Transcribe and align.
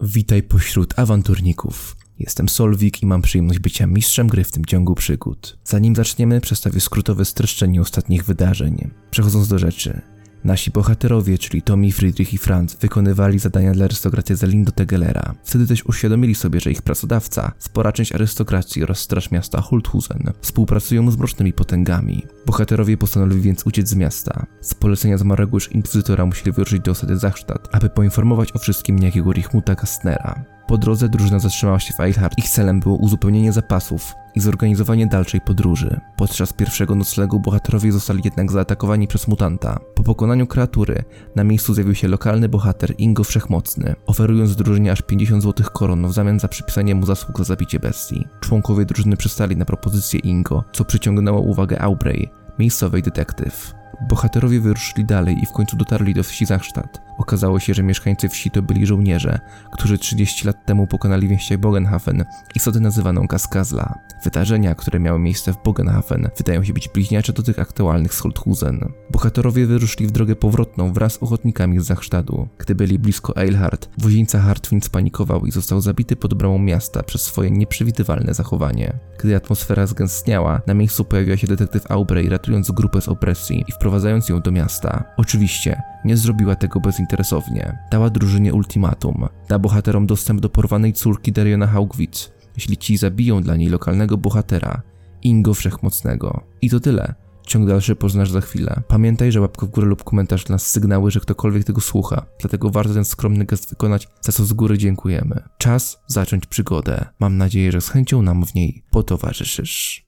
Witaj 0.00 0.42
pośród 0.42 0.98
awanturników. 0.98 1.96
Jestem 2.18 2.48
Solwik 2.48 3.02
i 3.02 3.06
mam 3.06 3.22
przyjemność 3.22 3.58
bycia 3.58 3.86
mistrzem 3.86 4.28
gry 4.28 4.44
w 4.44 4.52
tym 4.52 4.64
ciągu 4.64 4.94
przygód. 4.94 5.58
Zanim 5.64 5.96
zaczniemy, 5.96 6.40
przedstawię 6.40 6.80
skrótowe 6.80 7.24
streszczenie 7.24 7.80
ostatnich 7.80 8.24
wydarzeń. 8.24 8.90
Przechodząc 9.10 9.48
do 9.48 9.58
rzeczy. 9.58 10.00
Nasi 10.44 10.70
bohaterowie, 10.70 11.38
czyli 11.38 11.62
Tommy, 11.62 11.92
Friedrich 11.92 12.34
i 12.34 12.38
Franz, 12.38 12.76
wykonywali 12.80 13.38
zadania 13.38 13.72
dla 13.72 13.84
arystokracji 13.84 14.36
Zelindo 14.36 14.72
Tegelera. 14.72 15.34
Wtedy 15.44 15.66
też 15.66 15.86
uświadomili 15.86 16.34
sobie, 16.34 16.60
że 16.60 16.70
ich 16.70 16.82
pracodawca, 16.82 17.52
spora 17.58 17.92
część 17.92 18.12
arystokracji 18.12 18.82
oraz 18.82 18.98
straż 18.98 19.30
miasta 19.30 19.60
Holthusen 19.60 20.32
współpracują 20.40 21.10
z 21.10 21.16
mrocznymi 21.16 21.52
potęgami. 21.52 22.26
Bohaterowie 22.46 22.96
postanowili 22.96 23.40
więc 23.40 23.66
uciec 23.66 23.88
z 23.88 23.94
miasta. 23.94 24.46
Z 24.60 24.74
polecenia 24.74 25.18
zmarłego 25.18 25.56
już 25.56 25.72
inkwizytora 25.72 26.26
musieli 26.26 26.52
wyruszyć 26.52 26.80
do 26.82 26.90
osady 26.90 27.18
Zachstadt, 27.18 27.68
aby 27.72 27.90
poinformować 27.90 28.52
o 28.52 28.58
wszystkim 28.58 28.98
niejakiego 28.98 29.32
Richmuta 29.32 29.74
Kastnera. 29.74 30.53
Po 30.66 30.78
drodze 30.78 31.08
drużyna 31.08 31.38
zatrzymała 31.38 31.80
się 31.80 31.94
w 31.94 32.00
Eilhart. 32.00 32.38
Ich 32.38 32.48
celem 32.48 32.80
było 32.80 32.96
uzupełnienie 32.96 33.52
zapasów 33.52 34.14
i 34.34 34.40
zorganizowanie 34.40 35.06
dalszej 35.06 35.40
podróży. 35.40 36.00
Podczas 36.16 36.52
pierwszego 36.52 36.94
noclegu 36.94 37.40
bohaterowie 37.40 37.92
zostali 37.92 38.20
jednak 38.24 38.52
zaatakowani 38.52 39.08
przez 39.08 39.28
mutanta. 39.28 39.80
Po 39.94 40.02
pokonaniu 40.02 40.46
kreatury 40.46 41.04
na 41.36 41.44
miejscu 41.44 41.74
zjawił 41.74 41.94
się 41.94 42.08
lokalny 42.08 42.48
bohater 42.48 42.94
Ingo 42.98 43.24
Wszechmocny, 43.24 43.94
oferując 44.06 44.56
drużynie 44.56 44.92
aż 44.92 45.02
50 45.02 45.42
złotych 45.42 45.70
koron 45.70 46.08
w 46.08 46.12
zamian 46.12 46.40
za 46.40 46.48
przypisanie 46.48 46.94
mu 46.94 47.06
zasług 47.06 47.38
za 47.38 47.44
zabicie 47.44 47.80
bestii. 47.80 48.26
Członkowie 48.40 48.84
drużyny 48.84 49.16
przystali 49.16 49.56
na 49.56 49.64
propozycję 49.64 50.20
Ingo, 50.20 50.64
co 50.72 50.84
przyciągnęło 50.84 51.40
uwagę 51.40 51.82
Aubrey, 51.82 52.30
miejscowej 52.58 53.02
detektyw. 53.02 53.74
Bohaterowie 54.08 54.60
wyruszyli 54.60 55.04
dalej 55.04 55.36
i 55.42 55.46
w 55.46 55.52
końcu 55.52 55.76
dotarli 55.76 56.14
do 56.14 56.22
wsi 56.22 56.46
Zachstadt. 56.46 57.00
Okazało 57.18 57.60
się, 57.60 57.74
że 57.74 57.82
mieszkańcy 57.82 58.28
wsi 58.28 58.50
to 58.50 58.62
byli 58.62 58.86
żołnierze, 58.86 59.38
którzy 59.72 59.98
30 59.98 60.46
lat 60.46 60.66
temu 60.66 60.86
pokonali 60.86 61.28
więźcie 61.28 61.58
Bogenhafen, 61.58 62.24
istotę 62.54 62.80
nazywaną 62.80 63.28
Kaskazla. 63.28 63.98
Wydarzenia, 64.24 64.74
które 64.74 65.00
miały 65.00 65.18
miejsce 65.18 65.52
w 65.52 65.62
Bogenhafen, 65.64 66.28
wydają 66.36 66.64
się 66.64 66.72
być 66.72 66.88
bliźniacze 66.88 67.32
do 67.32 67.42
tych 67.42 67.58
aktualnych 67.58 68.14
z 68.14 68.20
Holthusen. 68.20 68.92
Bohaterowie 69.10 69.66
wyruszyli 69.66 70.06
w 70.06 70.10
drogę 70.10 70.36
powrotną 70.36 70.92
wraz 70.92 71.12
z 71.12 71.22
ochotnikami 71.22 71.80
z 71.80 71.84
Zachstadu. 71.84 72.48
Gdy 72.58 72.74
byli 72.74 72.98
blisko 72.98 73.36
Eilhart, 73.36 73.88
woźnica 73.98 74.40
Hartwin 74.40 74.80
spanikował 74.80 75.46
i 75.46 75.50
został 75.50 75.80
zabity 75.80 76.16
pod 76.16 76.34
bramą 76.34 76.58
miasta 76.58 77.02
przez 77.02 77.22
swoje 77.22 77.50
nieprzewidywalne 77.50 78.34
zachowanie. 78.34 78.98
Gdy 79.18 79.36
atmosfera 79.36 79.86
zgęstniała, 79.86 80.60
na 80.66 80.74
miejscu 80.74 81.04
pojawiła 81.04 81.36
się 81.36 81.46
detektyw 81.46 81.90
Aubrey, 81.90 82.28
ratując 82.28 82.70
grupę 82.70 83.00
z 83.00 83.08
opresji 83.08 83.64
i 83.68 83.72
wprowadzając 83.72 84.28
ją 84.28 84.40
do 84.40 84.52
miasta. 84.52 85.04
Oczywiście, 85.16 85.82
nie 86.04 86.16
zrobiła 86.16 86.56
tego 86.56 86.80
bezinteresownie. 87.04 87.78
Dała 87.90 88.10
drużynie 88.10 88.54
ultimatum. 88.54 89.28
Da 89.48 89.58
bohaterom 89.58 90.06
dostęp 90.06 90.40
do 90.40 90.48
porwanej 90.48 90.92
córki 90.92 91.32
Dariona 91.32 91.66
Haugwitz, 91.66 92.32
jeśli 92.56 92.76
ci 92.76 92.96
zabiją 92.96 93.42
dla 93.42 93.56
niej 93.56 93.68
lokalnego 93.68 94.16
bohatera, 94.16 94.82
Ingo 95.22 95.54
Wszechmocnego. 95.54 96.44
I 96.62 96.70
to 96.70 96.80
tyle. 96.80 97.14
Ciąg 97.46 97.68
dalszy 97.68 97.96
poznasz 97.96 98.30
za 98.30 98.40
chwilę. 98.40 98.82
Pamiętaj, 98.88 99.32
że 99.32 99.40
łapka 99.40 99.66
w 99.66 99.70
górę 99.70 99.86
lub 99.86 100.04
komentarz 100.04 100.44
dla 100.44 100.54
nas 100.54 100.70
sygnały, 100.70 101.10
że 101.10 101.20
ktokolwiek 101.20 101.64
tego 101.64 101.80
słucha. 101.80 102.26
Dlatego 102.40 102.70
warto 102.70 102.94
ten 102.94 103.04
skromny 103.04 103.44
gest 103.44 103.70
wykonać, 103.70 104.08
za 104.20 104.32
co 104.32 104.44
z 104.44 104.52
góry 104.52 104.78
dziękujemy. 104.78 105.42
Czas 105.58 106.00
zacząć 106.06 106.46
przygodę. 106.46 107.04
Mam 107.20 107.36
nadzieję, 107.36 107.72
że 107.72 107.80
z 107.80 107.88
chęcią 107.88 108.22
nam 108.22 108.46
w 108.46 108.54
niej 108.54 108.84
potowarzyszysz. 108.90 110.03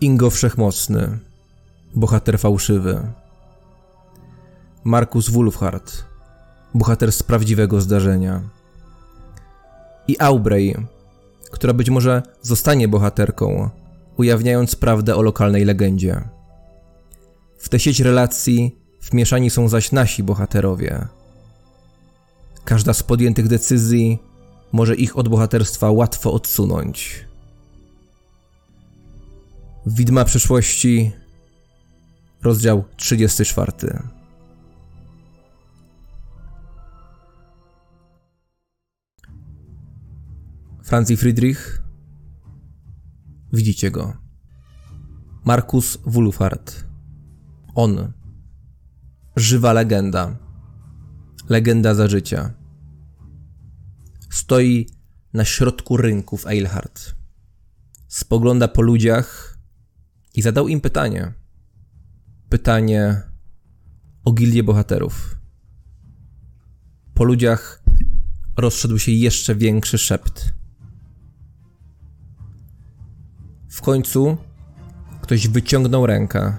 Ingo 0.00 0.30
Wszechmocny, 0.30 1.18
bohater 1.94 2.38
fałszywy. 2.38 3.12
Markus 4.84 5.28
Wulfhard, 5.28 6.04
bohater 6.74 7.12
z 7.12 7.22
prawdziwego 7.22 7.80
zdarzenia. 7.80 8.40
I 10.08 10.16
Aubrey, 10.18 10.76
która 11.50 11.72
być 11.72 11.90
może 11.90 12.22
zostanie 12.42 12.88
bohaterką, 12.88 13.70
ujawniając 14.16 14.76
prawdę 14.76 15.16
o 15.16 15.22
lokalnej 15.22 15.64
legendzie. 15.64 16.28
W 17.58 17.68
tę 17.68 17.78
sieć 17.78 18.00
relacji 18.00 18.78
wmieszani 19.10 19.50
są 19.50 19.68
zaś 19.68 19.92
nasi 19.92 20.22
bohaterowie. 20.22 21.06
Każda 22.64 22.92
z 22.92 23.02
podjętych 23.02 23.48
decyzji 23.48 24.18
może 24.72 24.94
ich 24.94 25.18
od 25.18 25.28
bohaterstwa 25.28 25.90
łatwo 25.90 26.32
odsunąć. 26.32 27.27
Widma 29.90 30.24
przyszłości, 30.24 31.12
rozdział 32.42 32.84
34. 32.96 33.72
Franz 40.84 41.08
Friedrich. 41.08 41.82
Widzicie 43.52 43.90
go. 43.90 44.16
Markus 45.44 45.98
Wulfhard. 46.06 46.84
On. 47.74 48.12
Żywa 49.36 49.72
legenda. 49.72 50.38
Legenda 51.48 51.94
za 51.94 52.08
życia. 52.08 52.54
Stoi 54.30 54.86
na 55.32 55.44
środku 55.44 55.96
rynku 55.96 56.36
w 56.36 56.46
Eilhart. 56.46 57.14
Spogląda 58.08 58.68
po 58.68 58.82
ludziach 58.82 59.47
i 60.38 60.42
zadał 60.42 60.68
im 60.68 60.80
pytanie. 60.80 61.32
Pytanie 62.48 63.22
o 64.24 64.32
gildię 64.32 64.62
bohaterów. 64.62 65.36
Po 67.14 67.24
ludziach 67.24 67.82
rozszedł 68.56 68.98
się 68.98 69.12
jeszcze 69.12 69.54
większy 69.54 69.98
szept. 69.98 70.54
W 73.70 73.82
końcu 73.82 74.36
ktoś 75.20 75.48
wyciągnął 75.48 76.06
rękę, 76.06 76.56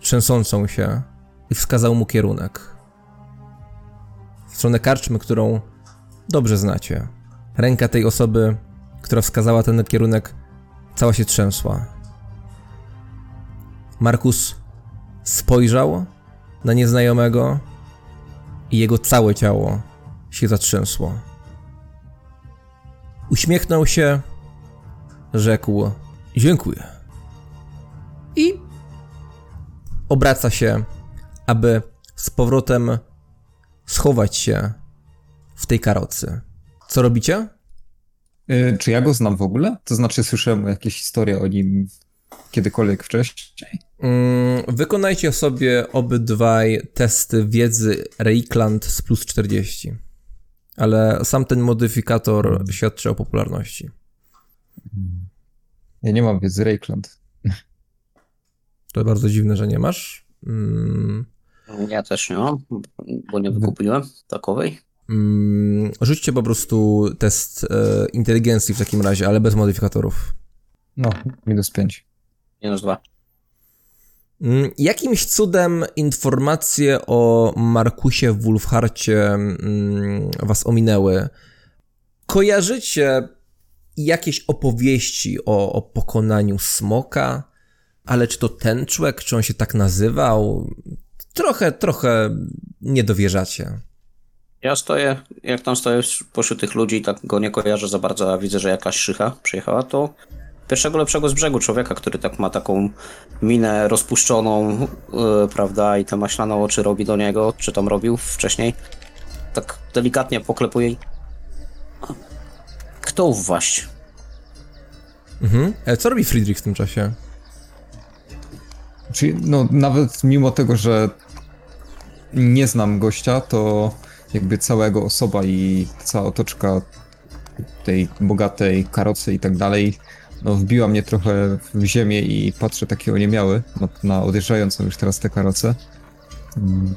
trzęsącą 0.00 0.66
się, 0.66 1.02
i 1.50 1.54
wskazał 1.54 1.94
mu 1.94 2.06
kierunek. 2.06 2.76
W 4.48 4.56
stronę 4.56 4.80
karczmy, 4.80 5.18
którą 5.18 5.60
dobrze 6.28 6.58
znacie. 6.58 7.08
Ręka 7.56 7.88
tej 7.88 8.04
osoby, 8.04 8.56
która 9.02 9.22
wskazała 9.22 9.62
ten 9.62 9.84
kierunek, 9.84 10.34
cała 10.94 11.12
się 11.12 11.24
trzęsła. 11.24 11.95
Markus 14.00 14.56
spojrzał 15.22 16.06
na 16.64 16.72
nieznajomego 16.72 17.60
i 18.70 18.78
jego 18.78 18.98
całe 18.98 19.34
ciało 19.34 19.80
się 20.30 20.48
zatrzęsło. 20.48 21.14
Uśmiechnął 23.30 23.86
się, 23.86 24.20
rzekł: 25.34 25.90
Dziękuję. 26.36 26.82
I 28.36 28.54
obraca 30.08 30.50
się, 30.50 30.84
aby 31.46 31.82
z 32.16 32.30
powrotem 32.30 32.98
schować 33.86 34.36
się 34.36 34.72
w 35.54 35.66
tej 35.66 35.80
karocy. 35.80 36.40
Co 36.88 37.02
robicie? 37.02 37.48
Yy, 38.48 38.78
czy 38.80 38.90
ja 38.90 39.00
go 39.00 39.14
znam 39.14 39.36
w 39.36 39.42
ogóle? 39.42 39.76
To 39.84 39.94
znaczy, 39.94 40.24
słyszałem 40.24 40.66
jakieś 40.66 40.96
historie 40.96 41.38
o 41.38 41.46
nim 41.46 41.88
kiedykolwiek 42.50 43.04
wcześniej? 43.04 43.78
Mm, 43.98 44.62
wykonajcie 44.68 45.32
sobie 45.32 45.92
obydwaj 45.92 46.88
testy 46.94 47.46
wiedzy 47.48 48.04
Reikland 48.18 48.84
z 48.84 49.02
plus 49.02 49.26
40. 49.26 49.94
Ale 50.76 51.20
sam 51.24 51.44
ten 51.44 51.60
modyfikator 51.60 52.64
świadczy 52.70 53.10
o 53.10 53.14
popularności. 53.14 53.90
Ja 56.02 56.12
nie 56.12 56.22
mam 56.22 56.40
wiedzy 56.40 56.64
Reikland. 56.64 57.20
To 58.92 59.04
bardzo 59.04 59.28
dziwne, 59.28 59.56
że 59.56 59.66
nie 59.66 59.78
masz. 59.78 60.26
Mm. 60.46 61.26
Ja 61.88 62.02
też 62.02 62.30
nie 62.30 62.36
mam, 62.36 62.58
bo 63.32 63.38
nie 63.38 63.50
wykupiłem 63.50 64.02
takowej. 64.28 64.78
Mm, 65.08 65.92
rzućcie 66.00 66.32
po 66.32 66.42
prostu 66.42 67.06
test 67.18 67.64
e, 67.64 68.06
inteligencji 68.12 68.74
w 68.74 68.78
takim 68.78 69.02
razie, 69.02 69.28
ale 69.28 69.40
bez 69.40 69.54
modyfikatorów. 69.54 70.34
No, 70.96 71.10
minus 71.46 71.70
5. 71.70 72.06
Minus 72.62 72.82
2. 72.82 72.98
Mm, 74.40 74.70
jakimś 74.78 75.24
cudem 75.24 75.84
informacje 75.96 77.06
o 77.06 77.52
Markusie 77.56 78.32
Wulfharcie 78.32 79.28
mm, 79.28 80.30
was 80.42 80.66
ominęły. 80.66 81.28
Kojarzycie 82.26 83.28
jakieś 83.96 84.44
opowieści 84.48 85.38
o, 85.44 85.72
o 85.72 85.82
pokonaniu 85.82 86.58
smoka, 86.58 87.42
ale 88.04 88.28
czy 88.28 88.38
to 88.38 88.48
ten 88.48 88.86
człowiek, 88.86 89.24
czy 89.24 89.36
on 89.36 89.42
się 89.42 89.54
tak 89.54 89.74
nazywał? 89.74 90.70
Trochę, 91.34 91.72
trochę 91.72 92.36
nie 92.80 93.04
dowierzacie. 93.04 93.80
Ja 94.62 94.76
stoję, 94.76 95.16
jak 95.42 95.60
tam 95.60 95.76
stoję 95.76 96.00
pośród 96.32 96.60
tych 96.60 96.74
ludzi, 96.74 97.02
tak 97.02 97.16
go 97.24 97.38
nie 97.38 97.50
kojarzę 97.50 97.88
za 97.88 97.98
bardzo, 97.98 98.32
a 98.32 98.38
widzę, 98.38 98.58
że 98.58 98.68
jakaś 98.68 98.96
szycha 98.96 99.36
przyjechała, 99.42 99.82
to 99.82 100.14
pierwszego 100.68 100.98
lepszego 100.98 101.28
z 101.28 101.32
brzegu 101.32 101.58
człowieka, 101.58 101.94
który 101.94 102.18
tak 102.18 102.38
ma 102.38 102.50
taką 102.50 102.88
minę 103.42 103.88
rozpuszczoną, 103.88 104.80
yy, 105.12 105.48
prawda, 105.54 105.98
i 105.98 106.04
te 106.04 106.16
maślane 106.16 106.54
oczy 106.54 106.82
robi 106.82 107.04
do 107.04 107.16
niego, 107.16 107.54
czy 107.58 107.72
tam 107.72 107.88
robił 107.88 108.16
wcześniej. 108.16 108.74
Tak 109.54 109.78
delikatnie 109.94 110.40
poklepuje 110.40 110.88
i... 110.88 110.96
Kto 113.00 113.24
uwaść? 113.24 113.88
Mhm. 115.42 115.74
E, 115.84 115.96
co 115.96 116.10
robi 116.10 116.24
Friedrich 116.24 116.58
w 116.58 116.62
tym 116.62 116.74
czasie? 116.74 117.12
Czyli 119.12 119.34
no 119.40 119.68
nawet 119.70 120.24
mimo 120.24 120.50
tego, 120.50 120.76
że 120.76 121.10
nie 122.34 122.66
znam 122.66 122.98
gościa, 122.98 123.40
to 123.40 123.90
jakby 124.34 124.58
całego 124.58 125.02
osoba 125.02 125.44
i 125.44 125.88
cała 126.04 126.26
otoczka 126.26 126.80
tej 127.84 128.08
bogatej 128.20 128.84
karocy 128.92 129.34
i 129.34 129.40
tak 129.40 129.56
dalej, 129.56 129.98
no 130.42 130.54
wbiła 130.54 130.88
mnie 130.88 131.02
trochę 131.02 131.58
w 131.74 131.84
ziemię 131.84 132.20
i 132.20 132.52
patrzę 132.52 132.86
takie 132.86 133.12
oniemiały 133.12 133.62
na, 133.80 133.88
na 134.02 134.22
odjeżdżającą 134.22 134.84
już 134.84 134.96
teraz 134.96 135.18
tę 135.18 135.30
karocę. 135.30 135.74
Mm. 136.56 136.94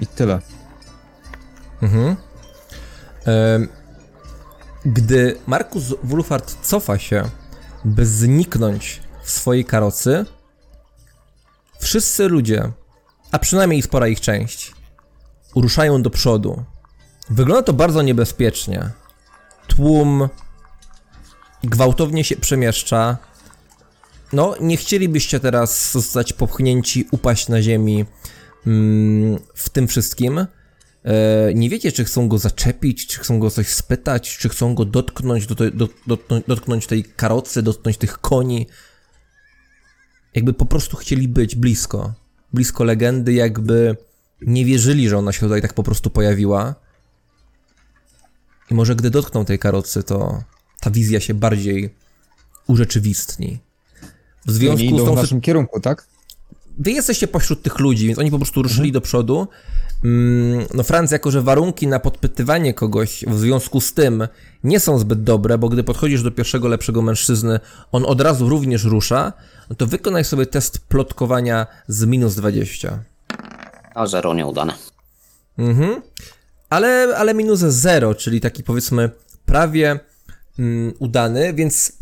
I 0.00 0.06
tyle. 0.06 0.40
Mhm. 1.82 2.16
Gdy 4.84 5.36
Markus 5.46 5.94
Wulfart 6.02 6.56
cofa 6.62 6.98
się, 6.98 7.30
by 7.84 8.06
zniknąć 8.06 9.02
w 9.22 9.30
swojej 9.30 9.64
karocy, 9.64 10.24
wszyscy 11.80 12.28
ludzie, 12.28 12.72
a 13.32 13.38
przynajmniej 13.38 13.82
spora 13.82 14.08
ich 14.08 14.20
część, 14.20 14.74
ruszają 15.56 16.02
do 16.02 16.10
przodu. 16.10 16.64
Wygląda 17.30 17.62
to 17.62 17.72
bardzo 17.72 18.02
niebezpiecznie. 18.02 18.90
Tłum 19.66 20.28
gwałtownie 21.64 22.24
się 22.24 22.36
przemieszcza. 22.36 23.16
No, 24.32 24.54
nie 24.60 24.76
chcielibyście 24.76 25.40
teraz 25.40 25.92
zostać 25.92 26.32
popchnięci, 26.32 27.08
upaść 27.10 27.48
na 27.48 27.62
ziemi 27.62 28.04
mm, 28.66 29.38
w 29.54 29.68
tym 29.68 29.88
wszystkim. 29.88 30.46
E, 31.04 31.54
nie 31.54 31.70
wiecie, 31.70 31.92
czy 31.92 32.04
chcą 32.04 32.28
go 32.28 32.38
zaczepić, 32.38 33.06
czy 33.06 33.20
chcą 33.20 33.38
go 33.38 33.50
coś 33.50 33.68
spytać, 33.68 34.38
czy 34.38 34.48
chcą 34.48 34.74
go 34.74 34.84
dotknąć, 34.84 35.46
do, 35.46 35.54
do, 35.70 35.88
dotknąć, 36.06 36.44
dotknąć 36.48 36.86
tej 36.86 37.04
karocy, 37.04 37.62
dotknąć 37.62 37.96
tych 37.96 38.18
koni. 38.18 38.66
Jakby 40.34 40.52
po 40.52 40.66
prostu 40.66 40.96
chcieli 40.96 41.28
być 41.28 41.56
blisko. 41.56 42.14
Blisko 42.52 42.84
legendy, 42.84 43.32
jakby 43.32 43.96
nie 44.40 44.64
wierzyli, 44.64 45.08
że 45.08 45.18
ona 45.18 45.32
się 45.32 45.40
tutaj 45.40 45.62
tak 45.62 45.74
po 45.74 45.82
prostu 45.82 46.10
pojawiła. 46.10 46.74
I 48.70 48.74
może 48.74 48.96
gdy 48.96 49.10
dotkną 49.10 49.44
tej 49.44 49.58
karocy, 49.58 50.02
to 50.02 50.44
ta 50.80 50.90
wizja 50.90 51.20
się 51.20 51.34
bardziej 51.34 51.94
urzeczywistni. 52.66 53.58
W 54.46 54.50
związku 54.50 54.78
z 54.78 54.82
idą 54.90 55.04
tą 55.04 55.12
w 55.12 55.16
naszym 55.16 55.40
kierunku, 55.40 55.80
tak? 55.80 56.06
wy 56.80 56.92
jesteście 56.92 57.28
pośród 57.28 57.62
tych 57.62 57.78
ludzi, 57.78 58.06
więc 58.06 58.18
oni 58.18 58.30
po 58.30 58.38
prostu 58.38 58.62
ruszyli 58.62 58.92
do 58.92 59.00
przodu. 59.00 59.48
Mm, 60.04 60.66
No 60.74 60.82
Franc, 60.82 61.10
jako 61.10 61.30
że 61.30 61.42
warunki 61.42 61.86
na 61.86 62.00
podpytywanie 62.00 62.74
kogoś 62.74 63.24
w 63.28 63.38
związku 63.38 63.80
z 63.80 63.94
tym 63.94 64.28
nie 64.64 64.80
są 64.80 64.98
zbyt 64.98 65.22
dobre, 65.22 65.58
bo 65.58 65.68
gdy 65.68 65.84
podchodzisz 65.84 66.22
do 66.22 66.30
pierwszego 66.30 66.68
lepszego 66.68 67.02
mężczyzny, 67.02 67.60
on 67.92 68.04
od 68.04 68.20
razu 68.20 68.48
również 68.48 68.84
rusza, 68.84 69.32
no 69.70 69.76
to 69.76 69.86
wykonaj 69.86 70.24
sobie 70.24 70.46
test 70.46 70.78
plotkowania 70.78 71.66
z 71.88 72.04
minus 72.04 72.34
20. 72.34 73.04
A 73.94 74.06
zero 74.06 74.34
nieudane. 74.34 74.74
Mhm. 75.58 76.02
Ale, 76.70 77.14
ale 77.16 77.34
minus 77.34 77.60
0, 77.60 78.14
czyli 78.14 78.40
taki 78.40 78.62
powiedzmy 78.62 79.10
prawie 79.46 80.00
mm, 80.60 80.94
udany, 80.98 81.54
więc 81.54 81.92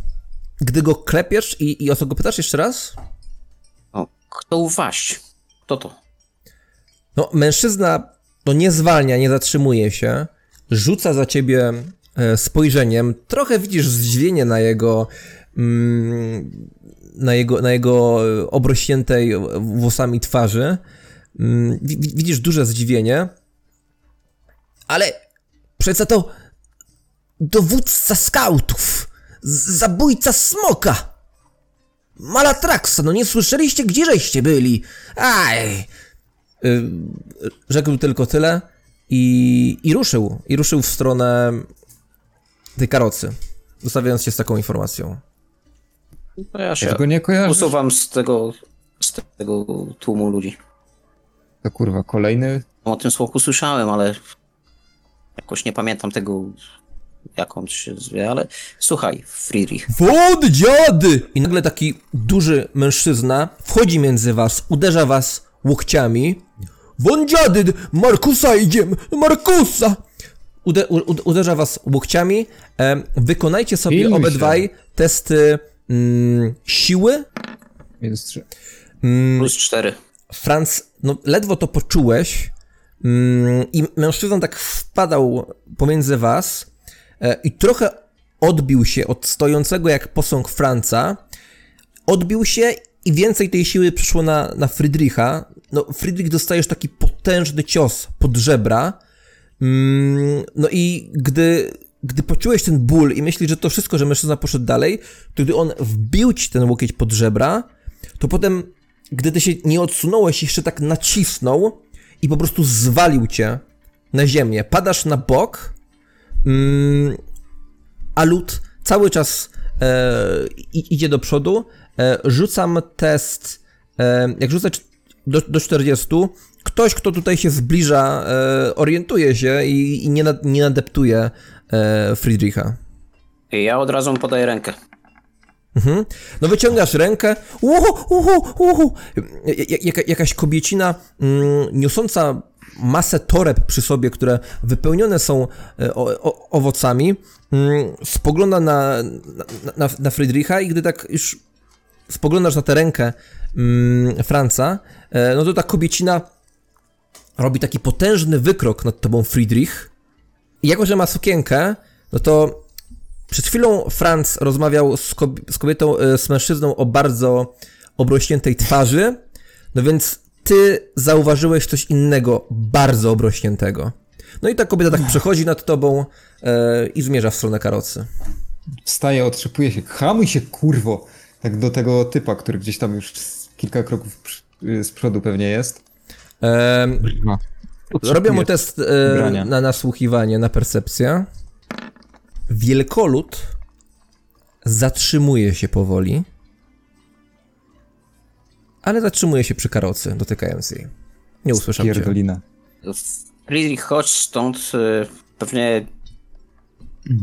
gdy 0.60 0.82
go 0.82 0.94
klepiesz 0.94 1.56
i, 1.60 1.84
i 1.84 1.90
o 1.90 1.96
co 1.96 2.06
go 2.06 2.14
pytasz 2.14 2.38
jeszcze 2.38 2.56
raz? 2.56 2.94
O, 3.92 4.08
kto 4.30 4.58
uwaść? 4.58 5.20
Kto 5.62 5.76
to? 5.76 5.94
No, 7.16 7.30
mężczyzna 7.32 8.08
no, 8.46 8.52
nie 8.52 8.70
zwalnia, 8.70 9.16
nie 9.16 9.28
zatrzymuje 9.28 9.90
się, 9.90 10.26
rzuca 10.70 11.14
za 11.14 11.26
ciebie 11.26 11.72
e, 12.16 12.36
spojrzeniem. 12.36 13.14
Trochę 13.28 13.58
widzisz 13.58 13.88
zdziwienie 13.88 14.44
na 14.44 14.60
jego. 14.60 15.08
Mm, 15.56 16.68
na 17.14 17.34
jego, 17.34 17.62
na 17.62 17.72
jego 17.72 18.20
obrośniętej 18.50 19.32
włosami 19.60 20.20
twarzy. 20.20 20.78
Mm, 21.40 21.78
wi- 21.82 21.98
wi- 22.00 22.12
widzisz 22.14 22.40
duże 22.40 22.66
zdziwienie. 22.66 23.28
Ale 24.88 25.12
przecież 25.78 26.06
to 26.08 26.28
dowódca 27.40 28.14
skautów, 28.14 29.08
zabójca 29.42 30.32
smoka. 30.32 31.08
Malatraxa, 32.16 33.02
no 33.04 33.12
nie 33.12 33.24
słyszeliście, 33.24 33.84
gdzie 33.84 34.04
żeście 34.04 34.42
byli? 34.42 34.82
Aj, 35.16 35.86
Y, 36.64 36.90
rzekł 37.68 37.96
tylko 37.98 38.26
tyle 38.26 38.60
i, 39.08 39.78
i 39.82 39.94
ruszył. 39.94 40.42
I 40.46 40.56
ruszył 40.56 40.82
w 40.82 40.86
stronę 40.86 41.52
tej 42.78 42.88
karocy, 42.88 43.32
zostawiając 43.82 44.22
się 44.22 44.30
z 44.30 44.36
taką 44.36 44.56
informacją. 44.56 45.16
No 46.54 46.60
ja 46.60 46.76
się 46.76 46.86
Ja 46.86 46.92
tego 46.92 47.06
nie 47.06 47.20
kojarzę. 47.20 47.50
usuwam 47.50 47.90
z 47.90 48.08
tego, 48.08 48.52
z 49.00 49.12
tego 49.12 49.66
tłumu 49.98 50.30
ludzi. 50.30 50.56
To 51.62 51.70
kurwa, 51.70 52.02
kolejny. 52.02 52.62
O 52.84 52.96
tym 52.96 53.10
słoku 53.10 53.38
słyszałem, 53.38 53.90
ale 53.90 54.14
jakoś 55.36 55.64
nie 55.64 55.72
pamiętam 55.72 56.10
tego, 56.10 56.44
jak 57.36 57.56
on 57.56 57.66
się 57.66 57.94
zwie, 57.96 58.30
ale 58.30 58.46
słuchaj, 58.78 59.24
Friedrich, 59.26 59.86
Wod 59.98 60.44
dziady! 60.44 61.22
I 61.34 61.40
nagle 61.40 61.62
taki 61.62 61.94
duży 62.14 62.68
mężczyzna 62.74 63.48
wchodzi 63.64 63.98
między 63.98 64.34
was, 64.34 64.64
uderza 64.68 65.06
was 65.06 65.46
łokciami. 65.64 66.40
Won 66.98 67.28
dziady! 67.28 67.72
Markusa 67.92 68.56
idziemy! 68.56 68.96
Markusa! 69.12 69.96
Ude, 70.64 70.86
u, 70.86 71.14
uderza 71.24 71.54
was 71.54 71.80
łokciami. 71.92 72.46
E, 72.80 73.02
wykonajcie 73.16 73.76
sobie 73.76 73.98
Pilnuj 73.98 74.18
obydwaj 74.18 74.70
testy 74.94 75.58
mm, 75.90 76.54
siły. 76.64 77.24
Minus 78.02 78.24
3. 78.24 78.44
Mm, 79.02 79.38
plus 79.38 79.56
cztery. 79.56 79.94
Franz, 80.32 80.90
no 81.02 81.16
ledwo 81.24 81.56
to 81.56 81.68
poczułeś 81.68 82.50
mm, 83.04 83.72
i 83.72 83.84
mężczyzna 83.96 84.40
tak 84.40 84.56
wpadał 84.56 85.54
pomiędzy 85.76 86.16
was 86.16 86.66
i 87.44 87.52
trochę 87.52 87.90
odbił 88.40 88.84
się 88.84 89.06
od 89.06 89.26
stojącego 89.26 89.88
jak 89.88 90.08
posąg 90.08 90.48
Franca, 90.48 91.16
odbił 92.06 92.44
się 92.44 92.74
i 93.04 93.12
więcej 93.12 93.50
tej 93.50 93.64
siły 93.64 93.92
przyszło 93.92 94.22
na, 94.22 94.54
na 94.56 94.68
Friedricha. 94.68 95.44
No, 95.72 95.86
Friedrich 95.92 96.28
dostajesz 96.28 96.66
taki 96.66 96.88
potężny 96.88 97.64
cios 97.64 98.08
pod 98.18 98.36
żebra, 98.36 98.98
Mm, 99.60 100.44
no 100.56 100.68
i 100.72 101.10
gdy, 101.12 101.72
gdy 102.02 102.22
poczułeś 102.22 102.62
ten 102.62 102.78
ból 102.78 103.12
i 103.12 103.22
myślisz, 103.22 103.50
że 103.50 103.56
to 103.56 103.70
wszystko, 103.70 103.98
że 103.98 104.06
mężczyzna 104.06 104.36
poszedł 104.36 104.64
dalej, 104.64 104.98
to 105.34 105.42
gdy 105.42 105.56
on 105.56 105.72
wbił 105.78 106.32
ci 106.32 106.50
ten 106.50 106.70
łokieć 106.70 106.92
pod 106.92 107.12
żebra, 107.12 107.62
to 108.18 108.28
potem, 108.28 108.62
gdy 109.12 109.32
ty 109.32 109.40
się 109.40 109.52
nie 109.64 109.80
odsunąłeś, 109.80 110.42
jeszcze 110.42 110.62
tak 110.62 110.80
nacisnął 110.80 111.82
i 112.22 112.28
po 112.28 112.36
prostu 112.36 112.64
zwalił 112.64 113.26
cię 113.26 113.58
na 114.12 114.26
ziemię. 114.26 114.64
Padasz 114.64 115.04
na 115.04 115.16
bok, 115.16 115.74
a 118.14 118.24
lód 118.24 118.60
cały 118.82 119.10
czas 119.10 119.50
e, 119.82 120.46
idzie 120.72 121.08
do 121.08 121.18
przodu. 121.18 121.64
E, 121.98 122.18
rzucam 122.24 122.78
test, 122.96 123.64
e, 123.98 124.34
jak 124.40 124.50
rzucę 124.50 124.70
do, 125.26 125.40
do 125.48 125.60
40, 125.60 126.06
ktoś, 126.64 126.94
kto 126.94 127.12
tutaj 127.12 127.36
się 127.36 127.50
zbliża, 127.50 128.24
orientuje 128.76 129.36
się 129.36 129.64
i, 129.64 130.04
i 130.04 130.10
nie, 130.10 130.24
nie 130.42 130.60
nadeptuje 130.62 131.30
Friedricha. 132.16 132.76
I 133.52 133.64
ja 133.64 133.78
od 133.78 133.90
razu 133.90 134.14
podaję 134.14 134.46
rękę. 134.46 134.74
Mhm. 135.76 136.04
No 136.40 136.48
wyciągasz 136.48 136.94
rękę, 136.94 137.36
uhu, 137.60 138.04
uhu, 138.10 138.54
uhu. 138.58 138.94
Ja- 139.68 139.76
Jaka, 139.80 140.02
jakaś 140.06 140.34
kobiecina 140.34 140.94
mm, 141.20 141.68
niosąca 141.72 142.42
masę 142.78 143.20
toreb 143.20 143.66
przy 143.66 143.82
sobie, 143.82 144.10
które 144.10 144.38
wypełnione 144.62 145.18
są 145.18 145.46
e, 145.80 145.94
o, 145.94 146.22
o, 146.22 146.48
owocami, 146.50 147.14
mm, 147.52 147.96
spogląda 148.04 148.60
na, 148.60 148.94
na, 149.76 149.88
na, 149.98 150.10
Friedricha 150.10 150.60
i 150.60 150.68
gdy 150.68 150.82
tak 150.82 151.06
już 151.10 151.38
spoglądasz 152.10 152.56
na 152.56 152.62
tę 152.62 152.74
rękę 152.74 153.12
mm, 153.56 154.24
Franca, 154.24 154.78
e, 155.10 155.34
no 155.34 155.44
to 155.44 155.54
ta 155.54 155.62
kobiecina 155.62 156.20
robi 157.38 157.60
taki 157.60 157.80
potężny 157.80 158.40
wykrok 158.40 158.84
nad 158.84 159.00
tobą 159.00 159.22
Friedrich. 159.22 159.90
I 160.62 160.68
jako, 160.68 160.86
że 160.86 160.96
ma 160.96 161.06
sukienkę, 161.06 161.76
no 162.12 162.18
to 162.18 162.64
przed 163.30 163.46
chwilą 163.46 163.90
Franz 163.90 164.36
rozmawiał 164.36 164.96
z 165.50 165.58
kobietą, 165.58 165.98
e, 165.98 166.18
z 166.18 166.28
mężczyzną 166.28 166.76
o 166.76 166.86
bardzo 166.86 167.54
obrośniętej 167.96 168.56
twarzy, 168.56 169.16
no 169.74 169.82
więc 169.82 170.20
ty 170.48 170.88
zauważyłeś 170.96 171.66
coś 171.66 171.84
innego, 171.84 172.46
bardzo 172.50 173.10
obrośniętego. 173.10 173.92
No 174.42 174.48
i 174.48 174.54
ta 174.54 174.64
kobieta 174.66 174.90
tak 174.90 175.06
przechodzi 175.06 175.46
nad 175.46 175.64
tobą 175.64 176.04
e, 176.42 176.86
i 176.86 177.02
zmierza 177.02 177.30
w 177.30 177.34
stronę 177.34 177.58
karocy. 177.58 178.04
wstaje, 178.84 179.24
otrzepuje 179.24 179.72
się. 179.72 179.82
Hamuj 179.82 180.26
się, 180.26 180.40
kurwo! 180.40 181.06
Tak 181.40 181.58
do 181.58 181.70
tego 181.70 182.04
typa, 182.04 182.36
który 182.36 182.58
gdzieś 182.58 182.78
tam 182.78 182.94
już 182.94 183.12
kilka 183.56 183.82
kroków 183.82 184.16
przy- 184.16 184.42
z 184.84 184.90
przodu 184.90 185.20
pewnie 185.20 185.48
jest. 185.50 185.82
No. 187.24 187.38
robię 188.02 188.30
mu 188.30 188.44
test 188.44 188.78
e, 188.78 189.44
na 189.44 189.60
nasłuchiwanie, 189.60 190.38
na 190.38 190.48
percepcję. 190.48 191.24
Wielkolud 192.50 193.42
zatrzymuje 194.64 195.54
się 195.54 195.68
powoli, 195.68 196.22
ale 198.88 199.00
zatrzymuje 199.00 199.44
się 199.44 199.54
przy 199.54 199.68
karocy, 199.68 200.14
dotykając 200.16 200.70
jej. 200.70 200.86
Nie 201.44 201.52
usłyszał 201.54 201.86
cię. 201.86 201.94
Pierdolina. 201.94 202.40
Friedrich, 203.46 203.80
chodź 203.82 204.10
stąd. 204.10 204.56
y, 204.74 205.06
Pewnie 205.38 205.86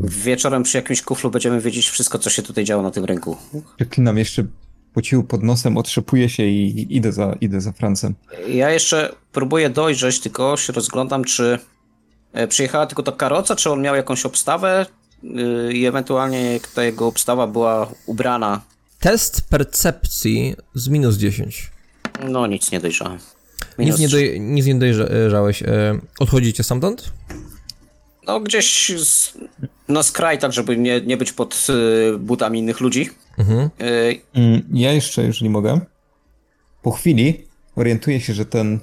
wieczorem 0.03 0.63
przy 0.63 0.77
jakimś 0.77 1.01
kuflu 1.01 1.31
będziemy 1.31 1.62
wiedzieć 1.62 1.89
wszystko, 1.89 2.19
co 2.19 2.29
się 2.29 2.41
tutaj 2.43 2.63
działo 2.63 2.84
na 2.84 2.91
tym 2.91 3.05
rynku. 3.05 3.38
Przeklinam 3.75 4.17
jeszcze 4.17 4.45
pocił 4.93 5.24
pod 5.24 5.43
nosem, 5.43 5.77
otrzepuję 5.77 6.29
się 6.29 6.43
i 6.43 6.95
idę 6.98 7.12
za, 7.12 7.36
idę 7.41 7.62
za 7.62 7.72
Francem. 7.72 8.15
Ja 8.48 8.69
jeszcze 8.72 9.15
próbuję 9.31 9.69
dojrzeć, 9.69 10.19
tylko 10.19 10.57
się 10.57 10.74
rozglądam, 10.74 11.24
czy 11.24 11.60
e, 12.34 12.48
przyjechała 12.48 12.86
tylko 12.88 13.03
ta 13.03 13.12
karoca, 13.12 13.55
czy 13.55 13.72
on 13.72 13.81
miał 13.81 13.95
jakąś 13.95 14.25
obstawę 14.25 14.86
y, 15.69 15.74
i 15.74 15.86
ewentualnie 15.86 16.53
jak 16.53 16.67
ta 16.67 16.84
jego 16.84 17.07
obstawa 17.07 17.48
była 17.48 17.91
ubrana. 18.05 18.62
Test 18.99 19.41
percepcji 19.49 20.55
z 20.73 20.87
minus 20.87 21.17
10. 21.17 21.71
No 22.29 22.47
nic 22.47 22.71
nie 22.71 22.79
dojrzałem. 22.79 23.19
Nic 23.79 23.99
nie, 23.99 24.09
doj- 24.09 24.39
nic 24.39 24.65
nie 24.65 24.75
dojrzałeś. 24.75 25.63
E, 25.63 25.99
odchodzicie 26.19 26.63
stamtąd? 26.63 27.11
No 28.27 28.39
gdzieś 28.39 28.91
z, 28.99 29.33
na 29.87 30.03
skraj, 30.03 30.39
tak 30.39 30.53
żeby 30.53 30.77
nie, 30.77 31.01
nie 31.01 31.17
być 31.17 31.33
pod 31.33 31.67
y, 32.15 32.17
butami 32.17 32.59
innych 32.59 32.79
ludzi. 32.79 33.09
Mhm. 33.37 33.69
Y, 33.81 34.19
Ja 34.73 34.91
jeszcze, 34.93 35.23
jeżeli 35.23 35.49
mogę, 35.49 35.79
po 36.81 36.91
chwili 36.91 37.43
orientuję 37.75 38.21
się, 38.21 38.33
że 38.33 38.45
ten 38.45 38.79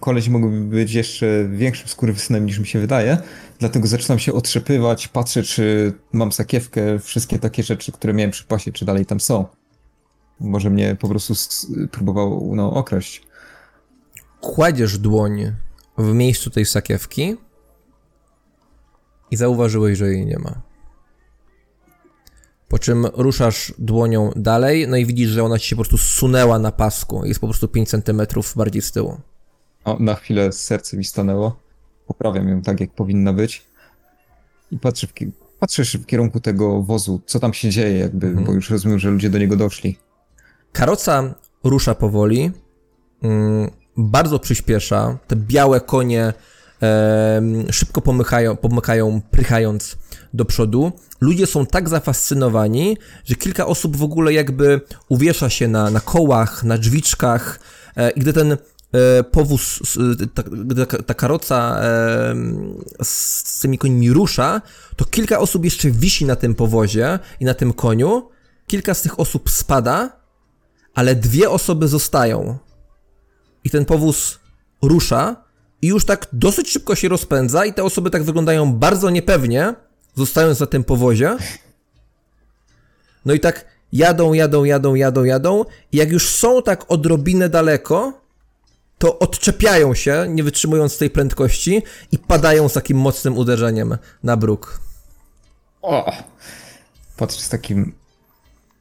koleś 0.00 0.28
mógłby 0.28 0.60
być 0.60 0.92
jeszcze 0.92 1.48
większym 1.48 1.88
skurwysynem 1.88 2.46
niż 2.46 2.58
mi 2.58 2.66
się 2.66 2.80
wydaje, 2.80 3.18
dlatego 3.58 3.88
zaczynam 3.88 4.18
się 4.18 4.32
otrzepywać, 4.32 5.08
patrzę, 5.08 5.42
czy 5.42 5.92
mam 6.12 6.32
sakiewkę, 6.32 6.98
wszystkie 6.98 7.38
takie 7.38 7.62
rzeczy, 7.62 7.92
które 7.92 8.14
miałem 8.14 8.30
przy 8.30 8.44
pasie, 8.44 8.72
czy 8.72 8.84
dalej 8.84 9.06
tam 9.06 9.20
są. 9.20 9.46
Może 10.40 10.70
mnie 10.70 10.96
po 11.00 11.08
prostu 11.08 11.34
próbował 11.90 12.52
no, 12.54 12.72
okraść. 12.72 13.22
Kładziesz 14.40 14.98
dłoń 14.98 15.52
w 15.98 16.12
miejscu 16.12 16.50
tej 16.50 16.64
sakiewki 16.64 17.36
i 19.30 19.36
zauważyłeś, 19.36 19.98
że 19.98 20.08
jej 20.08 20.26
nie 20.26 20.38
ma. 20.38 20.62
Po 22.68 22.78
czym 22.78 23.06
ruszasz 23.06 23.74
dłonią 23.78 24.30
dalej, 24.36 24.88
no 24.88 24.96
i 24.96 25.06
widzisz, 25.06 25.30
że 25.30 25.44
ona 25.44 25.58
ci 25.58 25.68
się 25.68 25.76
po 25.76 25.82
prostu 25.82 25.98
zsunęła 25.98 26.58
na 26.58 26.72
pasku. 26.72 27.24
Jest 27.24 27.40
po 27.40 27.46
prostu 27.46 27.68
5 27.68 27.88
cm 27.90 28.22
bardziej 28.56 28.82
z 28.82 28.92
tyłu. 28.92 29.20
O, 29.86 29.96
na 30.00 30.14
chwilę 30.14 30.52
serce 30.52 30.96
mi 30.96 31.04
stanęło. 31.04 31.56
Poprawiam 32.06 32.48
ją 32.48 32.62
tak, 32.62 32.80
jak 32.80 32.90
powinna 32.90 33.32
być. 33.32 33.62
I 34.70 34.78
patrzę 34.78 35.06
w, 35.06 35.14
ki- 35.14 35.32
patrzę 35.60 35.84
w 35.84 36.06
kierunku 36.06 36.40
tego 36.40 36.82
wozu, 36.82 37.20
co 37.26 37.40
tam 37.40 37.54
się 37.54 37.70
dzieje, 37.70 37.98
jakby, 37.98 38.30
bo 38.30 38.52
już 38.52 38.70
rozumiem, 38.70 38.98
że 38.98 39.10
ludzie 39.10 39.30
do 39.30 39.38
niego 39.38 39.56
doszli. 39.56 39.98
Karoca 40.72 41.34
rusza 41.64 41.94
powoli, 41.94 42.50
mm, 43.22 43.70
bardzo 43.96 44.38
przyspiesza. 44.38 45.18
Te 45.26 45.36
białe 45.36 45.80
konie 45.80 46.32
em, 46.80 47.72
szybko 47.72 48.00
pomykają, 48.00 48.56
pomykają, 48.56 49.20
prychając 49.30 49.96
do 50.34 50.44
przodu. 50.44 50.92
Ludzie 51.20 51.46
są 51.46 51.66
tak 51.66 51.88
zafascynowani, 51.88 52.96
że 53.24 53.34
kilka 53.34 53.66
osób 53.66 53.96
w 53.96 54.02
ogóle 54.02 54.32
jakby 54.32 54.80
uwiesza 55.08 55.50
się 55.50 55.68
na, 55.68 55.90
na 55.90 56.00
kołach, 56.00 56.64
na 56.64 56.78
drzwiczkach 56.78 57.60
e, 57.96 58.10
i 58.10 58.20
gdy 58.20 58.32
ten 58.32 58.52
e, 58.52 58.56
powóz, 59.30 59.80
s- 59.82 59.98
ta, 60.34 60.42
ta, 60.86 61.02
ta 61.02 61.14
karoca 61.14 61.80
z, 63.02 63.08
z 63.48 63.60
tymi 63.60 63.78
końmi 63.78 64.10
rusza, 64.12 64.62
to 64.96 65.04
kilka 65.04 65.38
osób 65.38 65.64
jeszcze 65.64 65.90
wisi 65.90 66.24
na 66.24 66.36
tym 66.36 66.54
powozie 66.54 67.18
i 67.40 67.44
na 67.44 67.54
tym 67.54 67.72
koniu. 67.72 68.28
Kilka 68.66 68.94
z 68.94 69.02
tych 69.02 69.20
osób 69.20 69.50
spada, 69.50 70.16
ale 70.94 71.14
dwie 71.14 71.50
osoby 71.50 71.88
zostają. 71.88 72.58
I 73.64 73.70
ten 73.70 73.84
powóz 73.84 74.38
rusza 74.82 75.36
i 75.82 75.86
już 75.86 76.04
tak 76.04 76.26
dosyć 76.32 76.70
szybko 76.70 76.94
się 76.94 77.08
rozpędza 77.08 77.64
i 77.64 77.72
te 77.74 77.84
osoby 77.84 78.10
tak 78.10 78.22
wyglądają 78.24 78.72
bardzo 78.72 79.10
niepewnie, 79.10 79.74
zostając 80.14 80.60
na 80.60 80.66
tym 80.66 80.84
powozie. 80.84 81.36
No 83.24 83.34
i 83.34 83.40
tak 83.40 83.64
jadą, 83.92 84.32
jadą, 84.32 84.64
jadą, 84.64 84.94
jadą, 84.94 85.24
jadą 85.24 85.64
i 85.92 85.96
jak 85.96 86.10
już 86.10 86.28
są 86.28 86.62
tak 86.62 86.84
odrobinę 86.90 87.48
daleko, 87.48 88.12
to 88.98 89.18
odczepiają 89.18 89.94
się, 89.94 90.26
nie 90.28 90.42
wytrzymując 90.42 90.98
tej 90.98 91.10
prędkości 91.10 91.82
i 92.12 92.18
padają 92.18 92.68
z 92.68 92.72
takim 92.72 92.98
mocnym 92.98 93.38
uderzeniem 93.38 93.98
na 94.22 94.36
bruk. 94.36 94.80
O! 95.82 96.12
Patrzę 97.16 97.40
z 97.40 97.48
takim. 97.48 97.94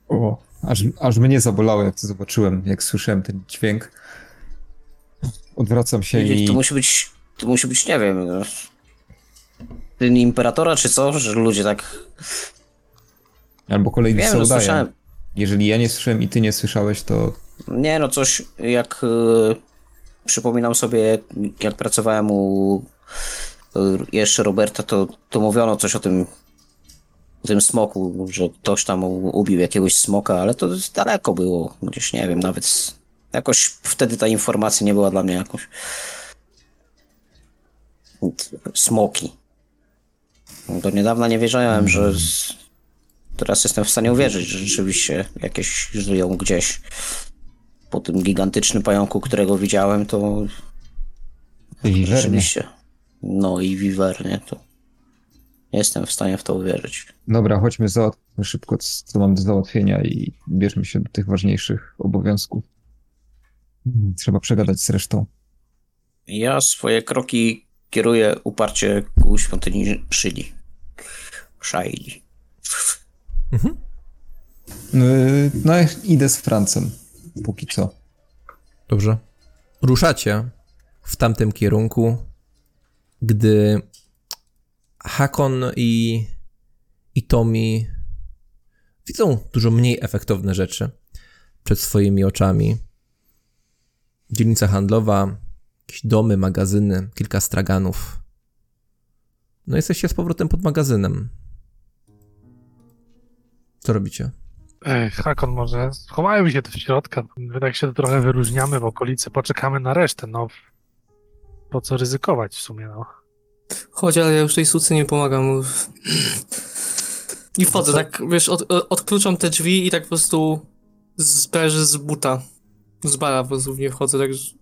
O! 0.09 0.37
Aż, 0.67 0.83
aż 0.99 1.17
mnie 1.17 1.41
zabolało, 1.41 1.83
jak 1.83 1.99
to 2.01 2.07
zobaczyłem, 2.07 2.61
jak 2.65 2.83
słyszałem 2.83 3.21
ten 3.21 3.41
dźwięk. 3.47 3.91
Odwracam 5.55 6.03
się 6.03 6.21
i. 6.21 6.47
To 6.47 6.53
musi 6.53 6.73
być, 6.73 7.11
to 7.37 7.47
musi 7.47 7.67
być, 7.67 7.87
nie 7.87 7.99
wiem, 7.99 8.27
no, 8.27 8.41
syn 9.99 10.17
imperatora 10.17 10.75
czy 10.75 10.89
co, 10.89 11.19
że 11.19 11.31
ludzie 11.31 11.63
tak... 11.63 11.99
Albo 13.69 13.91
kolejny 13.91 14.21
Wiem, 14.21 14.37
no 14.37 14.43
udają. 14.43 14.59
słyszałem. 14.59 14.93
Jeżeli 15.35 15.67
ja 15.67 15.77
nie 15.77 15.89
słyszałem 15.89 16.21
i 16.21 16.27
ty 16.27 16.41
nie 16.41 16.51
słyszałeś, 16.51 17.01
to. 17.01 17.33
Nie 17.67 17.99
no, 17.99 18.09
coś 18.09 18.41
jak 18.59 19.01
y, 19.03 19.74
przypominam 20.25 20.75
sobie, 20.75 21.17
jak 21.59 21.75
pracowałem 21.75 22.31
u 22.31 22.81
y, 23.75 23.79
jeszcze 24.11 24.43
Roberta, 24.43 24.83
to, 24.83 25.07
to 25.29 25.39
mówiono 25.39 25.77
coś 25.77 25.95
o 25.95 25.99
tym 25.99 26.25
o 27.43 27.47
tym 27.47 27.61
smoku, 27.61 28.27
że 28.29 28.49
ktoś 28.49 28.83
tam 28.85 29.03
ubił 29.03 29.59
jakiegoś 29.59 29.95
smoka, 29.95 30.41
ale 30.41 30.55
to 30.55 30.69
daleko 30.93 31.33
było, 31.33 31.77
gdzieś 31.83 32.13
nie 32.13 32.27
wiem, 32.27 32.39
nawet 32.39 32.95
jakoś 33.33 33.65
wtedy 33.65 34.17
ta 34.17 34.27
informacja 34.27 34.85
nie 34.85 34.93
była 34.93 35.11
dla 35.11 35.23
mnie 35.23 35.33
jakoś 35.33 35.67
smoki. 38.73 39.31
Do 40.69 40.89
niedawna 40.89 41.27
nie 41.27 41.39
wiedziałem, 41.39 41.87
że 41.87 42.13
teraz 43.37 43.63
jestem 43.63 43.85
w 43.85 43.89
stanie 43.89 44.13
uwierzyć, 44.13 44.47
że 44.47 44.59
rzeczywiście 44.59 45.25
jakieś 45.41 45.89
żyją 45.93 46.37
gdzieś 46.37 46.81
po 47.95 47.99
tym 48.01 48.23
gigantycznym 48.23 48.83
pająku, 48.83 49.21
którego 49.21 49.57
widziałem, 49.57 50.05
to 50.05 50.45
Wiwernie. 51.83 52.07
rzeczywiście. 52.17 52.63
No 53.23 53.61
i 53.61 53.75
wiwernie, 53.77 54.39
to 54.47 54.59
jestem 55.71 56.05
w 56.05 56.11
stanie 56.11 56.37
w 56.37 56.43
to 56.43 56.53
uwierzyć. 56.55 57.07
Dobra, 57.27 57.59
chodźmy 57.59 57.89
załatwmy 57.89 58.43
szybko, 58.43 58.77
co 59.05 59.19
mam 59.19 59.35
do 59.35 59.41
załatwienia 59.41 60.01
i 60.03 60.33
bierzmy 60.49 60.85
się 60.85 60.99
do 60.99 61.09
tych 61.11 61.25
ważniejszych 61.25 61.95
obowiązków. 61.99 62.63
Hmm, 63.83 64.15
Trzeba 64.15 64.39
przegadać 64.39 64.79
z 64.79 64.89
resztą. 64.89 65.25
Ja 66.27 66.61
swoje 66.61 67.01
kroki 67.03 67.65
kieruję 67.89 68.35
uparcie 68.43 69.03
ku 69.21 69.37
świątyni 69.37 70.05
Szyli. 70.09 70.51
Szaili. 71.61 72.23
Yy, 74.93 75.51
No, 75.65 75.73
idę 76.03 76.29
z 76.29 76.37
Francem. 76.37 76.91
Póki 77.43 77.67
co. 77.67 77.95
Dobrze. 78.87 79.17
Ruszacie 79.81 80.49
w 81.01 81.15
tamtym 81.15 81.51
kierunku, 81.51 82.17
gdy 83.21 83.81
Hakon 84.99 85.63
i, 85.75 86.25
i 87.15 87.23
Tomi 87.23 87.87
widzą 89.07 89.37
dużo 89.53 89.71
mniej 89.71 89.99
efektowne 90.01 90.55
rzeczy 90.55 90.89
przed 91.63 91.79
swoimi 91.79 92.23
oczami. 92.23 92.77
Dzielnica 94.31 94.67
handlowa, 94.67 95.37
jakieś 95.87 96.05
domy, 96.05 96.37
magazyny, 96.37 97.09
kilka 97.15 97.41
straganów. 97.41 98.19
No 99.67 99.75
jesteście 99.75 100.07
z 100.07 100.13
powrotem 100.13 100.49
pod 100.49 100.63
magazynem. 100.63 101.29
Co 103.79 103.93
robicie? 103.93 104.31
Ej, 104.85 105.09
Hakon, 105.11 105.49
może 105.51 105.93
schowajmy 105.93 106.51
się 106.51 106.61
tu 106.61 106.71
w 106.71 106.75
środka. 106.75 107.23
Tak 107.61 107.75
się 107.75 107.93
trochę 107.93 108.21
wyróżniamy 108.21 108.79
w 108.79 108.85
okolicy, 108.85 109.29
poczekamy 109.29 109.79
na 109.79 109.93
resztę, 109.93 110.27
no. 110.27 110.47
Po 111.69 111.81
co 111.81 111.97
ryzykować 111.97 112.55
w 112.55 112.61
sumie, 112.61 112.87
no. 112.87 113.05
Chodź, 113.91 114.17
ale 114.17 114.33
ja 114.33 114.39
już 114.41 114.55
tej 114.55 114.65
sucy 114.65 114.93
nie 114.93 115.05
pomagam. 115.05 115.63
I 117.57 117.65
wchodzę, 117.65 117.93
tak, 117.93 118.21
wiesz, 118.29 118.49
od, 118.49 118.71
odkluczam 118.71 119.37
te 119.37 119.49
drzwi 119.49 119.87
i 119.87 119.91
tak 119.91 120.03
po 120.03 120.09
prostu 120.09 120.65
sprężę 121.19 121.85
z 121.85 121.97
buta. 121.97 122.41
Z 123.03 123.15
bara 123.15 123.43
po 123.43 123.49
prostu 123.49 123.75
nie 123.75 123.89
wchodzę, 123.89 124.19
tak 124.19 124.33
z, 124.33 124.53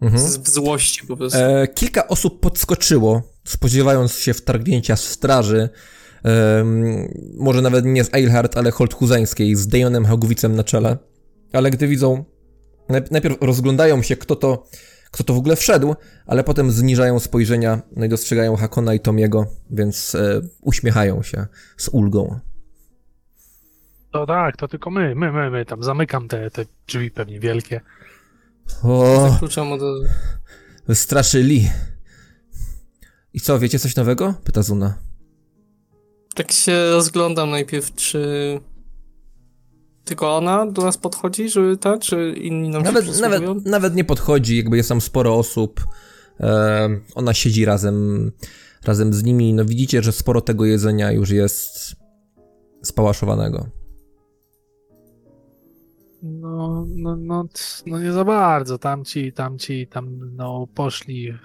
Mhm. 0.00 0.28
z, 0.28 0.48
złości 0.48 1.06
po 1.06 1.16
prostu. 1.16 1.38
E, 1.38 1.68
kilka 1.68 2.08
osób 2.08 2.40
podskoczyło, 2.40 3.22
spodziewając 3.44 4.18
się 4.18 4.34
wtargnięcia 4.34 4.96
straży. 4.96 5.68
Może 7.36 7.62
nawet 7.62 7.84
nie 7.84 8.04
z 8.04 8.14
Eilhart, 8.14 8.56
ale 8.56 8.70
Holthuzeńskiej, 8.70 9.56
z 9.56 9.66
Dejonem 9.68 10.04
Hagowicem 10.04 10.56
na 10.56 10.64
czele. 10.64 10.98
Ale 11.52 11.70
gdy 11.70 11.88
widzą, 11.88 12.24
najp- 12.88 13.10
najpierw 13.10 13.36
rozglądają 13.40 14.02
się, 14.02 14.16
kto 14.16 14.36
to, 14.36 14.66
kto 15.10 15.24
to 15.24 15.34
w 15.34 15.38
ogóle 15.38 15.56
wszedł, 15.56 15.94
ale 16.26 16.44
potem 16.44 16.70
zniżają 16.70 17.20
spojrzenia, 17.20 17.82
no 17.96 18.04
i 18.04 18.08
dostrzegają 18.08 18.56
Hakona 18.56 18.94
i 18.94 19.00
Tomiego, 19.00 19.46
więc 19.70 20.14
e, 20.14 20.40
uśmiechają 20.62 21.22
się 21.22 21.46
z 21.76 21.88
ulgą. 21.88 22.40
To 24.12 24.26
tak, 24.26 24.56
to 24.56 24.68
tylko 24.68 24.90
my, 24.90 25.14
my, 25.14 25.32
my, 25.32 25.50
my. 25.50 25.64
Tam 25.64 25.82
zamykam 25.82 26.28
te, 26.28 26.50
te 26.50 26.64
drzwi 26.86 27.10
pewnie 27.10 27.40
wielkie. 27.40 27.80
O, 28.82 29.28
Zakluczam 29.30 29.72
od 29.72 29.80
wystraszyli. 30.88 31.68
I 33.32 33.40
co, 33.40 33.58
wiecie 33.58 33.78
coś 33.78 33.96
nowego? 33.96 34.34
Pyta 34.44 34.62
Zuna. 34.62 34.98
Tak 36.34 36.52
się 36.52 36.90
rozglądam 36.90 37.50
najpierw, 37.50 37.94
czy 37.94 38.20
tylko 40.04 40.36
ona 40.36 40.66
do 40.66 40.82
nas 40.82 40.98
podchodzi, 40.98 41.48
żeby 41.48 41.76
ta, 41.76 41.98
czy 41.98 42.34
inni 42.36 42.68
nam 42.68 42.82
Nawet, 42.82 43.04
się 43.16 43.22
nawet, 43.22 43.64
nawet 43.64 43.94
nie 43.94 44.04
podchodzi, 44.04 44.56
jakby 44.56 44.76
jest 44.76 44.88
tam 44.88 45.00
sporo 45.00 45.36
osób. 45.36 45.84
E, 46.40 46.88
ona 47.14 47.34
siedzi 47.34 47.64
razem, 47.64 48.30
razem 48.84 49.14
z 49.14 49.24
nimi. 49.24 49.54
No 49.54 49.64
widzicie, 49.64 50.02
że 50.02 50.12
sporo 50.12 50.40
tego 50.40 50.64
jedzenia 50.64 51.12
już 51.12 51.30
jest 51.30 51.96
spałaszowanego. 52.82 53.66
No, 56.22 56.86
no, 56.96 57.16
no, 57.16 57.44
no 57.86 57.98
nie 57.98 58.12
za 58.12 58.24
bardzo. 58.24 58.78
Tamci, 58.78 59.32
tamci 59.32 59.86
tam, 59.86 60.34
no, 60.36 60.66
poszli 60.74 61.38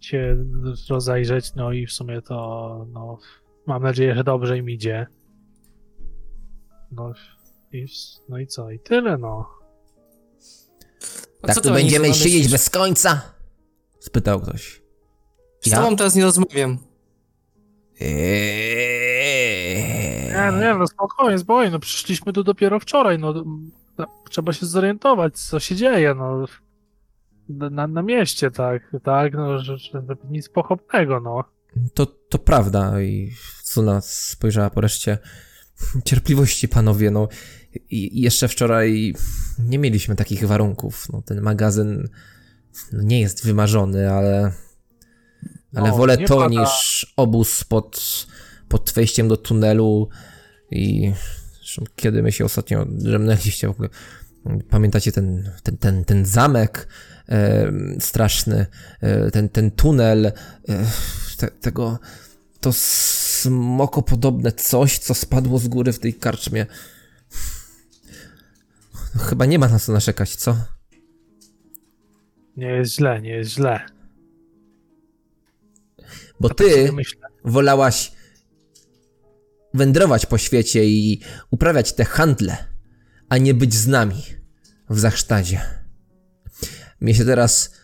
się 0.00 0.44
rozejrzeć, 0.90 1.54
no 1.54 1.72
i 1.72 1.86
w 1.86 1.92
sumie 1.92 2.22
to, 2.22 2.86
no, 2.92 3.18
mam 3.66 3.82
nadzieję, 3.82 4.14
że 4.14 4.24
dobrze 4.24 4.58
im 4.58 4.70
idzie. 4.70 5.06
No 6.92 7.12
i, 7.72 7.86
no 8.28 8.38
i 8.38 8.46
co? 8.46 8.70
I 8.70 8.78
tyle, 8.78 9.18
no. 9.18 9.48
A 11.42 11.46
Tak 11.46 11.56
co 11.56 11.60
tu 11.60 11.70
będziemy 11.70 12.14
siedzieć 12.14 12.48
bez 12.48 12.70
końca? 12.70 13.22
Spytał 14.00 14.40
ktoś. 14.40 14.82
Z 15.60 15.70
tobą 15.70 15.96
teraz 15.96 16.14
nie 16.14 16.24
rozmawiam. 16.24 16.78
Eee. 18.00 19.06
Nie, 20.28 20.52
no, 20.52 20.60
nie, 20.60 20.74
no 20.74 20.86
spokojnie, 20.86 21.38
spokojnie, 21.38 21.70
no 21.70 21.78
przyszliśmy 21.78 22.32
tu 22.32 22.44
dopiero 22.44 22.80
wczoraj, 22.80 23.18
no, 23.18 23.44
no 23.98 24.06
trzeba 24.30 24.52
się 24.52 24.66
zorientować, 24.66 25.38
co 25.38 25.60
się 25.60 25.76
dzieje, 25.76 26.14
no. 26.14 26.44
Na, 27.48 27.70
na, 27.70 27.86
na 27.86 28.02
mieście, 28.02 28.50
tak, 28.50 28.96
tak, 29.02 29.34
no, 29.34 29.58
że, 29.58 29.78
że 29.78 30.02
nic 30.30 30.48
pochopnego, 30.48 31.20
no. 31.20 31.44
To, 31.94 32.06
to 32.06 32.38
prawda 32.38 33.00
i 33.02 33.32
Suna 33.76 34.00
spojrzała 34.00 34.70
po 34.70 34.80
reszcie. 34.80 35.18
Cierpliwości, 36.04 36.68
panowie, 36.68 37.10
no. 37.10 37.28
I 37.90 38.20
jeszcze 38.20 38.48
wczoraj 38.48 39.14
nie 39.58 39.78
mieliśmy 39.78 40.16
takich 40.16 40.46
warunków. 40.46 41.08
No, 41.12 41.22
ten 41.22 41.40
magazyn 41.40 42.08
no, 42.92 43.02
nie 43.02 43.20
jest 43.20 43.44
wymarzony, 43.44 44.10
ale, 44.12 44.52
ale 45.74 45.88
No, 45.88 45.96
wolę 45.96 46.18
to 46.18 46.36
pada. 46.36 46.48
niż 46.48 47.06
obóz 47.16 47.64
pod, 47.64 48.26
pod 48.68 48.92
wejściem 48.94 49.28
do 49.28 49.36
tunelu 49.36 50.08
i 50.70 51.12
zresztą 51.58 51.84
kiedy 51.96 52.22
my 52.22 52.32
się 52.32 52.44
ostatnio 52.44 52.86
drzemnęliście 52.88 53.68
w 53.68 53.70
ogóle. 53.70 53.88
Pamiętacie 54.70 55.12
ten, 55.12 55.52
ten, 55.62 55.76
ten, 55.76 56.04
ten 56.04 56.26
zamek 56.26 56.88
e, 57.28 57.72
straszny, 58.00 58.66
e, 59.00 59.30
ten, 59.30 59.48
ten 59.48 59.70
tunel, 59.70 60.26
e, 60.26 60.32
te, 61.36 61.48
tego, 61.48 61.98
to 62.60 62.72
smokopodobne 63.46 64.52
coś, 64.52 64.98
co 64.98 65.14
spadło 65.14 65.58
z 65.58 65.68
góry 65.68 65.92
w 65.92 65.98
tej 65.98 66.14
karczmie. 66.14 66.66
No, 69.14 69.22
chyba 69.22 69.46
nie 69.46 69.58
ma 69.58 69.68
na 69.68 69.78
co 69.78 69.92
narzekać, 69.92 70.36
co? 70.36 70.56
Nie 72.56 72.66
jest 72.66 72.94
źle, 72.94 73.22
nie 73.22 73.30
jest 73.30 73.50
źle. 73.50 73.80
Bo 76.40 76.48
Tak 76.48 76.58
ty 76.58 76.90
wolałaś 77.44 78.12
wędrować 79.74 80.26
po 80.26 80.38
świecie 80.38 80.84
i 80.84 81.20
uprawiać 81.50 81.92
te 81.92 82.04
handle, 82.04 82.56
a 83.28 83.38
nie 83.38 83.54
być 83.54 83.74
z 83.74 83.86
nami 83.86 84.22
w 84.90 84.98
Zachsztadzie. 84.98 85.60
Mnie 87.00 87.14
się 87.14 87.24
teraz 87.24 87.74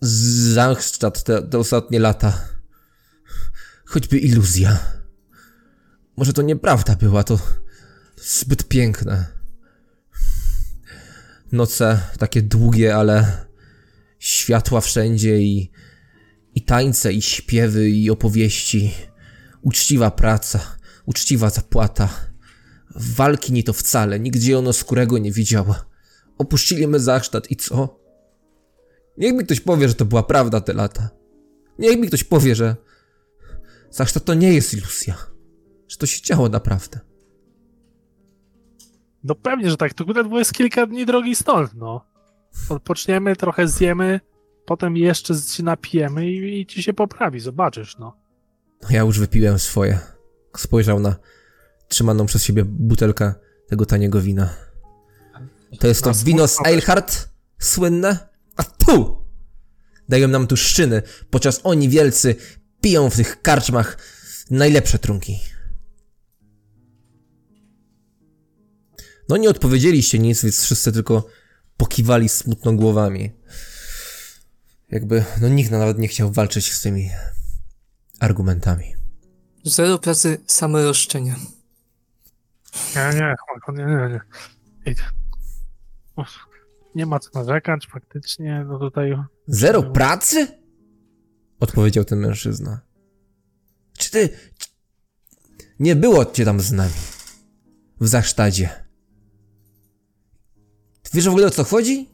Zachsztad 0.00 1.24
te, 1.24 1.42
te 1.42 1.58
ostatnie 1.58 1.98
lata. 1.98 2.57
Choćby 3.88 4.18
iluzja. 4.18 4.78
Może 6.16 6.32
to 6.32 6.42
nieprawda 6.42 6.96
była, 6.96 7.24
to 7.24 7.38
zbyt 8.16 8.68
piękne. 8.68 9.26
Noce 11.52 12.00
takie 12.18 12.42
długie, 12.42 12.96
ale 12.96 13.46
światła 14.18 14.80
wszędzie 14.80 15.40
i 15.40 15.70
i 16.54 16.62
tańce, 16.62 17.12
i 17.12 17.22
śpiewy, 17.22 17.90
i 17.90 18.10
opowieści. 18.10 18.94
Uczciwa 19.62 20.10
praca, 20.10 20.60
uczciwa 21.06 21.50
zapłata. 21.50 22.08
Walki 22.96 23.52
nie 23.52 23.62
to 23.62 23.72
wcale, 23.72 24.20
nigdzie 24.20 24.58
ono 24.58 24.72
skórego 24.72 25.18
nie 25.18 25.32
widziała. 25.32 25.84
Opuścili 26.38 26.88
my 26.88 27.00
Zachsztad 27.00 27.50
i 27.50 27.56
co? 27.56 28.00
Niech 29.18 29.34
mi 29.34 29.44
ktoś 29.44 29.60
powie, 29.60 29.88
że 29.88 29.94
to 29.94 30.04
była 30.04 30.22
prawda 30.22 30.60
te 30.60 30.72
lata. 30.72 31.10
Niech 31.78 31.98
mi 31.98 32.08
ktoś 32.08 32.24
powie, 32.24 32.54
że 32.54 32.76
Zachsztad 33.90 34.24
to 34.24 34.34
nie 34.34 34.52
jest 34.52 34.74
iluzja. 34.74 35.14
Że 35.88 35.96
to 35.96 36.06
się 36.06 36.22
działo 36.22 36.48
naprawdę. 36.48 37.00
No 39.24 39.34
pewnie, 39.34 39.70
że 39.70 39.76
tak, 39.76 39.94
to 39.94 40.04
ledwo 40.12 40.38
jest 40.38 40.52
kilka 40.52 40.86
dni 40.86 41.06
drogi 41.06 41.34
stąd, 41.34 41.74
no. 41.74 42.04
Odpoczniemy, 42.68 43.36
trochę 43.36 43.68
zjemy, 43.68 44.20
potem 44.66 44.96
jeszcze 44.96 45.34
się 45.34 45.62
napijemy 45.62 46.30
i, 46.30 46.60
i 46.60 46.66
ci 46.66 46.82
się 46.82 46.92
poprawi, 46.92 47.40
zobaczysz, 47.40 47.98
no. 47.98 48.16
No 48.82 48.88
ja 48.90 49.00
już 49.00 49.18
wypiłem 49.18 49.58
swoje. 49.58 49.98
Spojrzał 50.56 51.00
na 51.00 51.16
trzymaną 51.88 52.26
przez 52.26 52.44
siebie 52.44 52.64
butelkę 52.64 53.34
tego 53.68 53.86
taniego 53.86 54.20
wina. 54.20 54.54
To 55.80 55.86
jest 55.86 56.04
to 56.04 56.12
wino 56.24 56.48
z 56.48 56.66
Eilhart? 56.66 57.28
Słynne? 57.58 58.28
A 58.56 58.64
tu! 58.64 59.24
Dają 60.08 60.28
nam 60.28 60.46
tu 60.46 60.56
szczyny, 60.56 61.02
podczas 61.30 61.60
oni 61.64 61.88
wielcy 61.88 62.36
piją 62.80 63.10
w 63.10 63.16
tych 63.16 63.42
karczmach 63.42 63.98
najlepsze 64.50 64.98
trunki. 64.98 65.40
No 69.28 69.36
nie 69.36 69.50
odpowiedzieliście 69.50 70.18
nic, 70.18 70.42
więc 70.42 70.62
wszyscy 70.62 70.92
tylko 70.92 71.26
pokiwali 71.76 72.28
smutno 72.28 72.72
głowami. 72.72 73.32
Jakby, 74.90 75.24
no 75.40 75.48
nikt 75.48 75.70
nawet 75.70 75.98
nie 75.98 76.08
chciał 76.08 76.32
walczyć 76.32 76.72
z 76.72 76.82
tymi 76.82 77.10
argumentami. 78.20 78.94
Zero 79.64 79.98
pracy, 79.98 80.38
same 80.46 80.84
roszczenia. 80.84 81.36
Nie, 82.96 83.20
nie, 83.20 83.34
chłopako, 83.40 83.72
nie, 83.72 83.84
nie, 83.84 84.20
nie. 84.86 84.94
Nie 86.94 87.06
ma 87.06 87.18
co 87.18 87.30
narzekać, 87.34 87.88
faktycznie, 87.92 88.64
no 88.68 88.78
tutaj... 88.78 89.16
Zero 89.46 89.82
pracy? 89.82 90.58
Odpowiedział 91.60 92.04
ten 92.04 92.18
mężczyzna. 92.18 92.80
Czy 93.98 94.10
ty... 94.10 94.28
Nie 95.80 95.96
było 95.96 96.24
cię 96.24 96.44
tam 96.44 96.60
z 96.60 96.72
nami. 96.72 96.92
W 98.00 98.08
Zachsztadzie. 98.08 98.70
Ty 101.02 101.10
wiesz 101.14 101.24
w 101.24 101.28
ogóle 101.28 101.46
o 101.46 101.50
co 101.50 101.64
chodzi? 101.64 102.08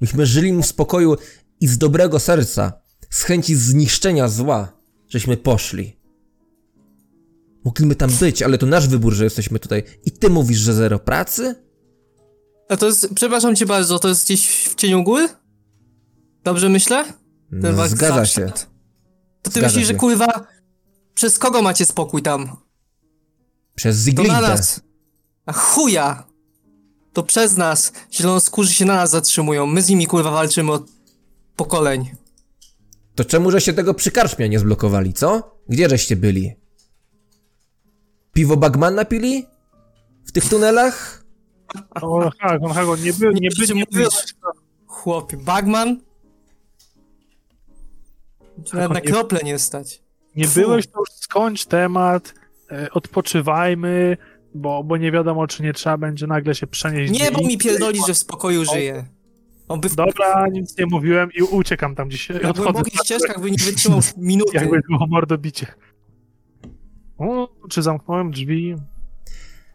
Myśmy 0.00 0.26
żyli 0.26 0.52
mu 0.52 0.62
w 0.62 0.66
spokoju 0.66 1.16
i 1.60 1.66
z 1.66 1.78
dobrego 1.78 2.18
serca, 2.18 2.72
z 3.10 3.22
chęci 3.22 3.54
zniszczenia 3.54 4.28
zła, 4.28 4.72
żeśmy 5.08 5.36
poszli. 5.36 5.96
Mogliśmy 7.64 7.94
tam 7.94 8.10
być, 8.20 8.42
ale 8.42 8.58
to 8.58 8.66
nasz 8.66 8.88
wybór, 8.88 9.12
że 9.12 9.24
jesteśmy 9.24 9.58
tutaj. 9.58 9.82
I 10.04 10.12
ty 10.12 10.30
mówisz, 10.30 10.58
że 10.58 10.74
zero 10.74 10.98
pracy? 10.98 11.54
A 12.68 12.76
to 12.76 12.86
jest, 12.86 13.08
przepraszam 13.14 13.56
cię 13.56 13.66
bardzo, 13.66 13.98
to 13.98 14.08
jest 14.08 14.24
gdzieś 14.24 14.48
w 14.68 14.74
cieniu 14.74 15.04
góry? 15.04 15.28
Dobrze 16.44 16.68
myślę? 16.68 17.04
Ten 17.50 17.76
No, 17.76 17.88
zgadza 17.88 18.26
się. 18.26 18.40
Zachsztad? 18.46 18.70
To 19.42 19.50
ty 19.50 19.60
Zgadza 19.60 19.66
myślisz, 19.66 19.86
że 19.86 19.92
się. 19.92 19.98
kurwa, 19.98 20.46
przez 21.14 21.38
kogo 21.38 21.62
macie 21.62 21.86
spokój 21.86 22.22
tam? 22.22 22.56
Przez 23.74 24.14
To 24.16 24.22
na 24.22 24.40
nas. 24.40 24.80
A 25.46 25.52
chuja! 25.52 26.26
To 27.12 27.22
przez 27.22 27.56
nas. 27.56 27.92
Zielonoskórzy 28.12 28.74
się 28.74 28.84
na 28.84 28.94
nas 28.94 29.10
zatrzymują. 29.10 29.66
My 29.66 29.82
z 29.82 29.88
nimi 29.88 30.06
kurwa 30.06 30.30
walczymy 30.30 30.72
od 30.72 30.86
pokoleń. 31.56 32.10
To 33.14 33.24
czemu 33.24 33.50
żeście 33.50 33.72
tego 33.72 33.94
przy 33.94 34.10
karczmie 34.10 34.48
nie 34.48 34.58
zblokowali, 34.58 35.12
co? 35.14 35.56
Gdzie 35.68 35.88
żeście 35.88 36.16
byli? 36.16 36.54
Piwo 38.32 38.56
Bagmana 38.56 39.04
pili? 39.04 39.46
W 40.26 40.32
tych 40.32 40.48
tunelach? 40.48 41.24
O, 42.02 42.30
tak, 42.40 42.62
on, 42.62 42.72
Hagon, 42.72 43.02
nie 43.02 43.12
był, 43.12 43.32
nie, 43.32 43.40
Nie, 43.40 43.48
by, 43.58 43.66
że 43.66 43.74
nie 43.74 43.84
mówiłeś. 43.90 44.14
Chłopie, 44.86 45.36
Bagman? 45.36 46.00
Na 48.72 48.86
nie- 48.88 49.00
krople 49.00 49.38
nie 49.44 49.58
stać. 49.58 50.02
Nie 50.36 50.48
Fu. 50.48 50.60
byłeś, 50.60 50.86
to 50.86 50.98
już 51.00 51.08
skończ 51.10 51.64
temat, 51.66 52.34
e, 52.72 52.90
odpoczywajmy, 52.90 54.16
bo, 54.54 54.84
bo 54.84 54.96
nie 54.96 55.12
wiadomo, 55.12 55.46
czy 55.46 55.62
nie 55.62 55.72
trzeba 55.72 55.96
będzie 55.98 56.26
nagle 56.26 56.54
się 56.54 56.66
przenieść. 56.66 57.12
Nie, 57.12 57.30
bo 57.32 57.40
mi 57.40 57.58
pierdoli, 57.58 58.00
że 58.06 58.14
w 58.14 58.18
spokoju 58.18 58.64
żyje. 58.64 59.04
On 59.68 59.80
by 59.80 59.88
w, 59.88 59.94
Dobra, 59.94 60.46
nic 60.52 60.78
nie 60.78 60.86
mówiłem 60.86 61.30
i 61.38 61.42
uciekam 61.42 61.94
tam 61.94 62.08
gdzieś. 62.08 62.28
na 62.28 62.34
Odchodzę, 62.36 62.62
głębokich 62.62 63.00
ścieżkach 63.00 63.40
by 63.40 63.50
nie 63.50 63.56
wytrzymał 63.64 64.00
minuty. 64.16 64.50
jakby 64.56 64.80
było 64.88 65.06
mordobicie. 65.06 65.66
O, 67.18 67.48
czy 67.70 67.82
zamknąłem 67.82 68.30
drzwi? 68.30 68.76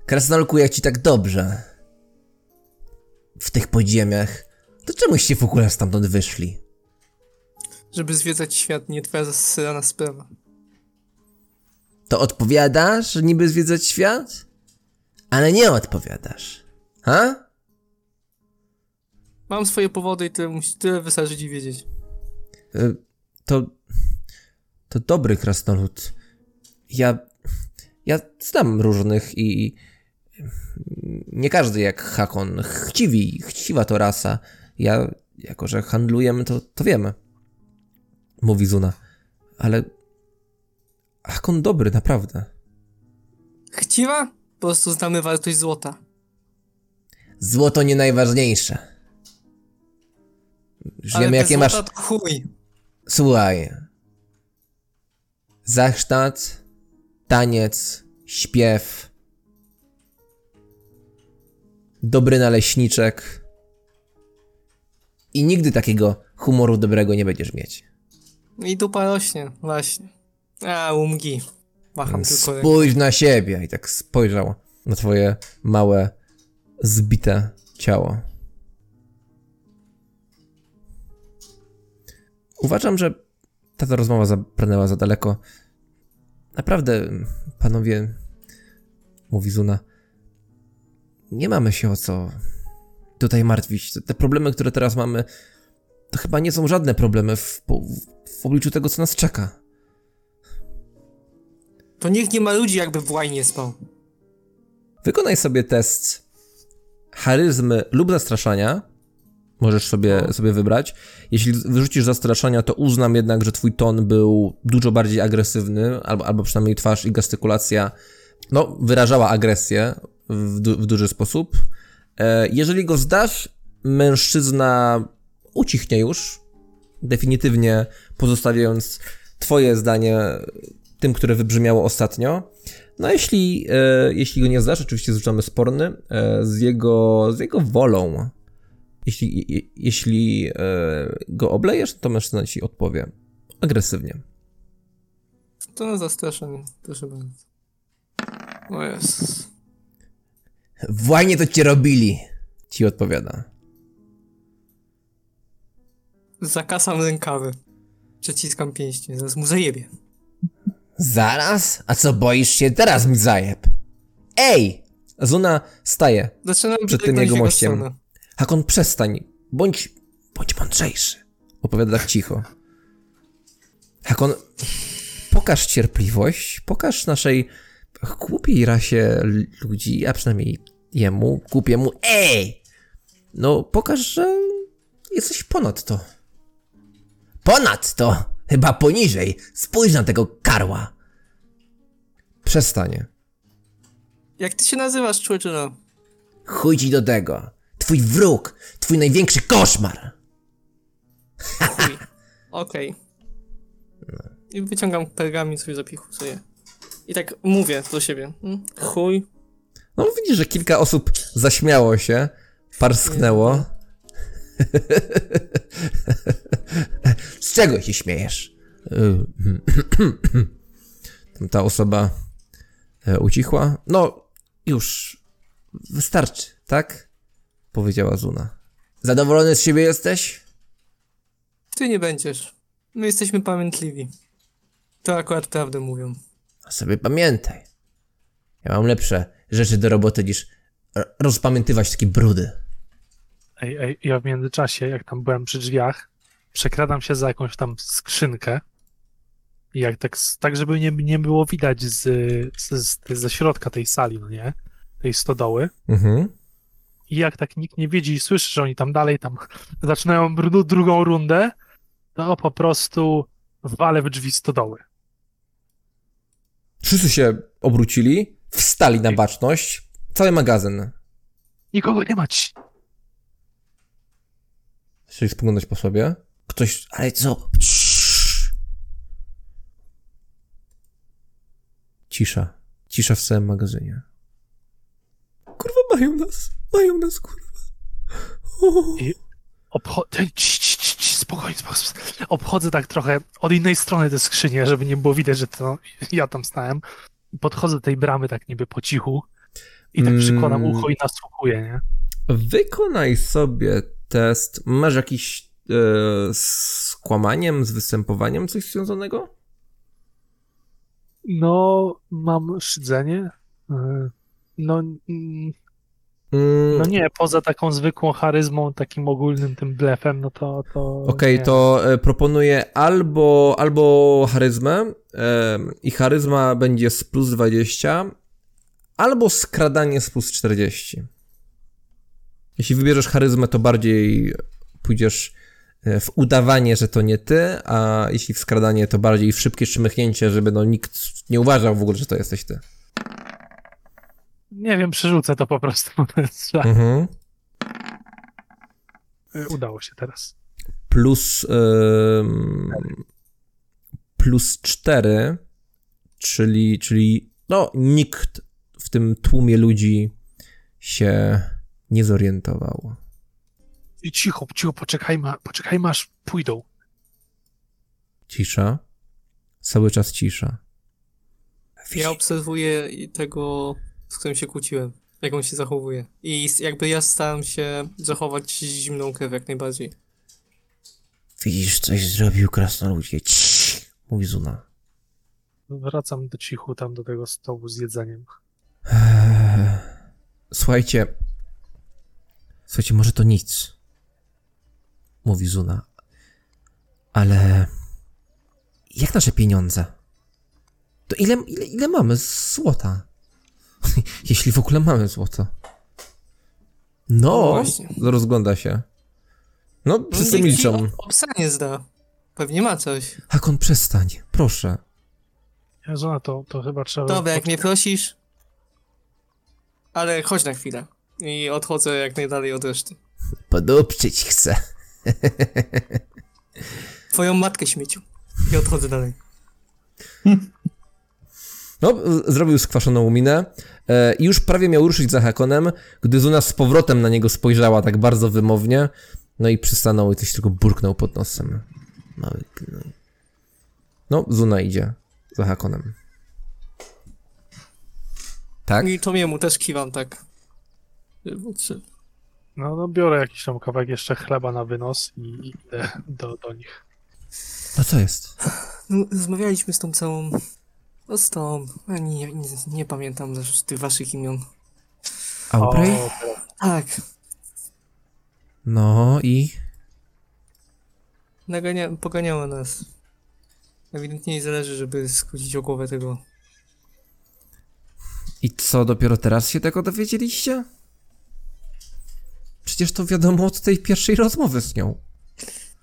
Krasnolku, 0.06 0.58
jak 0.58 0.72
ci 0.72 0.82
tak 0.82 1.02
dobrze 1.02 1.64
w 3.40 3.52
tych 3.52 3.68
podziemiach, 3.68 4.46
to 4.86 4.94
czemuście 4.94 5.36
w 5.36 5.44
ogóle 5.44 5.70
stamtąd 5.70 6.06
wyszli? 6.08 6.58
Żeby 7.96 8.14
zwiedzać 8.14 8.56
świat, 8.56 8.90
nie 8.90 9.02
twoja 9.02 9.26
zasrana 9.26 9.82
sprawa. 9.82 10.28
To 12.08 12.20
odpowiadasz, 12.20 13.14
że 13.14 13.24
niby 13.24 13.50
zwiedzać 13.50 13.86
świat? 13.88 14.46
Ale 15.30 15.52
nie 15.52 15.72
odpowiadasz. 15.72 16.64
Ha? 17.02 17.50
Mam 19.50 19.66
swoje 19.66 19.90
powody 19.90 20.26
i 20.26 20.30
tyle, 20.30 20.60
tyle 20.80 21.02
wystarczy 21.02 21.38
ci 21.38 21.50
wiedzieć. 21.50 21.88
Y, 22.76 22.96
To. 23.46 23.66
To 24.90 25.00
dobry 25.00 25.38
krasnolud. 25.38 26.14
Ja. 26.90 27.18
Ja 28.06 28.20
znam 28.40 28.82
różnych 28.82 29.38
i. 29.38 29.76
Nie 31.28 31.50
każdy 31.50 31.80
jak 31.80 32.02
Hakon. 32.02 32.62
Chciwi, 32.64 33.42
chciwa 33.46 33.86
to 33.86 33.98
rasa. 33.98 34.40
Ja, 34.80 35.12
jako 35.38 35.68
że 35.68 35.82
handlujemy, 35.82 36.44
to, 36.44 36.62
to 36.62 36.84
wiemy. 36.84 37.14
Mówi 38.46 38.66
Zuna. 38.66 38.94
Ale. 39.58 39.84
Hakon 41.24 41.62
dobry, 41.62 41.92
naprawdę. 41.92 42.46
Chciwa? 43.72 44.26
Po 44.60 44.68
prostu 44.68 44.92
znamy 44.92 45.22
wartość 45.22 45.58
złota. 45.58 45.98
Złoto 47.40 47.84
nie 47.84 47.96
najważniejsze. 47.96 48.78
Już 51.04 51.16
Ale 51.16 51.26
wiemy, 51.26 51.38
jakie 51.38 51.58
masz. 51.58 51.74
chuj. 51.94 52.48
Słuchaj. 53.10 53.72
Zachsztat, 55.64 56.62
taniec, 57.28 58.04
śpiew. 58.26 59.12
Dobry 62.04 62.40
naleśniczek. 62.40 63.46
I 65.34 65.44
nigdy 65.44 65.72
takiego 65.72 66.22
humoru 66.36 66.78
dobrego 66.78 67.16
nie 67.16 67.26
będziesz 67.26 67.54
mieć. 67.54 67.95
I 68.60 68.78
dupa 68.78 69.06
rośnie, 69.06 69.52
właśnie. 69.62 70.08
A, 70.62 70.94
umgi. 70.94 71.42
Macham 71.96 72.24
tylko 72.24 72.54
ręką. 72.54 72.70
Spójrz 72.70 72.96
na 72.96 73.12
siebie. 73.12 73.62
I 73.64 73.68
tak 73.68 73.90
spojrzał 73.90 74.54
na 74.86 74.96
twoje 74.96 75.36
małe, 75.64 76.10
zbite 76.84 77.50
ciało. 77.78 78.18
Uważam, 82.62 82.98
że 82.98 83.14
ta 83.78 83.96
rozmowa 83.96 84.26
zabrnęła 84.26 84.88
za 84.88 84.96
daleko. 84.96 85.38
Naprawdę, 86.58 87.10
panowie, 87.60 88.14
mówi 89.32 89.50
Zuna, 89.50 89.80
nie 91.32 91.50
mamy 91.50 91.72
się 91.72 91.92
o 91.92 91.96
co 91.96 92.32
tutaj 93.18 93.44
martwić. 93.44 93.94
Te 94.06 94.14
problemy, 94.14 94.52
które 94.52 94.72
teraz 94.72 94.96
mamy, 94.96 95.24
to 96.16 96.22
chyba 96.22 96.40
nie 96.40 96.52
są 96.52 96.68
żadne 96.68 96.94
problemy 96.96 97.36
w, 97.36 97.62
po- 97.66 97.82
w 98.42 98.46
obliczu 98.46 98.72
tego, 98.72 98.90
co 98.90 99.02
nas 99.02 99.16
czeka. 99.16 99.60
To 102.00 102.10
niech 102.10 102.34
nie 102.34 102.42
ma 102.42 102.54
ludzi, 102.54 102.78
jakby 102.78 103.02
w 103.02 103.12
łajnie 103.12 103.44
spał. 103.44 103.74
Wykonaj 105.06 105.38
sobie 105.38 105.64
test 105.64 106.30
charyzmy 107.16 107.84
lub 107.92 108.12
zastraszania. 108.12 108.82
Możesz 109.62 109.88
sobie, 109.88 110.28
sobie 110.34 110.54
wybrać. 110.54 110.96
Jeśli 111.32 111.54
wyrzucisz 111.54 112.04
zastraszania, 112.04 112.62
to 112.62 112.74
uznam 112.74 113.16
jednak, 113.16 113.46
że 113.46 113.52
twój 113.52 113.74
ton 113.74 114.08
był 114.08 114.56
dużo 114.64 114.92
bardziej 114.92 115.22
agresywny, 115.22 116.04
albo, 116.04 116.26
albo 116.26 116.44
przynajmniej 116.44 116.76
twarz 116.76 117.06
i 117.06 117.12
gestykulacja 117.12 117.92
no, 118.52 118.78
wyrażała 118.82 119.30
agresję 119.30 119.96
w, 120.30 120.60
du- 120.60 120.78
w 120.78 120.86
duży 120.86 121.08
sposób. 121.08 121.58
E, 122.18 122.48
jeżeli 122.48 122.86
go 122.86 122.98
zdasz, 122.98 123.50
mężczyzna 123.84 125.04
ucichnie 125.56 126.00
już, 126.00 126.40
definitywnie 127.02 127.86
pozostawiając 128.18 129.00
twoje 129.40 129.76
zdanie 129.76 130.20
tym, 131.00 131.14
które 131.14 131.36
wybrzmiało 131.36 131.84
ostatnio. 131.84 132.52
No 133.00 133.12
jeśli, 133.12 133.68
e, 133.70 134.14
jeśli 134.14 134.42
go 134.42 134.48
nie 134.48 134.62
zdasz, 134.62 134.82
oczywiście 134.82 135.14
zrzucamy 135.14 135.42
sporny 135.42 135.94
e, 136.10 136.46
z, 136.46 136.60
jego, 136.60 137.28
z 137.34 137.40
jego 137.40 137.62
wolą. 137.62 138.30
Jeśli, 139.06 139.46
je, 139.54 139.62
jeśli 139.76 140.48
e, 140.48 140.52
go 141.28 141.52
oblejesz, 141.52 141.94
to 141.94 142.10
mężczyzna 142.10 142.46
ci 142.46 142.62
odpowie 142.62 143.12
agresywnie. 143.62 144.18
To 145.76 145.98
zastraszenie, 145.98 146.66
proszę 146.84 147.08
bardzo. 147.08 147.28
O 148.70 148.84
Jezus. 148.84 149.48
W 150.90 151.10
łajnie 151.10 151.38
to 151.38 151.46
cię 151.48 151.64
robili, 151.64 152.20
ci 152.70 152.86
odpowiada. 152.86 153.55
Zakasam 156.46 157.02
rękawy. 157.02 157.52
Przeciskam 158.22 158.74
pięści, 158.74 159.16
zaraz 159.18 159.36
mu 159.36 159.46
zajebie. 159.46 159.90
Zaraz? 160.98 161.84
A 161.88 161.96
co 161.96 162.14
boisz 162.14 162.50
się? 162.50 162.72
Teraz 162.72 163.06
mi 163.06 163.16
zajeb. 163.16 163.68
Ej! 164.38 164.84
Zuna 165.20 165.62
staje. 165.84 166.30
Zaczynam 166.44 166.78
Przed 166.88 167.04
tym 167.04 167.18
jego 167.18 167.36
mościem. 167.36 167.84
Hakon, 168.38 168.64
przestań. 168.64 169.24
Bądź, 169.52 169.90
bądź 170.36 170.58
mądrzejszy. 170.58 171.18
Opowiada 171.62 171.98
tak 171.98 172.08
cicho. 172.08 172.44
Hakon, 174.04 174.34
pokaż 175.32 175.66
cierpliwość, 175.66 176.60
pokaż 176.60 177.06
naszej 177.06 177.48
głupiej 178.20 178.66
rasie 178.66 179.22
ludzi, 179.62 180.06
a 180.06 180.14
przynajmniej 180.14 180.60
jemu, 180.94 181.42
głupiemu, 181.52 181.92
ej! 182.04 182.62
No, 183.34 183.64
pokaż, 183.64 184.00
że 184.00 184.38
jesteś 185.12 185.44
ponad 185.44 185.84
to. 185.84 186.00
Ponad 187.46 187.96
to! 187.96 188.24
Chyba 188.50 188.74
poniżej. 188.74 189.38
Spójrz 189.54 189.94
na 189.94 190.04
tego 190.04 190.28
karła. 190.42 190.94
Przestanie. 192.44 193.06
Jak 194.40 194.54
ty 194.54 194.66
się 194.66 194.78
nazywasz, 194.78 195.22
człowieczyno? 195.22 195.72
Chuj 196.46 196.78
ci 196.78 196.90
do 196.90 197.02
tego. 197.02 197.50
Twój 197.78 198.02
wróg, 198.02 198.56
twój 198.80 198.98
największy 198.98 199.42
koszmar. 199.42 200.12
Chuj. 201.60 201.98
Okej. 202.52 202.96
I 204.52 204.62
wyciągam 204.62 205.06
pergamin 205.06 205.58
sobie 205.58 205.76
zapichuję. 205.76 206.40
I 207.08 207.14
tak 207.14 207.34
mówię 207.44 207.84
do 207.92 208.00
siebie. 208.00 208.34
"Mm, 208.44 208.66
Chuj. 208.82 209.28
No 209.98 210.06
widzisz, 210.18 210.38
że 210.38 210.46
kilka 210.46 210.80
osób 210.80 211.12
zaśmiało 211.34 211.98
się, 211.98 212.30
parsknęło. 212.80 213.66
Z 217.40 217.54
czego 217.54 217.82
się 217.82 217.94
śmiejesz? 217.94 218.56
Tam 221.40 221.50
Ta 221.52 221.64
osoba 221.64 222.10
e, 223.08 223.20
ucichła. 223.20 223.78
No, 223.88 224.30
już 224.66 225.18
wystarczy, 225.90 226.52
tak? 226.68 227.10
Powiedziała 227.72 228.18
Zuna. 228.18 228.58
Zadowolony 229.02 229.56
z 229.56 229.62
siebie 229.62 229.82
jesteś? 229.82 230.42
Ty 231.76 231.90
nie 231.90 232.00
będziesz. 232.00 232.56
My 232.94 233.06
jesteśmy 233.06 233.42
pamiętliwi. 233.42 234.10
To 235.04 235.18
akurat 235.18 235.48
prawdę 235.48 235.80
mówią. 235.80 236.14
A 236.64 236.72
sobie 236.72 236.98
pamiętaj. 236.98 237.64
Ja 238.64 238.76
mam 238.76 238.86
lepsze 238.86 239.26
rzeczy 239.52 239.78
do 239.78 239.90
roboty 239.90 240.24
niż 240.24 240.48
rozpamiętywać 241.20 241.92
takie 241.92 242.08
brudy. 242.08 242.52
Ej, 243.66 243.78
ej, 243.78 243.98
ja 244.04 244.20
w 244.20 244.26
międzyczasie, 244.26 244.88
jak 244.88 245.04
tam 245.04 245.24
byłem 245.24 245.46
przy 245.46 245.60
drzwiach, 245.60 246.10
przekradam 246.54 247.02
się 247.02 247.16
za 247.16 247.28
jakąś 247.28 247.56
tam 247.56 247.76
skrzynkę. 247.78 248.62
I 249.74 249.80
jak 249.80 249.98
tak, 249.98 250.18
tak 250.40 250.58
żeby 250.58 250.80
nie, 250.80 250.92
nie 250.92 251.20
było 251.20 251.46
widać 251.46 251.82
z, 251.82 252.02
z, 252.58 252.70
z, 252.70 253.00
ze 253.10 253.30
środka 253.30 253.70
tej 253.70 253.86
sali, 253.86 254.20
no 254.20 254.30
nie? 254.30 254.54
Tej 255.00 255.14
stodoły. 255.14 255.70
Mhm. 255.88 256.28
I 257.10 257.16
jak 257.16 257.38
tak 257.38 257.58
nikt 257.58 257.78
nie 257.78 257.88
widzi 257.88 258.14
i 258.14 258.20
słyszy, 258.20 258.54
że 258.54 258.64
oni 258.64 258.76
tam 258.76 258.94
dalej 258.94 259.20
tam 259.20 259.38
zaczynają 259.84 260.36
dru- 260.36 260.66
drugą 260.66 261.04
rundę, 261.04 261.52
to 262.14 262.38
po 262.38 262.52
prostu 262.52 263.26
walę 263.64 264.02
w 264.02 264.10
drzwi 264.10 264.32
stodoły. 264.32 264.80
Wszyscy 266.82 267.10
się 267.10 267.38
obrócili, 267.62 268.38
wstali 268.50 269.00
na 269.00 269.12
baczność. 269.12 269.88
Cały 270.14 270.32
magazyn. 270.32 270.92
Nikogo 271.74 272.04
nie 272.04 272.16
ma 272.16 272.28
ci. 272.28 272.54
Zaczęli 275.08 275.30
spoglądać 275.30 275.66
po 275.66 275.76
sobie. 275.76 276.16
Ktoś, 276.48 276.88
ale 276.92 277.12
co? 277.12 277.50
Cisza. 282.10 282.54
Cisza 282.90 283.16
w 283.16 283.22
całym 283.22 283.46
magazynie. 283.46 284.02
Kurwa, 285.46 285.80
mają 285.94 286.16
nas. 286.16 286.52
Mają 286.74 286.98
nas, 286.98 287.20
kurwa. 287.20 287.46
O. 288.62 288.96
I 289.00 289.14
obchodzę. 289.70 290.26
Spokojnie, 291.00 291.56
spokojnie. 291.58 292.28
Obchodzę 292.30 292.72
tak 292.72 292.88
trochę 292.88 293.20
od 293.40 293.52
innej 293.52 293.76
strony 293.76 294.10
te 294.10 294.20
skrzynie, 294.20 294.66
żeby 294.66 294.86
nie 294.86 294.98
było 294.98 295.14
widać, 295.14 295.38
że 295.38 295.48
to 295.48 295.78
ja 296.12 296.28
tam 296.28 296.46
stałem. 296.46 296.82
Podchodzę 297.40 297.76
do 297.76 297.82
tej 297.82 297.98
bramy 297.98 298.28
tak 298.28 298.48
niby 298.50 298.68
po 298.68 298.82
cichu 298.82 299.24
i 299.94 300.00
tak 300.04 300.10
Mm. 300.14 300.20
przykładam 300.22 300.64
ucho 300.66 300.90
i 300.90 300.96
nasłuchuję, 301.02 301.62
nie? 301.62 301.80
Wykonaj 302.36 303.18
sobie 303.18 303.82
test. 304.08 304.62
Masz 304.66 304.96
jakiś 304.96 305.50
e, 305.70 305.74
z 306.34 306.96
kłamaniem, 307.02 307.66
z 307.66 307.72
występowaniem 307.72 308.48
coś 308.48 308.72
związanego? 308.72 309.30
No, 311.28 311.96
mam 312.12 312.62
szydzenie. 312.62 313.30
Yy, 313.70 314.10
No, 314.58 314.80
mm, 315.10 315.54
no 316.78 316.86
nie, 316.86 317.08
poza 317.20 317.42
taką 317.42 317.72
zwykłą 317.72 318.12
charyzmą, 318.12 318.74
takim 318.74 319.08
ogólnym 319.08 319.56
tym 319.56 319.76
blefem, 319.76 320.22
no 320.22 320.32
to... 320.32 320.64
to 320.74 321.04
Okej, 321.08 321.38
nie. 321.38 321.44
to 321.44 321.82
e, 321.94 321.98
proponuję 321.98 322.78
albo, 322.78 323.56
albo 323.58 324.26
charyzmę 324.34 324.94
i 325.84 325.92
charyzma 325.92 326.56
będzie 326.56 326.90
z 326.90 327.04
plus 327.04 327.30
20, 327.30 328.06
albo 328.98 329.30
skradanie 329.30 330.02
z 330.02 330.10
plus 330.10 330.32
40. 330.32 331.04
Jeśli 332.58 332.76
wybierzesz 332.76 333.08
charyzmę, 333.08 333.48
to 333.48 333.60
bardziej 333.60 334.34
pójdziesz 334.82 335.34
e, 335.84 336.00
w 336.00 336.12
udawanie, 336.16 336.76
że 336.76 336.88
to 336.88 337.02
nie 337.02 337.18
ty, 337.18 337.40
a 337.66 338.08
jeśli 338.12 338.34
w 338.34 338.38
skradanie, 338.40 338.88
to 338.88 339.00
bardziej 339.00 339.32
w 339.32 339.40
szybkie 339.40 339.66
szymychnięcie, 339.66 340.30
żeby 340.30 340.52
no 340.52 340.64
nikt 340.64 341.00
nie 341.30 341.40
uważał 341.40 341.76
w 341.76 341.82
ogóle, 341.82 341.98
że 341.98 342.06
to 342.06 342.16
jesteś 342.16 342.44
ty. 342.44 342.60
Nie 344.52 344.78
wiem, 344.78 344.92
przerzucę 344.92 345.36
to 345.36 345.48
po 345.48 345.60
prostu. 345.60 345.92
Mhm. 346.54 347.08
Y, 349.36 349.48
Udało 349.48 349.82
się 349.82 349.92
teraz. 349.96 350.36
plus, 350.90 351.46
plus 354.18 354.62
4, 354.62 355.38
czyli, 356.18 356.80
czyli 356.80 357.30
no, 357.50 357.72
nikt 357.74 358.42
w 358.80 358.90
tym 358.90 359.16
tłumie 359.16 359.58
ludzi 359.58 360.12
się 360.80 361.42
nie 361.96 362.04
zorientował. 362.04 362.96
I 364.04 364.12
cicho, 364.12 364.48
cicho, 364.56 364.74
poczekajmy, 364.74 365.34
poczekajmy 365.44 365.90
aż 365.90 366.10
pójdą. 366.26 366.64
Cisza. 368.28 368.80
Cały 369.62 369.92
czas 369.92 370.12
cisza. 370.12 370.58
Ja 371.96 372.12
obserwuję 372.12 372.90
tego, 373.14 373.76
z 374.10 374.18
którym 374.18 374.36
się 374.36 374.48
kłóciłem, 374.48 374.92
jak 375.22 375.34
on 375.34 375.44
się 375.44 375.56
zachowuje. 375.56 376.06
I 376.24 376.50
jakby 376.60 376.88
ja 376.88 377.02
staram 377.02 377.44
się 377.44 377.88
zachować 377.98 378.52
zimną 378.60 379.14
krew 379.14 379.32
jak 379.32 379.48
najbardziej. 379.48 379.94
Widzisz, 381.46 381.80
coś 381.80 382.08
zrobił 382.08 382.50
krasnoludzie. 382.50 383.22
Ciii, 383.22 383.82
mówi 384.10 384.26
Zuna. 384.26 384.62
Wracam 385.70 386.28
do 386.28 386.38
cichu 386.38 386.76
tam 386.76 386.94
do 386.94 387.04
tego 387.04 387.26
stołu 387.26 387.70
z 387.70 387.78
jedzeniem. 387.78 388.26
Eee, 388.86 389.96
Słuchajcie. 390.54 391.08
Słuchajcie, 392.66 392.94
może 392.94 393.12
to 393.12 393.24
nic. 393.24 393.74
Mówi 395.26 395.48
Zuna. 395.48 395.82
Ale. 397.14 397.68
Jak 398.96 399.14
nasze 399.14 399.32
pieniądze? 399.32 399.86
To 401.08 401.16
ile, 401.16 401.34
ile, 401.48 401.66
ile 401.66 401.88
mamy 401.88 402.16
złota? 402.18 403.02
Jeśli 404.30 404.52
w 404.52 404.60
ogóle 404.60 404.80
mamy 404.80 405.08
złoto. 405.08 405.48
No 407.10 407.64
No, 407.98 408.12
rozgląda 408.12 408.56
się. 408.56 408.82
No, 409.86 410.00
wszyscy 410.14 410.32
niech 410.42 410.42
ci 410.42 410.68
milczą. 410.68 410.76
ob- 410.86 410.92
Obsanie 410.98 411.50
zda. 411.50 411.84
Pewnie 412.36 412.62
ma 412.62 412.78
coś. 412.78 413.22
Hakon, 413.30 413.58
przestań, 413.58 414.08
proszę. 414.32 414.78
Ja, 415.88 415.96
żona, 415.96 416.20
to, 416.20 416.44
to 416.50 416.62
chyba 416.62 416.84
trzeba... 416.84 417.08
Dobra, 417.08 417.34
jak 417.34 417.46
mnie 417.46 417.58
prosisz. 417.58 418.16
Ale 419.94 420.24
chodź 420.24 420.44
na 420.44 420.54
chwilę. 420.54 420.86
I 421.20 421.50
odchodzę 421.50 421.96
jak 421.96 422.18
najdalej 422.18 422.54
od 422.54 422.64
reszty. 422.64 422.96
Podupczyć 423.50 424.26
chcę. 424.26 424.56
Twoją 427.12 427.34
matkę 427.34 427.68
śmieciu. 427.68 428.02
I 428.54 428.58
odchodzę 428.58 428.90
dalej. 428.90 429.14
No, 431.82 431.94
zrobił 432.28 432.60
skwaszoną 432.60 433.10
minę 433.10 433.46
e, 433.90 434.14
i 434.14 434.24
już 434.24 434.40
prawie 434.40 434.70
miał 434.70 434.88
ruszyć 434.88 435.12
za 435.12 435.22
Hakonem, 435.22 435.72
gdy 436.02 436.20
Zuna 436.20 436.42
z 436.42 436.54
powrotem 436.54 437.02
na 437.02 437.10
niego 437.10 437.30
spojrzała 437.30 437.82
tak 437.82 437.98
bardzo 437.98 438.30
wymownie, 438.30 438.90
no 439.40 439.50
i 439.50 439.58
przystanął 439.58 440.12
i 440.12 440.16
coś 440.16 440.34
tylko 440.34 440.50
burknął 440.50 440.96
pod 440.96 441.16
nosem. 441.16 441.62
Mały 442.18 442.42
gnój. 442.56 442.94
No, 444.10 444.26
Zuna 444.30 444.62
idzie 444.62 444.94
za 445.32 445.46
Hakonem. 445.46 445.94
Tak? 448.66 448.88
I 448.88 449.00
Tomiemu 449.00 449.40
też 449.40 449.58
kiwam 449.58 449.92
tak. 449.92 450.25
Czy- 451.58 451.82
No, 452.58 452.76
no 452.76 452.88
biorę 452.88 453.20
jakiś 453.20 453.44
tam 453.46 453.60
kawałek 453.60 453.90
jeszcze 453.90 454.16
chleba 454.16 454.52
na 454.52 454.66
wynos 454.66 455.12
i 455.18 455.50
idę 455.50 455.92
do, 456.08 456.38
do 456.38 456.54
nich. 456.54 456.86
No 457.78 457.84
co 457.84 458.00
jest? 458.00 458.44
No, 458.90 459.06
rozmawialiśmy 459.12 459.74
z 459.74 459.80
tą 459.80 459.92
całą. 459.92 460.32
No 461.10 461.18
z 461.18 461.30
tą. 461.30 461.66
Ja 461.88 461.98
nie, 461.98 462.34
nie, 462.34 462.48
nie 462.68 462.86
pamiętam 462.86 463.36
też 463.36 463.62
tych 463.64 463.80
waszych 463.80 464.14
imion. 464.14 464.40
Aubrey? 465.52 465.92
O, 465.92 466.10
Tak. 466.60 466.86
No 468.66 469.20
i... 469.24 469.52
Nagania, 471.48 471.90
poganiała 472.02 472.48
nas. 472.48 472.86
Ewidentnie 473.94 474.34
jej 474.34 474.42
zależy, 474.42 474.76
żeby 474.76 475.10
skrócić 475.10 475.56
o 475.56 475.62
głowę 475.62 475.88
tego. 475.88 476.18
I 478.42 478.52
co, 478.52 478.86
dopiero 478.86 479.18
teraz 479.18 479.50
się 479.50 479.60
tego 479.60 479.82
dowiedzieliście? 479.82 480.64
Przecież 482.66 482.92
to 482.92 483.06
wiadomo 483.06 483.46
od 483.46 483.62
tej 483.62 483.78
pierwszej 483.78 484.16
rozmowy 484.16 484.62
z 484.62 484.76
nią. 484.76 484.98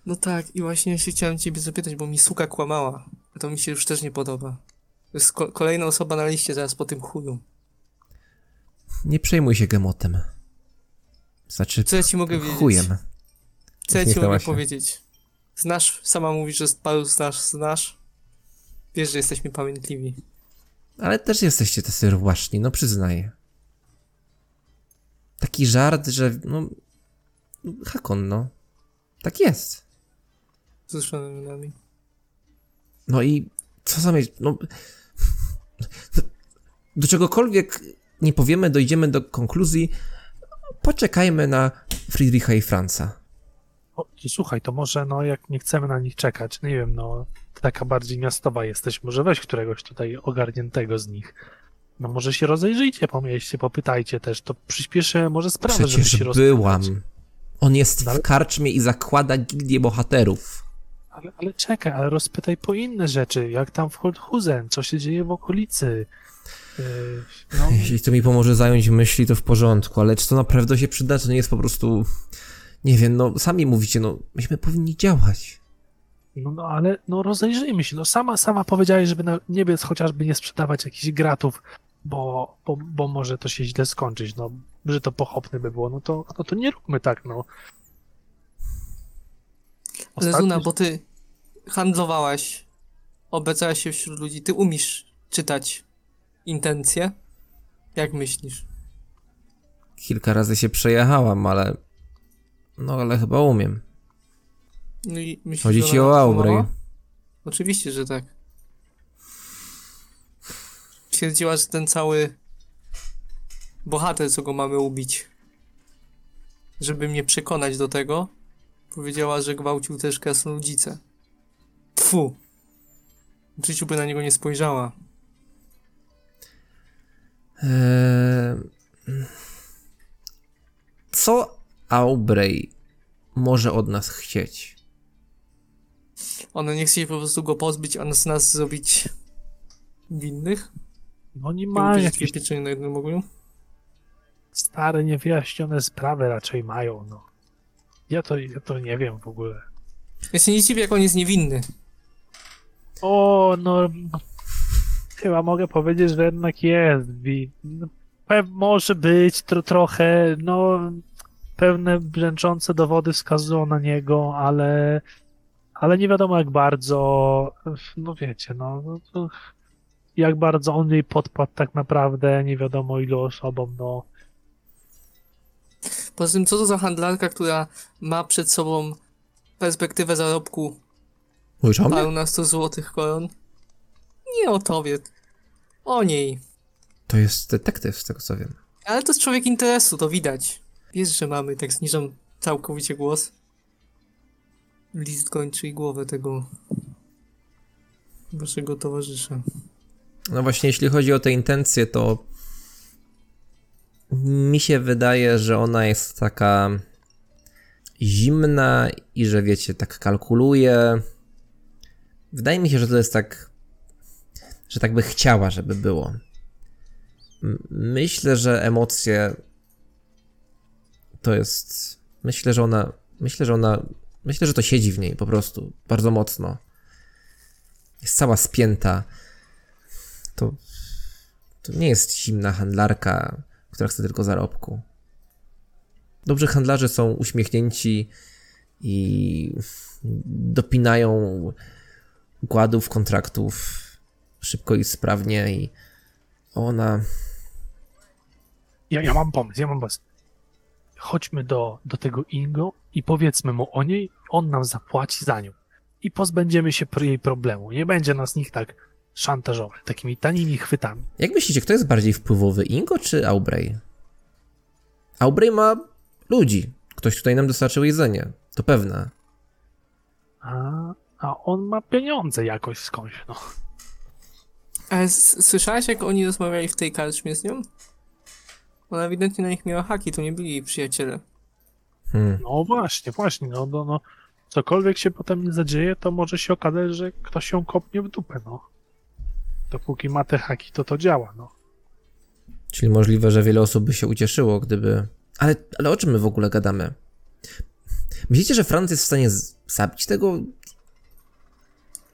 No 0.07 0.16
tak, 0.16 0.57
i 0.57 0.62
właśnie 0.62 0.99
się 0.99 1.11
chciałem 1.11 1.38
ciebie 1.38 1.61
zapytać, 1.61 1.97
bo 1.97 2.07
mi 2.07 2.18
suka 2.18 2.47
kłamała. 2.47 3.11
To 3.40 3.51
mi 3.51 3.59
się 3.59 3.71
już 3.71 3.85
też 3.85 4.03
nie 4.03 4.11
podoba. 4.11 4.57
To 5.12 5.18
jest 5.18 5.33
ko- 5.33 5.53
kolejna 5.53 5.87
osoba 5.87 6.16
na 6.16 6.27
liście 6.27 6.55
zaraz 6.55 6.75
po 6.75 6.85
tym 6.85 7.01
chuju. 7.01 7.38
Nie 9.05 9.21
przejmuj 9.21 9.55
się 9.55 9.66
gemotem. 9.66 10.18
Znaczy, 11.49 11.85
Co 11.85 11.97
ja 11.97 12.03
ci 12.03 12.16
mogę 12.16 12.38
wiedzieć? 12.40 12.57
chujem. 12.59 12.87
Co 13.87 13.99
ja 13.99 14.05
ci 14.05 14.11
Uśmiechnęła 14.11 14.29
mogę 14.35 14.40
się. 14.40 14.47
powiedzieć? 14.47 15.03
Znasz, 15.57 16.01
sama 16.03 16.33
mówisz, 16.33 16.57
że 16.59 16.66
paru 16.83 17.05
znasz, 17.05 17.40
znasz. 17.40 17.99
Wiesz, 18.95 19.11
że 19.12 19.18
jesteśmy 19.18 19.51
pamiętliwi. 19.51 20.14
Ale 20.99 21.18
też 21.18 21.42
jesteście 21.42 21.83
tacy 21.83 22.11
rłaszni, 22.11 22.61
no 22.61 22.71
przyznaję. 22.71 23.31
Taki 25.42 25.66
żart, 25.66 26.09
że 26.09 26.38
no... 26.44 26.68
Hakon, 27.85 28.28
no. 28.28 28.48
Tak 29.22 29.40
jest. 29.40 29.85
Zruszonymi 30.87 31.48
nami. 31.48 31.72
No 33.09 33.22
i 33.22 33.48
co 33.85 34.00
za 34.00 34.12
mieć, 34.12 34.33
no... 34.40 34.59
Do 36.96 37.09
czegokolwiek 37.09 37.81
nie 38.20 38.33
powiemy, 38.33 38.70
dojdziemy 38.70 39.09
do 39.09 39.22
konkluzji, 39.22 39.90
poczekajmy 40.83 41.46
na 41.46 41.70
Friedricha 42.11 42.55
i 42.55 42.62
Franza. 42.62 43.20
o, 43.96 44.07
słuchaj, 44.28 44.61
to 44.61 44.72
może 44.72 45.07
no 45.07 45.22
jak 45.22 45.50
nie 45.50 45.59
chcemy 45.59 45.88
na 45.88 45.98
nich 45.98 46.14
czekać, 46.14 46.62
nie 46.62 46.70
wiem, 46.76 46.94
no 46.94 47.26
taka 47.61 47.85
bardziej 47.85 48.18
miastowa 48.18 48.64
jesteś, 48.64 49.02
może 49.02 49.24
weź 49.24 49.40
któregoś 49.40 49.83
tutaj 49.83 50.16
ogarniętego 50.16 50.98
z 50.98 51.09
nich. 51.09 51.35
No 52.03 52.09
może 52.09 52.33
się 52.33 52.47
rozejrzyjcie 52.47 53.09
po 53.09 53.21
mieście, 53.21 53.59
popytajcie 53.59 54.21
też, 54.21 54.41
to 54.41 54.55
przyspieszy 54.69 55.31
może 55.31 55.51
sprawę, 55.51 55.87
żeby 55.88 56.05
Przecież 56.05 56.19
się 56.19 56.25
byłam. 56.35 56.81
rozpytać. 56.81 57.03
On 57.61 57.77
jest 57.77 58.09
Ale- 58.09 58.19
w 58.19 58.23
karczmie 58.23 58.71
i 58.71 58.81
zakłada 58.81 59.37
gildię 59.38 59.81
bohaterów. 59.81 60.65
Ale, 61.11 61.33
ale 61.38 61.55
czekaj, 61.55 61.93
ale 61.93 62.11
rozpytaj 62.11 62.57
po 62.57 62.75
inne 62.75 63.09
rzeczy, 63.09 63.51
jak 63.51 63.71
tam 63.71 63.91
w 63.91 63.97
Holthusen, 63.97 64.69
co 64.69 64.83
się 64.83 64.99
dzieje 64.99 65.25
w 65.25 65.31
okolicy. 65.31 66.07
Yy, 66.79 66.85
no, 67.59 67.69
Jeśli 67.71 68.01
to 68.01 68.11
mi 68.11 68.23
pomoże 68.23 68.55
zająć 68.55 68.88
myśli, 68.88 69.27
to 69.27 69.35
w 69.35 69.43
porządku, 69.43 70.01
ale 70.01 70.17
czy 70.17 70.29
to 70.29 70.35
naprawdę 70.37 70.79
się 70.79 70.88
przyda, 70.88 71.19
to 71.19 71.29
nie 71.29 71.37
jest 71.37 71.51
po 71.51 71.57
prostu... 71.57 72.05
Nie 72.85 72.99
wiem, 72.99 73.17
no 73.17 73.38
sami 73.38 73.67
mówicie, 73.67 74.01
no 74.01 74.19
myśmy 74.35 74.59
powinni 74.59 74.97
działać. 74.97 75.61
no, 76.37 76.51
no 76.51 76.62
ale 76.69 76.99
no 77.09 77.23
rozejrzyjmy 77.23 77.85
się, 77.85 77.97
no 77.97 78.05
sama, 78.05 78.37
sama 78.37 78.65
powiedziałeś, 78.65 79.09
żeby 79.09 79.25
na 79.25 79.41
niebiec 79.49 79.83
chociażby 79.83 80.27
nie 80.27 80.35
sprzedawać 80.35 80.85
jakichś 80.85 81.11
gratów, 81.11 81.62
bo, 82.05 82.57
bo, 82.67 82.77
bo 82.77 83.09
może 83.09 83.38
to 83.38 83.49
się 83.49 83.65
źle 83.65 83.87
skończyć, 83.87 84.37
no, 84.37 84.51
że 84.87 85.01
to 85.01 85.12
pochopne 85.12 85.61
by 85.61 85.71
było, 85.71 85.91
no 85.91 86.01
to, 86.01 86.25
no 86.38 86.45
to 86.45 86.55
nie 86.55 86.71
róbmy 86.71 87.01
tak, 87.01 87.25
no. 87.25 87.45
Ale 90.17 90.31
Ostatnio- 90.31 90.41
Zuna, 90.41 90.61
bo 90.61 90.73
ty 90.73 90.99
handlowałaś, 91.69 92.67
obecłaś 93.31 93.83
się 93.83 93.93
wśród 93.93 94.21
ludzi, 94.21 94.43
ty 94.43 94.55
umiesz 94.55 95.15
czytać 95.31 95.85
intencje? 96.47 97.11
Jak 97.97 98.12
myślisz? 98.12 98.65
Kilka 99.97 100.33
razy 100.33 100.57
się 100.57 100.69
przejechałam, 100.69 101.47
ale... 101.47 101.77
No 102.79 102.95
ale 103.01 103.19
chyba 103.19 103.41
umiem. 103.41 103.81
No 105.05 105.19
i 105.21 105.41
myślisz, 105.45 105.62
Chodzi 105.62 105.83
ci 105.83 105.99
o 105.99 106.21
Aubrey. 106.21 106.65
Oczywiście, 107.45 107.93
że 107.93 108.05
tak. 108.05 108.25
Twierdziła, 111.22 111.56
że 111.56 111.66
ten 111.66 111.87
cały 111.87 112.37
bohater, 113.87 114.30
co 114.30 114.42
go 114.42 114.52
mamy 114.52 114.78
ubić, 114.78 115.28
żeby 116.80 117.08
mnie 117.08 117.24
przekonać 117.24 117.78
do 117.78 117.88
tego, 117.88 118.28
powiedziała, 118.94 119.42
że 119.42 119.54
gwałcił 119.54 119.98
też 119.98 120.18
krasnoludzicę. 120.18 120.98
Tfu. 121.94 122.37
W 123.58 123.66
życiu 123.66 123.87
by 123.87 123.96
na 123.96 124.04
niego 124.04 124.22
nie 124.22 124.30
spojrzała. 124.30 124.92
Eee... 127.62 127.68
Co 131.12 131.58
Aubrey 131.88 132.70
może 133.35 133.72
od 133.72 133.88
nas 133.88 134.08
chcieć? 134.08 134.76
Ona 136.54 136.74
nie 136.74 136.87
chce 136.87 136.94
się 136.94 137.06
po 137.06 137.18
prostu 137.18 137.42
go 137.42 137.54
pozbyć, 137.54 137.96
a 137.96 138.14
z 138.14 138.26
nas 138.26 138.52
zrobić 138.52 139.08
winnych? 140.11 140.72
No 141.37 141.49
oni 141.49 141.62
I 141.62 141.66
mają 141.66 142.03
jakieś 142.03 142.33
pieczenie 142.33 142.61
na 142.61 142.71
jednym 142.71 142.97
ogniu? 142.97 143.23
stare, 144.53 145.05
niewyjaśnione 145.05 145.81
sprawy 145.81 146.29
raczej 146.29 146.64
mają, 146.64 147.05
no. 147.11 147.25
Ja 148.11 148.23
to, 148.23 148.38
ja 148.38 148.61
to 148.61 148.79
nie 148.79 148.99
wiem 148.99 149.18
w 149.18 149.29
ogóle. 149.29 149.62
Ja 150.33 150.38
się 150.38 150.53
nie 150.53 150.62
dziwię, 150.62 150.83
jak 150.83 150.92
on 150.92 151.03
jest 151.03 151.14
niewinny. 151.14 151.61
O, 153.03 153.57
no. 153.62 153.88
Chyba 155.16 155.42
mogę 155.42 155.68
powiedzieć, 155.68 156.11
że 156.11 156.25
jednak 156.25 156.62
jest. 156.62 157.09
no, 157.64 157.87
może 158.51 158.95
być 158.95 159.42
tro, 159.42 159.62
trochę, 159.62 160.37
no. 160.38 160.81
Pewne 161.57 162.01
brzęczące 162.01 162.75
dowody 162.75 163.12
wskazują 163.12 163.66
na 163.66 163.79
niego, 163.79 164.37
ale. 164.37 165.01
Ale 165.75 165.99
nie 165.99 166.09
wiadomo 166.09 166.38
jak 166.38 166.51
bardzo. 166.51 167.55
No 167.97 168.14
wiecie, 168.14 168.55
no. 168.55 168.83
no 168.87 169.01
to, 169.12 169.29
jak 170.16 170.37
bardzo 170.37 170.75
on 170.75 170.90
jej 170.90 171.05
podpadł 171.05 171.53
tak 171.55 171.75
naprawdę, 171.75 172.44
nie 172.44 172.57
wiadomo 172.57 173.01
ilu 173.01 173.20
osobom, 173.20 173.77
no. 173.79 174.03
Poza 176.16 176.33
tym, 176.33 176.46
co 176.46 176.57
to 176.57 176.66
za 176.66 176.79
handlarka, 176.79 177.29
która 177.29 177.66
ma 178.01 178.25
przed 178.25 178.51
sobą 178.51 178.92
perspektywę 179.59 180.16
zarobku 180.16 180.77
Mówisz 181.62 181.81
o 181.81 182.11
na 182.11 182.27
100 182.27 182.44
złotych 182.44 182.92
koron? 182.92 183.29
Nie 184.40 184.51
o 184.51 184.59
tobie. 184.59 184.98
O 185.85 186.03
niej. 186.03 186.38
To 187.07 187.16
jest 187.16 187.51
detektyw, 187.51 187.98
z 187.98 188.05
tego 188.05 188.20
co 188.20 188.37
wiem. 188.37 188.55
Ale 188.85 189.03
to 189.03 189.12
jest 189.12 189.20
człowiek 189.20 189.46
interesu, 189.46 189.96
to 189.96 190.09
widać. 190.09 190.61
Wiesz, 190.94 191.18
że 191.18 191.27
mamy, 191.27 191.57
tak 191.57 191.72
zniżam 191.72 192.14
całkowicie 192.40 192.94
głos. 192.96 193.33
List 194.94 195.31
kończy 195.31 195.68
i 195.68 195.75
głowę 195.75 196.07
tego 196.07 196.46
waszego 198.33 198.77
towarzysza. 198.77 199.40
No 200.30 200.42
właśnie, 200.42 200.66
jeśli 200.66 200.88
chodzi 200.88 201.12
o 201.12 201.20
te 201.20 201.32
intencje, 201.32 201.87
to 201.87 202.26
mi 204.24 204.61
się 204.61 204.80
wydaje, 204.80 205.38
że 205.38 205.58
ona 205.58 205.87
jest 205.87 206.18
taka 206.18 206.70
zimna 208.02 208.90
i 209.14 209.26
że 209.26 209.42
wiecie, 209.42 209.74
tak 209.74 209.98
kalkuluje. 209.98 211.02
Wydaje 212.32 212.58
mi 212.58 212.70
się, 212.70 212.78
że 212.78 212.88
to 212.88 212.96
jest 212.96 213.12
tak, 213.12 213.50
że 214.68 214.80
tak 214.80 214.94
by 214.94 215.02
chciała, 215.02 215.50
żeby 215.50 215.74
było. 215.74 216.12
Myślę, 217.70 218.37
że 218.37 218.62
emocje 218.62 219.37
to 221.22 221.35
jest. 221.35 221.98
Myślę, 222.22 222.52
że 222.52 222.62
ona. 222.62 222.92
Myślę, 223.20 223.46
że 223.46 223.54
ona. 223.54 223.82
Myślę, 224.24 224.46
że 224.46 224.54
to 224.54 224.62
siedzi 224.62 224.92
w 224.92 224.98
niej 224.98 225.16
po 225.16 225.26
prostu 225.26 225.72
bardzo 225.88 226.11
mocno. 226.11 226.56
Jest 228.02 228.16
cała 228.16 228.37
spięta 228.37 229.04
to, 230.35 230.55
to 231.62 231.73
nie 231.73 231.88
jest 231.88 232.16
zimna 232.18 232.53
handlarka, 232.53 233.42
która 233.71 233.88
chce 233.88 234.03
tylko 234.03 234.25
zarobku. 234.25 234.81
Dobrzy 236.27 236.47
handlarze 236.47 236.88
są 236.88 237.12
uśmiechnięci 237.12 238.09
i 238.81 239.57
dopinają 240.25 241.53
układów, 242.42 242.88
kontraktów 242.88 243.83
szybko 244.40 244.75
i 244.75 244.85
sprawnie 244.85 245.55
i 245.55 245.71
ona... 246.55 247.01
Ja, 248.90 249.03
ja 249.03 249.14
mam 249.14 249.33
pomysł, 249.33 249.61
ja 249.61 249.66
mam 249.66 249.81
pomysł. 249.81 250.01
Chodźmy 250.97 251.45
do, 251.45 251.79
do 251.85 251.97
tego 251.97 252.25
Ingo 252.25 252.73
i 252.95 253.03
powiedzmy 253.03 253.53
mu 253.53 253.68
o 253.73 253.83
niej, 253.83 254.11
on 254.31 254.51
nam 254.51 254.64
zapłaci 254.64 255.25
za 255.25 255.40
nią. 255.40 255.53
I 256.03 256.11
pozbędziemy 256.11 256.73
się 256.73 256.87
jej 257.01 257.18
problemu. 257.18 257.73
Nie 257.73 257.87
będzie 257.87 258.14
nas 258.14 258.37
nikt 258.37 258.55
tak 258.55 258.75
szantażował 259.14 259.79
takimi 259.85 260.16
tanimi 260.16 260.59
chwytami. 260.59 261.03
Jak 261.18 261.31
myślicie, 261.31 261.61
kto 261.61 261.72
jest 261.72 261.87
bardziej 261.87 262.12
wpływowy, 262.12 262.64
Ingo 262.64 262.98
czy 262.98 263.29
Aubrey? 263.29 263.79
Aubrey 265.18 265.51
ma 265.51 265.77
ludzi. 266.29 266.70
Ktoś 266.94 267.16
tutaj 267.16 267.35
nam 267.35 267.46
dostarczył 267.46 267.85
jedzenie. 267.85 268.27
To 268.55 268.62
pewne. 268.62 269.11
A, 270.40 270.53
a 271.18 271.37
on 271.44 271.61
ma 271.61 271.81
pieniądze 271.81 272.44
jakoś 272.44 272.79
skądś, 272.79 273.25
no. 273.29 273.35
Ale 274.90 275.09
słyszałeś, 275.09 275.88
jak 275.88 276.03
oni 276.03 276.27
rozmawiali 276.27 276.68
w 276.68 276.77
tej 276.77 276.92
karczmie 276.92 277.37
z 277.37 277.44
nią? 277.44 277.62
Ona 278.90 279.05
ewidentnie 279.05 279.44
na 279.44 279.51
nich 279.51 279.66
miała 279.66 279.83
haki, 279.83 280.12
to 280.12 280.22
nie 280.22 280.33
byli 280.33 280.51
jej 280.51 280.62
przyjaciele. 280.62 281.18
Hmm. 282.12 282.38
No 282.42 282.64
właśnie, 282.64 283.12
właśnie, 283.12 283.48
no, 283.48 283.66
no, 283.66 283.85
no. 283.85 284.01
Cokolwiek 284.48 284.98
się 284.98 285.11
potem 285.11 285.44
nie 285.44 285.53
zadzieje, 285.53 285.96
to 285.96 286.11
może 286.11 286.38
się 286.38 286.53
okazać, 286.53 286.94
że 286.94 287.12
ktoś 287.12 287.53
ją 287.53 287.64
kopnie 287.64 288.03
w 288.03 288.09
dupę, 288.09 288.40
no. 288.44 288.71
Dopóki 289.72 290.08
ma 290.08 290.24
te 290.24 290.38
haki, 290.38 290.72
to 290.72 290.85
to 290.85 290.98
działa, 290.98 291.35
no. 291.37 291.48
Czyli 292.72 292.88
możliwe, 292.88 293.30
że 293.30 293.42
wiele 293.42 293.61
osób 293.61 293.85
by 293.85 293.92
się 293.92 294.06
ucieszyło, 294.06 294.61
gdyby. 294.61 295.08
Ale, 295.38 295.54
ale 295.78 295.90
o 295.90 295.96
czym 295.96 296.11
my 296.11 296.18
w 296.18 296.26
ogóle 296.26 296.50
gadamy? 296.50 296.94
Myślicie, 298.30 298.54
że 298.54 298.64
Franc 298.64 298.90
jest 298.90 299.02
w 299.02 299.06
stanie 299.06 299.30
zabić 299.66 300.06
tego 300.06 300.38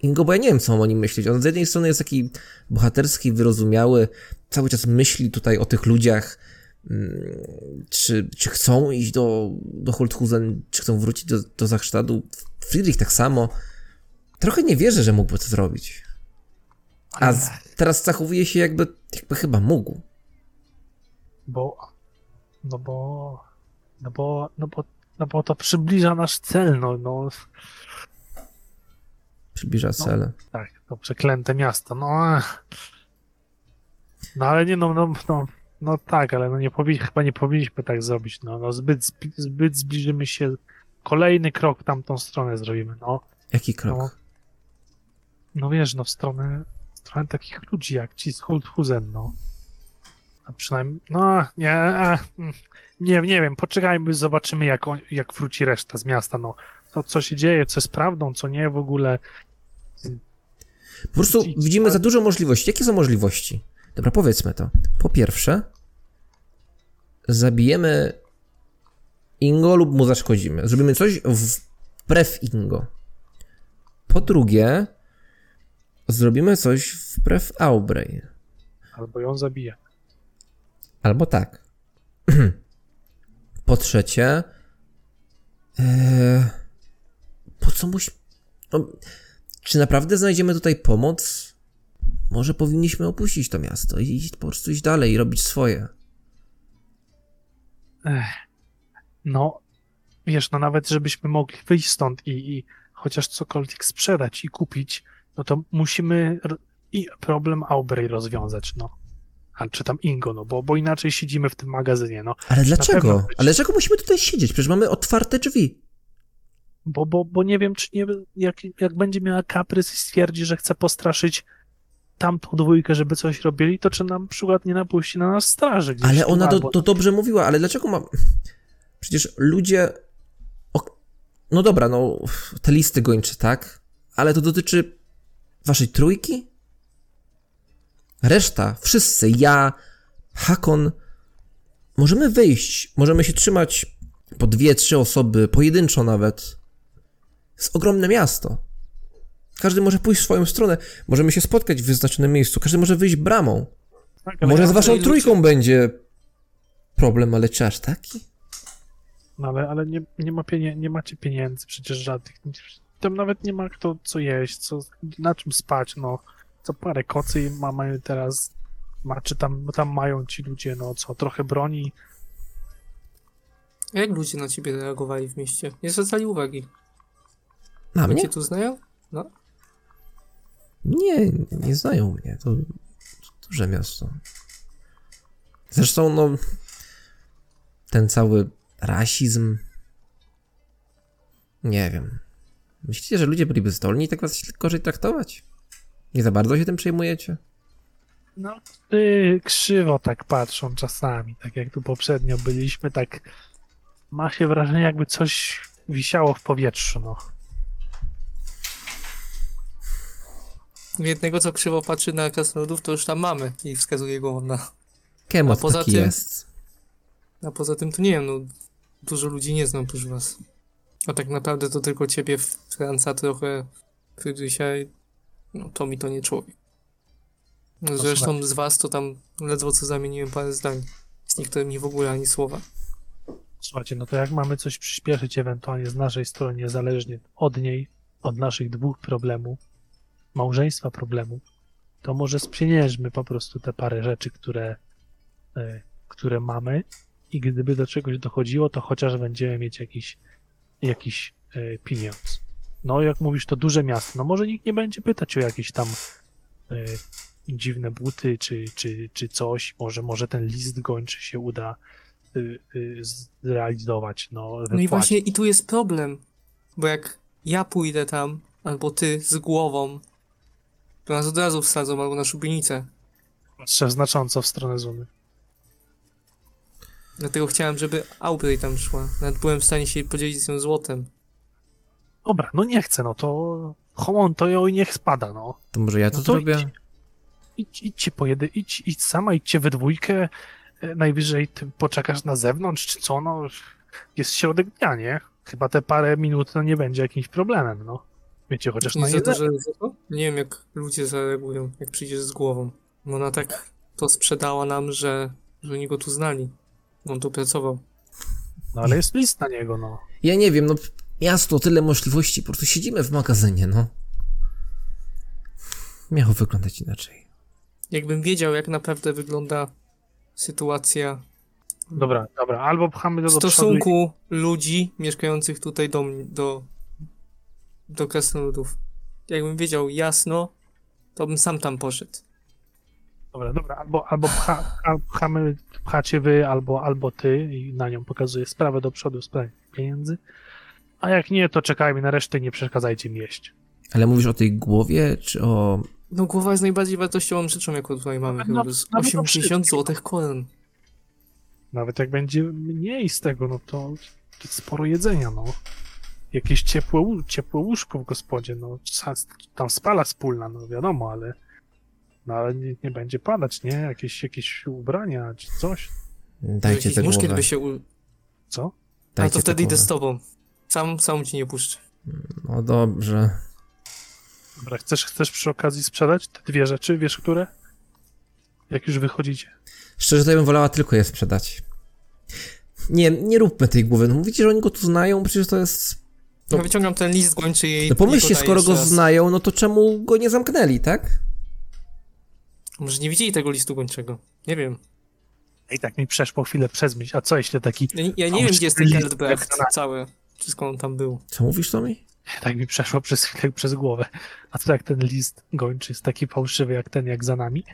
Ingo? 0.03 0.25
Bo 0.25 0.33
ja 0.33 0.39
nie 0.39 0.49
wiem, 0.49 0.61
co 0.61 0.81
o 0.81 0.87
nim 0.87 0.99
myśleć. 0.99 1.27
On 1.27 1.43
z 1.43 1.45
jednej 1.45 1.67
strony 1.67 1.89
jest 1.89 1.99
taki 1.99 2.31
bohaterski, 2.71 3.33
wyrozumiały, 3.33 4.09
cały 4.51 4.69
czas 4.69 4.87
myśli 4.87 5.31
tutaj 5.31 5.59
o 5.59 5.65
tych 5.65 5.87
ludziach, 5.87 6.39
mm, 6.91 7.13
czy, 7.91 8.29
czy 8.37 8.51
chcą 8.51 8.91
iść 8.91 9.11
do, 9.11 9.51
do 9.65 9.93
Holthusen, 9.93 10.63
czy 10.71 10.83
chcą 10.83 10.99
wrócić 10.99 11.25
do, 11.25 11.39
do 11.57 11.67
Zachstadu. 11.67 12.23
Friedrich 12.61 12.97
tak 12.97 13.13
samo. 13.13 13.49
Trochę 14.39 14.63
nie 14.63 14.77
wierzę, 14.77 15.03
że 15.03 15.13
mógłby 15.13 15.39
to 15.39 15.45
zrobić. 15.45 16.08
A 17.21 17.33
z, 17.33 17.75
teraz 17.77 18.05
zachowuje 18.05 18.47
się 18.47 18.59
jakby, 18.59 18.87
jakby 19.13 19.35
chyba 19.35 19.61
mógł. 19.61 20.01
Bo, 21.47 21.77
no 22.65 22.79
bo, 22.79 23.45
no 24.01 24.11
bo, 24.11 24.51
no 24.59 24.67
bo, 24.67 24.85
no 25.19 25.27
bo 25.27 25.43
to 25.43 25.55
przybliża 25.55 26.15
nasz 26.15 26.39
cel, 26.39 26.81
no, 26.81 26.99
no, 26.99 27.29
Przybliża 29.55 29.93
cel. 29.93 30.33
tak, 30.53 30.71
to 30.89 30.97
przeklęte 30.97 31.55
miasto, 31.55 31.95
no, 31.95 32.41
no 34.37 34.47
ale 34.47 34.67
nie, 34.67 34.77
no, 34.77 34.95
no, 34.95 35.13
no, 35.29 35.47
no 35.81 35.99
tak, 35.99 36.35
ale 36.35 36.51
no 36.51 36.59
nie 36.59 36.71
powinni, 36.71 36.99
chyba 36.99 37.23
nie 37.23 37.33
powinniśmy 37.33 37.85
tak 37.85 38.03
zrobić, 38.03 38.43
no, 38.43 38.59
no 38.59 38.73
zbyt, 38.73 39.07
zbyt 39.37 39.77
zbliżymy 39.77 40.27
się, 40.27 40.55
kolejny 41.03 41.53
krok 41.53 41.81
w 41.81 41.85
tamtą 41.85 42.19
stronę 42.19 42.59
zrobimy, 42.59 42.95
no, 43.01 43.21
Jaki 43.53 43.75
krok? 43.75 43.99
No. 43.99 44.11
no 45.55 45.71
wiesz, 45.71 45.95
no 45.95 46.05
w 46.05 46.11
stronę, 46.11 46.65
stronę 47.09 47.29
takich 47.29 47.73
ludzi 47.73 47.95
jak 47.95 48.15
ci 48.15 48.33
z 48.33 48.41
Holthusen, 48.41 49.13
no. 49.13 49.33
A 50.45 50.53
przynajmniej, 50.53 51.01
no 51.11 51.47
nie, 51.57 51.73
mm, 51.73 52.53
nie, 53.01 53.21
nie 53.21 53.41
wiem, 53.43 53.57
poczekajmy, 53.57 54.15
zobaczymy 54.15 54.65
jak, 54.65 54.89
on, 54.89 54.99
jak 55.11 55.35
wróci 55.35 55.65
reszta 55.65 55.99
z 55.99 56.05
miasta, 56.05 56.39
no. 56.39 56.55
To 56.93 57.03
co 57.03 57.21
się 57.21 57.37
dzieje, 57.37 57.67
co 57.67 57.79
jest 57.79 57.89
prawdą, 57.89 58.35
co 58.35 58.49
nie 58.49 58.71
w 58.71 58.77
ogóle. 58.77 59.19
Po 61.03 61.09
prostu 61.15 61.43
I- 61.43 61.55
widzimy 61.59 61.91
za 61.91 61.99
dużo 61.99 62.21
możliwości. 62.21 62.71
Jakie 62.71 62.85
są 62.85 62.93
możliwości? 62.93 63.65
Dobra, 63.95 64.11
powiedzmy 64.11 64.55
to. 64.55 64.71
Po 64.99 65.09
pierwsze, 65.09 65.63
zabijemy 67.29 68.13
Ingo 69.41 69.77
lub 69.77 69.91
mu 69.95 70.05
zaszkodzimy. 70.05 70.69
Zrobimy 70.69 70.95
coś 70.95 71.21
wbrew 72.05 72.43
Ingo. 72.55 72.87
Po 74.07 74.21
drugie, 74.21 74.87
zrobimy 76.09 76.57
coś 76.57 76.97
wbrew 77.17 77.53
Aubrey. 77.59 78.23
Albo 78.93 79.21
ją 79.21 79.39
zabije. 79.39 79.75
Albo 81.03 81.27
tak. 81.27 81.63
Po 83.65 83.77
trzecie, 83.77 84.45
e, 85.79 86.51
po 87.61 87.71
co 87.71 87.87
muś... 87.87 88.11
No, 88.73 88.89
czy 89.63 89.79
naprawdę 89.79 90.17
znajdziemy 90.17 90.55
tutaj 90.55 90.77
pomoc? 90.77 91.49
może 92.31 92.55
powinniśmy 92.55 93.07
opuścić 93.07 93.49
to 93.49 93.59
miasto 93.59 93.99
i 93.99 94.17
iść, 94.17 94.37
po 94.37 94.47
prostu 94.47 94.71
iść 94.71 94.83
dalej 94.83 95.13
i 95.13 95.17
robić 95.17 95.43
swoje. 95.43 95.89
No, 99.25 99.61
wiesz, 100.27 100.51
no 100.51 100.59
nawet 100.59 100.89
żebyśmy 100.89 101.31
mogli 101.31 101.59
wyjść 101.67 101.89
stąd 101.89 102.27
i, 102.27 102.31
i 102.31 102.65
chociaż 102.93 103.29
cokolwiek 103.29 103.85
sprzedać 103.85 104.45
i 104.45 104.49
kupić, 104.49 105.05
no 105.39 105.45
to 105.45 105.63
musimy 105.73 106.41
i 106.93 107.07
problem 107.21 107.63
Aubrey 107.69 108.09
rozwiązać, 108.09 108.77
no. 108.77 108.91
A 109.59 109.69
czy 109.69 109.85
tam 109.85 110.01
Ingo, 110.01 110.35
no 110.35 110.45
bo, 110.45 110.63
bo 110.63 110.77
inaczej 110.77 111.13
siedzimy 111.13 111.51
w 111.51 111.55
tym 111.55 111.69
magazynie, 111.69 112.23
no. 112.23 112.35
Ale 112.49 112.65
dlaczego? 112.65 113.27
Ale 113.39 113.45
dlaczego 113.45 113.73
musimy 113.73 113.97
tutaj 113.97 114.19
siedzieć? 114.19 114.53
Przecież 114.53 114.69
mamy 114.69 114.91
otwarte 114.91 115.39
drzwi. 115.39 115.79
Bo, 116.87 117.07
bo, 117.07 117.25
bo 117.25 117.43
nie 117.43 117.59
wiem, 117.59 117.75
czy 117.75 117.89
nie, 117.93 118.07
jak, 118.37 118.57
jak 118.81 118.95
będzie 118.95 119.21
miała 119.21 119.43
kaprys 119.43 119.95
i 119.95 119.97
stwierdzi, 119.97 120.45
że 120.45 120.57
chce 120.57 120.75
postraszyć 120.75 121.45
tamtą 122.19 122.57
dwójkę, 122.57 122.95
żeby 122.95 123.17
coś 123.17 123.41
robili, 123.41 123.79
to 123.79 123.91
czy 123.91 124.05
nam 124.05 124.29
przykład 124.29 124.65
nie 124.65 124.75
napuści 124.75 125.19
na 125.19 125.31
nas 125.31 125.49
straży 125.49 125.95
gdzieś 125.95 126.11
Ale 126.11 126.27
ona 126.27 126.47
to, 126.47 126.61
to 126.61 126.83
dobrze 126.83 127.13
mówiła, 127.13 127.47
ale 127.47 127.59
dlaczego 127.59 127.89
ma... 127.89 128.01
Przecież 129.01 129.33
ludzie... 129.37 129.93
No 131.51 131.63
dobra, 131.63 131.89
no 131.89 132.19
te 132.63 132.73
listy 132.73 133.03
gończe, 133.03 133.35
tak? 133.35 133.81
Ale 134.17 134.35
to 134.35 134.41
dotyczy 134.41 134.98
waszej 135.69 135.89
trójki? 135.89 136.47
Reszta, 138.23 138.77
wszyscy, 138.81 139.31
ja, 139.31 139.73
Hakon, 140.35 140.93
możemy 141.97 142.31
wyjść, 142.31 142.93
możemy 142.97 143.25
się 143.25 143.33
trzymać 143.33 143.87
po 144.39 144.47
dwie, 144.47 144.75
trzy 144.75 144.99
osoby, 144.99 145.49
pojedynczo 145.49 146.05
nawet. 146.05 146.57
jest 147.59 147.77
ogromne 147.77 148.09
miasto. 148.09 148.63
Każdy 149.61 149.81
może 149.81 149.99
pójść 149.99 150.21
w 150.21 150.25
swoją 150.25 150.47
stronę, 150.47 150.77
możemy 151.09 151.33
się 151.33 151.41
spotkać 151.41 151.83
w 151.83 151.87
wyznaczonym 151.87 152.33
miejscu, 152.33 152.61
każdy 152.61 152.79
może 152.79 152.97
wyjść 152.97 153.17
bramą. 153.17 153.67
Tak, 154.25 154.41
Może 154.43 154.63
ja- 154.63 154.69
z 154.69 154.73
waszą 154.73 154.93
ludzie- 154.93 155.05
trójką 155.05 155.43
będzie 155.43 155.91
problem, 156.97 157.35
ale 157.35 157.49
czy 157.49 157.67
aż 157.67 157.79
taki? 157.81 158.21
No 159.39 159.49
ale, 159.49 159.69
ale 159.69 159.87
nie, 159.87 160.01
nie, 160.19 160.33
ma 160.33 160.45
pienie, 160.45 160.77
nie 160.77 160.91
macie 160.91 161.17
pieniędzy 161.17 161.67
przecież 161.67 161.97
żadnych. 161.99 162.37
Tam 163.01 163.15
nawet 163.15 163.45
nie 163.45 163.53
ma 163.53 163.69
kto 163.69 163.97
co 164.05 164.19
jeść, 164.19 164.59
co, 164.59 164.81
na 165.19 165.35
czym 165.35 165.53
spać, 165.53 165.97
no. 165.97 166.19
Co 166.63 166.75
parę 166.75 167.05
kocy 167.05 167.43
i 167.43 167.51
ma, 167.51 167.73
mają 167.73 168.01
teraz, 168.01 168.53
ma, 169.05 169.21
czy 169.21 169.37
tam, 169.37 169.67
tam 169.75 169.89
mają 169.89 170.27
ci 170.27 170.43
ludzie, 170.43 170.77
no 170.77 170.95
co, 170.95 171.15
trochę 171.15 171.45
broni. 171.45 171.93
Jak 173.93 174.11
ludzie 174.11 174.39
na 174.39 174.49
ciebie 174.49 174.77
reagowali 174.77 175.29
w 175.29 175.37
mieście? 175.37 175.73
Nie 175.83 175.91
zwracali 175.91 176.27
uwagi. 176.27 176.69
Na 177.95 178.05
Oni 178.05 178.13
mnie? 178.13 178.23
cię 178.23 178.29
tu 178.29 178.43
znają? 178.43 178.79
No. 179.13 179.31
Nie, 180.85 181.31
nie 181.51 181.77
znają 181.77 182.11
mnie. 182.13 182.39
To, 182.45 182.55
to 183.41 183.49
duże 183.49 183.67
miasto. 183.67 184.09
Zresztą, 185.71 186.15
no, 186.15 186.31
ten 187.91 188.09
cały 188.09 188.51
rasizm. 188.81 189.59
Nie 191.65 191.91
wiem. 191.91 192.19
Myślicie, 192.85 193.19
że 193.19 193.27
ludzie 193.27 193.47
byliby 193.47 193.71
zdolni 193.71 194.09
tak 194.09 194.21
was 194.21 194.53
gorzej 194.53 194.81
traktować? 194.81 195.45
Nie 196.15 196.23
za 196.23 196.31
bardzo 196.31 196.57
się 196.57 196.65
tym 196.65 196.77
przejmujecie? 196.77 197.37
No, 198.37 198.61
ty 198.89 199.41
krzywo 199.45 199.99
tak 199.99 200.25
patrzą 200.25 200.75
czasami, 200.75 201.37
tak 201.43 201.57
jak 201.57 201.71
tu 201.71 201.83
poprzednio 201.83 202.39
byliśmy, 202.39 202.91
tak 202.91 203.21
ma 204.11 204.31
się 204.31 204.49
wrażenie, 204.49 204.81
jakby 204.81 205.07
coś 205.07 205.61
wisiało 205.89 206.35
w 206.35 206.43
powietrzu, 206.43 207.01
no. 207.01 207.17
Jednego, 210.99 211.41
co 211.41 211.53
krzywo 211.53 211.83
patrzy 211.83 212.13
na 212.13 212.31
krasnoludów, 212.31 212.81
to 212.81 212.93
już 212.93 213.05
tam 213.05 213.19
mamy 213.19 213.53
i 213.65 213.77
wskazuje 213.77 214.21
go 214.21 214.41
na... 214.41 214.71
Kemot 215.29 215.59
A 215.59 215.63
poza 215.63 215.79
taki 215.79 215.93
tym- 215.93 216.01
jest. 216.01 216.47
A 217.43 217.51
poza 217.51 217.75
tym 217.75 217.93
to 217.93 218.03
nie 218.03 218.11
wiem, 218.11 218.27
no... 218.27 218.41
Dużo 219.03 219.29
ludzi 219.29 219.55
nie 219.55 219.67
znam 219.67 219.85
oprócz 219.85 220.05
was. 220.05 220.39
A 221.09 221.13
tak 221.13 221.29
naprawdę 221.29 221.71
to 221.71 221.81
tylko 221.81 222.07
ciebie, 222.07 222.39
Franca, 222.71 223.15
trochę 223.15 223.65
Frydrysia 224.17 224.77
i... 224.77 224.89
No 225.55 225.71
to 225.75 225.87
mi 225.87 225.99
to 225.99 226.09
nie 226.09 226.23
człowiek. 226.23 226.57
No, 227.83 227.99
Zresztą 227.99 228.43
z 228.43 228.53
was 228.53 228.79
to 228.79 228.89
tam 228.89 229.15
ledwo 229.41 229.73
co 229.73 229.87
zamieniłem 229.87 230.31
parę 230.31 230.53
zdań. 230.53 230.83
Z 231.27 231.39
niektórymi 231.39 231.79
w 231.79 231.85
ogóle 231.85 232.11
ani 232.11 232.27
słowa. 232.27 232.61
Słuchajcie, 233.61 233.97
no 233.97 234.07
to 234.07 234.17
jak 234.17 234.31
mamy 234.31 234.57
coś 234.57 234.79
przyspieszyć 234.79 235.39
ewentualnie 235.39 235.87
z 235.87 235.95
naszej 235.95 236.25
strony, 236.25 236.55
niezależnie 236.55 237.19
od 237.37 237.57
niej, 237.57 237.89
od 238.23 238.37
naszych 238.37 238.71
dwóch 238.71 238.99
problemów, 238.99 239.59
małżeństwa 240.35 240.91
problemów, 240.91 241.43
to 242.03 242.15
może 242.15 242.41
spieniężmy 242.41 243.11
po 243.11 243.25
prostu 243.25 243.61
te 243.61 243.73
parę 243.73 244.03
rzeczy, 244.03 244.31
które, 244.31 244.77
e, 245.57 245.83
które 246.09 246.41
mamy 246.41 246.85
i 247.31 247.41
gdyby 247.41 247.77
do 247.77 247.87
czegoś 247.87 248.19
dochodziło, 248.19 248.69
to 248.69 248.81
chociaż 248.81 249.17
będziemy 249.17 249.59
mieć 249.59 249.81
jakiś, 249.81 250.19
jakiś 250.83 251.35
e, 251.55 251.79
pieniądz. 251.79 252.41
No 252.85 253.03
jak 253.03 253.21
mówisz, 253.21 253.47
to 253.47 253.57
duże 253.57 253.85
miasto, 253.85 254.19
no 254.19 254.25
może 254.25 254.47
nikt 254.47 254.67
nie 254.67 254.73
będzie 254.73 255.01
pytać 255.01 255.37
o 255.37 255.41
jakieś 255.41 255.73
tam 255.73 255.89
e, 256.71 256.85
dziwne 257.49 257.91
buty 257.91 258.39
czy, 258.39 258.65
czy, 258.75 259.11
czy 259.13 259.29
coś, 259.29 259.75
może, 259.79 260.03
może 260.03 260.29
ten 260.29 260.47
list 260.47 260.81
gończy 260.81 261.23
się 261.23 261.39
uda 261.39 261.77
y, 262.37 262.59
y, 262.77 263.03
zrealizować, 263.43 264.29
no, 264.33 264.59
No 264.71 264.81
i 264.81 264.89
właśnie 264.89 265.19
i 265.19 265.33
tu 265.33 265.45
jest 265.45 265.67
problem, 265.67 266.19
bo 266.77 266.87
jak 266.87 267.19
ja 267.45 267.65
pójdę 267.65 268.07
tam, 268.07 268.41
albo 268.65 268.91
ty 268.91 269.21
z 269.21 269.39
głową, 269.39 270.01
to 271.05 271.13
nas 271.15 271.27
od 271.27 271.39
razu 271.39 271.63
wsadzą 271.63 272.03
albo 272.03 272.15
na 272.15 272.25
szubienicę. 272.25 272.85
Patrzę 273.59 273.91
znacząco 273.91 274.43
w 274.43 274.47
stronę 274.47 274.79
Zuny. 274.79 275.07
Dlatego 277.19 277.47
chciałem, 277.47 277.79
żeby 277.79 278.03
Aubrey 278.21 278.59
tam 278.59 278.79
szła. 278.79 279.09
Nawet 279.21 279.39
byłem 279.41 279.61
w 279.61 279.65
stanie 279.65 279.87
się 279.87 280.05
podzielić 280.05 280.43
z 280.43 280.49
nią 280.49 280.59
złotem. 280.59 281.07
Dobra, 282.27 282.51
no 282.55 282.65
nie 282.65 282.83
chcę, 282.83 283.03
no 283.03 283.15
to 283.15 283.75
homon 283.95 284.35
to 284.35 284.49
ją 284.49 284.67
i 284.67 284.73
niech 284.73 284.93
spada, 284.95 285.33
no. 285.33 285.59
To 285.73 285.81
może 285.81 286.01
ja 286.01 286.11
to 286.11 286.19
No 286.19 286.25
to 286.25 286.33
zrobię? 286.33 286.53
idź. 286.61 286.69
Idź, 287.57 287.83
idźcie 287.83 288.11
pojedy, 288.11 288.47
idź, 288.55 288.83
idź 288.87 289.03
sama, 289.05 289.35
idźcie 289.35 289.61
we 289.61 289.71
dwójkę, 289.71 290.29
e, 290.81 290.95
najwyżej 290.95 291.49
ty 291.49 291.71
poczekasz 291.79 292.25
na 292.25 292.37
zewnątrz, 292.37 292.87
czy 292.87 293.01
co, 293.01 293.21
no. 293.21 293.43
Jest 294.17 294.33
środek 294.33 294.67
dnia, 294.71 294.97
nie? 294.97 295.21
Chyba 295.45 295.69
te 295.69 295.83
parę 295.83 296.17
minut 296.17 296.55
no 296.55 296.63
nie 296.63 296.77
będzie 296.77 297.03
jakimś 297.03 297.29
problemem, 297.29 297.83
no. 297.87 298.03
Wiecie, 298.51 298.71
chociaż 298.73 298.95
na 298.95 299.01
Nie 299.07 299.11
za 299.11 299.17
jedzenie. 299.17 299.39
duże 299.39 299.51
ryzyko? 299.51 299.93
Nie 300.11 300.25
wiem, 300.25 300.37
jak 300.37 300.63
ludzie 300.75 301.07
zareagują, 301.07 301.71
jak 301.81 301.91
przyjdziesz 301.91 302.21
z 302.21 302.33
głową. 302.33 302.71
Bo 303.05 303.17
ona 303.17 303.31
tak 303.31 303.71
to 303.97 304.09
sprzedała 304.09 304.65
nam, 304.65 304.93
że, 304.93 305.31
że 305.63 305.73
oni 305.73 305.89
go 305.89 305.99
tu 305.99 306.11
znali. 306.11 306.49
On 307.07 307.21
tu 307.21 307.31
pracował. 307.31 307.79
No 308.75 308.83
ale 308.83 308.97
jest 308.97 309.15
list 309.15 309.41
na 309.41 309.49
niego, 309.49 309.79
no. 309.79 309.99
Ja 310.23 310.35
nie 310.35 310.51
wiem, 310.53 310.67
no 310.67 310.75
miasto, 311.21 311.59
tyle 311.59 311.83
możliwości, 311.83 312.43
po 312.43 312.47
prostu 312.47 312.67
siedzimy 312.67 313.03
w 313.05 313.11
magazynie, 313.11 313.67
no. 313.67 313.87
Miało 316.11 316.33
wyglądać 316.35 316.81
inaczej. 316.81 317.27
Jakbym 317.91 318.23
wiedział, 318.23 318.55
jak 318.55 318.69
naprawdę 318.69 319.13
wygląda 319.13 319.67
sytuacja 320.35 321.23
Dobra, 321.91 322.27
dobra, 322.41 322.61
albo 322.61 322.89
pchamy 322.89 323.23
do 323.23 323.29
i- 323.29 323.31
stosunku 323.31 324.13
ludzi 324.31 324.93
mieszkających 324.99 325.61
tutaj 325.61 325.89
do, 325.89 326.03
mnie- 326.03 326.25
do, 326.25 326.63
do 327.89 328.07
krasnoludów. 328.07 328.77
Jakbym 329.29 329.57
wiedział 329.57 329.89
jasno, 329.89 330.49
to 331.15 331.27
bym 331.27 331.39
sam 331.39 331.59
tam 331.59 331.79
poszedł. 331.79 332.11
Dobra, 333.33 333.53
dobra, 333.53 333.75
albo, 333.77 334.09
albo 334.09 334.29
pcha, 334.29 334.65
pchamy, 335.09 335.57
pchacie 335.85 336.21
wy, 336.21 336.47
albo, 336.49 336.83
albo 336.85 337.11
ty 337.11 337.55
i 337.55 337.73
na 337.73 337.89
nią 337.89 338.05
pokazuje 338.05 338.47
sprawę 338.47 338.81
do 338.81 338.91
przodu, 338.91 339.23
sprawę 339.23 339.51
pieniędzy. 339.73 340.19
A 341.01 341.11
jak 341.11 341.31
nie, 341.31 341.49
to 341.49 341.63
czekajmy 341.63 342.03
na 342.03 342.11
resztę 342.11 342.39
i 342.39 342.43
nie 342.43 342.51
przeszkadzajcie 342.51 343.11
mi 343.11 343.19
jeść. 343.19 343.55
Ale 343.93 344.07
mówisz 344.07 344.27
o 344.27 344.35
tej 344.35 344.53
głowie, 344.53 345.17
czy 345.17 345.43
o... 345.43 345.83
No 346.13 346.27
głowa 346.27 346.51
jest 346.51 346.63
najbardziej 346.63 346.97
wartościową 346.97 347.49
rzeczą, 347.49 347.73
jaką 347.73 347.97
tutaj 347.99 348.21
mamy. 348.21 348.39
No, 348.39 348.45
Chyba 348.45 348.59
nawet 348.59 348.75
80 348.93 349.27
wszystkim. 349.29 349.65
złotych 349.65 350.03
koron. 350.03 350.45
Nawet 351.73 351.99
jak 351.99 352.11
będzie 352.11 352.43
mniej 352.43 353.09
z 353.09 353.21
tego, 353.21 353.49
no 353.49 353.61
to, 353.67 353.95
to 354.43 354.49
sporo 354.49 354.85
jedzenia, 354.85 355.31
no. 355.31 355.45
Jakieś 356.33 356.63
ciepłe, 356.63 357.05
ciepłe 357.27 357.61
łóżko 357.61 357.99
w 357.99 358.05
gospodzie, 358.05 358.55
no. 358.55 358.79
Tam 359.55 359.71
spala 359.71 360.05
wspólna, 360.05 360.49
no 360.49 360.69
wiadomo, 360.69 361.11
ale 361.13 361.33
no 362.29 362.35
ale 362.35 362.55
nie, 362.55 362.75
nie 362.85 362.91
będzie 362.91 363.19
padać, 363.19 363.63
nie? 363.63 363.71
Jakieś, 363.71 364.23
jakieś 364.23 364.67
ubrania 364.67 365.35
czy 365.35 365.49
coś. 365.61 365.89
Dajcie 366.43 366.91
tę 366.91 367.03
głowę. 367.03 367.29
by 367.29 367.43
się... 367.43 367.59
U... 367.59 367.81
Co? 368.49 368.63
A 368.65 369.17
Dajcie 369.17 369.33
to 369.33 369.39
tę 369.39 369.43
wtedy 369.43 369.63
idę 369.63 369.77
z 369.77 369.87
tobą. 369.87 370.19
Sam, 370.69 371.01
sam 371.01 371.25
ci 371.25 371.37
nie 371.37 371.47
puszczę. 371.47 371.79
No 372.49 372.63
dobrze. 372.63 373.31
Dobra, 374.59 374.79
chcesz, 374.79 375.05
chcesz 375.05 375.31
przy 375.31 375.51
okazji 375.51 375.83
sprzedać 375.85 376.29
te 376.29 376.41
dwie 376.53 376.67
rzeczy, 376.67 376.99
wiesz 376.99 377.19
które? 377.19 377.47
Jak 378.71 378.87
już 378.87 378.99
wychodzicie. 378.99 379.47
Szczerze 379.99 380.25
to 380.25 380.31
ja 380.31 380.37
bym 380.37 380.47
wolała 380.47 380.69
tylko 380.69 380.97
je 380.97 381.05
sprzedać. 381.05 381.63
Nie, 382.91 383.11
nie 383.11 383.39
róbmy 383.39 383.69
tej 383.69 383.85
głowy. 383.85 384.09
No 384.09 384.15
mówicie, 384.15 384.43
że 384.43 384.49
oni 384.49 384.61
go 384.61 384.71
tu 384.71 384.81
znają, 384.87 385.23
przecież 385.23 385.47
to 385.47 385.57
jest... 385.57 385.99
No- 386.51 386.57
Ja 386.57 386.63
wyciągam 386.63 386.95
ten 386.95 387.13
list, 387.13 387.35
gończy 387.35 387.69
jej. 387.69 387.89
No 387.89 387.95
pomyślcie, 387.95 388.35
skoro 388.35 388.63
go 388.63 388.73
raz. 388.73 388.89
znają, 388.89 389.31
no 389.31 389.41
to 389.41 389.53
czemu 389.53 390.05
go 390.05 390.17
nie 390.17 390.31
zamknęli, 390.31 390.81
tak? 390.81 391.19
Może 392.79 392.99
nie 392.99 393.11
widzieli 393.11 393.33
tego 393.33 393.51
listu 393.51 393.75
gończego. 393.75 394.19
Nie 394.47 394.57
wiem. 394.57 394.79
I 395.71 395.79
tak 395.79 395.99
mi 395.99 396.07
przeszło 396.07 396.45
chwilę 396.45 396.69
przez 396.69 396.97
myśl. 396.97 397.17
A 397.17 397.21
co 397.21 397.37
jeśli 397.37 397.61
taki. 397.61 397.89
Ja, 397.95 398.05
ja 398.17 398.29
nie 398.29 398.43
wiem, 398.45 398.51
gdzie 398.53 398.67
jest 398.67 398.77
ten 398.77 398.87
list 398.87 398.99
Geldbrecht 398.99 399.51
cały. 399.71 400.07
Czy 400.39 400.51
skąd 400.51 400.71
on 400.71 400.79
tam 400.79 400.97
był. 400.97 401.21
Co 401.27 401.45
mówisz, 401.45 401.71
Tommy? 401.71 401.97
Tak 402.41 402.57
mi 402.57 402.67
przeszło 402.67 403.01
przez 403.01 403.25
chwilę 403.25 403.53
przez 403.53 403.75
głowę. 403.75 404.05
A 404.51 404.59
co 404.59 404.73
jak 404.73 404.83
ten 404.83 404.99
list 404.99 405.43
gończy 405.53 405.93
jest 405.93 406.03
taki 406.05 406.27
fałszywy 406.27 406.73
jak 406.73 406.91
ten, 406.91 407.07
jak 407.07 407.25
za 407.25 407.37
nami? 407.37 407.65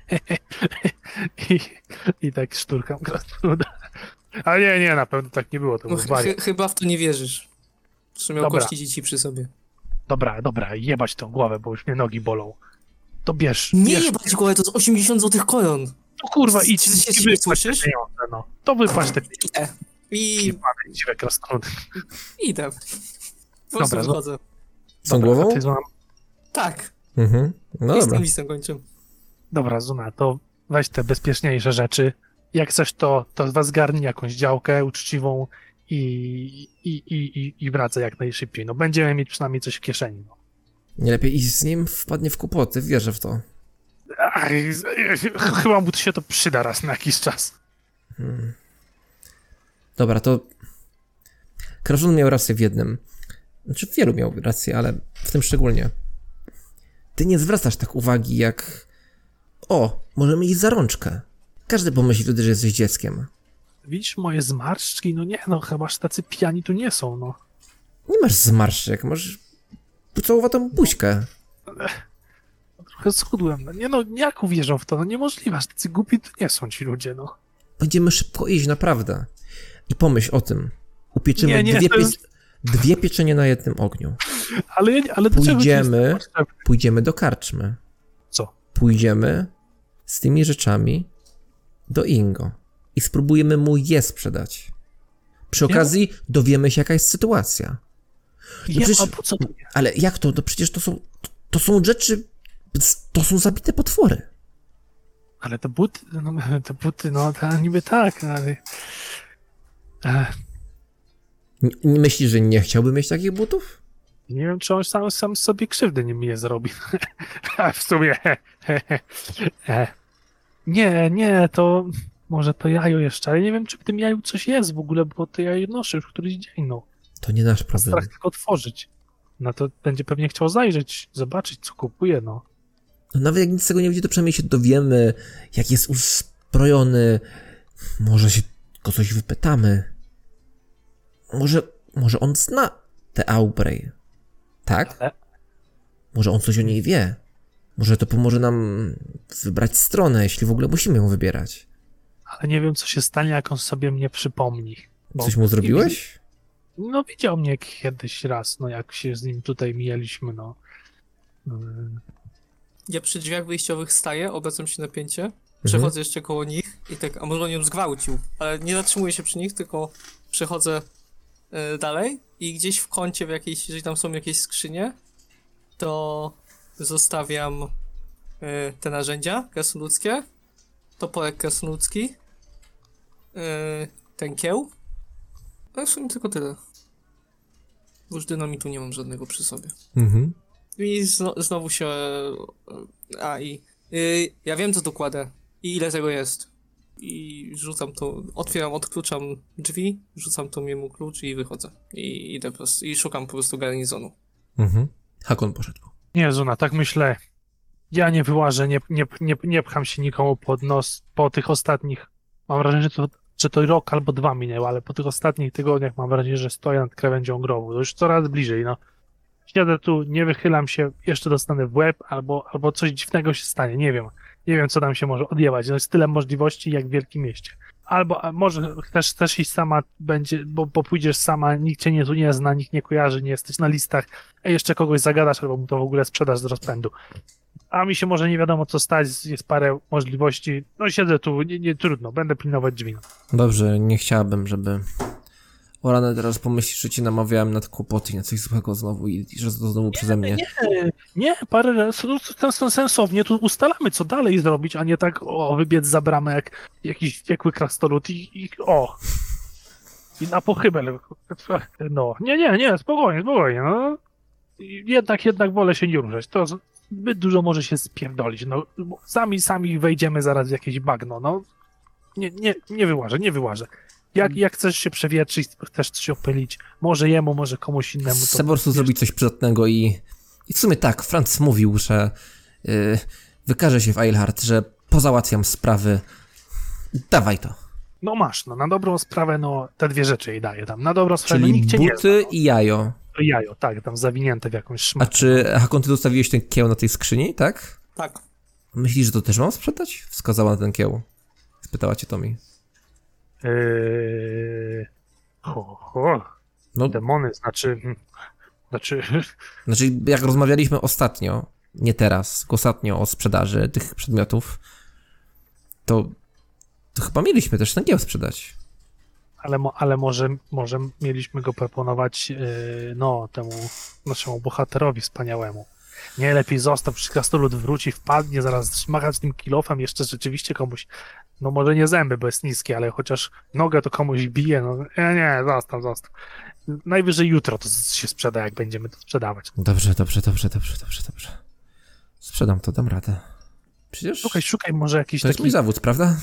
I, 1.51 1.61
i 2.23 2.33
tak 2.33 2.55
szturkam 2.55 2.99
krasnoluda. 2.99 3.65
Ale 4.45 4.61
nie, 4.61 4.85
nie, 4.89 4.95
na 4.95 5.07
pewno 5.07 5.31
tak 5.31 5.53
nie 5.53 5.61
było. 5.61 5.79
To 5.79 5.89
No, 5.89 5.97
ch- 5.97 6.41
chyba 6.43 6.69
w 6.69 6.75
to 6.75 6.85
nie 6.85 6.99
wierzysz. 6.99 7.49
Że 8.27 8.35
miał 8.35 8.43
Dobra. 8.43 8.61
kości 8.61 8.77
dzieci 8.77 9.03
przy 9.03 9.19
sobie. 9.19 9.49
Dobra, 10.09 10.43
dobra, 10.43 10.75
jebać 10.75 11.15
tą 11.15 11.29
głowę, 11.31 11.59
bo 11.59 11.71
już 11.71 11.87
mnie 11.87 11.97
nogi 11.97 12.21
bolą. 12.21 12.55
To 13.25 13.35
bierz, 13.35 13.73
Nie 13.73 13.85
bierz. 13.95 14.05
jebać 14.05 14.35
głowę, 14.35 14.55
to 14.55 14.63
jest 14.63 14.77
80 14.77 15.21
złotych 15.21 15.45
koron. 15.47 15.85
No 16.23 16.29
kurwa, 16.33 16.63
idź, 16.63 16.83
się 16.83 16.91
idź 17.11 17.17
siebie 17.17 17.37
wypłać 17.37 17.63
te 17.63 17.63
słyszysz? 17.69 17.85
pieniądze, 17.85 18.15
no. 18.31 18.45
To 18.65 18.75
wypłać 18.75 19.11
te 19.11 19.21
Idę. 19.45 19.69
I 20.11 20.37
pieniądze, 20.39 20.61
dziwek 20.91 21.19
krasnoludy. 21.19 21.69
idę. 22.43 22.71
Po 23.71 23.79
Dobra, 23.81 23.99
no. 24.03 24.09
wychodzę. 24.09 24.39
Z 25.03 25.09
tą 25.09 25.21
głową? 25.21 25.49
Tak. 26.53 26.93
Mhm. 27.17 27.53
No 27.81 27.97
I 27.97 28.01
z 28.01 28.05
dobra. 28.05 28.17
tym 28.19 28.23
listem 28.25 28.47
kończę. 28.47 28.77
dobra, 29.53 29.81
Zuna, 29.81 30.11
to 30.11 30.39
weź 30.71 30.89
te 30.89 31.05
bezpieczniejsze 31.05 31.73
rzeczy. 31.73 32.13
Jak 32.55 32.73
coś, 32.73 32.93
to, 32.93 33.25
to 33.35 33.53
was 33.53 33.67
zgarnij 33.67 34.03
jakąś 34.03 34.33
działkę 34.35 34.85
uczciwą 34.85 35.47
i, 35.91 35.97
i, 36.85 36.91
i, 36.91 37.15
i, 37.39 37.55
i 37.65 37.71
wracaj 37.71 38.03
jak 38.03 38.21
najszybciej. 38.21 38.67
No 38.67 38.75
będziemy 38.75 39.15
mieć 39.15 39.29
przynajmniej 39.31 39.61
coś 39.61 39.75
w 39.77 39.81
kieszeni. 39.81 40.25
No. 40.29 40.37
Nie 40.99 41.11
lepiej 41.11 41.37
iść 41.37 41.59
z 41.59 41.65
nim, 41.65 41.87
wpadnie 41.87 42.31
w 42.31 42.37
kłopoty, 42.37 42.83
wierzę 42.83 43.13
w 43.13 43.21
to. 43.21 43.41
Ach, 44.19 44.51
chyba 45.63 45.81
mu 45.81 45.93
się 45.93 46.13
to 46.13 46.23
przyda 46.23 46.63
raz 46.63 46.83
na 46.83 46.93
jakiś 46.93 47.21
czas. 47.21 47.55
Dobra, 49.97 50.21
to... 50.21 50.41
Kraszun 51.83 52.17
miał 52.17 52.31
rację 52.31 52.55
w 52.55 52.61
jednym. 52.61 52.99
Znaczy 53.67 53.89
wielu 53.97 54.15
miał 54.15 54.35
rację, 54.41 54.79
ale 54.79 54.93
w 55.15 55.31
tym 55.31 55.43
szczególnie. 55.43 55.91
Ty 57.15 57.27
nie 57.27 57.39
zwracasz 57.39 57.77
tak 57.77 57.97
uwagi 57.97 58.37
jak... 58.37 58.87
O, 59.69 60.05
możemy 60.17 60.45
iść 60.45 60.57
za 60.57 60.71
rączkę. 60.71 61.21
Każdy 61.67 61.93
pomyśli 61.93 62.25
wtedy, 62.25 62.43
że 62.43 62.49
jesteś 62.49 62.73
dzieckiem. 62.73 63.27
Widzisz 63.85 64.17
moje 64.17 64.43
zmarszczki? 64.43 65.15
No 65.15 65.25
nie, 65.25 65.39
no 65.49 65.61
chyba 65.61 65.89
że 65.89 65.99
tacy 65.99 66.23
pijani 66.23 66.63
tu 66.63 66.73
nie 66.73 66.91
są, 66.91 67.17
no. 67.17 67.35
Nie 68.09 68.19
masz 68.23 68.33
zmarszczek, 68.33 69.05
masz 69.05 69.39
pocałowatą 70.15 70.71
buźkę. 70.71 71.25
Trochę 72.89 73.13
schudłem. 73.13 73.65
No 73.65 73.73
nie 73.73 73.89
no, 73.89 74.05
jak 74.17 74.43
uwierzą 74.43 74.79
w 74.79 74.85
to? 74.85 74.97
No 74.99 75.05
niemożliwe, 75.05 75.61
że 75.61 75.67
tacy 75.67 75.89
głupi 75.89 76.21
tu 76.21 76.31
nie 76.41 76.49
są 76.49 76.69
ci 76.69 76.85
ludzie, 76.85 77.15
no. 77.15 77.35
Będziemy 77.81 78.11
szybko 78.11 78.47
iść, 78.47 78.67
naprawdę. 78.67 79.25
I 79.89 79.95
pomyśl 79.95 80.37
o 80.37 80.41
tym. 80.41 80.71
Upieczymy 81.15 81.53
Nie, 81.53 81.63
nie, 81.63 81.79
dwie, 81.79 81.89
to 81.89 81.97
jest- 81.97 82.23
pie... 82.23 82.29
dwie 82.65 82.97
pieczenie 82.97 83.35
na 83.35 83.47
jednym 83.47 83.81
ogniu. 83.81 84.15
Ale, 84.77 84.93
ale 85.15 85.31
Pójdziemy. 85.31 86.17
to? 86.35 86.45
Pójdziemy 86.65 87.03
do 87.03 87.13
karczmy. 87.13 87.75
Co? 88.31 88.53
Pójdziemy 88.75 89.47
z 90.07 90.21
tymi 90.21 90.45
rzeczami 90.45 91.09
do 91.91 92.05
Ingo 92.05 92.51
i 92.97 93.01
spróbujemy 93.01 93.57
mu 93.57 93.77
je 93.77 94.03
sprzedać. 94.03 94.73
Przy 95.51 95.67
Nie. 95.67 95.75
okazji 95.75 96.13
dowiemy 96.29 96.71
się, 96.71 96.81
jaka 96.81 96.93
jest 96.93 97.09
sytuacja. 97.09 97.77
Nie, 98.69 98.75
przecież- 98.75 99.01
a 99.01 99.07
po 99.07 99.23
co 99.23 99.37
to? 99.37 99.49
Ale 99.75 99.95
jak 99.95 100.19
to? 100.19 100.33
To 100.33 100.43
przecież 100.43 100.71
to 100.71 100.81
są, 100.81 101.01
to 101.51 101.59
są 101.59 101.85
rzeczy, 101.85 102.29
to 103.13 103.25
są 103.25 103.39
zabite 103.39 103.73
potwory. 103.73 104.23
Ale 105.41 105.59
te 105.59 105.69
buty, 105.69 106.01
no, 106.13 106.33
te 106.65 106.75
buty, 106.75 107.11
no 107.11 107.33
to 107.33 107.57
niby 107.57 107.83
tak, 107.83 108.25
ale... 108.25 108.57
Ech, 110.05 110.37
myślisz, 111.85 112.31
że 112.31 112.41
nie 112.41 112.61
chciałby 112.61 112.93
mieć 112.93 113.09
takich 113.09 113.33
butów? 113.33 113.85
nie 114.29 114.47
wiem, 114.47 114.59
czy 114.59 114.75
on 114.75 114.85
sam, 114.85 115.11
sam 115.11 115.37
sobie 115.37 115.67
krzywdy 115.67 116.05
nie 116.05 116.27
je 116.27 116.37
zrobi. 116.37 116.71
W 117.75 117.83
sumie... 117.83 118.15
E, 119.69 119.87
nie, 120.67 121.11
nie, 121.11 121.49
to... 121.53 121.87
Może 122.29 122.55
to 122.55 122.69
jajo 122.69 122.99
jeszcze, 122.99 123.31
ale 123.31 123.41
nie 123.41 123.53
wiem, 123.53 123.67
czy 123.67 123.79
w 123.79 123.85
tym 123.85 123.99
jaju 123.99 124.23
coś 124.23 124.49
jest 124.49 124.75
w 124.75 124.79
ogóle, 124.79 125.05
bo 125.05 125.27
to 125.27 125.43
jajo 125.43 125.67
noszę 125.67 125.97
już 125.97 126.07
któryś 126.07 126.35
dzień, 126.35 126.67
no. 126.67 126.83
To 127.27 127.33
nie 127.33 127.45
nasz 127.45 127.63
problem. 127.63 127.81
Strach 127.93 128.07
tylko 128.09 128.29
otworzyć. 128.29 128.89
No 129.41 129.53
to 129.55 129.69
będzie 129.85 130.05
pewnie 130.05 130.29
chciał 130.29 130.49
zajrzeć, 130.49 131.09
zobaczyć, 131.13 131.61
co 131.63 131.75
kupuje, 131.75 132.21
no. 132.21 132.43
No 133.15 133.21
nawet 133.21 133.41
jak 133.41 133.49
nic 133.49 133.63
z 133.63 133.67
tego 133.67 133.81
nie 133.81 133.87
będzie, 133.89 134.03
to 134.03 134.09
przynajmniej 134.09 134.33
się 134.33 134.43
dowiemy, 134.43 135.15
jak 135.57 135.71
jest 135.71 135.91
uzbrojony. 135.91 137.21
Może 138.01 138.31
się 138.31 138.43
go 138.85 138.93
coś 138.93 139.15
wypytamy. 139.15 139.93
Może, 141.33 141.63
może 141.97 142.21
on 142.21 142.37
zna 142.37 142.71
tę 143.15 143.31
Aubrey. 143.31 143.91
Tak? 144.65 144.97
Ale- 145.01 145.11
Może 146.15 146.31
on 146.31 146.41
coś 146.41 146.59
o 146.59 146.63
niej 146.63 146.83
wie. 146.83 147.17
Może 147.77 147.97
to 147.97 148.07
pomoże 148.07 148.39
nam 148.41 148.89
wybrać 149.45 149.77
stronę, 149.77 150.23
jeśli 150.23 150.47
w 150.47 150.51
ogóle 150.51 150.69
musimy 150.69 150.97
ją 150.97 151.09
wybierać. 151.09 151.67
Ale 152.25 152.49
nie 152.49 152.61
wiem, 152.61 152.75
co 152.75 152.87
się 152.87 153.03
stanie, 153.03 153.31
jak 153.31 153.53
on 153.53 153.59
sobie 153.59 153.91
mnie 153.91 154.11
przypomni. 154.11 154.77
Coś 155.21 155.37
mu 155.37 155.49
zrobiłeś? 155.49 156.19
No 156.79 157.05
widział 157.05 157.37
mnie 157.37 157.59
kiedyś 157.59 158.25
raz, 158.25 158.61
no 158.61 158.69
jak 158.69 158.93
się 158.93 159.17
z 159.17 159.23
nim 159.23 159.43
tutaj 159.43 159.75
mijaliśmy, 159.75 160.33
no. 160.33 160.55
Mm, 161.47 162.01
Ja 162.89 163.01
przy 163.01 163.19
drzwiach 163.19 163.47
wyjściowych 163.47 163.93
staję, 163.93 164.33
obracam 164.33 164.67
się 164.67 164.83
na 164.83 164.89
pięcie, 164.89 165.31
przechodzę 165.65 166.01
jeszcze 166.01 166.23
koło 166.23 166.45
nich 166.45 166.79
i 166.91 166.97
tak, 166.97 167.17
a 167.23 167.27
może 167.27 167.45
on 167.45 167.51
ją 167.51 167.65
zgwałcił, 167.65 168.19
ale 168.39 168.59
nie 168.59 168.75
zatrzymuję 168.75 169.13
się 169.13 169.23
przy 169.23 169.39
nich, 169.39 169.53
tylko 169.55 169.91
przechodzę 170.31 170.83
e, 171.51 171.79
dalej 171.79 172.21
i 172.41 172.55
gdzieś 172.55 172.79
w 172.79 172.89
kącie 172.89 173.27
w 173.27 173.31
jakiejś, 173.31 173.69
jeżeli 173.69 173.83
tam 173.83 173.97
są 173.97 174.13
jakieś 174.13 174.41
skrzynie, 174.41 174.93
to 175.79 176.33
zostawiam 176.77 177.63
e, 177.63 178.73
te 178.73 178.91
narzędzia 178.91 179.49
krasnoludzkie, 179.53 180.23
toporek 180.99 181.37
krasnoludzki, 181.37 182.15
e, 183.37 183.87
ten 184.17 184.35
kieł, 184.37 184.71
a 185.75 185.87
w 185.87 185.89
sumie 185.89 186.09
tylko 186.09 186.29
tyle. 186.29 186.55
Bo 188.11 188.17
już 188.17 188.27
dynamitu 188.27 188.69
nie 188.69 188.81
mam 188.81 188.93
żadnego 188.93 189.27
przy 189.27 189.45
sobie. 189.45 189.69
Mhm. 189.97 190.33
I 190.79 191.05
zno, 191.05 191.35
znowu 191.37 191.71
się. 191.71 191.89
A 193.21 193.41
i. 193.41 193.61
y, 193.93 194.35
ja 194.45 194.57
wiem, 194.57 194.73
co 194.73 194.81
tu 194.81 194.93
kładę. 194.93 195.31
I 195.63 195.77
ile 195.77 195.91
tego 195.91 196.11
jest. 196.11 196.51
I 196.97 197.51
rzucam 197.55 197.93
to. 197.93 198.23
Otwieram, 198.35 198.73
odkluczam 198.73 199.23
drzwi, 199.59 200.01
rzucam 200.17 200.49
to 200.49 200.61
jemu 200.69 200.91
klucz 200.91 201.23
i 201.23 201.35
wychodzę. 201.35 201.71
I 201.93 202.35
idę 202.35 202.51
po 202.51 202.57
prostu. 202.57 202.87
I 202.87 202.97
szukam 202.97 203.27
po 203.27 203.33
prostu 203.33 203.59
garnizonu. 203.59 204.13
Mhm. 204.59 204.89
Hakon 205.25 205.53
poszedł. 205.53 205.81
Nie, 206.15 206.33
Zuna, 206.33 206.57
tak 206.57 206.73
myślę. 206.73 207.17
Ja 207.93 208.11
nie 208.11 208.25
wyłażę, 208.25 208.69
nie, 208.69 208.81
nie, 208.91 209.05
nie, 209.21 209.37
nie 209.45 209.63
pcham 209.63 209.85
się 209.85 210.03
nikomu 210.03 210.37
pod 210.37 210.63
nos 210.63 211.03
po 211.15 211.31
tych 211.31 211.51
ostatnich. 211.51 212.07
Mam 212.49 212.59
wrażenie, 212.59 212.83
że 212.83 212.91
to, 212.91 213.09
że 213.39 213.51
to 213.51 213.67
rok 213.67 213.93
albo 213.93 214.13
dwa 214.13 214.35
minęło, 214.35 214.69
ale 214.69 214.83
po 214.83 214.95
tych 214.95 215.07
ostatnich 215.07 215.53
tygodniach 215.53 215.97
mam 215.97 216.09
wrażenie, 216.09 216.37
że 216.37 216.51
stoję 216.51 216.81
nad 216.81 216.95
krawędzią 216.95 217.39
grobu. 217.39 217.73
To 217.73 217.79
już 217.79 217.95
coraz 217.95 218.29
bliżej, 218.29 218.65
no. 218.65 218.77
Siedzę 219.47 219.79
tu, 219.79 220.03
nie 220.03 220.25
wychylam 220.25 220.69
się, 220.69 220.91
jeszcze 221.07 221.31
dostanę 221.31 221.67
w 221.67 221.77
łeb, 221.77 221.97
albo, 222.09 222.47
albo 222.53 222.73
coś 222.73 222.91
dziwnego 222.91 223.35
się 223.35 223.45
stanie, 223.45 223.77
nie 223.77 223.93
wiem. 223.93 224.07
Nie 224.47 224.57
wiem, 224.57 224.69
co 224.69 224.81
tam 224.81 224.95
się 224.95 225.07
może 225.07 225.29
odjebać. 225.29 225.69
No 225.69 225.75
jest 225.75 225.91
tyle 225.91 226.07
możliwości, 226.07 226.71
jak 226.71 226.87
w 226.87 226.91
wielkim 226.91 227.23
mieście. 227.23 227.51
Albo 227.85 228.21
może 228.33 228.75
też, 228.93 229.15
też 229.15 229.39
iść 229.39 229.51
sama 229.51 229.83
będzie, 230.01 230.45
bo, 230.47 230.67
bo 230.67 230.83
pójdziesz 230.83 231.17
sama, 231.17 231.57
nikt 231.57 231.81
cię 231.81 231.93
nie, 231.93 232.05
tu 232.05 232.15
nie 232.15 232.33
zna, 232.33 232.55
nikt 232.55 232.73
nie 232.73 232.83
kojarzy, 232.83 233.23
nie 233.23 233.31
jesteś 233.31 233.59
na 233.59 233.69
listach, 233.69 234.07
a 234.45 234.49
jeszcze 234.49 234.75
kogoś 234.75 235.01
zagadasz, 235.01 235.43
albo 235.43 235.57
mu 235.57 235.67
to 235.67 235.79
w 235.79 235.83
ogóle 235.83 236.05
sprzedasz 236.05 236.39
z 236.39 236.45
rozpędu. 236.45 236.91
A 237.75 237.85
mi 237.85 237.95
się 237.95 238.07
może 238.07 238.29
nie 238.29 238.39
wiadomo 238.39 238.67
co 238.67 238.81
stać, 238.81 239.27
jest 239.27 239.49
parę 239.49 239.79
możliwości. 239.91 240.65
No 240.79 240.91
siedzę 240.91 241.19
tu, 241.19 241.43
nie, 241.43 241.59
nie 241.59 241.75
trudno, 241.75 242.13
będę 242.13 242.37
pilnować 242.37 242.75
drzwi. 242.75 242.97
Dobrze, 243.33 243.79
nie 243.79 243.99
chciałabym, 243.99 244.47
żeby 244.47 244.81
Orana 245.83 246.15
teraz 246.15 246.39
pomyśli, 246.39 246.77
że 246.81 246.91
cię 246.91 247.03
namawiałem 247.03 247.53
na 247.53 247.61
te 247.61 247.69
kłopoty 247.69 248.13
i 248.13 248.17
na 248.17 248.23
coś 248.23 248.41
złego 248.41 248.75
znowu 248.75 249.09
i, 249.09 249.27
i 249.33 249.39
że 249.39 249.47
to 249.47 249.53
znowu 249.53 249.91
przeze 249.91 250.17
mnie. 250.17 250.37
Nie, 250.37 250.91
nie, 251.17 251.37
parę 251.49 251.73
razy, 251.73 252.09
no, 252.43 252.71
sensownie 252.71 253.25
tu 253.25 253.37
ustalamy, 253.37 253.91
co 253.91 254.05
dalej 254.05 254.39
zrobić, 254.39 254.77
a 254.77 254.85
nie 254.85 254.97
tak, 254.97 255.21
o, 255.23 255.57
wybiec 255.57 255.87
za 255.87 256.01
bramę 256.01 256.35
jak 256.35 256.71
jakiś 256.85 257.17
wściekły 257.17 257.53
krasnolud 257.53 258.11
i, 258.11 258.45
i 258.45 258.49
o. 258.59 258.97
I 260.21 260.27
na 260.27 260.41
pochybel. 260.41 260.99
No, 261.91 262.15
nie, 262.21 262.37
nie, 262.39 262.59
nie, 262.59 262.79
spokojnie, 262.79 263.23
spokojnie, 263.23 263.63
no. 263.63 263.97
Jednak, 264.85 265.25
jednak 265.25 265.53
wolę 265.53 265.75
się 265.75 265.89
nie 265.89 265.97
ruszać. 265.97 266.27
To 266.27 266.45
zbyt 267.01 267.19
dużo 267.19 267.43
może 267.43 267.63
się 267.63 267.79
spierdolić. 267.79 268.47
No, 268.47 268.67
sami, 269.05 269.41
sami 269.41 269.79
wejdziemy 269.79 270.23
zaraz 270.23 270.49
w 270.49 270.51
jakieś 270.51 270.81
bagno, 270.81 271.21
no. 271.21 271.43
Nie, 272.17 272.31
nie, 272.31 272.55
nie 272.71 272.87
wyłażę, 272.87 273.19
nie 273.19 273.33
wyłażę. 273.33 273.67
Jak, 274.15 274.37
jak 274.37 274.53
chcesz 274.53 274.77
się 274.79 274.91
przewietrzyć, 274.91 275.49
chcesz 275.67 275.91
coś 275.91 276.11
opylić, 276.11 276.59
może 276.81 277.09
jemu, 277.09 277.35
może 277.35 277.57
komuś 277.57 277.95
innemu. 277.95 278.21
Chcę 278.21 278.39
po 278.39 278.49
prostu 278.49 278.73
zrobić 278.73 278.99
coś 278.99 279.13
przydatnego 279.13 279.67
i, 279.67 280.01
i 280.49 280.55
w 280.55 280.59
sumie 280.59 280.77
tak, 280.77 281.03
Franz 281.03 281.41
mówił, 281.41 281.79
że 281.79 282.11
yy, 282.65 282.99
wykaże 283.47 283.81
się 283.81 283.93
w 283.93 283.99
Eilhart, 283.99 284.43
że 284.43 284.63
pozałatwiam 284.89 285.45
sprawy. 285.45 286.01
Dawaj 287.11 287.39
to. 287.39 287.55
No 288.03 288.15
masz, 288.15 288.47
no 288.47 288.57
na 288.57 288.69
dobrą 288.69 288.99
sprawę, 288.99 289.39
no 289.39 289.69
te 289.77 289.89
dwie 289.89 290.05
rzeczy 290.05 290.31
jej 290.31 290.41
daję 290.41 290.67
tam. 290.67 290.83
Na 290.83 290.95
dobrą 290.95 291.17
sprawę, 291.17 291.41
no, 291.41 291.47
Czyli 291.47 291.61
nikt 291.61 291.71
cię 291.71 291.79
nie 291.79 291.87
zna. 291.87 291.95
buty 291.95 292.25
i 292.31 292.43
jajo. 292.43 292.93
To 293.17 293.23
jajo, 293.23 293.55
tak, 293.55 293.83
tam 293.83 293.97
zawinięte 293.97 294.51
w 294.51 294.53
jakąś 294.53 294.81
A 294.81 294.85
szmatę. 294.85 295.13
czy, 295.13 295.45
Hakon, 295.61 295.83
ty 295.83 295.89
zostawiłeś 295.89 296.31
ten 296.31 296.41
kieł 296.41 296.69
na 296.69 296.75
tej 296.75 296.89
skrzyni, 296.89 297.35
tak? 297.35 297.81
Tak. 297.95 298.19
Myślisz, 298.75 299.07
że 299.07 299.13
to 299.13 299.23
też 299.23 299.39
mam 299.39 299.53
sprzedać? 299.53 300.07
Wskazała 300.11 300.51
na 300.51 300.57
ten 300.57 300.73
kieł. 300.73 301.01
Spytała 301.61 301.97
cię 301.97 302.07
Tomi. 302.07 302.37
Yy... 303.45 304.87
Ho, 305.43 305.77
ho. 305.81 306.25
No, 306.77 306.89
Demony, 306.89 307.35
znaczy... 307.35 307.81
Znaczy... 308.71 309.03
znaczy, 309.67 309.91
jak 310.07 310.23
rozmawialiśmy 310.23 310.81
ostatnio, 310.81 311.47
nie 311.75 311.95
teraz, 311.95 312.41
tylko 312.41 312.55
ostatnio 312.55 313.01
o 313.01 313.07
sprzedaży 313.07 313.69
tych 313.69 313.95
przedmiotów, 313.95 314.59
to, 315.85 316.09
to 316.95 317.03
chyba 317.03 317.23
mieliśmy 317.23 317.59
też 317.59 317.75
ten 317.75 317.85
kieł 317.85 317.99
sprzedać. 317.99 318.55
Ale, 319.45 319.59
ale 319.75 319.97
może, 319.97 320.29
może 320.53 320.79
mieliśmy 321.01 321.43
go 321.43 321.53
proponować 321.53 322.31
yy, 322.31 322.39
no, 322.97 323.29
temu 323.33 323.51
naszemu 324.07 324.41
bohaterowi 324.41 325.01
wspaniałemu. 325.01 325.67
Nie, 326.19 326.35
lepiej 326.35 326.59
zostaw, 326.59 326.95
przy 326.95 327.11
krasnolud 327.11 327.55
wróci, 327.55 327.93
wpadnie, 327.93 328.43
zaraz 328.43 328.89
machać 328.89 329.19
tym 329.19 329.35
kilofem, 329.35 329.81
jeszcze 329.81 330.05
rzeczywiście 330.05 330.55
komuś, 330.55 330.87
no 331.41 331.51
może 331.51 331.75
nie 331.75 331.89
zęby, 331.89 332.19
bo 332.19 332.27
jest 332.27 332.45
niskie, 332.45 332.77
ale 332.77 332.91
chociaż 332.91 333.31
nogę 333.55 333.83
to 333.83 333.91
komuś 333.91 334.27
bije, 334.27 334.61
no 334.61 334.77
nie, 334.77 335.15
nie, 335.15 335.39
zostaw, 335.47 335.83
zostaw. 335.83 336.11
Najwyżej 336.87 337.29
jutro 337.29 337.59
to 337.59 337.69
się 337.93 338.09
sprzeda, 338.09 338.45
jak 338.45 338.55
będziemy 338.55 338.89
to 338.89 338.99
sprzedawać. 338.99 339.53
Dobrze, 339.57 339.95
dobrze, 339.95 340.21
dobrze, 340.21 340.49
dobrze, 340.49 340.75
dobrze, 340.81 341.03
dobrze. 341.07 341.29
Sprzedam 342.21 342.61
to, 342.61 342.73
dam 342.73 342.89
radę. 342.89 343.17
Przecież 343.91 344.21
Szukaj, 344.21 344.43
szukaj 344.43 344.73
może 344.73 344.99
jakiś 344.99 345.23
to 345.23 345.29
jest 345.29 345.39
taki... 345.39 345.43
mój 345.43 345.51
zawód, 345.51 345.81
prawda? 345.81 346.17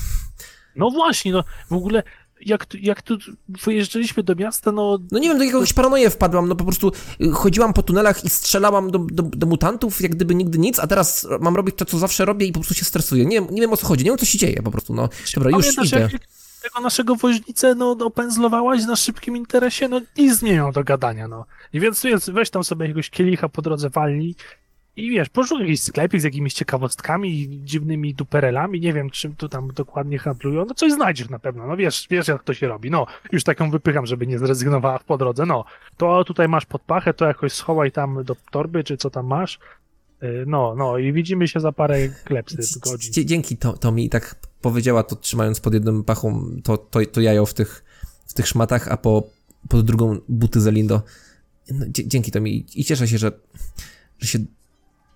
No 0.76 0.90
właśnie, 0.90 1.32
no 1.32 1.44
w 1.70 1.72
ogóle 1.72 2.02
jak, 2.46 2.66
tu- 2.66 2.78
jak 2.80 3.02
tu 3.02 3.16
wyjeżdżaliśmy 3.48 4.22
do 4.22 4.34
miasta, 4.34 4.72
no 4.72 4.98
No 5.12 5.18
nie 5.18 5.28
wiem, 5.28 5.38
do 5.38 5.44
jakiegoś 5.44 5.72
paranoję 5.72 6.10
wpadłam, 6.10 6.48
no 6.48 6.56
po 6.56 6.64
prostu 6.64 6.92
y, 7.20 7.30
chodziłam 7.30 7.72
po 7.72 7.82
tunelach 7.82 8.24
i 8.24 8.30
strzelałam 8.30 8.90
do, 8.90 8.98
do, 8.98 9.22
do 9.22 9.46
mutantów, 9.46 10.00
jak 10.00 10.14
gdyby 10.14 10.34
nigdy 10.34 10.58
nic, 10.58 10.78
a 10.78 10.86
teraz 10.86 11.26
mam 11.40 11.56
robić 11.56 11.76
to, 11.76 11.84
co 11.84 11.98
zawsze 11.98 12.24
robię 12.24 12.46
i 12.46 12.52
po 12.52 12.60
prostu 12.60 12.74
się 12.74 12.84
stresuję. 12.84 13.26
Nie, 13.26 13.40
nie 13.40 13.60
wiem 13.60 13.72
o 13.72 13.76
co 13.76 13.86
chodzi, 13.86 14.04
nie 14.04 14.10
wiem 14.10 14.18
co 14.18 14.26
się 14.26 14.38
dzieje 14.38 14.62
po 14.62 14.70
prostu, 14.70 14.94
no. 14.94 15.08
Dobra, 15.34 15.50
już 15.50 15.74
Pamiętasz, 15.76 15.88
idę. 16.12 16.18
tego 16.62 16.80
naszego 16.80 17.16
woźnicę, 17.16 17.74
no, 17.74 17.90
opędzlowałaś 17.90 18.84
na 18.84 18.96
szybkim 18.96 19.36
interesie, 19.36 19.88
no 19.88 20.00
nic 20.18 20.34
zmienią 20.38 20.72
do 20.72 20.84
gadania, 20.84 21.28
no. 21.28 21.44
I 21.72 21.80
więc, 21.80 22.02
więc 22.02 22.30
weź 22.30 22.50
tam 22.50 22.64
sobie 22.64 22.84
jakiegoś 22.86 23.10
kielicha 23.10 23.48
po 23.48 23.62
drodze 23.62 23.90
walni 23.90 24.34
i 24.96 25.10
wiesz, 25.10 25.28
poszukaj 25.28 25.66
jakiś 25.66 25.82
sklepik 25.82 26.20
z 26.20 26.24
jakimiś 26.24 26.54
ciekawostkami 26.54 27.60
dziwnymi 27.64 28.14
duperelami, 28.14 28.80
nie 28.80 28.92
wiem, 28.92 29.10
czym 29.10 29.36
tu 29.36 29.48
tam 29.48 29.68
dokładnie 29.68 30.18
handlują, 30.18 30.64
no 30.64 30.74
coś 30.74 30.92
znajdziesz 30.92 31.28
na 31.28 31.38
pewno, 31.38 31.66
no 31.66 31.76
wiesz, 31.76 32.06
wiesz 32.10 32.28
jak 32.28 32.44
to 32.44 32.54
się 32.54 32.68
robi, 32.68 32.90
no. 32.90 33.06
Już 33.32 33.44
taką 33.44 33.70
wypycham, 33.70 34.06
żeby 34.06 34.26
nie 34.26 34.38
zrezygnowała 34.38 34.98
po 34.98 35.18
drodze, 35.18 35.46
no. 35.46 35.64
To 35.96 36.24
tutaj 36.24 36.48
masz 36.48 36.66
pod 36.66 36.82
pachę, 36.82 37.14
to 37.14 37.24
jakoś 37.24 37.52
schowaj 37.52 37.92
tam 37.92 38.24
do 38.24 38.36
torby, 38.50 38.84
czy 38.84 38.96
co 38.96 39.10
tam 39.10 39.26
masz. 39.26 39.58
Y, 40.22 40.44
No, 40.46 40.74
no 40.74 40.98
i 40.98 41.12
widzimy 41.12 41.48
się 41.48 41.60
za 41.60 41.72
parę 41.72 42.08
klepsy 42.08 42.80
godzin. 42.80 43.26
Dzięki 43.26 43.56
to, 43.56 43.72
to 43.72 43.92
mi 43.92 44.08
tak 44.08 44.36
powiedziała 44.60 45.02
to 45.02 45.16
trzymając 45.16 45.60
pod 45.60 45.74
jedną 45.74 46.02
pachą 46.04 46.50
to, 46.64 46.76
to, 46.78 47.06
to 47.06 47.20
jajo 47.20 47.46
w 47.46 47.54
tych, 47.54 47.84
w 48.26 48.34
tych 48.34 48.48
szmatach, 48.48 48.88
a 48.88 48.96
po, 48.96 49.28
pod 49.68 49.86
drugą 49.86 50.18
buty 50.28 50.60
Zelindo. 50.60 51.02
No, 51.70 51.86
dzięki 51.88 52.30
to 52.30 52.40
mi 52.40 52.66
i 52.74 52.84
cieszę 52.84 53.08
się, 53.08 53.18
że, 53.18 53.32
że 54.18 54.28
się 54.28 54.38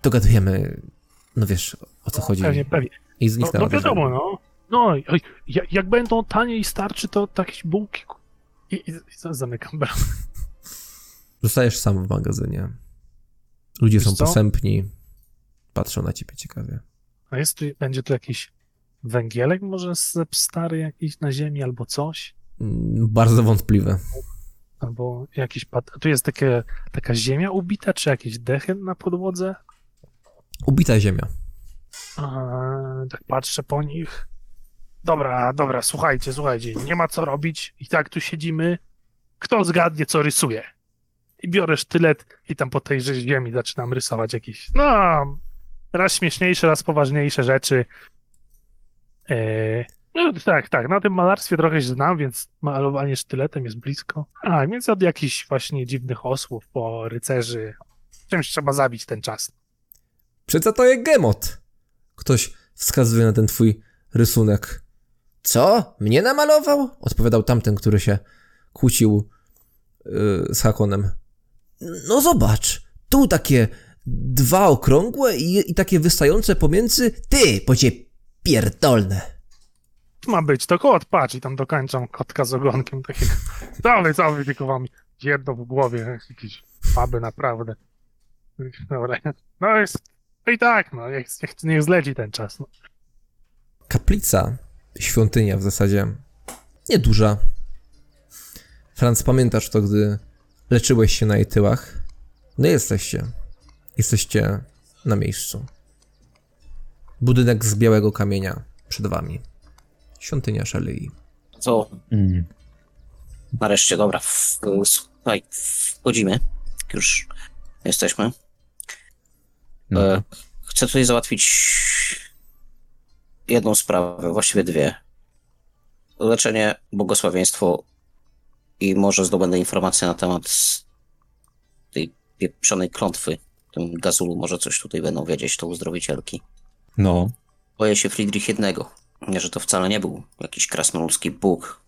dogadujemy, 0.09 0.81
no 1.35 1.45
wiesz 1.45 1.77
o 2.05 2.11
co 2.11 2.21
chodzi. 2.21 2.41
Pewnie, 2.43 2.65
pewnie. 2.65 2.89
I 3.19 3.25
No, 3.25 3.31
zniknęła. 3.33 3.65
no 3.65 3.69
wiadomo, 3.69 4.09
no. 4.09 4.37
No, 4.69 4.95
jak, 5.47 5.73
jak 5.73 5.89
będą 5.89 6.23
tanie 6.25 6.57
i 6.57 6.63
starczy, 6.63 7.07
to 7.07 7.27
jakieś 7.37 7.63
bułki. 7.63 8.01
I, 8.71 8.75
i, 8.75 8.91
i 8.91 9.01
zamykam 9.31 9.79
bramę. 9.79 10.01
Zostajesz 11.43 11.77
sam 11.79 12.05
w 12.05 12.09
magazynie. 12.09 12.69
Ludzie 13.81 13.97
Wiesz 13.99 14.07
są 14.07 14.15
co? 14.15 14.25
posępni. 14.25 14.83
Patrzą 15.73 16.03
na 16.03 16.13
ciebie 16.13 16.35
ciekawie. 16.35 16.79
A 17.29 17.37
jest 17.37 17.57
tu, 17.57 17.65
będzie 17.79 18.03
tu 18.03 18.13
jakiś 18.13 18.51
węgielek 19.03 19.61
może 19.61 19.93
stary 20.31 20.77
jakiś 20.77 21.19
na 21.19 21.31
ziemi 21.31 21.63
albo 21.63 21.85
coś? 21.85 22.35
Mm, 22.61 23.07
Bardzo 23.07 23.43
wątpliwe. 23.43 23.99
Albo 24.79 25.27
jakiś 25.35 25.65
pat... 25.65 25.91
Tu 25.99 26.09
jest 26.09 26.25
takie, 26.25 26.63
taka 26.91 27.15
ziemia 27.15 27.51
ubita, 27.51 27.93
czy 27.93 28.09
jakieś 28.09 28.39
dechy 28.39 28.75
na 28.75 28.95
podłodze? 28.95 29.55
Ubita 30.65 30.99
ziemia. 30.99 31.27
A, 32.17 32.31
tak 33.09 33.23
patrzę 33.27 33.63
po 33.63 33.83
nich. 33.83 34.27
Dobra, 35.03 35.53
dobra, 35.53 35.81
słuchajcie, 35.81 36.33
słuchajcie, 36.33 36.73
nie 36.73 36.95
ma 36.95 37.07
co 37.07 37.25
robić. 37.25 37.75
I 37.79 37.87
tak 37.87 38.09
tu 38.09 38.19
siedzimy. 38.19 38.77
Kto 39.39 39.63
zgadnie, 39.63 40.05
co 40.05 40.21
rysuje? 40.21 40.63
I 41.43 41.49
biorę 41.49 41.77
sztylet 41.77 42.25
i 42.49 42.55
tam 42.55 42.69
po 42.69 42.79
tej 42.79 43.01
ziemi 43.01 43.51
zaczynam 43.51 43.93
rysować 43.93 44.33
jakieś, 44.33 44.73
no, 44.73 45.37
raz 45.93 46.13
śmieszniejsze, 46.13 46.67
raz 46.67 46.83
poważniejsze 46.83 47.43
rzeczy. 47.43 47.85
Eee, 49.29 49.85
no 50.15 50.33
tak, 50.45 50.69
tak, 50.69 50.89
na 50.89 51.01
tym 51.01 51.13
malarstwie 51.13 51.57
trochę 51.57 51.81
się 51.81 51.87
znam, 51.87 52.17
więc 52.17 52.49
malowanie 52.61 53.15
sztyletem 53.15 53.65
jest 53.65 53.79
blisko. 53.79 54.25
A, 54.43 54.67
więc 54.67 54.89
od 54.89 55.01
jakichś 55.01 55.47
właśnie 55.47 55.85
dziwnych 55.85 56.25
osłów 56.25 56.67
po 56.67 57.09
rycerzy. 57.09 57.73
Czymś 58.29 58.49
trzeba 58.49 58.73
zabić 58.73 59.05
ten 59.05 59.21
czas. 59.21 59.51
Przeca 60.47 60.71
to 60.73 60.85
jest 60.85 61.03
gemot. 61.03 61.57
Ktoś 62.15 62.53
wskazuje 62.73 63.25
na 63.25 63.33
ten 63.33 63.47
twój 63.47 63.81
rysunek. 64.13 64.83
Co? 65.43 65.95
Mnie 65.99 66.21
namalował? 66.21 66.89
Odpowiadał 66.99 67.43
tamten, 67.43 67.75
który 67.75 67.99
się 67.99 68.19
kłócił 68.73 69.29
yy, 70.05 70.47
z 70.49 70.61
Hakonem. 70.61 71.11
No 71.81 72.21
zobacz, 72.21 72.81
tu 73.09 73.27
takie 73.27 73.67
dwa 74.05 74.67
okrągłe 74.67 75.37
i, 75.37 75.71
i 75.71 75.75
takie 75.75 75.99
wystające 75.99 76.55
pomiędzy. 76.55 77.11
Ty, 77.11 77.61
bo 77.67 77.75
cię 77.75 77.91
pierdolne. 78.43 79.21
ma 80.27 80.41
być, 80.41 80.65
to 80.65 80.79
kot, 80.79 81.05
patrz, 81.05 81.35
i 81.35 81.41
tam 81.41 81.55
dokończam 81.55 82.07
kotka 82.07 82.45
z 82.45 82.53
ogonkiem 82.53 83.03
takiego. 83.03 83.31
Cały, 83.83 84.13
cały, 84.13 84.45
tylko 84.45 84.65
wam 84.65 84.85
jedno 85.23 85.53
w 85.55 85.63
głowie, 85.63 86.19
jakieś 86.29 86.63
faby 86.93 87.19
naprawdę. 87.19 87.75
Dobra, 88.89 89.17
no 89.61 89.77
jest, 89.77 89.97
no 90.47 90.53
i 90.53 90.57
tak, 90.57 90.93
no, 90.93 91.09
niech, 91.09 91.27
niech, 91.43 91.63
niech 91.63 91.83
zleci 91.83 92.15
ten 92.15 92.31
czas. 92.31 92.59
No. 92.59 92.67
Kaplica, 93.87 94.57
świątynia 94.99 95.57
w 95.57 95.61
zasadzie 95.61 96.07
nieduża. 96.89 97.37
Franz, 98.95 99.23
pamiętasz 99.23 99.69
to, 99.69 99.81
gdy 99.81 100.19
leczyłeś 100.69 101.19
się 101.19 101.25
na 101.25 101.35
jej 101.35 101.45
tyłach? 101.45 101.93
No 102.57 102.67
jesteście. 102.67 103.23
Jesteście 103.97 104.59
na 105.05 105.15
miejscu. 105.15 105.65
Budynek 107.21 107.65
z 107.65 107.75
białego 107.75 108.11
kamienia 108.11 108.63
przed 108.89 109.07
wami. 109.07 109.41
Świątynia 110.19 110.65
Szalei. 110.65 111.11
To 111.63 111.89
Mm. 112.11 112.45
nareszcie, 113.61 113.97
dobra, 113.97 114.19
w, 114.19 114.59
słuchaj, 114.85 115.43
wchodzimy. 115.51 116.39
Już 116.93 117.27
jesteśmy. 117.85 118.31
No. 119.89 120.15
E, 120.15 120.23
chcę 120.65 120.87
tutaj 120.87 121.05
załatwić 121.05 121.67
jedną 123.47 123.75
sprawę, 123.75 124.33
właściwie 124.33 124.63
dwie. 124.63 124.95
Leczenie, 126.19 126.75
błogosławieństwo 126.93 127.83
i 128.79 128.95
może 128.95 129.25
zdobędę 129.25 129.59
informacje 129.59 130.07
na 130.07 130.13
temat 130.13 130.43
tej 131.93 132.13
pieprzonej 132.37 132.89
klątwy. 132.89 133.37
Tym 133.73 133.93
gazulu 133.93 134.35
może 134.35 134.57
coś 134.57 134.79
tutaj 134.79 135.01
będą 135.01 135.25
wiedzieć, 135.25 135.57
to 135.57 135.67
uzdrowicielki. 135.67 136.41
no. 136.97 137.29
Boję 137.77 137.95
się 137.95 138.09
Friedrich 138.09 138.47
jednego, 138.47 138.91
że 139.27 139.49
to 139.49 139.59
wcale 139.59 139.89
nie 139.89 139.99
był 139.99 140.23
jakiś 140.39 140.67
krasnoludzki 140.67 141.31
bóg, 141.31 141.81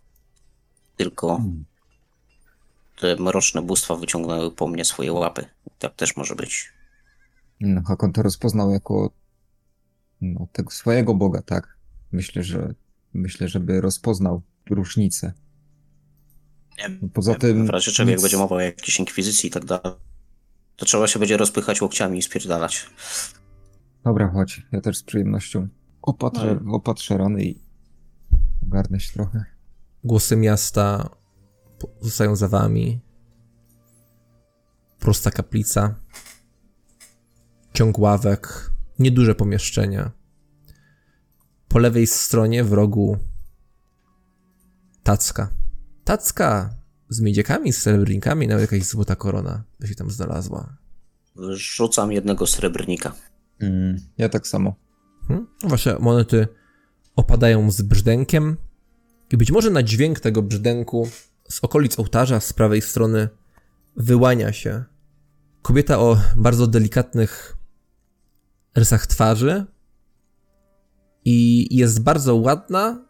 tylko 0.97 1.27
Hmm. 1.27 1.65
te 2.99 3.15
mroczne 3.15 3.61
bóstwa 3.61 3.95
wyciągnęły 3.95 4.51
po 4.51 4.67
mnie 4.67 4.85
swoje 4.85 5.13
łapy. 5.13 5.45
Tak 5.79 5.95
też 5.95 6.15
może 6.15 6.35
być. 6.35 6.69
No, 7.59 7.81
Hakon 7.81 8.13
to 8.13 8.23
rozpoznał 8.23 8.71
jako 8.71 9.11
no, 10.21 10.47
tego 10.51 10.71
swojego 10.71 11.15
Boga, 11.15 11.41
tak? 11.41 11.77
Myślę, 12.11 12.43
że 12.43 12.73
myślę, 13.13 13.47
żeby 13.47 13.81
rozpoznał 13.81 14.41
różnicę. 14.69 15.33
Nie 16.77 16.89
No, 17.01 17.09
Poza 17.13 17.35
tym. 17.35 17.65
W 17.65 17.69
razie 17.69 17.91
czego, 17.91 18.09
jak 18.09 18.17
nic- 18.17 18.23
będzie 18.23 18.37
mowa 18.37 18.55
o 18.55 18.59
jakiejś 18.59 18.99
inkwizycji 18.99 19.47
i 19.47 19.51
tak 19.51 19.65
dalej, 19.65 19.93
to 20.75 20.85
trzeba 20.85 21.07
się 21.07 21.19
będzie 21.19 21.37
rozpychać 21.37 21.81
łokciami 21.81 22.17
i 22.17 22.21
spierdalać. 22.21 22.89
Dobra, 24.03 24.29
chodź. 24.29 24.61
Ja 24.71 24.81
też 24.81 24.97
z 24.97 25.03
przyjemnością 25.03 25.67
opatrzę, 26.01 26.59
opatrzę 26.71 27.17
rany 27.17 27.43
i 27.43 27.61
ogarnę 28.63 28.99
się 28.99 29.13
trochę. 29.13 29.45
Głosy 30.03 30.35
miasta 30.35 31.09
zostają 32.01 32.35
za 32.35 32.47
wami. 32.47 32.99
Prosta 34.99 35.31
kaplica. 35.31 35.95
Ciąg 37.79 37.99
ławek. 37.99 38.71
Nieduże 38.99 39.35
pomieszczenie. 39.35 40.09
Po 41.67 41.79
lewej 41.79 42.07
stronie 42.07 42.63
w 42.63 42.73
rogu 42.73 43.17
tacka. 45.03 45.49
Tacka 46.03 46.69
z 47.09 47.21
miedziakami, 47.21 47.73
z 47.73 47.77
srebrnikami, 47.77 48.47
nawet 48.47 48.71
jakaś 48.71 48.87
złota 48.87 49.15
korona 49.15 49.63
by 49.79 49.87
się 49.87 49.95
tam 49.95 50.11
znalazła. 50.11 50.77
Rzucam 51.49 52.11
jednego 52.11 52.47
srebrnika. 52.47 53.13
Mm, 53.59 53.97
ja 54.17 54.29
tak 54.29 54.47
samo. 54.47 54.75
Hmm? 55.27 55.47
Wasze 55.63 55.97
monety 55.99 56.47
opadają 57.15 57.71
z 57.71 57.81
brzdękiem 57.81 58.57
i 59.31 59.37
być 59.37 59.51
może 59.51 59.69
na 59.69 59.83
dźwięk 59.83 60.19
tego 60.19 60.41
brzdęku 60.41 61.09
z 61.49 61.59
okolic 61.63 61.99
ołtarza 61.99 62.39
z 62.39 62.53
prawej 62.53 62.81
strony 62.81 63.29
wyłania 63.95 64.53
się 64.53 64.83
kobieta 65.61 65.99
o 65.99 66.17
bardzo 66.35 66.67
delikatnych 66.67 67.58
rysach 68.75 69.07
twarzy 69.07 69.65
i 71.25 71.67
jest 71.77 72.03
bardzo 72.03 72.35
ładna. 72.35 73.05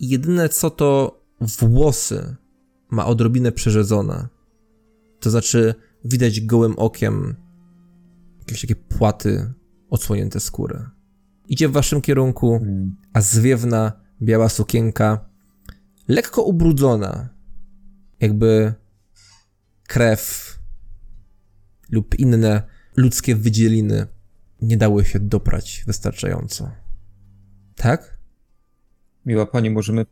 Jedyne 0.00 0.48
co 0.48 0.70
to 0.70 1.20
włosy 1.40 2.36
ma 2.90 3.06
odrobinę 3.06 3.52
przerzedzone. 3.52 4.28
To 5.20 5.30
znaczy 5.30 5.74
widać 6.04 6.40
gołym 6.40 6.78
okiem 6.78 7.36
jakieś 8.38 8.60
takie 8.60 8.76
płaty 8.76 9.52
odsłonięte 9.90 10.40
skóry. 10.40 10.84
Idzie 11.48 11.68
w 11.68 11.72
waszym 11.72 12.00
kierunku, 12.00 12.54
Mm. 12.62 12.96
a 13.12 13.20
zwiewna, 13.20 13.92
biała 14.22 14.48
sukienka, 14.48 15.28
lekko 16.08 16.42
ubrudzona, 16.42 17.28
jakby 18.20 18.74
krew 19.88 20.54
lub 21.90 22.18
inne 22.18 22.62
ludzkie 22.96 23.36
wydzieliny 23.36 24.06
nie 24.62 24.76
dały 24.76 25.04
się 25.04 25.20
doprać 25.20 25.84
wystarczająco. 25.86 26.70
Tak? 27.76 28.18
Miła 29.26 29.46
pani, 29.46 29.70
możemy, 29.70 30.06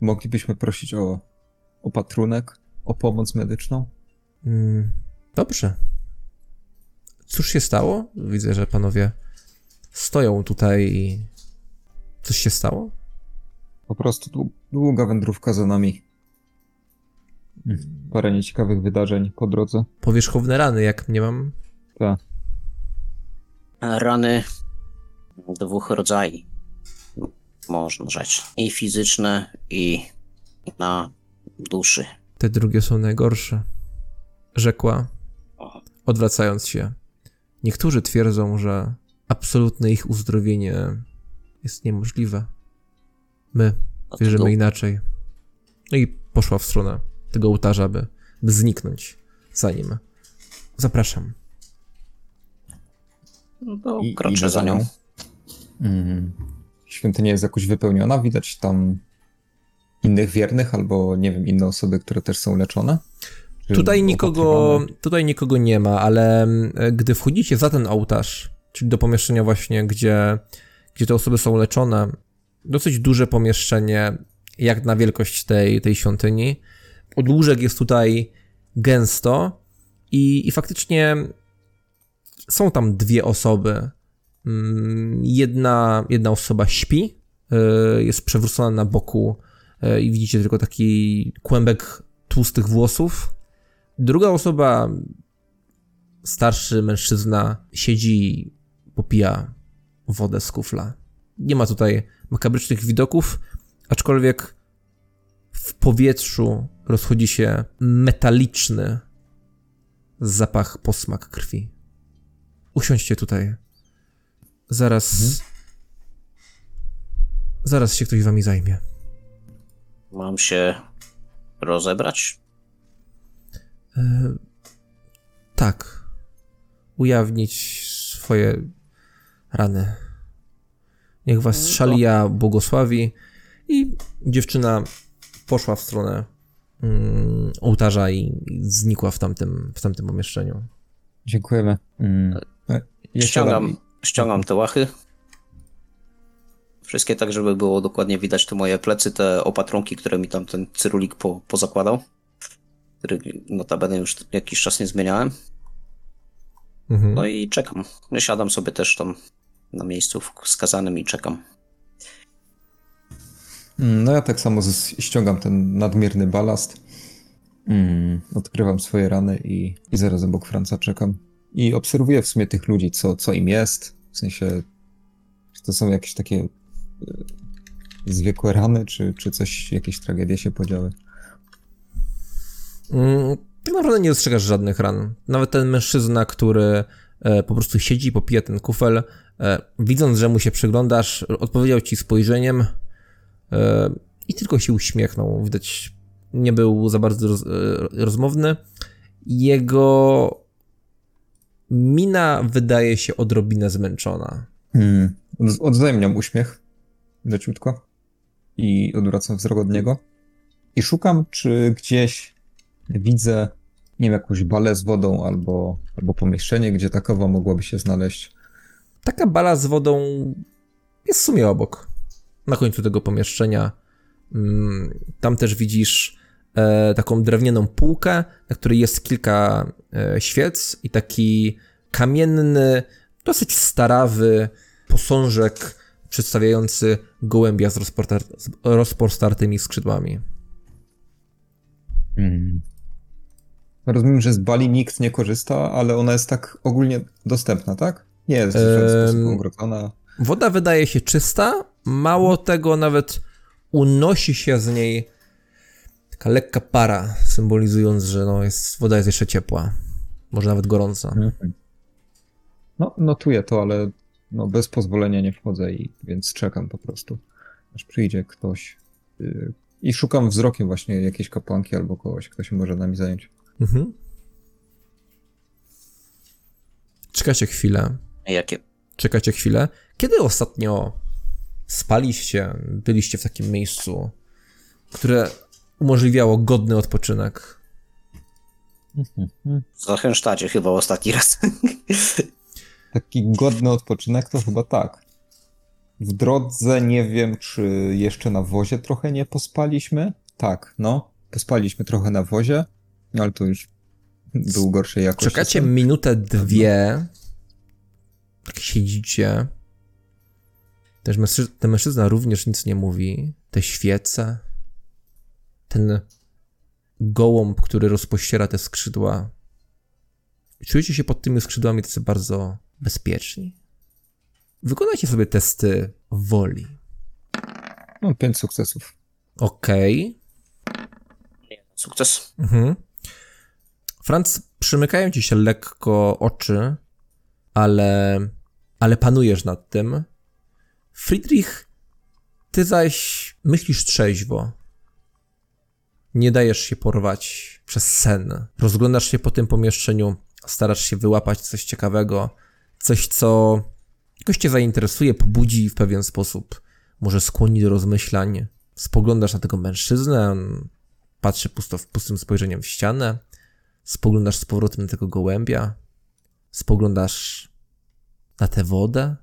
moglibyśmy 0.00 0.56
prosić 0.56 0.94
o 0.94 1.20
opatrunek, 1.82 2.56
o 2.84 2.94
pomoc 2.94 3.34
medyczną? 3.34 3.86
Mm, 4.46 4.90
dobrze. 5.34 5.74
Cóż 7.26 7.48
się 7.48 7.60
stało? 7.60 8.04
Widzę, 8.16 8.54
że 8.54 8.66
panowie 8.66 9.12
stoją 9.90 10.44
tutaj 10.44 10.92
i... 10.92 11.26
Coś 12.22 12.36
się 12.36 12.50
stało? 12.50 12.90
Po 13.86 13.94
prostu 13.94 14.30
dłu- 14.30 14.50
długa 14.72 15.06
wędrówka 15.06 15.52
za 15.52 15.66
nami. 15.66 16.02
Mm, 17.66 17.78
Parę 18.12 18.32
nieciekawych 18.32 18.82
wydarzeń 18.82 19.30
po 19.36 19.46
drodze. 19.46 19.84
Powierzchowne 20.00 20.58
rany, 20.58 20.82
jak 20.82 21.08
nie 21.08 21.20
mam. 21.20 21.52
Tak. 21.98 22.20
Rany 23.82 24.44
dwóch 25.60 25.90
rodzajów. 25.90 26.40
Można 27.68 28.10
rzec. 28.10 28.42
I 28.56 28.70
fizyczne, 28.70 29.56
i 29.70 30.06
na 30.78 31.10
duszy. 31.58 32.04
Te 32.38 32.50
drugie 32.50 32.82
są 32.82 32.98
najgorsze. 32.98 33.62
Rzekła, 34.56 35.06
odwracając 36.06 36.66
się. 36.66 36.92
Niektórzy 37.62 38.02
twierdzą, 38.02 38.58
że 38.58 38.94
absolutne 39.28 39.90
ich 39.90 40.10
uzdrowienie 40.10 40.74
jest 41.62 41.84
niemożliwe. 41.84 42.46
My 43.54 43.72
wierzymy 44.20 44.52
inaczej. 44.52 45.00
No 45.92 45.98
i 45.98 46.06
poszła 46.06 46.58
w 46.58 46.64
stronę 46.64 47.00
tego 47.30 47.48
ołtarza, 47.48 47.88
by, 47.88 48.06
by 48.42 48.52
zniknąć 48.52 49.18
za 49.54 49.70
nim. 49.70 49.98
Zapraszam. 50.76 51.32
No 53.66 53.76
to 53.84 54.00
I- 54.00 54.14
kroczę 54.14 54.50
za 54.50 54.62
nią. 54.62 54.86
Mm. 55.80 56.32
Świątynia 56.86 57.30
jest 57.30 57.42
jakoś 57.42 57.66
wypełniona, 57.66 58.18
widać 58.18 58.58
tam 58.58 58.98
innych 60.02 60.30
wiernych 60.30 60.74
albo, 60.74 61.16
nie 61.16 61.32
wiem, 61.32 61.46
inne 61.46 61.66
osoby, 61.66 61.98
które 61.98 62.22
też 62.22 62.38
są 62.38 62.56
leczone? 62.56 62.98
Tutaj 63.74 64.02
nikogo, 64.02 64.80
tutaj 65.00 65.24
nikogo 65.24 65.56
nie 65.56 65.80
ma, 65.80 66.00
ale 66.00 66.42
e, 66.74 66.92
gdy 66.92 67.14
wchodzicie 67.14 67.56
za 67.56 67.70
ten 67.70 67.86
ołtarz, 67.86 68.50
czyli 68.72 68.88
do 68.88 68.98
pomieszczenia 68.98 69.44
właśnie, 69.44 69.86
gdzie, 69.86 70.38
gdzie 70.94 71.06
te 71.06 71.14
osoby 71.14 71.38
są 71.38 71.56
leczone, 71.56 72.08
dosyć 72.64 72.98
duże 72.98 73.26
pomieszczenie, 73.26 74.18
jak 74.58 74.84
na 74.84 74.96
wielkość 74.96 75.44
tej, 75.44 75.80
tej 75.80 75.94
świątyni. 75.94 76.60
Odłóżek 77.16 77.60
jest 77.60 77.78
tutaj 77.78 78.32
gęsto 78.76 79.60
i, 80.12 80.48
i 80.48 80.50
faktycznie 80.50 81.16
są 82.50 82.70
tam 82.70 82.96
dwie 82.96 83.24
osoby. 83.24 83.90
Mm, 84.46 85.20
Jedna, 85.24 86.06
jedna 86.08 86.30
osoba 86.30 86.66
śpi, 86.66 87.18
e, 87.50 88.02
jest 88.02 88.24
przewrócona 88.24 88.70
na 88.70 88.84
boku 88.84 89.36
e, 89.80 90.00
i 90.00 90.10
widzicie 90.10 90.40
tylko 90.40 90.58
taki 90.58 91.32
kłębek 91.42 92.02
tłustych 92.28 92.68
włosów. 92.68 93.34
Druga 93.98 94.28
osoba, 94.28 94.90
starszy 96.24 96.82
mężczyzna, 96.82 97.66
siedzi 97.72 98.40
i 98.40 98.54
popija 98.94 99.54
wodę 100.08 100.40
z 100.40 100.52
kufla. 100.52 100.94
Nie 101.38 101.56
ma 101.56 101.66
tutaj 101.66 102.02
makabrycznych 102.30 102.84
widoków, 102.84 103.40
aczkolwiek 103.88 104.56
w 105.52 105.74
powietrzu 105.74 106.66
rozchodzi 106.86 107.28
się 107.28 107.64
metaliczny 107.80 108.98
zapach 110.20 110.78
posmak 110.78 111.28
krwi. 111.28 111.71
Usiądźcie 112.74 113.16
tutaj. 113.16 113.54
Zaraz. 114.68 115.40
Zaraz 117.64 117.94
się 117.94 118.06
ktoś 118.06 118.22
wami 118.22 118.42
zajmie. 118.42 118.78
Mam 120.12 120.38
się 120.38 120.74
rozebrać? 121.60 122.40
E, 123.96 124.32
tak. 125.56 126.04
Ujawnić 126.96 127.86
swoje 127.88 128.62
rany. 129.52 129.94
Niech 131.26 131.42
was 131.42 131.68
szalia 131.68 132.28
błogosławi. 132.28 133.12
I 133.68 133.96
dziewczyna 134.26 134.84
poszła 135.46 135.76
w 135.76 135.80
stronę 135.80 136.24
mm, 136.82 137.52
ołtarza 137.60 138.10
i, 138.10 138.44
i 138.46 138.64
znikła 138.64 139.10
w 139.10 139.18
tamtym, 139.18 139.72
w 139.74 139.80
tamtym 139.80 140.06
pomieszczeniu. 140.06 140.62
Dziękujemy. 141.26 141.78
Mm. 142.00 142.40
Ja 143.14 143.26
Ściągam, 143.26 143.76
ściągam 144.02 144.44
te 144.44 144.54
łachy. 144.54 144.86
Wszystkie 146.84 147.16
tak, 147.16 147.32
żeby 147.32 147.56
było 147.56 147.80
dokładnie 147.80 148.18
widać 148.18 148.46
te 148.46 148.54
moje 148.54 148.78
plecy, 148.78 149.10
te 149.10 149.44
opatrunki, 149.44 149.96
które 149.96 150.18
mi 150.18 150.28
tam 150.28 150.46
ten 150.46 150.66
cyrulik 150.74 151.14
po, 151.14 151.40
pozakładał. 151.48 152.02
Który 152.98 153.18
notabene 153.48 153.96
już 153.96 154.16
jakiś 154.32 154.60
czas 154.60 154.80
nie 154.80 154.86
zmieniałem. 154.86 155.30
Mhm. 156.90 157.14
No 157.14 157.26
i 157.26 157.48
czekam. 157.48 157.84
Siadam 158.18 158.50
sobie 158.50 158.72
też 158.72 158.96
tam 158.96 159.14
na 159.72 159.84
miejscu 159.84 160.20
wskazanym 160.42 160.98
i 160.98 161.04
czekam. 161.04 161.42
Mm, 163.80 164.04
No 164.04 164.12
ja 164.12 164.22
tak 164.22 164.40
samo 164.40 164.60
ściągam 164.98 165.40
ten 165.40 165.78
nadmierny 165.78 166.26
balast. 166.26 166.76
Mm, 167.68 168.20
odkrywam 168.34 168.80
swoje 168.80 169.08
rany 169.08 169.40
i, 169.44 169.74
i 169.92 169.96
zaraz 169.96 170.24
obok 170.24 170.46
Franca 170.46 170.78
czekam. 170.78 171.18
I 171.54 171.74
obserwuję 171.74 172.22
w 172.22 172.26
sumie 172.26 172.46
tych 172.46 172.68
ludzi, 172.68 172.90
co, 172.90 173.16
co 173.16 173.32
im 173.32 173.48
jest. 173.48 173.96
W 174.10 174.18
sensie, 174.18 174.62
czy 175.52 175.62
to 175.62 175.72
są 175.72 175.90
jakieś 175.90 176.14
takie 176.14 176.36
e, 176.36 176.48
zwykłe 178.06 178.52
rany, 178.52 178.84
czy, 178.86 179.14
czy 179.18 179.30
coś, 179.30 179.72
jakieś 179.72 180.00
tragedie 180.00 180.38
się 180.38 180.50
podziały. 180.50 180.90
Mm, 182.90 183.36
Tak 183.64 183.74
naprawdę 183.74 184.00
nie 184.00 184.08
dostrzegasz 184.08 184.42
żadnych 184.42 184.78
ran. 184.78 185.14
Nawet 185.28 185.50
ten 185.50 185.68
mężczyzna, 185.68 186.24
który 186.24 186.84
e, 187.20 187.42
po 187.42 187.54
prostu 187.54 187.78
siedzi 187.78 188.12
popija 188.12 188.42
ten 188.42 188.60
kufel, 188.60 189.02
e, 189.40 189.58
widząc, 189.78 190.18
że 190.18 190.28
mu 190.28 190.38
się 190.38 190.50
przyglądasz, 190.50 191.22
odpowiedział 191.22 191.80
ci 191.80 191.96
spojrzeniem 191.96 192.64
e, 193.52 193.90
i 194.28 194.34
tylko 194.34 194.58
się 194.58 194.72
uśmiechnął. 194.72 195.44
Widać, 195.44 195.92
nie 196.34 196.52
był 196.52 196.88
za 196.88 196.98
bardzo 196.98 197.28
roz, 197.28 197.42
e, 197.42 197.46
rozmowny. 198.04 198.56
Jego 199.26 200.41
mina 201.72 202.42
wydaje 202.50 202.96
się 202.96 203.16
odrobinę 203.16 203.70
zmęczona. 203.70 204.46
Hmm. 204.72 205.14
Od- 205.38 205.60
Odwzajemniam 205.60 206.16
uśmiech 206.16 206.60
leciutko 207.24 207.86
i 208.56 208.94
odwracam 208.94 209.36
wzrok 209.36 209.58
od 209.58 209.68
niego. 209.70 209.98
I 210.76 210.82
szukam, 210.82 211.24
czy 211.30 211.74
gdzieś 211.76 212.34
widzę, 212.88 213.48
nie 213.98 214.06
wiem, 214.10 214.12
jakąś 214.12 214.44
balę 214.44 214.74
z 214.74 214.82
wodą 214.82 215.24
albo, 215.24 215.78
albo 215.98 216.14
pomieszczenie, 216.14 216.72
gdzie 216.72 216.90
takowa 216.90 217.28
mogłaby 217.28 217.62
się 217.62 217.78
znaleźć. 217.78 218.32
Taka 219.04 219.26
bala 219.26 219.56
z 219.56 219.66
wodą 219.66 219.98
jest 221.06 221.20
w 221.20 221.24
sumie 221.24 221.48
obok. 221.48 221.88
Na 222.46 222.56
końcu 222.56 222.82
tego 222.82 223.00
pomieszczenia. 223.00 223.72
Mm, 224.34 224.98
Tam 225.20 225.36
też 225.36 225.54
widzisz 225.54 226.16
e, 226.54 226.94
taką 226.94 227.22
drewnianą 227.22 227.66
półkę, 227.66 228.24
na 228.50 228.56
której 228.56 228.78
jest 228.78 229.04
kilka 229.04 229.66
świec 230.18 230.76
i 230.82 230.90
taki 230.90 231.56
kamienny, 231.90 232.82
dosyć 233.24 233.56
starawy 233.56 234.48
posążek 234.88 235.74
przedstawiający 236.08 236.98
gołębia 237.22 237.70
z, 237.70 237.76
rozportar- 237.76 238.38
z 238.38 238.50
rozpostartymi 238.64 239.58
skrzydłami. 239.58 240.20
Hmm. 242.16 242.62
Rozumiem, 243.86 244.20
że 244.20 244.32
z 244.32 244.38
Bali 244.38 244.68
nikt 244.68 245.00
nie 245.00 245.10
korzysta, 245.10 245.72
ale 245.72 245.96
ona 245.96 246.12
jest 246.12 246.28
tak 246.28 246.58
ogólnie 246.64 247.00
dostępna, 247.26 247.76
tak? 247.76 248.06
Nie 248.28 248.36
jest 248.36 248.56
w 248.56 248.60
żaden 248.60 249.08
sposób 249.08 249.26
ogrodzona. 249.34 249.90
Woda 250.18 250.50
wydaje 250.50 250.86
się 250.86 251.00
czysta, 251.00 251.64
mało 251.84 252.36
tego, 252.36 252.76
nawet 252.76 253.20
unosi 253.70 254.34
się 254.34 254.58
z 254.58 254.68
niej 254.68 255.08
taka 256.22 256.30
lekka 256.30 256.60
para, 256.60 257.14
symbolizując, 257.24 258.04
że 258.04 258.24
no 258.24 258.44
jest, 258.44 258.78
woda 258.80 258.96
jest 258.96 259.06
jeszcze 259.06 259.26
ciepła, 259.26 259.72
może 260.32 260.48
nawet 260.48 260.66
gorąca. 260.66 261.08
Mhm. 261.08 261.52
No, 262.78 262.94
notuję 262.98 263.42
to, 263.42 263.62
ale 263.62 263.90
no, 264.32 264.46
bez 264.46 264.68
pozwolenia 264.68 265.20
nie 265.20 265.32
wchodzę, 265.32 265.72
i, 265.72 265.92
więc 266.04 266.32
czekam 266.32 266.68
po 266.68 266.78
prostu, 266.78 267.18
aż 267.74 267.84
przyjdzie 267.84 268.24
ktoś. 268.24 268.76
y, 269.20 269.52
I 269.82 269.92
szukam 269.92 270.30
wzrokiem 270.30 270.66
właśnie 270.66 271.00
jakiejś 271.00 271.28
kapłanki 271.28 271.76
albo 271.76 271.96
kogoś, 271.96 272.28
kto 272.28 272.42
się 272.42 272.56
może 272.56 272.76
nami 272.76 272.96
zająć. 272.96 273.30
Mhm. 273.60 273.92
Czekacie 277.12 277.46
chwilę. 277.46 277.96
Jakie? 278.26 278.58
Czekacie 278.96 279.32
chwilę. 279.32 279.68
Kiedy 279.96 280.18
ostatnio 280.18 280.92
spaliście, 281.66 282.54
byliście 282.68 283.18
w 283.18 283.22
takim 283.22 283.50
miejscu, 283.50 284.10
które 284.92 285.30
umożliwiało 285.82 286.38
godny 286.38 286.76
odpoczynek? 286.76 287.58
W 289.74 289.84
Zachęsztacie 289.84 290.48
chyba 290.48 290.70
ostatni 290.70 291.12
raz. 291.12 291.38
Taki 292.92 293.32
godny 293.32 293.70
odpoczynek 293.70 294.28
to 294.28 294.40
chyba 294.40 294.62
tak. 294.64 295.04
W 296.00 296.12
drodze 296.12 296.80
nie 296.80 297.08
wiem, 297.08 297.36
czy 297.36 297.62
jeszcze 297.96 298.30
na 298.30 298.42
wozie 298.42 298.78
trochę 298.78 299.12
nie 299.12 299.26
pospaliśmy. 299.26 300.12
Tak, 300.36 300.74
no. 300.78 301.10
Pospaliśmy 301.30 301.84
trochę 301.84 302.10
na 302.10 302.22
wozie, 302.22 302.64
ale 303.18 303.32
to 303.32 303.44
już 303.44 303.68
był 304.34 304.70
gorszej 304.70 305.04
jakości. 305.04 305.30
Czekacie 305.30 305.60
minutę, 305.60 306.16
dwie. 306.16 307.06
Tak 308.44 308.58
siedzicie. 308.58 309.46
Też 311.02 311.18
mężczy- 311.18 311.48
ten 311.58 311.70
mężczyzna 311.70 312.08
również 312.08 312.46
nic 312.46 312.66
nie 312.66 312.74
mówi. 312.74 313.34
Te 313.50 313.62
świece. 313.62 314.38
Ten 315.72 316.00
gołąb, 317.00 317.60
który 317.60 317.88
rozpościera 317.88 318.48
te 318.48 318.58
skrzydła. 318.58 319.30
Czujecie 320.66 320.94
się 320.94 321.04
pod 321.04 321.22
tymi 321.22 321.40
skrzydłami 321.40 321.82
tacy 321.82 322.00
bardzo 322.00 322.56
bezpieczni. 322.80 323.56
Wykonajcie 324.62 325.06
sobie 325.06 325.26
testy 325.26 325.92
woli. 326.10 326.66
No, 328.02 328.14
pięć 328.14 328.38
sukcesów. 328.38 328.96
Okej. 329.40 330.20
Sukces. 331.74 332.34
Mhm. 332.38 332.76
Franc, 334.04 334.42
przymykają 334.58 335.10
ci 335.10 335.22
się 335.22 335.36
lekko 335.36 336.18
oczy, 336.18 336.76
ale, 337.54 338.20
ale 338.78 338.96
panujesz 338.96 339.44
nad 339.44 339.70
tym. 339.70 340.04
Friedrich, 340.92 341.68
ty 342.50 342.64
zaś 342.64 343.36
myślisz 343.44 343.84
trzeźwo. 343.84 344.61
Nie 346.14 346.32
dajesz 346.32 346.58
się 346.58 346.76
porwać 346.76 347.62
przez 347.66 347.98
sen. 347.98 348.46
Rozglądasz 348.58 349.04
się 349.04 349.18
po 349.18 349.30
tym 349.30 349.46
pomieszczeniu, 349.46 350.16
starasz 350.46 350.84
się 350.84 350.96
wyłapać 350.96 351.40
coś 351.40 351.64
ciekawego, 351.64 352.30
coś, 352.78 353.08
co 353.08 353.60
jakoś 354.20 354.36
cię 354.36 354.50
zainteresuje, 354.50 355.14
pobudzi 355.14 355.68
w 355.68 355.74
pewien 355.74 356.02
sposób, 356.02 356.62
może 357.00 357.20
skłoni 357.20 357.60
do 357.60 357.68
rozmyślań. 357.68 358.46
Spoglądasz 358.74 359.32
na 359.34 359.40
tego 359.40 359.56
mężczyznę, 359.56 360.36
patrzy 361.20 361.48
pusto, 361.48 361.78
pustym 361.92 362.18
spojrzeniem 362.18 362.62
w 362.62 362.66
ścianę, 362.66 363.18
spoglądasz 363.84 364.36
z 364.36 364.44
powrotem 364.44 364.84
na 364.84 364.90
tego 364.90 365.08
gołębia, 365.08 365.74
spoglądasz 366.50 367.48
na 368.40 368.48
tę 368.48 368.64
wodę. 368.64 369.16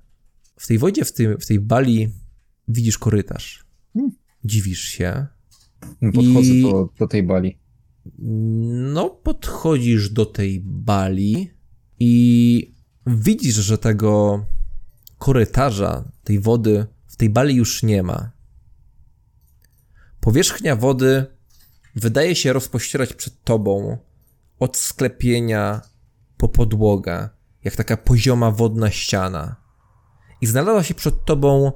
W 0.56 0.66
tej 0.66 0.78
wodzie, 0.78 1.04
w, 1.04 1.12
tym, 1.12 1.38
w 1.40 1.46
tej 1.46 1.60
bali 1.60 2.14
widzisz 2.68 2.98
korytarz. 2.98 3.64
Dziwisz 4.44 4.82
się. 4.82 5.26
Podchodzę 6.14 6.48
I- 6.48 6.62
do, 6.62 6.88
do 6.98 7.08
tej 7.08 7.22
bali. 7.22 7.58
No, 8.92 9.10
podchodzisz 9.10 10.10
do 10.10 10.26
tej 10.26 10.60
bali 10.64 11.50
i 11.98 12.74
widzisz, 13.06 13.54
że 13.54 13.78
tego 13.78 14.44
korytarza, 15.18 16.12
tej 16.24 16.40
wody 16.40 16.86
w 17.06 17.16
tej 17.16 17.30
bali 17.30 17.54
już 17.54 17.82
nie 17.82 18.02
ma. 18.02 18.30
Powierzchnia 20.20 20.76
wody 20.76 21.26
wydaje 21.96 22.34
się 22.34 22.52
rozpościerać 22.52 23.14
przed 23.14 23.44
tobą 23.44 23.98
od 24.58 24.76
sklepienia 24.76 25.80
po 26.36 26.48
podłogę, 26.48 27.28
jak 27.64 27.76
taka 27.76 27.96
pozioma 27.96 28.50
wodna 28.50 28.90
ściana. 28.90 29.56
I 30.40 30.46
znalazła 30.46 30.82
się 30.82 30.94
przed 30.94 31.24
tobą 31.24 31.72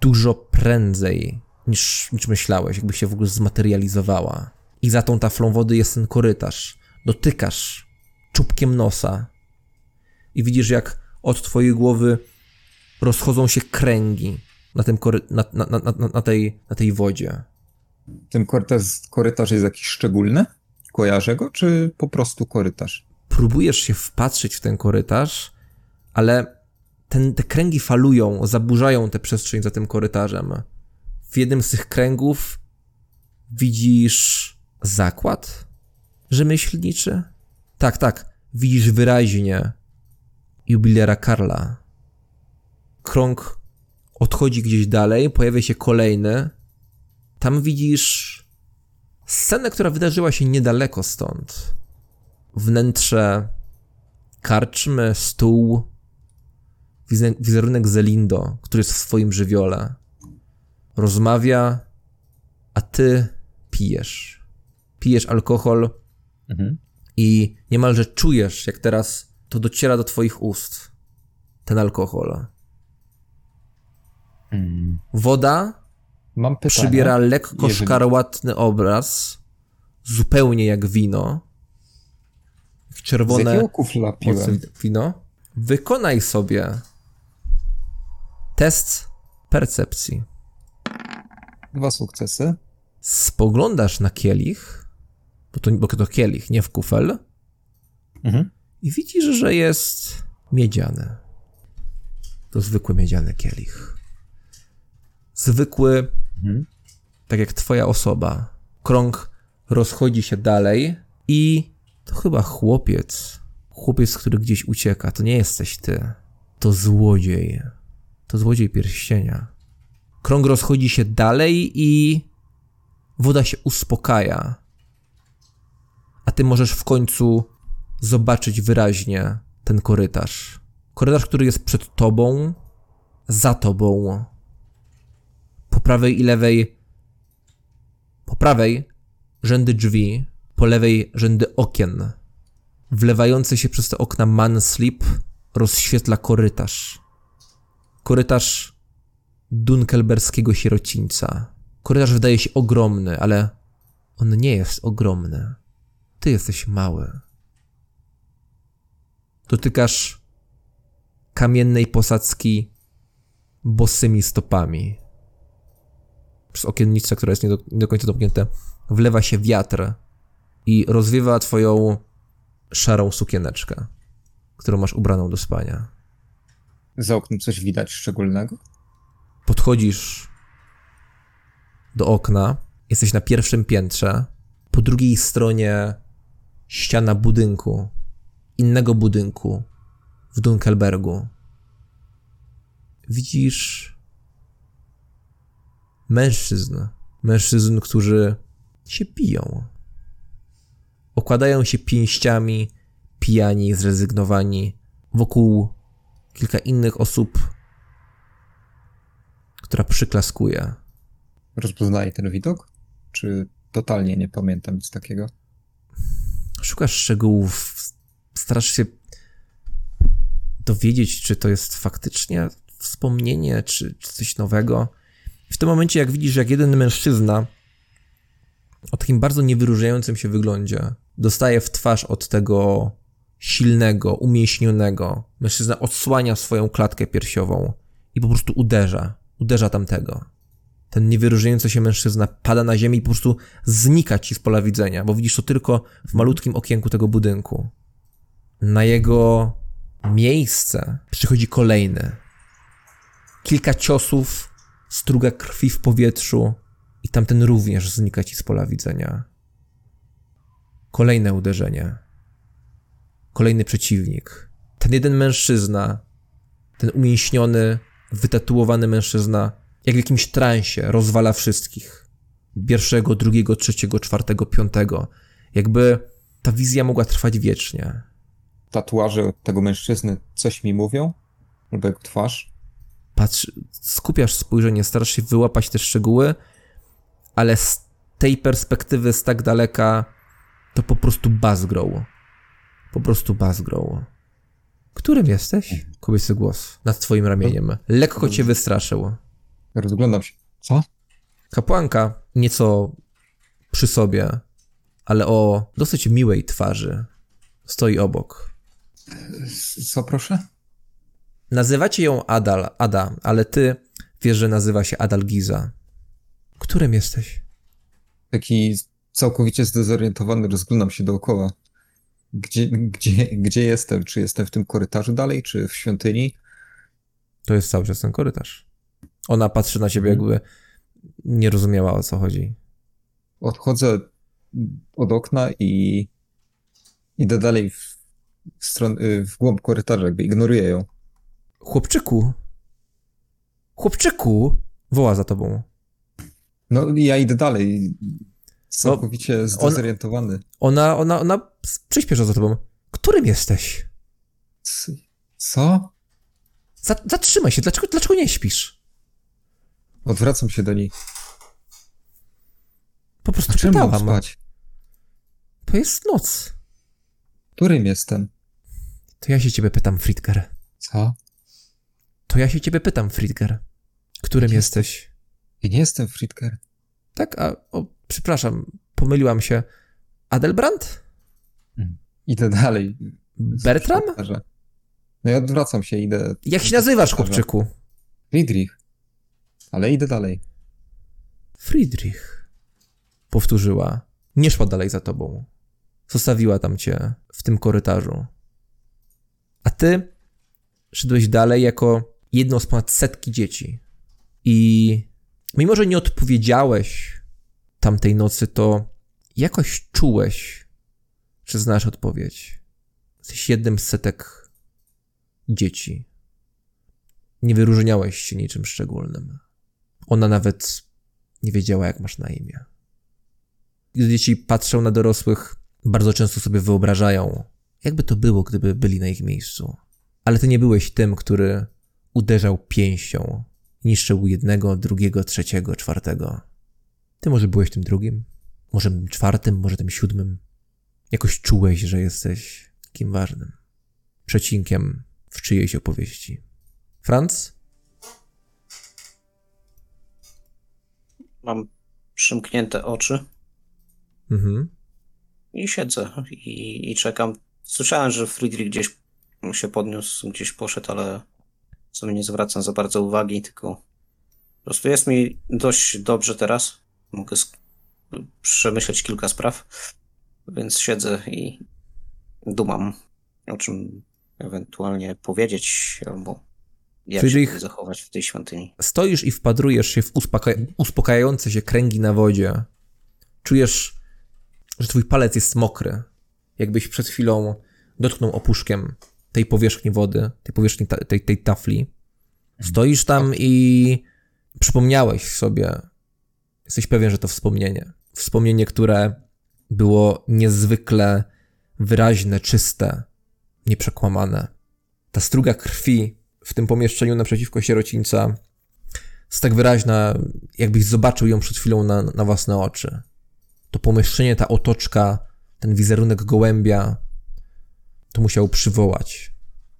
dużo 0.00 0.34
prędzej 0.34 1.40
niż, 1.66 2.12
niż 2.12 2.28
myślałeś, 2.28 2.76
jakby 2.76 2.92
się 2.92 3.06
w 3.06 3.12
ogóle 3.12 3.28
zmaterializowała. 3.28 4.50
I 4.82 4.90
za 4.90 5.02
tą 5.02 5.18
taflą 5.18 5.52
wody 5.52 5.76
jest 5.76 5.94
ten 5.94 6.06
korytarz. 6.06 6.78
Dotykasz 7.06 7.86
czubkiem 8.32 8.76
nosa 8.76 9.26
i 10.34 10.44
widzisz, 10.44 10.70
jak 10.70 10.98
od 11.22 11.42
twojej 11.42 11.72
głowy 11.72 12.18
rozchodzą 13.02 13.46
się 13.46 13.60
kręgi 13.60 14.38
na, 14.74 14.84
tym 14.84 14.96
kory- 14.96 15.30
na, 15.30 15.44
na, 15.52 15.66
na, 15.66 16.08
na, 16.14 16.22
tej, 16.22 16.60
na 16.70 16.76
tej 16.76 16.92
wodzie. 16.92 17.42
Ten 18.30 18.46
korytarz, 18.46 18.82
korytarz 19.10 19.50
jest 19.50 19.64
jakiś 19.64 19.86
szczególny? 19.86 20.44
Kojarzę 20.92 21.36
go, 21.36 21.50
czy 21.50 21.92
po 21.96 22.08
prostu 22.08 22.46
korytarz? 22.46 23.06
próbujesz 23.36 23.76
się 23.76 23.94
wpatrzeć 23.94 24.54
w 24.54 24.60
ten 24.60 24.76
korytarz, 24.76 25.52
ale 26.12 26.56
ten, 27.08 27.34
te 27.34 27.42
kręgi 27.42 27.80
falują, 27.80 28.46
zaburzają 28.46 29.10
tę 29.10 29.18
przestrzeń 29.18 29.62
za 29.62 29.70
tym 29.70 29.86
korytarzem. 29.86 30.62
W 31.34 31.36
jednym 31.36 31.62
z 31.62 31.70
tych 31.70 31.88
kręgów 31.88 32.58
widzisz 33.52 34.56
zakład 34.82 35.66
rzemieślniczy. 36.30 37.22
Tak, 37.78 37.98
tak, 37.98 38.38
widzisz 38.54 38.90
wyraźnie 38.90 39.72
jubilera 40.66 41.16
Karla. 41.16 41.76
Krąg 43.02 43.60
odchodzi 44.14 44.62
gdzieś 44.62 44.86
dalej, 44.86 45.30
pojawia 45.30 45.62
się 45.62 45.74
kolejny. 45.74 46.50
Tam 47.38 47.62
widzisz 47.62 48.46
scenę, 49.26 49.70
która 49.70 49.90
wydarzyła 49.90 50.32
się 50.32 50.44
niedaleko 50.44 51.02
stąd 51.02 51.74
wnętrze 52.56 53.48
karczmy, 54.40 55.14
stół, 55.14 55.92
wize- 57.10 57.34
wizerunek 57.40 57.88
Zelindo, 57.88 58.58
który 58.62 58.80
jest 58.80 58.92
w 58.92 58.96
swoim 58.96 59.32
żywiole. 59.32 59.94
Rozmawia, 60.96 61.80
a 62.74 62.80
ty 62.80 63.28
pijesz. 63.70 64.44
Pijesz 64.98 65.26
alkohol 65.26 65.90
Mhm. 66.48 66.78
i 67.16 67.56
niemalże 67.70 68.06
czujesz, 68.06 68.66
jak 68.66 68.78
teraz 68.78 69.34
to 69.48 69.60
dociera 69.60 69.96
do 69.96 70.04
twoich 70.04 70.42
ust. 70.42 70.90
Ten 71.64 71.78
alkohol. 71.78 72.46
Woda 75.14 75.82
Mam 76.36 76.56
pytanie. 76.56 76.70
przybiera 76.70 77.18
lekko 77.18 77.66
jeżeli- 77.68 77.86
szkarłatny 77.86 78.56
obraz, 78.56 79.38
zupełnie 80.04 80.64
jak 80.66 80.86
wino. 80.86 81.40
Z 82.94 83.02
Czerwone 83.02 83.44
jakiego 83.50 83.68
kufla 83.68 84.12
piłem? 84.12 84.36
mocne 84.36 84.68
wino. 84.82 85.12
Wykonaj 85.56 86.20
sobie 86.20 86.80
test 88.56 89.08
percepcji. 89.50 90.22
Dwa 91.74 91.90
sukcesy. 91.90 92.54
Spoglądasz 93.00 94.00
na 94.00 94.10
kielich, 94.10 94.86
bo 95.52 95.60
to, 95.60 95.70
bo 95.72 95.86
to 95.86 96.06
kielich, 96.06 96.50
nie 96.50 96.62
w 96.62 96.70
kufel, 96.70 97.18
Mhm. 98.24 98.50
i 98.82 98.90
widzisz, 98.90 99.24
że 99.36 99.54
jest 99.54 100.22
miedziany. 100.52 101.16
To 102.50 102.60
zwykły 102.60 102.94
miedziany 102.94 103.34
kielich. 103.34 103.96
Zwykły, 105.34 106.10
Mhm. 106.36 106.66
tak 107.28 107.38
jak 107.40 107.52
twoja 107.52 107.86
osoba. 107.86 108.54
Krąg 108.82 109.30
rozchodzi 109.70 110.22
się 110.22 110.36
dalej 110.36 110.96
i 111.28 111.72
to 112.04 112.14
chyba 112.14 112.42
chłopiec. 112.42 113.40
Chłopiec, 113.70 114.18
który 114.18 114.38
gdzieś 114.38 114.64
ucieka. 114.64 115.12
To 115.12 115.22
nie 115.22 115.36
jesteś 115.36 115.78
ty. 115.78 116.12
To 116.58 116.72
złodziej. 116.72 117.62
To 118.26 118.38
złodziej 118.38 118.70
pierścienia. 118.70 119.46
Krąg 120.24 120.46
rozchodzi 120.46 120.88
się 120.88 121.04
dalej 121.04 121.72
i 121.74 122.20
woda 123.18 123.44
się 123.44 123.56
uspokaja. 123.64 124.54
A 126.24 126.32
ty 126.32 126.44
możesz 126.44 126.72
w 126.72 126.84
końcu 126.84 127.44
zobaczyć 128.00 128.60
wyraźnie 128.60 129.38
ten 129.64 129.80
korytarz. 129.80 130.60
Korytarz, 130.94 131.26
który 131.26 131.44
jest 131.44 131.64
przed 131.64 131.94
tobą, 131.94 132.54
za 133.28 133.54
tobą. 133.54 134.24
Po 135.70 135.80
prawej 135.80 136.20
i 136.20 136.22
lewej. 136.22 136.78
Po 138.24 138.36
prawej 138.36 138.88
rzędy 139.42 139.74
drzwi, 139.74 140.24
po 140.56 140.66
lewej 140.66 141.10
rzędy 141.14 141.56
okien. 141.56 142.12
Wlewający 142.90 143.56
się 143.56 143.68
przez 143.68 143.88
te 143.88 143.98
okna 143.98 144.26
manslip 144.26 145.04
rozświetla 145.54 146.16
korytarz. 146.16 147.00
Korytarz 148.02 148.73
dunkelberskiego 149.50 150.54
sierocińca. 150.54 151.54
Korytarz 151.82 152.12
wydaje 152.12 152.38
się 152.38 152.50
ogromny, 152.54 153.20
ale 153.20 153.48
on 154.16 154.36
nie 154.36 154.56
jest 154.56 154.80
ogromny. 154.82 155.54
Ty 156.20 156.30
jesteś 156.30 156.66
mały. 156.66 157.20
Dotykasz 159.48 160.24
kamiennej 161.34 161.86
posadzki 161.86 162.70
bosymi 163.64 164.22
stopami. 164.22 164.98
Przez 166.52 166.64
okiennice, 166.64 167.16
które 167.16 167.32
jest 167.32 167.42
nie 167.42 167.48
do, 167.48 167.58
nie 167.72 167.78
do 167.78 167.88
końca 167.88 168.06
domknięte, 168.06 168.46
wlewa 168.90 169.22
się 169.22 169.38
wiatr 169.38 169.92
i 170.66 170.84
rozwiewa 170.88 171.38
twoją 171.38 171.96
szarą 172.72 173.10
sukieneczkę, 173.10 173.86
którą 174.56 174.78
masz 174.78 174.92
ubraną 174.92 175.30
do 175.30 175.36
spania. 175.36 175.88
Za 176.98 177.16
oknem 177.16 177.40
coś 177.40 177.60
widać 177.60 177.90
szczególnego? 177.90 178.58
Podchodzisz 179.46 180.28
do 181.96 182.06
okna, 182.06 182.56
jesteś 182.90 183.12
na 183.12 183.20
pierwszym 183.20 183.64
piętrze, 183.64 184.24
po 184.70 184.82
drugiej 184.82 185.16
stronie 185.16 185.94
ściana 186.68 187.14
budynku, 187.14 187.88
innego 188.58 188.94
budynku 188.94 189.62
w 190.36 190.40
Dunkelbergu. 190.40 191.28
Widzisz 193.08 193.94
mężczyzn, 196.08 196.88
mężczyzn, 197.22 197.80
którzy 197.80 198.36
się 198.86 199.04
piją. 199.04 199.64
Okładają 201.14 201.64
się 201.64 201.78
pięściami, 201.78 202.70
pijani, 203.18 203.74
zrezygnowani. 203.74 204.78
Wokół 205.14 205.68
kilka 206.32 206.58
innych 206.58 207.00
osób, 207.00 207.53
która 209.64 209.84
przyklaskuje. 209.84 210.72
Rozpoznaję 211.56 212.12
ten 212.12 212.30
widok? 212.30 212.68
Czy 213.12 213.48
totalnie 213.72 214.16
nie 214.16 214.28
pamiętam 214.28 214.74
nic 214.74 214.90
takiego? 214.90 215.26
Szukasz 216.62 216.92
szczegółów, 216.92 217.74
starasz 218.34 218.66
się 218.66 218.84
dowiedzieć, 220.64 221.22
czy 221.22 221.36
to 221.36 221.48
jest 221.48 221.74
faktycznie 221.74 222.48
wspomnienie, 222.78 223.62
czy, 223.62 223.94
czy 223.98 224.12
coś 224.12 224.36
nowego. 224.36 224.88
W 225.50 225.56
tym 225.56 225.68
momencie, 225.68 225.98
jak 225.98 226.10
widzisz, 226.10 226.36
jak 226.36 226.50
jeden 226.50 226.76
mężczyzna 226.76 227.46
o 228.92 228.96
takim 228.96 229.20
bardzo 229.20 229.42
niewyróżniającym 229.42 230.16
się 230.16 230.28
wyglądzie 230.28 230.80
dostaje 231.18 231.60
w 231.60 231.70
twarz 231.70 232.04
od 232.04 232.28
tego 232.28 232.90
silnego, 233.38 234.14
umięśnionego, 234.14 235.30
mężczyzna 235.40 235.78
odsłania 235.80 236.36
swoją 236.36 236.68
klatkę 236.68 237.06
piersiową 237.06 237.72
i 238.14 238.20
po 238.20 238.28
prostu 238.28 238.52
uderza. 238.56 239.23
Uderza 239.38 239.70
tamtego. 239.70 240.24
Ten 240.90 241.08
niewyróżniający 241.08 241.70
się 241.70 241.80
mężczyzna 241.80 242.26
pada 242.26 242.64
na 242.64 242.78
ziemię 242.78 242.98
i 242.98 243.02
po 243.02 243.04
prostu 243.04 243.36
znika 243.64 244.18
ci 244.18 244.34
z 244.34 244.38
pola 244.38 244.62
widzenia, 244.62 245.04
bo 245.04 245.14
widzisz 245.14 245.36
to 245.36 245.42
tylko 245.42 245.84
w 246.08 246.14
malutkim 246.14 246.56
okienku 246.56 246.90
tego 246.90 247.08
budynku. 247.08 247.68
Na 248.60 248.84
jego 248.84 249.52
miejsce 250.04 250.98
przychodzi 251.10 251.48
kolejny. 251.48 252.16
Kilka 253.42 253.74
ciosów, 253.74 254.50
struga 254.88 255.30
krwi 255.30 255.70
w 255.70 255.80
powietrzu 255.80 256.54
i 257.02 257.08
tamten 257.08 257.42
również 257.42 257.90
znika 257.90 258.24
ci 258.24 258.36
z 258.36 258.42
pola 258.42 258.66
widzenia. 258.66 259.24
Kolejne 260.90 261.34
uderzenie. 261.34 261.96
Kolejny 263.32 263.64
przeciwnik. 263.64 264.50
Ten 264.78 264.92
jeden 264.92 265.16
mężczyzna, 265.16 265.98
ten 266.78 266.90
umięśniony, 266.94 267.78
wytatuowany 268.14 268.86
mężczyzna, 268.86 269.52
jak 269.86 269.96
w 269.96 269.98
jakimś 269.98 270.26
transie, 270.26 270.82
rozwala 270.82 271.32
wszystkich. 271.32 272.06
Pierwszego, 272.68 273.14
drugiego, 273.14 273.56
trzeciego, 273.56 274.00
czwartego, 274.00 274.46
piątego. 274.46 275.08
Jakby 275.54 275.98
ta 276.42 276.52
wizja 276.52 276.84
mogła 276.84 277.04
trwać 277.04 277.38
wiecznie. 277.38 278.02
Tatuaże 278.70 279.32
tego 279.42 279.60
mężczyzny 279.60 280.16
coś 280.34 280.64
mi 280.64 280.74
mówią? 280.74 281.12
Albo 281.72 281.88
jego 281.88 282.00
twarz? 282.00 282.52
Patrz, 283.14 283.52
skupiasz 283.72 284.34
spojrzenie, 284.34 284.84
starasz 284.84 285.10
się 285.10 285.22
wyłapać 285.22 285.70
te 285.70 285.78
szczegóły, 285.78 286.34
ale 287.34 287.56
z 287.56 287.84
tej 288.18 288.36
perspektywy, 288.36 289.12
z 289.12 289.22
tak 289.22 289.42
daleka, 289.42 290.04
to 290.74 290.82
po 290.82 290.96
prostu 290.96 291.30
bazgrow. 291.30 291.88
Po 292.92 293.00
prostu 293.00 293.34
bazgrow. 293.34 294.13
Którym 294.94 295.26
jesteś? 295.26 295.86
Kobiecy 296.00 296.34
głos 296.34 296.78
nad 296.84 296.98
twoim 297.00 297.26
ramieniem. 297.26 297.76
Lekko 297.88 298.28
cię 298.28 298.44
wystraszył. 298.44 299.12
Rozglądam 299.74 300.22
się. 300.22 300.32
Co? 300.60 300.82
Kapłanka, 301.50 302.22
nieco 302.34 302.92
przy 303.70 303.86
sobie, 303.86 304.40
ale 305.04 305.26
o 305.26 305.70
dosyć 305.76 306.06
miłej 306.06 306.44
twarzy, 306.44 307.04
stoi 307.66 307.98
obok. 307.98 308.54
Co 309.92 310.02
proszę? 310.02 310.38
Nazywacie 311.50 312.02
ją 312.02 312.26
Adal, 312.26 312.68
Ada, 312.78 313.16
ale 313.22 313.44
ty 313.44 313.76
wiesz, 314.22 314.36
że 314.36 314.48
nazywa 314.48 314.84
się 314.84 314.98
Adal 314.98 315.20
Giza. 315.20 315.70
Którym 316.58 316.94
jesteś? 316.94 317.42
Taki 318.30 318.78
całkowicie 319.12 319.64
zdezorientowany, 319.64 320.48
rozglądam 320.48 320.90
się 320.90 321.04
dookoła. 321.04 321.52
Gdzie, 322.34 322.68
gdzie, 322.68 323.26
gdzie 323.26 323.64
jestem? 323.64 324.04
Czy 324.04 324.20
jestem 324.20 324.46
w 324.46 324.50
tym 324.50 324.64
korytarzu 324.64 325.12
dalej, 325.12 325.42
czy 325.42 325.68
w 325.68 325.76
świątyni? 325.76 326.34
To 327.46 327.54
jest 327.54 327.70
cały 327.70 327.84
czas 327.84 328.00
ten 328.00 328.12
korytarz. 328.12 328.66
Ona 329.28 329.48
patrzy 329.48 329.80
na 329.80 329.90
ciebie, 329.90 330.10
jakby 330.10 330.40
nie 331.24 331.50
rozumiała 331.50 331.92
o 331.92 332.02
co 332.02 332.18
chodzi. 332.18 332.54
Odchodzę 333.40 333.98
od 334.96 335.12
okna 335.12 335.50
i 335.58 336.08
idę 337.18 337.38
dalej 337.38 337.70
w, 337.70 337.98
w, 338.58 338.66
stron, 338.66 338.96
w 339.26 339.38
głąb 339.38 339.60
korytarza, 339.60 340.04
jakby 340.04 340.22
ignoruję 340.22 340.62
ją. 340.62 340.84
Chłopczyku! 341.58 342.32
Chłopczyku! 343.74 344.56
Woła 344.92 345.14
za 345.14 345.24
tobą. 345.24 345.62
No 346.70 346.86
ja 346.96 347.16
idę 347.16 347.34
dalej. 347.34 347.94
Całkowicie 348.68 349.48
zdezorientowany. 349.48 350.38
Ona, 350.60 350.96
ona, 350.96 351.20
ona 351.20 351.53
przyspiesza 351.88 352.24
za 352.24 352.34
tobą. 352.34 352.56
Którym 352.90 353.26
jesteś? 353.26 353.88
Co? 355.36 355.94
Za, 356.82 356.96
zatrzymaj 357.06 357.52
się, 357.52 357.62
dlaczego, 357.62 357.86
dlaczego 357.86 358.14
nie 358.14 358.28
śpisz? 358.28 358.82
Odwracam 360.04 360.50
się 360.50 360.62
do 360.62 360.72
niej. 360.72 360.90
Po 363.22 363.32
prostu 363.32 363.68
A 363.68 363.72
mam 363.72 364.00
spać? 364.00 364.38
To 365.64 365.76
jest 365.76 366.04
noc. 366.06 366.52
Którym 367.50 367.86
jestem? 367.86 368.28
To 369.18 369.32
ja 369.32 369.40
się 369.40 369.52
ciebie 369.52 369.70
pytam, 369.70 369.98
Friedger. 369.98 370.50
Co? 370.78 371.14
To 372.26 372.38
ja 372.38 372.48
się 372.48 372.60
ciebie 372.60 372.80
pytam, 372.80 373.10
Friedger. 373.10 373.58
Którym 374.22 374.46
Gdzie 374.46 374.56
jesteś? 374.56 375.10
Ja 375.62 375.70
nie 375.70 375.78
jestem 375.78 376.08
Friedker. 376.08 376.56
Tak, 377.14 377.38
a 377.38 377.56
o, 377.70 377.86
przepraszam, 378.08 378.78
pomyliłam 378.94 379.40
się. 379.40 379.62
Adelbrand? 380.30 381.03
Idę 382.26 382.50
dalej. 382.50 382.96
Bertram? 383.36 384.02
No 385.24 385.30
ja 385.30 385.36
odwracam 385.36 385.82
się, 385.82 385.96
idę. 385.96 386.34
Jak 386.44 386.62
się 386.62 386.76
nazywasz, 386.76 387.14
chłopczyku? 387.14 387.66
Friedrich. 388.30 388.78
Ale 389.72 389.92
idę 389.92 390.06
dalej. 390.06 390.40
Friedrich. 391.58 392.48
Powtórzyła. 393.30 394.00
Nie 394.36 394.50
szła 394.50 394.66
dalej 394.66 394.90
za 394.90 395.00
tobą. 395.00 395.44
Zostawiła 396.08 396.58
tam 396.58 396.76
cię 396.76 397.12
w 397.32 397.42
tym 397.42 397.58
korytarzu. 397.58 398.26
A 399.64 399.70
ty 399.70 400.14
szedłeś 400.92 401.28
dalej 401.28 401.62
jako 401.62 402.14
jedno 402.32 402.60
z 402.60 402.66
ponad 402.66 402.90
setki 402.90 403.30
dzieci. 403.30 403.78
I 404.44 405.08
mimo, 405.56 405.76
że 405.76 405.86
nie 405.86 405.98
odpowiedziałeś 405.98 407.20
tamtej 407.80 408.14
nocy, 408.14 408.46
to 408.46 408.94
jakoś 409.36 409.88
czułeś, 409.92 410.63
że 411.46 411.58
znasz 411.58 411.86
odpowiedź. 411.86 412.60
Jesteś 413.18 413.48
jednym 413.48 413.78
z 413.78 413.82
setek 413.82 414.48
dzieci. 415.48 416.08
Nie 417.42 417.54
wyróżniałeś 417.54 418.16
się 418.16 418.36
niczym 418.36 418.64
szczególnym. 418.64 419.38
Ona 420.06 420.28
nawet 420.28 420.82
nie 421.42 421.52
wiedziała, 421.52 421.86
jak 421.86 422.00
masz 422.00 422.18
na 422.18 422.28
imię. 422.28 422.64
Gdy 423.94 424.08
dzieci 424.08 424.36
patrzą 424.36 424.80
na 424.80 424.90
dorosłych, 424.90 425.56
bardzo 425.84 426.12
często 426.12 426.40
sobie 426.40 426.60
wyobrażają, 426.60 427.44
jakby 427.84 428.02
to 428.02 428.16
było, 428.16 428.42
gdyby 428.42 428.74
byli 428.74 429.00
na 429.00 429.08
ich 429.08 429.20
miejscu. 429.20 429.76
Ale 430.24 430.38
ty 430.38 430.48
nie 430.48 430.58
byłeś 430.58 430.90
tym, 430.90 431.16
który 431.16 431.66
uderzał 432.14 432.58
pięścią. 432.58 433.44
Niszczył 433.84 434.26
jednego, 434.26 434.76
drugiego, 434.76 435.24
trzeciego, 435.24 435.76
czwartego. 435.76 436.40
Ty 437.20 437.30
może 437.30 437.48
byłeś 437.48 437.70
tym 437.70 437.82
drugim? 437.82 438.24
Może 438.72 438.90
tym 438.90 439.08
czwartym, 439.08 439.58
może 439.58 439.76
tym 439.76 439.90
siódmym? 439.90 440.38
Jakoś 441.14 441.40
czułeś, 441.40 441.80
że 441.80 442.00
jesteś 442.00 442.70
kim 442.92 443.12
ważnym. 443.12 443.52
Przecinkiem 444.26 445.02
w 445.30 445.42
czyjejś 445.42 445.74
opowieści. 445.74 446.40
Franz? 447.02 447.56
Mam 451.42 451.68
przymknięte 452.14 452.84
oczy 452.84 453.24
Mhm. 454.30 454.68
i 455.52 455.68
siedzę 455.68 456.24
i, 456.30 456.90
i 456.90 456.94
czekam. 456.94 457.36
Słyszałem, 457.62 458.10
że 458.10 458.26
Friedrich 458.26 458.68
gdzieś 458.68 458.96
się 459.52 459.68
podniósł, 459.68 460.30
gdzieś 460.30 460.52
poszedł, 460.52 460.92
ale 460.92 461.20
w 461.92 461.98
sumie 461.98 462.14
nie 462.14 462.24
zwracam 462.24 462.62
za 462.62 462.72
bardzo 462.72 463.02
uwagi, 463.02 463.42
tylko 463.42 463.74
po 464.58 464.64
prostu 464.64 464.88
jest 464.88 465.06
mi 465.06 465.38
dość 465.50 465.98
dobrze 465.98 466.34
teraz. 466.34 466.80
Mogę 467.12 467.36
przemyśleć 468.42 469.02
kilka 469.02 469.28
spraw, 469.28 469.66
więc 470.48 470.78
siedzę 470.78 471.22
i 471.26 471.58
dumam, 472.46 472.92
o 473.46 473.56
czym 473.56 474.02
ewentualnie 474.38 475.14
powiedzieć, 475.14 476.00
albo 476.06 476.40
jak 477.06 477.24
Friedrich- 477.24 477.52
się 477.52 477.58
zachować 477.60 478.00
w 478.00 478.10
tej 478.10 478.22
świątyni. 478.22 478.74
Stoisz 478.80 479.24
i 479.24 479.30
wpadrujesz 479.30 479.86
się 479.86 480.02
w 480.02 480.12
uspoka- 480.12 480.66
uspokajające 480.76 481.50
się 481.50 481.62
kręgi 481.62 482.00
na 482.00 482.12
wodzie. 482.12 482.62
Czujesz, 483.42 483.94
że 484.78 484.88
twój 484.88 485.04
palec 485.04 485.34
jest 485.34 485.54
mokry. 485.54 486.02
Jakbyś 486.58 486.88
przed 486.88 487.08
chwilą 487.08 487.54
dotknął 488.00 488.30
opuszkiem 488.32 488.94
tej 489.32 489.46
powierzchni 489.46 489.90
wody, 489.90 490.30
tej 490.42 490.52
powierzchni 490.52 490.86
ta- 490.86 490.96
tej, 490.96 491.20
tej 491.20 491.38
tafli. 491.38 491.90
Stoisz 492.60 493.04
tam 493.04 493.32
i 493.36 494.02
przypomniałeś 494.60 495.30
sobie, 495.30 495.80
jesteś 496.64 496.86
pewien, 496.86 497.10
że 497.10 497.18
to 497.18 497.28
wspomnienie. 497.28 497.92
Wspomnienie, 498.14 498.66
które 498.66 499.14
było 499.74 500.24
niezwykle 500.28 501.24
wyraźne, 501.78 502.40
czyste, 502.40 503.02
nieprzekłamane. 503.66 504.48
Ta 505.10 505.20
struga 505.20 505.54
krwi 505.54 506.18
w 506.44 506.54
tym 506.54 506.66
pomieszczeniu 506.66 507.14
naprzeciwko 507.14 507.60
sierocińca 507.60 508.34
jest 509.30 509.42
tak 509.42 509.54
wyraźna, 509.54 510.14
jakbyś 510.58 510.84
zobaczył 510.84 511.28
ją 511.28 511.40
przed 511.40 511.56
chwilą 511.56 511.84
na, 511.84 512.02
na 512.02 512.24
własne 512.24 512.58
oczy. 512.58 513.02
To 513.70 513.78
pomieszczenie, 513.78 514.36
ta 514.36 514.48
otoczka, 514.48 515.18
ten 515.60 515.74
wizerunek 515.74 516.22
gołębia, 516.22 516.96
to 518.12 518.22
musiał 518.22 518.48
przywołać 518.48 519.34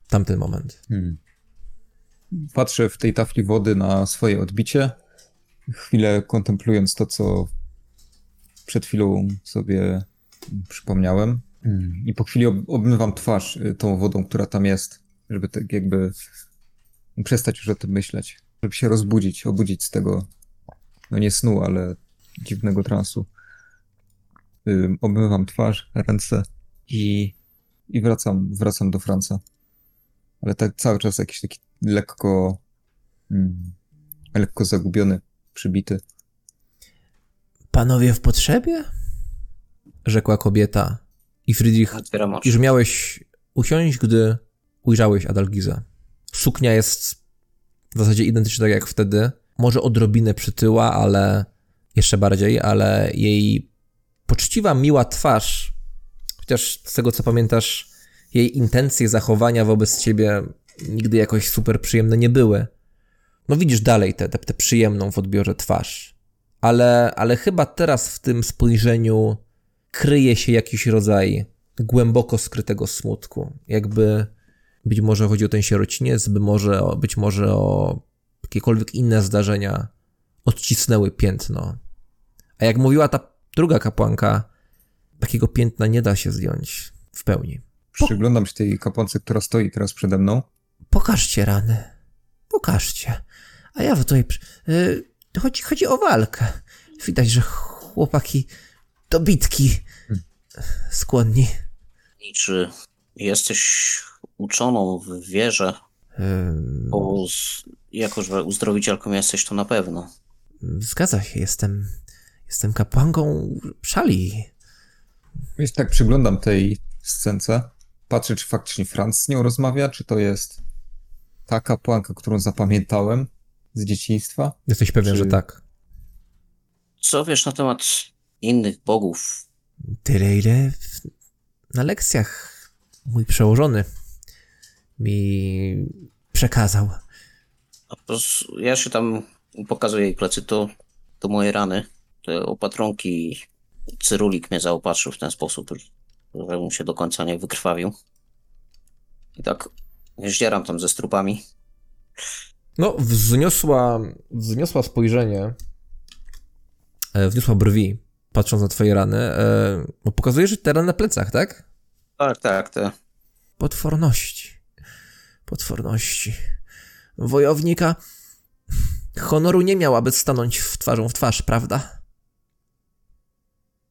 tamten 0.09 0.38
moment. 0.38 0.82
Hmm. 0.88 1.18
Patrzę 2.55 2.88
w 2.88 2.99
tej 2.99 3.14
tafli 3.14 3.45
wody 3.45 3.74
na 3.74 4.07
swoje 4.07 4.40
odbicie, 4.40 4.90
chwilę 5.72 6.22
kontemplując 6.22 6.95
to, 6.95 7.07
co 7.07 7.49
przed 8.66 8.86
chwilą 8.86 9.28
sobie 9.42 10.02
przypomniałem. 10.68 11.40
I 12.04 12.14
po 12.14 12.24
chwili 12.24 12.46
ob- 12.46 12.64
obmywam 12.66 13.12
twarz 13.12 13.56
y, 13.56 13.74
tą 13.74 13.96
wodą, 13.98 14.24
która 14.24 14.46
tam 14.46 14.64
jest, 14.64 15.02
żeby 15.30 15.48
tak 15.48 15.72
jakby 15.72 16.12
przestać 17.24 17.58
już 17.58 17.68
o 17.68 17.74
tym 17.74 17.90
myśleć, 17.90 18.38
żeby 18.62 18.74
się 18.74 18.88
rozbudzić, 18.88 19.46
obudzić 19.46 19.84
z 19.84 19.90
tego, 19.90 20.26
no 21.10 21.18
nie 21.18 21.30
snu, 21.30 21.62
ale 21.62 21.94
dziwnego 22.42 22.82
transu. 22.82 23.26
Obmywam 25.00 25.46
twarz, 25.46 25.90
ręce 25.94 26.42
i, 26.88 27.34
i 27.88 28.00
wracam, 28.00 28.54
wracam 28.54 28.90
do 28.90 28.98
Franca 28.98 29.38
ale 30.44 30.54
tak 30.54 30.76
cały 30.76 30.98
czas 30.98 31.18
jakiś 31.18 31.40
taki 31.40 31.58
lekko, 31.82 32.58
mm, 33.30 33.72
lekko 34.34 34.64
zagubiony, 34.64 35.20
przybity. 35.54 36.00
Panowie 37.75 38.14
w 38.14 38.20
potrzebie? 38.20 38.85
Rzekła 40.07 40.39
kobieta. 40.39 40.99
I 41.47 41.55
Friedrich, 41.55 41.95
już 42.45 42.59
miałeś 42.59 43.20
usiąść, 43.55 43.99
gdy 43.99 44.37
ujrzałeś 44.83 45.27
Adalgizę. 45.27 45.83
Suknia 46.33 46.72
jest 46.72 47.14
w 47.95 47.99
zasadzie 47.99 48.25
identyczna 48.25 48.64
tak 48.64 48.70
jak 48.72 48.87
wtedy. 48.87 49.31
Może 49.59 49.81
odrobinę 49.81 50.35
przytyła, 50.35 50.93
ale 50.93 51.45
jeszcze 51.97 52.18
bardziej, 52.18 52.61
ale 52.61 53.11
jej 53.14 53.70
poczciwa, 54.27 54.75
miła 54.75 55.05
twarz, 55.05 55.75
chociaż 56.37 56.81
z 56.85 56.93
tego 56.93 57.12
co 57.12 57.22
pamiętasz, 57.22 57.89
jej 58.35 58.59
intencje 58.59 59.09
zachowania 59.09 59.64
wobec 59.64 59.99
ciebie 59.99 60.43
nigdy 60.89 61.16
jakoś 61.16 61.51
super 61.51 61.81
przyjemne 61.81 62.16
nie 62.16 62.29
były. 62.29 62.66
No 63.49 63.57
widzisz 63.57 63.81
dalej 63.81 64.14
tę, 64.14 64.29
tę, 64.29 64.39
tę 64.39 64.55
przyjemną 64.55 65.12
w 65.12 65.18
odbiorze 65.18 65.55
twarz. 65.55 66.13
Ale, 66.64 67.14
ale 67.16 67.36
chyba 67.36 67.66
teraz 67.66 68.08
w 68.08 68.18
tym 68.18 68.44
spojrzeniu 68.44 69.36
kryje 69.90 70.36
się 70.36 70.52
jakiś 70.52 70.86
rodzaj 70.86 71.46
głęboko 71.80 72.38
skrytego 72.38 72.86
smutku. 72.86 73.58
Jakby 73.68 74.26
być 74.84 75.00
może 75.00 75.28
chodzi 75.28 75.44
o 75.44 75.48
ten 75.48 75.62
sierociniec, 75.62 76.28
by 76.28 76.40
może, 76.40 76.82
być 76.98 77.16
może 77.16 77.52
o 77.52 77.98
jakiekolwiek 78.42 78.94
inne 78.94 79.22
zdarzenia 79.22 79.88
odcisnęły 80.44 81.10
piętno. 81.10 81.76
A 82.58 82.64
jak 82.64 82.76
mówiła 82.78 83.08
ta 83.08 83.20
druga 83.56 83.78
kapłanka, 83.78 84.44
takiego 85.20 85.48
piętna 85.48 85.86
nie 85.86 86.02
da 86.02 86.16
się 86.16 86.32
zdjąć 86.32 86.92
w 87.12 87.24
pełni. 87.24 87.60
Przyglądam 87.92 88.46
się 88.46 88.54
tej 88.54 88.78
kapłance, 88.78 89.20
która 89.20 89.40
stoi 89.40 89.70
teraz 89.70 89.92
przede 89.92 90.18
mną. 90.18 90.42
Pokażcie 90.90 91.44
rany. 91.44 91.84
Pokażcie. 92.48 93.24
A 93.74 93.82
ja 93.82 93.96
tutaj. 93.96 94.24
przy- 94.24 94.40
Y, 95.37 95.41
chodzi, 95.41 95.62
chodzi 95.62 95.87
o 95.87 95.99
walkę. 95.99 96.53
Widać, 97.07 97.30
że 97.30 97.41
chłopaki 97.41 98.47
do 99.11 99.20
bitki 99.20 99.80
skłonni. 100.91 101.47
I 102.20 102.32
czy 102.32 102.70
jesteś 103.16 104.01
uczoną 104.39 104.99
w 104.99 105.26
wierze? 105.26 105.74
Ym, 106.18 106.89
Bo 106.91 107.26
z, 107.28 107.64
jako, 107.93 108.22
że 108.22 108.43
uzdrowicielką 108.43 109.12
jesteś, 109.12 109.45
to 109.45 109.55
na 109.55 109.64
pewno. 109.64 110.11
Zgadza 110.62 111.22
się, 111.22 111.41
jestem. 111.41 111.89
Jestem 112.47 112.72
kapłanką 112.72 113.55
szali. 113.82 114.45
Więc 115.59 115.72
tak 115.72 115.91
przyglądam 115.91 116.41
tej 116.41 116.79
scence. 117.03 117.63
Patrzę, 118.08 118.37
czy 118.37 118.46
faktycznie 118.46 118.84
Franz 118.84 119.22
z 119.22 119.29
nią 119.29 119.42
rozmawia, 119.42 119.88
czy 119.88 120.04
to 120.04 120.18
jest 120.18 120.63
ta 121.46 121.61
kapłanka, 121.61 122.14
którą 122.14 122.38
zapamiętałem 122.38 123.26
z 123.75 123.84
dzieciństwa. 123.84 124.53
Jesteś 124.67 124.92
pewien, 124.92 125.14
Czy- 125.14 125.18
że 125.18 125.26
tak. 125.26 125.63
Co 127.01 127.25
wiesz 127.25 127.46
na 127.46 127.53
temat 127.53 127.83
innych 128.42 128.79
bogów? 128.84 129.49
Tyle, 130.03 130.37
ile 130.37 130.71
w- 130.71 131.01
na 131.75 131.83
lekcjach 131.83 132.55
mój 133.07 133.25
przełożony 133.26 133.84
mi 134.99 135.87
przekazał. 136.33 136.91
A 137.88 137.96
po 137.96 138.14
s- 138.14 138.45
Ja 138.59 138.76
się 138.76 138.91
tam 138.91 139.22
pokazuję 139.68 140.05
jej 140.05 140.14
plecy, 140.14 140.42
to, 140.42 140.68
to 141.18 141.29
moje 141.29 141.53
rany. 141.53 141.87
Te 142.26 142.42
opatronki 142.46 143.38
Cyrulik 144.03 144.51
mnie 144.51 144.61
zaopatrzył 144.61 145.13
w 145.13 145.18
ten 145.18 145.30
sposób, 145.30 145.71
żebym 146.34 146.71
się 146.71 146.84
do 146.84 146.95
końca 146.95 147.25
nie 147.25 147.38
wykrwawił. 147.38 147.92
I 149.37 149.42
tak 149.42 149.68
zdzieram 150.26 150.64
tam 150.64 150.80
ze 150.80 150.88
strupami. 150.88 151.42
No, 152.79 152.96
wzniosła, 152.99 154.01
wzniosła 154.30 154.83
spojrzenie, 154.83 155.55
e, 157.14 157.29
wzniosła 157.29 157.55
brwi, 157.55 157.99
patrząc 158.33 158.63
na 158.63 158.68
twoje 158.68 158.95
rany. 158.95 159.18
E, 159.18 159.84
bo 160.05 160.13
pokazuje, 160.13 160.46
że 160.46 160.57
te 160.57 160.72
rany 160.72 160.87
na 160.87 160.92
plecach, 160.92 161.30
tak? 161.30 161.68
Tak, 162.17 162.38
tak, 162.38 162.68
te. 162.68 162.91
Potworności. 163.59 164.49
Potworności. 165.45 166.34
Wojownika 167.18 167.96
honoru 169.18 169.61
nie 169.61 169.76
miałaby 169.76 170.13
stanąć 170.13 170.59
w 170.59 170.79
twarzą 170.79 171.09
w 171.09 171.14
twarz, 171.14 171.42
prawda? 171.42 171.99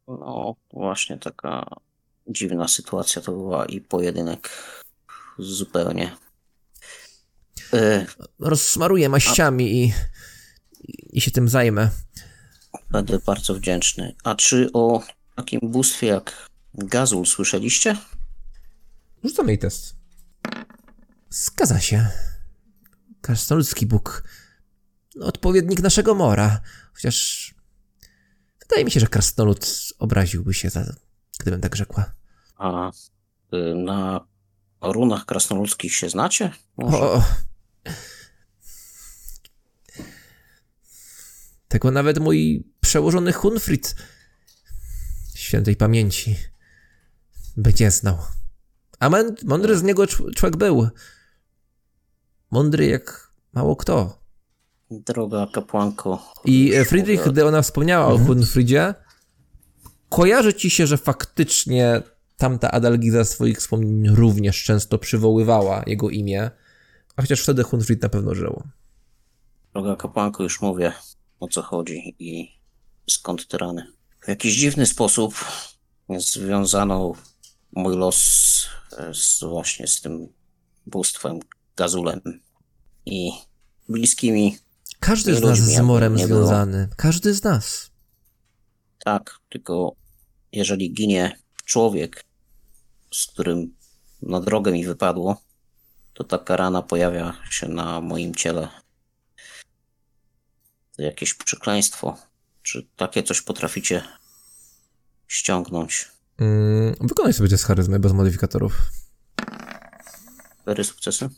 No, 0.07 0.55
właśnie 0.73 1.18
taka 1.18 1.65
dziwna 2.27 2.68
sytuacja 2.68 3.22
to 3.22 3.31
była 3.31 3.65
i 3.65 3.81
pojedynek 3.81 4.49
zupełnie. 5.39 6.18
E, 7.73 8.05
Rozsmaruję 8.39 9.09
maściami 9.09 9.83
i, 9.83 9.93
i, 10.83 11.17
i 11.17 11.21
się 11.21 11.31
tym 11.31 11.49
zajmę. 11.49 11.89
Będę 12.91 13.19
bardzo 13.19 13.53
wdzięczny. 13.55 14.15
A 14.23 14.35
czy 14.35 14.69
o 14.73 15.03
takim 15.35 15.59
bóstwie 15.63 16.07
jak 16.07 16.49
Gazul 16.73 17.25
słyszeliście? 17.25 17.97
Rzucam 19.23 19.47
jej 19.47 19.59
test. 19.59 19.95
Zgadza 21.29 21.79
się. 21.79 22.07
Krasnoludzki 23.21 23.85
Bóg. 23.85 24.23
Odpowiednik 25.21 25.81
naszego 25.81 26.15
mora. 26.15 26.61
Chociaż 26.93 27.53
wydaje 28.59 28.85
mi 28.85 28.91
się, 28.91 28.99
że 28.99 29.07
krasnolud 29.07 29.67
obraziłby 29.99 30.53
się, 30.53 30.69
za, 30.69 30.95
gdybym 31.39 31.61
tak 31.61 31.75
rzekła. 31.75 32.11
A 32.57 32.91
y, 33.53 33.75
na 33.75 34.27
runach 34.81 35.25
krasnoludzkich 35.25 35.95
się 35.95 36.09
znacie? 36.09 36.51
Może? 36.77 36.97
O, 36.97 37.23
tak 37.84 37.93
Tego 41.68 41.91
nawet 41.91 42.19
mój 42.19 42.68
przełożony 42.81 43.34
Hunfrid 43.34 43.95
świętej 45.35 45.76
pamięci 45.76 46.35
by 47.57 47.73
nie 47.80 47.91
znał. 47.91 48.18
A 48.99 49.10
mądry 49.45 49.77
z 49.77 49.84
niego 49.84 50.07
człowiek 50.07 50.57
był. 50.57 50.88
Mądry 52.51 52.85
jak 52.85 53.34
mało 53.53 53.76
kto. 53.76 54.23
Droga 54.91 55.47
kapłanko. 55.53 56.34
I 56.45 56.73
Friedrich, 56.85 57.22
gdy 57.27 57.45
ona 57.45 57.61
wspomniała 57.61 58.05
mhm. 58.05 58.22
o 58.22 58.26
Hunfridzie, 58.26 58.93
kojarzy 60.10 60.53
ci 60.53 60.69
się, 60.69 60.88
że 60.88 60.97
faktycznie 60.97 62.01
tamta 62.38 62.72
Adalgida 62.72 63.23
swoich 63.23 63.57
wspomnień 63.57 64.15
również 64.15 64.64
często 64.64 64.97
przywoływała 64.97 65.84
jego 65.88 66.10
imię 66.10 66.51
a 67.15 67.22
chociaż 67.22 67.41
wtedy 67.41 67.64
Hunfrid 67.64 68.02
na 68.02 68.10
pewno 68.10 68.35
żył. 68.35 68.64
Droga 69.73 69.95
kapłanko, 69.95 70.44
już 70.44 70.61
mówię 70.61 70.94
o 71.40 71.48
co 71.48 71.61
chodzi 71.61 72.15
i 72.19 72.60
skąd 73.10 73.48
te 73.48 73.57
rany. 73.57 73.88
W 74.22 74.27
jakiś 74.27 74.56
dziwny 74.56 74.85
sposób 74.85 75.35
związano 76.18 77.14
mój 77.72 77.98
los 77.98 78.19
e, 78.98 79.14
z, 79.14 79.44
właśnie 79.44 79.88
z 79.88 80.02
tym 80.02 80.27
bóstwem 80.85 81.40
Gazulem 81.76 82.22
i 83.06 83.31
bliskimi. 83.90 84.57
Każdy 84.99 85.35
z 85.35 85.41
nas 85.41 85.60
z 85.60 85.80
morem 85.80 86.15
nie 86.15 86.27
było. 86.27 86.40
związany. 86.40 86.90
Każdy 86.98 87.34
z 87.34 87.44
nas. 87.44 87.91
Tak, 89.06 89.40
tylko 89.49 89.95
jeżeli 90.52 90.94
ginie 90.94 91.40
człowiek, 91.65 92.26
z 93.14 93.26
którym 93.26 93.76
na 94.22 94.40
drogę 94.40 94.72
mi 94.72 94.85
wypadło, 94.85 95.41
to 96.14 96.23
taka 96.23 96.57
rana 96.57 96.81
pojawia 96.81 97.34
się 97.49 97.68
na 97.68 98.02
moim 98.02 98.35
ciele. 98.35 98.68
Jakieś 100.98 101.34
przekleństwo. 101.34 102.18
Czy 102.64 102.88
takie 102.95 103.23
coś 103.23 103.41
potraficie 103.41 104.03
ściągnąć? 105.27 106.11
Mm, 106.38 106.95
wykonaj 107.02 107.34
sobie 107.34 107.49
test 107.49 107.64
charyzmy 107.64 107.99
bez 107.99 108.14
modyfikatorów. 108.14 108.81
Cztery 110.61 110.84
sukcesy? 110.84 111.30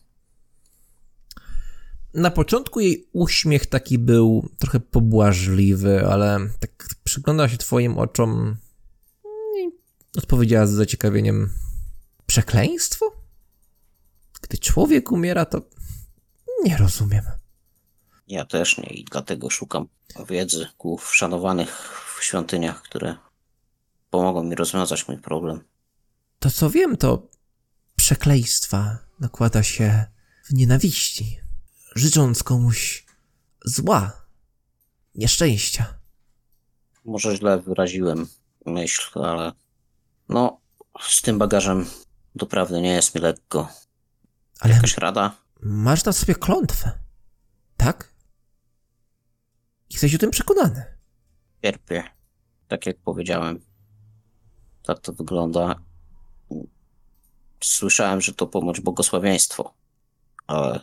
Na 2.14 2.32
początku 2.32 2.80
jej 2.80 3.10
uśmiech 3.14 3.66
taki 3.66 4.00
był 4.00 4.50
trochę 4.60 4.80
pobłażliwy, 4.80 6.08
ale 6.08 6.40
tak 6.60 6.88
przygląda 7.04 7.50
się 7.50 7.58
twoim 7.58 7.98
oczom 7.98 8.58
i 9.58 9.72
odpowiedziała 10.18 10.68
z 10.68 10.72
zaciekawieniem 10.72 11.50
przekleństwo? 12.26 13.15
Gdy 14.50 14.58
człowiek 14.58 15.12
umiera, 15.12 15.46
to 15.46 15.62
nie 16.64 16.78
rozumiem. 16.78 17.24
Ja 18.28 18.46
też 18.46 18.78
nie 18.78 18.90
i 18.90 19.04
dlatego 19.04 19.50
szukam 19.50 19.88
wiedzy 20.30 20.68
u 20.78 20.98
szanowanych 21.00 22.00
w 22.18 22.24
świątyniach, 22.24 22.82
które 22.82 23.16
pomogą 24.10 24.44
mi 24.44 24.56
rozwiązać 24.56 25.08
mój 25.08 25.18
problem. 25.18 25.64
To 26.40 26.52
co 26.52 26.70
wiem, 26.70 26.98
to 26.98 27.28
przekleństwa 27.96 28.98
nakłada 29.20 29.64
się 29.64 30.06
w 30.46 30.54
nienawiści, 30.54 31.40
życząc 31.96 32.44
komuś 32.44 33.06
zła, 33.66 34.26
nieszczęścia. 35.16 36.00
Może 37.06 37.36
źle 37.36 37.60
wyraziłem 37.60 38.28
myśl, 38.66 39.20
ale 39.20 39.52
no, 40.30 40.60
z 41.02 41.22
tym 41.22 41.38
bagażem 41.38 41.86
doprawdy 42.36 42.82
nie 42.82 42.94
jest 42.94 43.16
mi 43.16 43.22
lekko. 43.22 43.70
Ale 44.60 44.74
Jakaś 44.74 44.98
rada? 44.98 45.36
masz 45.62 46.06
na 46.06 46.12
sobie 46.14 46.36
klątwę, 46.36 46.92
tak? 47.78 48.14
Jesteś 49.90 50.16
o 50.16 50.18
tym 50.18 50.32
przekonany. 50.32 50.86
Cierpię. 51.62 52.04
Tak 52.68 52.86
jak 52.86 52.98
powiedziałem. 52.98 53.60
Tak 54.84 55.00
to 55.00 55.14
wygląda. 55.14 55.76
Słyszałem, 57.64 58.22
że 58.22 58.34
to 58.34 58.48
ponoć 58.48 58.80
błogosławieństwo. 58.82 59.74
Ale 60.48 60.80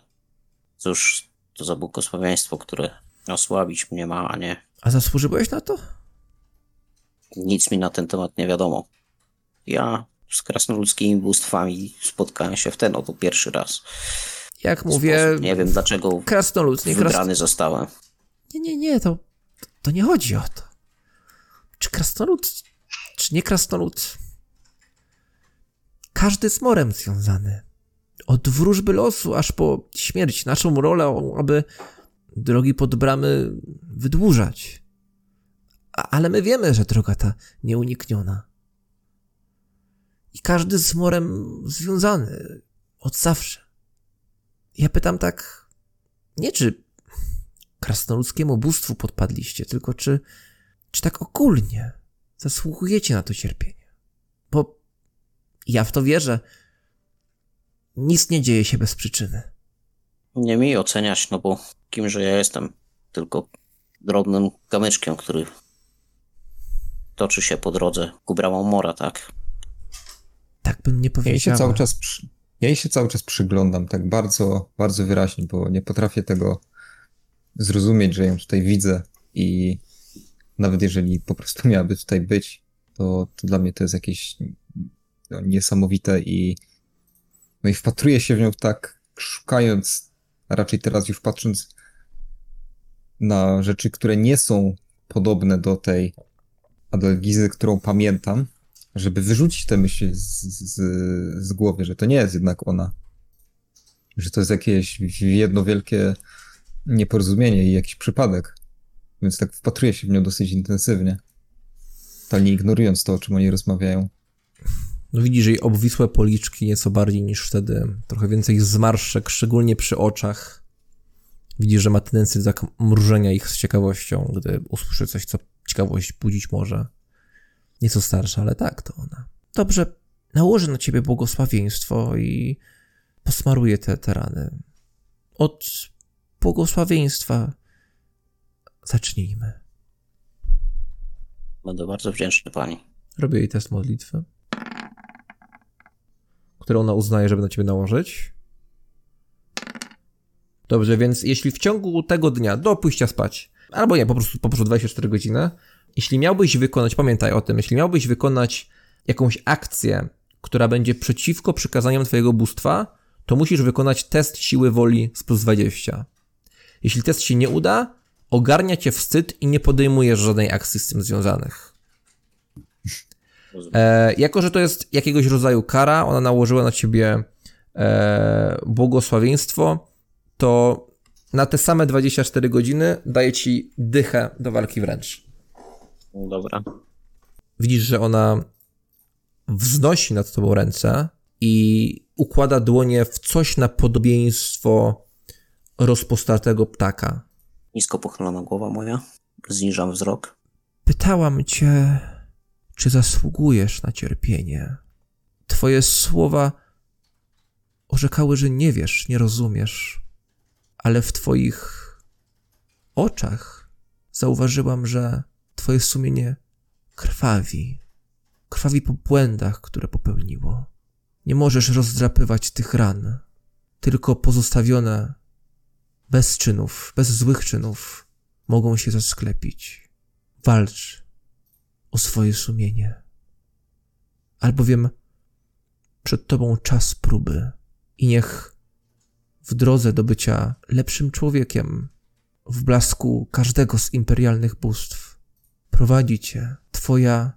cóż, 0.77 1.31
to 1.55 1.65
za 1.65 1.77
błogosławieństwo, 1.77 2.59
które 2.59 2.91
osłabić 3.29 3.91
mnie 3.91 4.07
ma, 4.07 4.29
a 4.29 4.37
nie. 4.37 4.57
A 4.83 4.91
zasłużyłeś 4.91 5.51
na 5.51 5.61
to? 5.61 5.77
Nic 7.37 7.71
mi 7.71 7.79
na 7.79 7.91
ten 7.91 8.07
temat 8.09 8.39
nie 8.39 8.47
wiadomo. 8.47 8.89
Ja 9.67 10.05
z 10.33 10.43
krasnoludzkimi 10.43 11.21
bóstwami 11.21 11.95
spotkałem 12.01 12.57
się 12.57 12.71
w 12.71 12.77
ten 12.77 12.97
oto 12.97 13.13
pierwszy 13.13 13.51
raz. 13.51 13.83
Jak 14.65 14.85
mówię. 14.85 15.37
Nie 15.41 15.57
wiem 15.57 15.73
dlaczego 15.73 16.23
krasnolud, 16.25 16.87
nie 16.87 16.95
wybrany 16.95 17.35
zostałem. 17.35 17.87
Nie, 18.55 18.61
nie, 18.61 18.77
nie, 18.77 19.01
to, 19.01 19.19
to 19.83 19.91
nie 19.91 20.03
chodzi 20.03 20.37
o 20.37 20.41
to. 20.41 20.63
Czy 21.79 21.91
krasnolud, 21.91 22.53
czy 23.17 23.35
nie 23.35 23.43
krasnolud? 23.43 24.19
Każdy 26.13 26.51
z 26.51 26.61
morem 26.61 26.93
związany. 26.93 27.63
Od 28.27 28.49
wróżby 28.49 28.93
losu 28.93 29.35
aż 29.35 29.53
po 29.53 29.89
śmierć. 29.97 30.45
Naszą 30.45 30.75
rolę, 30.75 31.33
aby 31.39 31.65
drogi 32.37 32.75
pod 32.75 32.95
bramy 32.95 33.53
wydłużać. 33.83 34.83
A, 35.93 36.09
ale 36.11 36.29
my 36.29 36.43
wiemy, 36.43 36.75
że 36.75 36.85
droga 36.85 37.15
ta 37.15 37.35
nieunikniona. 37.65 38.52
I 40.35 40.41
każdy 40.41 40.79
z 40.79 40.95
morem 40.95 41.57
związany. 41.67 42.63
Od 43.01 43.17
zawsze. 43.17 43.61
Ja 44.79 44.89
pytam 44.89 45.19
tak, 45.19 45.67
nie 46.37 46.53
czy 46.53 46.83
krasnoludzkiemu 47.81 48.59
bóstwu 48.59 48.95
podpadliście, 48.95 49.67
tylko 49.67 49.95
czy, 49.95 50.21
czy 50.91 51.03
tak 51.03 51.23
ogólnie 51.23 51.93
zasługujecie 52.39 53.15
na 53.15 53.23
to 53.23 53.35
cierpienie? 53.35 53.87
Bo 54.51 54.79
ja 55.67 55.85
w 55.85 55.93
to 55.93 56.03
wierzę. 56.03 56.41
Nic 57.97 58.31
nie 58.31 58.43
dzieje 58.43 58.65
się 58.65 58.79
bez 58.79 58.95
przyczyny. 58.95 59.43
Nie 60.35 60.57
mi 60.57 60.77
oceniać, 60.77 61.31
no 61.31 61.39
bo 61.39 61.59
kimże 61.91 62.23
ja 62.23 62.39
jestem? 62.39 62.73
Tylko 63.13 63.49
drobnym 64.01 64.51
kamyczkiem, 64.69 65.17
który 65.17 65.47
toczy 67.15 67.43
się 67.43 67.57
po 67.57 67.71
drodze 67.71 68.13
ku 68.25 68.35
bramom 68.35 68.67
mora, 68.67 68.93
tak? 68.93 69.33
Tak 70.63 70.83
bym 70.83 71.01
nie 71.01 71.11
Ja 71.25 71.31
jej 71.31 71.41
się 71.41 71.57
cały 71.57 71.75
czas, 71.75 71.95
przy... 71.95 72.29
ja 72.61 72.69
jej 72.69 72.77
się 72.77 72.89
cały 72.89 73.09
czas 73.09 73.23
przyglądam, 73.23 73.89
tak 73.89 74.09
bardzo, 74.09 74.71
bardzo 74.79 75.07
wyraźnie, 75.07 75.47
bo 75.47 75.69
nie 75.69 75.83
potrafię 75.83 76.23
tego 76.23 76.61
zrozumieć, 77.57 78.15
że 78.15 78.27
ją 78.27 78.37
tutaj 78.37 78.63
widzę 78.63 79.03
i 79.35 79.79
nawet 80.59 80.83
jeżeli 80.83 81.21
po 81.21 81.35
prostu 81.35 81.69
miałaby 81.69 81.97
tutaj 81.97 82.21
być, 82.21 82.63
to, 82.95 83.29
to 83.37 83.47
dla 83.47 83.59
mnie 83.59 83.73
to 83.73 83.85
jest 83.85 83.95
jakieś 83.95 84.37
no, 85.31 85.41
niesamowite 85.41 86.21
i 86.21 86.57
no 87.63 87.71
i 87.71 87.75
wpatruję 87.75 88.21
się 88.21 88.37
w 88.37 88.41
nią 88.41 88.51
tak 88.53 89.01
szukając, 89.19 90.11
a 90.49 90.57
raczej 90.57 90.79
teraz 90.79 91.09
już 91.09 91.21
patrząc 91.21 91.75
na 93.21 93.63
rzeczy, 93.63 93.91
które 93.91 94.17
nie 94.17 94.37
są 94.37 94.75
podobne 95.09 95.59
do 95.59 95.77
tej 95.77 96.15
Adelgizy, 96.91 97.49
którą 97.49 97.81
pamiętam, 97.81 98.47
żeby 98.95 99.23
wyrzucić 99.23 99.67
tę 99.67 99.77
myśl 99.77 100.15
z, 100.15 100.43
z, 100.43 100.81
z 101.47 101.53
głowy, 101.53 101.85
że 101.85 101.97
to 101.97 102.07
nie 102.07 102.17
jest 102.17 102.35
jednak 102.35 102.69
ona. 102.69 102.93
Że 104.17 104.31
to 104.31 104.41
jest 104.41 104.51
jakieś 104.51 105.01
jedno 105.21 105.65
wielkie 105.65 106.15
nieporozumienie 106.87 107.65
i 107.65 107.73
jakiś 107.73 107.95
przypadek. 107.95 108.57
Więc 109.23 109.39
tak 109.39 109.53
wpatruję 109.53 109.93
się 109.93 110.07
w 110.07 110.11
nią 110.11 110.23
dosyć 110.23 110.53
intensywnie. 110.53 111.17
Totalnie 112.23 112.53
ignorując 112.53 113.05
to, 113.05 113.15
o 113.15 113.19
czym 113.19 113.37
oni 113.37 113.51
rozmawiają. 113.51 114.09
No 115.13 115.23
widzisz 115.23 115.47
jej 115.47 115.61
obwisłe 115.61 116.09
policzki 116.09 116.67
nieco 116.67 116.91
bardziej 116.91 117.23
niż 117.23 117.47
wtedy. 117.47 117.97
Trochę 118.07 118.29
więcej 118.29 118.61
zmarszczek, 118.61 119.29
szczególnie 119.29 119.77
przy 119.77 119.99
oczach. 119.99 120.63
Widzisz, 121.61 121.83
że 121.83 121.91
ma 121.91 122.01
tendencję 122.01 122.41
do 122.43 122.53
tak 122.53 122.67
mrużenia 122.79 123.33
ich 123.33 123.49
z 123.49 123.57
ciekawością, 123.57 124.33
gdy 124.37 124.61
usłyszy 124.69 125.07
coś, 125.07 125.25
co 125.25 125.39
ciekawość 125.69 126.13
budzić 126.13 126.53
może. 126.53 126.87
Nieco 127.83 128.01
starsza, 128.01 128.43
ale 128.43 128.55
tak, 128.55 128.83
to 128.83 128.95
ona. 128.95 129.29
Dobrze, 129.55 129.87
nałożę 130.35 130.71
na 130.71 130.79
ciebie 130.79 131.03
błogosławieństwo 131.03 132.17
i 132.17 132.59
posmaruję 133.25 133.79
te, 133.79 133.97
te 133.97 134.15
rany. 134.15 134.59
Od 135.35 135.65
błogosławieństwa 136.41 137.53
zacznijmy. 138.85 139.53
Będę 141.65 141.87
bardzo 141.87 142.13
wdzięczny 142.13 142.51
pani. 142.51 142.85
Robię 143.19 143.39
jej 143.39 143.49
test 143.49 143.71
modlitwy, 143.71 144.23
który 146.59 146.79
ona 146.79 146.93
uznaje, 146.93 147.29
żeby 147.29 147.43
na 147.43 147.49
ciebie 147.49 147.65
nałożyć. 147.65 148.35
Dobrze, 150.69 150.97
więc 150.97 151.23
jeśli 151.23 151.51
w 151.51 151.59
ciągu 151.59 152.03
tego 152.03 152.31
dnia 152.31 152.57
do 152.57 152.77
pójścia 152.77 153.07
spać, 153.07 153.53
albo 153.71 153.97
nie, 153.97 154.07
po 154.07 154.15
prostu, 154.15 154.39
po 154.39 154.49
prostu 154.49 154.65
24 154.65 155.09
godziny, 155.09 155.51
jeśli 155.97 156.19
miałbyś 156.19 156.57
wykonać, 156.57 156.95
pamiętaj 156.95 157.33
o 157.33 157.41
tym, 157.41 157.57
jeśli 157.57 157.77
miałbyś 157.77 158.07
wykonać 158.07 158.71
jakąś 159.07 159.39
akcję, 159.45 160.09
która 160.41 160.69
będzie 160.69 160.95
przeciwko 160.95 161.53
przykazaniom 161.53 162.05
twojego 162.05 162.33
bóstwa, 162.33 162.97
to 163.27 163.37
musisz 163.37 163.63
wykonać 163.63 164.05
test 164.05 164.39
siły 164.39 164.71
woli 164.71 165.11
z 165.15 165.23
plus 165.23 165.41
20. 165.41 166.05
Jeśli 166.83 167.03
test 167.03 167.21
się 167.21 167.35
nie 167.35 167.49
uda, 167.49 167.95
ogarnia 168.31 168.77
cię 168.77 168.93
wstyd 168.93 169.43
i 169.43 169.47
nie 169.47 169.61
podejmujesz 169.61 170.19
żadnej 170.19 170.53
akcji 170.53 170.81
z 170.81 170.87
tym 170.87 171.03
związanych. 171.03 171.75
E, 173.75 174.13
jako, 174.13 174.43
że 174.43 174.51
to 174.51 174.59
jest 174.59 174.95
jakiegoś 174.95 175.27
rodzaju 175.27 175.63
kara, 175.63 176.05
ona 176.07 176.21
nałożyła 176.21 176.63
na 176.63 176.73
ciebie 176.73 177.25
e, 177.77 178.59
błogosławieństwo, 178.67 179.89
to 180.37 180.87
na 181.33 181.47
te 181.47 181.59
same 181.59 181.87
24 181.87 182.49
godziny 182.49 182.97
daje 183.07 183.33
ci 183.33 183.71
dychę 183.79 184.31
do 184.41 184.53
walki 184.53 184.81
wręcz. 184.81 185.32
Dobra. 186.15 186.63
Widzisz, 187.61 187.83
że 187.83 188.01
ona 188.01 188.45
wznosi 189.49 190.15
nad 190.15 190.33
tobą 190.33 190.55
ręce 190.55 191.09
i 191.41 192.07
układa 192.17 192.61
dłonie 192.61 193.05
w 193.05 193.19
coś 193.19 193.57
na 193.57 193.69
podobieństwo 193.69 195.05
rozpostartego 195.79 196.67
ptaka. 196.67 197.23
Nisko 197.75 197.99
pochylona 197.99 198.43
głowa 198.43 198.71
moja. 198.71 199.01
Zniżam 199.49 199.93
wzrok. 199.93 200.37
Pytałam 200.85 201.45
cię, 201.45 202.01
czy 202.77 202.91
zasługujesz 202.91 203.83
na 203.83 203.93
cierpienie. 203.93 204.77
Twoje 205.47 205.83
słowa 205.83 206.53
orzekały, 207.89 208.37
że 208.37 208.51
nie 208.51 208.73
wiesz, 208.73 209.09
nie 209.09 209.19
rozumiesz, 209.19 210.03
ale 210.79 211.03
w 211.03 211.13
twoich 211.13 211.89
oczach 212.95 213.71
zauważyłam, 214.13 214.87
że 214.87 215.23
twoje 215.55 215.81
sumienie 215.81 216.37
krwawi. 216.95 217.81
Krwawi 218.49 218.83
po 218.83 218.93
błędach, 218.93 219.61
które 219.61 219.89
popełniło. 219.89 220.67
Nie 221.27 221.35
możesz 221.35 221.69
rozdrapywać 221.69 222.51
tych 222.51 222.75
ran, 222.75 223.19
tylko 223.81 224.17
pozostawione 224.17 225.15
bez 226.11 226.39
czynów, 226.39 226.93
bez 226.97 227.11
złych 227.11 227.45
czynów 227.45 228.07
mogą 228.49 228.77
się 228.77 228.91
zasklepić. 228.91 229.91
Walcz 230.45 231.05
o 231.91 231.99
swoje 231.99 232.35
sumienie. 232.35 233.03
Albowiem 234.41 234.89
przed 236.03 236.27
tobą 236.27 236.57
czas 236.57 236.95
próby 236.95 237.51
i 237.99 238.07
niech 238.07 238.57
w 239.43 239.55
drodze 239.55 239.93
do 239.93 240.05
bycia 240.05 240.55
lepszym 240.69 241.11
człowiekiem, 241.11 241.89
w 242.47 242.63
blasku 242.63 243.29
każdego 243.33 243.79
z 243.79 243.95
imperialnych 243.95 244.61
bóstw, 244.61 245.12
prowadzi 245.83 246.19
cię 246.19 246.57
twoja 246.71 247.33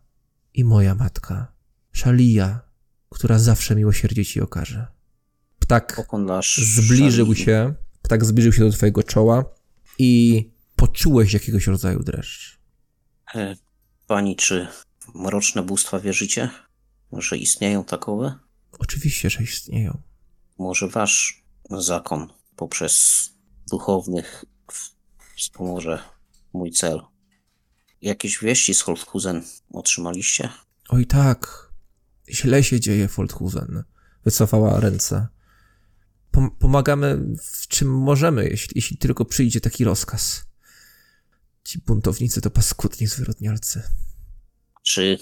i 0.53 0.63
moja 0.63 0.95
matka, 0.95 1.53
Szalia, 1.91 2.61
która 3.09 3.39
zawsze 3.39 3.75
miłosierdzie 3.75 4.25
ci 4.25 4.41
okaże. 4.41 4.87
Ptak 5.59 6.01
zbliżył 6.57 7.35
się, 7.35 7.73
ptak 8.01 8.25
zbliżył 8.25 8.53
się 8.53 8.63
do 8.63 8.71
twojego 8.71 9.03
czoła 9.03 9.45
i 9.99 10.43
poczułeś 10.75 11.33
jakiegoś 11.33 11.67
rodzaju 11.67 12.03
dreszcz. 12.03 12.59
E, 13.35 13.55
Pani, 14.07 14.35
czy 14.35 14.67
mroczne 15.15 15.63
bóstwa 15.63 15.99
wierzycie? 15.99 16.49
Że 17.13 17.37
istnieją 17.37 17.83
takowe? 17.83 18.39
Oczywiście, 18.79 19.29
że 19.29 19.43
istnieją. 19.43 20.01
Może 20.57 20.87
wasz 20.87 21.43
zakon 21.69 22.27
poprzez 22.55 23.25
duchownych 23.69 24.45
wspomoże 25.35 25.99
mój 26.53 26.71
cel. 26.71 27.14
Jakieś 28.05 28.39
wieści 28.39 28.73
z 28.73 28.81
Holthusen 28.81 29.43
otrzymaliście? 29.73 30.49
Oj 30.89 31.05
tak, 31.05 31.69
źle 32.29 32.63
się 32.63 32.79
dzieje, 32.79 33.07
Folthusen. 33.07 33.83
Wycofała 34.25 34.79
ręce. 34.79 35.27
Pom- 36.31 36.51
pomagamy 36.59 37.17
w 37.43 37.67
czym 37.67 37.97
możemy, 37.99 38.49
jeśli, 38.49 38.71
jeśli 38.75 38.97
tylko 38.97 39.25
przyjdzie 39.25 39.61
taki 39.61 39.83
rozkaz. 39.83 40.45
Ci 41.63 41.79
buntownicy 41.79 42.41
to 42.41 42.49
paskudni 42.49 43.07
zwyrodnialcy. 43.07 43.83
Czy 44.83 45.17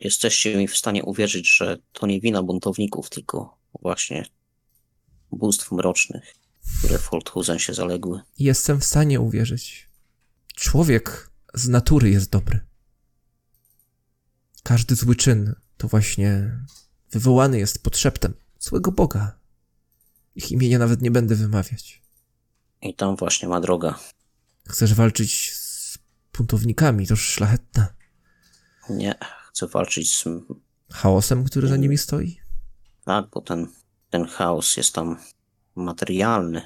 jesteście 0.00 0.56
mi 0.56 0.68
w 0.68 0.76
stanie 0.76 1.04
uwierzyć, 1.04 1.56
że 1.56 1.78
to 1.92 2.06
nie 2.06 2.20
wina 2.20 2.42
buntowników, 2.42 3.10
tylko 3.10 3.58
właśnie 3.82 4.26
bóstw 5.32 5.72
mrocznych, 5.72 6.34
które 6.78 6.98
w 6.98 7.06
Holthusen 7.06 7.58
się 7.58 7.74
zaległy? 7.74 8.20
Jestem 8.38 8.80
w 8.80 8.84
stanie 8.84 9.20
uwierzyć. 9.20 9.88
Człowiek 10.54 11.35
z 11.56 11.68
natury 11.68 12.10
jest 12.10 12.30
dobry. 12.30 12.60
Każdy 14.62 14.94
zły 14.94 15.16
czyn 15.16 15.54
to 15.76 15.88
właśnie 15.88 16.60
wywołany 17.10 17.58
jest 17.58 17.82
podszeptem 17.82 18.34
złego 18.58 18.92
Boga. 18.92 19.38
Ich 20.34 20.52
imienia 20.52 20.78
nawet 20.78 21.02
nie 21.02 21.10
będę 21.10 21.34
wymawiać. 21.34 22.02
I 22.82 22.94
tam 22.94 23.16
właśnie 23.16 23.48
ma 23.48 23.60
droga. 23.60 23.98
Chcesz 24.68 24.94
walczyć 24.94 25.52
z 25.54 25.98
buntownikami, 26.36 27.06
to 27.06 27.16
szlachetne. 27.16 27.86
Nie, 28.90 29.14
chcę 29.48 29.66
walczyć 29.66 30.14
z... 30.14 30.24
Chaosem, 30.92 31.44
który 31.44 31.68
za 31.68 31.76
nimi 31.76 31.98
stoi? 31.98 32.40
Tak, 33.04 33.26
bo 33.30 33.40
ten, 33.40 33.68
ten 34.10 34.26
chaos 34.26 34.76
jest 34.76 34.94
tam 34.94 35.18
materialny. 35.76 36.62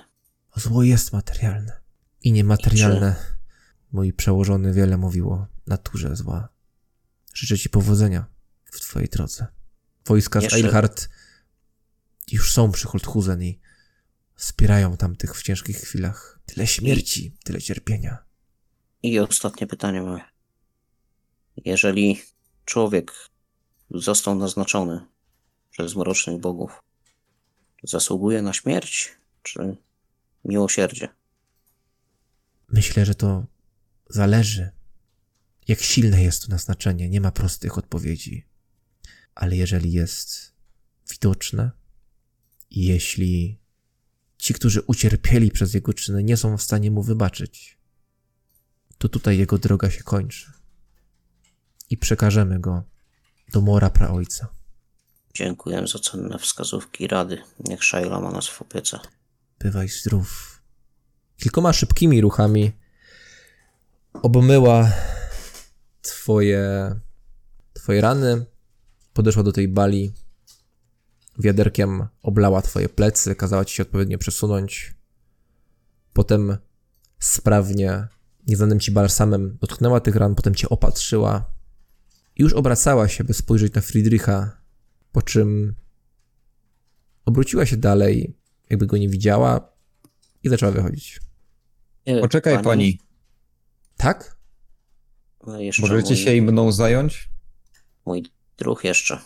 Zło 0.56 0.82
jest 0.82 1.12
materialne. 1.12 1.80
I 2.22 2.32
niematerialne. 2.32 3.39
Mój 3.92 4.12
przełożony 4.12 4.72
wiele 4.72 4.96
mówił 4.96 5.30
o 5.30 5.46
naturze 5.66 6.16
zła. 6.16 6.48
Życzę 7.34 7.58
ci 7.58 7.70
powodzenia 7.70 8.26
w 8.64 8.80
twojej 8.80 9.08
drodze. 9.08 9.46
Wojska 10.06 10.40
z 10.40 10.42
Jeszcze- 10.42 10.56
Eilhart 10.56 11.08
już 12.32 12.52
są 12.52 12.72
przy 12.72 12.88
Holthusen 12.88 13.42
i 13.42 13.60
wspierają 14.34 14.96
tamtych 14.96 15.34
w 15.36 15.42
ciężkich 15.42 15.76
chwilach. 15.76 16.40
Tyle 16.46 16.66
śmierci, 16.66 17.36
tyle 17.44 17.60
cierpienia. 17.60 18.18
I 19.02 19.18
ostatnie 19.18 19.66
pytanie 19.66 20.02
moje. 20.02 20.24
Jeżeli 21.56 22.22
człowiek 22.64 23.12
został 23.90 24.34
naznaczony 24.34 25.06
przez 25.70 25.96
mrocznych 25.96 26.40
bogów, 26.40 26.82
zasługuje 27.82 28.42
na 28.42 28.52
śmierć 28.52 29.12
czy 29.42 29.76
miłosierdzie? 30.44 31.08
Myślę, 32.68 33.04
że 33.04 33.14
to 33.14 33.46
zależy, 34.10 34.70
jak 35.68 35.80
silne 35.80 36.22
jest 36.22 36.42
to 36.42 36.48
naznaczenie. 36.48 37.08
Nie 37.08 37.20
ma 37.20 37.30
prostych 37.30 37.78
odpowiedzi. 37.78 38.46
Ale 39.34 39.56
jeżeli 39.56 39.92
jest 39.92 40.54
widoczne 41.10 41.70
i 42.70 42.84
jeśli 42.84 43.60
ci, 44.38 44.54
którzy 44.54 44.82
ucierpieli 44.82 45.50
przez 45.50 45.74
jego 45.74 45.94
czyny, 45.94 46.24
nie 46.24 46.36
są 46.36 46.56
w 46.56 46.62
stanie 46.62 46.90
mu 46.90 47.02
wybaczyć, 47.02 47.78
to 48.98 49.08
tutaj 49.08 49.38
jego 49.38 49.58
droga 49.58 49.90
się 49.90 50.02
kończy. 50.02 50.52
I 51.90 51.96
przekażemy 51.96 52.60
go 52.60 52.82
do 53.52 53.60
mora 53.60 53.90
praojca. 53.90 54.48
Dziękuję 55.34 55.86
za 55.86 55.98
cenne 55.98 56.38
wskazówki 56.38 57.04
i 57.04 57.06
rady. 57.06 57.42
Niech 57.68 57.84
Shaila 57.84 58.20
ma 58.20 58.30
nas 58.30 58.48
w 58.48 58.62
opiece. 58.62 58.98
Bywaj 59.58 59.88
zdrów. 59.88 60.60
Kilkoma 61.36 61.72
szybkimi 61.72 62.20
ruchami 62.20 62.72
obmyła 64.12 64.92
twoje, 66.02 66.94
twoje 67.72 68.00
rany, 68.00 68.46
podeszła 69.12 69.42
do 69.42 69.52
tej 69.52 69.68
bali, 69.68 70.12
wiaderkiem 71.38 72.06
oblała 72.22 72.62
twoje 72.62 72.88
plecy, 72.88 73.34
kazała 73.34 73.64
ci 73.64 73.74
się 73.74 73.82
odpowiednio 73.82 74.18
przesunąć. 74.18 74.94
Potem 76.12 76.56
sprawnie, 77.18 78.06
nieznanym 78.46 78.80
ci 78.80 78.92
balsamem 78.92 79.58
dotknęła 79.60 80.00
tych 80.00 80.16
ran, 80.16 80.34
potem 80.34 80.54
cię 80.54 80.68
opatrzyła. 80.68 81.50
I 82.36 82.42
już 82.42 82.52
obracała 82.52 83.08
się, 83.08 83.24
by 83.24 83.34
spojrzeć 83.34 83.74
na 83.74 83.80
Friedricha, 83.80 84.60
po 85.12 85.22
czym 85.22 85.74
obróciła 87.24 87.66
się 87.66 87.76
dalej, 87.76 88.36
jakby 88.70 88.86
go 88.86 88.96
nie 88.96 89.08
widziała 89.08 89.72
i 90.42 90.48
zaczęła 90.48 90.72
wychodzić. 90.72 91.20
Poczekaj 92.20 92.62
pani, 92.62 93.00
Tak? 94.00 94.36
Jeszcze 95.58 95.82
możecie 95.82 96.14
mój, 96.14 96.16
się 96.24 96.34
i 96.34 96.42
mną 96.42 96.72
zająć? 96.72 97.30
mój 98.06 98.26
druh 98.58 98.84
jeszcze. 98.84 99.18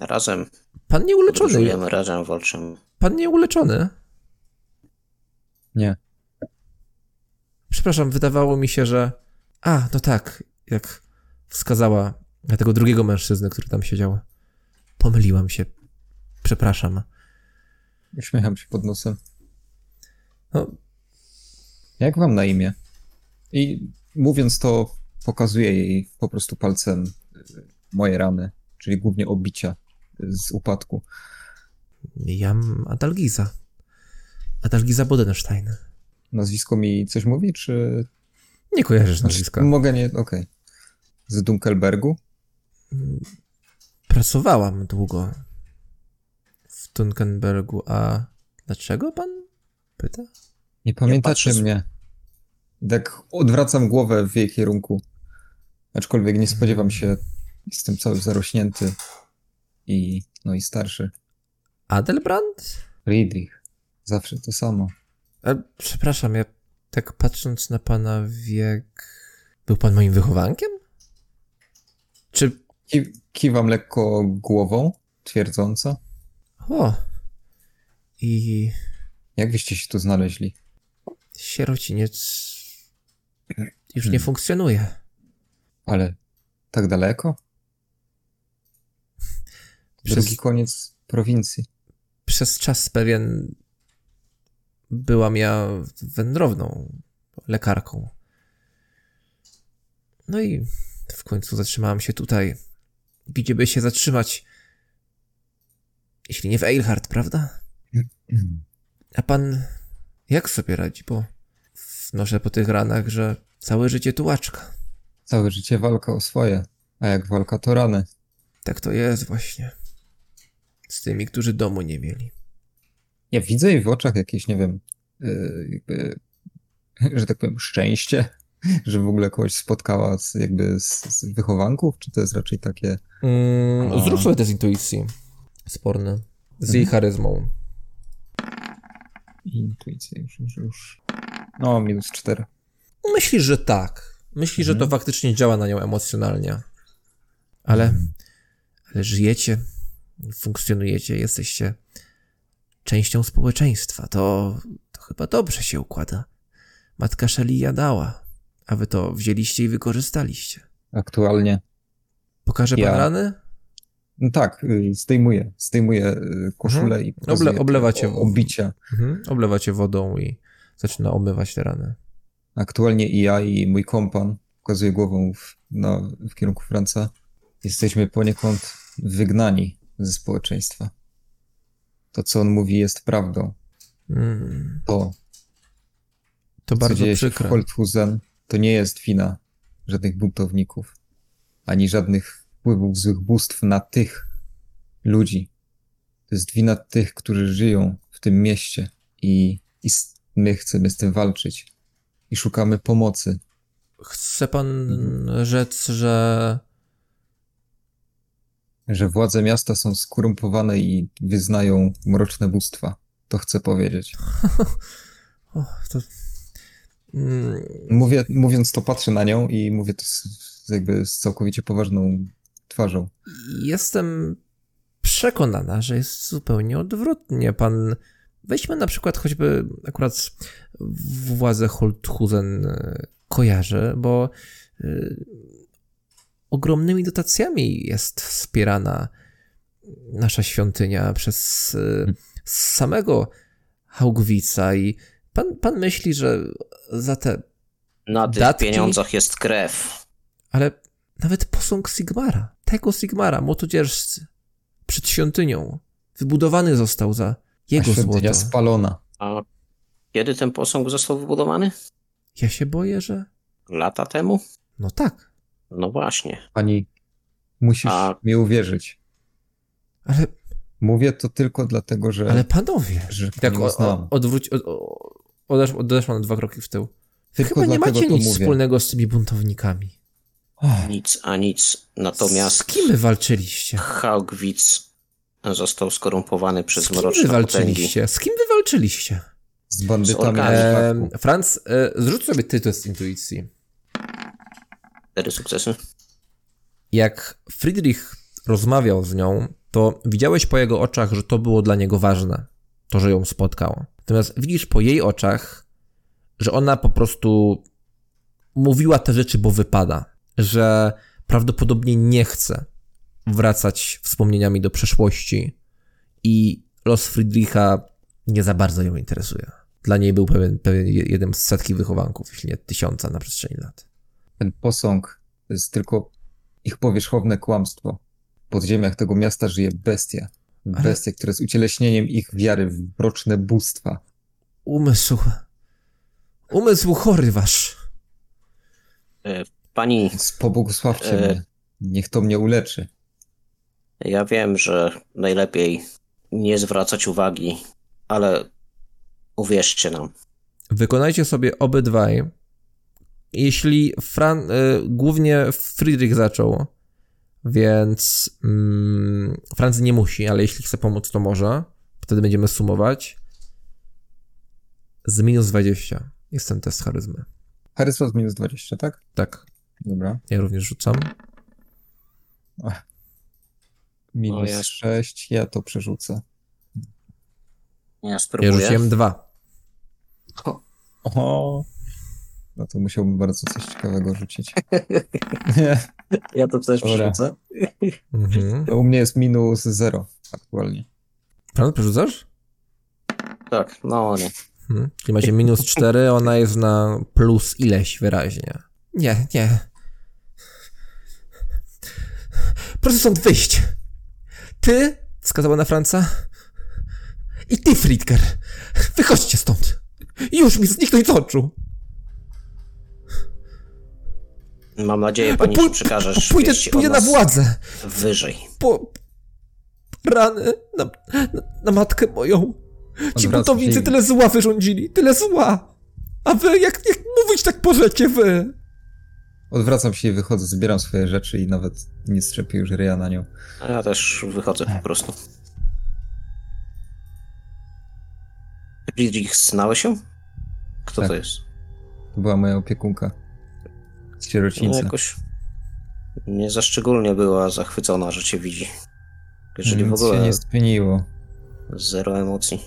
Razem 0.00 0.46
Pan 0.88 1.04
nie 1.04 1.16
uleczony. 1.16 1.48
podróżujemy, 1.50 1.88
razem 1.88 2.24
walczymy. 2.24 2.76
Pan 2.98 3.16
nie 3.16 3.30
uleczony. 3.30 3.88
Nie. 5.74 5.96
Przepraszam, 7.70 8.10
wydawało 8.10 8.56
mi 8.56 8.68
się, 8.68 8.86
że. 8.86 9.12
A, 9.60 9.88
no 9.94 10.00
tak, 10.00 10.44
jak 10.66 11.02
wskazała 11.48 12.14
na 12.44 12.56
tego 12.56 12.72
drugiego 12.72 13.04
mężczyznę, 13.04 13.48
który 13.50 13.68
tam 13.68 13.82
siedział. 13.82 14.18
Pomyliłam 14.98 15.48
się. 15.48 15.64
Przepraszam. 16.42 17.02
Uśmiecham 18.18 18.56
się 18.56 18.66
pod 18.68 18.84
nosem. 18.84 19.16
No, 20.54 20.66
Jak 22.00 22.18
wam 22.18 22.34
na 22.34 22.44
imię? 22.44 22.72
I 23.52 23.88
mówiąc 24.14 24.58
to, 24.58 24.96
pokazuję 25.24 25.72
jej 25.72 26.10
po 26.18 26.28
prostu 26.28 26.56
palcem 26.56 27.04
y, 27.36 27.42
moje 27.92 28.18
rany, 28.18 28.50
czyli 28.78 28.98
głównie 28.98 29.26
obicia 29.26 29.76
z 30.20 30.50
upadku. 30.52 31.02
jam 32.16 32.84
Adalgiza. 32.88 33.50
Adalgiza 34.62 35.04
Bodenstein. 35.04 35.70
nazwisko 36.32 36.76
mi 36.76 37.06
coś 37.06 37.24
mówi, 37.24 37.52
czy... 37.52 38.04
Nie 38.76 38.84
kojarzysz 38.84 39.22
nazwiska. 39.22 39.64
Mogę 39.64 39.92
nie... 39.92 40.12
Okej. 40.12 40.46
Z 41.28 41.42
Dunkelbergu? 41.42 42.16
Pracowałam 44.08 44.86
długo 44.86 45.34
w 46.68 46.92
Dunkenbergu, 46.92 47.82
a 47.86 48.26
dlaczego 48.66 49.12
pan 49.12 49.28
pyta? 49.96 50.22
Nie 50.84 50.94
pamiętacie 50.94 51.50
patrzę- 51.50 51.62
mnie. 51.62 51.82
Tak 52.90 53.22
odwracam 53.32 53.88
głowę 53.88 54.26
w 54.26 54.36
jej 54.36 54.50
kierunku. 54.50 55.02
Aczkolwiek 55.94 56.38
nie 56.38 56.46
spodziewam 56.46 56.90
się, 56.90 57.16
jestem 57.66 57.96
cały 57.96 58.20
zarośnięty 58.20 58.92
i 59.86 60.22
no 60.44 60.54
i 60.54 60.60
starszy. 60.60 61.10
Adelbrand? 61.88 62.82
Friedrich. 63.04 63.62
Zawsze 64.04 64.38
to 64.38 64.52
samo. 64.52 64.86
A, 65.42 65.54
przepraszam, 65.78 66.34
ja 66.34 66.44
tak 66.90 67.12
patrząc 67.12 67.70
na 67.70 67.78
pana 67.78 68.24
wiek... 68.28 69.08
Był 69.66 69.76
pan 69.76 69.94
moim 69.94 70.12
wychowankiem? 70.12 70.68
Czy... 72.30 72.68
Ki 72.86 73.12
kiwam 73.32 73.66
lekko 73.66 74.24
głową, 74.26 74.92
twierdząco. 75.24 75.96
O... 76.68 76.94
I... 78.20 78.70
Jak 79.36 79.52
wyście 79.52 79.76
się 79.76 79.88
tu 79.88 79.98
znaleźli? 79.98 80.54
Sierociniec... 81.38 82.57
Już 83.94 84.04
nie 84.04 84.10
Hmm. 84.10 84.20
funkcjonuje. 84.20 84.86
Ale 85.86 86.14
tak 86.70 86.86
daleko? 86.88 87.36
Przez, 90.04 90.24
Drugi 90.24 90.36
koniec 90.36 90.94
prowincji. 91.06 91.64
przez 92.24 92.58
czas 92.58 92.88
pewien 92.90 93.54
byłam 94.90 95.36
ja 95.36 95.68
wędrowną 96.02 96.92
lekarką. 97.48 98.08
No 100.28 100.40
i 100.40 100.66
w 101.12 101.24
końcu 101.24 101.56
zatrzymałam 101.56 102.00
się 102.00 102.12
tutaj, 102.12 102.54
gdzie 103.26 103.54
by 103.54 103.66
się 103.66 103.80
zatrzymać, 103.80 104.44
jeśli 106.28 106.50
nie 106.50 106.58
w 106.58 106.62
Eilhart, 106.62 107.08
prawda? 107.08 107.60
A 109.14 109.22
pan 109.22 109.62
jak 110.30 110.50
sobie 110.50 110.76
radzi, 110.76 111.04
bo 111.06 111.24
noszę 112.12 112.40
po 112.40 112.50
tych 112.50 112.68
ranach, 112.68 113.08
że 113.08 113.36
całe 113.58 113.88
życie 113.88 114.12
tułaczka. 114.12 114.70
Całe 115.24 115.50
życie 115.50 115.78
walka 115.78 116.12
o 116.12 116.20
swoje, 116.20 116.64
a 117.00 117.06
jak 117.06 117.26
walka 117.26 117.58
to 117.58 117.74
rany. 117.74 118.04
Tak 118.64 118.80
to 118.80 118.92
jest 118.92 119.26
właśnie. 119.26 119.70
Z 120.88 121.02
tymi, 121.02 121.26
którzy 121.26 121.52
domu 121.52 121.82
nie 121.82 121.98
mieli. 121.98 122.30
Ja 123.32 123.40
widzę 123.40 123.72
jej 123.72 123.82
w 123.82 123.88
oczach 123.88 124.16
jakieś, 124.16 124.48
nie 124.48 124.56
wiem, 124.56 124.80
yy, 125.20 125.68
jakby, 125.72 126.20
że 127.14 127.26
tak 127.26 127.38
powiem, 127.38 127.58
szczęście, 127.58 128.28
że 128.86 129.00
w 129.00 129.08
ogóle 129.08 129.30
kogoś 129.30 129.54
spotkała 129.54 130.18
z, 130.18 130.34
jakby 130.34 130.80
z, 130.80 131.04
z 131.04 131.34
wychowanków, 131.34 131.98
czy 131.98 132.10
to 132.10 132.20
jest 132.20 132.32
raczej 132.32 132.58
takie... 132.58 132.98
Mm, 133.22 133.92
A. 133.92 134.04
zrób 134.04 134.20
sobie 134.20 134.36
test 134.36 134.50
intuicji. 134.50 135.04
Sporny. 135.68 136.18
Z 136.58 136.72
jej 136.72 136.86
charyzmą. 136.86 137.48
Intuicja, 139.44 140.22
już, 140.22 140.40
już, 140.40 140.56
już. 140.56 141.02
No, 141.58 141.80
minus 141.80 142.10
cztery. 142.12 142.44
Myślisz, 143.14 143.42
że 143.42 143.58
tak. 143.58 144.18
Myślisz, 144.34 144.66
że 144.66 144.74
to 144.74 144.84
Mhm. 144.84 144.90
faktycznie 144.90 145.34
działa 145.34 145.56
na 145.56 145.68
nią 145.68 145.78
emocjonalnie. 145.80 146.56
Ale, 147.64 147.94
ale 148.94 149.04
żyjecie, 149.04 149.58
funkcjonujecie, 150.34 151.16
jesteście 151.16 151.74
częścią 152.84 153.22
społeczeństwa. 153.22 154.06
To, 154.06 154.58
to 154.92 155.00
chyba 155.02 155.26
dobrze 155.26 155.62
się 155.62 155.80
układa. 155.80 156.24
Matka 156.98 157.28
Shelly 157.28 157.72
dała, 157.72 158.22
a 158.66 158.76
wy 158.76 158.86
to 158.86 159.12
wzięliście 159.12 159.64
i 159.64 159.68
wykorzystaliście. 159.68 160.60
Aktualnie. 160.92 161.60
Pokaże 162.44 162.76
pan 162.76 162.84
Ja- 162.84 162.98
rany? 162.98 163.32
No 164.18 164.30
tak, 164.30 164.62
yy, 164.62 164.94
zdejmuję, 164.94 165.52
zdejmuję 165.58 166.00
yy, 166.00 166.52
koszulę 166.58 167.02
i 167.02 167.12
pokazuję 167.12 167.50
Oble- 167.50 167.60
oblewa 167.60 167.92
te 167.92 167.98
cię 168.00 168.08
o- 168.08 168.12
w- 168.12 168.16
obicia. 168.16 168.72
Mhm. 168.92 169.22
Oblewa 169.28 169.58
cię 169.58 169.72
wodą 169.72 170.16
i 170.16 170.38
zaczyna 170.78 171.12
omywać 171.12 171.54
te 171.54 171.62
rany. 171.62 171.94
Aktualnie 172.54 173.08
i 173.08 173.20
ja, 173.22 173.40
i 173.40 173.66
mój 173.66 173.84
kompan, 173.84 174.36
pokazuję 174.62 174.92
głową 174.92 175.32
w, 175.34 175.56
na, 175.70 176.00
w 176.30 176.34
kierunku 176.34 176.62
Franca, 176.62 177.10
jesteśmy 177.64 178.06
poniekąd 178.06 178.74
wygnani 178.98 179.78
ze 179.98 180.12
społeczeństwa. 180.12 180.90
To, 182.12 182.22
co 182.22 182.40
on 182.40 182.50
mówi, 182.50 182.78
jest 182.78 183.04
prawdą. 183.04 183.52
Mm, 184.10 184.80
To, 184.84 185.12
to 186.64 186.74
co 186.74 186.76
bardzo 186.76 186.94
dzieje 186.94 187.16
się 187.16 187.30
w 187.30 187.30
przykre. 187.30 187.48
Holthusen, 187.48 188.20
to 188.46 188.56
nie 188.56 188.72
jest 188.72 189.00
wina 189.00 189.36
żadnych 189.86 190.18
buntowników, 190.18 190.96
ani 191.66 191.88
żadnych 191.88 192.44
wpływów 192.60 192.96
złych 192.96 193.20
bóstw 193.20 193.62
na 193.62 193.80
tych 193.80 194.26
ludzi. 195.04 195.50
To 196.26 196.34
jest 196.34 196.52
wina 196.52 196.76
tych, 196.76 197.14
którzy 197.14 197.54
żyją 197.54 197.96
w 198.10 198.20
tym 198.20 198.42
mieście 198.42 198.90
i, 199.22 199.60
i 199.82 199.90
my 200.38 200.54
chcemy 200.54 200.90
z 200.90 200.96
tym 200.96 201.12
walczyć. 201.12 201.72
I 202.30 202.36
szukamy 202.36 202.78
pomocy. 202.78 203.38
Chce 204.04 204.48
pan 204.48 204.66
Mhm. 204.92 205.44
rzec, 205.44 205.86
że 205.86 206.58
Że 208.88 209.08
władze 209.08 209.42
miasta 209.42 209.74
są 209.74 209.94
skorumpowane 209.94 210.78
i 210.78 211.08
wyznają 211.20 211.92
mroczne 212.06 212.48
bóstwa. 212.48 212.96
To 213.28 213.38
chcę 213.38 213.60
powiedzieć. 213.60 214.16
O, 215.54 215.64
to... 215.90 215.98
Mm, 217.14 217.62
Mówię, 217.90 218.24
mówiąc 218.28 218.72
to, 218.72 218.82
patrzę 218.82 219.10
na 219.10 219.24
nią 219.24 219.48
i 219.48 219.70
mówię 219.70 219.94
to 219.94 220.04
z, 220.04 220.22
z 220.64 220.68
jakby 220.68 221.06
z 221.06 221.18
całkowicie 221.18 221.62
poważną 221.62 222.26
twarzą. 222.68 223.08
Jestem 223.62 224.36
przekonana, 225.02 225.82
że 225.82 225.96
jest 225.96 226.28
zupełnie 226.28 226.78
odwrotnie. 226.78 227.52
Pan. 227.52 227.96
Weźmy 228.48 228.76
na 228.76 228.86
przykład 228.86 229.16
choćby 229.18 229.64
akurat 229.88 230.30
władzę 231.26 231.68
Holthusen 231.68 232.66
e, 232.66 233.06
kojarzę, 233.28 233.94
bo 233.96 234.30
y, 234.80 235.24
ogromnymi 236.50 237.04
dotacjami 237.04 237.86
jest 237.86 238.20
wspierana 238.20 239.08
nasza 240.12 240.42
świątynia 240.42 241.12
przez 241.12 241.74
y, 241.74 242.14
samego 242.44 243.30
Haugwica 243.86 244.74
i 244.74 244.96
pan, 245.32 245.56
pan 245.56 245.78
myśli, 245.78 246.14
że 246.14 246.38
za 246.92 247.16
te 247.16 247.42
Na 248.06 248.28
tych 248.28 248.40
Datki? 248.40 248.64
pieniądzach 248.64 249.12
jest 249.12 249.36
krew. 249.36 250.06
Ale 250.50 250.70
nawet 251.18 251.44
posąg 251.44 251.88
Sigmara, 251.88 252.56
tego 252.64 252.92
Sigmara, 252.92 253.40
motodzierżcy, 253.40 254.26
przed 254.86 255.08
świątynią, 255.08 255.78
wybudowany 256.18 256.76
został 256.76 257.12
za 257.12 257.36
jego 257.70 257.92
świątynia 257.92 258.32
złoto. 258.32 258.48
spalona. 258.48 258.98
A 259.18 259.40
kiedy 260.12 260.34
ten 260.34 260.52
posąg 260.52 260.90
został 260.90 261.18
wybudowany? 261.18 261.70
Ja 262.42 262.48
się 262.48 262.66
boję, 262.66 263.00
że... 263.00 263.24
Lata 263.68 264.06
temu? 264.06 264.40
No 264.78 264.90
tak, 264.90 265.30
No 265.70 265.90
właśnie. 265.90 266.38
Pani, 266.52 266.86
musisz 267.60 267.90
A- 267.90 268.14
mi 268.24 268.36
uwierzyć. 268.36 269.00
ale, 270.04 270.26
Mówię 270.80 271.12
to 271.12 271.28
tylko 271.28 271.66
dlatego, 271.66 272.12
że, 272.12 272.30
ale 272.30 272.44
panowie, 272.44 273.06
że 273.10 273.30
tak 273.30 273.58
o, 273.60 274.06
odwróć, 274.10 274.48
o, 274.52 274.56
o, 274.64 274.98
odesz, 275.48 275.70
odeszła 275.70 276.14
na 276.14 276.20
dwa 276.20 276.36
kroki 276.36 276.60
w 276.60 276.68
tył. 276.68 276.88
Tylko 277.34 277.54
Chyba 277.60 277.66
nie 277.66 277.78
macie 277.78 278.00
nic 278.00 278.10
mówię. 278.10 278.24
wspólnego 278.40 278.80
z 278.80 278.88
tymi 278.90 279.06
buntownikami. 279.06 279.98
Och, 280.56 280.88
Nic 280.88 281.18
a 281.22 281.36
nic. 281.36 281.62
Z 281.70 281.86
Natomiast 281.96 282.66
kim 282.66 282.88
wy 282.88 282.96
walczyliście? 282.96 283.76
Haugwitz 283.76 284.87
został 285.44 285.90
skorumpowany 285.90 286.64
przez 286.64 286.84
Z 286.84 286.88
kim 286.88 286.96
wy 286.96 287.02
mroczne 287.02 287.22
potęgi. 287.22 287.42
walczyliście? 287.42 288.08
Z 288.08 288.18
kim 288.20 288.32
wy 288.38 288.54
walczyliście? 288.54 289.20
z 289.68 289.82
bandytami 289.84 290.38
E. 290.42 290.94
Franz, 291.18 291.60
e, 291.66 291.92
zrzuć 292.02 292.24
sobie 292.24 292.42
ty 292.44 292.60
test 292.60 292.86
intuicji. 292.86 293.48
Cztery 295.12 295.30
sukcesy. 295.30 295.74
jak 296.92 297.38
Friedrich 297.52 298.16
rozmawiał 298.46 299.04
z 299.04 299.14
nią, 299.14 299.48
to 299.70 300.00
widziałeś 300.04 300.46
po 300.46 300.58
jego 300.58 300.80
oczach, 300.80 301.12
że 301.12 301.22
to 301.22 301.38
było 301.38 301.62
dla 301.62 301.74
niego 301.74 301.98
ważne, 301.98 302.46
to, 302.88 303.00
że 303.00 303.10
ją 303.10 303.24
spotkał. 303.24 303.84
Natomiast 303.98 304.32
widzisz 304.36 304.66
po 304.66 304.80
jej 304.80 305.00
oczach, 305.02 305.66
że 306.40 306.52
ona 306.52 306.76
po 306.76 306.88
prostu 306.88 307.62
mówiła 308.54 308.98
te 308.98 309.12
rzeczy, 309.12 309.38
bo 309.38 309.50
wypada, 309.50 310.04
że 310.38 310.92
prawdopodobnie 311.26 311.96
nie 311.96 312.24
chce 312.24 312.64
wracać 313.32 314.00
wspomnieniami 314.02 314.60
do 314.60 314.70
przeszłości 314.70 315.58
i 316.24 316.62
los 316.84 317.06
Friedricha 317.06 317.80
nie 318.26 318.42
za 318.42 318.54
bardzo 318.54 318.82
ją 318.82 318.96
interesuje. 318.96 319.50
Dla 319.82 319.96
niej 319.96 320.12
był 320.12 320.26
pewien, 320.26 320.58
pewien 320.58 320.86
jeden 320.86 321.34
z 321.34 321.38
setki 321.38 321.74
wychowanków, 321.74 322.32
jeśli 322.32 322.50
nie 322.50 322.56
tysiąca 322.56 323.10
na 323.10 323.18
przestrzeni 323.18 323.56
lat. 323.60 323.86
Ten 324.38 324.52
posąg 324.52 325.20
to 325.48 325.54
jest 325.54 325.72
tylko 325.72 326.10
ich 326.64 326.76
powierzchowne 326.76 327.38
kłamstwo. 327.38 327.98
W 328.46 328.48
podziemiach 328.48 328.96
tego 328.96 329.14
miasta 329.16 329.48
żyje 329.48 329.68
bestia. 329.74 330.28
Ale- 330.74 330.82
Bestia, 330.82 331.12
która 331.12 331.30
jest 331.30 331.40
ucieleśnieniem 331.40 332.08
ich 332.08 332.28
wiary 332.32 332.66
w 332.70 332.80
mroczne 332.98 333.38
bóstwa. 333.38 334.00
umysł 334.64 335.18
Umysł 336.50 336.94
chory 336.94 337.32
wasz. 337.32 337.76
E, 339.24 339.42
Pani, 339.74 340.10
Pobłogosławcie 340.38 341.24
E. 341.24 341.32
mnie. 341.32 341.44
Niech 341.80 342.08
to 342.08 342.20
mnie 342.20 342.38
uleczy. 342.38 342.88
Ja 344.00 344.24
wiem, 344.24 344.58
że 344.58 345.00
najlepiej 345.14 345.84
nie 346.32 346.58
zwracać 346.58 347.08
uwagi, 347.08 347.56
ale 348.08 348.44
uwierzcie 349.36 349.90
nam. 349.90 350.08
Wykonajcie 350.70 351.24
sobie 351.24 351.58
obydwaj. 351.58 352.22
Jeśli 353.32 353.94
Fran... 354.00 354.50
Y, 354.50 354.80
głównie 354.84 355.46
Friedrich 355.52 356.14
zaczął, 356.14 356.66
więc 357.44 358.30
mm, 358.44 359.40
Franz 359.56 359.80
nie 359.80 359.92
musi, 359.92 360.28
ale 360.28 360.42
jeśli 360.42 360.64
chce 360.64 360.78
pomóc, 360.78 361.10
to 361.10 361.20
może. 361.20 361.62
Wtedy 362.00 362.22
będziemy 362.22 362.48
sumować. 362.48 363.18
Z 365.06 365.20
minus 365.20 365.46
20 365.46 366.10
jest 366.32 366.48
ten 366.48 366.60
test 366.60 366.82
charyzmy. 366.82 367.24
Charyzma 367.74 368.08
z 368.08 368.14
minus 368.14 368.34
20, 368.34 368.76
tak? 368.76 369.02
Tak, 369.14 369.46
Dobra. 369.80 370.18
ja 370.30 370.40
również 370.40 370.64
rzucam. 370.64 370.94
Minus 374.18 374.48
jest. 374.50 374.64
6, 374.64 375.30
ja 375.30 375.46
to 375.46 375.62
przerzucę. 375.62 376.20
Ja 378.02 378.10
Ja 378.10 378.18
spróbuję. 378.18 378.52
rzuciłem 378.52 378.88
dwa. 378.88 379.28
Oho. 381.04 381.64
No 382.56 382.66
to 382.66 382.78
musiałbym 382.78 383.18
bardzo 383.18 383.46
coś 383.52 383.64
ciekawego 383.64 384.14
rzucić. 384.14 384.54
Ja 386.34 386.48
to 386.48 386.58
też 386.58 386.80
Dobra. 386.80 387.10
przerzucę. 387.10 387.34
Mhm. 388.14 388.66
To 388.66 388.76
u 388.76 388.84
mnie 388.84 388.98
jest 388.98 389.16
minus 389.16 389.62
0 389.62 390.06
aktualnie. 390.32 390.84
Franz, 391.54 391.74
przerzucasz? 391.74 392.26
Tak, 393.50 393.76
no 393.84 394.16
nie. 394.16 394.30
Hmm. 394.68 394.90
Czyli 394.96 395.12
macie 395.14 395.32
minus 395.32 395.64
4, 395.64 396.12
ona 396.12 396.36
jest 396.36 396.56
na 396.56 397.00
plus 397.14 397.60
ileś 397.60 397.98
wyraźnie. 397.98 398.58
Nie, 398.94 399.26
nie. 399.34 399.58
Proszę 402.80 402.98
stąd 402.98 403.18
wyjść. 403.18 403.62
Ty, 404.60 404.96
wskazała 405.20 405.56
na 405.56 405.64
Franca. 405.64 406.08
I 407.50 407.58
ty, 407.58 407.74
Friedker. 407.74 408.20
Wychodźcie 408.96 409.38
stąd. 409.38 409.80
Już 410.32 410.58
mi 410.58 410.66
zniknąć 410.66 411.06
z 411.06 411.10
oczu. 411.10 411.50
Mam 414.78 415.00
nadzieję, 415.00 415.36
pani, 415.36 415.56
że 415.56 415.62
Pój- 415.62 415.70
przekażesz 415.70 416.28
pójdę, 416.28 416.52
pójdę 416.72 416.88
na 416.88 417.00
władzę. 417.00 417.54
wyżej. 417.84 418.36
Po 418.58 418.92
rany 420.10 420.52
na, 420.78 420.84
na, 421.34 421.42
na 421.64 421.72
matkę 421.72 422.06
moją. 422.06 422.54
Ci 423.16 423.28
i- 423.80 423.82
tyle 423.82 424.02
zła 424.02 424.28
wyrządzili, 424.28 424.90
tyle 424.90 425.14
zła. 425.14 425.74
A 426.24 426.34
wy, 426.34 426.58
jak, 426.58 426.82
jak 426.88 426.98
mówić 427.24 427.42
tak 427.42 427.64
możecie 427.64 428.08
wy? 428.08 428.52
Odwracam 429.50 429.94
się 429.94 430.08
i 430.08 430.12
wychodzę, 430.12 430.46
zbieram 430.46 430.80
swoje 430.80 431.08
rzeczy 431.08 431.38
i 431.38 431.46
nawet 431.46 431.74
nie 432.08 432.22
strzepię 432.22 432.58
już 432.58 432.70
ryja 432.70 432.96
na 432.96 433.08
nią. 433.08 433.24
A 433.62 433.72
ja 433.72 433.82
też 433.82 434.24
wychodzę 434.32 434.66
po 434.66 434.82
prostu. 434.82 435.12
Friedrich, 438.94 439.36
znałeś 439.36 439.80
się? 439.80 439.96
Kto 440.84 441.00
Tak. 441.02 441.08
to 441.10 441.14
jest? 441.14 441.30
To 442.14 442.20
była 442.20 442.36
moja 442.36 442.56
opiekunka. 442.56 443.10
Z 444.18 444.24
No, 444.26 444.30
sierocińca. 444.30 444.78
jakoś 444.78 445.16
nie 446.26 446.50
za 446.50 446.62
szczególnie 446.62 447.14
była 447.14 447.50
zachwycona, 447.50 448.10
że 448.10 448.22
cię 448.22 448.38
widzi. 448.38 448.68
Jeżeli 449.58 449.84
w 449.84 449.90
Nic 449.90 450.02
ogóle 450.02 450.18
się 450.18 450.24
nie 450.24 450.32
zmieniło. 450.32 451.04
zero 451.76 452.18
emocji. 452.20 452.60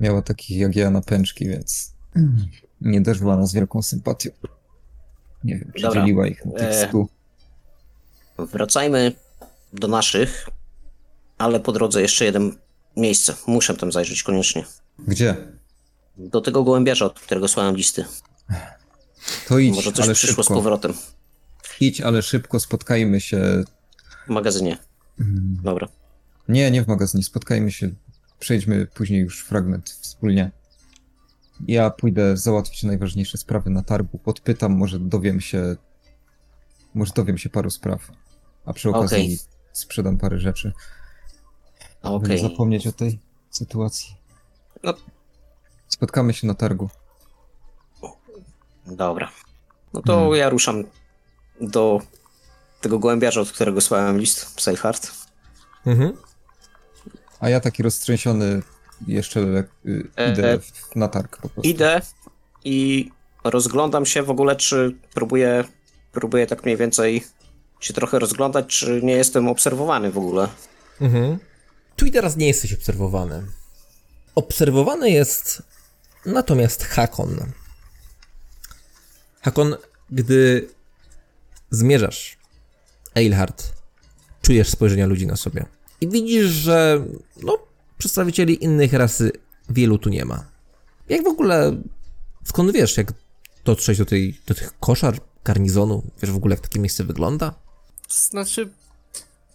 Miała 0.00 0.22
takich 0.22 0.58
jak 0.58 0.76
ja 0.76 0.90
napęczki, 0.90 1.48
więc 1.48 1.94
nie 2.80 3.00
darzyła 3.00 3.36
nas 3.36 3.52
wielką 3.52 3.82
sympatią. 3.82 4.30
Nie 5.44 5.58
wiem, 5.58 5.72
czy 5.76 5.82
Dobra. 5.82 6.00
dzieliła 6.00 6.26
ich 6.26 6.44
na 6.44 6.52
tych 6.52 6.62
E, 6.68 6.88
stu. 6.88 7.08
Wracajmy 8.38 9.12
do 9.72 9.88
naszych, 9.88 10.48
ale 11.38 11.60
po 11.60 11.72
drodze 11.72 12.02
jeszcze 12.02 12.24
jedno 12.24 12.50
miejsce. 12.96 13.34
Muszę 13.46 13.74
tam 13.76 13.92
zajrzeć 13.92 14.22
koniecznie. 14.22 14.64
Gdzie? 14.98 15.36
Do 16.16 16.40
tego 16.40 16.64
gołębiarza, 16.64 17.04
od 17.06 17.20
którego 17.20 17.48
słałem 17.48 17.76
listy. 17.76 18.04
To 19.48 19.58
idź, 19.58 19.74
Może 19.76 19.92
coś 19.92 20.04
ale 20.04 20.14
przyszło 20.14 20.42
z 20.42 20.46
szybko. 20.46 20.54
powrotem. 20.54 20.92
Idź, 21.80 22.00
ale 22.00 22.22
szybko, 22.22 22.60
spotkajmy 22.60 23.20
się. 23.20 23.64
W 24.26 24.30
magazynie. 24.30 24.78
Dobra. 25.62 25.88
Nie, 26.48 26.70
nie 26.70 26.82
w 26.84 26.86
magazynie, 26.88 27.24
spotkajmy 27.24 27.72
się. 27.72 27.90
Przejdźmy 28.38 28.86
później 28.86 29.20
już 29.20 29.44
fragment 29.44 29.90
wspólnie. 29.90 30.50
Ja 31.68 31.90
pójdę 31.90 32.36
załatwić 32.36 32.82
najważniejsze 32.82 33.38
sprawy 33.38 33.70
na 33.70 33.82
targu. 33.82 34.18
Podpytam, 34.18 34.72
może 34.72 34.98
dowiem 34.98 35.40
się. 35.40 35.76
Może 36.94 37.12
dowiem 37.16 37.38
się 37.38 37.50
paru 37.50 37.70
spraw. 37.70 38.10
A 38.64 38.72
przy 38.72 38.90
okazji 38.90 39.16
Okej. 39.16 39.38
sprzedam 39.72 40.18
parę 40.18 40.38
rzeczy. 40.38 40.72
Okej. 42.02 42.38
Żeby 42.38 42.50
zapomnieć 42.50 42.86
o 42.86 42.92
tej 42.92 43.18
sytuacji. 43.50 44.16
No. 44.82 44.94
Spotkamy 45.88 46.32
się 46.34 46.46
na 46.46 46.54
targu. 46.54 46.90
Dobra. 48.86 49.30
No 49.92 50.02
to 50.02 50.14
Hmm. 50.14 50.36
ja 50.36 50.48
ruszam 50.50 50.84
do 51.60 52.00
tego 52.80 52.98
gołębiarza, 52.98 53.40
od 53.40 53.52
którego 53.52 53.80
słałem 53.80 54.18
list, 54.18 54.60
Seilhart. 54.60 55.12
Mhm. 55.86 56.12
A 57.40 57.48
ja 57.48 57.60
taki 57.60 57.82
roztrzęsiony 57.82 58.62
jeszcze 59.06 59.40
y, 59.40 59.64
E, 60.16 60.32
idę 60.32 60.52
e. 60.52 60.58
w- 60.58 60.96
na 60.96 61.08
targ 61.08 61.36
po 61.36 61.48
prostu. 61.48 61.70
Idę 61.70 62.00
i 62.64 63.10
rozglądam 63.44 64.06
się 64.06 64.22
w 64.22 64.30
ogóle, 64.30 64.56
czy 64.56 64.96
próbuję, 65.14 65.64
próbuję 66.12 66.46
tak 66.46 66.64
mniej 66.64 66.76
więcej 66.76 67.24
się 67.80 67.94
trochę 67.94 68.18
rozglądać, 68.18 68.66
czy 68.66 69.00
nie 69.02 69.12
jestem 69.12 69.48
obserwowany 69.48 70.10
w 70.10 70.18
ogóle. 70.18 70.48
Mhm. 71.00 71.38
Tu 71.96 72.06
i 72.06 72.10
teraz 72.10 72.36
nie 72.36 72.46
jesteś 72.46 72.72
obserwowany. 72.72 73.46
Obserwowany 74.34 75.10
jest 75.10 75.62
natomiast 76.26 76.84
Hakon. 76.84 77.52
Hakon, 79.40 79.76
gdy 80.10 80.68
zmierzasz 81.70 82.36
Eilhart, 83.14 83.72
czujesz 84.42 84.68
spojrzenia 84.68 85.06
ludzi 85.06 85.26
na 85.26 85.36
sobie. 85.36 85.64
I 86.00 86.08
widzisz, 86.08 86.46
że 86.46 87.04
no, 87.42 87.58
przedstawicieli 88.00 88.64
innych 88.64 88.92
rasy 88.92 89.32
wielu 89.68 89.98
tu 89.98 90.08
nie 90.08 90.24
ma. 90.24 90.44
Jak 91.08 91.24
w 91.24 91.26
ogóle, 91.26 91.82
skąd 92.44 92.72
wiesz, 92.72 92.96
jak 92.96 93.12
dotrzeć 93.64 93.98
do, 93.98 94.04
tej, 94.04 94.40
do 94.46 94.54
tych 94.54 94.78
koszar, 94.80 95.20
garnizonu? 95.44 96.02
Wiesz 96.22 96.30
w 96.30 96.36
ogóle, 96.36 96.54
jak 96.54 96.60
takie 96.60 96.78
miejsce 96.78 97.04
wygląda? 97.04 97.54
Znaczy, 98.08 98.70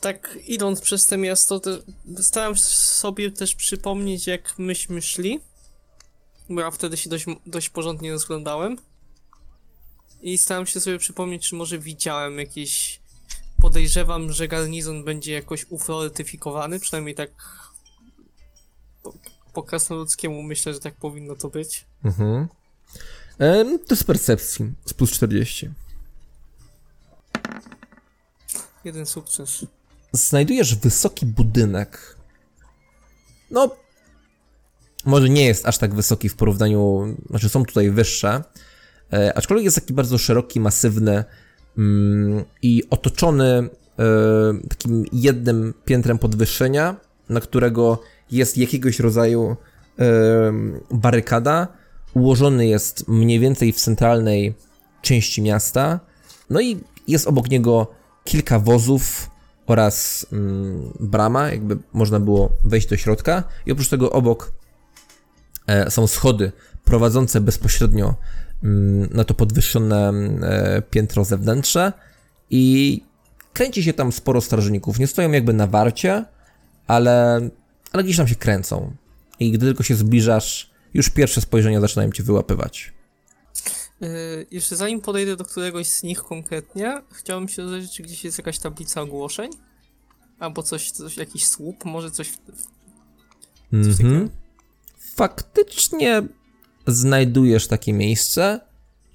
tak 0.02 0.40
idąc 0.48 0.82
przez 0.82 1.06
to 1.06 1.18
miasto, 1.18 1.60
to 1.60 1.72
starałem 2.18 2.58
sobie 2.58 3.32
też 3.32 3.56
przypomnieć, 3.56 4.28
jak 4.28 4.60
myśmy 4.60 5.02
szli. 5.02 5.40
Bo 6.50 6.62
ja 6.62 6.72
wtedy 6.72 6.98
się 6.98 7.10
dość, 7.10 7.26
dość 7.46 7.70
porządnie 7.70 8.12
rozglądałem. 8.12 8.78
I 10.22 10.38
starałem 10.38 10.68
się 10.68 10.80
sobie 10.80 11.00
przypomnieć, 11.00 11.50
czy 11.50 11.56
może 11.56 11.80
widziałem 11.80 12.40
jakieś. 12.40 13.00
Podejrzewam, 13.62 14.32
że 14.32 14.48
garnizon 14.48 15.04
będzie 15.04 15.34
jakoś 15.34 15.66
ufortyfikowany, 15.70 16.80
przynajmniej 16.80 17.16
tak. 17.16 17.32
Po, 19.54 19.64
krasnoludzkiemu 19.64 20.44
myślę, 20.44 20.74
że 20.74 20.80
tak 20.80 20.96
powinno 20.96 21.36
to 21.36 21.50
być. 21.50 21.86
Mhm. 22.04 22.48
To 23.88 23.96
z 23.96 24.04
percepcji, 24.04 24.74
z 24.86 24.94
plus 24.94 25.12
40. 25.12 25.70
Jeden 28.84 29.06
sukces. 29.06 29.66
znajdujesz 30.12 30.76
wysoki 30.76 31.26
budynek. 31.26 32.16
No, 33.52 33.76
może 35.06 35.30
nie 35.30 35.46
jest 35.46 35.66
aż 35.66 35.78
tak 35.78 35.96
wysoki 35.96 36.30
w 36.30 36.36
porównaniu, 36.36 37.16
znaczy 37.30 37.50
są 37.50 37.66
tutaj 37.66 37.92
wyższe, 37.92 38.44
e, 39.14 39.38
aczkolwiek 39.38 39.66
jest 39.66 39.76
taki 39.76 39.94
bardzo 39.94 40.18
szeroki, 40.18 40.60
masywny 40.60 41.24
mm, 41.78 42.46
i 42.62 42.84
otoczony 42.90 43.46
e, 43.46 43.70
takim 44.70 45.06
jednym 45.14 45.74
piętrem 45.86 46.18
podwyższenia, 46.18 46.96
na 47.30 47.42
którego 47.42 48.02
jest 48.32 48.58
jakiegoś 48.58 49.00
rodzaju 49.00 49.56
e, 50.00 50.06
barykada. 50.92 51.68
Ułożony 52.14 52.68
jest 52.68 53.08
mniej 53.08 53.40
więcej 53.40 53.74
w 53.74 53.80
centralnej 53.80 54.54
części 55.02 55.42
miasta. 55.42 56.00
No 56.50 56.62
i 56.62 56.80
jest 57.08 57.28
obok 57.28 57.50
niego 57.50 57.88
kilka 58.24 58.60
wozów 58.60 59.30
oraz 59.68 60.26
mm, 60.32 60.94
brama, 61.00 61.50
jakby 61.50 61.78
można 61.94 62.20
było 62.20 62.52
wejść 62.64 62.88
do 62.88 62.98
środka. 62.98 63.44
I 63.66 63.72
oprócz 63.72 63.90
tego 63.90 64.12
obok 64.12 64.52
e, 65.68 65.92
są 65.92 66.08
schody 66.08 66.52
prowadzące 66.86 67.42
bezpośrednio 67.42 68.16
mm, 68.64 69.10
na 69.14 69.24
to 69.24 69.34
podwyższone 69.34 70.10
e, 70.10 70.82
piętro 70.82 71.26
zewnętrzne 71.26 71.94
i 72.50 73.02
kręci 73.54 73.84
się 73.84 73.94
tam 73.94 74.12
sporo 74.12 74.42
strażników. 74.42 75.00
Nie 75.00 75.08
stoją 75.08 75.32
jakby 75.32 75.54
na 75.54 75.68
warcie, 75.68 76.26
ale, 76.88 77.42
ale 77.96 78.04
gdzieś 78.04 78.18
tam 78.18 78.28
się 78.28 78.36
kręcą. 78.36 78.96
I 79.40 79.52
gdy 79.52 79.66
tylko 79.66 79.84
się 79.84 79.96
zbliżasz, 79.96 80.72
już 80.94 81.10
pierwsze 81.10 81.42
spojrzenia 81.42 81.82
zaczynają 81.82 82.12
cię 82.12 82.24
wyłapywać. 82.24 82.94
Yy, 84.02 84.10
jeszcze 84.52 84.76
zanim 84.76 85.02
podejdę 85.02 85.36
do 85.36 85.46
któregoś 85.46 85.88
z 85.88 86.04
nich 86.04 86.24
konkretnie, 86.24 87.02
chciałbym 87.12 87.50
się 87.50 87.66
dowiedzieć, 87.66 87.92
czy 87.92 88.04
gdzieś 88.04 88.24
jest 88.24 88.38
jakaś 88.38 88.60
tablica 88.60 89.02
ogłoszeń? 89.02 89.52
Albo 90.40 90.64
coś, 90.64 90.92
coś 90.92 91.18
jakiś 91.18 91.48
słup, 91.48 91.86
może 91.86 92.12
coś... 92.12 92.32
Coś? 92.32 94.02
Mhm. 94.02 94.30
Faktycznie 95.16 96.24
znajdujesz 96.88 97.68
takie 97.68 97.94
miejsce 97.94 98.60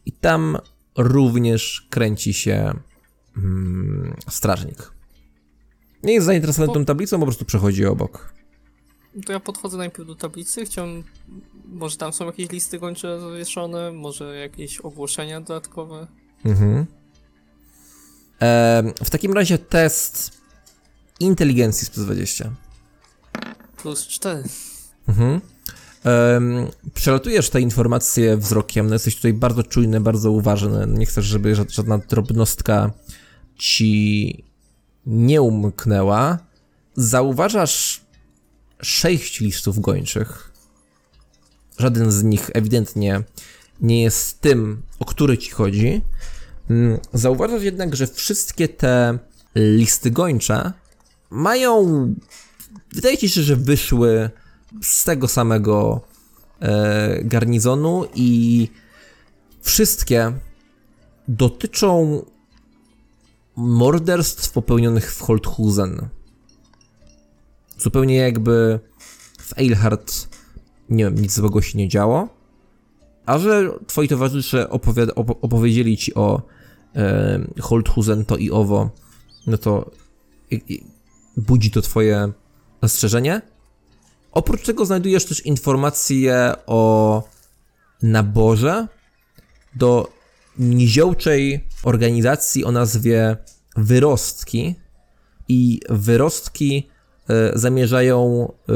i 0.07 0.13
tam 0.13 0.59
również 0.97 1.87
kręci 1.91 2.35
się 2.35 2.75
mm, 3.37 4.17
strażnik. 4.31 4.93
Nie 6.03 6.13
jest 6.13 6.27
zainteresowany 6.27 6.73
tą 6.73 6.85
tablicą, 6.85 7.19
po 7.19 7.27
prostu 7.27 7.45
przechodzi 7.45 7.87
obok. 7.87 8.40
To 9.27 9.33
ja 9.33 9.41
podchodzę 9.41 9.77
najpierw 9.79 10.09
do 10.09 10.15
tablicy, 10.15 10.65
chciałbym... 10.65 11.05
Może 11.65 11.97
tam 11.97 12.13
są 12.13 12.27
jakieś 12.27 12.51
listy 12.51 12.79
gończe 12.79 13.21
zawieszone, 13.21 13.93
może 13.93 14.37
jakieś 14.37 14.79
ogłoszenia 14.79 15.41
dodatkowe. 15.41 16.07
Mhm. 16.45 16.87
Em, 18.39 18.93
w 19.05 19.11
takim 19.11 19.33
razie 19.33 19.59
test 19.59 20.41
inteligencji 21.21 21.87
z 21.87 21.91
plus 21.91 22.05
20. 22.07 22.51
Plus 23.77 24.07
4. 24.07 24.43
Mhm. 25.09 25.41
Em, 26.05 26.67
przelatujesz 26.95 27.51
te 27.51 27.61
informacje 27.61 28.37
wzrokiem, 28.37 28.87
no 28.87 28.95
jesteś 28.95 29.17
tutaj 29.17 29.33
bardzo 29.33 29.63
czujny, 29.63 30.01
bardzo 30.01 30.31
uważny, 30.31 30.87
nie 30.87 31.07
chcesz, 31.07 31.25
żeby 31.25 31.55
ża- 31.55 31.71
żadna 31.71 31.99
drobnostka 31.99 32.91
ci 33.57 34.45
nie 35.07 35.43
umknęła. 35.43 36.39
Zauważasz 36.95 38.01
sześć 38.83 39.41
listów 39.41 39.81
gończych. 39.81 40.53
Żaden 41.79 42.11
z 42.13 42.23
nich 42.23 42.51
ewidentnie 42.55 43.23
nie 43.81 44.03
jest 44.03 44.41
tym, 44.41 44.83
o 44.99 45.05
który 45.05 45.39
ci 45.39 45.51
chodzi. 45.51 46.03
Mm, 46.71 46.99
Zauważasz 47.13 47.63
jednak, 47.63 47.97
że 47.97 48.07
wszystkie 48.07 48.69
te 48.69 49.19
listy 49.55 50.11
gończe 50.11 50.73
mają 51.31 52.15
wydaje 52.93 53.19
ci 53.19 53.29
się, 53.29 53.43
że 53.43 53.57
wyszły 53.57 54.31
z 54.83 55.05
tego 55.05 55.29
samego 55.29 56.01
e, 56.61 57.25
garnizonu 57.25 58.05
i 58.15 58.69
wszystkie 59.63 60.33
dotyczą 61.29 62.23
morderstw 63.57 64.53
popełnionych 64.53 65.15
w 65.15 65.21
Holthusen. 65.21 66.09
Zupełnie 67.81 68.17
jakby 68.17 68.81
w 69.39 69.59
Eilhart, 69.59 70.29
nie 70.89 71.05
wiem, 71.05 71.15
nic 71.15 71.35
złego 71.35 71.63
się 71.63 71.79
nie 71.79 71.89
działo, 71.89 72.29
a 73.27 73.39
że 73.39 73.71
twoi 73.87 74.09
towarzysze 74.09 74.69
opowiada- 74.71 75.13
opo- 75.15 75.37
opowiedzieli 75.43 75.97
ci 75.97 76.15
o 76.15 76.43
e, 76.97 77.41
Holthusen 77.61 78.25
to 78.25 78.37
i 78.37 78.51
owo, 78.51 78.91
no 79.47 79.59
to 79.59 79.91
i, 80.51 80.63
i, 80.69 80.85
budzi 81.37 81.71
to 81.71 81.83
twoje 81.83 82.33
zastrzeżenie. 82.83 83.43
Oprócz 84.33 84.63
tego 84.67 84.87
znajdujesz 84.87 85.25
też 85.25 85.47
informacje 85.47 86.55
o 86.67 87.23
naborze 88.03 88.87
do 89.75 90.13
niziołczej 90.59 91.67
organizacji 91.83 92.65
o 92.65 92.73
nazwie 92.73 93.37
Wyrostki 93.77 94.75
i 95.49 95.81
Wyrostki 95.89 96.90
zamierzają 97.55 98.49
e, 98.69 98.73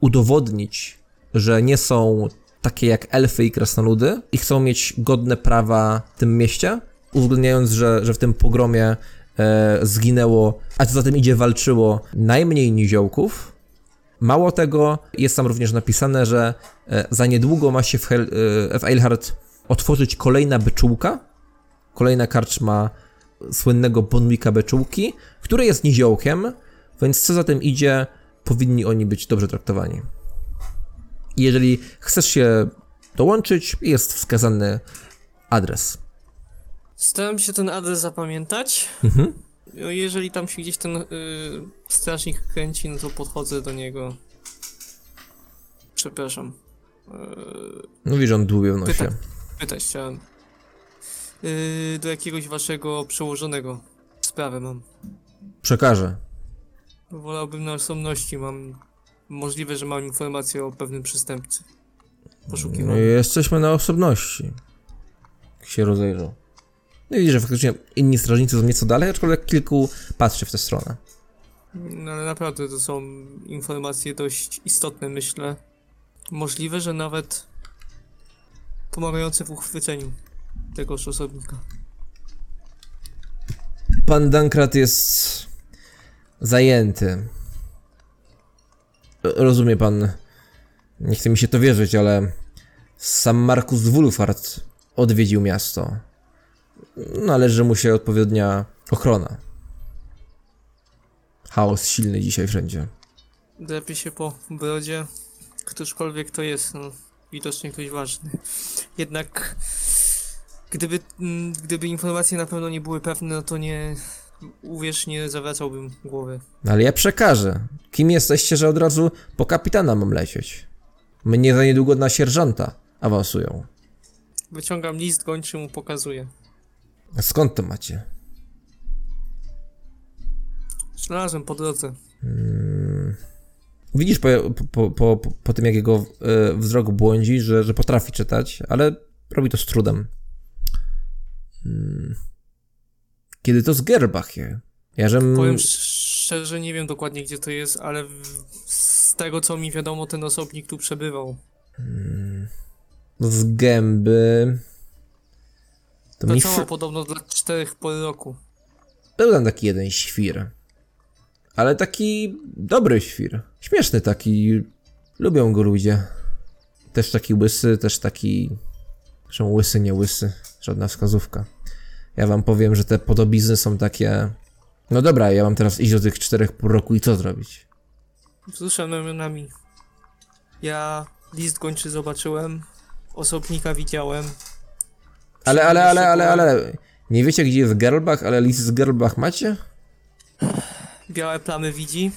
udowodnić, 0.00 0.98
że 1.34 1.62
nie 1.62 1.76
są 1.76 2.28
takie 2.62 2.86
jak 2.86 3.06
elfy 3.10 3.44
i 3.44 3.50
krasnoludy 3.50 4.20
i 4.32 4.38
chcą 4.38 4.60
mieć 4.60 4.94
godne 4.98 5.36
prawa 5.36 6.02
w 6.14 6.18
tym 6.18 6.38
mieście, 6.38 6.80
uwzględniając, 7.12 7.70
że, 7.70 8.04
że 8.04 8.14
w 8.14 8.18
tym 8.18 8.34
pogromie 8.34 8.96
e, 9.38 9.78
zginęło, 9.82 10.58
a 10.78 10.86
co 10.86 10.92
za 10.92 11.02
tym 11.02 11.16
idzie, 11.16 11.36
walczyło 11.36 12.00
najmniej 12.14 12.72
niziołków. 12.72 13.52
Mało 14.20 14.52
tego, 14.52 14.98
jest 15.18 15.36
tam 15.36 15.46
również 15.46 15.72
napisane, 15.72 16.26
że 16.26 16.54
e, 16.88 17.04
za 17.10 17.26
niedługo 17.26 17.70
ma 17.70 17.82
się 17.82 17.98
w, 17.98 18.06
Hel, 18.06 18.22
e, 18.72 18.78
w 18.78 18.84
Eilhart 18.84 19.32
otworzyć 19.68 20.16
kolejna 20.16 20.58
beczułka, 20.58 21.18
kolejna 21.94 22.26
karczma 22.26 22.90
słynnego 23.52 24.02
Bonwicka 24.02 24.52
beczułki, 24.52 25.12
który 25.40 25.64
jest 25.64 25.84
niziołkiem, 25.84 26.52
więc 27.02 27.20
co 27.22 27.34
za 27.34 27.44
tym 27.44 27.62
idzie, 27.62 28.06
powinni 28.44 28.84
oni 28.84 29.06
być 29.06 29.26
dobrze 29.26 29.48
traktowani. 29.48 30.02
Jeżeli 31.36 31.78
chcesz 32.00 32.26
się 32.26 32.68
dołączyć, 33.16 33.76
jest 33.80 34.12
wskazany 34.12 34.80
adres. 35.50 35.98
Staram 36.96 37.38
się 37.38 37.52
ten 37.52 37.68
adres 37.68 38.00
zapamiętać. 38.00 38.88
Mhm. 39.04 39.32
No, 39.74 39.90
Jeżeli 39.90 40.30
tam 40.30 40.48
się 40.48 40.62
gdzieś 40.62 40.76
ten 40.76 40.96
y, 40.96 41.04
strażnik 41.88 42.40
kręci, 42.54 42.88
no 42.88 42.98
to 42.98 43.10
podchodzę 43.10 43.62
do 43.62 43.72
niego. 43.72 44.16
Przepraszam. 45.94 46.52
Y, 47.08 47.10
No 48.04 48.14
widzisz, 48.16 48.30
on 48.32 48.46
dłubie 48.46 48.72
w 48.72 48.76
nosie. 48.76 48.92
Pyta- 48.92 49.12
pytać 49.60 49.84
chciałem. 49.84 50.20
Y, 51.44 51.98
do 52.02 52.08
jakiegoś 52.08 52.48
waszego 52.48 53.04
przełożonego. 53.04 53.80
Sprawę 54.20 54.60
mam. 54.60 54.82
Przekażę. 55.62 56.16
Wolałbym 57.10 57.64
na 57.64 57.72
osobności. 57.72 58.38
Mam. 58.38 58.74
Możliwe, 59.28 59.76
że 59.76 59.86
mam 59.86 60.04
informację 60.04 60.64
o 60.64 60.72
pewnym 60.72 61.02
przestępcy. 61.02 61.64
Poszukiwany. 62.50 63.00
Jesteśmy 63.00 63.60
na 63.60 63.72
osobności. 63.72 64.52
Się 65.62 65.84
rozejrzał. 65.84 66.34
No 67.10 67.16
i 67.16 67.20
widzisz, 67.20 67.32
że 67.32 67.40
faktycznie 67.40 67.74
inni 67.96 68.18
strażnicy 68.18 68.56
są 68.56 68.62
nieco 68.62 68.86
dalej, 68.86 69.10
aczkolwiek 69.10 69.46
kilku 69.46 69.88
patrzy 70.18 70.46
w 70.46 70.50
tę 70.50 70.58
stronę. 70.58 70.96
No 71.74 72.10
ale 72.10 72.24
naprawdę 72.24 72.68
to 72.68 72.80
są 72.80 73.02
informacje 73.46 74.14
dość 74.14 74.60
istotne, 74.64 75.08
myślę. 75.08 75.56
Możliwe, 76.30 76.80
że 76.80 76.92
nawet 76.92 77.46
pomagające 78.90 79.44
w 79.44 79.50
uchwyceniu 79.50 80.12
tegoż 80.76 81.08
osobnika. 81.08 81.56
Pan 84.06 84.30
Dankrat 84.30 84.74
jest 84.74 85.47
zajęty. 86.40 87.28
Rozumie 89.22 89.76
pan, 89.76 90.12
nie 91.00 91.16
chce 91.16 91.30
mi 91.30 91.38
się 91.38 91.48
to 91.48 91.60
wierzyć, 91.60 91.94
ale 91.94 92.32
sam 92.96 93.36
Markus 93.36 93.80
Wulfart 93.80 94.60
odwiedził 94.96 95.40
miasto. 95.40 95.96
Należy 97.26 97.64
mu 97.64 97.74
się 97.74 97.94
odpowiednia 97.94 98.64
ochrona. 98.90 99.36
Chaos 101.50 101.84
silny 101.84 102.20
dzisiaj 102.20 102.46
wszędzie. 102.46 102.86
Drapie 103.60 103.94
się 103.94 104.10
po 104.10 104.38
brodzie. 104.50 105.06
Któżkolwiek 105.64 106.30
to 106.30 106.42
jest, 106.42 106.74
no, 106.74 106.90
widocznie 107.32 107.72
ktoś 107.72 107.90
ważny. 107.90 108.30
Jednak, 108.98 109.56
gdyby, 110.70 111.00
mm, 111.20 111.52
gdyby 111.52 111.86
informacje 111.86 112.38
na 112.38 112.46
pewno 112.46 112.68
nie 112.68 112.80
były 112.80 113.00
pewne, 113.00 113.34
no 113.34 113.42
to 113.42 113.56
nie, 113.56 113.96
uwierz, 114.62 115.06
nie 115.06 115.28
zawracałbym 115.28 115.90
głowy. 116.04 116.40
Ale 116.68 116.82
ja 116.82 116.92
przekażę. 116.92 117.60
Kim 117.90 118.10
jesteście, 118.10 118.56
że 118.56 118.68
od 118.68 118.78
razu 118.78 119.10
po 119.36 119.46
kapitana 119.46 119.94
mam 119.94 120.10
lecieć? 120.10 120.66
Mnie 121.24 121.54
za 121.54 121.64
niedługo 121.64 121.94
na 121.94 122.08
sierżanta 122.08 122.74
awansują. 123.00 123.66
Wyciągam 124.52 124.96
list 124.96 125.24
gończy, 125.24 125.58
mu 125.58 125.68
pokazuję. 125.68 126.26
A 127.16 127.22
skąd 127.22 127.54
to 127.54 127.62
macie? 127.62 128.02
Znalazłem 130.96 131.42
po 131.42 131.54
drodze. 131.54 131.94
Widzisz 133.94 134.18
po, 134.18 134.28
po, 134.50 134.90
po, 134.90 135.16
po, 135.16 135.30
po 135.42 135.52
tym, 135.52 135.64
jak 135.64 135.74
jego 135.74 136.06
e, 136.20 136.54
wzrok 136.54 136.90
błądzi, 136.90 137.40
że, 137.40 137.64
że 137.64 137.74
potrafi 137.74 138.12
czytać, 138.12 138.62
ale 138.68 138.96
robi 139.30 139.50
to 139.50 139.56
z 139.56 139.66
trudem. 139.66 140.06
Hmm. 141.62 142.27
Kiedy 143.42 143.62
to 143.62 143.74
z 143.74 143.80
Gerbachie? 143.80 144.60
Ja 144.96 145.08
żem... 145.08 145.36
Powiem 145.36 145.58
szczerze, 145.58 146.60
nie 146.60 146.74
wiem 146.74 146.86
dokładnie 146.86 147.24
gdzie 147.24 147.38
to 147.38 147.50
jest, 147.50 147.76
ale 147.80 148.04
z 148.66 149.14
tego 149.14 149.40
co 149.40 149.56
mi 149.56 149.72
wiadomo, 149.72 150.06
ten 150.06 150.24
osobnik 150.24 150.66
tu 150.66 150.78
przebywał. 150.78 151.36
z 153.20 153.56
gęby... 153.56 154.58
To 156.18 156.26
mi 156.26 156.32
Pracował 156.32 156.62
f... 156.62 156.68
podobno 156.68 157.04
dla 157.04 157.20
czterech 157.20 157.74
po 157.74 158.00
roku. 158.02 158.36
Był 159.18 159.32
tam 159.32 159.44
taki 159.44 159.66
jeden 159.66 159.90
świr. 159.90 160.50
Ale 161.56 161.76
taki 161.76 162.38
dobry 162.56 163.00
świr. 163.00 163.42
Śmieszny 163.60 164.00
taki. 164.00 164.62
Lubią 165.18 165.52
go 165.52 165.62
ludzie. 165.62 166.02
Też 166.92 167.10
taki 167.10 167.34
łysy, 167.34 167.78
też 167.78 167.98
taki... 167.98 168.50
Zresztą 169.24 169.52
łysy, 169.52 169.80
nie 169.80 169.94
łysy. 169.94 170.32
Żadna 170.60 170.88
wskazówka. 170.88 171.44
Ja 172.18 172.26
wam 172.26 172.42
powiem, 172.42 172.74
że 172.74 172.84
te 172.84 172.98
podobizny 172.98 173.56
są 173.56 173.78
takie... 173.78 174.30
No 174.90 175.02
dobra, 175.02 175.32
ja 175.32 175.44
mam 175.44 175.54
teraz 175.54 175.80
iść 175.80 175.92
do 175.92 176.00
tych 176.00 176.18
czterech 176.18 176.52
pół 176.52 176.68
roku 176.68 176.94
i 176.94 177.00
co 177.00 177.16
zrobić? 177.16 177.66
Wzruszam 178.46 178.94
ramionami. 178.94 179.48
Ja 180.62 181.06
list 181.34 181.58
gończy 181.58 181.90
zobaczyłem, 181.90 182.62
osobnika 183.14 183.74
widziałem. 183.74 184.24
Ale, 185.44 185.64
ale, 185.64 185.84
ale, 185.84 186.08
ale, 186.08 186.28
ale... 186.28 186.72
Nie 187.10 187.24
wiecie, 187.24 187.44
gdzie 187.44 187.58
jest 187.58 187.74
Gerlbach, 187.76 188.22
ale 188.22 188.40
list 188.40 188.60
z 188.60 188.70
Gerlbach 188.70 189.16
macie? 189.16 189.56
Białe 191.10 191.38
plamy 191.38 191.72
widzi. 191.72 192.10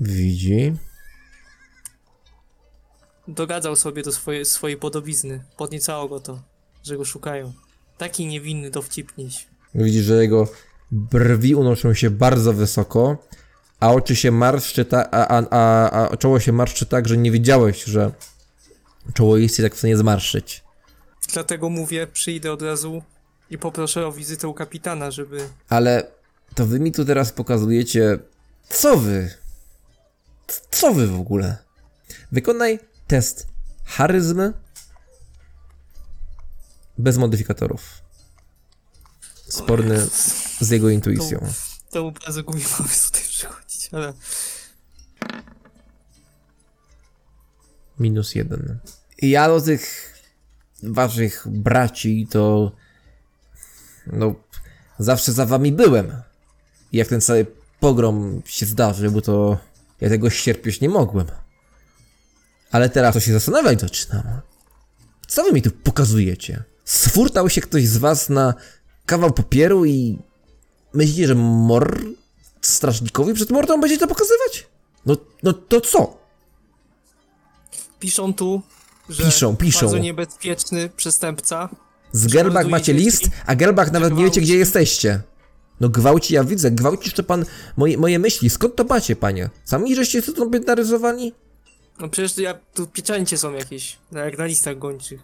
Widzi. 0.00 0.76
Dogadzał 3.28 3.76
sobie 3.76 4.02
do 4.02 4.12
swojej, 4.12 4.44
swojej 4.44 4.76
podobizny. 4.76 5.44
Podniecało 5.56 6.08
go 6.08 6.20
to, 6.20 6.42
że 6.84 6.96
go 6.96 7.04
szukają. 7.04 7.52
Taki 7.98 8.26
niewinny 8.26 8.70
dowcipniś. 8.70 9.46
Widzi, 9.74 10.02
że 10.02 10.22
jego 10.22 10.48
brwi 10.90 11.54
unoszą 11.54 11.94
się 11.94 12.10
bardzo 12.10 12.52
wysoko, 12.52 13.18
a 13.80 13.92
oczy 13.92 14.16
się 14.16 14.30
marszczy 14.30 14.84
ta, 14.84 15.10
a, 15.10 15.28
a, 15.28 15.42
a, 15.50 16.08
a 16.10 16.16
czoło 16.16 16.40
się 16.40 16.52
marszczy 16.52 16.86
tak, 16.86 17.08
że 17.08 17.16
nie 17.16 17.30
wiedziałeś, 17.30 17.84
że 17.84 18.12
czoło 19.14 19.36
jest 19.36 19.56
tak 19.56 19.74
w 19.74 19.78
stanie 19.78 19.96
zmarszyć. 19.96 20.64
Dlatego 21.32 21.70
mówię, 21.70 22.06
przyjdę 22.06 22.52
od 22.52 22.62
razu 22.62 23.02
i 23.50 23.58
poproszę 23.58 24.06
o 24.06 24.12
wizytę 24.12 24.48
u 24.48 24.54
kapitana, 24.54 25.10
żeby... 25.10 25.48
Ale 25.68 26.06
to 26.54 26.66
wy 26.66 26.80
mi 26.80 26.92
tu 26.92 27.04
teraz 27.04 27.32
pokazujecie, 27.32 28.18
co 28.68 28.96
wy? 28.96 29.30
Co 30.70 30.94
wy 30.94 31.06
w 31.06 31.20
ogóle? 31.20 31.56
Wykonaj 32.32 32.78
test 33.06 33.46
charyzmy 33.84 34.52
bez 36.98 37.18
modyfikatorów. 37.18 38.02
Sporny 39.48 40.06
z 40.60 40.70
jego 40.70 40.90
intuicją. 40.90 41.48
To 41.90 42.10
bardzo 42.10 42.42
gubi 42.42 42.64
mamy 42.78 42.90
tutaj 43.06 43.22
przychodzić, 43.22 43.88
ale... 43.92 44.12
Minus 47.98 48.34
jeden. 48.34 48.78
Ja 49.22 49.48
do 49.48 49.60
tych 49.60 50.14
waszych 50.82 51.44
braci 51.48 52.26
to. 52.30 52.72
No, 54.06 54.34
zawsze 54.98 55.32
za 55.32 55.46
wami 55.46 55.72
byłem. 55.72 56.22
Jak 56.92 57.08
ten 57.08 57.20
cały 57.20 57.46
pogrom 57.80 58.42
się 58.46 58.66
zdarzył, 58.66 59.12
bo 59.12 59.22
to 59.22 59.58
ja 60.00 60.08
tego 60.08 60.30
ścierpieć 60.30 60.80
nie 60.80 60.88
mogłem. 60.88 61.26
Ale 62.70 62.90
teraz 62.90 63.14
to 63.14 63.20
się 63.20 63.32
zastanawiać 63.32 63.80
zaczynam. 63.80 64.40
Co 65.26 65.44
wy 65.44 65.52
mi 65.52 65.62
tu 65.62 65.70
pokazujecie? 65.70 66.64
Sfurtał 66.86 67.50
się 67.50 67.60
ktoś 67.60 67.86
z 67.88 67.96
was 67.96 68.28
na 68.28 68.54
kawał 69.06 69.32
papieru 69.32 69.84
i 69.84 70.18
myślicie, 70.94 71.26
że 71.26 71.34
mor 71.34 72.04
strażnikowi 72.62 73.34
przed 73.34 73.50
mordą 73.50 73.80
będzie 73.80 73.98
to 73.98 74.06
pokazywać? 74.06 74.66
No, 75.06 75.16
no 75.42 75.52
to 75.52 75.80
co? 75.80 76.16
Piszą 78.00 78.34
tu, 78.34 78.62
że 79.08 79.24
Piszą, 79.24 79.56
piszą. 79.56 79.80
bardzo 79.80 79.98
niebezpieczny 79.98 80.88
przestępca. 80.96 81.68
Z 82.12 82.26
Gerbach 82.26 82.68
macie 82.68 82.92
list, 82.92 83.22
a 83.46 83.54
Gerbach 83.54 83.92
nawet 83.92 84.10
nie 84.12 84.16
wiecie, 84.16 84.24
gwałci. 84.24 84.40
gdzie 84.40 84.56
jesteście. 84.56 85.22
No 85.80 85.88
gwałci, 85.88 86.34
ja 86.34 86.44
widzę, 86.44 86.70
gwałcisz 86.70 87.14
to 87.14 87.22
pan 87.22 87.44
moje, 87.76 87.98
moje 87.98 88.18
myśli. 88.18 88.50
Skąd 88.50 88.76
to 88.76 88.84
macie, 88.84 89.16
panie? 89.16 89.50
Sami 89.64 89.94
żeście 89.96 90.22
sobie 90.22 90.60
narysowali? 90.60 91.32
No 92.00 92.08
przecież 92.08 92.38
ja, 92.38 92.54
tu 92.74 92.86
pieczęcie 92.86 93.38
są 93.38 93.52
jakieś, 93.52 93.98
jak 94.12 94.38
na 94.38 94.44
listach 94.44 94.78
gończych, 94.78 95.20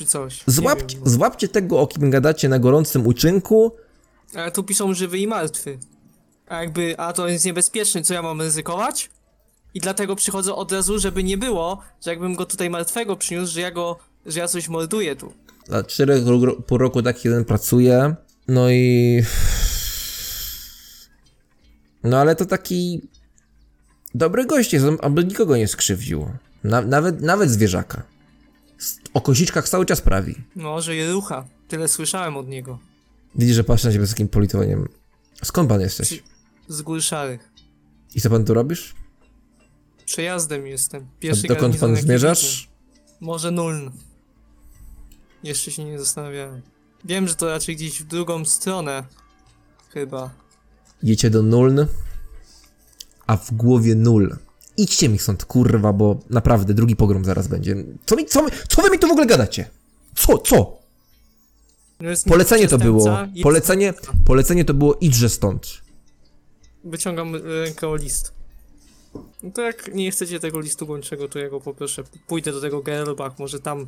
czy 0.00 0.06
coś. 0.06 0.40
Złapcie, 0.46 0.96
wiem. 0.96 1.08
złapcie 1.08 1.48
tego, 1.48 1.80
o 1.80 1.86
kim 1.86 2.10
gadacie 2.10 2.48
na 2.48 2.58
gorącym 2.58 3.06
uczynku. 3.06 3.72
Ale 4.34 4.50
tu 4.50 4.64
piszą 4.64 4.94
żywy 4.94 5.18
i 5.18 5.26
martwy. 5.26 5.78
A 6.48 6.60
jakby, 6.60 6.98
a 6.98 7.12
to 7.12 7.28
jest 7.28 7.44
niebezpieczny, 7.44 8.02
co 8.02 8.14
ja 8.14 8.22
mam 8.22 8.40
ryzykować? 8.40 9.10
I 9.74 9.80
dlatego 9.80 10.16
przychodzę 10.16 10.54
od 10.54 10.72
razu, 10.72 10.98
żeby 10.98 11.24
nie 11.24 11.38
było, 11.38 11.80
że 12.04 12.10
jakbym 12.10 12.34
go 12.34 12.46
tutaj 12.46 12.70
martwego 12.70 13.16
przyniósł, 13.16 13.52
że 13.52 13.60
ja 13.60 13.70
go, 13.70 13.98
że 14.26 14.40
ja 14.40 14.48
coś 14.48 14.68
morduję 14.68 15.16
tu. 15.16 15.32
Dla 15.66 15.84
czterech 15.84 16.22
pół 16.66 16.78
roku 16.78 17.02
tak 17.02 17.24
jeden 17.24 17.44
pracuje. 17.44 18.14
No 18.48 18.70
i... 18.70 19.22
No 22.04 22.18
ale 22.18 22.36
to 22.36 22.44
taki... 22.44 23.08
Dobry 24.14 24.46
gość 24.46 24.72
jest, 24.72 24.86
aby 25.00 25.24
nikogo 25.24 25.56
nie 25.56 25.68
skrzywdził. 25.68 26.30
Na, 26.64 26.82
nawet, 26.82 27.20
nawet 27.20 27.50
zwierzaka. 27.50 28.02
O 29.14 29.20
koziczkach 29.20 29.68
cały 29.68 29.86
czas 29.86 30.00
prawi. 30.00 30.34
No, 30.56 30.80
że 30.80 30.96
je 30.96 31.12
rucha. 31.12 31.44
Tyle 31.68 31.88
słyszałem 31.88 32.36
od 32.36 32.48
niego. 32.48 32.78
Widzisz, 33.34 33.56
że 33.56 33.64
patrzę 33.64 33.88
na 33.88 33.92
ciebie 33.94 34.06
z 34.06 34.10
takim 34.10 34.28
politowaniem. 34.28 34.88
Skąd 35.44 35.68
pan 35.68 35.80
jesteś? 35.80 36.22
Z 36.68 36.82
gór 36.82 37.02
szarych. 37.02 37.50
I 38.14 38.20
co 38.20 38.30
pan 38.30 38.44
tu 38.44 38.54
robisz? 38.54 38.94
Przejazdem 40.06 40.66
jestem. 40.66 41.02
A 41.02 41.20
Pierwszy 41.20 41.46
dokąd 41.46 41.76
pan 41.76 41.96
zmierzasz? 41.96 42.68
Może 43.20 43.50
Nuln. 43.50 43.90
Jeszcze 45.42 45.70
się 45.70 45.84
nie 45.84 45.98
zastanawiałem. 45.98 46.62
Wiem, 47.04 47.28
że 47.28 47.34
to 47.34 47.46
raczej 47.48 47.76
gdzieś 47.76 48.02
w 48.02 48.06
drugą 48.06 48.44
stronę. 48.44 49.04
Chyba. 49.88 50.30
Jecie 51.02 51.30
do 51.30 51.42
Nuln, 51.42 51.86
a 53.26 53.36
w 53.36 53.52
głowie 53.54 53.94
nul. 53.94 54.36
Idźcie 54.76 55.08
mi 55.08 55.18
stąd, 55.18 55.44
kurwa, 55.44 55.92
bo 55.92 56.18
naprawdę 56.30 56.74
drugi 56.74 56.96
pogrom 56.96 57.24
zaraz 57.24 57.48
będzie. 57.48 57.76
Co, 58.06 58.16
mi, 58.16 58.26
co, 58.26 58.46
co 58.68 58.82
wy 58.82 58.90
mi 58.90 58.98
tu 58.98 59.08
w 59.08 59.10
ogóle 59.10 59.26
gadacie? 59.26 59.70
Co, 60.14 60.38
co? 60.38 60.80
No 62.00 62.10
Polecenie 62.28 62.68
to 62.68 62.78
było. 62.78 63.18
Polecenie, 63.42 63.94
polecenie 64.24 64.64
to 64.64 64.74
było 64.74 64.94
idźże 64.94 65.28
stąd. 65.28 65.66
Wyciągam 66.84 67.34
rękę 67.34 67.88
o 67.88 67.96
list. 67.96 68.32
No 69.42 69.50
to 69.54 69.62
jak 69.62 69.94
nie 69.94 70.10
chcecie 70.10 70.40
tego 70.40 70.60
listu 70.60 70.86
gończego, 70.86 71.28
to 71.28 71.38
ja 71.38 71.48
go 71.48 71.60
poproszę. 71.60 72.02
Pójdę 72.26 72.52
do 72.52 72.60
tego 72.60 72.82
Gerlbach, 72.82 73.38
może 73.38 73.60
tam 73.60 73.86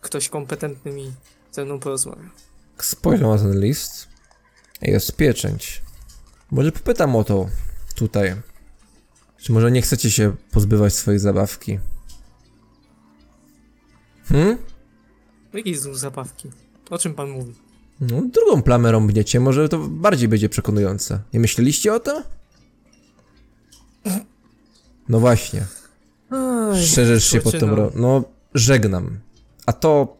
ktoś 0.00 0.28
kompetentny 0.28 0.92
mi 0.92 1.12
ze 1.52 1.64
mną 1.64 1.80
porozmawia. 1.80 2.30
Spojrzę 2.78 3.26
na 3.26 3.38
ten 3.38 3.60
list. 3.60 4.08
Jest 4.82 5.16
pieczęć. 5.16 5.82
Może 6.50 6.72
popytam 6.72 7.16
o 7.16 7.24
to 7.24 7.48
tutaj. 7.94 8.34
Czy 9.46 9.52
może 9.52 9.70
nie 9.70 9.82
chcecie 9.82 10.10
się 10.10 10.36
pozbywać 10.50 10.94
swojej 10.94 11.18
zabawki? 11.18 11.78
Hmm? 14.24 14.58
Jakie 15.54 15.76
znów 15.76 15.98
zabawki? 15.98 16.50
O 16.90 16.98
czym 16.98 17.14
pan 17.14 17.30
mówi? 17.30 17.54
No, 18.00 18.22
drugą 18.22 18.62
plamę 18.62 18.92
rąbniecie, 18.92 19.40
może 19.40 19.68
to 19.68 19.78
bardziej 19.78 20.28
będzie 20.28 20.48
przekonujące. 20.48 21.22
Nie 21.32 21.40
myśleliście 21.40 21.94
o 21.94 22.00
tym? 22.00 22.22
No 25.08 25.20
właśnie. 25.20 25.66
Szerzysz 26.86 27.30
się 27.30 27.40
pod 27.40 27.52
tą 27.52 27.58
zaczynam. 27.58 27.76
ro... 27.76 27.92
No, 27.94 28.24
żegnam. 28.54 29.18
A 29.66 29.72
to... 29.72 30.16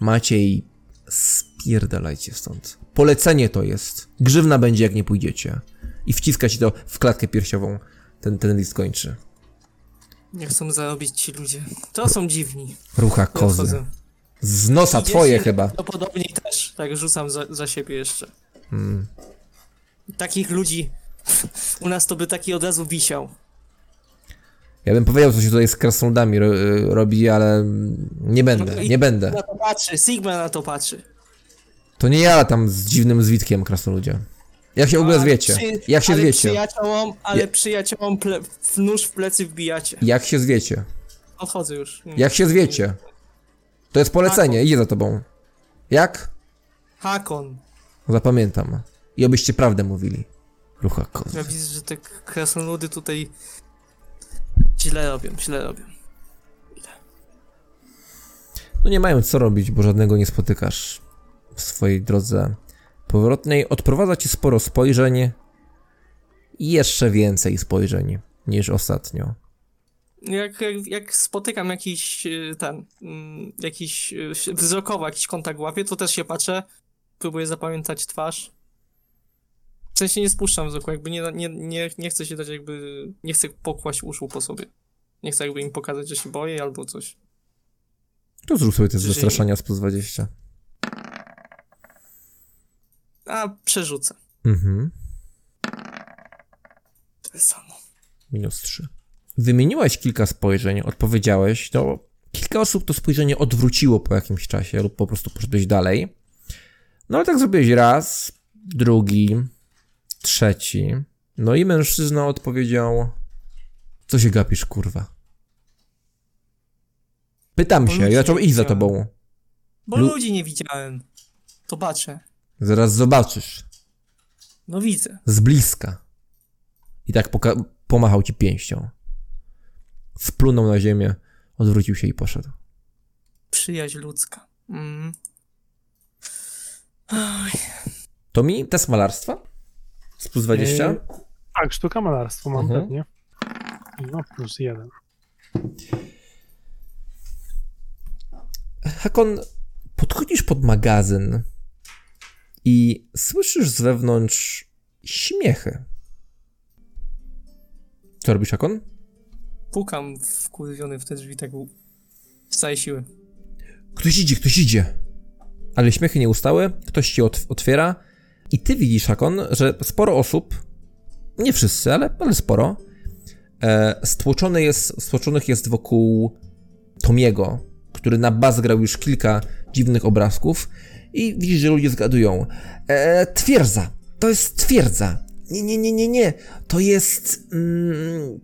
Maciej, 0.00 0.64
spierdalajcie 1.10 2.34
stąd. 2.34 2.78
Polecenie 2.94 3.48
to 3.48 3.62
jest. 3.62 4.08
Grzywna 4.20 4.58
będzie, 4.58 4.84
jak 4.84 4.94
nie 4.94 5.04
pójdziecie. 5.04 5.60
I 6.06 6.12
wciska 6.12 6.48
ci 6.48 6.58
to 6.58 6.72
w 6.86 6.98
klatkę 6.98 7.28
piersiową. 7.28 7.78
Ten, 8.20 8.38
ten 8.38 8.56
list 8.56 8.74
kończy. 8.74 9.16
Nie 10.34 10.46
chcą 10.46 10.72
zarobić 10.72 11.20
ci 11.20 11.32
ludzie. 11.32 11.62
To 11.92 12.08
są 12.08 12.26
dziwni. 12.26 12.76
Rucha 12.98 13.26
kozy. 13.26 13.84
Z 14.40 14.70
nosa 14.70 15.02
twoje 15.02 15.38
chyba. 15.38 15.70
No 15.78 15.84
podobnie 15.84 16.24
też. 16.42 16.72
Tak 16.76 16.96
rzucam 16.96 17.30
za, 17.30 17.46
za 17.50 17.66
siebie 17.66 17.94
jeszcze. 17.94 18.26
Hmm. 18.70 19.06
Takich 20.16 20.50
ludzi... 20.50 20.90
U 21.80 21.88
nas 21.88 22.06
to 22.06 22.16
by 22.16 22.26
taki 22.26 22.54
od 22.54 22.64
razu 22.64 22.86
wisiał. 22.86 23.28
Ja 24.84 24.94
bym 24.94 25.04
powiedział, 25.04 25.32
co 25.32 25.40
się 25.40 25.50
tutaj 25.50 25.68
z 25.68 25.76
krasnoludami 25.76 26.38
ro, 26.38 26.54
y, 26.54 26.86
robi, 26.94 27.28
ale 27.28 27.64
nie 28.20 28.44
będę, 28.44 28.76
No 28.76 28.82
nie 28.82 28.98
będę. 28.98 29.30
Na 29.30 29.42
to 29.42 29.54
patrzy, 29.54 29.98
Sigma 29.98 30.36
na 30.36 30.48
to 30.48 30.62
patrzy. 30.62 31.02
To 31.98 32.08
nie 32.08 32.18
ja 32.18 32.44
tam 32.44 32.68
z 32.68 32.84
dziwnym 32.84 33.22
zwitkiem 33.22 33.64
krasnoludzie. 33.64 34.18
Jak 34.76 34.88
się 34.90 34.98
w 34.98 35.00
ogóle 35.00 35.14
Ale 35.16 35.22
zwiecie? 35.24 35.56
przy- 35.56 35.80
Jak 35.92 36.04
się 36.04 36.12
ale 36.12 36.22
zwiecie? 36.22 36.38
Przyjaciołom, 36.48 37.12
ale 37.22 37.40
Ja- 37.40 37.46
przyjaciołom 37.48 38.18
ple, 38.18 38.40
w 38.62 38.78
nóż 38.78 39.04
w 39.04 39.10
plecy 39.10 39.46
wbijacie. 39.46 39.96
Jak 40.02 40.24
się 40.24 40.38
zwiecie? 40.38 40.84
Odchodzę 41.38 41.74
już. 41.74 42.02
Jak 42.16 42.32
się 42.34 42.46
zwiecie? 42.48 42.94
To 43.92 43.98
jest 43.98 44.12
polecenie, 44.12 44.64
idzie 44.64 44.76
za 44.78 44.86
tobą. 44.86 45.20
Jak? 45.90 46.30
Hakon. 46.98 47.56
Zapamiętam. 48.08 48.80
I 49.16 49.24
obyście 49.24 49.52
prawdę 49.52 49.84
mówili. 49.84 50.24
Rucha 50.82 51.02
Ja 51.02 51.06
kozy. 51.20 51.44
widzę, 51.44 51.74
że 51.74 51.82
te 51.82 51.96
krasnoludy 52.24 52.88
tutaj 52.88 53.30
źle 54.80 55.10
robią, 55.10 55.30
źle 55.40 55.64
robią. 55.64 55.84
No 58.84 58.90
nie 58.90 59.00
mają 59.00 59.22
co 59.22 59.38
robić, 59.38 59.70
bo 59.70 59.82
żadnego 59.82 60.16
nie 60.16 60.26
spotykasz 60.26 61.00
w 61.54 61.60
swojej 61.62 62.02
drodze 62.02 62.54
powrotnej. 63.12 63.68
Odprowadza 63.68 64.16
ci 64.16 64.28
sporo 64.28 64.60
spojrzeń. 64.60 65.30
I 66.58 66.70
jeszcze 66.70 67.10
więcej 67.10 67.58
spojrzeń 67.58 68.18
niż 68.46 68.68
ostatnio. 68.68 69.34
Jak, 70.22 70.60
jak, 70.60 70.86
jak 70.86 71.16
spotykam 71.16 71.68
jakiś 71.68 72.26
e, 72.26 72.54
ten, 72.54 72.84
mm, 73.02 73.52
jakiś 73.58 74.12
e, 74.12 74.54
wzrokowo 74.54 75.06
jakiś 75.06 75.26
kontakt 75.26 75.60
łapię, 75.60 75.84
to 75.84 75.96
też 75.96 76.10
się 76.10 76.24
patrzę, 76.24 76.62
próbuję 77.18 77.46
zapamiętać 77.46 78.06
twarz. 78.06 78.50
sensie 79.94 80.20
nie 80.20 80.30
spuszczam 80.30 80.68
wzroku, 80.68 80.90
jakby 80.90 81.10
nie, 81.10 81.22
nie, 81.34 81.48
nie, 81.48 81.90
nie 81.98 82.10
chcę 82.10 82.26
się 82.26 82.36
dać 82.36 82.48
jakby, 82.48 83.06
nie 83.24 83.32
chcę 83.34 83.48
pokłaść 83.48 84.02
uszu 84.02 84.28
po 84.28 84.40
sobie. 84.40 84.64
Nie 85.22 85.32
chcę 85.32 85.44
jakby 85.44 85.60
im 85.60 85.70
pokazać, 85.70 86.08
że 86.08 86.16
się 86.16 86.30
boję 86.30 86.62
albo 86.62 86.84
coś. 86.84 87.16
To 88.46 88.56
zrób 88.56 88.74
sobie 88.74 88.88
Czyli- 88.88 89.02
zastraszania 89.02 89.56
z 89.56 89.62
plus 89.62 89.78
20. 89.78 90.28
A, 93.26 93.48
przerzucę. 93.64 94.14
Mhm. 94.44 94.90
To 97.22 97.30
jest 97.34 97.46
samo. 97.46 97.74
Minus 98.32 98.60
3. 98.62 98.86
Wymieniłeś 99.38 99.98
kilka 99.98 100.26
spojrzeń, 100.26 100.80
odpowiedziałeś, 100.80 101.70
to 101.70 102.08
kilka 102.32 102.60
osób 102.60 102.84
to 102.84 102.94
spojrzenie 102.94 103.38
odwróciło 103.38 104.00
po 104.00 104.14
jakimś 104.14 104.48
czasie 104.48 104.82
lub 104.82 104.96
po 104.96 105.06
prostu 105.06 105.30
poszedłeś 105.30 105.66
dalej. 105.66 106.16
No 107.08 107.18
ale 107.18 107.26
tak 107.26 107.38
zrobiłeś 107.38 107.68
raz, 107.68 108.32
drugi, 108.54 109.36
trzeci. 110.22 110.94
No 111.38 111.54
i 111.54 111.64
mężczyzna 111.64 112.26
odpowiedział: 112.26 113.10
Co 114.06 114.18
się 114.18 114.30
gapisz, 114.30 114.64
kurwa? 114.66 115.14
Pytam 117.54 117.84
Bo 117.84 117.92
się, 117.92 118.10
i 118.10 118.14
zaczął 118.14 118.38
iść 118.38 118.54
za 118.54 118.64
tobą. 118.64 119.06
Bo 119.86 119.96
Lu- 119.96 120.06
ludzi 120.06 120.32
nie 120.32 120.44
widziałem. 120.44 121.02
To 121.66 121.76
baczę. 121.76 122.20
Zaraz 122.62 122.92
zobaczysz. 122.94 123.64
No 124.68 124.80
widzę. 124.80 125.18
Z 125.26 125.40
bliska. 125.40 126.02
I 127.06 127.12
tak 127.12 127.28
poka- 127.30 127.64
pomachał 127.86 128.22
ci 128.22 128.34
pięścią. 128.34 128.88
Splunął 130.18 130.66
na 130.68 130.80
ziemię, 130.80 131.14
odwrócił 131.58 131.94
się 131.94 132.06
i 132.06 132.14
poszedł. 132.14 132.50
Przyjaźń 133.50 133.98
ludzka. 133.98 134.46
Mm. 134.68 135.12
To 138.32 138.42
mi 138.42 138.68
test 138.68 138.88
malarstwa? 138.88 139.42
Z 140.18 140.28
plus 140.28 140.44
20? 140.44 140.86
Yy, 140.88 141.00
Tak, 141.62 141.72
sztuka 141.72 142.00
malarstwa 142.00 142.50
mam 142.50 142.60
Mhm. 142.64 142.80
pewnie. 142.80 143.04
No 144.12 144.20
plus 144.36 144.58
jeden. 144.58 144.88
Hakon, 148.98 149.40
podchodzisz 149.96 150.42
pod 150.42 150.64
magazyn 150.64 151.42
i 152.64 153.06
słyszysz 153.16 153.68
z 153.68 153.80
wewnątrz 153.80 154.70
śmiechy. 155.04 155.84
Co 158.18 158.32
robisz, 158.34 158.50
Hakon? 158.50 158.80
Pukam 159.72 160.18
wkurwiony 160.20 160.98
w 160.98 161.04
te 161.04 161.14
drzwi 161.14 161.36
tak 161.36 161.50
z 162.50 162.56
całej 162.56 162.76
siły. 162.76 163.04
Ktoś 163.94 164.18
idzie, 164.18 164.36
ktoś 164.36 164.58
idzie. 164.58 164.94
Ale 165.76 165.92
śmiechy 165.92 166.18
nie 166.18 166.28
ustały, 166.28 166.70
ktoś 166.86 167.12
ci 167.12 167.22
ot- 167.22 167.46
otwiera 167.48 167.94
i 168.50 168.58
ty 168.58 168.76
widzisz, 168.76 169.04
Hakon, 169.04 169.40
że 169.50 169.74
sporo 169.82 170.18
osób, 170.18 170.54
nie 171.38 171.52
wszyscy, 171.52 171.92
ale, 171.92 172.16
ale 172.18 172.34
sporo, 172.34 172.76
e, 173.62 174.00
stłoczone 174.04 174.62
jest, 174.62 175.02
stłoczonych 175.02 175.48
jest 175.48 175.68
wokół 175.68 176.36
Tomiego, 177.02 177.66
który 177.92 178.18
na 178.18 178.30
bas 178.30 178.60
grał 178.60 178.80
już 178.80 178.98
kilka 178.98 179.40
dziwnych 179.72 180.04
obrazków 180.04 180.68
i 181.12 181.34
widzisz, 181.38 181.60
że 181.60 181.68
ludzie 181.68 181.90
zgadują. 181.90 182.46
E, 182.88 183.26
twierdza, 183.26 183.90
to 184.18 184.28
jest 184.28 184.56
twierdza. 184.58 185.24
Nie, 185.50 185.62
nie, 185.62 185.78
nie, 185.78 185.92
nie, 185.92 186.08
nie, 186.08 186.32
to 186.68 186.80
jest 186.80 187.48
mm, 187.52 188.40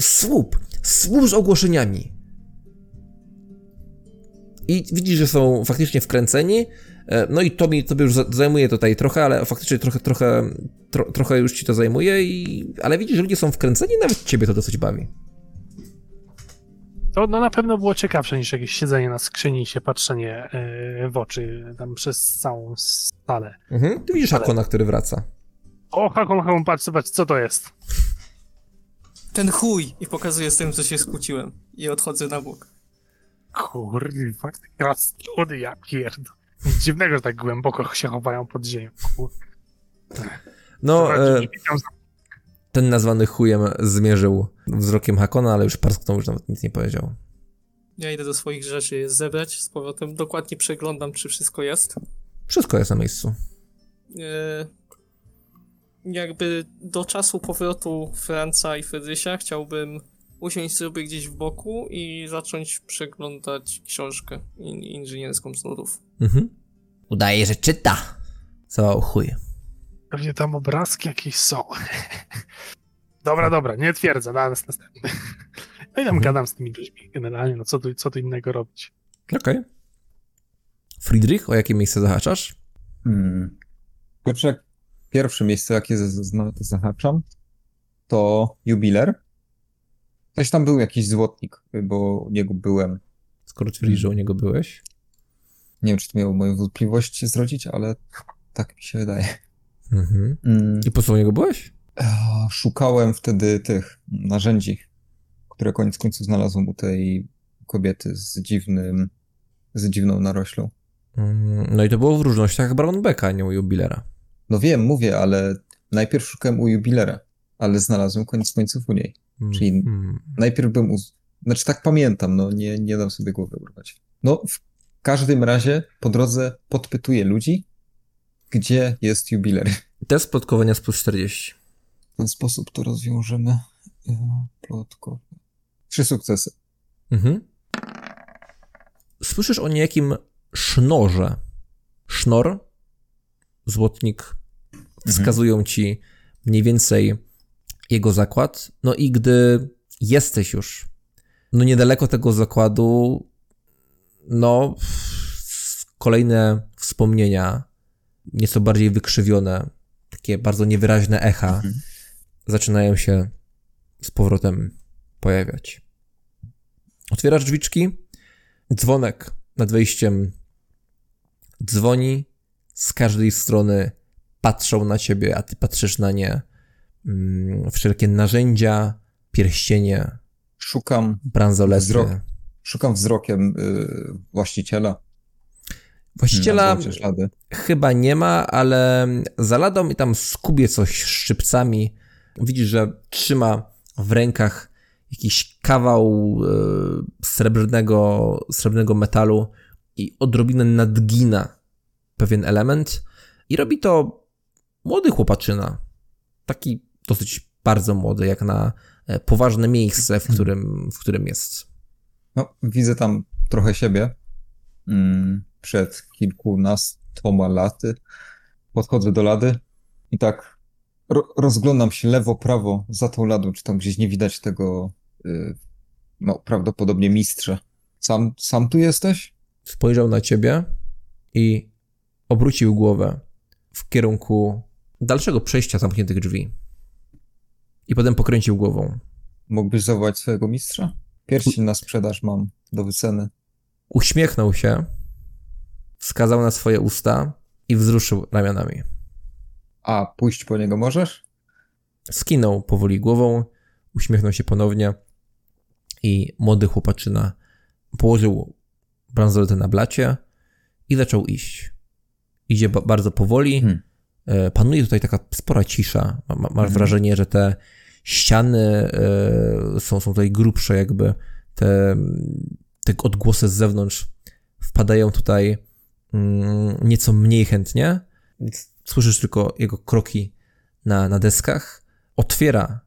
słup, 0.00 0.58
słup 0.82 1.28
z 1.28 1.34
ogłoszeniami. 1.34 2.12
I 4.68 4.84
widzisz, 4.92 5.18
że 5.18 5.26
są 5.26 5.64
faktycznie 5.64 6.00
wkręceni. 6.00 6.66
E, 7.08 7.26
No 7.30 7.40
i 7.40 7.50
to 7.50 7.68
mi 7.68 7.84
tobie 7.84 8.04
już 8.04 8.14
za- 8.14 8.26
zajmuje 8.32 8.68
tutaj 8.68 8.96
trochę, 8.96 9.24
ale 9.24 9.44
faktycznie 9.44 9.78
trochę, 9.78 10.00
trochę, 10.00 10.42
tro, 10.90 11.12
trochę 11.12 11.38
już 11.38 11.52
ci 11.52 11.64
to 11.66 11.74
zajmuje, 11.74 12.22
i, 12.22 12.66
ale 12.82 12.98
widzisz, 12.98 13.16
że 13.16 13.22
ludzie 13.22 13.36
są 13.36 13.50
wkręceni, 13.52 13.92
nawet 14.00 14.24
ciebie 14.24 14.46
to 14.46 14.54
dosyć 14.54 14.76
bawi. 14.76 15.06
To 17.14 17.26
no, 17.26 17.40
na 17.40 17.50
pewno 17.50 17.78
było 17.78 17.94
ciekawsze 17.94 18.38
niż 18.38 18.52
jakieś 18.52 18.72
siedzenie 18.72 19.08
na 19.10 19.18
skrzyni 19.18 19.62
i 19.62 19.66
się 19.66 19.80
patrzenie 19.80 20.48
yy, 21.00 21.10
w 21.10 21.16
oczy 21.16 21.74
tam 21.78 21.94
przez 21.94 22.38
całą 22.38 22.74
salę. 22.76 23.54
Mhm. 23.70 24.04
Ty 24.04 24.12
widzisz 24.12 24.30
Hakona, 24.30 24.64
który 24.64 24.84
wraca. 24.84 25.22
O, 25.90 26.10
Hakon, 26.10 26.40
Hakon, 26.40 26.64
patrz, 26.64 26.84
zobacz, 26.84 27.08
co 27.10 27.26
to 27.26 27.38
jest? 27.38 27.70
Ten 29.32 29.50
chuj! 29.50 29.94
I 30.00 30.06
pokazuję 30.06 30.50
z 30.50 30.56
tym, 30.56 30.72
co 30.72 30.82
się 30.82 30.98
skłóciłem. 30.98 31.52
I 31.74 31.88
odchodzę 31.88 32.26
na 32.28 32.40
bok. 32.42 32.66
Kurwa, 33.52 34.50
krasnoludy, 34.78 35.58
ja 35.58 35.76
pierdolę. 35.76 36.36
Nic 36.66 36.76
dziwnego, 36.76 37.14
że 37.14 37.20
tak 37.20 37.36
głęboko 37.36 37.94
się 37.94 38.08
chowają 38.08 38.46
pod 38.46 38.66
ziemią. 38.66 38.90
Kur- 39.16 39.30
No, 40.82 41.06
Zobacz, 41.06 41.18
e, 41.18 41.40
ten 42.72 42.88
nazwany 42.88 43.26
chujem 43.26 43.60
zmierzył 43.78 44.46
wzrokiem 44.66 45.18
Hakona, 45.18 45.54
ale 45.54 45.64
już 45.64 45.76
parsknął, 45.76 46.16
już 46.16 46.26
nawet 46.26 46.48
nic 46.48 46.62
nie 46.62 46.70
powiedział. 46.70 47.14
Ja 47.98 48.12
idę 48.12 48.24
do 48.24 48.34
swoich 48.34 48.64
rzeczy 48.64 48.96
je 48.96 49.10
zebrać 49.10 49.60
z 49.62 49.68
powrotem. 49.68 50.14
Dokładnie 50.14 50.56
przeglądam, 50.56 51.12
czy 51.12 51.28
wszystko 51.28 51.62
jest. 51.62 51.94
Wszystko 52.46 52.78
jest 52.78 52.90
na 52.90 52.96
miejscu. 52.96 53.34
E, 54.20 54.66
jakby 56.04 56.66
do 56.80 57.04
czasu 57.04 57.38
powrotu 57.38 58.12
Franca 58.14 58.76
i 58.76 58.82
Fedrysia 58.82 59.36
chciałbym 59.36 60.00
usiąść 60.40 60.76
sobie 60.76 61.04
gdzieś 61.04 61.28
w 61.28 61.34
boku 61.36 61.86
i 61.90 62.26
zacząć 62.28 62.80
przeglądać 62.80 63.82
książkę 63.86 64.40
in- 64.58 64.82
inżynierską 64.82 65.54
z 65.54 65.64
nudów. 65.64 65.98
Mhm. 66.20 66.48
Udaje, 67.10 67.46
że 67.46 67.54
czyta. 67.56 67.96
Co 68.66 69.00
chuj. 69.00 69.30
Pewnie 70.10 70.34
tam 70.34 70.54
obrazki 70.54 71.08
jakieś 71.08 71.36
są. 71.36 71.62
dobra, 73.24 73.50
dobra, 73.50 73.76
nie 73.76 73.92
twierdzę, 73.92 74.32
na 74.32 74.50
nas 74.50 74.66
następny. 74.66 75.10
No 75.96 76.02
i 76.02 76.06
tam 76.06 76.20
gadam 76.20 76.46
z 76.46 76.54
tymi 76.54 76.72
ludźmi 76.72 77.10
generalnie, 77.14 77.56
no 77.56 77.64
co 77.64 77.78
tu, 77.78 77.94
co 77.94 78.10
tu 78.10 78.18
innego 78.18 78.52
robić? 78.52 78.94
Okej. 79.32 79.62
Friedrich, 81.00 81.48
o 81.50 81.54
jakie 81.54 81.74
miejsce 81.74 82.00
zahaczasz? 82.00 82.54
Hmm. 83.04 83.58
Pierwsze, 84.26 84.64
pierwsze 85.10 85.44
miejsce, 85.44 85.74
jakie 85.74 85.96
zna- 85.96 86.52
zahaczam, 86.60 87.22
to 88.06 88.56
jubiler. 88.66 89.14
Też 90.34 90.50
tam 90.50 90.64
był 90.64 90.78
jakiś 90.78 91.08
złotnik, 91.08 91.62
bo 91.82 92.20
u 92.20 92.30
niego 92.30 92.54
byłem. 92.54 93.00
Skoro 93.44 93.70
twierdzisz, 93.70 94.00
że 94.00 94.08
u 94.08 94.12
niego 94.12 94.34
byłeś. 94.34 94.82
Nie 95.82 95.92
wiem, 95.92 95.98
czy 95.98 96.12
to 96.12 96.18
miało 96.18 96.32
moją 96.32 96.56
wątpliwość 96.56 97.26
zrodzić, 97.26 97.66
ale 97.66 97.96
tak 98.52 98.76
mi 98.76 98.82
się 98.82 98.98
wydaje. 98.98 99.38
Mhm. 99.92 100.36
Mm. 100.44 100.80
I 100.86 100.90
po 100.90 101.02
co 101.02 101.12
u 101.12 101.16
niego 101.16 101.32
byłeś? 101.32 101.72
E, 102.00 102.04
Szukałem 102.50 103.14
wtedy 103.14 103.60
tych 103.60 103.98
narzędzi, 104.08 104.78
które 105.48 105.72
koniec 105.72 105.98
końców 105.98 106.26
znalazłem 106.26 106.68
u 106.68 106.74
tej 106.74 107.28
kobiety 107.66 108.16
z 108.16 108.40
dziwnym, 108.42 109.10
z 109.74 109.90
dziwną 109.90 110.20
naroślą. 110.20 110.70
Mm, 111.16 111.66
No 111.76 111.84
i 111.84 111.88
to 111.88 111.98
było 111.98 112.18
w 112.18 112.22
różnościach 112.22 112.74
Brownbacka, 112.74 113.26
a 113.26 113.32
nie 113.32 113.44
u 113.44 113.52
jubilera. 113.52 114.02
No 114.50 114.58
wiem, 114.58 114.84
mówię, 114.84 115.18
ale 115.18 115.54
najpierw 115.92 116.24
szukałem 116.24 116.60
u 116.60 116.68
jubilera, 116.68 117.20
ale 117.58 117.80
znalazłem 117.80 118.24
koniec 118.26 118.52
końców 118.52 118.88
u 118.88 118.92
niej. 118.92 119.14
Czyli- 119.54 119.68
Mm. 119.86 120.18
Najpierw 120.38 120.72
bym. 120.72 120.90
Uz... 120.90 121.14
Znaczy, 121.42 121.64
tak 121.64 121.82
pamiętam, 121.82 122.36
no 122.36 122.50
nie, 122.50 122.78
nie 122.78 122.96
dam 122.96 123.10
sobie 123.10 123.32
głowy 123.32 123.56
urwać. 123.56 124.00
No, 124.22 124.42
w 124.48 124.60
każdym 125.02 125.44
razie 125.44 125.82
po 126.00 126.08
drodze 126.10 126.52
podpytuję 126.68 127.24
ludzi, 127.24 127.64
gdzie 128.50 128.96
jest 129.02 129.32
jubiler. 129.32 129.70
Test 130.06 130.30
plotkowania 130.30 130.74
z 130.74 130.80
plus 130.80 130.96
40. 130.96 131.54
W 132.14 132.16
ten 132.16 132.28
sposób 132.28 132.70
to 132.70 132.82
rozwiążemy. 132.82 133.58
E, 134.08 134.46
Plotko. 134.60 135.18
Trzy 135.88 136.04
sukcesy. 136.04 136.50
Mhm. 137.10 137.40
Słyszysz 139.22 139.58
o 139.58 139.68
niejakim 139.68 140.16
sznorze. 140.54 141.36
Sznor, 142.06 142.64
złotnik, 143.66 144.36
wskazują 145.06 145.62
ci 145.62 146.00
mniej 146.46 146.62
więcej 146.62 147.14
jego 147.90 148.12
zakład. 148.12 148.72
No 148.82 148.94
i 148.94 149.10
gdy 149.10 149.68
jesteś 150.00 150.52
już 150.52 150.88
no 151.52 151.64
niedaleko 151.64 152.08
tego 152.08 152.32
zakładu, 152.32 153.26
no 154.28 154.74
kolejne 155.98 156.68
wspomnienia, 156.76 157.62
nieco 158.32 158.60
bardziej 158.60 158.90
wykrzywione, 158.90 159.70
takie 160.10 160.38
bardzo 160.38 160.64
niewyraźne 160.64 161.20
echa 161.20 161.54
Mhm. 161.56 161.74
zaczynają 162.46 162.96
się 162.96 163.28
z 164.02 164.10
powrotem 164.10 164.76
pojawiać. 165.20 165.82
Otwierasz 167.10 167.44
drzwiczki, 167.44 167.88
dzwonek 168.74 169.30
nad 169.56 169.72
wejściem 169.72 170.32
dzwoni, 171.64 172.24
z 172.74 172.92
każdej 172.92 173.30
strony 173.30 173.90
patrzą 174.40 174.84
na 174.84 174.98
ciebie, 174.98 175.36
a 175.36 175.42
ty 175.42 175.56
patrzysz 175.56 175.98
na 175.98 176.10
nie. 176.12 176.40
Mm, 177.06 177.70
Wszelkie 177.70 178.08
narzędzia, 178.08 178.94
pierścienie, 179.30 180.18
Szukam, 180.58 181.18
bransolety. 181.24 181.84
Wzrok. 181.84 182.08
szukam 182.62 182.94
wzrokiem 182.94 183.54
y, 183.58 183.86
właściciela. 184.32 185.00
Właściciela 186.18 186.76
chyba 187.52 187.92
nie 187.92 188.16
ma, 188.16 188.46
ale 188.46 189.08
za 189.38 189.58
ladą 189.58 189.88
i 189.88 189.94
tam 189.94 190.14
skubie 190.14 190.68
coś 190.68 191.02
szczypcami. 191.02 191.94
Widzisz, 192.40 192.68
że 192.68 192.92
trzyma 193.10 193.70
w 193.98 194.12
rękach 194.12 194.70
jakiś 195.10 195.58
kawał 195.62 196.36
e, 196.44 196.48
srebrnego, 197.24 198.40
srebrnego 198.52 198.94
metalu 198.94 199.50
i 199.96 200.16
odrobinę 200.18 200.64
nadgina 200.64 201.58
pewien 202.16 202.44
element. 202.44 203.04
I 203.48 203.56
robi 203.56 203.78
to 203.78 204.22
młody 204.84 205.10
chłopaczyna. 205.10 205.78
Taki 206.46 206.84
dosyć 207.08 207.50
bardzo 207.64 207.94
młody, 207.94 208.26
jak 208.26 208.42
na 208.42 208.72
e, 209.06 209.20
poważne 209.20 209.68
miejsce, 209.68 210.20
w 210.20 210.28
którym, 210.34 210.90
w 210.92 210.98
którym 210.98 211.26
jest. 211.26 211.66
No, 212.36 212.54
widzę 212.62 212.96
tam 212.96 213.24
trochę 213.48 213.74
siebie. 213.74 214.14
Mm, 214.88 215.44
przed 215.60 216.02
kilkunastoma 216.12 217.48
laty 217.48 217.94
podchodzę 218.72 219.12
do 219.12 219.22
lady 219.22 219.58
i 220.10 220.18
tak 220.18 220.58
ro 221.08 221.28
rozglądam 221.36 221.90
się 221.90 222.08
lewo, 222.08 222.34
prawo 222.34 222.84
za 222.88 223.08
tą 223.08 223.24
ladą, 223.24 223.52
czy 223.52 223.62
tam 223.62 223.78
gdzieś 223.78 223.98
nie 223.98 224.08
widać 224.08 224.40
tego, 224.40 224.90
y, 225.26 225.56
no 226.20 226.38
prawdopodobnie 226.38 227.10
mistrza. 227.10 227.58
Sam, 228.00 228.34
sam 228.38 228.68
tu 228.68 228.78
jesteś? 228.78 229.38
spojrzał 229.64 230.08
na 230.08 230.20
ciebie 230.20 230.64
i 231.34 231.68
obrócił 232.28 232.74
głowę 232.74 233.20
w 233.72 233.88
kierunku 233.88 234.62
dalszego 235.00 235.40
przejścia 235.40 235.78
zamkniętych 235.78 236.20
drzwi. 236.20 236.50
I 237.88 237.94
potem 237.94 238.14
pokręcił 238.14 238.56
głową. 238.56 238.98
Mógłbyś 239.48 239.82
zawołać 239.82 240.18
swojego 240.18 240.48
mistrza? 240.48 240.92
Pierścień 241.26 241.64
na 241.64 241.74
sprzedaż 241.74 242.22
mam 242.22 242.50
do 242.72 242.84
wyceny. 242.84 243.28
Uśmiechnął 243.88 244.54
się, 244.54 244.84
wskazał 245.98 246.40
na 246.40 246.50
swoje 246.50 246.80
usta 246.80 247.32
i 247.68 247.76
wzruszył 247.76 248.26
ramionami. 248.32 248.82
A, 249.82 250.14
pójść 250.16 250.44
po 250.44 250.56
niego 250.58 250.76
możesz? 250.76 251.24
Skinął 252.10 252.62
powoli 252.62 253.00
głową, 253.00 253.44
uśmiechnął 253.94 254.32
się 254.32 254.44
ponownie 254.44 254.94
i 256.02 256.32
młody 256.38 256.66
chłopaczyna 256.66 257.32
położył 257.98 258.54
bransoletę 259.14 259.56
na 259.56 259.68
blacie 259.68 260.16
i 260.88 260.96
zaczął 260.96 261.26
iść. 261.26 261.70
Idzie 262.48 262.68
ba- 262.68 262.80
bardzo 262.80 263.10
powoli. 263.10 263.60
Hmm. 263.60 263.82
E, 264.26 264.50
Panuje 264.50 264.82
tutaj 264.84 265.00
taka 265.00 265.18
spora 265.34 265.64
cisza. 265.64 266.22
Ma, 266.28 266.34
ma, 266.34 266.40
masz 266.42 266.50
Mhm. 266.50 266.72
wrażenie, 266.72 267.16
że 267.16 267.26
te 267.26 267.56
ściany 268.04 268.66
e, 268.66 269.80
są, 269.80 270.00
są 270.00 270.10
tutaj 270.10 270.30
grubsze, 270.32 270.76
jakby 270.76 271.14
te, 271.54 271.96
te 272.84 272.94
odgłosy 273.02 273.48
z 273.48 273.52
zewnątrz 273.52 274.06
wpadają 274.62 275.10
tutaj 275.10 275.56
nieco 276.82 277.12
mniej 277.12 277.44
chętnie. 277.44 278.00
Słyszysz 278.84 279.20
tylko 279.20 279.54
jego 279.58 279.78
kroki 279.78 280.32
na, 280.84 281.08
na 281.08 281.18
deskach. 281.18 281.82
Otwiera 282.16 282.80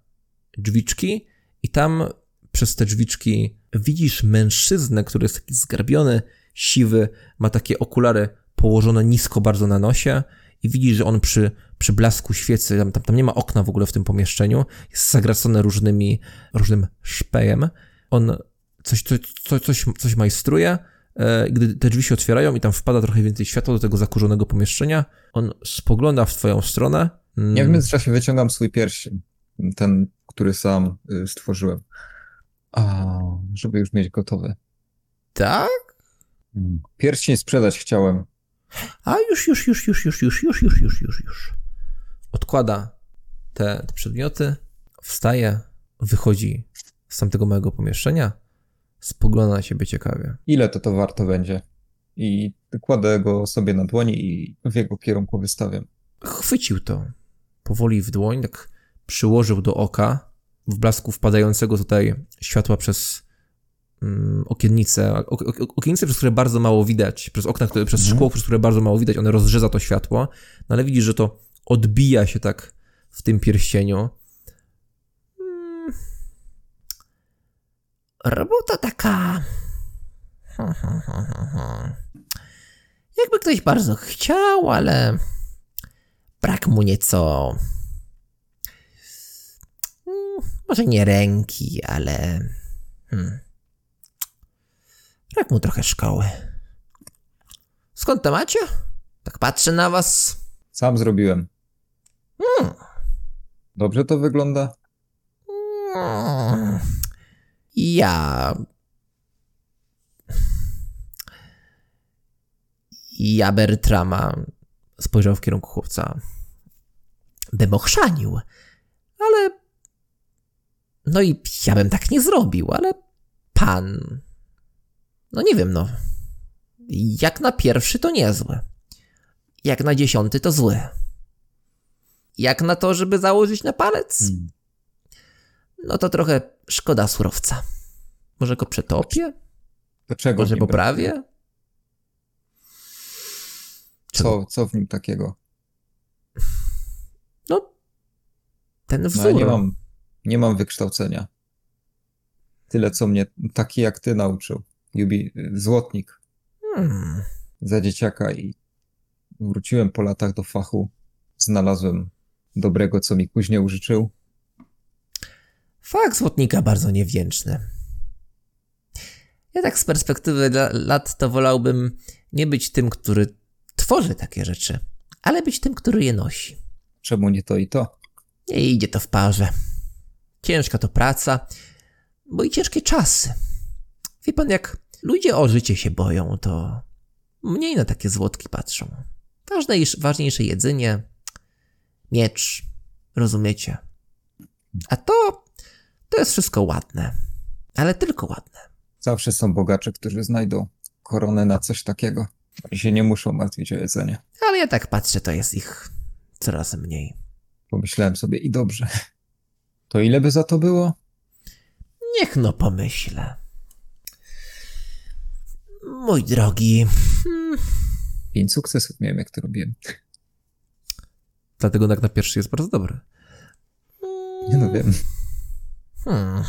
drzwiczki 0.58 1.28
i 1.64 1.70
tam 1.70 2.04
przez 2.52 2.76
te 2.76 2.86
drzwiczki 2.86 3.58
widzisz 3.74 4.24
mężczyznę, 4.24 5.04
który 5.04 5.26
jest 5.26 5.36
taki 5.36 5.54
zgarbiony, 5.54 6.22
siwy, 6.54 7.10
ma 7.40 7.50
takie 7.50 7.80
okulary 7.80 8.30
położone 8.56 9.04
nisko 9.04 9.42
bardzo 9.42 9.68
na 9.68 9.80
nosie 9.80 10.24
i 10.64 10.70
widzisz, 10.70 10.98
że 10.98 11.06
on 11.06 11.20
przy, 11.20 11.52
przy 11.78 11.94
blasku 11.94 12.34
świecy, 12.34 12.78
tam, 12.78 12.92
tam, 12.92 13.04
tam 13.04 13.16
nie 13.16 13.24
ma 13.24 13.36
okna 13.36 13.64
w 13.64 13.70
ogóle 13.70 13.86
w 13.86 13.92
tym 13.92 14.04
pomieszczeniu, 14.04 14.66
jest 14.92 15.12
zagracone 15.12 15.62
różnymi, 15.62 16.20
różnym 16.54 16.88
szpejem. 17.02 17.70
On 18.10 18.38
coś, 18.84 19.04
coś, 19.04 19.20
coś, 19.64 19.86
coś, 20.00 20.16
majstruje, 20.16 20.78
gdy 21.52 21.76
te 21.76 21.90
drzwi 21.90 22.04
się 22.04 22.14
otwierają 22.14 22.56
i 22.56 22.60
tam 22.60 22.72
wpada 22.72 23.02
trochę 23.02 23.22
więcej 23.22 23.46
światła 23.46 23.74
do 23.74 23.80
tego 23.80 23.98
zakurzonego 23.98 24.46
pomieszczenia, 24.46 25.06
on 25.34 25.52
spogląda 25.66 26.26
w 26.26 26.34
twoją 26.34 26.62
stronę. 26.62 27.10
Mm, 27.38 27.58
Ja 27.58 27.66
w 27.66 27.70
międzyczasie 27.70 28.12
wyciągam 28.12 28.50
swój 28.50 28.70
pierścień. 28.70 29.22
Ten, 29.76 30.08
który 30.28 30.54
sam 30.54 30.98
y, 31.12 31.28
stworzyłem. 31.28 31.80
A, 32.72 33.18
żeby 33.54 33.80
już 33.80 33.94
mieć 33.94 34.10
gotowy. 34.10 34.56
Tak? 35.34 35.70
Pierścień 36.98 37.38
sprzedać 37.38 37.80
chciałem. 37.80 38.26
A 39.06 39.16
już, 39.30 39.48
już, 39.48 39.68
już, 39.68 39.88
już, 39.88 40.06
już, 40.06 40.22
już, 40.22 40.44
już, 40.44 40.62
już, 40.62 40.82
już, 40.82 41.02
już, 41.02 41.24
już. 41.26 41.54
Odkłada 42.32 42.96
te, 43.54 43.84
te 43.88 43.94
przedmioty, 43.94 44.56
wstaje, 45.02 45.60
wychodzi 46.00 46.68
z 47.10 47.18
tamtego 47.18 47.46
małego 47.46 47.72
pomieszczenia, 47.72 48.32
spogląda 49.02 49.56
na 49.56 49.62
siebie 49.62 49.86
ciekawie. 49.86 50.36
Ile 50.48 50.70
to 50.70 50.80
to 50.80 50.94
warto 50.94 51.26
będzie? 51.26 51.62
I 52.16 52.54
kładę 52.82 53.20
go 53.20 53.48
sobie 53.48 53.74
na 53.74 53.86
dłoni 53.86 54.26
i 54.26 54.56
w 54.66 54.76
jego 54.76 54.98
kierunku 54.98 55.40
wystawiam. 55.40 55.86
Chwycił 56.24 56.80
to 56.80 57.06
powoli 57.64 58.02
w 58.02 58.12
dłoń, 58.12 58.42
tak 58.42 58.70
przyłożył 59.06 59.62
do 59.62 59.74
oka, 59.74 60.32
w 60.68 60.78
blasku 60.78 61.12
wpadającego 61.12 61.78
tutaj 61.78 62.16
światła 62.42 62.78
przez 62.78 63.24
mm, 64.02 64.44
okiennice, 64.48 65.14
ok, 65.26 65.42
ok, 65.42 65.58
okiennice, 65.76 66.06
przez 66.06 66.18
które 66.18 66.32
bardzo 66.32 66.60
mało 66.60 66.86
widać, 66.86 67.30
przez 67.30 67.46
okna, 67.46 67.68
które, 67.68 67.86
przez 67.86 68.00
Mhm. 68.02 68.18
szkło, 68.18 68.30
przez 68.30 68.44
które 68.44 68.60
bardzo 68.60 68.82
mało 68.82 69.00
widać, 69.00 69.18
one 69.18 69.32
rozrzeza 69.32 69.70
to 69.70 69.80
światło, 69.80 70.28
no 70.70 70.74
ale 70.74 70.84
widzisz, 70.84 71.04
że 71.04 71.14
to 71.14 71.40
odbija 71.66 72.26
się 72.26 72.40
tak 72.40 72.74
w 73.10 73.22
tym 73.22 73.40
pierścieniu. 73.40 74.10
Robota 78.26 78.78
taka... 78.78 79.44
Jakby 83.18 83.40
ktoś 83.40 83.62
bardzo 83.62 83.96
chciał, 83.96 84.72
ale 84.72 85.18
brak 86.42 86.68
mu 86.68 86.82
nieco. 86.82 87.56
mm, 90.08 90.50
Może 90.70 90.86
nie 90.86 91.06
ręki, 91.06 91.84
ale. 91.84 92.40
Hmm, 93.10 93.40
brak 95.36 95.52
mu 95.52 95.60
trochę 95.60 95.84
szkoły. 95.84 96.26
Skąd 97.94 98.24
to 98.24 98.32
macie? 98.32 98.60
Tak 99.24 99.40
patrzę 99.40 99.72
na 99.72 99.90
was. 99.90 100.38
Sam 100.72 100.98
zrobiłem. 100.98 101.48
Hmm. 102.42 102.74
Dobrze 103.76 104.06
to 104.06 104.18
wygląda? 104.20 104.74
Mm, 105.96 106.80
Ja. 107.76 108.56
Ja 113.20 113.52
Bertrama 113.52 114.46
spojrzał 115.02 115.36
w 115.36 115.42
kierunku 115.42 115.70
chłopca. 115.70 116.20
Bym 117.54 117.74
ochrzanił, 117.74 118.40
ale. 119.20 119.62
No 121.06 121.22
i 121.22 121.42
ja 121.68 121.76
bym 121.76 121.90
tak 121.90 122.12
nie 122.12 122.22
zrobił, 122.22 122.72
ale 122.72 122.94
pan. 123.54 124.20
No 125.32 125.42
nie 125.42 125.56
wiem, 125.56 125.74
no. 125.74 125.90
Jak 127.22 127.40
na 127.40 127.52
pierwszy 127.52 128.00
to 128.00 128.12
niezły. 128.12 128.60
Jak 129.64 129.84
na 129.84 129.96
dziesiąty 129.96 130.40
to 130.40 130.52
zły. 130.52 130.80
Jak 132.38 132.62
na 132.62 132.76
to, 132.76 132.94
żeby 132.94 133.20
założyć 133.20 133.64
na 133.64 133.74
palec? 133.74 134.24
No 135.84 135.98
to 135.98 136.10
trochę 136.10 136.42
szkoda 136.70 137.08
surowca. 137.08 137.64
Może 138.40 138.56
go 138.56 138.66
przetopię? 138.66 139.34
To 140.08 140.16
czego 140.16 140.44
Może 140.44 140.58
poprawię? 140.58 141.24
Co, 144.14 144.46
co 144.46 144.68
w 144.68 144.74
nim 144.74 144.88
takiego? 144.88 145.36
No, 147.50 147.74
ten 148.88 149.02
No, 149.02 149.10
wzór. 149.10 149.26
ja 149.26 149.32
nie 149.32 149.46
mam, 149.46 149.76
nie 150.26 150.38
mam 150.38 150.58
wykształcenia. 150.58 151.28
Tyle, 152.68 152.92
co 152.92 153.08
mnie 153.08 153.26
taki 153.54 153.82
jak 153.82 154.00
ty 154.00 154.16
nauczył. 154.16 154.62
Jubi, 154.94 155.34
złotnik 155.54 156.22
Hmm. 156.76 157.22
za 157.62 157.82
dzieciaka 157.82 158.32
i 158.32 158.56
wróciłem 159.40 159.92
po 159.92 160.02
latach 160.02 160.34
do 160.34 160.44
fachu. 160.44 160.90
Znalazłem 161.38 162.10
dobrego, 162.56 163.00
co 163.00 163.16
mi 163.16 163.28
później 163.28 163.60
użyczył. 163.60 164.10
Fakt 165.92 166.18
złotnika 166.18 166.62
bardzo 166.62 166.92
niewdzięczny. 166.92 167.60
Ja 169.54 169.62
tak 169.62 169.80
z 169.80 169.86
perspektywy 169.86 170.46
la- 170.46 170.70
lat 170.74 171.18
to 171.18 171.30
wolałbym 171.30 171.98
nie 172.34 172.48
być 172.48 172.72
tym, 172.72 172.90
który 172.90 173.36
tworzy 173.76 174.16
takie 174.16 174.46
rzeczy, 174.46 174.80
ale 175.22 175.42
być 175.42 175.60
tym, 175.60 175.76
który 175.76 176.04
je 176.04 176.14
nosi. 176.14 176.58
Czemu 177.02 177.30
nie 177.30 177.44
to 177.44 177.58
i 177.58 177.68
to? 177.68 178.00
Nie 178.50 178.70
idzie 178.70 178.88
to 178.88 179.00
w 179.00 179.08
parze. 179.08 179.50
Ciężka 180.42 180.78
to 180.78 180.90
praca, 180.90 181.48
bo 182.26 182.44
i 182.44 182.50
ciężkie 182.50 182.82
czasy. 182.82 183.34
Wie 184.26 184.34
pan, 184.34 184.50
jak 184.50 184.78
ludzie 185.04 185.38
o 185.38 185.48
życie 185.48 185.76
się 185.76 185.92
boją, 185.92 186.38
to 186.38 186.82
mniej 187.44 187.76
na 187.76 187.86
takie 187.86 188.10
złotki 188.10 188.50
patrzą. 188.50 188.96
Ważne, 189.50 189.76
ważniejsze 189.98 190.44
jedzenie, 190.44 191.04
miecz, 192.12 192.64
rozumiecie? 193.16 193.78
A 194.90 194.98
to, 194.98 195.44
to 196.12 196.20
jest 196.20 196.32
wszystko 196.32 196.62
ładne, 196.62 197.18
ale 197.76 197.94
tylko 197.94 198.26
ładne. 198.26 198.60
Zawsze 199.00 199.32
są 199.32 199.54
bogacze, 199.54 199.92
którzy 199.92 200.24
znajdą 200.24 200.68
koronę 201.04 201.46
na 201.46 201.60
coś 201.60 201.84
takiego. 201.84 202.28
Oni 202.72 202.80
się 202.80 202.92
nie 202.92 203.04
muszą 203.04 203.32
martwić 203.32 203.74
o 203.74 203.76
jedzenie. 203.76 204.18
Ale 204.48 204.58
ja 204.58 204.68
tak 204.68 204.88
patrzę, 204.88 205.22
to 205.22 205.32
jest 205.32 205.54
ich 205.54 205.90
coraz 206.40 206.74
mniej. 206.74 207.14
Pomyślałem 207.70 208.16
sobie 208.16 208.38
i 208.38 208.52
dobrze. 208.52 208.88
To 209.88 210.00
ile 210.00 210.22
by 210.22 210.32
za 210.32 210.44
to 210.44 210.58
było? 210.58 210.94
Niech 212.20 212.36
no 212.36 212.54
pomyślę. 212.54 213.36
Mój 215.84 216.24
drogi, 216.24 216.86
Pięć 218.34 218.54
sukcesów 218.54 219.00
miałem, 219.00 219.18
jak 219.18 219.32
to 219.32 219.42
robiłem. 219.42 219.74
Dlatego 221.60 221.88
tak 221.88 222.02
na 222.02 222.10
pierwszy 222.10 222.40
jest 222.40 222.50
bardzo 222.50 222.68
dobry. 222.68 223.00
Nie 224.50 224.58
no 224.58 224.72
wiem. 224.72 224.94
Hmm. 226.04 226.44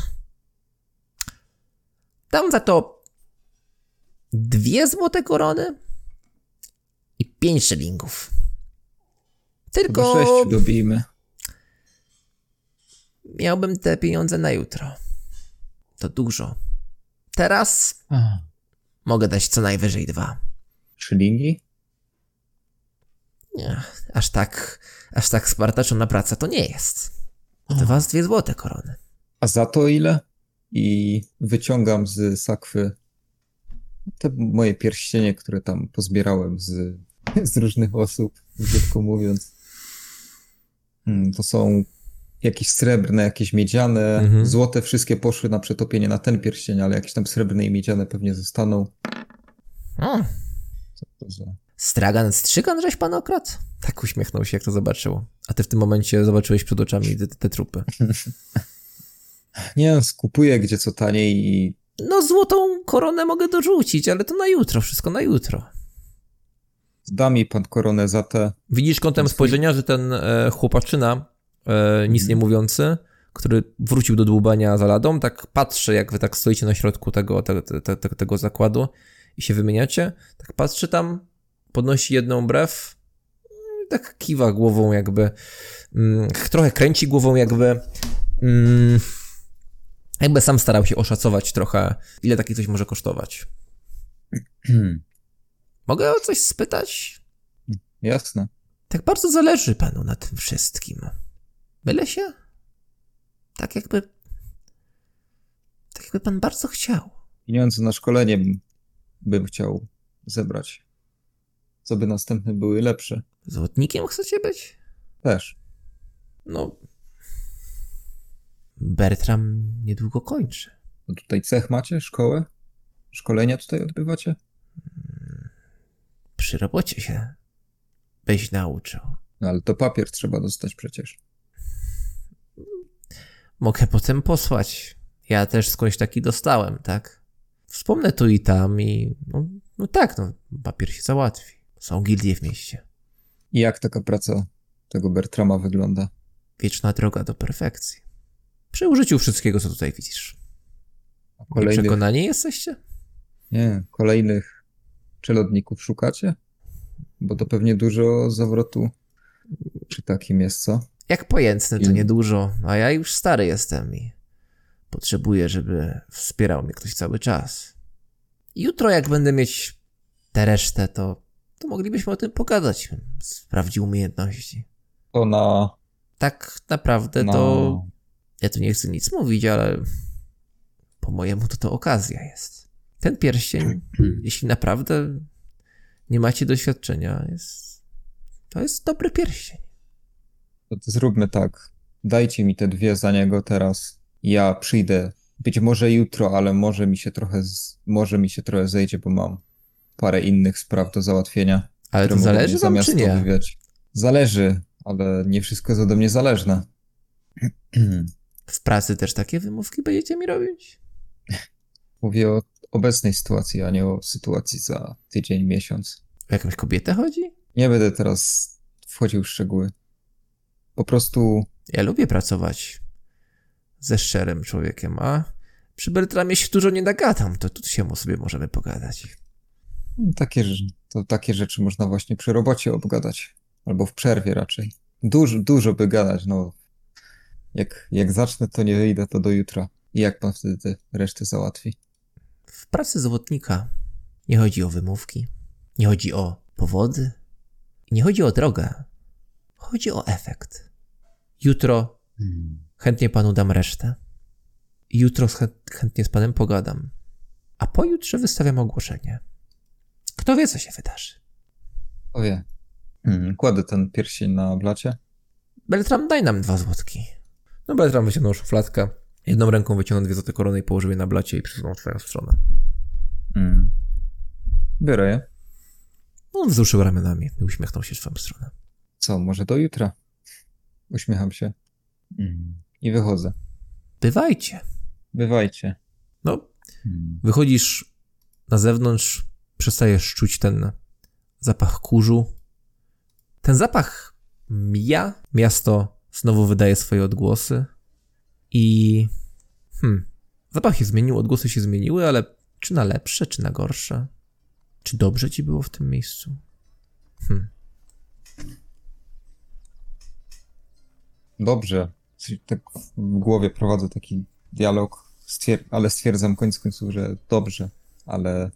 Dam 2.30 2.50
za 2.50 2.60
to 2.60 3.02
dwie 4.32 4.86
złote 4.86 5.22
korony 5.22 5.78
i 7.18 7.34
pięć 7.34 7.64
szylingów. 7.64 8.30
Tylko 9.72 10.14
sześciu 10.14 10.50
dobijmy. 10.50 11.02
miałbym 13.24 13.78
te 13.78 13.96
pieniądze 13.96 14.38
na 14.38 14.50
jutro. 14.52 14.94
To 15.98 16.08
dużo. 16.08 16.56
Teraz 17.36 17.94
mogę 19.04 19.28
dać 19.28 19.48
co 19.48 19.60
najwyżej 19.60 20.06
dwa. 20.06 20.40
Szylingi? 20.96 21.60
Nie, 23.54 23.82
aż 24.14 24.30
tak, 24.30 24.78
aż 25.12 25.28
tak 25.28 25.48
spartaczona 25.48 26.06
praca 26.06 26.36
to 26.36 26.46
nie 26.46 26.66
jest. 26.66 27.12
Dwa 27.70 28.00
z 28.00 28.06
dwie 28.06 28.24
złote 28.24 28.54
korony. 28.54 28.96
A 29.42 29.46
za 29.46 29.66
to 29.66 29.88
ile? 29.88 30.20
I 30.72 31.20
wyciągam 31.40 32.06
z 32.06 32.40
sakwy 32.42 32.90
te 34.18 34.30
moje 34.36 34.74
pierścienie, 34.74 35.34
które 35.34 35.60
tam 35.60 35.88
pozbierałem 35.88 36.60
z, 36.60 36.96
z 37.52 37.56
różnych 37.56 37.94
osób, 37.94 38.42
brzydko 38.58 39.02
mówiąc. 39.02 39.52
Hmm, 41.04 41.32
To 41.32 41.42
są 41.42 41.84
jakieś 42.42 42.68
srebrne, 42.70 43.22
jakieś 43.22 43.52
miedziane, 43.52 44.18
Mhm. 44.18 44.46
złote 44.46 44.82
wszystkie 44.82 45.16
poszły 45.16 45.50
na 45.50 45.58
przetopienie 45.58 46.08
na 46.08 46.18
ten 46.18 46.40
pierścień, 46.40 46.80
ale 46.80 46.94
jakieś 46.94 47.12
tam 47.12 47.26
srebrne 47.26 47.64
i 47.64 47.70
miedziane 47.70 48.06
pewnie 48.06 48.34
zostaną. 48.34 48.86
Hmm. 49.96 50.24
Co 50.94 51.06
to 51.18 51.30
za... 51.30 51.44
Stragan 51.76 52.32
strzygan, 52.32 52.80
żeś 52.82 52.96
pan 52.96 53.14
okradł? 53.14 53.50
Tak 53.80 54.02
uśmiechnął 54.02 54.44
się, 54.44 54.56
jak 54.56 54.64
to 54.64 54.70
zobaczył. 54.70 55.24
A 55.48 55.54
ty 55.54 55.62
w 55.62 55.68
tym 55.68 55.78
momencie 55.80 56.24
zobaczyłeś 56.24 56.64
przed 56.64 56.80
oczami 56.80 57.16
te, 57.16 57.26
te 57.26 57.48
trupy. 57.48 57.82
Nie 59.76 60.02
skupuję 60.02 60.60
gdzie 60.60 60.78
co 60.78 60.92
taniej 60.92 61.46
i 61.46 61.74
No 62.08 62.22
złotą 62.22 62.84
koronę 62.84 63.24
mogę 63.24 63.48
dorzucić, 63.48 64.08
ale 64.08 64.24
to 64.24 64.36
na 64.36 64.48
jutro, 64.48 64.80
wszystko 64.80 65.10
na 65.10 65.20
jutro. 65.20 65.62
da 67.08 67.30
mi 67.30 67.46
pan 67.46 67.62
koronę 67.62 68.08
za 68.08 68.22
te. 68.22 68.52
Widzisz 68.70 69.00
kątem 69.00 69.28
spojrzenia, 69.28 69.72
że 69.72 69.82
ten 69.82 70.12
e, 70.12 70.50
chłopaczyna, 70.52 71.26
e, 71.66 72.08
nic 72.08 72.28
nie 72.28 72.36
mówiący, 72.36 72.96
który 73.32 73.62
wrócił 73.78 74.16
do 74.16 74.24
dłubania 74.24 74.78
za 74.78 74.86
ladą, 74.86 75.20
tak 75.20 75.46
patrzy, 75.46 75.94
jak 75.94 76.12
wy 76.12 76.18
tak 76.18 76.36
stoicie 76.36 76.66
na 76.66 76.74
środku 76.74 77.10
tego, 77.10 77.42
te, 77.42 77.62
te, 77.62 77.80
te, 77.80 77.96
tego 77.96 78.38
zakładu 78.38 78.88
i 79.36 79.42
się 79.42 79.54
wymieniacie, 79.54 80.12
tak 80.36 80.52
patrzy 80.52 80.88
tam, 80.88 81.20
podnosi 81.72 82.14
jedną 82.14 82.46
brew, 82.46 82.96
i 83.86 83.88
tak 83.88 84.18
kiwa 84.18 84.52
głową 84.52 84.92
jakby, 84.92 85.30
mm, 85.94 86.28
trochę 86.50 86.70
kręci 86.70 87.08
głową 87.08 87.34
jakby, 87.34 87.80
mm, 88.42 89.00
jakby 90.22 90.40
sam 90.40 90.58
starał 90.58 90.86
się 90.86 90.96
oszacować 90.96 91.52
trochę, 91.52 91.94
ile 92.22 92.36
takie 92.36 92.54
coś 92.54 92.66
może 92.66 92.86
kosztować. 92.86 93.46
Mogę 95.88 96.10
o 96.10 96.20
coś 96.20 96.38
spytać? 96.38 97.20
Jasne. 98.02 98.48
Tak 98.88 99.04
bardzo 99.04 99.30
zależy 99.30 99.74
panu 99.74 100.04
na 100.04 100.16
tym 100.16 100.38
wszystkim. 100.38 101.00
Mylę 101.84 102.06
się? 102.06 102.32
Tak 103.56 103.76
jakby. 103.76 104.02
Tak 105.92 106.04
jakby 106.04 106.20
pan 106.20 106.40
bardzo 106.40 106.68
chciał. 106.68 107.10
Pieniądze 107.46 107.82
na 107.82 107.92
szkolenie 107.92 108.38
bym, 108.38 108.60
bym 109.20 109.44
chciał 109.44 109.86
zebrać. 110.26 110.86
Co 111.82 111.96
by 111.96 112.06
następne 112.06 112.54
były 112.54 112.82
lepsze. 112.82 113.22
Złotnikiem 113.46 114.06
chcecie 114.06 114.40
być? 114.40 114.78
Też. 115.20 115.58
No. 116.46 116.76
Bertram 118.82 119.72
niedługo 119.84 120.20
kończy. 120.20 120.70
No 121.08 121.14
tutaj 121.14 121.42
cech 121.42 121.70
macie? 121.70 122.00
Szkołę? 122.00 122.44
Szkolenia 123.10 123.56
tutaj 123.56 123.82
odbywacie? 123.82 124.34
Przy 126.36 126.58
robocie 126.58 127.00
się 127.00 127.34
byś 128.24 128.52
nauczył. 128.52 129.00
No 129.40 129.48
ale 129.48 129.60
to 129.62 129.74
papier 129.74 130.10
trzeba 130.10 130.40
dostać 130.40 130.74
przecież. 130.74 131.18
Mogę 133.60 133.86
potem 133.86 134.22
posłać. 134.22 134.96
Ja 135.28 135.46
też 135.46 135.68
skądś 135.68 135.96
taki 135.96 136.22
dostałem, 136.22 136.78
tak? 136.82 137.22
Wspomnę 137.66 138.12
tu 138.12 138.28
i 138.28 138.40
tam 138.40 138.80
i. 138.80 139.16
No, 139.26 139.46
no 139.78 139.86
tak, 139.86 140.18
no, 140.18 140.32
papier 140.62 140.92
się 140.92 141.02
załatwi. 141.02 141.54
Są 141.80 142.02
gildie 142.02 142.34
w 142.36 142.42
mieście. 142.42 142.86
I 143.52 143.60
jak 143.60 143.78
taka 143.78 144.00
praca 144.00 144.46
tego 144.88 145.10
Bertrama 145.10 145.58
wygląda? 145.58 146.08
Wieczna 146.60 146.92
droga 146.92 147.24
do 147.24 147.34
perfekcji. 147.34 148.02
Przy 148.72 148.88
użyciu 148.88 149.18
wszystkiego, 149.18 149.60
co 149.60 149.68
tutaj 149.68 149.92
widzisz. 149.92 150.36
Kolejnych, 151.50 151.80
przekonani 151.80 152.24
jesteście? 152.24 152.76
nie, 153.52 153.82
kolejnych 153.90 154.64
czelodników 155.20 155.82
szukacie? 155.82 156.34
Bo 157.20 157.36
to 157.36 157.46
pewnie 157.46 157.74
dużo 157.74 158.30
zawrotu 158.30 158.90
przy 159.88 160.02
takim 160.02 160.40
jest, 160.40 160.62
co? 160.62 160.80
Jak 161.08 161.28
pojętny 161.28 161.80
to 161.80 161.90
niedużo, 161.90 162.50
a 162.66 162.76
ja 162.76 162.90
już 162.90 163.14
stary 163.14 163.46
jestem 163.46 163.94
i 163.94 164.12
potrzebuję, 164.90 165.48
żeby 165.48 166.00
wspierał 166.10 166.62
mnie 166.62 166.72
ktoś 166.72 166.94
cały 166.94 167.18
czas. 167.18 167.74
Jutro, 168.56 168.90
jak 168.90 169.08
będę 169.08 169.32
mieć 169.32 169.80
tę 170.32 170.44
resztę, 170.44 170.88
to, 170.88 171.22
to 171.58 171.68
moglibyśmy 171.68 172.12
o 172.12 172.16
tym 172.16 172.30
pogadać. 172.30 172.90
Sprawdził 173.20 173.84
umiejętności. 173.84 174.68
To 175.12 175.24
na... 175.24 175.70
Tak 176.18 176.58
naprawdę 176.68 177.24
na... 177.24 177.32
to. 177.32 177.86
Ja 178.42 178.48
tu 178.48 178.60
nie 178.60 178.74
chcę 178.74 178.88
nic 178.88 179.12
mówić, 179.12 179.44
ale 179.44 179.78
po 181.00 181.10
mojemu 181.10 181.48
to 181.48 181.56
to 181.56 181.72
okazja 181.72 182.22
jest. 182.22 182.68
Ten 183.00 183.16
pierścień, 183.16 183.80
jeśli 184.24 184.48
naprawdę 184.48 185.18
nie 186.10 186.20
macie 186.20 186.46
doświadczenia, 186.46 187.26
jest. 187.30 187.82
To 188.48 188.60
jest 188.60 188.84
dobry 188.84 189.10
pierścień. 189.10 189.58
To 190.68 190.76
zróbmy 190.80 191.28
tak. 191.28 191.70
Dajcie 192.04 192.44
mi 192.44 192.56
te 192.56 192.68
dwie 192.68 192.96
za 192.96 193.12
niego 193.12 193.42
teraz. 193.42 193.98
Ja 194.22 194.54
przyjdę. 194.54 195.12
Być 195.38 195.60
może 195.60 195.92
jutro, 195.92 196.36
ale 196.36 196.52
może 196.52 196.86
mi 196.86 196.96
się 196.96 197.12
trochę, 197.12 197.42
z... 197.42 197.78
może 197.86 198.18
mi 198.18 198.30
się 198.30 198.42
trochę 198.42 198.68
zejdzie, 198.68 198.98
bo 198.98 199.10
mam 199.10 199.38
parę 199.96 200.20
innych 200.20 200.58
spraw 200.58 200.92
do 200.92 201.02
załatwienia. 201.02 201.68
Ale 201.90 202.08
to 202.08 202.18
zależy 202.18 202.58
wam, 202.58 202.82
czy 202.82 202.94
nie? 202.94 203.16
wywiać. 203.16 203.58
Zależy, 203.92 204.60
ale 204.84 205.24
nie 205.26 205.42
wszystko 205.42 205.72
jest 205.72 205.82
ode 205.82 205.96
mnie 205.96 206.10
zależne. 206.10 206.62
W 208.46 208.62
pracy 208.62 208.96
też 208.96 209.14
takie 209.14 209.40
wymówki 209.40 209.82
będziecie 209.82 210.16
mi 210.16 210.26
robić? 210.26 210.80
Mówię 212.02 212.28
o 212.30 212.42
obecnej 212.70 213.14
sytuacji, 213.14 213.62
a 213.62 213.70
nie 213.70 213.86
o 213.86 214.02
sytuacji 214.02 214.58
za 214.58 214.96
tydzień, 215.10 215.44
miesiąc. 215.44 216.04
O 216.30 216.34
jakąś 216.34 216.56
kobietę 216.56 216.94
chodzi? 216.94 217.20
Nie 217.56 217.68
będę 217.68 217.92
teraz 217.92 218.50
wchodził 218.86 219.22
w 219.22 219.28
szczegóły. 219.28 219.70
Po 220.74 220.84
prostu 220.84 221.44
Ja 221.68 221.82
lubię 221.82 222.06
pracować 222.06 222.82
ze 223.80 223.98
szczerym 223.98 224.42
człowiekiem, 224.42 224.98
a 224.98 225.24
przy 225.76 225.90
Bertramie 225.90 226.36
się 226.36 226.48
dużo 226.52 226.70
nie 226.70 226.82
nagadam, 226.82 227.38
to 227.38 227.50
tu 227.50 227.68
się 227.68 227.96
sobie 227.96 228.16
możemy 228.16 228.48
pogadać. 228.48 229.16
mm, 229.98 230.12
takie, 230.12 230.44
to 230.88 231.04
takie 231.04 231.34
rzeczy 231.34 231.62
można 231.62 231.86
właśnie 231.86 232.16
przy 232.16 232.32
robocie 232.32 232.72
obgadać. 232.72 233.34
Albo 233.64 233.86
w 233.86 233.94
przerwie 233.94 234.34
raczej. 234.34 234.72
Dużo, 235.02 235.38
dużo 235.38 235.74
by 235.74 235.88
gadać, 235.88 236.26
no. 236.26 236.52
Jak, 237.54 237.88
jak 237.90 238.12
zacznę, 238.12 238.48
to 238.48 238.62
nie 238.62 238.76
wyjdę, 238.76 239.06
to 239.06 239.20
do 239.20 239.30
jutra. 239.30 239.68
I 239.94 240.00
jak 240.00 240.18
pan 240.18 240.32
wtedy 240.32 240.56
te 240.58 240.74
resztę 240.92 241.24
załatwi? 241.24 241.74
W 242.46 242.66
pracy 242.66 243.00
złotnika 243.00 243.68
nie 244.28 244.38
chodzi 244.38 244.62
o 244.62 244.68
wymówki, 244.68 245.26
nie 245.78 245.86
chodzi 245.86 246.12
o 246.12 246.42
powody, 246.56 247.12
nie 247.90 248.02
chodzi 248.02 248.22
o 248.22 248.32
drogę, 248.32 248.84
chodzi 249.54 249.90
o 249.90 250.06
efekt. 250.06 250.70
Jutro 251.44 251.98
chętnie 252.76 253.10
panu 253.10 253.32
dam 253.32 253.52
resztę. 253.52 253.94
Jutro 254.90 255.26
chę- 255.26 255.48
chętnie 255.72 256.04
z 256.04 256.08
panem 256.08 256.32
pogadam. 256.32 256.90
A 257.58 257.66
pojutrze 257.66 258.18
wystawiam 258.18 258.58
ogłoszenie. 258.58 259.18
Kto 260.16 260.36
wie, 260.36 260.48
co 260.48 260.58
się 260.58 260.70
wydarzy. 260.76 261.12
O 262.12 262.22
wie. 262.22 262.44
Mm, 263.04 263.36
kładę 263.36 263.64
ten 263.64 263.90
pierścień 263.90 264.30
na 264.30 264.56
blacie. 264.56 264.96
Beltram, 265.68 266.08
daj 266.08 266.22
nam 266.22 266.40
dwa 266.42 266.56
złotki. 266.56 267.04
No 267.68 267.74
Bertram 267.74 268.04
wyciągnął 268.04 268.34
szufladkę. 268.34 268.88
Jedną 269.26 269.50
ręką 269.50 269.76
wyciągnął 269.76 270.04
dwie 270.04 270.14
złote 270.14 270.32
korony 270.32 270.58
i 270.58 270.62
położył 270.62 270.90
je 270.90 270.96
na 270.96 271.06
blacie 271.06 271.36
i 271.36 271.42
przesunął 271.42 271.74
w 271.74 271.76
twoją 271.76 271.98
stronę. 271.98 272.32
Mm. 273.36 273.70
Biorę 274.82 275.10
je. 275.10 275.20
On 276.32 276.48
wzruszył 276.48 276.82
ramionami 276.82 277.30
i 277.40 277.44
uśmiechnął 277.44 277.82
się 277.82 277.94
w 277.94 277.98
twoją 277.98 278.16
stronę. 278.16 278.50
Co, 278.98 279.18
może 279.18 279.44
do 279.44 279.56
jutra? 279.56 279.92
Uśmiecham 280.90 281.32
się. 281.32 281.52
Mm. 282.18 282.62
I 282.80 282.92
wychodzę. 282.92 283.32
Bywajcie. 284.00 284.60
Bywajcie. 285.14 285.76
No, 286.24 286.48
wychodzisz 287.22 287.94
na 288.48 288.58
zewnątrz, 288.58 289.26
przestajesz 289.56 290.14
czuć 290.14 290.38
ten 290.38 290.72
zapach 291.40 291.80
kurzu. 291.80 292.32
Ten 293.40 293.54
zapach 293.56 294.14
mija, 294.50 295.22
miasto 295.34 296.01
znowu 296.12 296.46
wydaje 296.46 296.76
swoje 296.76 297.04
odgłosy 297.04 297.64
i 298.50 299.06
hmm, 299.80 300.06
zapach 300.50 300.76
się 300.76 300.84
zmienił, 300.84 301.18
odgłosy 301.18 301.48
się 301.48 301.60
zmieniły, 301.60 302.08
ale 302.08 302.24
czy 302.60 302.74
na 302.74 302.84
lepsze, 302.84 303.26
czy 303.26 303.42
na 303.42 303.50
gorsze? 303.50 304.06
Czy 304.82 304.96
dobrze 304.96 305.30
ci 305.30 305.42
było 305.42 305.62
w 305.62 305.70
tym 305.70 305.90
miejscu? 305.90 306.36
Hmm. 307.28 307.48
Dobrze. 311.40 311.92
Tak 312.46 312.60
w 312.96 313.18
głowie 313.18 313.50
prowadzę 313.50 313.88
taki 313.88 314.24
dialog, 314.52 315.04
stwier- 315.28 315.64
ale 315.70 315.90
stwierdzam 315.90 316.36
koniec 316.36 316.58
końców, 316.58 316.90
że 316.90 317.16
dobrze, 317.28 317.68
ale 318.06 318.50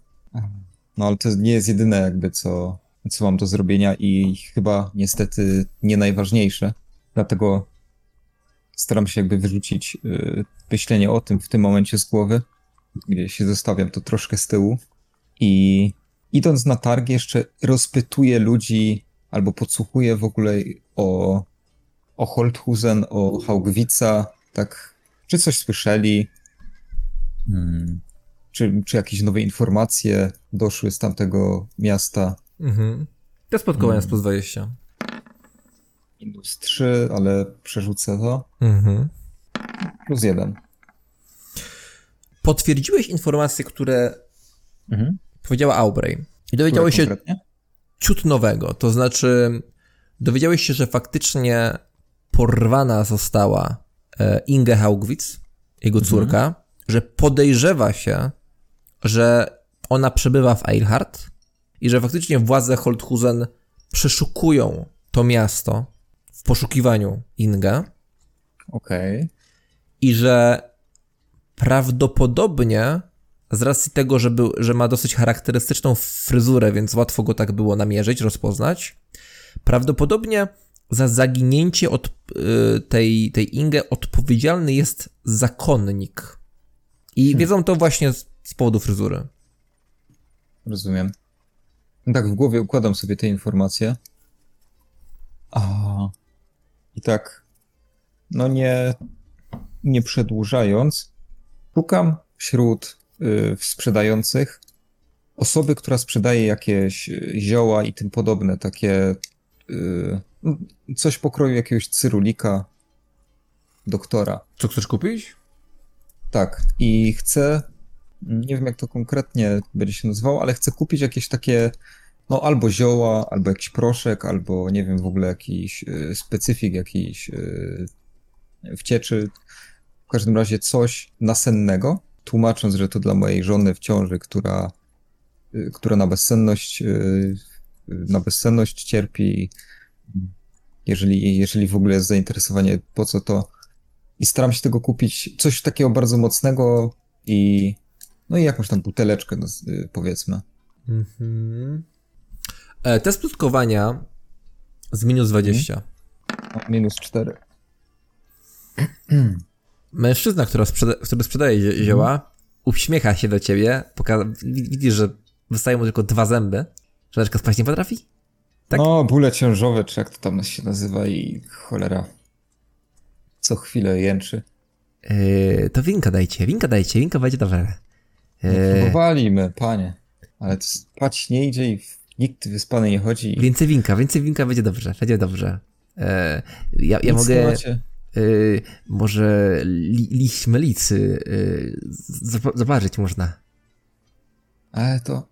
no 0.96 1.06
ale 1.06 1.16
to 1.16 1.34
nie 1.34 1.52
jest 1.52 1.68
jedyne 1.68 2.00
jakby 2.00 2.30
co, 2.30 2.78
co 3.10 3.24
mam 3.24 3.36
do 3.36 3.46
zrobienia 3.46 3.94
i 3.94 4.36
chyba 4.36 4.90
niestety 4.94 5.66
nie 5.82 5.96
najważniejsze. 5.96 6.74
Dlatego 7.16 7.66
staram 8.76 9.06
się 9.06 9.20
jakby 9.20 9.38
wyrzucić 9.38 9.98
y, 10.04 10.44
myślenie 10.70 11.10
o 11.10 11.20
tym 11.20 11.40
w 11.40 11.48
tym 11.48 11.60
momencie 11.60 11.98
z 11.98 12.04
głowy, 12.04 12.42
gdzie 13.08 13.28
się 13.28 13.46
zostawiam 13.46 13.90
to 13.90 14.00
troszkę 14.00 14.36
z 14.36 14.46
tyłu 14.46 14.78
i 15.40 15.92
idąc 16.32 16.66
na 16.66 16.76
targ 16.76 17.08
jeszcze 17.08 17.44
rozpytuję 17.62 18.38
ludzi 18.38 19.04
albo 19.30 19.52
podsłuchuję 19.52 20.16
w 20.16 20.24
ogóle 20.24 20.52
o, 20.96 21.42
o 22.16 22.26
Holthusen, 22.26 23.04
o 23.10 23.40
Haugwitza, 23.40 24.26
tak, 24.52 24.94
czy 25.26 25.38
coś 25.38 25.58
słyszeli, 25.58 26.28
hmm. 27.46 28.00
czy, 28.52 28.82
czy 28.86 28.96
jakieś 28.96 29.22
nowe 29.22 29.40
informacje 29.40 30.32
doszły 30.52 30.90
z 30.90 30.98
tamtego 30.98 31.66
miasta. 31.78 32.36
Mhm. 32.60 33.06
Te 33.50 33.58
spotkowania 33.58 34.00
z 34.00 34.06
plus 34.06 34.20
20. 34.20 34.70
Minus 36.26 36.58
3, 36.58 37.08
ale 37.16 37.44
przerzucę 37.62 38.18
to. 38.18 38.48
Mhm. 38.60 39.08
Plus 40.06 40.22
1. 40.22 40.54
Potwierdziłeś 42.42 43.06
informacje, 43.06 43.64
które 43.64 44.14
Mhm. 44.90 45.18
powiedziała 45.42 45.76
Aubrey. 45.76 46.24
I 46.52 46.56
dowiedziałeś 46.56 46.94
się 46.96 47.06
Konkretnie? 47.06 47.40
ciut 48.00 48.24
nowego. 48.24 48.74
To 48.74 48.90
znaczy, 48.90 49.62
dowiedziałeś 50.20 50.62
się, 50.62 50.74
że 50.74 50.86
faktycznie 50.86 51.78
porwana 52.30 53.04
została 53.04 53.76
e, 54.20 54.38
Inge 54.46 54.76
Haugwitz, 54.76 55.40
jego 55.82 56.00
córka, 56.00 56.54
że 56.88 57.02
podejrzewa 57.02 57.92
się, 57.92 58.30
że 59.04 59.58
ona 59.88 60.10
przebywa 60.10 60.54
w 60.54 60.68
Eilhart 60.68 61.26
i 61.80 61.90
że 61.90 62.00
faktycznie 62.00 62.38
władze 62.38 62.76
Holthusen 62.76 63.46
przeszukują 63.92 64.86
to 65.10 65.24
miasto 65.24 65.95
poszukiwaniu 66.46 67.22
Inge 67.38 67.84
Okej. 68.72 69.28
i 70.00 70.14
że 70.14 70.62
prawdopodobnie 71.54 73.00
z 73.50 73.62
racji 73.62 73.92
tego, 73.92 74.18
że, 74.18 74.30
był, 74.30 74.52
że 74.58 74.74
ma 74.74 74.88
dosyć 74.88 75.14
charakterystyczną 75.14 75.94
fryzurę, 75.94 76.72
więc 76.72 76.94
łatwo 76.94 77.22
go 77.22 77.34
tak 77.34 77.52
było 77.52 77.76
namierzyć, 77.76 78.20
rozpoznać, 78.20 78.96
prawdopodobnie 79.64 80.48
za 80.90 81.08
zaginięcie 81.08 81.90
od, 81.90 82.06
y, 82.06 82.80
tej, 82.80 83.32
tej 83.32 83.56
Inge 83.56 83.90
odpowiedzialny 83.90 84.72
jest 84.72 85.08
zakonnik. 85.24 86.38
I 87.16 87.36
wiedzą 87.36 87.64
to 87.64 87.76
właśnie 87.76 88.12
z, 88.12 88.26
z 88.42 88.54
powodu 88.54 88.80
fryzury. 88.80 89.26
Rozumiem. 90.66 91.12
Tak 92.14 92.28
w 92.28 92.34
głowie 92.34 92.60
układam 92.60 92.94
sobie 92.94 93.16
te 93.16 93.26
informacje. 93.26 93.96
A 95.50 95.60
i 96.96 97.00
tak, 97.00 97.44
no 98.30 98.48
nie, 98.48 98.94
nie 99.84 100.02
przedłużając, 100.02 101.12
szukam 101.74 102.16
wśród 102.36 102.98
y, 103.20 103.56
sprzedających 103.60 104.60
osoby, 105.36 105.74
która 105.74 105.98
sprzedaje 105.98 106.46
jakieś 106.46 107.08
y, 107.08 107.34
zioła 107.40 107.84
i 107.84 107.92
tym 107.92 108.10
podobne, 108.10 108.58
takie 108.58 109.14
y, 109.70 110.20
no, 110.42 110.56
coś 110.96 111.18
pokroju 111.18 111.54
jakiegoś 111.54 111.88
cyrulika, 111.88 112.64
doktora. 113.86 114.40
Co 114.58 114.68
chcesz 114.68 114.86
kupić? 114.86 115.36
Tak, 116.30 116.62
i 116.78 117.12
chcę, 117.12 117.62
nie 118.22 118.56
wiem 118.56 118.66
jak 118.66 118.76
to 118.76 118.88
konkretnie 118.88 119.60
będzie 119.74 119.94
się 119.94 120.08
nazywało, 120.08 120.42
ale 120.42 120.54
chcę 120.54 120.72
kupić 120.72 121.00
jakieś 121.00 121.28
takie, 121.28 121.70
no 122.30 122.40
albo 122.42 122.70
zioła, 122.70 123.30
albo 123.30 123.50
jakiś 123.50 123.70
proszek, 123.70 124.24
albo 124.24 124.70
nie 124.70 124.84
wiem, 124.84 124.98
w 124.98 125.06
ogóle 125.06 125.26
jakiś 125.26 125.84
y, 125.88 126.14
specyfik, 126.14 126.74
jakiś 126.74 127.28
y, 127.28 127.86
wcieczy. 128.76 129.28
W 130.06 130.08
każdym 130.08 130.36
razie 130.36 130.58
coś 130.58 131.12
nasennego, 131.20 132.00
tłumacząc, 132.24 132.74
że 132.74 132.88
to 132.88 133.00
dla 133.00 133.14
mojej 133.14 133.42
żony 133.42 133.74
w 133.74 133.78
ciąży, 133.78 134.18
która, 134.18 134.70
y, 135.54 135.70
która 135.74 135.96
na 135.96 136.06
bezsenność, 136.06 136.82
na 137.88 138.20
bezsenność 138.20 138.84
cierpi. 138.84 139.50
Jeżeli, 140.86 141.36
jeżeli 141.36 141.66
w 141.66 141.76
ogóle 141.76 141.94
jest 141.94 142.06
zainteresowanie, 142.06 142.78
po 142.94 143.04
co 143.04 143.20
to, 143.20 143.48
i 144.20 144.26
staram 144.26 144.52
się 144.52 144.62
tego 144.62 144.80
kupić 144.80 145.36
coś 145.38 145.62
takiego 145.62 145.90
bardzo 145.90 146.18
mocnego 146.18 146.94
i 147.26 147.74
no 148.30 148.38
i 148.38 148.44
jakąś 148.44 148.68
tam 148.68 148.82
buteleczkę, 148.82 149.36
no, 149.36 149.46
powiedzmy. 149.92 150.40
Mhm. 150.88 151.82
E, 152.86 153.00
test 153.00 153.20
plotkowania 153.20 154.04
z 154.92 155.04
minus 155.04 155.28
20. 155.28 155.82
O, 156.54 156.70
minus 156.70 156.94
4. 156.94 157.36
Mężczyzna, 159.92 160.46
który, 160.46 160.66
sprzeda 160.66 160.94
który 160.94 161.24
sprzedaje 161.24 161.84
zioła, 161.84 162.30
uśmiecha 162.64 163.14
się 163.14 163.28
do 163.28 163.40
ciebie, 163.40 163.84
widzisz, 164.44 164.94
że 164.94 165.08
wystają 165.50 165.78
mu 165.78 165.84
tylko 165.84 166.02
dwa 166.02 166.26
zęby. 166.26 166.64
Żeleczka 167.10 167.38
spać 167.38 167.58
nie 167.58 167.64
potrafi? 167.64 167.98
Tak? 168.68 168.78
No, 168.78 169.04
bóle 169.04 169.32
ciążowe, 169.32 169.84
czy 169.84 170.00
jak 170.00 170.10
to 170.10 170.18
tam 170.18 170.44
się 170.44 170.62
nazywa 170.62 171.06
i 171.06 171.42
cholera. 171.50 172.04
Co 173.40 173.56
chwilę 173.56 174.00
jęczy. 174.00 174.42
Yy, 175.10 175.70
to 175.70 175.82
winka 175.82 176.10
dajcie, 176.10 176.46
winka 176.46 176.68
dajcie, 176.68 177.00
winka 177.00 177.18
będzie 177.18 177.38
dobrze. 177.38 177.66
No, 178.42 178.52
Yy, 178.52 178.74
próbowaliśmy, 178.80 179.52
panie. 179.56 179.94
Ale 180.38 180.56
to 180.56 180.64
spać 180.64 181.30
nie 181.30 181.48
idzie 181.48 181.70
i 181.70 181.80
nikt 182.18 182.48
wyspany 182.48 182.90
nie 182.90 182.98
chodzi. 182.98 183.36
więcej 183.40 183.66
winka, 183.68 183.96
więcej 183.96 184.22
winka 184.22 184.46
będzie 184.46 184.62
dobrze, 184.62 184.94
będzie 185.00 185.18
dobrze. 185.18 185.58
Yy, 185.96 186.04
ja 186.78 187.00
ja 187.02 187.14
mogę, 187.14 187.54
yy, 188.16 188.62
może 188.88 189.60
li, 189.64 190.08
liść 190.10 190.46
melicy 190.46 191.18
z- 191.90 192.40
zobaczyć 192.58 192.98
można. 192.98 193.32
Ale 194.72 195.00
to... 195.00 195.28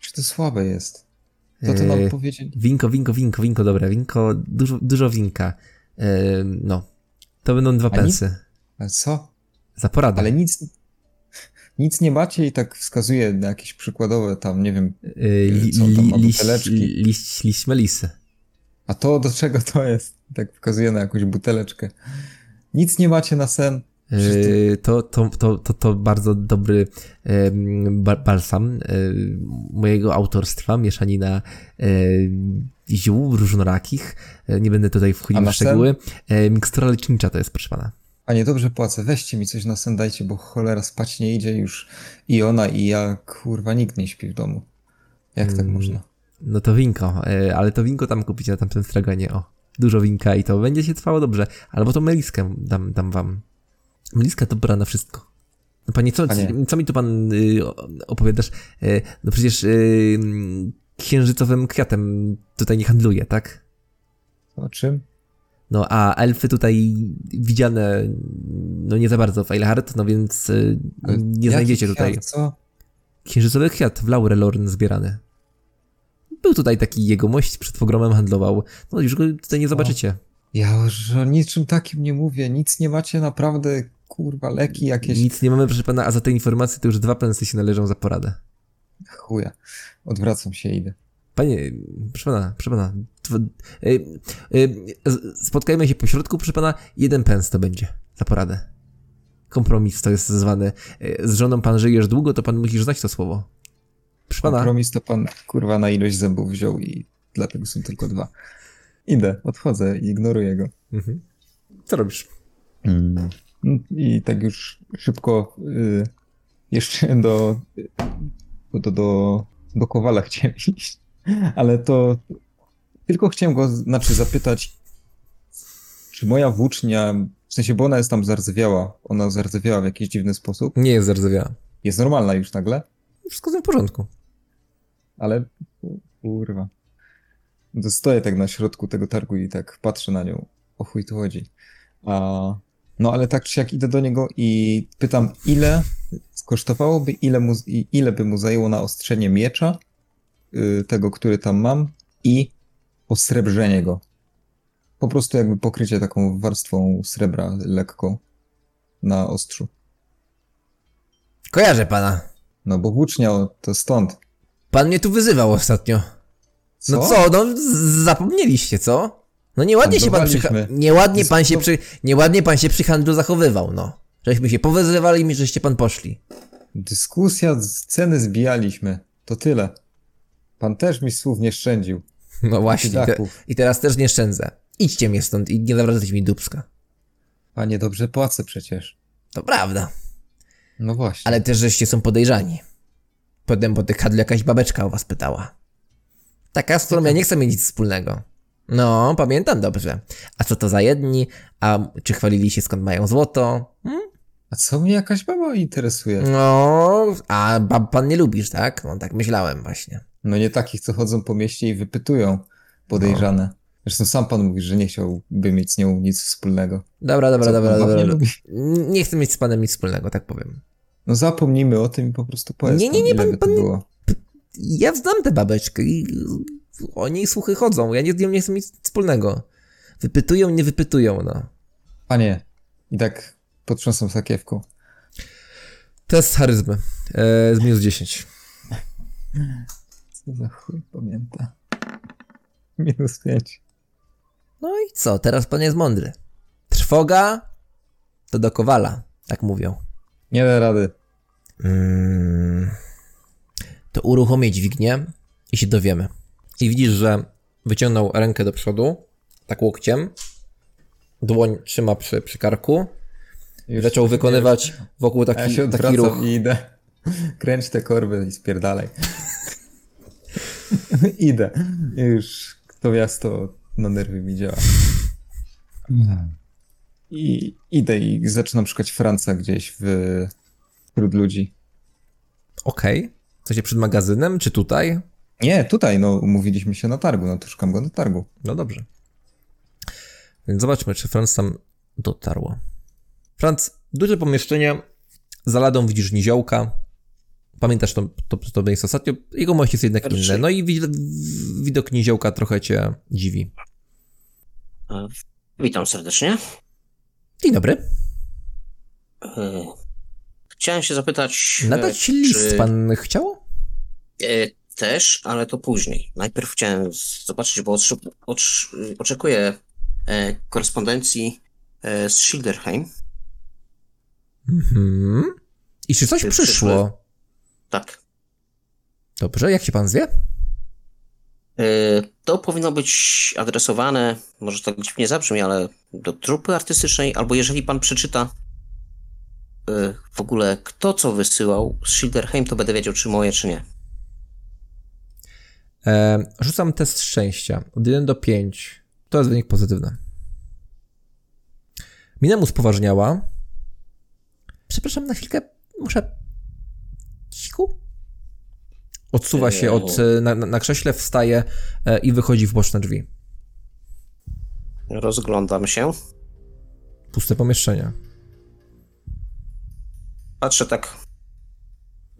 Czy 0.00 0.12
to 0.12 0.22
słabe 0.22 0.64
jest? 0.64 1.06
To 1.66 1.74
to 1.74 1.82
nam 1.84 2.00
Yy, 2.00 2.10
powiedzieli. 2.10 2.52
Winko, 2.56 2.88
winko, 2.90 3.12
winko, 3.12 3.42
winko, 3.42 3.64
dobra, 3.64 3.88
winko, 3.88 4.34
dużo, 4.34 4.78
dużo 4.82 5.10
winka. 5.10 5.54
No, 6.62 6.86
to 7.44 7.54
będą 7.54 7.78
dwa 7.78 7.88
A 7.88 7.90
pensy. 7.90 8.36
Ale 8.78 8.90
co? 8.90 9.32
Za 9.76 9.88
poradę. 9.88 10.18
Ale 10.18 10.32
nic... 10.32 10.64
Nic 11.82 12.00
nie 12.00 12.10
macie 12.10 12.46
i 12.46 12.52
tak 12.52 12.76
wskazuje 12.76 13.32
na 13.32 13.48
jakieś 13.48 13.74
przykładowe 13.74 14.36
tam, 14.36 14.62
nie 14.62 14.72
wiem, 14.72 14.92
Yy, 15.16 15.50
li, 15.50 15.70
co 15.70 15.80
tam 15.80 16.06
li, 16.06 16.22
liść, 16.22 16.38
buteleczki? 16.38 16.70
liść, 16.76 17.44
liść 17.44 17.66
melisy. 17.66 18.08
A 18.86 18.94
to 18.94 19.20
do 19.20 19.30
czego 19.30 19.58
to 19.72 19.84
jest? 19.84 20.14
Tak 20.34 20.52
wskazuje 20.52 20.92
na 20.92 21.00
jakąś 21.00 21.24
buteleczkę. 21.24 21.90
Nic 22.74 22.98
nie 22.98 23.08
macie 23.08 23.36
na 23.36 23.46
sen. 23.46 23.80
Yy, 24.10 24.76
to, 24.76 25.02
to, 25.02 25.30
to, 25.38 25.58
to, 25.58 25.74
to 25.74 25.94
bardzo 25.94 26.34
dobry 26.34 26.86
balsam 28.24 28.72
yy, 28.72 29.38
mojego 29.72 30.14
autorstwa, 30.14 30.76
mieszanina 30.76 31.42
yy, 31.78 32.30
ziół 32.90 33.36
różnorakich. 33.36 34.16
Yy, 34.48 34.60
nie 34.60 34.70
będę 34.70 34.90
tutaj 34.90 35.12
wchodził 35.12 35.46
w 35.46 35.52
szczegóły. 35.52 35.94
Yy, 36.30 36.50
mikstura 36.50 36.86
lecznicza 36.88 37.30
to 37.30 37.38
jest, 37.38 37.50
proszę 37.50 37.68
pana. 37.68 38.01
A 38.26 38.32
nie 38.32 38.44
dobrze 38.44 38.70
płacę, 38.70 39.04
weźcie 39.04 39.36
mi 39.36 39.46
coś 39.46 39.64
na 39.64 39.76
sen 39.76 39.96
dajcie, 39.96 40.24
bo 40.24 40.36
cholera 40.36 40.82
spać 40.82 41.20
nie 41.20 41.34
idzie 41.34 41.56
już 41.58 41.88
i 42.28 42.42
ona 42.42 42.66
i 42.68 42.84
ja, 42.84 43.16
kurwa, 43.26 43.74
nikt 43.74 43.96
nie 43.96 44.08
śpi 44.08 44.28
w 44.28 44.34
domu. 44.34 44.62
Jak 45.36 45.50
tak 45.50 45.60
Mm. 45.60 45.72
można? 45.72 46.02
No 46.40 46.60
to 46.60 46.74
winko, 46.74 47.22
yy, 47.26 47.56
ale 47.56 47.72
to 47.72 47.84
winko 47.84 48.06
tam 48.06 48.24
kupicie 48.24 48.52
na 48.52 48.56
tamtym 48.58 48.82
stragonie, 48.84 49.32
o. 49.32 49.44
Dużo 49.78 50.00
winka 50.00 50.34
i 50.34 50.44
to 50.44 50.58
będzie 50.58 50.84
się 50.84 50.94
trwało 50.94 51.20
dobrze. 51.20 51.46
Albo 51.70 51.92
to 51.92 52.00
meliskę 52.00 52.54
dam, 52.58 52.92
dam 52.92 53.10
wam. 53.10 53.40
Meliska 54.14 54.46
to 54.46 54.50
dobra 54.56 54.76
na 54.76 54.84
wszystko. 54.84 55.26
No 55.88 55.92
panie, 55.94 56.12
co, 56.12 56.26
Panie. 56.28 56.66
co 56.68 56.76
mi 56.76 56.84
tu 56.84 56.92
pan 56.92 57.32
y, 57.32 57.60
opowiadasz? 58.06 58.50
Y, 58.82 59.02
no 59.24 59.32
przecież 59.32 59.64
y, 59.64 60.18
księżycowym 60.96 61.66
kwiatem 61.66 62.36
tutaj 62.56 62.78
nie 62.78 62.84
handluje, 62.84 63.24
tak? 63.26 63.64
O 64.56 64.68
czym? 64.68 65.00
No 65.72 65.86
a 65.90 66.14
elfy 66.14 66.48
tutaj 66.48 66.94
widziane 67.24 68.08
no 68.82 68.96
nie 68.96 69.08
za 69.08 69.18
bardzo 69.18 69.44
w 69.44 69.50
Eilhart, 69.50 69.96
no 69.96 70.04
więc 70.04 70.50
y, 70.50 70.78
nie 71.18 71.50
znajdziecie 71.50 71.86
kwiat, 71.86 71.96
tutaj. 71.96 72.18
Co? 72.18 72.56
Księżycowy 73.24 73.70
kwiat 73.70 74.00
w 74.00 74.08
Laurelorn 74.08 74.66
zbierany. 74.66 75.18
Był 76.42 76.54
tutaj 76.54 76.78
taki 76.78 77.06
jegomość, 77.06 77.58
przed 77.58 77.78
pogromem 77.78 78.12
handlował. 78.12 78.64
No 78.92 79.00
już 79.00 79.14
go 79.14 79.24
tutaj 79.42 79.60
nie 79.60 79.68
zobaczycie. 79.68 80.14
Ja 80.54 80.84
już 80.84 81.10
o 81.10 81.24
niczym 81.24 81.66
takim 81.66 82.02
nie 82.02 82.14
mówię. 82.14 82.50
Nic 82.50 82.80
nie 82.80 82.88
macie 82.88 83.20
naprawdę, 83.20 83.84
kurwa, 84.08 84.50
leki 84.50 84.86
jakieś. 84.86 85.18
Nic 85.18 85.42
nie 85.42 85.50
mamy, 85.50 85.66
proszę 85.66 85.82
pana, 85.82 86.06
a 86.06 86.10
za 86.10 86.20
te 86.20 86.30
informacje 86.30 86.80
to 86.80 86.88
już 86.88 86.98
dwa 86.98 87.14
pensy 87.14 87.46
się 87.46 87.56
należą 87.56 87.86
za 87.86 87.94
poradę. 87.94 88.32
Chuja. 89.08 89.52
Odwracam 90.04 90.52
się 90.52 90.68
i 90.68 90.76
idę. 90.76 90.94
Panie, 91.34 91.72
proszę 92.12 92.24
pana, 92.24 92.54
proszę 92.56 92.70
pana. 92.70 92.92
Y, 93.82 94.20
y, 94.54 94.86
spotkajmy 95.34 95.88
się 95.88 95.94
po 95.94 96.06
środku, 96.06 96.38
proszę 96.38 96.52
pana, 96.52 96.74
jeden 96.96 97.24
pens 97.24 97.50
to 97.50 97.58
będzie 97.58 97.88
za 98.16 98.24
poradę. 98.24 98.60
Kompromis 99.48 100.02
to 100.02 100.10
jest 100.10 100.28
zwany. 100.28 100.72
Y, 101.02 101.16
Z 101.24 101.34
żoną 101.34 101.62
pan 101.62 101.78
żyjesz 101.78 102.08
długo, 102.08 102.34
to 102.34 102.42
pan 102.42 102.56
musisz 102.56 102.84
znać 102.84 103.00
to 103.00 103.08
słowo. 103.08 103.48
Proszę 104.28 104.42
pana. 104.42 104.56
Kompromis 104.56 104.90
to 104.90 105.00
pan, 105.00 105.26
kurwa, 105.46 105.78
na 105.78 105.90
ilość 105.90 106.16
zębów 106.16 106.50
wziął 106.50 106.78
i 106.78 107.06
dlatego 107.34 107.66
są 107.66 107.82
tylko 107.82 108.08
dwa. 108.08 108.28
Idę, 109.06 109.40
odchodzę 109.44 109.98
i 109.98 110.06
ignoruję 110.06 110.56
go. 110.56 110.68
Mhm. 110.92 111.20
Co 111.84 111.96
robisz? 111.96 112.28
Mm. 112.82 113.28
I 113.90 114.22
tak 114.22 114.42
już 114.42 114.78
szybko 114.98 115.56
y, 115.68 116.06
jeszcze 116.70 117.16
do, 117.16 117.60
do, 118.74 118.90
do, 118.90 119.46
do 119.76 119.86
Kowala 119.86 120.20
chciałem 120.26 120.56
iść. 120.56 120.98
Ale 121.56 121.78
to 121.78 122.16
tylko 123.12 123.28
chciałem 123.28 123.54
go, 123.54 123.68
znaczy 123.68 124.14
zapytać, 124.14 124.76
czy 126.12 126.26
moja 126.26 126.50
włócznia, 126.50 127.14
w 127.48 127.54
sensie, 127.54 127.74
bo 127.74 127.84
ona 127.84 127.98
jest 127.98 128.10
tam 128.10 128.24
zardzewiała, 128.24 128.92
ona 129.04 129.30
zardzewiała 129.30 129.80
w 129.80 129.84
jakiś 129.84 130.08
dziwny 130.08 130.34
sposób, 130.34 130.76
Nie 130.76 130.90
jest 130.90 131.06
zardzewiała. 131.06 131.52
jest 131.84 131.98
normalna 131.98 132.34
już 132.34 132.52
nagle, 132.52 132.82
Wszystko 133.30 133.50
w 133.50 133.62
porządku. 133.62 134.06
ale 135.18 135.44
kurwa. 136.22 136.68
To 137.82 137.90
stoję 137.90 138.20
tak 138.20 138.36
na 138.36 138.48
środku 138.48 138.88
tego 138.88 139.06
targu 139.06 139.36
i 139.36 139.48
tak 139.48 139.78
patrzę 139.82 140.12
na 140.12 140.22
nią. 140.22 140.46
O 140.78 140.84
chuj 140.84 141.04
tu 141.04 141.14
chodzi. 141.14 141.46
A, 142.06 142.54
no 142.98 143.12
ale 143.12 143.28
tak 143.28 143.44
czy 143.44 143.60
jak 143.60 143.72
idę 143.72 143.88
do 143.88 144.00
niego 144.00 144.28
i 144.36 144.86
pytam, 144.98 145.28
ile 145.46 145.82
kosztowałoby, 146.46 147.12
ile, 147.12 147.40
mu, 147.40 147.52
ile 147.92 148.12
by 148.12 148.24
mu 148.24 148.36
zajęło 148.36 148.68
na 148.68 148.80
ostrzenie 148.82 149.28
miecza, 149.28 149.78
y, 150.54 150.84
tego, 150.88 151.10
który 151.10 151.38
tam 151.38 151.56
mam, 151.56 151.88
i 152.24 152.50
osrebrzenie 153.12 153.82
go. 153.82 154.00
Po 154.98 155.08
prostu 155.08 155.36
jakby 155.36 155.56
pokrycie 155.56 156.00
taką 156.00 156.40
warstwą 156.40 157.00
srebra 157.04 157.56
lekko 157.66 158.18
na 159.02 159.26
ostrzu. 159.28 159.68
Kojarzę 161.50 161.86
pana. 161.86 162.20
No 162.66 162.78
bo 162.78 162.90
włócznia 162.90 163.46
to 163.60 163.74
stąd. 163.74 164.16
Pan 164.70 164.86
mnie 164.86 165.00
tu 165.00 165.10
wyzywał 165.10 165.52
ostatnio. 165.52 166.00
No 166.88 167.06
co, 167.08 167.28
no 167.32 167.56
z- 167.56 168.04
zapomnieliście, 168.04 168.78
co? 168.78 169.22
No 169.56 169.64
nieładnie 169.64 170.00
się 170.00 170.10
pan 170.10 170.26
przy, 170.26 170.40
nieładnie 170.70 171.24
pan 171.24 171.44
się 171.44 171.54
Dysku- 171.56 171.60
przy, 171.60 171.78
nieładnie 172.04 172.42
pan 172.42 172.56
się 172.58 172.68
przy 172.68 172.84
handlu 172.84 173.14
zachowywał, 173.14 173.72
no. 173.72 173.98
Żeśmy 174.26 174.50
się 174.50 174.58
powyzywali 174.58 175.26
i 175.30 175.34
żeście 175.34 175.60
pan 175.60 175.76
poszli. 175.76 176.20
Dyskusja, 176.74 177.56
ceny 177.86 178.20
zbijaliśmy. 178.20 178.98
To 179.24 179.36
tyle. 179.36 179.68
Pan 180.58 180.76
też 180.76 181.02
mi 181.02 181.10
słów 181.10 181.38
nie 181.38 181.52
szczędził. 181.52 182.02
No 182.42 182.60
właśnie, 182.60 182.90
te, 182.90 183.16
i 183.48 183.54
teraz 183.54 183.80
też 183.80 183.96
nie 183.96 184.08
szczędzę. 184.08 184.50
Idźcie 184.78 185.08
mnie 185.08 185.22
stąd 185.22 185.50
i 185.50 185.60
nie 185.60 185.76
zawracajcie 185.76 186.12
mi 186.14 186.22
dubska. 186.22 186.62
Panie, 187.54 187.78
dobrze 187.78 188.08
płacę 188.08 188.44
przecież. 188.44 188.98
To 189.34 189.42
prawda, 189.42 189.90
No 190.78 190.94
właśnie. 190.94 191.22
ale 191.28 191.40
też 191.40 191.58
żeście 191.58 191.86
są 191.86 192.00
podejrzani. 192.00 192.60
Potem 193.46 193.74
po 193.74 193.82
tych 193.82 193.96
handlu 193.98 194.18
jakaś 194.18 194.42
babeczka 194.42 194.84
o 194.84 194.90
was 194.90 195.04
pytała. 195.04 195.54
Taka, 196.52 196.78
z 196.78 196.86
którą 196.86 197.04
ja 197.04 197.12
nie 197.12 197.24
chcę 197.24 197.36
mieć 197.36 197.50
nic 197.50 197.64
wspólnego. 197.64 198.22
No, 198.68 199.14
pamiętam 199.16 199.60
dobrze. 199.60 200.00
A 200.38 200.44
co 200.44 200.56
to 200.56 200.68
za 200.68 200.80
jedni? 200.80 201.26
A 201.60 201.78
czy 202.02 202.12
chwalili 202.12 202.50
się 202.50 202.62
skąd 202.62 202.82
mają 202.82 203.06
złoto? 203.06 203.74
Hmm? 203.82 204.02
A 204.52 204.56
co 204.56 204.80
mnie 204.80 204.92
jakaś 204.92 205.24
baba 205.24 205.54
interesuje? 205.54 206.22
No, 206.22 207.06
a 207.28 207.60
bab 207.60 207.90
pan 207.90 208.08
nie 208.08 208.16
lubisz, 208.16 208.50
tak? 208.50 208.84
No 208.84 208.98
tak 208.98 209.12
myślałem 209.12 209.62
właśnie. 209.62 210.00
No 210.24 210.36
nie 210.36 210.50
takich, 210.50 210.80
co 210.80 210.92
chodzą 210.92 211.22
po 211.22 211.34
mieście 211.34 211.68
i 211.68 211.74
wypytują 211.74 212.38
podejrzane. 212.88 213.50
Zresztą 213.86 214.04
sam 214.06 214.26
pan 214.26 214.44
mówi, 214.44 214.60
że 214.60 214.76
nie 214.76 214.86
chciałby 214.86 215.52
mieć 215.52 215.72
z 215.72 215.78
nią 215.78 216.00
nic 216.00 216.22
wspólnego. 216.22 216.82
Dobra, 217.02 217.30
dobra, 217.30 217.46
Co, 217.46 217.52
dobra, 217.52 217.78
dobra. 217.78 217.96
nie 217.96 218.04
lubi? 218.04 218.26
Nie 218.88 219.04
chcę 219.04 219.16
mieć 219.16 219.32
z 219.32 219.36
panem 219.38 219.60
nic 219.60 219.70
wspólnego, 219.70 220.10
tak 220.10 220.26
powiem. 220.26 220.60
No 221.06 221.14
zapomnijmy 221.14 221.80
o 221.80 221.88
tym 221.88 222.08
i 222.08 222.12
po 222.12 222.24
prostu 222.24 222.54
powiedz 222.54 222.80
Nie, 222.80 222.88
nie, 222.88 223.02
nie, 223.02 223.14
pan- 223.14 223.36
pan- 223.36 223.54
było. 223.54 223.84
Ja 224.58 224.94
znam 224.94 225.22
tę 225.22 225.32
babeczkę 225.32 225.82
i 225.82 226.06
o 226.94 227.08
niej 227.08 227.26
słuchy 227.26 227.54
chodzą. 227.54 227.92
Ja 227.92 228.02
nie 228.02 228.12
z 228.12 228.16
nią 228.16 228.28
nie 228.30 228.40
chcę 228.40 228.52
mieć 228.52 228.66
nic 228.66 228.82
wspólnego. 228.82 229.42
Wypytują, 230.00 230.50
nie 230.50 230.64
wypytują, 230.64 231.22
no. 231.22 231.42
Panie, 232.08 232.40
i 232.90 232.98
tak 232.98 233.36
potrząsam 233.64 234.10
sakiewką. 234.10 234.60
Test 236.06 236.36
charyzmy. 236.36 236.74
E, 236.74 237.54
z 237.54 237.58
minus 237.58 237.80
10. 237.80 238.26
Co 240.12 240.34
za 240.34 240.48
chuj 240.48 240.82
pamięta. 240.92 241.52
Minus 242.78 243.18
pięć. 243.18 243.62
No 244.60 244.68
i 244.68 244.92
co? 244.94 245.18
Teraz 245.18 245.46
pan 245.46 245.62
jest 245.62 245.76
mądry. 245.76 246.12
Trwoga 246.68 247.40
to 248.30 248.38
do 248.38 248.50
kowala, 248.50 249.02
tak 249.26 249.42
mówią. 249.42 249.76
Nie 250.32 250.44
da 250.44 250.58
rady. 250.58 250.90
Mm, 251.64 252.70
to 253.92 254.00
uruchomię 254.00 254.50
dźwignię 254.50 255.06
i 255.52 255.56
się 255.56 255.66
dowiemy. 255.66 256.08
I 256.60 256.68
widzisz, 256.68 256.90
że 256.90 257.24
wyciągnął 257.66 258.10
rękę 258.14 258.44
do 258.44 258.52
przodu, 258.52 258.96
tak 259.46 259.62
łokciem. 259.62 260.10
Dłoń 261.22 261.58
trzyma 261.64 261.96
przy, 261.96 262.22
przy 262.22 262.38
karku. 262.38 262.86
Już 263.72 263.82
Zaczął 263.82 264.08
wykonywać 264.08 264.74
wokół 265.00 265.22
A 265.22 265.24
ja 265.28 265.34
taki, 265.34 265.54
się 265.54 265.70
taki 265.70 265.96
ruch. 265.96 266.22
i 266.22 266.34
idę. 266.34 266.56
Kręć 267.38 267.68
te 267.68 267.82
korby 267.82 268.26
i 268.28 268.32
spierdalaj. 268.32 268.88
idę. 271.18 271.50
Już 271.96 272.56
to 272.80 272.90
miasto 272.90 273.54
na 273.78 273.88
nerwy 273.88 274.20
mi 274.20 274.36
działa. 274.36 274.56
I 277.10 277.56
idę 277.70 277.98
i 277.98 278.28
zaczynam 278.28 278.66
szukać 278.66 278.90
Franca 278.90 279.34
gdzieś 279.34 279.76
w, 279.80 280.26
wśród 280.92 281.14
ludzi. 281.14 281.54
Okej. 282.64 283.14
Co 283.44 283.54
się 283.54 283.62
przed 283.62 283.78
magazynem, 283.78 284.38
czy 284.38 284.50
tutaj? 284.50 285.00
Nie, 285.42 285.64
tutaj, 285.64 285.98
no 285.98 286.16
umówiliśmy 286.16 286.74
się 286.74 286.88
na 286.88 286.98
targu, 286.98 287.26
no 287.26 287.38
to 287.38 287.48
szukam 287.48 287.72
go 287.72 287.80
na 287.80 287.90
targu. 287.90 288.24
No 288.44 288.54
dobrze. 288.54 288.84
Więc 290.48 290.60
zobaczmy, 290.60 290.94
czy 290.94 291.08
Franz 291.08 291.34
tam 291.34 291.58
dotarło. 291.98 292.58
Franz, 293.42 293.70
duże 293.92 294.16
pomieszczenie, 294.16 294.82
za 295.46 295.60
ladą 295.60 295.86
widzisz 295.86 296.12
niziołka. 296.12 296.70
Pamiętasz 297.60 297.92
to, 297.94 298.08
to, 298.28 298.36
to 298.52 298.62
miejsce 298.62 298.84
ostatnio? 298.84 299.12
Jego 299.32 299.54
mość 299.54 299.72
jest 299.72 299.84
jednak 299.84 300.12
inny. 300.12 300.38
No 300.38 300.48
i 300.48 300.64
widok, 301.62 301.92
niziołka 301.92 302.32
trochę 302.32 302.60
cię 302.60 302.94
dziwi. 303.10 303.52
E, 304.90 305.08
Witam 305.58 305.86
serdecznie. 305.86 306.38
Dzień 307.42 307.52
dobry. 307.52 307.88
E, 309.24 309.64
Chciałem 310.48 310.82
się 310.82 310.94
zapytać. 310.94 311.62
e, 311.64 311.68
Nadać 311.68 311.98
czy- 311.98 312.12
list 312.12 312.56
pan 312.56 312.90
chciał? 312.96 313.36
Też, 314.76 315.20
ale 315.24 315.46
to 315.46 315.58
później. 315.58 316.12
Najpierw 316.16 316.50
chciałem 316.50 316.90
zobaczyć, 317.26 317.62
bo 317.62 317.76
oczekuję 318.98 319.54
korespondencji 320.50 321.40
z 322.08 322.12
Schilderheim. 322.12 322.84
Mhm. 324.48 325.24
I 325.88 325.94
czy 325.94 326.06
coś 326.06 326.20
przyszło? 326.22 326.44
przyszło? 326.44 327.04
Tak. 327.70 328.02
Dobrze, 329.20 329.52
jak 329.52 329.62
się 329.64 329.72
pan 329.72 329.88
zwie? 329.88 330.02
E, 331.58 332.02
To 332.24 332.38
powinno 332.38 332.72
być 332.72 333.34
adresowane, 333.38 334.16
może 334.40 334.62
tak 334.62 334.80
dziwnie 334.80 335.08
zabrzmi, 335.08 335.40
ale 335.40 335.68
do 335.92 336.12
trupy 336.12 336.54
artystycznej, 336.54 337.14
albo 337.16 337.34
jeżeli 337.34 337.62
pan 337.62 337.80
przeczyta 337.80 338.30
e, 339.70 339.94
w 340.12 340.20
ogóle 340.20 340.56
kto 340.64 340.94
co 340.94 341.12
wysyłał 341.12 341.78
z 341.86 341.88
Schilderheim, 341.88 342.44
to 342.44 342.56
będę 342.56 342.72
wiedział, 342.72 342.94
czy 342.94 343.08
moje, 343.08 343.32
czy 343.32 343.48
nie. 343.48 343.64
E, 345.86 346.24
rzucam 346.40 346.72
test 346.72 347.00
szczęścia. 347.00 347.64
Od 347.72 347.86
1 347.86 348.06
do 348.06 348.14
5. 348.14 348.82
To 349.08 349.18
jest 349.18 349.30
wynik 349.30 349.46
pozytywny. 349.46 349.96
Mina 352.22 352.36
mu 352.36 352.46
spoważniała. 352.46 353.28
Przepraszam 354.72 355.06
na 355.06 355.14
chwilkę, 355.14 355.40
muszę... 355.80 356.16
Cichu? 357.30 357.78
Odsuwa 359.12 359.50
się 359.50 359.72
od, 359.72 359.98
e, 359.98 360.20
na, 360.20 360.34
na 360.34 360.60
krześle, 360.60 360.92
wstaje 360.92 361.44
e, 361.86 361.98
i 361.98 362.12
wychodzi 362.12 362.46
w 362.46 362.52
boczne 362.52 362.80
drzwi. 362.80 363.06
Rozglądam 364.90 365.66
się. 365.66 365.90
Puste 367.12 367.36
pomieszczenie. 367.36 367.92
Patrzę 370.40 370.66
tak. 370.66 370.96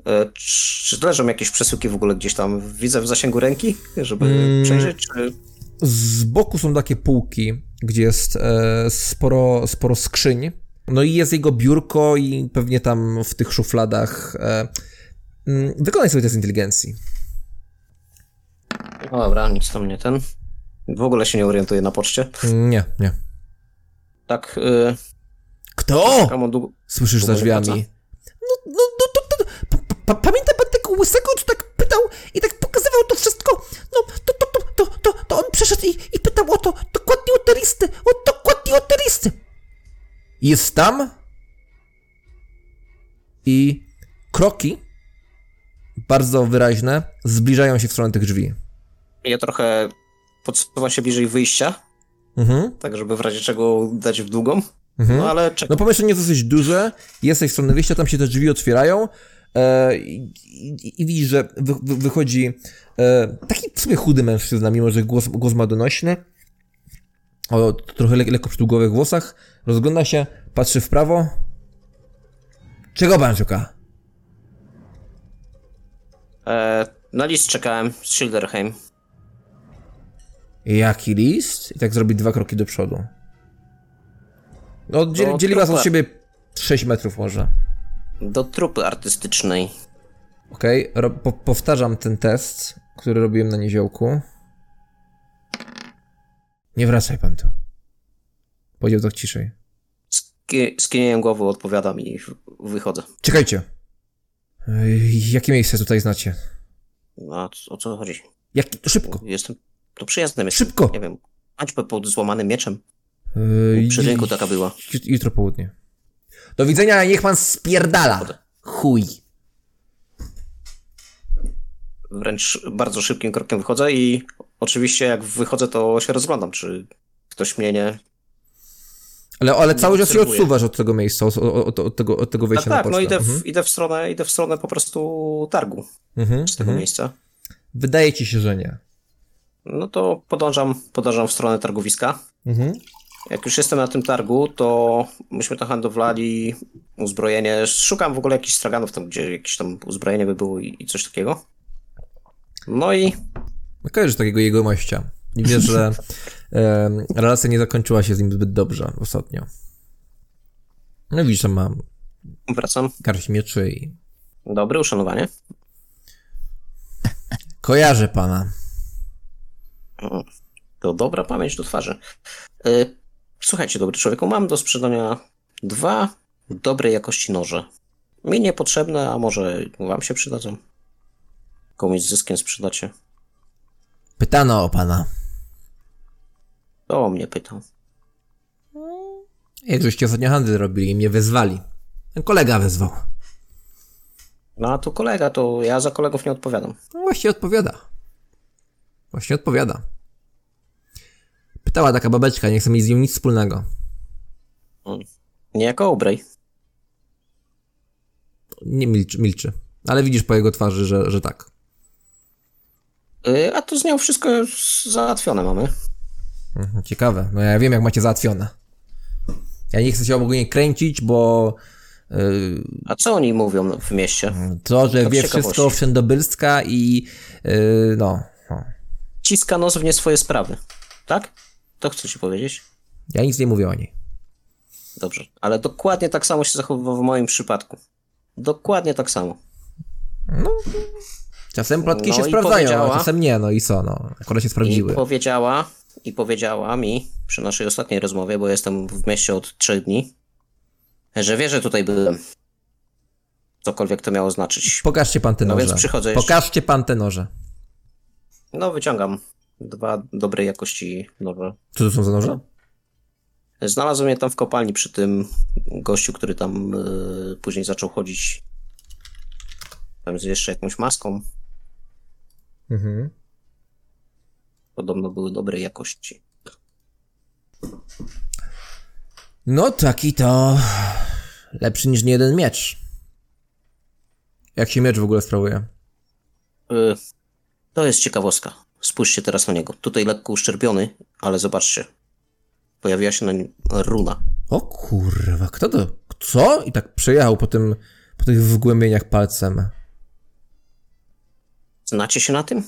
E, 0.06 0.30
czy 0.34 1.06
leżą 1.06 1.26
jakieś 1.26 1.50
przesyłki 1.50 1.88
w 1.88 1.94
ogóle 1.94 2.14
gdzieś 2.14 2.34
tam? 2.34 2.72
Widzę 2.72 3.00
w 3.00 3.08
zasięgu 3.08 3.40
ręki, 3.40 3.76
żeby 3.96 4.26
Mm. 4.26 4.64
przejrzeć, 4.64 4.96
czy... 4.96 5.32
Z 5.82 6.24
boku 6.24 6.58
są 6.58 6.74
takie 6.74 6.96
półki, 6.96 7.62
gdzie 7.82 8.02
jest 8.02 8.38
sporo, 8.88 9.66
sporo 9.66 9.94
skrzyń. 9.94 10.61
No 10.92 11.02
i 11.02 11.12
jest 11.14 11.32
jego 11.32 11.52
biurko 11.52 12.16
i 12.16 12.50
pewnie 12.52 12.80
tam 12.80 13.24
w 13.24 13.34
tych 13.34 13.52
szufladach. 13.52 14.36
E, 14.40 14.68
mm, 15.46 15.74
wykonaj 15.78 16.10
sobie 16.10 16.22
test 16.22 16.34
inteligencji. 16.34 16.94
No 19.12 19.18
dobra, 19.18 19.48
nic 19.48 19.72
tam 19.72 19.88
nie 19.88 19.98
ten. 19.98 20.20
W 20.88 21.02
ogóle 21.02 21.26
się 21.26 21.38
nie 21.38 21.46
orientuję 21.46 21.82
na 21.82 21.90
poczcie. 21.90 22.28
Mm, 22.44 22.70
Nie, 22.70 22.84
nie. 23.00 23.12
Tak, 24.26 24.58
y, 24.58 24.96
Kto? 25.74 26.26
Słyszysz 26.86 27.24
za 27.24 27.34
drzwiami. 27.34 27.68
No, 27.68 28.56
no, 28.66 28.82
no, 29.00 29.06
to, 29.14 29.36
to, 29.36 29.44
pa, 29.70 29.78
pa, 30.06 30.14
pamięta 30.14 30.52
pan 30.54 30.66
tego 30.72 30.90
łysego, 31.00 31.26
co 31.38 31.44
tak 31.44 31.64
pytał 31.76 32.00
i 32.34 32.40
tak 32.40 32.58
pokazywał 32.58 33.00
to 33.08 33.14
wszystko? 33.14 33.66
No, 33.92 34.14
to, 34.24 34.32
to, 34.32 34.46
to, 34.46 34.86
to, 34.86 34.98
to, 34.98 35.24
to 35.28 35.38
on 35.38 35.44
przyszedł 35.52 35.82
i, 35.86 35.90
i 36.12 36.20
pytał 36.20 36.52
o 36.52 36.58
to, 36.58 36.74
dokładnie 36.94 37.34
o 37.34 37.38
te 37.38 37.54
listy, 37.60 37.86
o 37.86 38.10
dokładnie 38.26 38.74
o 38.74 38.80
te 38.80 38.96
listy. 39.04 39.32
Jest 40.42 40.74
tam 40.74 41.10
i 43.46 43.82
kroki, 44.32 44.78
bardzo 46.08 46.46
wyraźne, 46.46 47.02
zbliżają 47.24 47.78
się 47.78 47.88
w 47.88 47.92
stronę 47.92 48.12
tych 48.12 48.22
drzwi. 48.22 48.52
Ja 49.24 49.38
trochę 49.38 49.88
podsuwam 50.44 50.90
się 50.90 51.02
bliżej 51.02 51.26
wyjścia, 51.26 51.74
Mhm, 52.36 52.72
tak 52.78 52.96
żeby 52.96 53.16
w 53.16 53.20
razie 53.20 53.40
czego 53.40 53.90
dać 53.92 54.22
w 54.22 54.28
długą. 54.30 54.62
mhm. 54.98 55.18
No 55.18 55.30
ale 55.30 55.50
czekam. 55.50 55.66
No 55.70 55.76
pomieszczenie 55.76 56.08
jest 56.08 56.20
dosyć 56.20 56.44
duże, 56.44 56.92
jesteś 57.22 57.50
w 57.50 57.52
stronę 57.52 57.74
wyjścia, 57.74 57.94
tam 57.94 58.06
się 58.06 58.18
te 58.18 58.26
drzwi 58.26 58.50
otwierają 58.50 59.08
e, 59.54 59.96
i, 59.96 60.32
i, 60.44 61.02
i 61.02 61.06
widzisz, 61.06 61.28
że 61.28 61.48
wy, 61.56 61.74
wy, 61.82 61.96
wychodzi 61.96 62.52
e, 62.98 63.36
taki 63.48 63.70
w 63.74 63.80
sumie 63.80 63.96
chudy 63.96 64.22
mężczyzna, 64.22 64.70
mimo 64.70 64.90
że 64.90 65.02
głos, 65.02 65.28
głos 65.28 65.54
ma 65.54 65.66
donośny, 65.66 66.16
o 67.52 67.72
trochę 67.72 68.16
le, 68.16 68.24
lekko 68.24 68.48
przydługowych 68.48 68.90
włosach, 68.92 69.34
rozgląda 69.66 70.04
się, 70.04 70.26
patrzy 70.54 70.80
w 70.80 70.88
prawo. 70.88 71.26
Czego 72.94 73.18
pan 73.18 73.36
szuka? 73.36 73.72
E, 76.46 76.86
na 77.12 77.26
list 77.26 77.48
czekałem 77.48 77.92
z 77.92 78.06
Schilderheim. 78.06 78.72
Jaki 80.66 81.14
list? 81.14 81.76
I 81.76 81.78
tak 81.78 81.94
zrobi 81.94 82.14
dwa 82.14 82.32
kroki 82.32 82.56
do 82.56 82.64
przodu. 82.64 83.04
No, 84.88 85.06
dzieli, 85.06 85.32
No, 85.32 85.38
dzieli 85.38 85.54
was 85.54 85.70
od 85.70 85.82
siebie 85.82 86.04
6 86.58 86.84
metrów 86.84 87.18
może. 87.18 87.48
Do 88.20 88.44
trupy 88.44 88.86
artystycznej. 88.86 89.70
Okej, 90.50 90.92
ro- 90.94 91.10
po, 91.10 91.32
powtarzam 91.32 91.96
ten 91.96 92.16
test, 92.16 92.80
który 92.96 93.20
robiłem 93.20 93.48
na 93.48 93.56
niziołku. 93.56 94.20
Nie 96.76 96.86
wracaj 96.86 97.18
pan 97.18 97.36
tu. 97.36 97.46
Powiedział 98.78 99.00
tak 99.00 99.12
ciszej. 99.12 99.50
Ski- 100.10 100.76
Skinieniem 100.80 101.20
głowy 101.20 101.44
odpowiadam 101.44 102.00
i 102.00 102.18
wychodzę. 102.60 103.02
Czekajcie. 103.20 103.62
Jakie 105.32 105.52
miejsce 105.52 105.78
tutaj 105.78 106.00
znacie? 106.00 106.34
No, 107.18 107.42
a 107.42 107.48
c- 107.48 107.56
o 107.70 107.76
co 107.76 107.96
chodzi? 107.96 108.22
Jak... 108.54 108.66
Szybko. 108.86 109.20
Jestem 109.24 109.56
to 109.94 110.06
przyjazdem 110.06 110.46
jestem. 110.46 110.66
Szybko. 110.66 110.90
Nie 110.94 111.00
wiem. 111.00 111.16
Hańbę 111.56 111.84
pod 111.84 112.06
złamanym 112.06 112.46
mieczem. 112.48 112.78
Ej, 113.76 113.88
Przy 113.88 114.02
rynku 114.02 114.26
taka 114.26 114.46
była. 114.46 114.68
jut- 114.92 115.06
Jutro 115.06 115.30
południe. 115.30 115.70
Do 116.56 116.66
widzenia, 116.66 117.04
niech 117.04 117.22
pan 117.22 117.36
spierdala. 117.36 118.38
Chuj. 118.60 119.04
Wręcz 122.10 122.60
bardzo 122.72 123.02
szybkim 123.02 123.32
krokiem 123.32 123.58
wychodzę 123.58 123.92
i 123.92 124.22
oczywiście 124.62 125.04
jak 125.04 125.24
wychodzę 125.24 125.68
to 125.68 126.00
się 126.00 126.12
rozglądam, 126.12 126.50
czy 126.50 126.86
ktoś 127.28 127.58
mnie 127.58 127.72
nie... 127.72 127.98
Ale, 129.40 129.54
ale 129.54 129.74
cały 129.74 129.98
czas 129.98 130.12
się 130.12 130.20
odsuwasz 130.20 130.62
od 130.62 130.76
tego 130.76 130.94
miejsca, 130.94 131.26
od, 131.26 131.38
od, 131.38 131.78
od, 131.78 131.96
tego, 131.96 132.16
od 132.16 132.30
tego 132.30 132.46
Tak, 132.46 132.48
wejścia 132.54 132.70
na 132.70 132.76
tak, 132.76 132.84
pocztę. 132.84 132.96
no 132.98 133.00
idę 133.00 133.18
w, 133.18 133.22
Mhm. 133.28 133.44
idę, 133.44 133.62
w 133.62 133.68
stronę, 133.68 134.10
idę 134.10 134.24
w 134.24 134.30
stronę 134.30 134.58
po 134.58 134.68
prostu 134.68 135.48
targu 135.50 135.84
Mhm, 136.16 136.48
z 136.48 136.56
tego 136.56 136.68
mhm. 136.68 136.78
miejsca. 136.78 137.12
Wydaje 137.74 138.12
ci 138.12 138.26
się, 138.26 138.40
że 138.40 138.56
nie. 138.56 138.76
No 139.64 139.88
to 139.88 140.22
podążam, 140.28 140.74
podążam 140.92 141.28
w 141.28 141.32
stronę 141.32 141.58
targowiska. 141.58 142.18
Mhm. 142.46 142.72
Jak 143.30 143.44
już 143.44 143.58
jestem 143.58 143.78
na 143.78 143.88
tym 143.88 144.02
targu, 144.02 144.48
to 144.48 145.06
myśmy 145.30 145.56
tam 145.56 145.68
handlowali 145.68 146.54
uzbrojenie. 146.98 147.66
Szukam 147.66 148.14
w 148.14 148.18
ogóle 148.18 148.36
jakichś 148.36 148.54
straganów 148.54 148.92
tam, 148.92 149.06
gdzie 149.06 149.32
jakieś 149.32 149.56
tam 149.56 149.78
uzbrojenie 149.86 150.26
by 150.26 150.34
było 150.34 150.60
i, 150.60 150.76
i 150.78 150.86
coś 150.86 151.04
takiego. 151.04 151.44
No 152.66 152.92
i 152.92 153.12
Kojarzysz 153.92 154.16
takiego 154.16 154.40
jegomościa. 154.40 155.10
I 155.36 155.42
wiesz, 155.42 155.64
że 155.64 155.90
em, 156.52 157.06
relacja 157.16 157.50
nie 157.50 157.58
zakończyła 157.58 158.02
się 158.02 158.14
z 158.14 158.18
nim 158.18 158.32
zbyt 158.32 158.52
dobrze 158.52 158.92
ostatnio. 159.00 159.46
No 161.10 161.24
widzisz, 161.24 161.42
tam 161.42 161.52
mam 161.52 161.82
wracam. 162.48 162.90
garść 163.00 163.28
mieczy 163.28 163.70
i... 163.70 163.92
Dobry, 164.46 164.78
uszanowanie. 164.78 165.28
Kojarzę 167.60 168.08
pana. 168.08 168.52
To 170.80 170.94
dobra 170.94 171.24
pamięć 171.24 171.56
do 171.56 171.64
twarzy. 171.64 171.98
Y, 172.66 173.02
Słuchajcie, 173.44 173.78
dobry 173.78 173.98
człowieku, 173.98 174.26
mam 174.26 174.46
do 174.46 174.56
sprzedania 174.56 175.20
dwa 175.62 176.08
dobrej 176.50 176.92
jakości 176.92 177.32
noże. 177.32 177.64
Mi 178.24 178.40
niepotrzebne, 178.40 179.10
a 179.10 179.18
może 179.18 179.66
wam 179.78 180.02
się 180.02 180.14
przydadzą. 180.14 180.56
Komuś 181.76 182.00
z 182.00 182.08
zyskiem 182.08 182.36
sprzedacie. 182.36 182.90
Pytano 184.22 184.64
o 184.64 184.68
pana. 184.68 185.04
To 186.86 187.04
o 187.04 187.10
mnie 187.10 187.26
pytał. 187.26 187.60
Jak 189.62 189.82
żeście 189.82 190.06
ostatnio 190.06 190.30
handel 190.30 190.58
robili 190.58 190.90
i 190.90 190.94
mnie 190.94 191.10
wezwali. 191.10 191.60
Ten 192.14 192.22
kolega 192.22 192.58
wezwał. 192.58 192.90
No 194.56 194.72
a 194.72 194.78
tu 194.78 194.92
kolega, 194.92 195.30
to 195.30 195.62
ja 195.62 195.80
za 195.80 195.90
kolegów 195.90 196.24
nie 196.24 196.32
odpowiadam. 196.32 196.74
No 196.94 197.00
właśnie 197.00 197.30
odpowiada. 197.30 197.78
Właśnie 199.10 199.36
odpowiada. 199.36 199.82
Pytała 201.64 201.92
taka 201.92 202.10
babeczka, 202.10 202.48
nie 202.48 202.60
chce 202.60 202.70
mieć 202.70 202.84
z 202.84 202.88
nim 202.88 203.02
nic 203.02 203.12
wspólnego. 203.12 203.64
Nie 205.54 205.64
jako 205.64 205.90
Obrej. 205.90 206.24
Nie 208.66 208.86
milczy, 208.86 209.22
milczy. 209.22 209.52
Ale 209.88 210.02
widzisz 210.02 210.22
po 210.22 210.34
jego 210.34 210.50
twarzy, 210.50 210.84
że, 210.84 211.10
że 211.10 211.20
tak. 211.20 211.51
Y, 213.28 213.54
A 213.54 213.62
to 213.62 213.78
z 213.78 213.84
nią 213.84 213.98
wszystko 213.98 214.30
już 214.30 214.82
załatwione 214.90 215.42
mamy. 215.42 215.68
Mhm, 216.56 216.82
Ciekawe. 216.82 217.28
No 217.32 217.40
ja 217.40 217.58
wiem, 217.58 217.72
jak 217.72 217.82
macie 217.82 218.00
załatwione. 218.00 218.48
Ja 219.72 219.80
nie 219.80 219.92
chcę 219.92 220.04
się 220.04 220.16
ogólnie 220.16 220.46
kręcić, 220.46 221.00
bo 221.00 221.54
yy, 222.10 222.18
A 222.86 222.96
co 222.96 223.14
oni 223.14 223.32
mówią 223.32 223.78
w 223.80 223.90
mieście? 223.90 224.32
to, 224.64 224.88
że 224.88 225.02
Tak 225.02 225.12
wie 225.12 225.22
wszystko 225.22 225.70
wszędobylska 225.70 226.62
i 226.62 227.06
yy, 227.44 227.94
no, 227.98 228.22
no. 228.50 228.64
Ciska 229.22 229.58
nos 229.58 229.76
w 229.76 229.84
nie 229.84 229.92
swoje 229.92 230.16
sprawy. 230.16 230.56
Tak? 231.06 231.32
To 231.78 231.90
chcę 231.90 232.08
ci 232.08 232.18
powiedzieć. 232.18 232.62
Ja 233.14 233.22
nic 233.22 233.38
nie 233.38 233.46
mówię 233.46 233.68
o 233.68 233.74
niej. 233.74 233.92
Dobrze. 234.96 235.24
Ale 235.40 235.58
dokładnie 235.58 236.08
tak 236.08 236.26
samo 236.26 236.44
się 236.44 236.52
zachowywał 236.58 236.96
w 236.96 237.00
moim 237.00 237.26
przypadku. 237.26 237.76
Dokładnie 238.36 238.94
tak 238.94 239.10
samo. 239.10 239.36
Czasem 241.52 241.82
plotki 241.82 242.08
No 242.10 242.14
się 242.16 242.22
i 242.22 242.24
sprawdzają, 242.24 242.92
a 242.92 242.98
czasem 242.98 243.20
nie, 243.20 243.38
no 243.38 243.50
i 243.50 243.60
co, 243.60 243.82
no. 243.82 244.10
Akurat 244.20 244.42
się 244.42 244.46
I 244.46 244.50
sprawdziły. 244.50 244.94
powiedziała, 244.94 245.70
i 246.04 246.12
powiedziała 246.12 246.76
mi 246.76 247.08
przy 247.26 247.42
naszej 247.42 247.66
ostatniej 247.66 248.00
rozmowie, 248.00 248.38
bo 248.38 248.48
jestem 248.48 248.86
w 248.88 249.06
mieście 249.06 249.34
od 249.34 249.58
trzech 249.58 249.84
dni, 249.84 250.14
że 251.16 251.36
wie, 251.36 251.48
że 251.48 251.60
tutaj 251.60 251.84
byłem. 251.84 252.18
Cokolwiek 253.60 254.02
to 254.02 254.10
miało 254.10 254.30
znaczyć. 254.30 254.80
Pokażcie 254.84 255.20
pan 255.20 255.36
te 255.36 255.44
No 255.44 255.54
noże. 255.54 255.66
więc 255.66 255.78
przychodzę 255.78 256.10
jeszcze. 256.10 256.22
Pokażcie 256.22 256.62
pan 256.62 256.84
te 256.84 256.94
noże. 256.94 257.26
No, 258.52 258.72
wyciągam 258.72 259.18
dwa 259.60 260.02
dobrej 260.12 260.46
jakości 260.46 261.06
nowe. 261.20 261.52
Co 261.70 261.84
to 261.84 261.90
są 261.90 262.04
za 262.04 262.10
noże? 262.10 262.38
Znalazłem 263.62 264.08
je 264.08 264.16
tam 264.16 264.30
w 264.30 264.36
kopalni 264.36 264.72
przy 264.72 264.92
tym 264.92 265.28
gościu, 265.66 266.12
który 266.12 266.34
tam 266.34 266.74
y, 266.74 267.36
później 267.42 267.64
zaczął 267.64 267.88
chodzić. 267.88 268.42
Tam 270.04 270.18
z 270.18 270.22
jeszcze 270.22 270.52
jakąś 270.52 270.78
maską. 270.78 271.20
Mhm. 272.72 273.10
Podobno 274.74 275.10
były 275.10 275.32
dobrej 275.32 275.62
jakości. 275.62 276.22
No 279.46 279.70
taki 279.70 280.14
to 280.14 280.58
lepszy 281.60 281.88
niż 281.88 282.02
nie 282.02 282.12
jeden 282.12 282.36
miecz. 282.36 282.78
Jak 284.56 284.70
się 284.70 284.80
miecz 284.80 284.98
w 284.98 285.04
ogóle 285.04 285.22
sprawuje? 285.22 285.56
Y, 286.72 286.94
To 287.72 287.86
jest 287.86 288.00
ciekawostka. 288.00 288.54
Spójrzcie 288.80 289.22
teraz 289.22 289.46
na 289.46 289.52
niego. 289.52 289.72
Tutaj 289.80 290.04
lekko 290.04 290.32
uszczerbiony, 290.32 290.94
ale 291.20 291.38
zobaczcie. 291.38 291.84
Pojawiła 292.80 293.12
się 293.12 293.26
na 293.26 293.32
nim 293.32 293.54
runa. 293.70 294.22
O 294.50 294.60
kurwa, 294.60 295.48
kto 295.48 295.68
to? 295.68 295.86
Co? 296.20 296.62
I 296.62 296.72
tak 296.72 296.94
przejechał 296.94 297.36
po 297.36 297.46
tym, 297.46 297.76
po 298.16 298.24
tych 298.24 298.42
wgłębieniach 298.42 299.04
palcem. 299.08 299.68
Znacie 301.92 302.20
się 302.20 302.32
na 302.32 302.42
tym? 302.42 302.58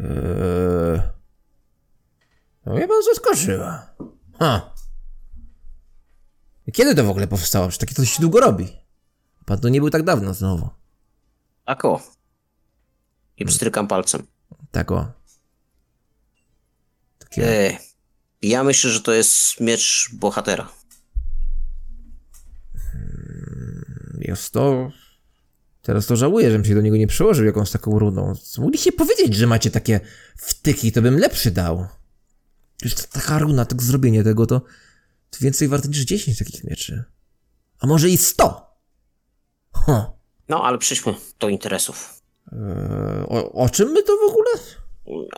Eee... 0.00 1.02
No 2.66 2.74
mnie 2.74 2.88
pan 2.88 3.02
zaskoczyła. 3.14 3.94
Ha. 4.38 4.74
Kiedy 6.72 6.94
to 6.94 7.04
w 7.04 7.08
ogóle 7.08 7.28
powstało? 7.28 7.70
Czy 7.70 7.78
takie 7.78 7.94
coś 7.94 8.12
się 8.12 8.20
długo 8.20 8.40
robi? 8.40 8.68
Pan 9.46 9.60
to 9.60 9.68
nie 9.68 9.80
był 9.80 9.90
tak 9.90 10.02
dawno 10.02 10.34
znowu. 10.34 10.70
Tak 11.64 11.84
o. 11.84 12.02
I 13.36 13.44
pstrykam 13.44 13.88
palcem. 13.88 14.26
Tak 14.70 14.92
o. 14.92 15.12
Takie... 17.18 17.48
E, 17.48 17.78
ja 18.42 18.64
myślę, 18.64 18.90
że 18.90 19.00
to 19.00 19.12
jest 19.12 19.60
miecz 19.60 20.10
bohatera. 20.12 20.68
Jest 24.18 24.52
to... 24.52 24.90
Teraz 25.82 26.06
to 26.06 26.16
żałuję, 26.16 26.50
żebym 26.50 26.64
się 26.64 26.74
do 26.74 26.80
niego 26.80 26.96
nie 26.96 27.06
przyłożył 27.06 27.46
jakąś 27.46 27.70
taką 27.70 27.98
runą. 27.98 28.34
Mogliście 28.58 28.92
powiedzieć, 28.92 29.34
że 29.34 29.46
macie 29.46 29.70
takie 29.70 30.00
wtyki, 30.36 30.92
to 30.92 31.02
bym 31.02 31.18
lepszy 31.18 31.50
dał. 31.50 31.86
Już 32.82 32.94
ta- 32.94 33.06
taka 33.20 33.38
runa, 33.38 33.64
tak 33.64 33.82
zrobienie 33.82 34.24
tego, 34.24 34.46
to, 34.46 34.60
to 35.30 35.38
więcej 35.40 35.68
warte 35.68 35.88
niż 35.88 35.98
10 35.98 36.38
takich 36.38 36.64
mieczy. 36.64 37.04
A 37.78 37.86
może 37.86 38.08
i 38.08 38.16
100? 38.16 38.76
Ho. 39.72 40.18
No, 40.48 40.64
ale 40.64 40.78
przejdźmy 40.78 41.14
do 41.40 41.48
interesów. 41.48 42.22
Eee, 42.52 42.58
o, 43.28 43.52
o 43.52 43.68
czym 43.68 43.88
my 43.92 44.02
to 44.02 44.12
w 44.12 44.30
ogóle? 44.30 44.50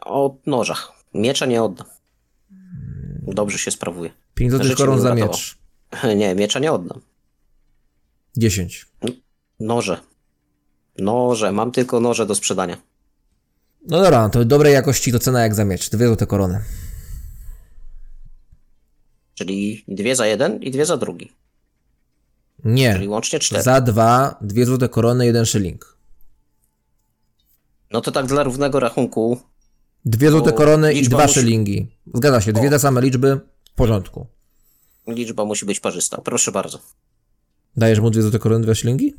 O 0.05 0.37
nożach. 0.47 0.93
Miecza 1.15 1.47
nie 1.47 1.63
oddam. 1.63 1.87
Dobrze 3.23 3.59
się 3.59 3.71
sprawuje. 3.71 4.11
5 4.35 4.51
złotych 4.51 4.69
Życie 4.69 4.77
koron 4.77 5.01
za 5.01 5.15
miecz. 5.15 5.59
Nie, 6.17 6.35
miecza 6.35 6.59
nie 6.59 6.73
oddam. 6.73 7.01
10. 8.37 8.87
Noże. 9.61 10.01
Noże. 10.99 11.53
Mam 11.53 11.73
tylko 11.73 12.01
noże 12.01 12.27
do 12.27 12.35
sprzedania. 12.35 12.77
No 13.89 14.03
dobra, 14.03 14.23
no 14.23 14.31
to 14.31 14.45
dobrej 14.45 14.73
jakości 14.75 15.13
to 15.13 15.19
cena 15.19 15.43
jak 15.43 15.55
za 15.55 15.65
miecz. 15.65 15.91
Dwie 15.91 16.07
złote 16.07 16.27
korony. 16.27 16.61
Czyli 19.35 19.85
dwie 19.89 20.17
za 20.17 20.27
jeden 20.27 20.63
i 20.63 20.71
dwie 20.71 20.87
za 20.87 20.97
drugi. 20.97 21.33
Czyli 22.63 22.75
Nie. 22.75 23.09
łącznie 23.09 23.39
cztery. 23.39 23.63
Za 23.63 23.81
dwa, 23.81 24.37
dwie 24.41 24.67
złote 24.67 24.89
korony, 24.89 25.27
jeden 25.27 25.47
szyling. 25.47 25.97
No 27.91 28.01
to 28.01 28.13
tak 28.13 28.27
dla 28.27 28.43
równego 28.43 28.81
rachunku. 28.81 29.41
Dwie 30.05 30.31
złote 30.31 30.53
korony 30.53 30.95
i 30.95 31.03
dwa 31.03 31.25
musi- 31.27 31.35
szylingi. 31.35 31.87
Zgadza 32.15 32.41
się, 32.41 32.53
dwie 32.53 32.67
O. 32.69 32.71
te 32.71 32.79
same 32.79 33.01
liczby. 33.01 33.41
W 33.73 33.75
porządku. 33.75 34.27
Liczba 35.07 35.45
musi 35.45 35.67
być 35.67 35.81
parzysta. 35.81 36.21
Proszę 36.21 36.53
bardzo. 36.53 36.79
Dajesz 37.77 38.01
mu 38.01 38.11
dwie 38.11 38.23
złote 38.23 38.39
korony, 38.39 38.63
dwa 38.65 38.75
szylingi? 38.75 39.15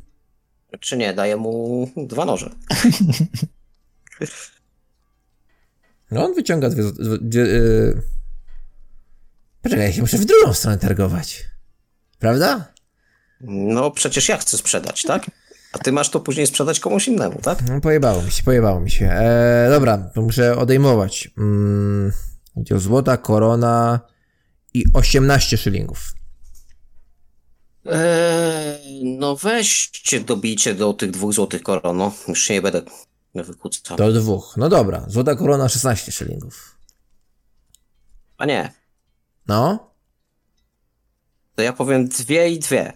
Czy 0.80 0.96
nie, 0.96 1.14
daję 1.14 1.36
mu 1.36 1.90
dwa 1.96 2.24
noże. 2.24 2.50
No 6.10 6.24
on 6.24 6.34
wyciąga 6.34 6.70
dwie. 6.70 6.82
Dwie, 6.82 7.18
dwie, 7.20 7.40
yy... 7.40 8.02
Poczekaj, 9.62 9.84
ja 9.86 9.92
się 9.92 10.00
muszę 10.00 10.18
w 10.18 10.24
drugą 10.24 10.54
stronę 10.54 10.78
targować. 10.78 11.46
Prawda? 12.18 12.72
No 13.40 13.90
przecież 13.90 14.28
ja 14.28 14.36
chcę 14.36 14.58
sprzedać, 14.58 15.02
tak? 15.02 15.30
A 15.72 15.78
ty 15.78 15.92
masz 15.92 16.10
to 16.10 16.20
później 16.20 16.46
sprzedać 16.46 16.80
komuś 16.80 17.08
innemu, 17.08 17.40
tak? 17.42 17.68
No 17.68 17.80
pojebało 17.80 18.22
mi 18.22 18.30
się, 18.30 18.42
pojebało 18.42 18.80
mi 18.80 18.90
się. 18.90 19.10
E, 19.10 19.68
dobra, 19.70 19.98
to 19.98 20.22
muszę 20.22 20.56
odejmować. 20.56 21.30
Mm, 21.38 22.12
złota 22.76 23.16
korona 23.16 24.00
i 24.74 24.84
18 24.94 25.56
szylingów. 25.56 26.14
Eee, 27.92 29.04
no 29.18 29.36
weźcie, 29.36 30.20
dobijcie 30.20 30.74
do 30.74 30.92
tych 30.92 31.10
dwóch 31.10 31.32
złotych 31.32 31.62
koron, 31.62 31.96
no. 31.96 32.12
Już 32.28 32.42
się 32.42 32.54
nie 32.54 32.62
będę 32.62 32.82
wykłócał. 33.34 33.96
Do 33.96 34.12
dwóch. 34.12 34.54
No 34.56 34.68
dobra, 34.68 35.04
złota 35.08 35.34
korona 35.34 35.68
16 35.68 36.12
szylingów. 36.12 36.76
A 38.38 38.46
nie, 38.46 38.72
No. 39.48 39.90
to 41.54 41.62
ja 41.62 41.72
powiem 41.72 42.08
dwie 42.08 42.50
i 42.50 42.58
dwie. 42.58 42.92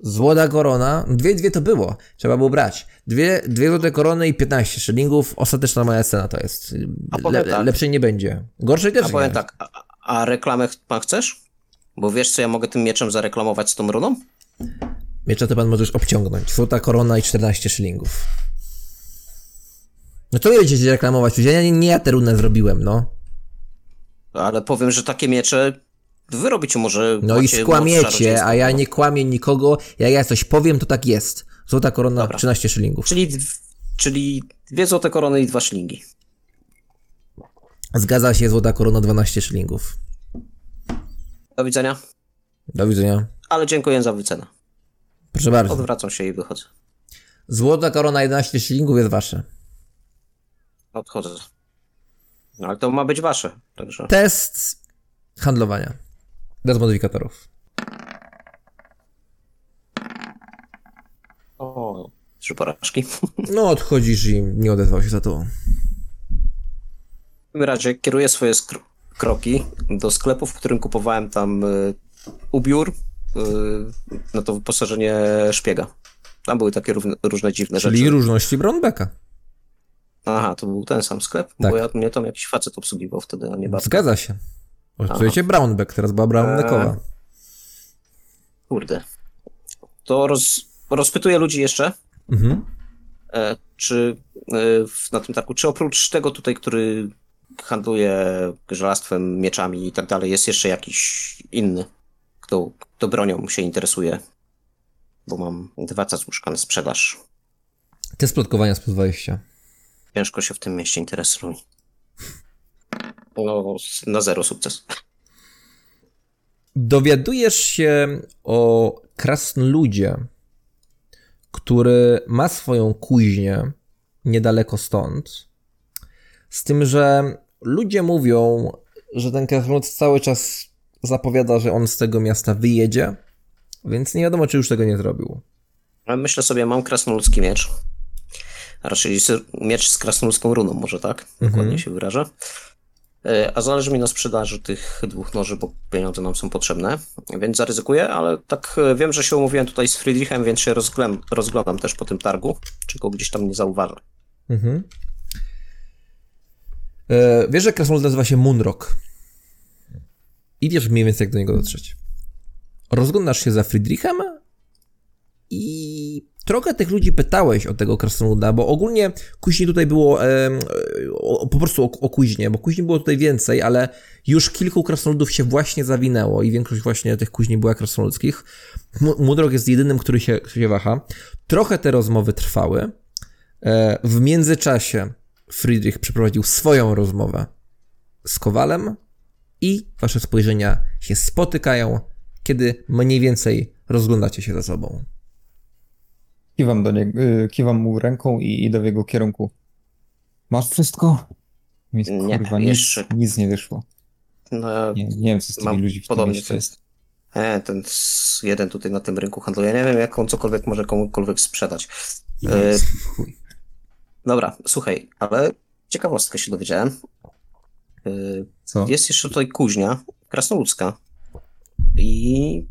Złota 0.00 0.48
korona, 0.48 1.04
dwie, 1.08 1.34
dwie 1.34 1.50
to 1.50 1.60
było, 1.60 1.96
trzeba 2.16 2.36
było 2.36 2.50
brać. 2.50 2.86
Dwie, 3.06 3.42
dwie 3.48 3.68
złote 3.68 3.90
korony 3.90 4.28
i 4.28 4.34
15 4.34 4.80
szylingów, 4.80 5.32
ostateczna 5.36 5.84
moja 5.84 6.04
cena 6.04 6.28
to 6.28 6.36
jest. 6.40 6.74
A 7.10 7.18
powiem 7.18 7.44
tak. 7.44 7.66
Lepszej 7.66 7.90
nie 7.90 8.00
będzie. 8.00 8.44
Gorszej 8.60 8.92
też 8.92 9.02
A 9.02 9.06
nie. 9.06 9.12
powiem 9.12 9.30
tak, 9.32 9.54
a, 9.58 9.84
a 10.02 10.24
reklamę 10.24 10.68
ch- 10.68 10.76
pan 10.88 11.00
chcesz? 11.00 11.42
Bo 11.96 12.10
wiesz, 12.10 12.30
co 12.30 12.42
ja 12.42 12.48
mogę 12.48 12.68
tym 12.68 12.84
mieczem 12.84 13.10
zareklamować 13.10 13.70
z 13.70 13.74
tą 13.74 13.92
runą? 13.92 14.16
Miecza 15.26 15.46
to 15.46 15.56
pan 15.56 15.68
możesz 15.68 15.90
obciągnąć. 15.90 16.52
Złota 16.52 16.80
korona 16.80 17.18
i 17.18 17.22
14 17.22 17.68
szylingów. 17.68 18.24
No 20.32 20.38
to 20.38 20.52
nie 20.52 20.58
będziecie 20.58 20.90
reklamować, 20.90 21.38
ja 21.38 21.62
nie, 21.62 21.70
nie 21.70 21.88
ja 21.88 21.98
tę 21.98 22.10
runę 22.10 22.36
zrobiłem, 22.36 22.84
no. 22.84 23.14
Ale 24.32 24.62
powiem, 24.62 24.90
że 24.90 25.02
takie 25.02 25.28
miecze 25.28 25.80
wy 26.30 26.50
robicie 26.50 26.78
może... 26.78 27.20
No 27.22 27.40
i 27.40 27.48
skłamiecie, 27.48 28.44
a 28.44 28.54
ja 28.54 28.70
nie 28.70 28.86
kłamię 28.86 29.24
nikogo. 29.24 29.78
Jak 29.98 30.12
ja 30.12 30.24
coś 30.24 30.44
powiem, 30.44 30.78
to 30.78 30.86
tak 30.86 31.06
jest. 31.06 31.46
Złota 31.66 31.90
korona, 31.90 32.22
Dobra. 32.22 32.38
13 32.38 32.68
szylingów. 32.68 33.06
Czyli, 33.06 33.28
czyli 33.96 34.42
dwie 34.70 34.86
złote 34.86 35.10
korony 35.10 35.40
i 35.40 35.46
dwa 35.46 35.60
szlingi. 35.60 36.02
Zgadza 37.94 38.34
się, 38.34 38.48
złota 38.48 38.72
korona, 38.72 39.00
12 39.00 39.40
szylingów. 39.40 39.96
Do 41.56 41.64
widzenia. 41.64 41.96
Do 42.74 42.86
widzenia. 42.86 43.26
Ale 43.48 43.66
dziękuję 43.66 44.02
za 44.02 44.12
wycenę. 44.12 44.46
Proszę 45.32 45.50
bardzo. 45.50 45.72
Odwracam 45.74 46.10
się 46.10 46.24
i 46.24 46.32
wychodzę. 46.32 46.62
Złota 47.48 47.90
korona, 47.90 48.22
11 48.22 48.60
szylingów 48.60 48.98
jest 48.98 49.10
wasze. 49.10 49.42
Odchodzę. 50.92 51.30
No 52.58 52.68
ale 52.68 52.76
to 52.76 52.90
ma 52.90 53.04
być 53.04 53.20
wasze, 53.20 53.60
także... 53.76 54.06
Test 54.08 54.82
handlowania. 55.38 55.92
Bez 56.64 56.78
modyfikatorów. 56.78 57.48
O, 61.58 62.10
trzy 62.38 62.54
porażki. 62.54 63.04
No, 63.54 63.70
odchodzisz 63.70 64.26
i 64.26 64.42
nie 64.42 64.72
odezwał 64.72 65.02
się 65.02 65.08
za 65.08 65.20
to. 65.20 65.44
W 67.48 67.52
takim 67.52 67.62
razie 67.62 67.94
kieruję 67.94 68.28
swoje 68.28 68.52
skro- 68.52 68.80
kroki 69.20 69.64
do 69.90 70.10
sklepu, 70.10 70.46
w 70.46 70.54
którym 70.54 70.78
kupowałem 70.78 71.30
tam 71.30 71.64
y, 71.64 71.94
ubiór 72.52 72.88
y, 72.88 72.94
na 74.34 74.42
to 74.42 74.54
wyposażenie 74.54 75.14
szpiega. 75.52 75.86
Tam 76.46 76.58
były 76.58 76.72
takie 76.72 76.92
równe, 76.92 77.14
różne 77.22 77.52
dziwne 77.52 77.80
Czyli 77.80 77.98
rzeczy. 77.98 78.10
różności 78.10 78.58
Brownbacka. 78.58 79.08
Aha, 80.24 80.54
to 80.54 80.66
był 80.66 80.84
ten 80.84 81.02
sam 81.02 81.20
sklep? 81.20 81.48
Tak. 81.48 81.70
Bo 81.70 81.76
ja, 81.76 81.88
mnie 81.94 82.10
tam 82.10 82.26
jakiś 82.26 82.46
facet 82.46 82.78
obsługiwał 82.78 83.20
wtedy, 83.20 83.50
a 83.52 83.56
nie 83.56 83.68
babka. 83.68 83.84
Zgadza 83.84 84.16
się. 84.16 84.34
Oczywiście 84.98 85.44
Brownback, 85.44 85.94
teraz 85.94 86.12
była 86.12 86.26
Brownneckowa. 86.26 86.84
Eee. 86.84 86.96
Kurde. 88.68 89.00
To 90.04 90.26
roz, 90.26 90.60
rozpytuję 90.90 91.38
ludzi 91.38 91.60
jeszcze, 91.60 91.92
Mhm. 92.32 92.64
e, 93.32 93.56
czy 93.76 94.16
e, 94.52 94.56
na 95.12 95.20
tym 95.20 95.34
targu, 95.34 95.54
czy 95.54 95.68
oprócz 95.68 96.10
tego 96.10 96.30
tutaj, 96.30 96.54
który 96.54 97.08
handluje 97.62 98.16
żelastwem, 98.70 99.40
mieczami 99.40 99.86
i 99.86 99.92
tak 99.92 100.06
dalej, 100.06 100.30
jest 100.30 100.46
jeszcze 100.46 100.68
jakiś 100.68 101.36
inny, 101.52 101.84
kto, 102.40 102.70
kto 102.80 103.08
bronią 103.08 103.48
się 103.48 103.62
interesuje, 103.62 104.18
bo 105.26 105.36
mam 105.36 105.70
dwa 105.78 106.06
cacuszka 106.06 106.50
na 106.50 106.56
sprzedaż. 106.56 107.20
Test 108.16 108.34
plotkowania 108.34 108.74
z 108.74 108.80
20. 108.80 109.38
Ciężko 110.14 110.40
się 110.40 110.54
w 110.54 110.58
tym 110.58 110.76
mieście 110.76 111.00
interesuje. 111.00 111.54
No, 113.36 113.76
na 114.06 114.20
zero 114.20 114.44
sukces. 114.44 114.84
Dowiadujesz 116.76 117.56
się 117.56 118.20
o 118.44 118.94
krasnoludzie, 119.16 120.16
który 121.50 122.20
ma 122.26 122.48
swoją 122.48 122.94
kuźnię 122.94 123.72
niedaleko 124.24 124.78
stąd. 124.78 125.49
Z 126.50 126.64
tym, 126.64 126.84
że 126.84 127.34
ludzie 127.60 128.02
mówią, 128.02 128.72
że 129.14 129.32
ten 129.32 129.46
krasnolud 129.46 129.88
cały 129.88 130.20
czas 130.20 130.66
zapowiada, 131.02 131.58
że 131.58 131.72
on 131.72 131.88
z 131.88 131.96
tego 131.96 132.20
miasta 132.20 132.54
wyjedzie, 132.54 133.16
więc 133.84 134.14
nie 134.14 134.22
wiadomo, 134.22 134.46
czy 134.46 134.56
już 134.56 134.68
tego 134.68 134.84
nie 134.84 134.96
zrobił. 134.96 135.40
Myślę 136.06 136.42
sobie, 136.42 136.66
mam 136.66 136.82
krasnoludzki 136.82 137.40
miecz. 137.40 137.68
A 138.82 138.88
raczej 138.88 139.18
miecz 139.60 139.88
z 139.88 139.98
krasnoludzką 139.98 140.54
runą, 140.54 140.74
może 140.74 141.00
tak? 141.00 141.26
Dokładnie 141.40 141.78
się 141.78 141.90
wyrażę. 141.90 142.24
E, 143.24 143.52
A 143.54 143.60
zależy 143.60 143.90
mi 143.90 143.98
na 143.98 144.06
sprzedaży 144.06 144.60
tych 144.60 145.02
dwóch 145.08 145.34
noży, 145.34 145.56
bo 145.56 145.72
pieniądze 145.90 146.22
nam 146.22 146.34
są 146.34 146.50
potrzebne, 146.50 146.98
więc 147.40 147.56
zaryzykuję, 147.56 148.08
ale 148.08 148.38
tak 148.38 148.76
e, 148.78 148.94
wiem, 148.94 149.12
że 149.12 149.24
się 149.24 149.36
umówiłem 149.36 149.66
tutaj 149.66 149.88
z 149.88 149.96
Friedrichem, 149.96 150.44
więc 150.44 150.60
się 150.60 150.74
rozglądam, 150.74 151.22
rozglądam 151.30 151.78
też 151.78 151.94
po 151.94 152.04
tym 152.04 152.18
targu, 152.18 152.56
czy 152.86 152.98
go 152.98 153.10
gdzieś 153.10 153.30
tam 153.30 153.48
nie 153.48 153.54
zauważę. 153.54 153.94
Mhm. 154.50 154.82
E, 157.10 157.46
wiesz, 157.50 157.64
że 157.64 157.72
krasnolud 157.72 158.02
nazywa 158.02 158.24
się 158.24 158.36
Moonrock. 158.36 158.96
I 160.60 160.70
wiesz 160.70 160.88
mniej 160.88 161.04
więcej, 161.04 161.24
jak 161.24 161.32
do 161.32 161.38
niego 161.38 161.56
dotrzeć. 161.56 161.96
Rozglądasz 162.92 163.44
się 163.44 163.52
za 163.52 163.62
Friedrichem 163.62 164.16
i 165.50 166.26
trochę 166.46 166.74
tych 166.74 166.90
ludzi 166.90 167.12
pytałeś 167.12 167.66
o 167.66 167.74
tego 167.74 167.96
krasnoluda, 167.96 168.52
bo 168.52 168.66
ogólnie 168.66 169.12
kuźni 169.40 169.66
tutaj 169.66 169.86
było 169.86 170.24
em, 170.24 170.58
o, 171.12 171.46
po 171.46 171.58
prostu 171.58 171.84
o, 171.84 171.90
o 172.00 172.10
kuźnie, 172.10 172.50
bo 172.50 172.58
kuźni 172.58 172.82
było 172.82 172.98
tutaj 172.98 173.16
więcej, 173.16 173.62
ale 173.62 173.88
już 174.26 174.50
kilku 174.50 174.82
krasnoludów 174.82 175.32
się 175.32 175.44
właśnie 175.44 175.84
zawinęło 175.84 176.42
i 176.42 176.50
większość 176.50 176.82
właśnie 176.82 177.16
tych 177.16 177.30
kuźni 177.30 177.58
była 177.58 177.74
krasnoludzkich. 177.74 178.44
Mu- 179.00 179.24
Moonrock 179.24 179.52
jest 179.52 179.68
jedynym, 179.68 179.98
który 179.98 180.20
się, 180.20 180.40
który 180.40 180.60
się 180.60 180.68
waha. 180.68 181.00
Trochę 181.46 181.78
te 181.78 181.90
rozmowy 181.90 182.32
trwały. 182.32 182.90
E, 183.62 183.98
W 184.04 184.20
międzyczasie 184.20 185.12
Friedrich 185.52 185.98
przeprowadził 185.98 186.42
swoją 186.42 186.94
rozmowę 186.94 187.46
z 188.26 188.38
Kowalem 188.38 188.96
i 189.60 189.86
wasze 190.00 190.20
spojrzenia 190.20 190.78
się 191.00 191.16
spotykają, 191.16 192.00
kiedy 192.42 192.84
mniej 192.88 193.20
więcej 193.20 193.72
rozglądacie 193.88 194.42
się 194.42 194.54
za 194.54 194.62
sobą. 194.62 195.04
Kiwam 196.56 196.82
do 196.82 196.90
niego, 196.90 197.20
y, 197.22 197.48
kiwam 197.52 197.76
mu 197.76 197.98
ręką 197.98 198.38
i 198.40 198.64
idę 198.64 198.80
w 198.80 198.84
jego 198.84 199.04
kierunku. 199.04 199.50
Masz 200.50 200.68
wszystko? 200.70 201.28
Mi, 201.92 202.04
Nie, 202.26 202.38
kurwa, 202.38 202.58
nic, 202.58 202.68
jeszcze- 202.68 203.04
nic 203.16 203.36
nie 203.36 203.48
wyszło. 203.48 203.82
No, 204.52 204.92
Nie, 204.92 205.04
nie 205.04 205.30
wiem, 205.30 205.40
co 205.40 205.52
z 205.52 205.56
tymi 205.56 205.82
ludźmi 205.82 206.00
w 206.00 206.08
tym 206.08 206.16
to 206.48 206.54
jest. 206.54 206.78
e, 207.34 207.60
ten 207.60 207.82
jeden 208.42 208.68
tutaj 208.68 208.92
na 208.92 209.00
tym 209.00 209.18
rynku 209.18 209.40
handluje, 209.40 209.72
nie 209.72 209.84
wiem 209.84 209.98
jak 209.98 210.18
on 210.18 210.28
cokolwiek 210.28 210.66
może 210.66 210.84
komukolwiek 210.84 211.40
sprzedać. 211.40 211.88
E, 212.46 212.74
Chuj. 213.16 213.36
Dobra, 214.30 214.56
słuchaj, 214.66 215.08
ale 215.18 215.50
ciekawostkę 215.88 216.38
się 216.38 216.50
dowiedziałem. 216.50 217.00
E, 218.06 218.10
Co? 218.64 218.86
Jest 218.88 219.08
jeszcze 219.08 219.28
tutaj 219.28 219.48
kuźnia 219.48 220.00
krasnoludzka 220.28 220.96
i 221.96 222.66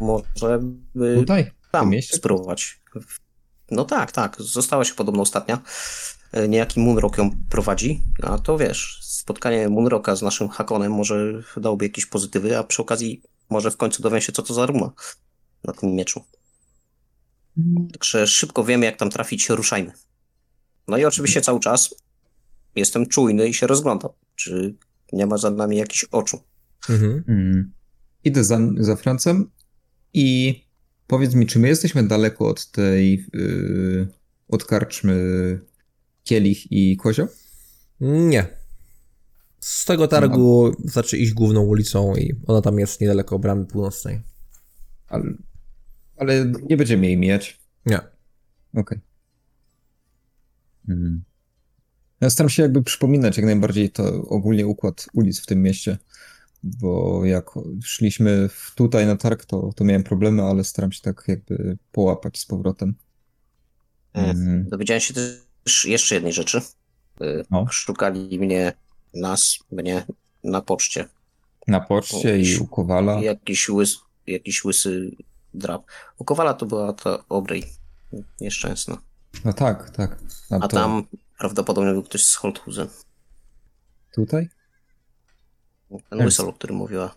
może 0.00 0.60
by 0.94 1.16
Tutaj? 1.16 1.50
Tam 1.72 1.92
spróbować. 2.02 2.80
No 3.70 3.84
tak, 3.84 4.12
tak. 4.12 4.36
Została 4.38 4.84
się 4.84 4.94
podobno 4.94 5.22
ostatnia. 5.22 5.62
E, 6.32 6.48
Niejaki 6.48 6.80
Moonrock 6.80 7.18
ją 7.18 7.30
prowadzi, 7.50 8.02
a 8.22 8.38
to 8.38 8.58
wiesz, 8.58 8.98
spotkanie 9.02 9.68
Moonrocka 9.68 10.16
z 10.16 10.22
naszym 10.22 10.48
Hakonem 10.48 10.92
może 10.92 11.42
dałoby 11.56 11.84
jakieś 11.84 12.06
pozytywy, 12.06 12.58
a 12.58 12.64
przy 12.64 12.82
okazji 12.82 13.22
może 13.50 13.70
w 13.70 13.76
końcu 13.76 14.02
dowiem 14.02 14.20
się, 14.20 14.32
co 14.32 14.42
to 14.42 14.54
za 14.54 14.66
ruma 14.66 14.92
na 15.64 15.72
tym 15.72 15.94
mieczu. 15.94 16.24
Także 17.92 18.26
szybko 18.26 18.64
wiemy, 18.64 18.86
jak 18.86 18.96
tam 18.96 19.10
trafić, 19.10 19.48
ruszajmy. 19.48 19.92
No 20.88 20.96
i 20.98 21.04
oczywiście 21.04 21.40
cały 21.40 21.60
czas 21.60 21.94
jestem 22.76 23.06
czujny 23.06 23.48
i 23.48 23.54
się 23.54 23.66
rozglądam, 23.66 24.10
czy 24.36 24.74
nie 25.12 25.26
ma 25.26 25.38
za 25.38 25.50
nami 25.50 25.76
jakichś 25.76 26.04
oczu. 26.04 26.40
Mhm. 26.88 27.24
Mm. 27.28 27.72
Idę 28.24 28.44
za, 28.44 28.58
za 28.78 28.96
Francem 28.96 29.50
i 30.14 30.60
powiedz 31.06 31.34
mi, 31.34 31.46
czy 31.46 31.58
my 31.58 31.68
jesteśmy 31.68 32.08
daleko 32.08 32.48
od 32.48 32.70
tej, 32.70 33.26
yy, 33.32 34.08
od 34.48 34.64
karczmy 34.64 35.14
Kielich 36.24 36.72
i 36.72 36.96
Kozio? 36.96 37.28
Nie. 38.00 38.46
Z 39.60 39.84
tego 39.84 40.08
targu 40.08 40.72
zacznie 40.84 41.18
iść 41.18 41.32
główną 41.32 41.60
ulicą 41.62 42.16
i 42.16 42.34
ona 42.46 42.60
tam 42.60 42.78
jest 42.78 43.00
niedaleko 43.00 43.38
bramy 43.38 43.66
północnej. 43.66 44.20
Ale, 45.08 45.24
ale 46.16 46.52
nie 46.62 46.76
będziemy 46.76 47.06
jej 47.06 47.16
mijać. 47.16 47.60
Nie. 47.86 48.00
Okej. 48.74 49.00
Mm. 50.88 51.22
Ja 52.20 52.30
staram 52.30 52.50
się 52.50 52.62
jakby 52.62 52.82
przypominać 52.82 53.36
jak 53.36 53.46
najbardziej 53.46 53.90
to 53.90 54.22
ogólnie 54.22 54.66
układ 54.66 55.06
ulic 55.12 55.40
w 55.40 55.46
tym 55.46 55.62
mieście, 55.62 55.98
bo 56.62 57.24
jak 57.24 57.50
szliśmy 57.82 58.48
tutaj 58.74 59.06
na 59.06 59.16
targ, 59.16 59.44
to, 59.44 59.70
to 59.76 59.84
miałem 59.84 60.02
problemy, 60.02 60.42
ale 60.42 60.64
staram 60.64 60.92
się 60.92 61.02
tak 61.02 61.24
jakby 61.28 61.78
połapać 61.92 62.38
z 62.38 62.46
powrotem. 62.46 62.94
Mm. 64.12 64.68
Dowiedziałem 64.68 65.00
się 65.00 65.14
też 65.14 65.84
jeszcze 65.84 66.14
jednej 66.14 66.32
rzeczy. 66.32 66.60
Y, 67.22 67.44
No. 67.50 67.66
Szukali 67.70 68.38
mnie, 68.38 68.72
nas, 69.14 69.58
mnie 69.72 70.06
na 70.44 70.60
poczcie. 70.60 71.08
Na 71.66 71.80
poczcie 71.80 72.38
i 72.38 72.58
O, 72.58 72.62
u 72.62 72.66
Kowala. 72.66 73.20
Jakiś, 73.20 73.68
łys, 73.68 73.96
jakiś 74.26 74.64
łysy 74.64 75.10
drap. 75.54 75.82
U 76.18 76.24
Kowala 76.24 76.54
to 76.54 76.66
była 76.66 76.92
ta 76.92 77.24
Obrej. 77.28 77.64
Nieszczęsna. 78.40 78.98
No 79.44 79.52
tak, 79.52 79.90
tak. 79.90 80.18
A, 80.50 80.54
A 80.56 80.60
to 80.60 80.68
tam 80.68 81.06
prawdopodobnie 81.38 81.92
był 81.92 82.02
ktoś 82.02 82.26
z 82.26 82.34
Holthusen. 82.34 82.88
tutaj? 84.14 84.48
Ten 85.88 86.18
Jest. 86.18 86.24
łysol, 86.24 86.48
o 86.48 86.52
którym 86.52 86.76
mówiła. 86.76 87.14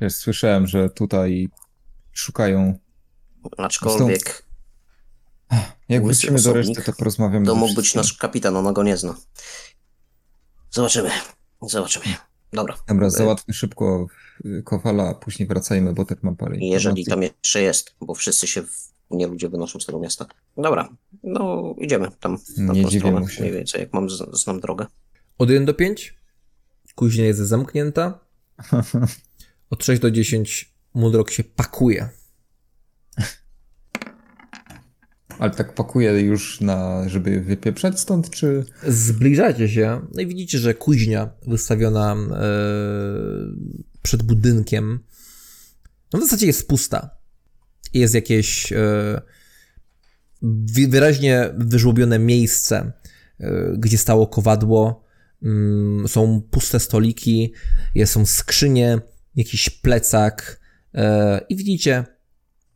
Wiesz, 0.00 0.14
słyszałem, 0.14 0.66
że 0.66 0.90
tutaj 0.90 1.48
szukają. 2.12 2.78
Aczkolwiek 3.58 4.44
Jak 5.88 6.04
Łysy 6.04 6.26
wrócimy 6.26 6.42
do 6.42 6.50
osobnik, 6.50 6.76
reszty, 6.78 6.92
to 6.92 6.98
porozmawiamy. 6.98 7.46
to 7.46 7.54
ze 7.54 7.60
mógł 7.60 7.74
być 7.74 7.94
nasz 7.94 8.12
kapitan, 8.12 8.56
ona 8.56 8.72
go 8.72 8.82
nie 8.82 8.96
zna. 8.96 9.14
Zobaczymy. 10.70 11.10
Zobaczymy. 11.62 12.04
Dobra. 12.52 12.76
Dobra, 12.88 13.06
Y, 13.06 13.10
załatwmy 13.10 13.54
szybko 13.54 14.06
y, 14.44 14.62
Kowala, 14.64 15.08
a 15.08 15.14
później 15.14 15.48
wracajmy, 15.48 15.92
bo 15.92 16.04
też 16.04 16.18
mam 16.22 16.36
parę 16.36 16.56
Jeżeli 16.58 17.00
informacji. 17.00 17.04
tam 17.30 17.36
jeszcze 17.42 17.62
jest, 17.62 17.94
bo 18.00 18.14
wszyscy 18.14 18.46
się 18.46 18.62
w... 18.62 18.97
nie 19.10 19.26
ludzie 19.26 19.48
wynoszą 19.48 19.80
z 19.80 19.86
tego 19.86 19.98
miasta. 19.98 20.26
Dobra, 20.56 20.88
no 21.22 21.74
idziemy 21.78 22.08
tam 22.20 22.38
na 22.58 22.72
Nie 22.72 22.84
dziwię 22.84 23.26
się. 23.28 23.42
mniej 23.42 23.52
więcej, 23.54 23.80
jak 23.80 23.92
mam, 23.92 24.10
z- 24.10 24.40
znam 24.42 24.60
drogę. 24.60 24.86
Od 25.38 25.50
1 25.50 25.64
do 25.66 25.74
5 25.74 26.14
kuźnia 26.94 27.24
jest 27.24 27.40
zamknięta. 27.40 28.18
Od 29.70 29.84
6 29.84 30.02
do 30.02 30.10
10 30.10 30.74
Moonrock 30.94 31.30
się 31.30 31.44
pakuje. 31.44 32.08
Ale 35.38 35.50
tak 35.50 35.74
pakuję 35.74 36.20
już 36.20 36.60
na, 36.60 37.08
żeby 37.08 37.40
wypieprzać 37.40 38.00
stąd, 38.00 38.30
czy... 38.30 38.64
Zbliżacie 38.86 39.68
się, 39.68 40.00
no 40.14 40.20
i 40.22 40.26
widzicie, 40.26 40.58
że 40.58 40.74
kuźnia 40.74 41.30
wystawiona 41.46 42.12
e, 42.12 42.36
przed 44.02 44.22
budynkiem, 44.22 45.00
no 46.12 46.18
w 46.18 46.22
zasadzie 46.22 46.46
jest 46.46 46.68
pusta. 46.68 47.17
Jest 47.94 48.14
jakieś 48.14 48.72
e, 48.72 49.20
wyraźnie 50.88 51.50
wyżłobione 51.58 52.18
miejsce, 52.18 52.92
e, 53.40 53.72
gdzie 53.78 53.98
stało 53.98 54.26
kowadło, 54.26 55.04
mm, 55.42 56.08
są 56.08 56.42
puste 56.50 56.80
stoliki, 56.80 57.52
są 58.04 58.26
skrzynie, 58.26 58.98
jakiś 59.36 59.70
plecak 59.70 60.60
e, 60.94 61.40
i 61.48 61.56
widzicie 61.56 62.04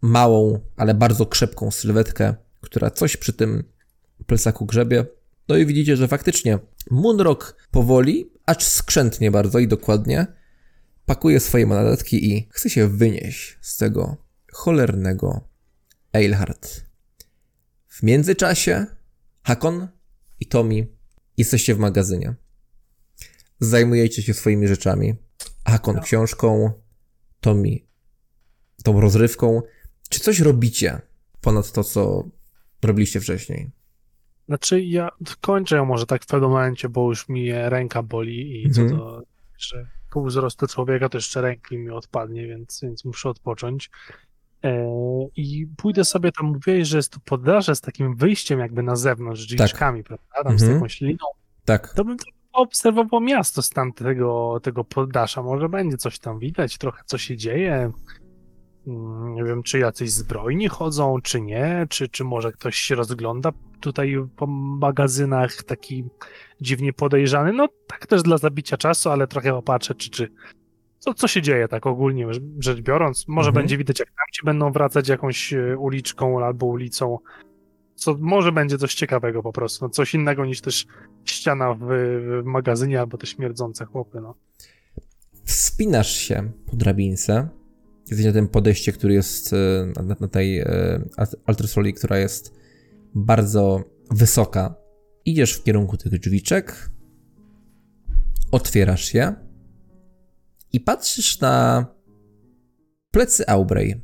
małą, 0.00 0.60
ale 0.76 0.94
bardzo 0.94 1.26
krzepką 1.26 1.70
sylwetkę, 1.70 2.34
która 2.60 2.90
coś 2.90 3.16
przy 3.16 3.32
tym 3.32 3.64
plecaku 4.26 4.66
grzebie. 4.66 5.06
No 5.48 5.56
i 5.56 5.66
widzicie, 5.66 5.96
że 5.96 6.08
faktycznie 6.08 6.58
Moonrock 6.90 7.68
powoli, 7.70 8.30
acz 8.46 8.64
skrzętnie 8.64 9.30
bardzo 9.30 9.58
i 9.58 9.68
dokładnie 9.68 10.26
pakuje 11.06 11.40
swoje 11.40 11.66
mandatki 11.66 12.32
i 12.32 12.48
chce 12.50 12.70
się 12.70 12.88
wynieść 12.88 13.58
z 13.60 13.76
tego 13.76 14.16
cholernego 14.52 15.40
Eilhart. 16.12 16.84
W 17.88 18.02
międzyczasie 18.02 18.86
Hakon 19.42 19.88
i 20.40 20.46
Tommy 20.46 20.86
jesteście 21.36 21.74
w 21.74 21.78
magazynie. 21.78 22.34
Zajmujecie 23.60 24.22
się 24.22 24.34
swoimi 24.34 24.68
rzeczami. 24.68 25.14
Hakon 25.66 26.00
książką, 26.00 26.72
Tommy 27.40 27.78
tą 28.84 29.00
rozrywką. 29.00 29.62
Czy 30.08 30.20
coś 30.20 30.40
robicie 30.40 31.00
ponad 31.40 31.72
to, 31.72 31.84
co 31.84 32.24
robiliście 32.82 33.20
wcześniej? 33.20 33.70
Znaczy 34.48 34.82
ja 34.82 35.08
kończę 35.40 35.76
ją 35.76 35.84
może 35.84 36.06
tak 36.06 36.22
w 36.24 36.26
pewnym 36.26 36.50
momencie, 36.50 36.88
bo 36.88 37.08
już 37.08 37.28
mi 37.28 37.52
ręka 37.52 38.02
boli 38.02 38.66
i 38.66 38.70
co 38.70 38.82
Mhm. 38.82 39.00
do 39.00 39.22
że 39.58 39.86
pół 40.10 40.26
wzrostu 40.26 40.66
człowieka 40.66 41.08
to 41.08 41.18
jeszcze 41.18 41.40
ręki 41.40 41.78
mi 41.78 41.90
odpadnie, 41.90 42.46
więc, 42.46 42.80
więc 42.82 43.04
muszę 43.04 43.28
odpocząć. 43.28 43.90
E, 44.64 44.86
I 45.36 45.66
pójdę 45.76 46.04
sobie 46.04 46.32
tam, 46.32 46.46
mówię, 46.46 46.84
że 46.84 46.96
jest 46.96 47.12
tu 47.12 47.20
poddaże 47.20 47.74
z 47.76 47.80
takim 47.80 48.16
wyjściem 48.16 48.58
jakby 48.60 48.82
na 48.82 48.96
zewnątrz, 48.96 49.46
drzwiczkami, 49.46 50.04
prawda, 50.04 50.24
tam 50.44 50.58
z 50.58 50.62
Mhm. 50.62 50.72
jakąś 50.78 51.00
liną. 51.00 51.26
Tak. 51.64 51.94
To 51.94 52.04
bym 52.04 52.16
obserwował 52.52 53.20
miasto 53.20 53.62
z 53.62 53.70
tamtego 53.70 54.58
tego 54.62 54.84
poddasza. 54.84 55.42
Może 55.42 55.68
będzie 55.68 55.96
coś 55.96 56.18
tam 56.18 56.38
widać, 56.38 56.78
trochę 56.78 57.02
co 57.06 57.18
się 57.18 57.36
dzieje. 57.36 57.90
Mm, 58.86 59.34
Nie 59.34 59.44
wiem, 59.44 59.62
czy 59.62 59.78
jacyś 59.78 60.10
zbrojni 60.12 60.68
chodzą, 60.68 61.16
czy 61.22 61.40
nie, 61.40 61.86
czy, 61.90 62.08
czy 62.08 62.24
może 62.24 62.52
ktoś 62.52 62.76
się 62.76 62.94
rozgląda 62.94 63.52
tutaj 63.80 64.16
po 64.36 64.46
magazynach 64.46 65.62
taki 65.62 66.04
dziwnie 66.60 66.92
podejrzany. 66.92 67.52
No 67.52 67.68
tak 67.86 68.06
też 68.06 68.22
dla 68.22 68.38
zabicia 68.38 68.76
czasu, 68.76 69.10
ale 69.10 69.26
trochę 69.26 69.50
popatrzę, 69.52 69.94
czy, 69.94 70.10
czy 70.10 70.28
co, 71.02 71.14
co 71.14 71.28
się 71.28 71.42
dzieje 71.42 71.68
tak 71.68 71.86
ogólnie 71.86 72.26
rzecz 72.58 72.80
biorąc. 72.80 73.28
Może 73.28 73.48
Mhm. 73.48 73.62
będzie 73.62 73.78
widać, 73.78 74.00
jak 74.00 74.08
tamci 74.08 74.40
będą 74.44 74.72
wracać 74.72 75.08
jakąś 75.08 75.52
e, 75.52 75.78
uliczką 75.78 76.44
albo 76.44 76.66
ulicą. 76.66 77.18
Co, 77.94 78.16
może 78.20 78.52
będzie 78.52 78.78
coś 78.78 78.94
ciekawego 78.94 79.42
po 79.42 79.52
prostu. 79.52 79.84
No, 79.84 79.88
coś 79.88 80.14
innego 80.14 80.44
niż 80.44 80.60
też 80.60 80.86
ściana 81.24 81.74
w, 81.74 81.78
w 81.80 82.44
magazynie 82.44 83.00
albo 83.00 83.18
te 83.18 83.26
śmierdzące 83.26 83.84
chłopy. 83.84 84.20
No. 84.20 84.34
Wspinasz 85.44 86.12
się 86.16 86.50
po 86.66 86.76
drabince. 86.76 87.48
Jesteś 88.10 88.26
na 88.26 88.32
tym 88.32 88.48
podejście, 88.48 88.92
który 88.92 89.14
jest 89.14 89.52
e, 89.52 89.56
na, 90.02 90.16
na 90.20 90.28
tej 90.28 90.58
e, 90.58 90.66
alt- 91.16 91.36
altresoli, 91.46 91.94
która 91.94 92.18
jest 92.18 92.54
bardzo 93.14 93.84
wysoka. 94.10 94.74
Idziesz 95.24 95.52
w 95.52 95.62
kierunku 95.64 95.96
tych 95.96 96.18
drzwiczek, 96.20 96.90
otwierasz 98.52 99.14
je 99.14 99.34
i 100.72 100.80
patrzysz 100.80 101.40
na 101.40 101.86
plecy 103.10 103.48
Aubrey. 103.48 104.02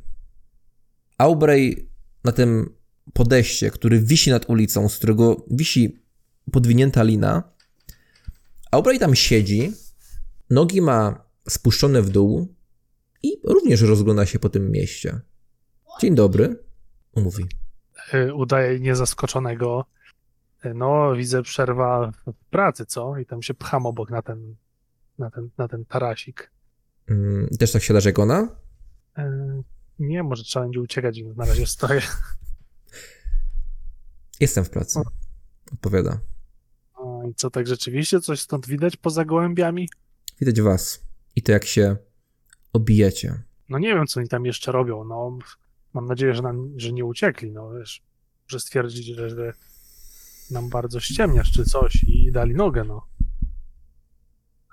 Aubrey 1.17 1.89
na 2.23 2.31
tym 2.31 2.75
podejście, 3.13 3.71
który 3.71 3.99
wisi 4.01 4.29
nad 4.31 4.49
ulicą, 4.49 4.89
z 4.89 4.97
którego 4.97 5.45
wisi 5.51 5.99
podwinięta 6.51 7.03
lina. 7.03 7.43
Aubrey 8.71 8.99
tam 8.99 9.15
siedzi, 9.15 9.71
nogi 10.49 10.81
ma 10.81 11.23
spuszczone 11.49 12.01
w 12.01 12.09
dół 12.09 12.55
i 13.23 13.41
również 13.43 13.81
rozgląda 13.81 14.25
się 14.25 14.39
po 14.39 14.49
tym 14.49 14.71
mieście. 14.71 15.19
Dzień 16.01 16.15
dobry, 16.15 16.63
mówi. 17.15 17.43
y, 18.13 18.33
udaje 18.33 18.79
niezaskoczonego. 18.79 19.85
Y, 20.65 20.73
No, 20.73 21.15
widzę 21.15 21.43
przerwa 21.43 22.11
w 22.27 22.33
pracy, 22.49 22.85
co? 22.85 23.17
I 23.17 23.25
tam 23.25 23.41
się 23.41 23.53
pcham 23.53 23.85
obok 23.85 24.09
na 24.11 24.21
ten, 24.21 24.55
na 25.17 25.31
ten, 25.31 25.49
na 25.57 25.67
ten 25.67 25.85
tarasik. 25.85 26.51
Mm, 27.09 27.47
Też 27.59 27.71
tak 27.71 27.83
siadasz 27.83 28.05
jak 28.05 28.19
ona? 28.19 28.55
Y, 29.19 29.21
Nie, 29.99 30.23
może 30.23 30.43
trzeba 30.43 30.65
będzie 30.65 30.81
uciekać, 30.81 31.21
na 31.35 31.45
razie 31.45 31.67
stoję. 31.67 32.01
Jestem 34.39 34.65
w 34.65 34.69
pracy. 34.69 34.99
Odpowiada. 35.73 36.19
O, 36.95 37.23
I 37.31 37.33
co, 37.35 37.49
tak 37.49 37.67
rzeczywiście 37.67 38.21
coś 38.21 38.39
stąd 38.39 38.67
widać 38.67 38.95
poza 38.97 39.25
gołębiami? 39.25 39.89
Widać 40.39 40.61
was. 40.61 41.03
I 41.35 41.41
to 41.41 41.51
jak 41.51 41.65
się 41.65 41.97
obijecie. 42.73 43.43
No 43.69 43.79
nie 43.79 43.93
wiem, 43.95 44.07
co 44.07 44.19
oni 44.19 44.29
tam 44.29 44.45
jeszcze 44.45 44.71
robią. 44.71 45.03
No, 45.03 45.37
mam 45.93 46.05
nadzieję, 46.05 46.33
że, 46.35 46.41
nam, 46.41 46.73
że 46.77 46.91
nie 46.93 47.05
uciekli. 47.05 47.51
No, 47.51 47.71
wiesz, 47.71 48.01
że 48.47 48.59
stwierdzić, 48.59 49.05
że, 49.05 49.29
że 49.29 49.53
nam 50.51 50.69
bardzo 50.69 50.99
ściemniasz 50.99 51.51
czy 51.51 51.65
coś 51.65 52.03
i 52.03 52.31
dali 52.31 52.55
nogę, 52.55 52.83
no. 52.83 53.05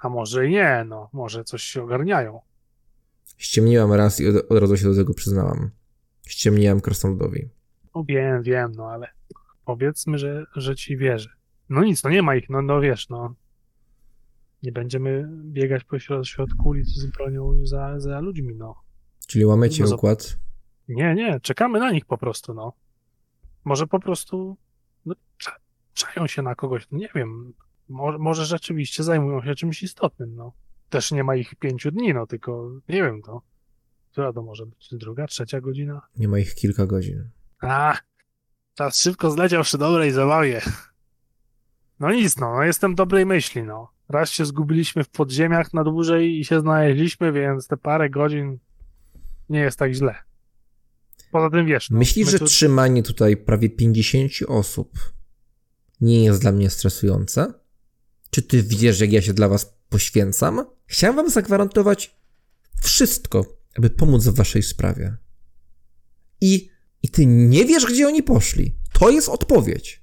A 0.00 0.08
może 0.08 0.46
i 0.46 0.50
nie, 0.50 0.84
no. 0.88 1.10
Może 1.12 1.44
coś 1.44 1.62
się 1.62 1.82
ogarniają. 1.82 2.40
Ściemniłam 3.36 3.92
raz 3.92 4.20
i 4.20 4.28
od, 4.28 4.36
od 4.52 4.58
razu 4.58 4.76
się 4.76 4.84
do 4.84 4.94
tego 4.94 5.14
przyznałam. 5.14 5.70
Ściemniłam 6.26 6.80
krasnoludowi. 6.80 7.48
No 7.94 8.04
wiem, 8.08 8.42
wiem, 8.42 8.72
no 8.72 8.86
ale 8.90 9.08
powiedzmy, 9.64 10.18
że, 10.18 10.44
że 10.56 10.76
ci 10.76 10.96
wierzę. 10.96 11.30
No 11.68 11.84
nic, 11.84 12.04
no 12.04 12.10
nie 12.10 12.22
ma 12.22 12.36
ich, 12.36 12.50
no, 12.50 12.62
no 12.62 12.80
wiesz, 12.80 13.08
no. 13.08 13.34
Nie 14.62 14.72
będziemy 14.72 15.28
biegać 15.44 15.84
po 15.84 15.96
środ- 15.96 16.24
środku 16.24 16.68
ulicy 16.68 17.00
z 17.00 17.06
bronią 17.06 17.66
za, 17.66 18.00
za 18.00 18.20
ludźmi, 18.20 18.54
no. 18.54 18.74
Czyli 19.26 19.44
łamiecie 19.44 19.84
No 19.84 19.94
układ. 19.94 20.38
Nie, 20.88 21.14
nie, 21.14 21.40
czekamy 21.40 21.78
na 21.80 21.90
nich 21.92 22.04
po 22.04 22.18
prostu, 22.18 22.54
no. 22.54 22.72
Może 23.64 23.86
po 23.86 24.00
prostu 24.00 24.56
no, 25.06 25.14
cza- 25.44 25.58
czają 25.94 26.26
się 26.26 26.42
na 26.42 26.54
kogoś, 26.54 26.86
no 26.90 26.98
nie 26.98 27.08
wiem. 27.14 27.52
Może, 27.88 28.18
może 28.18 28.46
rzeczywiście 28.46 29.02
zajmują 29.02 29.42
się 29.42 29.54
czymś 29.54 29.82
istotnym, 29.82 30.34
no. 30.36 30.52
Też 30.88 31.12
nie 31.12 31.24
ma 31.24 31.36
ich 31.36 31.54
pięciu 31.54 31.90
dni, 31.90 32.14
no, 32.14 32.26
tylko 32.26 32.70
nie 32.88 33.02
wiem, 33.02 33.22
to. 33.22 33.42
Która 34.12 34.32
to 34.32 34.42
może 34.42 34.66
być? 34.66 34.88
Druga, 34.92 35.26
trzecia 35.26 35.60
godzina? 35.60 36.02
Nie 36.16 36.28
ma 36.28 36.38
ich 36.38 36.54
kilka 36.54 36.86
godzin. 36.86 37.30
A, 37.60 37.98
czas 38.74 39.00
szybko 39.00 39.30
zleciał 39.30 39.62
przy 39.62 39.78
dobrej 39.78 40.12
zabawie. 40.12 40.60
No 42.00 42.12
nic, 42.12 42.36
no, 42.36 42.54
no 42.54 42.62
jestem 42.62 42.94
dobrej 42.94 43.26
myśli, 43.26 43.62
no. 43.62 43.88
Raz 44.08 44.30
się 44.30 44.44
zgubiliśmy 44.46 45.04
w 45.04 45.08
podziemiach 45.08 45.74
na 45.74 45.84
dłużej 45.84 46.38
i 46.38 46.44
się 46.44 46.60
znaleźliśmy, 46.60 47.32
więc 47.32 47.68
te 47.68 47.76
parę 47.76 48.10
godzin 48.10 48.58
nie 49.48 49.60
jest 49.60 49.78
tak 49.78 49.92
źle. 49.92 50.14
Poza 51.30 51.50
tym 51.50 51.66
wiesz, 51.66 51.90
no, 51.90 51.98
Myślisz, 51.98 52.26
my 52.26 52.32
że 52.32 52.38
tu- 52.38 52.44
trzymanie 52.44 53.02
tutaj 53.02 53.36
prawie 53.36 53.70
50 53.70 54.32
osób 54.48 54.92
nie 56.00 56.24
jest 56.24 56.40
dla 56.40 56.52
mnie 56.52 56.70
stresujące? 56.70 57.54
Czy 58.30 58.42
ty 58.42 58.62
wiesz, 58.62 59.00
jak 59.00 59.12
ja 59.12 59.22
się 59.22 59.32
dla 59.34 59.48
was 59.48 59.74
poświęcam? 59.88 60.64
Chciałem 60.86 61.16
wam 61.16 61.30
zagwarantować 61.30 62.16
wszystko, 62.82 63.46
aby 63.78 63.90
pomóc 63.90 64.24
w 64.24 64.34
waszej 64.34 64.62
sprawie. 64.62 65.16
I, 66.40 66.70
I 67.02 67.08
ty 67.08 67.26
nie 67.26 67.64
wiesz, 67.64 67.86
gdzie 67.86 68.06
oni 68.08 68.22
poszli. 68.22 68.76
To 68.92 69.10
jest 69.10 69.28
odpowiedź. 69.28 70.02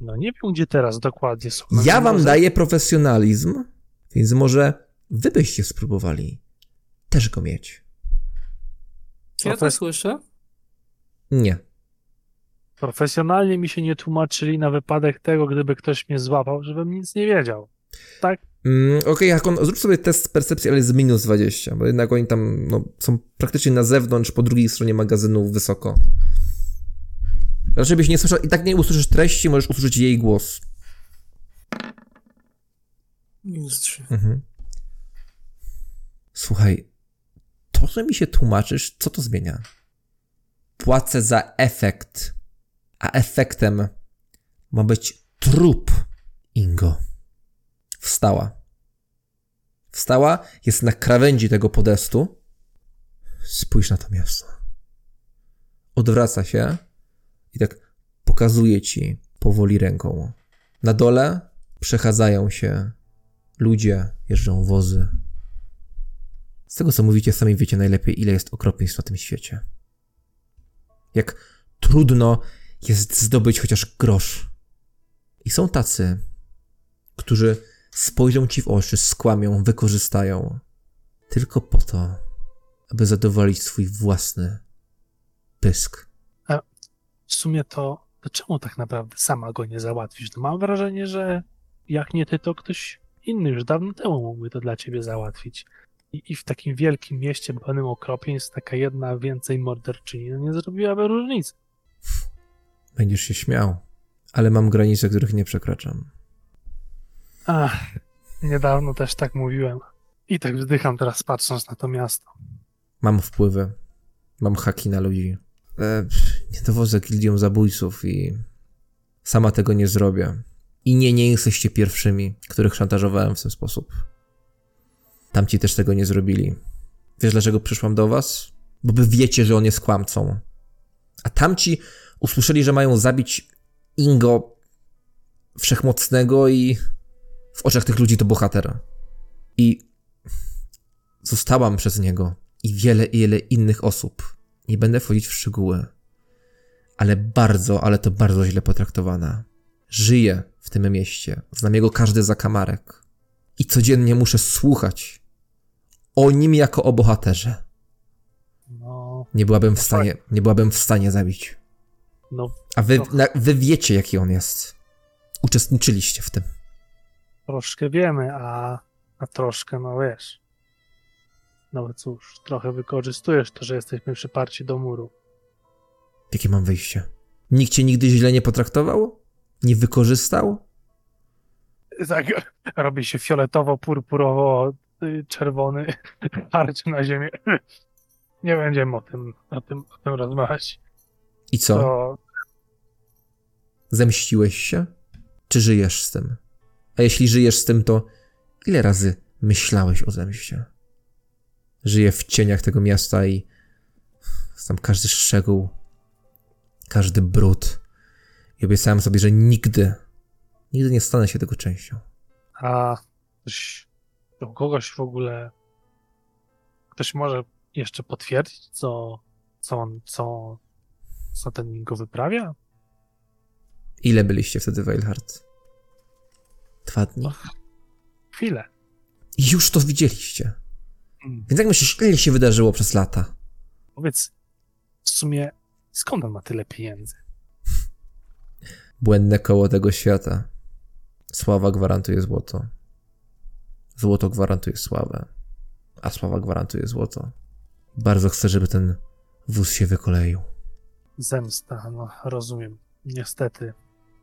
No 0.00 0.16
nie 0.16 0.32
wiem, 0.42 0.52
gdzie 0.52 0.66
teraz 0.66 1.00
dokładnie 1.00 1.50
są. 1.50 1.64
No, 1.70 1.82
Ja 1.84 2.00
wam 2.00 2.14
może- 2.14 2.24
daję 2.24 2.50
profesjonalizm, 2.50 3.64
więc 4.14 4.32
może 4.32 4.74
wy 5.10 5.30
byście 5.30 5.64
spróbowali 5.64 6.40
też 7.08 7.28
go 7.28 7.40
mieć. 7.42 7.84
Czy 9.36 9.48
ja 9.48 9.56
to 9.56 9.70
słyszę? 9.70 10.18
Nie. 11.30 11.58
Profesjonalnie 12.82 13.58
mi 13.58 13.68
się 13.68 13.82
nie 13.82 13.96
tłumaczyli 13.96 14.58
na 14.58 14.70
wypadek 14.70 15.20
tego, 15.20 15.46
gdyby 15.46 15.76
ktoś 15.76 16.08
mnie 16.08 16.18
złapał, 16.18 16.62
żebym 16.62 16.90
nic 16.90 17.14
nie 17.14 17.26
wiedział. 17.26 17.68
Tak? 18.20 18.40
Mm, 18.64 19.00
Okej, 19.06 19.30
Hakon, 19.30 19.56
zrób 19.62 19.78
sobie 19.78 19.98
test 19.98 20.32
percepcji, 20.32 20.70
ale 20.70 20.82
z 20.82 20.92
minus 20.92 21.22
20, 21.22 21.76
bo 21.76 21.86
jednak 21.86 22.12
oni 22.12 22.26
tam 22.26 22.68
no, 22.68 22.84
są 22.98 23.18
praktycznie 23.38 23.72
na 23.72 23.84
zewnątrz, 23.84 24.30
po 24.30 24.42
drugiej 24.42 24.68
stronie 24.68 24.94
magazynu, 24.94 25.52
wysoko. 25.52 25.94
Raczej 27.76 27.96
byś 27.96 28.08
nie 28.08 28.18
słyszał, 28.18 28.38
i 28.38 28.48
tak 28.48 28.64
nie 28.64 28.76
usłyszysz 28.76 29.08
treści, 29.08 29.50
możesz 29.50 29.70
usłyszeć 29.70 29.96
jej 29.96 30.18
głos. 30.18 30.60
Minus 33.44 33.80
3. 33.80 34.02
Mhm. 34.10 34.40
Słuchaj, 36.32 36.88
to, 37.72 37.86
że 37.86 38.04
mi 38.04 38.14
się 38.14 38.26
tłumaczysz, 38.26 38.96
co 38.98 39.10
to 39.10 39.22
zmienia? 39.22 39.58
Płacę 40.76 41.22
za 41.22 41.52
efekt, 41.56 42.41
a 43.02 43.10
efektem 43.10 43.88
ma 44.72 44.84
być 44.84 45.26
trup 45.38 45.90
Ingo. 46.54 46.98
Wstała. 47.98 48.62
Wstała, 49.90 50.46
jest 50.66 50.82
na 50.82 50.92
krawędzi 50.92 51.48
tego 51.48 51.70
podestu. 51.70 52.42
Spójrz 53.44 53.90
na 53.90 53.96
to 53.96 54.08
miasto. 54.10 54.46
Odwraca 55.94 56.44
się 56.44 56.76
i 57.54 57.58
tak 57.58 57.76
pokazuje 58.24 58.80
ci 58.80 59.20
powoli 59.38 59.78
ręką. 59.78 60.32
Na 60.82 60.94
dole 60.94 61.40
przechadzają 61.80 62.50
się 62.50 62.90
ludzie, 63.58 64.10
jeżdżą 64.28 64.64
wozy. 64.64 65.08
Z 66.66 66.74
tego 66.74 66.92
co 66.92 67.02
mówicie, 67.02 67.32
sami 67.32 67.56
wiecie 67.56 67.76
najlepiej, 67.76 68.20
ile 68.20 68.32
jest 68.32 68.54
okropieństw 68.54 68.98
na 68.98 69.04
tym 69.04 69.16
świecie. 69.16 69.60
Jak 71.14 71.36
trudno 71.80 72.40
jest 72.88 73.22
zdobyć 73.22 73.60
chociaż 73.60 73.96
grosz. 73.98 74.50
I 75.44 75.50
są 75.50 75.68
tacy, 75.68 76.18
którzy 77.16 77.56
spojrzą 77.90 78.46
ci 78.46 78.62
w 78.62 78.68
oczy, 78.68 78.96
skłamią, 78.96 79.64
wykorzystają, 79.64 80.58
tylko 81.28 81.60
po 81.60 81.78
to, 81.78 82.08
aby 82.90 83.06
zadowolić 83.06 83.62
swój 83.62 83.86
własny 83.86 84.58
pysk. 85.60 86.12
W 87.26 87.34
sumie 87.34 87.64
to, 87.64 88.06
to 88.20 88.30
czemu 88.30 88.58
tak 88.58 88.78
naprawdę 88.78 89.16
sama 89.18 89.52
go 89.52 89.64
nie 89.64 89.80
załatwisz? 89.80 90.36
No 90.36 90.42
mam 90.42 90.58
wrażenie, 90.58 91.06
że 91.06 91.42
jak 91.88 92.14
nie 92.14 92.26
ty, 92.26 92.38
to 92.38 92.54
ktoś 92.54 93.00
inny 93.22 93.50
już 93.50 93.64
dawno 93.64 93.92
temu 93.92 94.20
mógłby 94.20 94.50
to 94.50 94.60
dla 94.60 94.76
ciebie 94.76 95.02
załatwić. 95.02 95.66
I, 96.12 96.22
i 96.28 96.36
w 96.36 96.44
takim 96.44 96.76
wielkim 96.76 97.18
mieście 97.18 97.54
pełnym 97.54 97.86
okropieństw 97.86 98.54
taka 98.54 98.76
jedna 98.76 99.18
więcej 99.18 99.58
morderczyni 99.58 100.30
no 100.30 100.38
nie 100.38 100.52
zrobiłaby 100.52 101.08
różnicy. 101.08 101.54
Będziesz 102.96 103.20
się 103.20 103.34
śmiał, 103.34 103.76
ale 104.32 104.50
mam 104.50 104.70
granice, 104.70 105.08
których 105.08 105.32
nie 105.32 105.44
przekraczam. 105.44 106.10
Ach, 107.46 107.76
niedawno 108.42 108.94
też 108.94 109.14
tak 109.14 109.34
mówiłem. 109.34 109.78
I 110.28 110.38
tak 110.38 110.56
wzdycham 110.56 110.98
teraz 110.98 111.22
patrząc 111.22 111.68
na 111.68 111.76
to 111.76 111.88
miasto. 111.88 112.30
Mam 113.02 113.20
wpływy. 113.20 113.72
Mam 114.40 114.54
haki 114.54 114.88
na 114.88 115.00
ludzi. 115.00 115.36
E, 115.78 116.06
nie 116.52 116.60
dowodzę 116.62 117.00
gildią 117.00 117.38
zabójców 117.38 118.04
i 118.04 118.38
sama 119.22 119.50
tego 119.50 119.72
nie 119.72 119.88
zrobię. 119.88 120.42
I 120.84 120.94
nie, 120.94 121.12
nie 121.12 121.30
jesteście 121.30 121.70
pierwszymi, 121.70 122.34
których 122.48 122.74
szantażowałem 122.74 123.36
w 123.36 123.42
ten 123.42 123.50
sposób. 123.50 123.92
Tamci 125.32 125.58
też 125.58 125.74
tego 125.74 125.94
nie 125.94 126.06
zrobili. 126.06 126.54
Wiesz, 127.20 127.32
dlaczego 127.32 127.60
przyszłam 127.60 127.94
do 127.94 128.08
was? 128.08 128.52
bo 128.84 128.92
wy 128.92 129.06
wiecie, 129.06 129.44
że 129.44 129.56
on 129.56 129.64
jest 129.64 129.80
kłamcą. 129.80 130.38
A 131.24 131.30
tamci 131.30 131.80
usłyszeli, 132.22 132.64
że 132.64 132.72
mają 132.72 132.96
zabić 132.96 133.48
Ingo 133.96 134.56
Wszechmocnego 135.58 136.48
i 136.48 136.78
w 137.54 137.66
oczach 137.66 137.84
tych 137.84 137.98
ludzi 137.98 138.16
to 138.16 138.24
bohater. 138.24 138.78
I 139.56 139.80
zostałam 141.22 141.76
przez 141.76 141.98
niego 141.98 142.34
i 142.62 142.74
wiele, 142.74 143.08
wiele 143.08 143.38
innych 143.38 143.84
osób. 143.84 144.36
Nie 144.68 144.78
będę 144.78 145.00
wchodzić 145.00 145.26
w 145.26 145.32
szczegóły. 145.32 145.86
Ale 146.96 147.16
bardzo, 147.16 147.84
ale 147.84 147.98
to 147.98 148.10
bardzo 148.10 148.46
źle 148.46 148.62
potraktowana. 148.62 149.44
Żyję 149.88 150.42
w 150.60 150.70
tym 150.70 150.92
mieście. 150.92 151.42
Znam 151.56 151.74
jego 151.74 151.90
każdy 151.90 152.22
zakamarek. 152.22 153.02
I 153.58 153.64
codziennie 153.64 154.14
muszę 154.14 154.38
słuchać 154.38 155.22
o 156.14 156.30
nim 156.30 156.54
jako 156.54 156.82
o 156.82 156.92
bohaterze. 156.92 157.62
No, 158.70 159.26
Nie 159.34 159.46
byłabym 159.46 159.76
w 159.76 159.82
stanie, 159.82 160.16
nie 160.30 160.42
byłabym 160.42 160.70
w 160.70 160.76
stanie 160.76 161.10
zabić. 161.10 161.61
No 162.32 162.46
A 162.76 162.82
wy, 162.82 162.98
No. 162.98 163.04
na, 163.12 163.26
wy 163.34 163.54
wiecie, 163.54 163.94
jaki 163.94 164.18
on 164.18 164.30
jest. 164.30 164.76
Uczestniczyliście 165.42 166.22
w 166.22 166.30
tym. 166.30 166.42
troszkę 167.46 167.90
wiemy, 167.90 168.34
a, 168.34 168.78
a 169.18 169.26
troszkę, 169.26 169.78
no 169.78 169.98
wiesz. 169.98 170.40
No 171.72 171.94
cóż, 171.94 172.34
trochę 172.44 172.72
wykorzystujesz 172.72 173.50
to, 173.50 173.64
że 173.64 173.74
jesteśmy 173.74 174.12
przyparci 174.14 174.64
do 174.64 174.78
muru. 174.78 175.10
Jakie 176.32 176.48
mam 176.48 176.64
wyjście? 176.64 177.02
Nikt 177.50 177.72
cię 177.72 177.84
nigdy 177.84 178.08
źle 178.08 178.32
nie 178.32 178.42
potraktował? 178.42 179.20
Nie 179.62 179.76
wykorzystał? 179.76 180.58
Tak, 182.08 182.26
robi 182.76 183.04
się 183.04 183.18
fioletowo-purpurowo-czerwony 183.18 185.92
harczy 186.52 186.90
na 186.90 187.04
ziemię. 187.04 187.28
Nie 188.44 188.56
będziemy 188.56 188.96
o 188.96 189.00
tym, 189.00 189.34
o 189.50 189.60
tym, 189.60 189.78
o 189.78 189.98
tym 190.04 190.14
rozmawiać. 190.14 190.80
I 191.52 191.58
co? 191.58 191.74
To 191.78 192.18
Zemściłeś 193.92 194.56
się? 194.56 194.86
Czy 195.48 195.60
żyjesz 195.60 196.02
z 196.02 196.10
tym? 196.10 196.36
A 196.96 197.02
jeśli 197.02 197.28
żyjesz 197.28 197.58
z 197.58 197.64
tym, 197.64 197.84
to 197.84 198.06
ile 198.66 198.82
razy 198.82 199.16
myślałeś 199.42 200.02
o 200.02 200.10
zemście? 200.10 200.64
Żyję 201.84 202.12
w 202.12 202.24
cieniach 202.24 202.62
tego 202.62 202.80
miasta 202.80 203.26
i 203.26 203.46
znam 204.56 204.78
każdy 204.78 205.08
szczegół, 205.08 205.68
każdy 206.88 207.22
brud. 207.22 207.80
I 208.58 208.64
obiecałem 208.64 209.00
sobie, 209.00 209.18
że 209.18 209.32
nigdy, 209.32 209.94
nigdy 210.72 210.90
nie 210.90 211.00
stanę 211.00 211.28
się 211.28 211.38
tego 211.38 211.56
częścią. 211.56 211.98
A 212.54 212.96
ktoś, 213.40 213.88
u 214.40 214.52
kogoś 214.52 214.90
w 214.90 215.00
ogóle 215.00 215.50
ktoś 216.88 217.14
może 217.14 217.44
jeszcze 217.74 218.02
potwierdzić, 218.02 218.68
co, 218.68 219.18
co 219.60 219.78
on, 219.78 220.00
co, 220.04 220.58
co 221.32 221.50
ten 221.50 221.72
Mingo 221.72 221.96
wyprawia? 221.96 222.54
Ile 224.02 224.24
byliście 224.24 224.60
wtedy 224.60 224.82
w 224.82 224.88
Eilhart? 224.88 225.44
Dwa 226.86 227.06
dni? 227.06 227.28
Chwilę. 228.30 228.64
I 229.38 229.50
już 229.50 229.70
to 229.70 229.80
widzieliście. 229.80 230.52
Mm. 231.24 231.44
Więc 231.48 231.58
jak 231.58 231.68
myślisz, 231.68 231.98
ile 232.00 232.18
się 232.18 232.32
wydarzyło 232.32 232.72
przez 232.72 232.94
lata? 232.94 233.34
Powiedz, 233.94 234.32
w 235.02 235.10
sumie 235.10 235.50
skąd 235.92 236.24
on 236.24 236.30
ma 236.30 236.42
tyle 236.42 236.64
pieniędzy? 236.64 237.14
Błędne 239.02 239.38
koło 239.38 239.68
tego 239.68 239.92
świata. 239.92 240.48
Sława 241.32 241.70
gwarantuje 241.70 242.20
złoto. 242.22 242.66
Złoto 243.96 244.28
gwarantuje 244.28 244.76
sławę. 244.76 245.24
A 246.02 246.10
sława 246.10 246.40
gwarantuje 246.40 246.86
złoto. 246.86 247.30
Bardzo 247.96 248.28
chcę, 248.28 248.48
żeby 248.48 248.68
ten 248.68 248.96
wóz 249.48 249.72
się 249.72 249.86
wykoleił. 249.86 250.40
Zemsta, 251.18 251.90
no 251.90 252.10
rozumiem. 252.24 252.78
Niestety, 253.04 253.74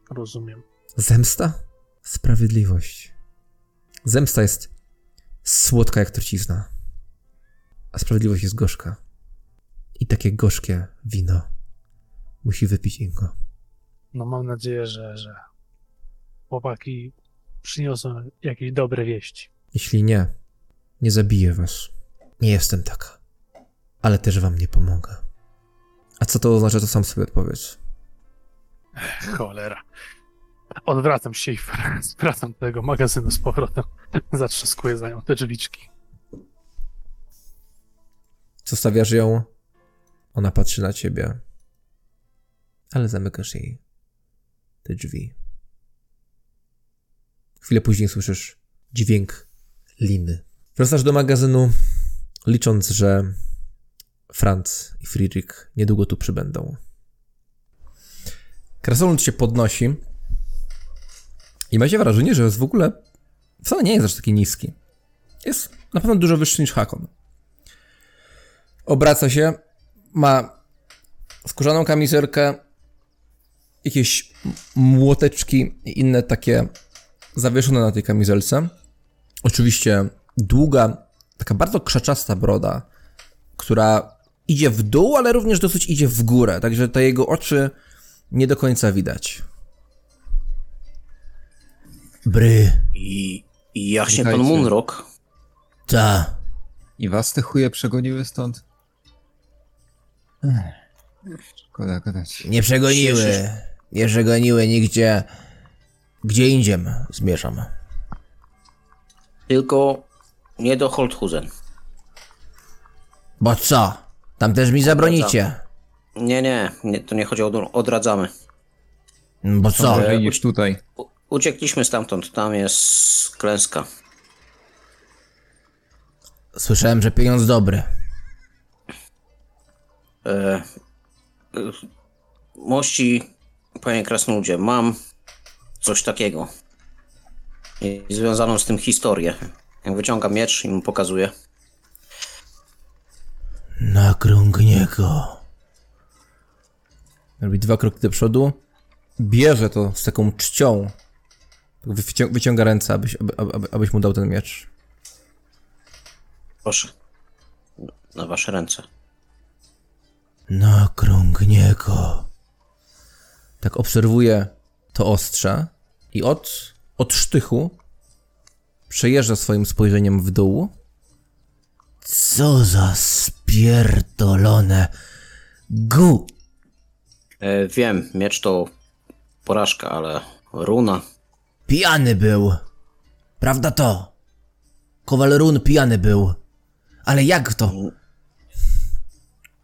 rozumiem. 0.10 0.64
Zemsta? 0.96 1.54
Sprawiedliwość. 2.02 3.14
Zemsta 4.06 4.42
jest 4.42 4.74
słodka 5.44 6.00
jak 6.00 6.12
trucizna. 6.12 6.70
A 7.92 8.00
sprawiedliwość 8.00 8.44
jest 8.44 8.56
gorzka. 8.56 8.96
I 10.00 10.08
takie 10.08 10.32
gorzkie 10.32 10.88
wino 11.06 11.42
musi 12.44 12.68
wypić 12.68 13.00
Ingo. 13.00 13.36
No 14.14 14.26
mam 14.26 14.46
nadzieję, 14.46 14.86
że, 14.86 15.18
że 15.18 15.36
chłopaki 16.50 17.14
przyniosą 17.62 18.30
jakieś 18.44 18.72
dobre 18.72 19.06
wieści. 19.06 19.50
Jeśli 19.74 20.04
nie, 20.04 20.28
nie 21.02 21.12
zabiję 21.12 21.54
was. 21.54 21.90
Nie 22.42 22.52
jestem 22.52 22.84
taka. 22.84 23.20
Ale 24.02 24.20
też 24.20 24.40
wam 24.40 24.58
nie 24.58 24.68
pomogę. 24.68 25.16
A 26.20 26.26
co 26.26 26.40
to 26.40 26.56
oznacza, 26.56 26.80
to 26.80 26.88
sam 26.88 27.04
sobie 27.04 27.24
odpowiedz. 27.24 27.78
Cholera. 29.38 29.82
Odwracam 30.86 31.34
się 31.34 31.52
i 31.52 31.58
wracam 32.19 32.52
do 32.52 32.60
tego 32.60 32.82
magazynu 32.82 33.32
z 33.32 33.40
powrotem. 33.40 33.84
Zatrzaskuję 34.34 34.98
za 34.98 35.10
nią 35.10 35.22
te 35.22 35.36
drzwiczki. 35.36 35.90
Zostawiasz 38.66 39.11
ją, 39.11 39.44
ona 40.34 40.52
patrzy 40.52 40.82
na 40.82 40.94
ciebie, 40.94 41.40
ale 42.92 43.10
zamykasz 43.10 43.56
jej 43.56 43.82
te 44.84 44.95
drzwi. 44.95 45.34
Chwilę 47.61 47.82
później 47.82 48.10
słyszysz 48.10 48.58
dźwięk 48.94 49.48
liny. 50.00 50.44
Wracasz 50.76 51.03
do 51.03 51.14
magazynu, 51.14 51.72
licząc, 52.48 52.90
że 52.90 53.34
Franz 54.34 54.94
i 55.02 55.06
Friedrich 55.06 55.72
niedługo 55.76 56.06
tu 56.06 56.18
przybędą. 56.18 56.76
Krasolund 58.82 59.22
się 59.22 59.32
podnosi 59.32 59.95
i 61.72 61.80
macie 61.80 61.98
wrażenie, 61.98 62.35
że 62.35 62.43
jest 62.43 62.58
w 62.58 62.64
ogóle 62.64 62.91
wcale 63.64 63.83
nie 63.83 63.93
jest 63.93 64.06
aż 64.06 64.16
taki 64.16 64.33
niski. 64.33 64.74
Jest 65.45 65.69
na 65.93 66.01
pewno 66.01 66.16
dużo 66.16 66.38
wyższy 66.38 66.61
niż 66.61 66.74
Hakon. 66.74 67.08
Obraca 68.85 69.30
się, 69.30 69.53
ma 70.14 70.59
skórzaną 71.48 71.85
kamizelkę, 71.85 72.56
jakieś 73.85 74.33
młoteczki 74.75 75.75
i 75.85 75.99
inne 75.99 76.24
takie 76.24 76.67
zawieszone 77.35 77.80
na 77.80 77.91
tej 77.91 78.03
kamizelce. 78.03 78.67
Oczywiście 79.43 80.06
długa, 80.38 80.98
taka 81.38 81.53
bardzo 81.53 81.80
krzaczasta 81.80 82.35
broda, 82.35 82.82
która 83.58 84.16
idzie 84.48 84.69
w 84.69 84.83
dół, 84.83 85.16
ale 85.16 85.33
również 85.33 85.59
dosyć 85.59 85.90
idzie 85.90 86.08
w 86.08 86.24
górę, 86.24 86.59
także 86.59 86.90
te 86.90 87.03
jego 87.03 87.27
oczy 87.27 87.69
nie 88.32 88.48
do 88.48 88.56
końca 88.56 88.91
widać. 88.91 89.43
Bry, 92.25 92.82
I, 92.95 93.43
i 93.75 93.91
jaśnie 93.91 94.24
pan 94.24 94.33
Witajcie. 94.33 94.49
Munrock. 94.58 95.03
ta. 95.88 96.35
I 96.99 97.09
was 97.09 97.33
te 97.33 97.41
chuje 97.41 97.69
przegoniły 97.69 98.25
stąd? 98.25 98.64
Ech, 100.43 100.53
Szkoda 101.56 101.99
gadać. 101.99 102.45
Nie 102.45 102.61
przegoniły. 102.61 103.49
Nie 103.91 104.08
przegoniły 104.08 104.67
nigdzie. 104.67 105.24
Gdzie 106.24 106.49
indziej 106.49 106.77
zmierzam. 107.09 107.61
Tylko 109.48 110.03
nie 110.59 110.77
do 110.77 110.90
Holthusen. 110.90 111.49
Bo 113.41 113.56
co? 113.56 113.98
Tam 114.38 114.53
też 114.53 114.72
mi 114.72 114.83
zabronicie. 114.83 115.56
Nie, 116.20 116.42
nie, 116.42 116.72
nie 116.84 117.00
to 117.00 117.16
nie 117.16 117.26
chodzi 117.26 117.44
o 117.44 117.72
odradzamy. 117.72 118.30
Bo 119.44 119.72
co? 119.72 119.96
Gorzej 119.96 120.20
niż 120.20 120.42
tutaj. 120.42 120.78
U, 120.96 121.06
uciekliśmy 121.30 121.86
stamtąd, 121.86 122.32
tam 122.32 122.56
jest 122.56 123.38
klęska. 123.38 123.84
Słyszałem, 126.58 127.02
że 127.02 127.12
pieniądz 127.12 127.46
dobry. 127.46 127.84
E, 130.26 130.30
e, 130.30 130.62
mości, 132.56 133.34
panie 133.82 134.04
Krasnoludzie, 134.04 134.58
mam 134.58 134.96
coś 135.80 136.04
takiego. 136.04 136.48
I 137.82 138.04
związaną 138.10 138.60
z 138.60 138.66
tym 138.66 138.78
historię. 138.78 139.34
Jak 139.86 139.96
wyciąga 139.96 140.30
miecz 140.30 140.66
i 140.66 140.70
mu 140.70 140.82
pokazuje. 140.82 141.30
Na 143.82 144.14
krągniego. 144.14 145.39
Robi 147.42 147.59
dwa 147.59 147.77
kroki 147.77 148.00
do 148.00 148.09
przodu. 148.09 148.51
Bierze 149.22 149.69
to 149.69 149.92
z 149.95 150.03
taką 150.03 150.32
czcią. 150.32 150.92
Tak 151.82 151.93
wycią- 151.93 152.34
wyciąga 152.34 152.64
ręce, 152.64 152.93
abyś, 152.93 153.18
aby, 153.22 153.34
aby, 153.38 153.68
abyś 153.72 153.93
mu 153.93 154.00
dał 154.00 154.14
ten 154.14 154.30
miecz. 154.30 154.68
Proszę. 156.64 156.88
Na 158.16 158.27
wasze 158.27 158.51
ręce. 158.51 158.84
Na 160.50 160.90
krągniego. 160.95 162.26
Tak 163.59 163.77
obserwuje 163.77 164.48
to 164.93 165.06
ostrze 165.06 165.68
i 166.14 166.24
od, 166.24 166.74
od 166.98 167.14
sztychu 167.14 167.77
przejeżdża 168.90 169.35
swoim 169.35 169.66
spojrzeniem 169.66 170.22
w 170.24 170.32
dół. 170.32 170.69
Co 172.01 172.66
za 172.66 172.92
sp 173.16 173.35
pierdolone. 173.45 174.88
Gu. 175.69 176.27
E, 177.40 177.68
wiem, 177.68 178.09
miecz 178.14 178.42
to 178.42 178.66
porażka, 179.45 179.90
ale 179.90 180.22
runa. 180.53 181.01
Pijany 181.68 182.16
był. 182.16 182.53
Prawda 183.40 183.72
to? 183.72 184.11
Kowal 185.06 185.38
run 185.38 185.59
pijany 185.59 185.98
był. 185.98 186.34
Ale 187.06 187.24
jak 187.24 187.53
to? 187.53 187.72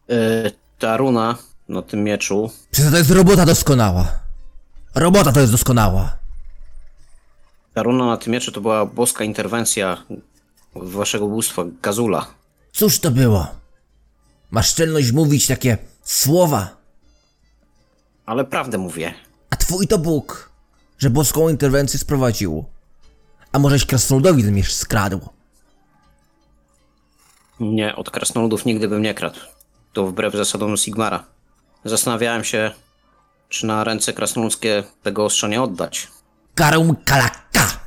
E, 0.09 0.51
ta 0.79 0.97
runa 0.97 1.37
na 1.69 1.81
tym 1.81 2.03
mieczu 2.03 2.51
Przecież 2.71 2.91
to 2.91 2.97
jest 2.97 3.11
robota 3.11 3.45
doskonała. 3.45 4.19
Robota 4.95 5.31
to 5.31 5.39
jest 5.39 5.51
doskonała. 5.51 6.17
Ta 7.73 7.83
runa 7.83 8.05
na 8.05 8.17
tym 8.17 8.33
mieczu 8.33 8.51
to 8.51 8.61
była 8.61 8.85
boska 8.85 9.23
interwencja 9.23 10.03
waszego 10.75 11.27
bóstwa 11.27 11.63
Gazula. 11.81 12.25
Cóż 12.71 12.99
to 12.99 13.11
było? 13.11 13.47
Masz 14.51 14.69
szczelność 14.69 15.11
mówić 15.11 15.47
takie 15.47 15.77
słowa, 16.03 16.77
Ale 18.25 18.45
prawdę 18.45 18.77
mówię. 18.77 19.13
a 19.49 19.55
twój 19.55 19.87
to 19.87 19.97
Bóg, 19.97 20.49
że 20.97 21.09
boską 21.09 21.49
interwencję 21.49 21.99
sprowadził. 21.99 22.65
A 23.51 23.59
możeś 23.59 23.85
krasnoludowi 23.85 24.43
ten 24.43 24.53
miecz 24.53 24.71
skradł. 24.73 25.29
Nie, 27.59 27.95
od 27.95 28.11
krasnoludów 28.11 28.65
nigdy 28.65 28.87
bym 28.87 29.01
nie 29.01 29.13
kradł. 29.13 29.39
To 29.93 30.07
wbrew 30.07 30.33
zasadom 30.33 30.77
Sigmara. 30.77 31.23
Zastanawiałem 31.85 32.43
się, 32.43 32.71
czy 33.49 33.65
na 33.65 33.83
ręce 33.83 34.13
krasnoludzkie 34.13 34.83
tego 35.03 35.25
ostrza 35.25 35.47
nie 35.47 35.61
oddać. 35.61 36.07
Karum 36.55 36.95
kalaka! 37.05 37.79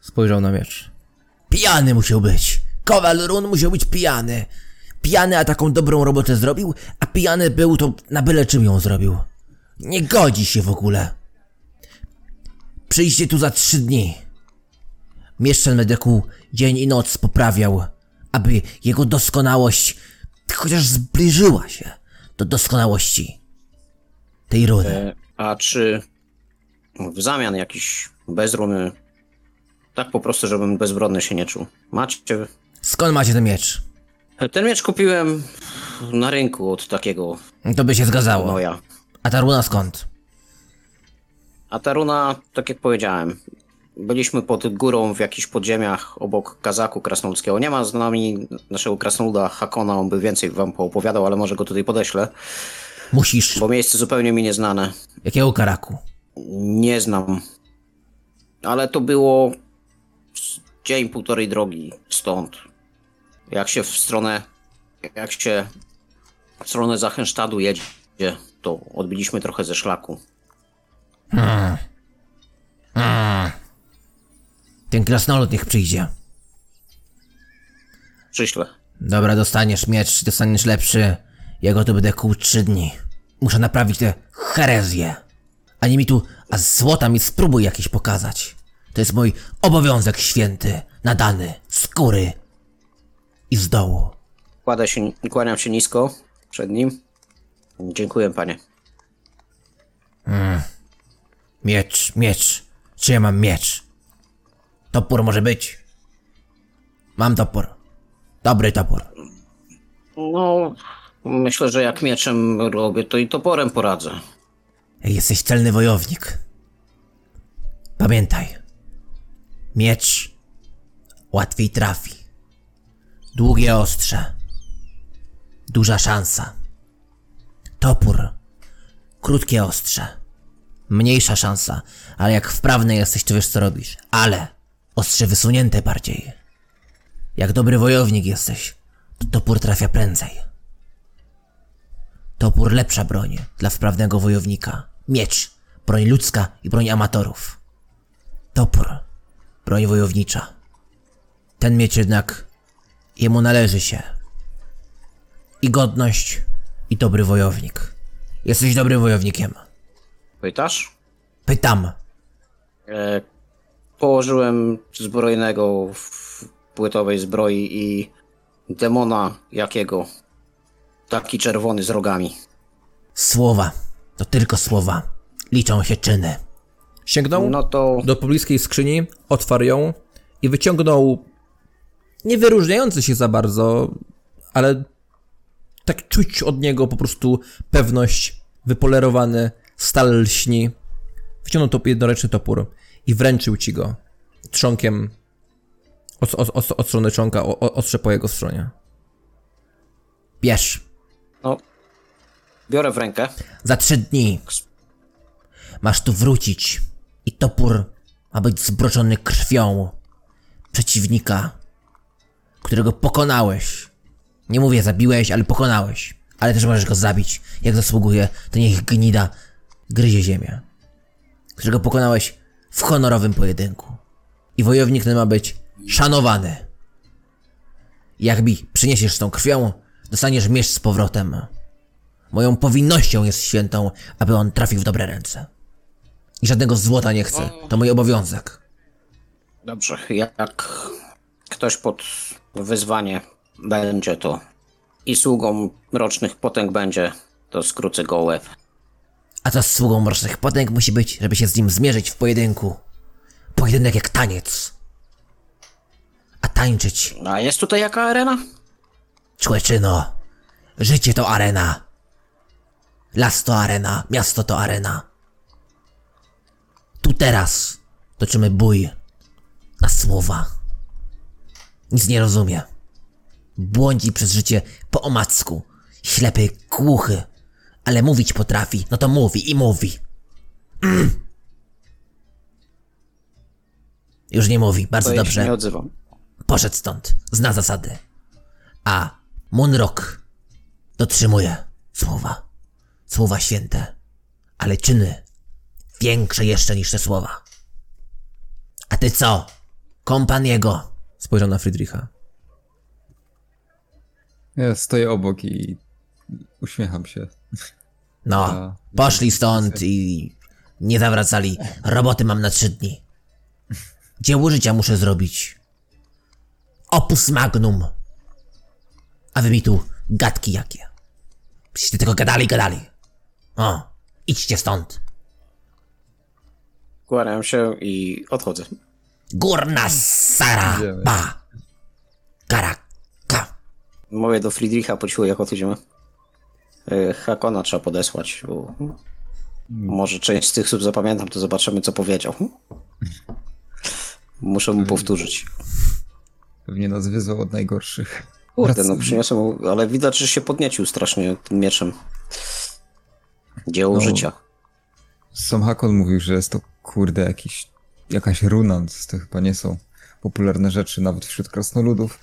Spojrzał 0.00 0.40
na 0.40 0.52
miecz. 0.52 0.90
Pijany 1.48 1.94
musiał 1.94 2.20
być. 2.20 2.60
Kowal 2.84 3.18
run 3.18 3.48
musiał 3.48 3.70
być 3.70 3.84
pijany. 3.84 4.46
Pijany, 5.02 5.38
a 5.38 5.44
taką 5.44 5.72
dobrą 5.72 6.04
robotę 6.04 6.36
zrobił, 6.36 6.74
a 7.00 7.05
pijany 7.16 7.50
był 7.50 7.76
to 7.76 7.92
na 8.10 8.22
byle 8.22 8.46
czym 8.46 8.64
ją 8.64 8.80
zrobił. 8.80 9.18
Nie 9.80 10.02
godzi 10.02 10.46
się 10.46 10.62
w 10.62 10.68
ogóle. 10.68 11.10
Przyjście 12.88 13.26
tu 13.26 13.38
za 13.38 13.50
trzy 13.50 13.78
dni. 13.78 14.14
Mieszczan 15.40 15.76
Medeku 15.76 16.22
dzień 16.52 16.78
i 16.78 16.86
noc 16.86 17.18
poprawiał, 17.18 17.84
aby 18.32 18.62
jego 18.84 19.04
doskonałość 19.04 19.96
chociaż 20.54 20.86
zbliżyła 20.86 21.68
się 21.68 21.90
do 22.36 22.44
doskonałości 22.44 23.40
tej 24.48 24.66
runy. 24.66 24.88
E, 24.88 25.14
A 25.36 25.56
czy 25.56 26.02
w 26.98 27.22
zamian 27.22 27.56
jakiś 27.56 28.08
bez 28.28 28.54
runy, 28.54 28.92
tak 29.94 30.10
po 30.10 30.20
prostu, 30.20 30.46
żebym 30.46 30.78
bezbronny 30.78 31.22
się 31.22 31.34
nie 31.34 31.46
czuł. 31.46 31.66
Macie... 31.92 32.46
Skąd 32.82 33.14
macie 33.14 33.32
ten 33.32 33.44
miecz? 33.44 33.82
Ten 34.52 34.64
miecz 34.64 34.82
kupiłem 34.82 35.42
na 36.12 36.30
rynku 36.30 36.72
od 36.72 36.88
takiego 36.88 37.36
To 37.76 37.84
by 37.84 37.94
się 37.94 38.04
zgadzało. 38.04 38.46
noja. 38.46 38.78
A 39.22 39.30
ta 39.30 39.40
runa 39.40 39.62
skąd? 39.62 40.06
A 41.70 41.78
ta 41.78 41.92
runa, 41.92 42.34
tak 42.52 42.68
jak 42.68 42.78
powiedziałem, 42.78 43.36
byliśmy 43.96 44.42
pod 44.42 44.74
górą 44.74 45.14
w 45.14 45.18
jakichś 45.20 45.46
podziemiach 45.46 46.22
obok 46.22 46.60
kazaku 46.60 47.00
krasnoludzkiego. 47.00 47.58
Nie 47.58 47.70
ma 47.70 47.84
z 47.84 47.94
nami 47.94 48.48
naszego 48.70 48.96
krasnoluda 48.96 49.48
Hakona, 49.48 49.98
on 49.98 50.08
by 50.08 50.20
więcej 50.20 50.50
wam 50.50 50.72
poopowiadał, 50.72 51.26
ale 51.26 51.36
może 51.36 51.56
go 51.56 51.64
tutaj 51.64 51.84
podeślę, 51.84 52.28
Musisz. 53.12 53.58
bo 53.58 53.68
miejsce 53.68 53.98
zupełnie 53.98 54.32
mi 54.32 54.42
nieznane. 54.42 54.92
Jakiego 55.24 55.52
karaku? 55.52 55.96
Nie 56.58 57.00
znam. 57.00 57.40
Ale 58.62 58.88
to 58.88 59.00
było 59.00 59.52
dzień, 60.84 61.08
półtorej 61.08 61.48
drogi 61.48 61.92
stąd. 62.08 62.56
Jak 63.50 63.68
się 63.68 63.82
w 63.82 63.96
stronę, 63.96 64.42
jak 65.14 65.32
się 65.32 65.66
w 66.64 66.68
stronę 66.68 66.98
Zachenstadu 66.98 67.60
jedzie, 67.60 67.82
to 68.62 68.80
odbiliśmy 68.94 69.40
trochę 69.40 69.64
ze 69.64 69.74
szlaku. 69.74 70.20
Ten 74.90 75.04
krasnolud 75.04 75.52
niech 75.52 75.66
przyjdzie. 75.66 76.06
Przyślę. 78.32 78.66
Dobra, 79.00 79.36
dostaniesz 79.36 79.86
miecz, 79.86 80.24
dostaniesz 80.24 80.66
lepszy. 80.66 81.16
Ja 81.62 81.74
go 81.74 81.84
tu 81.84 81.94
będę 81.94 82.12
kół 82.12 82.34
trzy 82.34 82.62
dni. 82.62 82.92
Muszę 83.40 83.58
naprawić 83.58 83.98
tę 83.98 84.14
herezję. 84.32 85.14
Ani 85.80 85.96
mi 85.96 86.06
tu, 86.06 86.22
a 86.50 86.58
złota 86.58 87.08
mi 87.08 87.18
spróbuj 87.18 87.64
jakieś 87.64 87.88
pokazać. 87.88 88.56
To 88.92 89.00
jest 89.00 89.12
mój 89.12 89.32
obowiązek 89.62 90.18
święty, 90.18 90.82
nadany 91.04 91.54
z 91.68 91.86
góry 91.86 92.32
i 93.50 93.56
z 93.56 93.68
dołu. 93.68 94.10
Kładę 94.64 94.88
się, 94.88 95.12
kłaniam 95.30 95.58
się 95.58 95.70
nisko 95.70 96.14
przed 96.50 96.70
nim. 96.70 97.00
Dziękuję, 97.80 98.30
panie. 98.30 98.58
Miecz, 101.64 102.16
miecz. 102.16 102.64
Czy 102.96 103.12
ja 103.12 103.20
mam 103.20 103.40
miecz? 103.40 103.82
Topór 104.90 105.24
może 105.24 105.42
być. 105.42 105.78
Mam 107.16 107.34
topór. 107.34 107.66
Dobry 108.42 108.72
topór. 108.72 109.04
No, 110.16 110.74
myślę, 111.24 111.70
że 111.70 111.82
jak 111.82 112.02
mieczem 112.02 112.60
robię, 112.60 113.04
to 113.04 113.18
i 113.18 113.28
toporem 113.28 113.70
poradzę. 113.70 114.10
Jesteś 115.04 115.42
celny 115.42 115.72
wojownik. 115.72 116.38
Pamiętaj. 117.98 118.48
Miecz 119.76 120.34
łatwiej 121.32 121.70
trafi. 121.70 122.25
Długie 123.36 123.76
ostrze. 123.76 124.32
Duża 125.68 125.98
szansa. 125.98 126.52
Topór. 127.78 128.28
Krótkie 129.20 129.64
ostrze. 129.64 130.06
Mniejsza 130.88 131.36
szansa, 131.36 131.82
ale 132.16 132.32
jak 132.32 132.48
wprawny 132.48 132.94
jesteś, 132.94 133.24
to 133.24 133.34
wiesz 133.34 133.48
co 133.48 133.60
robisz. 133.60 133.96
Ale 134.10 134.48
ostrze 134.94 135.26
wysunięte 135.26 135.82
bardziej. 135.82 136.32
Jak 137.36 137.52
dobry 137.52 137.78
wojownik 137.78 138.26
jesteś, 138.26 138.76
to 139.18 139.26
topór 139.30 139.60
trafia 139.60 139.88
prędzej. 139.88 140.30
Topór 142.38 142.72
lepsza 142.72 143.04
broń 143.04 143.36
dla 143.58 143.70
wprawnego 143.70 144.20
wojownika. 144.20 144.88
Miecz, 145.08 145.50
broń 145.86 146.04
ludzka 146.04 146.48
i 146.62 146.70
broń 146.70 146.90
amatorów. 146.90 147.60
Topór, 148.54 148.88
broń 149.64 149.86
wojownicza. 149.86 150.52
Ten 151.58 151.76
miecz 151.76 151.96
jednak 151.96 152.46
jemu 153.18 153.42
należy 153.42 153.80
się. 153.80 154.02
I 155.62 155.70
godność, 155.70 156.42
i 156.90 156.96
dobry 156.96 157.24
wojownik. 157.24 157.94
Jesteś 158.44 158.74
dobrym 158.74 159.00
wojownikiem. 159.00 159.54
Pytasz? 160.40 160.96
Pytam. 161.44 161.90
E, 162.88 163.20
położyłem 163.98 164.78
zbrojnego 164.94 165.88
w 165.94 166.44
płytowej 166.74 167.18
zbroi 167.18 167.68
i 167.72 168.10
demona 168.74 169.34
jakiego. 169.52 170.06
Taki 171.08 171.38
czerwony 171.38 171.82
z 171.82 171.90
rogami. 171.90 172.36
Słowa, 173.14 173.70
to 174.16 174.24
tylko 174.24 174.56
słowa. 174.56 175.02
Liczą 175.52 175.82
się 175.82 175.96
czyny. 175.96 176.36
Sięgnął 177.04 177.50
No 177.50 177.62
to 177.62 177.98
do 178.04 178.16
pobliskiej 178.16 178.58
skrzyni, 178.58 179.02
otwarł 179.28 179.64
ją 179.64 179.94
i 180.42 180.48
wyciągnął 180.48 181.24
nie 182.26 182.38
wyróżniający 182.38 183.02
się 183.02 183.14
za 183.14 183.28
bardzo, 183.28 183.94
ale 184.54 184.82
tak 185.84 186.08
czuć 186.08 186.42
od 186.42 186.60
niego 186.60 186.86
po 186.86 186.96
prostu 186.96 187.40
pewność, 187.70 188.40
wypolerowany, 188.66 189.50
stal 189.76 190.20
lśni. 190.20 190.70
Wyciągnął 191.44 191.68
to 191.68 191.88
jednoręczny 191.88 192.28
topór 192.28 192.70
i 193.06 193.14
wręczył 193.14 193.56
ci 193.56 193.72
go 193.72 193.94
trzonkiem 194.50 195.10
od, 196.20 196.34
od, 196.34 196.50
od, 196.50 196.72
od 196.72 196.88
strony 196.88 197.10
czonka, 197.10 197.42
ostrze 197.60 197.98
po 197.98 198.12
jego 198.12 198.28
stronie. 198.28 198.70
Bierz. 200.42 200.80
no, 201.44 201.56
biorę 202.70 202.90
w 202.90 202.96
rękę. 202.96 203.28
Za 203.64 203.76
trzy 203.76 203.96
dni 203.96 204.40
masz 205.80 206.00
tu 206.00 206.12
wrócić 206.12 206.82
i 207.26 207.32
topór 207.32 207.84
ma 208.34 208.40
być 208.40 208.60
zbroczony 208.60 209.16
krwią 209.16 209.90
przeciwnika, 210.72 211.50
którego 212.66 212.92
pokonałeś. 212.92 213.90
Nie 214.48 214.60
mówię 214.60 214.82
zabiłeś, 214.82 215.30
ale 215.30 215.44
pokonałeś. 215.44 216.14
Ale 216.38 216.54
też 216.54 216.64
możesz 216.64 216.84
go 216.84 216.94
zabić, 216.94 217.40
jak 217.62 217.74
zasługuje, 217.74 218.28
to 218.50 218.58
niech 218.58 218.84
gnida 218.84 219.30
gryzie 219.90 220.22
ziemię. 220.22 220.60
Którego 221.56 221.80
pokonałeś 221.80 222.38
w 222.70 222.82
honorowym 222.82 223.34
pojedynku. 223.34 223.96
I 224.56 224.64
wojownik 224.64 225.04
ten 225.04 225.16
ma 225.16 225.26
być 225.26 225.56
szanowany. 225.88 226.56
Jak 228.20 228.42
mi 228.42 228.56
przyniesiesz 228.72 229.18
tą 229.18 229.30
krwią, 229.30 229.72
dostaniesz 230.10 230.48
miecz 230.48 230.66
z 230.66 230.80
powrotem. 230.80 231.36
Moją 232.32 232.56
powinnością 232.56 233.24
jest 233.24 233.42
świętą, 233.42 233.90
aby 234.18 234.36
on 234.36 234.52
trafił 234.52 234.80
w 234.80 234.84
dobre 234.84 235.06
ręce. 235.06 235.46
I 236.42 236.46
żadnego 236.46 236.76
złota 236.76 237.12
nie 237.12 237.24
chcę. 237.24 237.50
To 237.68 237.76
mój 237.76 237.90
obowiązek. 237.90 238.60
Dobrze, 239.64 239.98
jak 240.10 240.68
ktoś 241.50 241.76
pod 241.76 242.02
wyzwanie 242.64 243.20
będzie 243.58 244.16
to. 244.16 244.40
I 245.06 245.16
sługą 245.16 245.70
rocznych 245.92 246.36
potęg 246.36 246.72
będzie, 246.72 247.12
to 247.50 247.62
skrócę 247.62 248.04
go 248.04 248.18
łeb. 248.18 248.44
A 249.44 249.50
co 249.50 249.62
z 249.62 249.72
sługą 249.72 250.00
mrocznych 250.00 250.36
potęg 250.38 250.70
musi 250.70 250.92
być, 250.92 251.18
żeby 251.18 251.36
się 251.36 251.46
z 251.46 251.56
nim 251.56 251.70
zmierzyć 251.70 252.10
w 252.10 252.16
pojedynku? 252.16 252.76
Pojedynek 253.54 253.94
jak 253.94 254.08
taniec. 254.08 254.74
A 256.40 256.48
tańczyć, 256.48 257.14
A 257.26 257.40
jest 257.40 257.60
tutaj 257.60 257.80
jaka 257.80 258.02
arena? 258.02 258.38
człeczyno. 259.38 260.12
Życie 260.78 261.14
to 261.14 261.28
arena. 261.28 261.80
Las 263.14 263.44
to 263.44 263.56
arena, 263.56 264.04
miasto 264.10 264.44
to 264.44 264.58
arena. 264.58 265.02
Tu 267.02 267.12
teraz 267.12 267.78
toczymy 268.18 268.50
bój 268.50 268.90
na 269.80 269.88
słowa. 269.88 270.46
Nic 271.92 272.08
nie 272.08 272.20
rozumie. 272.20 272.62
Błądzi 273.58 274.12
przez 274.12 274.32
życie 274.32 274.62
po 274.90 275.00
omacku. 275.02 275.62
Ślepy, 276.02 276.48
głuchy. 276.70 277.22
Ale 277.84 278.02
mówić 278.02 278.32
potrafi, 278.32 278.86
no 278.90 278.96
to 278.96 279.08
mówi 279.08 279.50
i 279.50 279.54
mówi. 279.54 279.98
Mm. 280.82 281.26
Już 284.30 284.48
nie 284.48 284.58
mówi, 284.58 284.86
bardzo 284.86 285.10
To 285.10 285.14
ja 285.14 285.20
się 285.20 285.24
dobrze. 285.24 285.44
nie 285.44 285.52
odzywam. 285.52 285.90
Poszedł 286.46 286.76
stąd, 286.76 287.14
zna 287.32 287.52
zasady. 287.52 287.98
A 288.84 289.18
Munrock 289.50 290.22
dotrzymuje 290.98 291.56
słowa. 291.92 292.48
Słowa 293.06 293.40
święte, 293.40 293.94
ale 294.58 294.76
czyny 294.76 295.22
większe 296.00 296.44
jeszcze 296.44 296.76
niż 296.76 296.90
te 296.90 296.98
słowa. 296.98 297.44
A 298.88 298.96
ty 298.96 299.10
co? 299.10 299.46
Kompan 300.04 300.46
jego. 300.46 300.95
Spojrzał 301.26 301.48
na 301.48 301.58
Friedricha. 301.58 302.08
Ja 304.56 304.74
stoję 304.74 305.10
obok 305.10 305.44
i 305.44 305.76
uśmiecham 306.62 307.06
się. 307.06 307.26
No, 308.26 308.44
A, 308.46 308.76
poszli 308.96 309.30
stąd 309.30 309.82
i 309.82 310.36
nie 310.80 310.98
zawracali. 310.98 311.58
Roboty 311.84 312.24
mam 312.24 312.40
na 312.40 312.50
trzy 312.50 312.68
dni. 312.68 313.02
Dzieło 314.20 314.50
życia 314.50 314.72
muszę 314.72 314.96
zrobić. 314.96 315.58
Opus 316.88 317.28
magnum. 317.28 317.84
A 319.34 319.42
wy 319.42 319.50
mi 319.50 319.62
tu 319.62 319.84
gadki 320.10 320.52
jakie. 320.52 320.86
Byście 321.72 321.98
tylko 321.98 322.14
gadali, 322.14 322.46
gadali. 322.46 322.80
O, 323.56 323.82
idźcie 324.26 324.56
stąd. 324.56 325.00
Kłaniam 327.06 327.42
się 327.42 327.74
i 327.80 328.24
odchodzę. 328.30 328.64
Górna 329.32 329.88
Sara, 329.88 330.76
Idziemy. 330.78 331.02
ba. 331.04 331.34
Karaka. 332.48 333.54
Mówię 334.10 334.40
do 334.40 334.50
Friedricha 334.50 334.96
po 334.96 335.08
cichu, 335.08 335.24
jak 335.24 335.40
odchodzimy. 335.40 335.74
Y, 336.92 337.14
Hakona 337.14 337.62
trzeba 337.62 337.84
podesłać, 337.84 338.42
bo 338.48 338.74
może 339.68 340.18
część 340.20 340.48
z 340.48 340.52
tych 340.52 340.68
słów 340.68 340.82
zapamiętam, 340.82 341.28
to 341.28 341.40
zobaczymy, 341.40 341.80
co 341.80 341.92
powiedział. 341.92 342.34
Muszę 344.40 344.72
mu 344.72 344.86
powtórzyć. 344.86 345.46
Pewnie 346.66 346.88
nas 346.88 347.08
wyzwał 347.08 347.40
od 347.40 347.52
najgorszych. 347.52 348.26
Kurde, 348.54 348.84
no 348.84 348.96
przyniosłem 348.96 349.40
mu, 349.40 349.68
ale 349.68 349.86
widać, 349.86 350.18
że 350.18 350.28
się 350.28 350.40
podniecił 350.40 350.86
strasznie 350.86 351.36
tym 351.36 351.58
mieczem. 351.60 351.92
Dzieło 353.68 353.94
No. 353.94 354.00
życia. 354.00 354.32
Sam 355.32 355.62
Hakon 355.62 355.96
mówił, 355.96 356.20
że 356.20 356.34
jest 356.34 356.52
to 356.52 356.60
kurde 356.82 357.22
jakiś, 357.22 357.68
jakaś 358.10 358.42
runa, 358.42 358.82
to 359.10 359.18
chyba 359.18 359.40
nie 359.40 359.54
są 359.54 359.76
popularne 360.20 360.70
rzeczy 360.70 361.00
nawet 361.00 361.24
wśród 361.26 361.48
krasnoludów. 361.48 362.18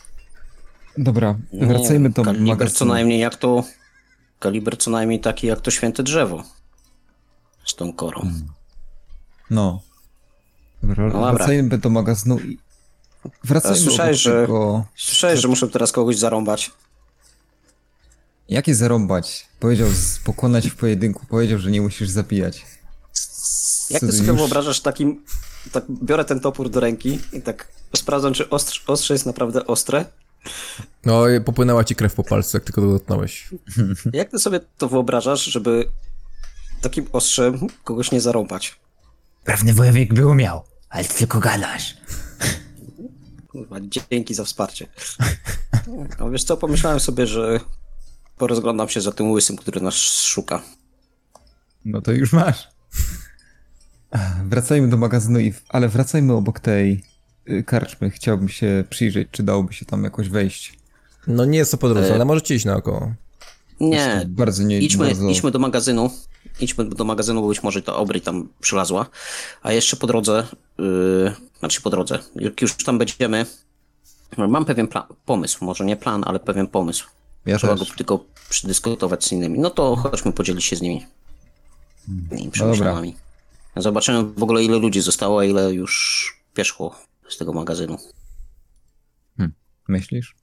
Dobra, 0.98 1.36
wracajmy 1.54 2.10
do 2.10 2.24
Kaliber 2.24 2.46
co 2.48 2.54
magazynu. 2.56 2.94
najmniej 2.94 3.20
jak 3.20 3.36
to... 3.36 3.64
Kaliber 4.40 4.78
co 4.78 4.92
najmniej 4.92 5.20
taki 5.20 5.48
jak 5.48 5.62
to 5.62 5.72
święte 5.72 6.04
drzewo. 6.04 6.44
Z 7.66 7.76
tą 7.76 7.94
korą. 7.94 8.32
No. 9.50 9.82
Dobra, 10.84 11.04
No 11.08 11.14
dobra. 11.14 11.34
wracajmy 11.34 11.78
do 11.78 11.90
magazynu 11.90 12.40
i 12.40 12.58
wracajmy 13.44 13.78
słyszałeś, 13.78 14.18
że- 14.22 14.42
tego... 14.42 14.86
Słyszałeś, 14.96 15.40
że 15.40 15.48
muszę 15.48 15.68
teraz 15.68 15.92
kogoś 15.92 16.18
zarąbać? 16.18 16.72
Jakie 18.50 18.76
zarąbać? 18.76 19.46
Powiedział 19.60 19.88
pokonać 20.24 20.68
w 20.70 20.76
pojedynku, 20.76 21.26
powiedział, 21.26 21.60
że 21.60 21.72
nie 21.72 21.82
musisz 21.82 22.10
zabijać. 22.10 22.66
Jak 23.90 24.00
Co 24.00 24.08
ty 24.08 24.12
sobie 24.14 24.28
już- 24.28 24.38
wyobrażasz 24.38 24.82
takim... 24.82 25.24
Tak 25.72 25.84
biorę 26.04 26.26
ten 26.26 26.40
topór 26.40 26.70
do 26.70 26.80
ręki 26.80 27.20
i 27.34 27.42
tak 27.42 27.68
sprawdzam, 27.96 28.34
czy 28.34 28.50
ostrze, 28.50 28.82
ostrze 28.88 29.14
jest 29.14 29.26
naprawdę 29.26 29.68
ostre. 29.68 30.06
No, 31.06 31.30
i 31.30 31.42
popłynęła 31.42 31.84
ci 31.84 31.96
krew 31.96 32.16
po 32.16 32.24
palcu, 32.24 32.58
jak 32.58 32.64
tylko 32.64 32.82
to 32.82 32.88
dotknąłeś. 32.88 33.50
Jak 34.14 34.30
ty 34.30 34.40
sobie 34.40 34.60
to 34.78 34.90
wyobrażasz, 34.90 35.44
żeby 35.44 35.90
takim 36.82 37.08
ostrzem 37.12 37.68
kogoś 37.84 38.12
nie 38.12 38.22
zarąbać? 38.22 38.80
Pewny 39.44 39.74
wojownik 39.74 40.14
by 40.14 40.28
umiał, 40.28 40.64
ale 40.90 41.04
ty 41.04 41.14
tylko 41.14 41.40
gadasz. 41.40 41.98
Kurwa, 43.48 43.78
dzięki 44.12 44.34
za 44.34 44.44
wsparcie. 44.44 44.88
No 46.20 46.32
wiesz 46.32 46.44
co, 46.44 46.58
pomyślałem 46.58 47.00
sobie, 47.00 47.28
że 47.28 47.60
porozglądam 48.38 48.90
się 48.90 49.02
za 49.02 49.12
tym 49.12 49.32
łysym, 49.32 49.56
który 49.56 49.82
nas 49.82 49.96
szuka. 49.96 50.62
No 51.86 52.02
to 52.02 52.12
już 52.12 52.34
masz. 52.34 52.68
Wracajmy 54.50 54.88
do 54.88 54.98
magazynu, 54.98 55.40
i 55.40 55.54
ale 55.70 55.90
wracajmy 55.90 56.34
obok 56.34 56.60
tej 56.60 57.04
y, 57.50 57.64
karczmy. 57.64 58.10
Chciałbym 58.10 58.50
się 58.50 58.84
przyjrzeć, 58.90 59.28
czy 59.32 59.44
dałoby 59.44 59.74
się 59.74 59.86
tam 59.86 60.04
jakoś 60.04 60.30
wejść. 60.30 60.80
No 61.28 61.46
nie 61.46 61.58
jest 61.58 61.72
to 61.72 61.78
po 61.78 61.90
drodze, 61.90 62.10
E, 62.12 62.14
ale 62.14 62.26
możecie 62.26 62.56
iść 62.56 62.66
naokoło. 62.66 63.14
Nie, 63.80 64.26
Bardzo 64.28 64.64
nie 64.64 64.80
idźmy, 64.80 65.06
bardzo... 65.06 65.30
idźmy 65.30 65.52
do 65.52 65.60
magazynu. 65.60 66.12
Idźmy 66.60 66.86
do 66.86 67.04
magazynu, 67.04 67.42
bo 67.42 67.48
być 67.48 67.64
może 67.64 67.82
ta 67.82 67.96
Obry 67.96 68.22
tam 68.22 68.50
przylazła. 68.60 69.06
A 69.64 69.72
jeszcze 69.72 69.98
po 69.98 70.08
drodze, 70.08 70.48
yy, 70.78 71.34
znaczy 71.60 71.82
po 71.82 71.90
drodze, 71.90 72.20
jak 72.36 72.62
już 72.62 72.76
tam 72.76 72.98
będziemy, 72.98 73.46
mam 74.38 74.66
pewien 74.66 74.88
plan, 74.88 75.04
pomysł, 75.26 75.66
może 75.66 75.86
nie 75.86 75.96
plan, 75.96 76.24
ale 76.28 76.40
pewien 76.40 76.68
pomysł. 76.68 77.08
Ja 77.46 77.58
Trzeba 77.58 77.76
też. 77.78 77.90
go 77.90 77.96
tylko 77.96 78.26
przedyskutować 78.50 79.26
z 79.26 79.32
innymi. 79.32 79.60
No 79.60 79.70
to 79.70 79.96
chodźmy 79.96 80.34
podzielić 80.34 80.66
się 80.66 80.76
z 80.76 80.82
nimi. 80.82 81.06
Hmm. 82.06 82.28
Tymi 82.30 82.52
przemyśleniami. 82.52 83.16
Zobaczymy 83.76 84.24
w 84.24 84.44
ogóle 84.44 84.64
ile 84.64 84.78
ludzi 84.78 85.02
zostało, 85.02 85.40
a 85.40 85.46
ile 85.46 85.74
już 85.74 86.34
pieszło 86.54 86.96
z 87.30 87.38
tego 87.38 87.54
magazynu. 87.54 87.98
Myślisz? 89.88 90.36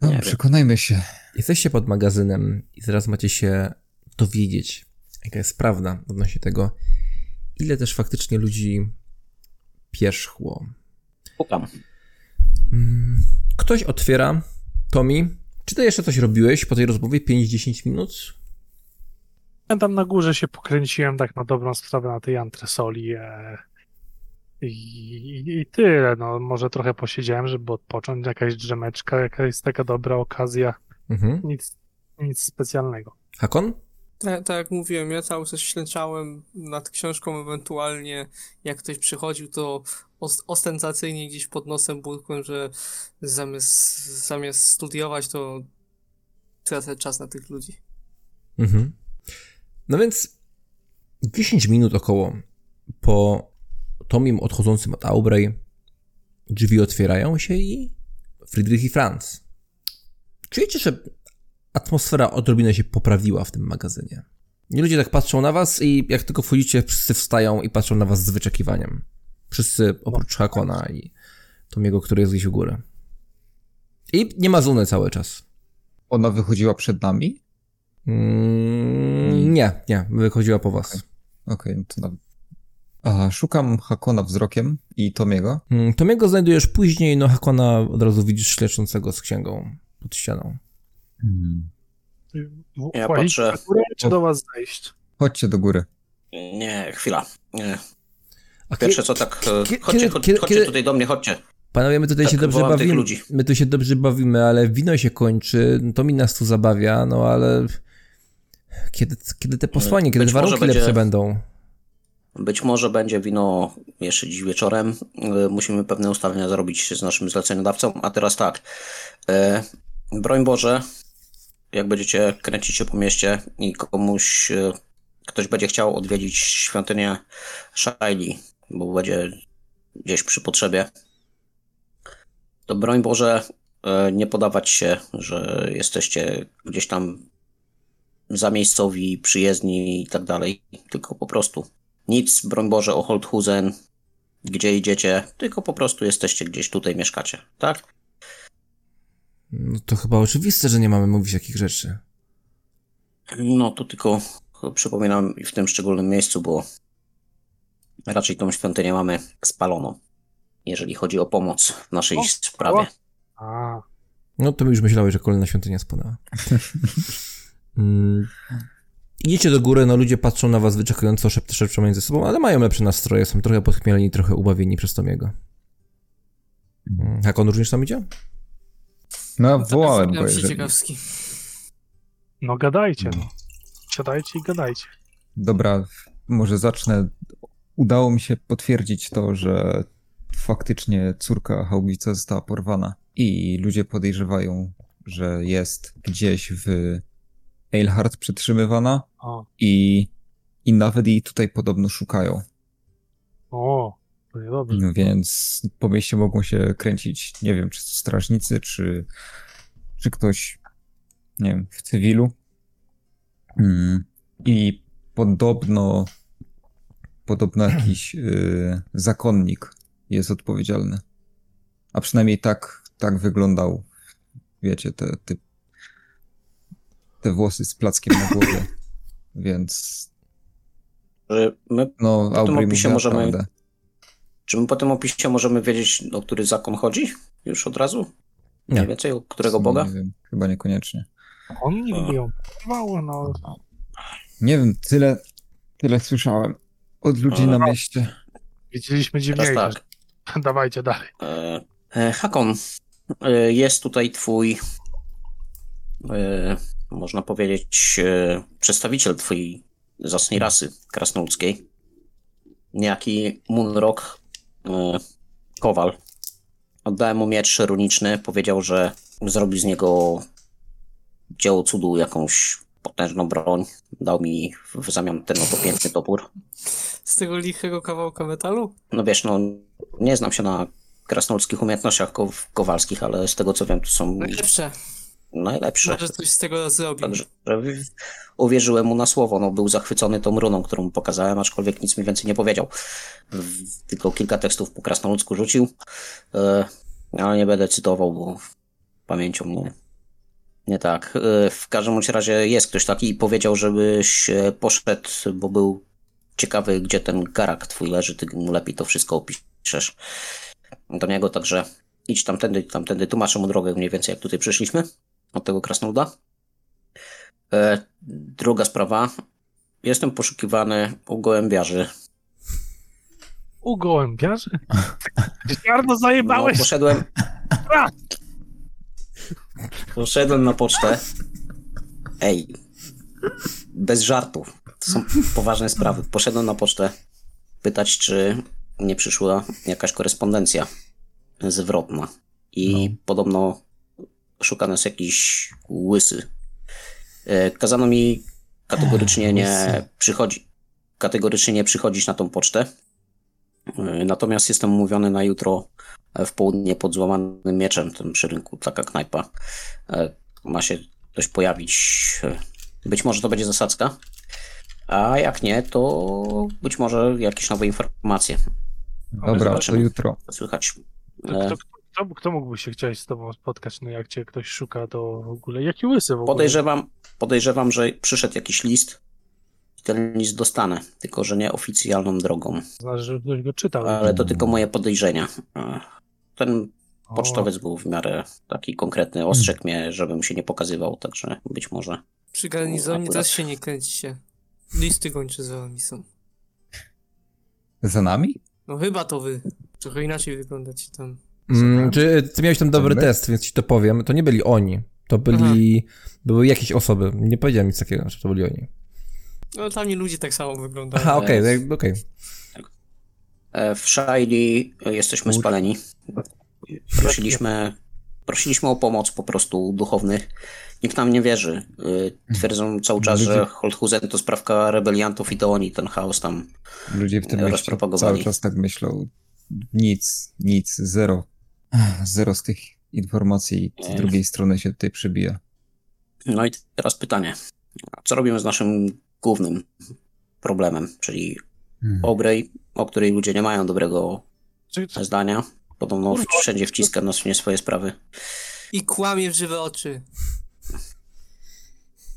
No, 0.00 0.08
Nie 0.08 0.14
wiem. 0.14 0.22
przekonajmy 0.22 0.76
się. 0.76 1.02
Jesteście 1.36 1.70
pod 1.70 1.88
magazynem 1.88 2.62
i 2.76 2.80
zaraz 2.80 3.08
macie 3.08 3.28
się 3.28 3.72
dowiedzieć, 4.16 4.86
jaka 5.24 5.38
jest 5.38 5.58
prawda 5.58 6.02
odnośnie 6.08 6.40
tego, 6.40 6.76
ile 7.60 7.76
też 7.76 7.94
faktycznie 7.94 8.38
ludzi 8.38 8.88
pierzchło. 9.90 10.66
Pukam. 11.38 11.66
Mm, 12.72 13.24
Ktoś 13.56 13.82
otwiera. 13.82 14.42
Tomi, 14.90 15.28
czy 15.64 15.74
ty 15.74 15.84
jeszcze 15.84 16.02
coś 16.02 16.16
robiłeś 16.16 16.64
po 16.64 16.74
tej 16.74 16.86
rozmowie? 16.86 17.20
5-10 17.20 17.86
minut? 17.86 18.34
Ja 19.70 19.76
tam 19.76 19.94
na 19.94 20.04
górze 20.04 20.34
się 20.34 20.48
pokręciłem 20.48 21.16
tak 21.16 21.36
na 21.36 21.44
dobrą 21.44 21.74
sprawę 21.74 22.08
na 22.08 22.20
tej 22.20 22.36
antresoli. 22.36 23.12
E, 23.14 23.58
i, 24.62 25.44
i, 25.46 25.66
tyle. 25.66 26.16
No, 26.18 26.38
może 26.38 26.70
trochę 26.70 26.94
posiedziałem, 26.94 27.48
żeby 27.48 27.72
odpocząć. 27.72 28.26
Jakaś 28.26 28.56
drzemeczka, 28.56 29.20
jakaś 29.20 29.60
taka 29.60 29.84
dobra 29.84 30.16
okazja. 30.16 30.74
Mhm. 31.10 31.40
Nic, 31.44 31.76
nic 32.18 32.42
specjalnego. 32.42 33.16
Hakon? 33.38 33.72
Tak, 34.18 34.44
tak 34.44 34.56
jak 34.56 34.70
mówiłem, 34.70 35.10
ja 35.10 35.22
cały 35.22 35.46
czas 35.46 35.60
ślęczałem 35.60 36.42
nad 36.54 36.90
książką, 36.90 37.40
ewentualnie 37.40 38.26
jak 38.64 38.78
ktoś 38.78 38.98
przychodził, 38.98 39.48
to 39.48 39.82
os- 40.20 40.44
ostentacyjnie 40.46 41.28
gdzieś 41.28 41.46
pod 41.46 41.66
nosem 41.66 42.02
burkłem, 42.02 42.42
że 42.42 42.70
zamiast, 43.22 44.06
zamiast 44.26 44.66
studiować, 44.66 45.28
to 45.28 45.60
tracę 46.64 46.96
czas 46.96 47.20
na 47.20 47.26
tych 47.26 47.50
ludzi. 47.50 47.72
Mhm. 48.58 48.92
No 49.90 49.98
więc 49.98 50.38
10 51.22 51.68
minut 51.68 51.94
około 51.94 52.36
po 53.00 53.50
Tomim 54.08 54.40
odchodzącym 54.40 54.94
od 54.94 55.04
Aubrey 55.04 55.58
drzwi 56.50 56.80
otwierają 56.80 57.38
się 57.38 57.54
i 57.54 57.92
Friedrich 58.48 58.84
i 58.84 58.88
Franz. 58.88 59.44
Czujecie, 60.50 60.78
że 60.78 61.02
atmosfera 61.72 62.30
odrobinę 62.30 62.74
się 62.74 62.84
poprawiła 62.84 63.44
w 63.44 63.50
tym 63.50 63.62
magazynie. 63.62 64.22
Nie 64.70 64.82
ludzie 64.82 64.96
tak 64.96 65.10
patrzą 65.10 65.40
na 65.40 65.52
was 65.52 65.82
i 65.82 66.06
jak 66.08 66.22
tylko 66.22 66.42
wchodzicie, 66.42 66.82
wszyscy 66.82 67.14
wstają 67.14 67.62
i 67.62 67.70
patrzą 67.70 67.94
na 67.94 68.04
was 68.04 68.24
z 68.24 68.30
wyczekiwaniem. 68.30 69.04
Wszyscy 69.50 69.94
oprócz 70.04 70.36
Hakona 70.36 70.86
i 70.90 71.12
Tomiego, 71.68 72.00
który 72.00 72.20
jest 72.22 72.32
gdzieś 72.32 72.44
u 72.44 72.52
góry. 72.52 72.76
I 74.12 74.28
nie 74.38 74.50
ma 74.50 74.62
Zuny 74.62 74.86
cały 74.86 75.10
czas. 75.10 75.42
Ona 76.10 76.30
wychodziła 76.30 76.74
przed 76.74 77.02
nami? 77.02 77.42
Mm, 78.10 79.54
nie, 79.54 79.72
nie, 79.88 80.06
wychodziła 80.10 80.58
po 80.58 80.70
was. 80.70 81.02
Okej, 81.46 81.76
no 81.76 81.82
to 81.88 82.00
nawet 82.00 82.18
A, 83.02 83.30
szukam 83.30 83.78
Hakona 83.78 84.22
wzrokiem 84.22 84.78
i 84.96 85.12
Tomiego. 85.12 85.60
Mm, 85.70 85.94
Tomiego 85.94 86.28
znajdujesz 86.28 86.66
później, 86.66 87.16
no 87.16 87.28
Hakona 87.28 87.78
od 87.78 88.02
razu 88.02 88.24
widzisz 88.24 88.60
leczącego 88.60 89.12
z 89.12 89.20
księgą 89.20 89.70
pod 90.00 90.14
ścianą. 90.16 90.56
W- 92.76 92.90
Ja 92.94 93.06
włazić 93.06 93.36
patrzę. 93.36 93.58
czy 93.96 94.08
do 94.08 94.20
was 94.20 94.42
zejść? 94.54 94.94
Chodźcie 95.18 95.48
do 95.48 95.58
góry. 95.58 95.84
Nie, 96.32 96.92
chwila. 96.94 97.26
Nie. 97.54 97.78
A 98.68 98.76
Pierwsze 98.76 99.02
co 99.02 99.14
tak, 99.14 99.44
e, 99.46 99.50
chodźcie, 99.50 99.78
kiedy- 99.98 100.08
chodźcie, 100.10 100.36
chodźcie 100.36 100.64
tutaj 100.64 100.84
do 100.84 100.92
mnie, 100.92 101.06
chodźcie. 101.06 101.36
Panowie, 101.72 102.00
my 102.00 102.06
tutaj 102.06 102.24
Tak, 102.24 102.32
się 102.32 102.38
dobrze 102.38 102.60
bawimy. 102.60 102.94
ludzi. 102.94 103.20
My 103.30 103.44
tu 103.44 103.54
się 103.54 103.66
dobrze 103.66 103.96
bawimy, 103.96 104.44
ale 104.44 104.68
wino 104.68 104.96
się 104.96 105.10
kończy. 105.10 105.80
To 105.94 106.04
mi 106.04 106.14
nas 106.14 106.34
tu 106.34 106.44
zabawia, 106.44 107.06
no 107.06 107.28
ale. 107.28 107.66
Kiedy, 108.92 109.16
kiedy 109.38 109.58
te 109.58 109.68
posłanie, 109.68 110.10
kiedy 110.10 110.26
warunki 110.26 110.60
będzie- 110.60 110.78
lepsze 110.78 110.92
będą? 110.92 111.38
Być 112.36 112.62
może 112.62 112.90
będzie 112.90 113.20
wino 113.20 113.74
jeszcze 114.00 114.26
dziś 114.26 114.42
wieczorem. 114.42 114.96
E, 115.18 115.48
Musimy 115.48 115.84
pewne 115.84 116.10
ustalenia 116.10 116.48
zrobić 116.48 116.98
z 116.98 117.02
naszym 117.02 117.30
zleceniodawcą. 117.30 118.00
A 118.02 118.10
teraz 118.10 118.36
tak. 118.36 118.62
E, 119.28 119.62
broń 120.12 120.44
Boże, 120.44 120.82
jak 121.72 121.88
będziecie 121.88 122.34
kręcić 122.42 122.76
się 122.76 122.84
po 122.84 122.96
mieście 122.96 123.42
i 123.58 123.72
komuś, 123.72 124.50
e, 124.50 124.72
ktoś 125.26 125.48
będzie 125.48 125.66
chciał 125.66 125.96
odwiedzić 125.96 126.36
świątynię 126.36 127.16
Shaili, 127.74 128.38
bo 128.70 128.92
będzie 128.92 129.30
gdzieś 129.96 130.22
przy 130.22 130.40
potrzebie, 130.40 130.90
to 132.66 132.74
broń 132.74 133.02
Boże, 133.02 133.42
nie 134.12 134.26
podawać 134.26 134.70
się, 134.70 134.96
że 135.12 135.68
jesteście 135.74 136.46
gdzieś 136.64 136.86
tam 136.86 137.18
zamiejscowi, 138.30 139.18
przyjezdni 139.18 140.02
i 140.02 140.06
tak 140.06 140.24
dalej, 140.24 140.62
tylko 140.90 141.14
po 141.14 141.26
prostu 141.26 141.66
nic, 142.08 142.46
broń 142.46 142.68
Boże, 142.68 142.94
o 142.94 143.02
Holthusen, 143.02 143.72
gdzie 144.44 144.76
idziecie, 144.76 145.24
tylko 145.36 145.62
po 145.62 145.72
prostu 145.72 146.04
jesteście 146.04 146.44
gdzieś 146.44 146.70
tutaj, 146.70 146.96
mieszkacie, 146.96 147.38
tak? 147.58 147.94
No 149.52 149.78
to 149.86 149.96
chyba 149.96 150.18
oczywiste, 150.18 150.68
że 150.68 150.80
nie 150.80 150.88
mamy 150.88 151.06
mówić 151.06 151.32
takich 151.32 151.56
rzeczy. 151.56 151.98
No 153.38 153.70
to 153.70 153.84
tylko 153.84 154.20
przypominam 154.74 155.34
w 155.46 155.52
tym 155.52 155.68
szczególnym 155.68 156.08
miejscu, 156.08 156.42
bo 156.42 156.64
raczej 158.06 158.36
tą 158.36 158.50
świątynię 158.50 158.92
mamy 158.92 159.18
spaloną, 159.44 159.98
jeżeli 160.66 160.94
chodzi 160.94 161.18
o 161.18 161.26
pomoc 161.26 161.72
w 161.72 161.92
naszej 161.92 162.18
O, 162.18 162.24
sprawie. 162.24 162.86
A, 163.36 163.80
No 164.38 164.52
to 164.52 164.64
my 164.64 164.70
już 164.70 164.80
myślałeś, 164.80 165.12
że 165.12 165.18
kolejna 165.18 165.46
świątynia 165.46 165.78
spłonęła. 165.78 166.16
mm. 167.80 168.28
Idziecie 169.24 169.50
do 169.50 169.60
góry, 169.60 169.86
no 169.86 169.96
ludzie 169.96 170.18
patrzą 170.18 170.48
na 170.48 170.60
was 170.60 170.76
wyczekująco, 170.76 171.30
szep, 171.30 171.52
szepczą 171.52 171.82
między 171.82 172.00
sobą, 172.00 172.26
ale 172.26 172.38
mają 172.38 172.60
lepsze 172.60 172.84
nastroje, 172.84 173.26
są 173.26 173.40
trochę 173.40 173.62
podchmieleni, 173.62 174.10
trochę 174.10 174.34
ubawieni 174.34 174.76
przez 174.76 174.94
Tomiego. 174.94 175.30
Mm. 176.90 177.20
Jak 177.24 177.38
on 177.38 177.46
również 177.46 177.70
tam 177.70 177.84
idzie? 177.84 178.02
No, 179.38 179.58
wołałem 179.58 180.12
go, 180.12 180.22
jeżeli... 180.22 180.48
ciekawski. 180.48 180.98
no 182.42 182.56
gadajcie, 182.56 183.10
no. 183.16 183.28
Siadajcie 183.90 184.38
i 184.38 184.42
gadajcie. 184.42 184.84
Dobra, 185.36 185.84
może 186.28 186.58
zacznę. 186.58 187.08
Udało 187.76 188.10
mi 188.10 188.20
się 188.20 188.36
potwierdzić 188.36 189.10
to, 189.10 189.34
że 189.34 189.84
faktycznie 190.36 191.14
córka 191.18 191.64
Haubica 191.64 192.14
została 192.14 192.40
porwana 192.40 192.94
i 193.16 193.58
ludzie 193.62 193.84
podejrzewają, 193.84 194.72
że 195.06 195.44
jest 195.44 195.94
gdzieś 196.02 196.52
w 196.52 196.98
Eilhart 197.72 198.16
przetrzymywana 198.16 199.02
O, 199.18 199.46
i, 199.58 200.06
i 200.64 200.72
nawet 200.72 201.06
jej 201.06 201.22
tutaj 201.22 201.48
podobno 201.48 201.88
szukają. 201.88 202.42
o, 203.50 203.98
to 204.32 204.40
niedobrze. 204.40 204.78
No 204.80 204.92
Więc 204.92 205.62
po 205.78 205.88
mieście 205.88 206.16
mogą 206.16 206.42
się 206.42 206.74
kręcić, 206.78 207.42
nie 207.42 207.54
wiem, 207.54 207.70
czy 207.70 207.80
to 207.84 207.90
strażnicy, 207.90 208.60
czy, 208.60 209.06
czy 209.96 210.10
ktoś, 210.10 210.58
nie 211.38 211.50
wiem, 211.50 211.66
w 211.70 211.82
cywilu. 211.82 212.30
Mm. 213.56 214.04
I 214.44 214.84
podobno, 215.14 216.04
podobno 217.24 217.64
jakiś 217.68 218.14
y, 218.14 218.82
zakonnik 218.94 219.74
jest 220.10 220.30
odpowiedzialny. 220.30 220.98
A 221.92 222.00
przynajmniej 222.00 222.38
tak, 222.38 222.82
tak 222.98 223.18
wyglądał, 223.18 223.84
wiecie, 224.62 224.92
te, 224.92 225.16
te, 225.24 225.34
te 227.20 227.32
włosy 227.32 227.64
z 227.64 227.74
plackiem 227.74 228.14
na 228.20 228.26
głowie. 228.28 228.66
Więc, 229.34 230.10
Że 231.30 231.52
my, 231.70 231.90
no, 232.00 232.28
tym 232.30 232.38
Aubrey 232.38 232.66
opisie 232.66 232.88
możemy- 232.88 233.30
prawdę. 233.30 233.46
czy 234.44 234.56
my 234.60 234.66
po 234.66 234.76
tym 234.76 234.90
opisie 234.90 235.28
możemy 235.28 235.62
wiedzieć, 235.62 236.04
o 236.12 236.22
który 236.22 236.46
zakon 236.46 236.74
chodzi? 236.76 237.12
Już 237.44 237.66
od 237.66 237.76
razu? 237.76 238.06
Nie. 238.68 238.74
Mniej 238.74 238.86
więcej, 238.88 239.12
o 239.12 239.20
którego 239.20 239.60
Boga? 239.60 239.84
Nie 239.84 239.90
wiem, 239.92 240.12
chyba 240.30 240.46
niekoniecznie. 240.46 241.04
On 241.62 241.74
nigdy 241.84 242.14
ją 242.14 242.30
porwał, 242.64 243.02
no. 243.02 243.32
Nie 244.40 244.58
wiem, 244.58 244.74
tyle, 244.88 245.16
tyle 245.76 246.00
słyszałem 246.00 246.54
od 247.00 247.18
ludzi 247.18 247.46
No. 247.46 247.58
na 247.58 247.66
mieście. 247.66 248.14
Widzieliśmy 248.72 249.20
dziwniejsze. 249.20 249.54
tak. 249.54 249.84
Dawajcie 250.42 250.82
dalej. 250.82 251.08
E, 251.22 251.60
e, 251.96 252.12
Hakon, 252.12 252.54
e, 253.20 253.52
jest 253.52 253.82
tutaj 253.82 254.10
twój, 254.10 254.58
e, 256.10 256.56
można 256.90 257.22
powiedzieć, 257.22 257.96
e, 258.04 258.42
przedstawiciel 258.60 259.16
twojej 259.16 259.62
zacnej 259.98 260.38
rasy 260.40 260.72
krasnoludzkiej. 260.92 261.66
Niejaki 262.74 263.42
Munrock 263.48 264.20
e, 264.66 264.98
Kowal. 265.60 265.96
Oddałem 266.84 267.16
mu 267.16 267.26
miecz 267.26 267.58
runiczny, 267.58 268.18
powiedział, 268.18 268.62
że 268.62 268.92
zrobi 269.22 269.60
z 269.60 269.64
niego 269.64 270.22
dzieło 271.30 271.62
cudu, 271.62 271.96
jakąś 271.96 272.58
potężną 272.82 273.28
broń. 273.28 273.64
Dał 274.00 274.20
mi 274.20 274.54
w 274.74 274.90
zamian 274.90 275.24
ten 275.24 275.36
oto 275.42 275.56
piękny 275.56 275.90
topór. 275.90 276.30
Z 277.04 277.16
tego 277.16 277.38
lichego 277.38 277.82
kawałka 277.82 278.24
metalu? 278.26 278.74
No 278.92 279.04
wiesz, 279.04 279.24
no 279.24 279.38
nie 280.00 280.16
znam 280.16 280.32
się 280.32 280.42
na 280.42 280.66
krasnoludzkich 281.06 281.62
umiejętnościach 281.62 282.12
kow- 282.12 282.46
kowalskich, 282.54 283.02
ale 283.02 283.28
z 283.28 283.34
tego 283.34 283.52
co 283.52 283.66
wiem, 283.66 283.80
to 283.80 283.86
są 283.86 284.14
Najlepsze. 284.14 284.70
Najlepsze. 285.32 285.92
Może 285.92 286.08
coś 286.08 286.30
z 286.30 286.38
tego 286.38 286.70
zrobi. 286.70 287.00
Także 287.00 287.24
w- 287.46 287.90
uwierzyłem 288.36 288.86
mu 288.86 288.94
na 288.94 289.06
słowo. 289.06 289.38
No, 289.38 289.50
był 289.50 289.68
zachwycony 289.68 290.20
tą 290.20 290.40
runą, 290.40 290.62
którą 290.62 290.82
mu 290.82 290.90
pokazałem, 290.90 291.38
aczkolwiek 291.38 291.82
nic 291.82 291.98
mi 291.98 292.04
więcej 292.04 292.26
nie 292.26 292.34
powiedział. 292.34 292.68
Tylko 293.86 294.10
kilka 294.10 294.38
tekstów 294.38 294.70
po 294.70 294.82
krasnoludzku 294.82 295.34
rzucił, 295.34 295.68
e, 296.34 296.64
ale 297.18 297.36
nie 297.36 297.46
będę 297.46 297.68
cytował, 297.68 298.12
bo 298.12 298.38
pamięcią 299.06 299.44
nie, 299.44 299.72
nie 300.66 300.78
tak. 300.78 301.16
E, 301.46 301.50
w 301.50 301.68
każdym 301.68 302.00
razie 302.08 302.48
jest 302.48 302.66
ktoś 302.66 302.84
taki 302.84 303.08
i 303.08 303.14
powiedział, 303.14 303.56
żebyś 303.56 304.30
e, 304.30 304.52
poszedł, 304.52 305.08
bo 305.34 305.48
był 305.48 305.84
ciekawy, 306.36 306.80
gdzie 306.80 307.00
ten 307.00 307.24
garak 307.24 307.66
twój 307.66 307.90
leży, 307.90 308.14
ty 308.16 308.26
mu 308.36 308.52
lepiej 308.52 308.74
to 308.74 308.84
wszystko 308.84 309.16
opiszesz 309.16 309.96
do 310.90 311.06
niego, 311.06 311.28
także 311.28 311.64
idź 312.08 312.24
tamtędy, 312.24 312.62
tamtędy, 312.62 313.06
tłumaczę 313.06 313.38
mu 313.38 313.46
drogę 313.46 313.74
mniej 313.74 313.90
więcej 313.90 314.12
jak 314.12 314.22
tutaj 314.22 314.38
przyszliśmy, 314.38 314.82
od 315.32 315.44
tego 315.44 315.60
krasnoluda. 315.60 316.10
E, 317.52 317.78
druga 318.38 318.64
sprawa. 318.64 319.08
Jestem 319.82 320.10
poszukiwany 320.10 320.92
u 321.08 321.20
gołębiarzy. 321.20 321.88
U 323.60 323.76
gołębiarzy? 323.76 324.50
Ziarno 325.64 325.92
No, 325.92 325.98
zajebałeś! 325.98 326.58
poszedłem. 326.58 327.04
Poszedłem 329.94 330.44
na 330.44 330.54
pocztę. 330.54 330.98
Ej, 332.20 332.54
bez 333.68 334.00
żartów. 334.00 334.62
To 334.78 334.90
są 334.90 335.04
poważne 335.34 335.68
sprawy. 335.68 336.02
Poszedłem 336.10 336.46
na 336.46 336.54
pocztę 336.54 336.90
pytać, 337.62 337.98
czy 337.98 338.42
nie 338.78 338.96
przyszła 338.96 339.44
jakaś 339.66 339.92
korespondencja 339.92 340.66
zwrotna. 341.40 342.08
I 342.52 342.96
podobno 343.04 343.62
szuka 344.42 344.66
nas 344.66 344.84
jakiś 344.84 345.50
łysy. 345.68 346.28
E, 347.26 347.50
Kazano 347.50 347.86
mi 347.86 348.22
kategorycznie 348.66 349.32
nie 349.32 349.84
przychodzi, 349.98 350.48
kategorycznie 350.98 351.54
nie 351.54 351.64
przychodzić 351.64 352.06
na 352.06 352.14
tą 352.14 352.30
pocztę. 352.30 352.66
E, 353.78 354.04
Natomiast 354.04 354.48
jestem 354.48 354.74
umówiony 354.74 355.10
na 355.10 355.22
jutro 355.24 355.68
w 356.26 356.32
południe 356.32 356.76
pod 356.76 356.94
złamanym 356.94 357.40
mieczem, 357.58 357.90
tym 357.90 358.12
przy 358.12 358.28
rynku, 358.28 358.56
taka 358.56 358.82
knajpa. 358.82 359.30
E, 359.90 360.10
Ma 360.44 360.62
się 360.62 360.78
ktoś 361.12 361.28
pojawić. 361.28 361.76
Być 362.86 363.04
może 363.04 363.20
to 363.22 363.28
będzie 363.28 363.44
zasadzka. 363.44 363.96
A 364.86 365.18
jak 365.18 365.42
nie, 365.42 365.62
to 365.62 366.48
być 366.62 366.78
może 366.78 367.14
jakieś 367.18 367.50
nowe 367.50 367.66
informacje 367.66 368.36
Dobra, 369.12 369.32
to 369.38 369.44
zobaczymy. 369.44 369.78
jutro. 369.80 370.16
słychać. 370.30 370.72
To 371.28 371.56
Kto, 371.92 372.06
kto, 372.14 372.30
mógłby 372.30 372.58
się 372.58 372.70
chcieć 372.70 372.98
z 372.98 373.06
tobą 373.06 373.32
spotkać, 373.32 373.80
no 373.80 373.90
jak 373.90 374.08
cię 374.08 374.24
ktoś 374.24 374.46
szuka, 374.46 374.86
to 374.86 375.22
w 375.22 375.28
ogóle... 375.28 375.62
Jaki 375.62 375.86
łysy 375.86 376.12
w 376.16 376.20
ogóle? 376.20 376.34
Podejrzewam, 376.34 376.90
podejrzewam, 377.18 377.72
że 377.72 377.92
przyszedł 377.92 378.34
jakiś 378.34 378.64
list 378.64 379.00
ten 379.82 380.18
list 380.18 380.36
dostanę, 380.36 380.80
tylko 380.98 381.24
że 381.24 381.36
nie 381.36 381.52
oficjalną 381.52 382.18
drogą. 382.18 382.60
Znaczy, 382.80 383.02
że 383.02 383.20
ktoś 383.20 383.42
go 383.42 383.52
czytał. 383.52 383.86
Ale 383.86 384.14
to 384.14 384.24
tylko 384.24 384.46
moje 384.46 384.66
podejrzenia. 384.66 385.28
Ten 386.36 386.68
O, 387.08 387.14
pocztowiec 387.14 387.58
był 387.58 387.78
w 387.78 387.86
miarę 387.86 388.24
taki 388.48 388.76
konkretny, 388.76 389.26
ostrzegł 389.26 389.60
mnie, 389.64 389.92
żebym 389.92 390.22
się 390.22 390.34
nie 390.34 390.42
pokazywał, 390.42 390.96
także 390.96 391.40
być 391.50 391.70
może. 391.70 392.02
Przy 392.32 392.48
garnizonie 392.48 393.04
Akurat. 393.04 393.24
też 393.24 393.32
się 393.32 393.44
nie 393.44 393.58
kręćcie. 393.58 394.16
Listy 394.74 395.10
gończe 395.10 395.42
za 395.42 395.56
wami 395.56 395.80
są. 395.80 396.02
Za 397.82 398.02
nami? 398.02 398.34
No 398.66 398.76
chyba 398.78 399.04
to 399.04 399.20
wy. 399.20 399.40
Trochę 399.78 400.04
inaczej 400.04 400.36
wyglądacie 400.36 400.90
tam. 400.96 401.16
Mm, 401.50 401.90
czy 401.90 402.22
ty 402.34 402.42
miałeś 402.42 402.58
tam 402.58 402.70
dobry 402.70 402.96
test, 402.96 403.28
więc 403.30 403.40
ci 403.42 403.52
to 403.52 403.62
powiem. 403.62 404.04
To 404.04 404.12
nie 404.12 404.22
byli 404.22 404.42
oni. 404.44 404.80
To 405.08 405.18
byli. 405.18 405.86
Były 406.24 406.46
jakieś 406.46 406.72
osoby. 406.72 407.12
Nie 407.14 407.38
powiedziałem 407.38 407.66
nic 407.66 407.78
takiego, 407.78 408.08
że 408.08 408.20
to 408.20 408.28
byli 408.28 408.44
oni. 408.44 408.68
No 409.56 409.70
tam 409.70 409.88
nie 409.88 409.96
ludzie 409.96 410.18
tak 410.18 410.34
samo 410.34 410.56
wyglądają. 410.56 411.02
Aha, 411.04 411.16
okej, 411.16 411.40
okay, 411.40 411.66
okej. 411.70 411.92
E, 413.52 413.74
W 413.74 413.88
Shaili 413.88 414.74
jesteśmy 414.86 415.32
spaleni. 415.32 415.76
Prosiliśmy, 417.02 417.74
prosiliśmy 418.26 418.68
o 418.68 418.76
pomoc 418.76 419.10
po 419.10 419.22
prostu 419.22 419.72
duchownych. 419.72 420.28
Nikt 420.82 420.96
nam 420.96 421.12
nie 421.12 421.22
wierzy. 421.22 421.62
Y, 422.28 422.34
Twierdzą 422.34 422.80
cały 422.80 423.00
czas, 423.00 423.20
że 423.20 423.46
Holthusen 423.46 424.00
to 424.00 424.18
sprawka 424.18 424.70
rebeliantów 424.70 425.32
i 425.32 425.36
to 425.36 425.52
oni 425.52 425.70
ten 425.72 425.86
chaos 425.86 426.20
tam. 426.20 426.46
Ludzie 426.94 427.20
w 427.20 427.26
tym 427.26 427.38
mieście 427.38 427.52
Rozpropagowali. 427.52 428.12
cały 428.14 428.24
czas 428.24 428.40
tak 428.40 428.54
myślą. 428.56 429.06
Nic, 429.72 430.34
nic, 430.40 430.76
zero. 430.76 431.24
Zero 432.04 432.34
z 432.34 432.42
tych 432.42 432.58
informacji 432.92 433.72
z 433.92 433.94
drugiej 433.94 434.24
strony 434.24 434.58
się 434.58 434.70
tutaj 434.72 434.90
przybija. 434.90 435.38
No 436.26 436.46
i 436.46 436.50
teraz 436.74 436.94
pytanie. 436.94 437.34
Co 438.04 438.14
robimy 438.14 438.40
z 438.40 438.44
naszym 438.44 438.98
głównym 439.22 439.62
problemem, 440.40 440.88
czyli 441.00 441.36
Hmm. 441.82 442.04
Obrej, 442.04 442.52
o 442.74 442.86
której 442.86 443.12
ludzie 443.12 443.34
nie 443.34 443.42
mają 443.42 443.66
dobrego 443.66 444.22
zdania. 445.02 445.42
Podobno 445.78 446.14
wszędzie 446.40 446.66
wciska 446.66 447.00
nas 447.00 447.18
w 447.20 447.24
nie 447.24 447.34
swoje 447.34 447.58
sprawy. 447.58 447.92
I 448.72 448.84
kłamie 448.84 449.30
w 449.30 449.34
żywe 449.34 449.60
oczy. 449.60 450.02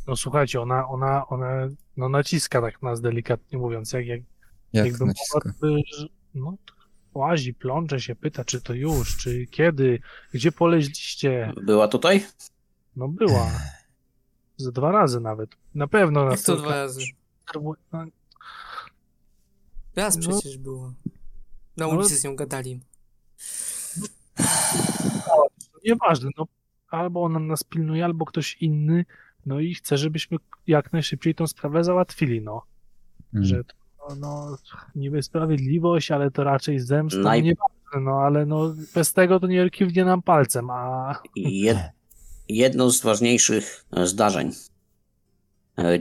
no 0.08 0.16
słuchajcie, 0.16 0.62
ona, 0.62 0.88
ona, 0.88 1.28
ona 1.28 1.68
no 1.98 2.10
naciska 2.10 2.62
tak 2.62 2.82
nas 2.82 3.02
delikatnie 3.02 3.58
mówiąc, 3.58 3.94
jak, 3.94 4.06
jak 4.08 4.22
Jak 4.74 4.86
jakby 4.86 5.06
że- 5.98 6.08
no 6.34 6.58
łazi, 7.14 7.54
plącze 7.54 8.00
się, 8.02 8.16
pyta, 8.16 8.46
czy 8.46 8.62
to 8.62 8.74
już, 8.74 9.18
czy 9.18 9.46
kiedy, 9.48 10.00
gdzie 10.34 10.52
poleźliście. 10.52 11.54
Była 11.64 11.88
tutaj? 11.88 12.26
No 12.96 13.08
była. 13.08 13.52
Z 14.58 14.72
dwa 14.72 14.92
razy 14.92 15.20
nawet. 15.20 15.50
Na 15.76 15.88
pewno 15.88 16.32
Jak 16.32 16.42
to 16.42 16.56
dwa 16.58 16.70
razy? 16.70 17.02
No, 17.56 18.06
Raz 19.96 20.18
No. 20.18 20.30
przecież 20.30 20.58
było. 20.58 20.94
Na 21.78 21.88
No. 21.88 21.90
ulicy 21.90 22.16
z 22.16 22.24
nią 22.24 22.36
gadali. 22.36 22.80
Nieważne, 25.86 26.30
no 26.38 26.48
albo 26.90 27.24
ona 27.24 27.40
nas 27.40 27.64
pilnuje, 27.64 28.06
albo 28.06 28.26
ktoś 28.26 28.58
inny, 28.62 29.06
no 29.46 29.60
i 29.60 29.74
chce, 29.76 29.98
żebyśmy 29.98 30.38
jak 30.68 30.94
najszybciej 30.94 31.36
tą 31.36 31.48
sprawę 31.48 31.84
załatwili, 31.84 32.42
no. 32.42 32.62
Hmm. 33.32 33.46
Że 33.46 33.64
to, 33.64 33.76
no, 34.10 34.16
no 34.50 34.58
niby 34.96 35.24
sprawiedliwość, 35.24 36.12
ale 36.12 36.32
to 36.32 36.44
raczej 36.44 36.80
zemsta, 36.80 37.20
Naj- 37.20 37.24
no 37.24 37.36
nieważne, 37.46 38.12
no 38.12 38.12
ale 38.22 38.46
no 38.46 38.76
bez 38.96 39.14
tego 39.14 39.40
to 39.40 39.48
nie 39.48 39.70
kiwnie 39.70 40.06
nam 40.06 40.22
palcem, 40.22 40.70
a 40.70 41.16
Jed, 41.36 41.78
jedno 42.50 42.90
z 42.92 43.02
ważniejszych 43.02 43.86
zdarzeń. 44.04 44.52
E, 45.78 46.00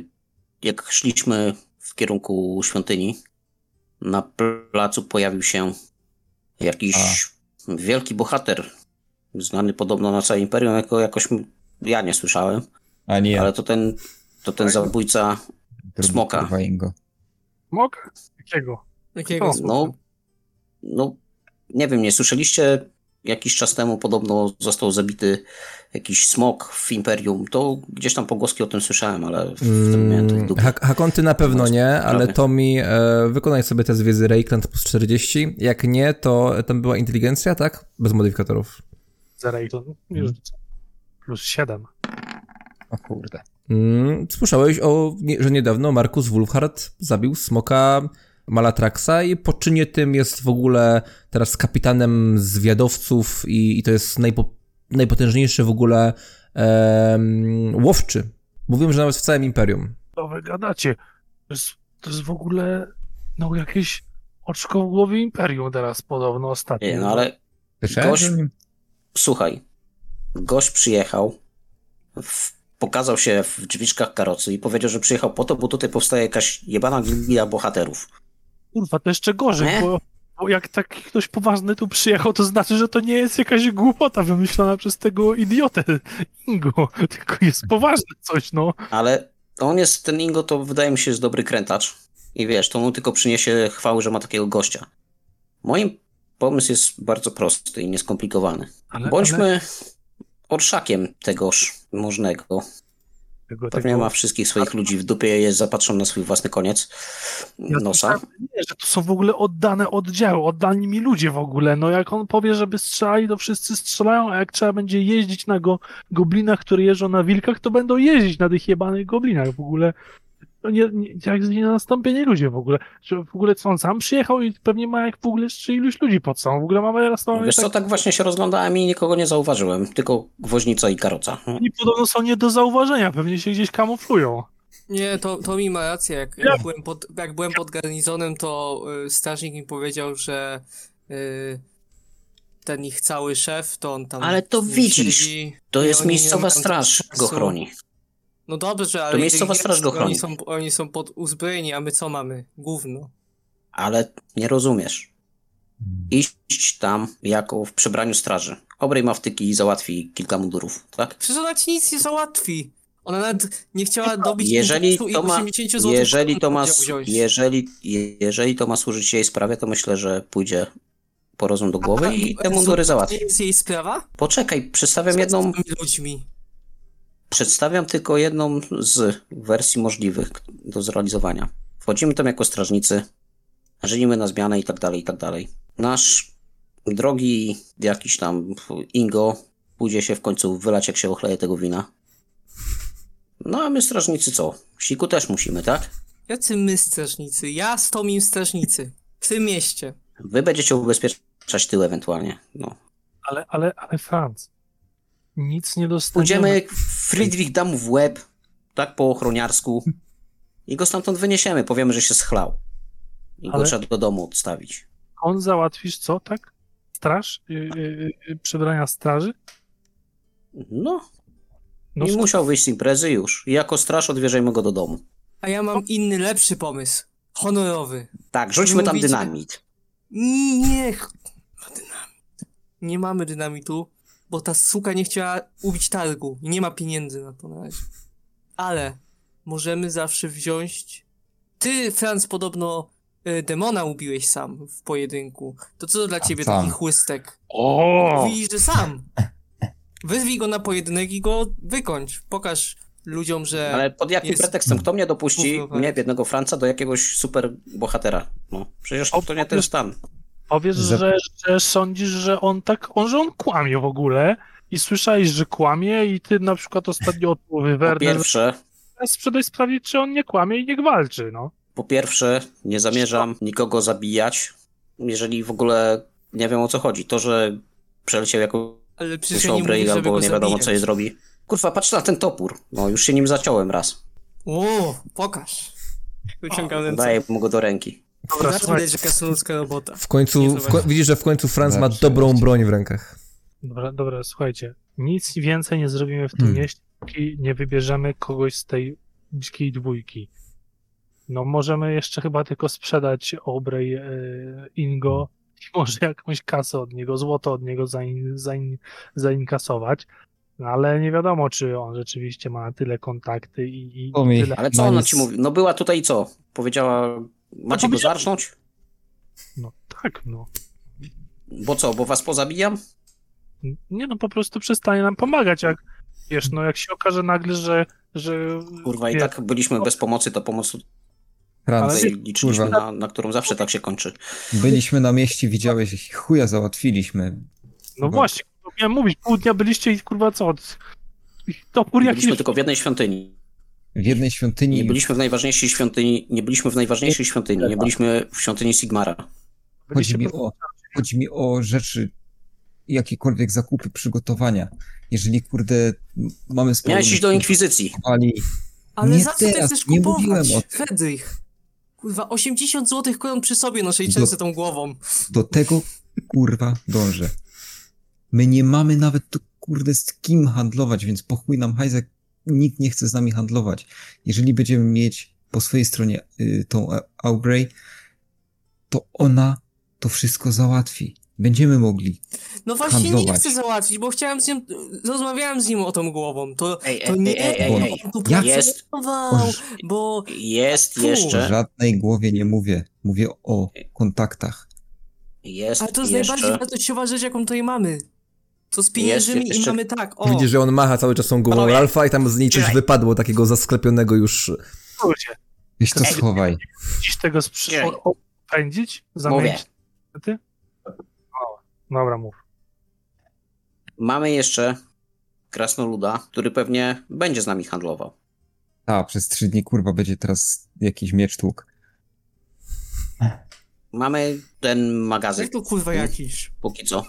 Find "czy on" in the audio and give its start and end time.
269.84-270.12, 311.50-311.94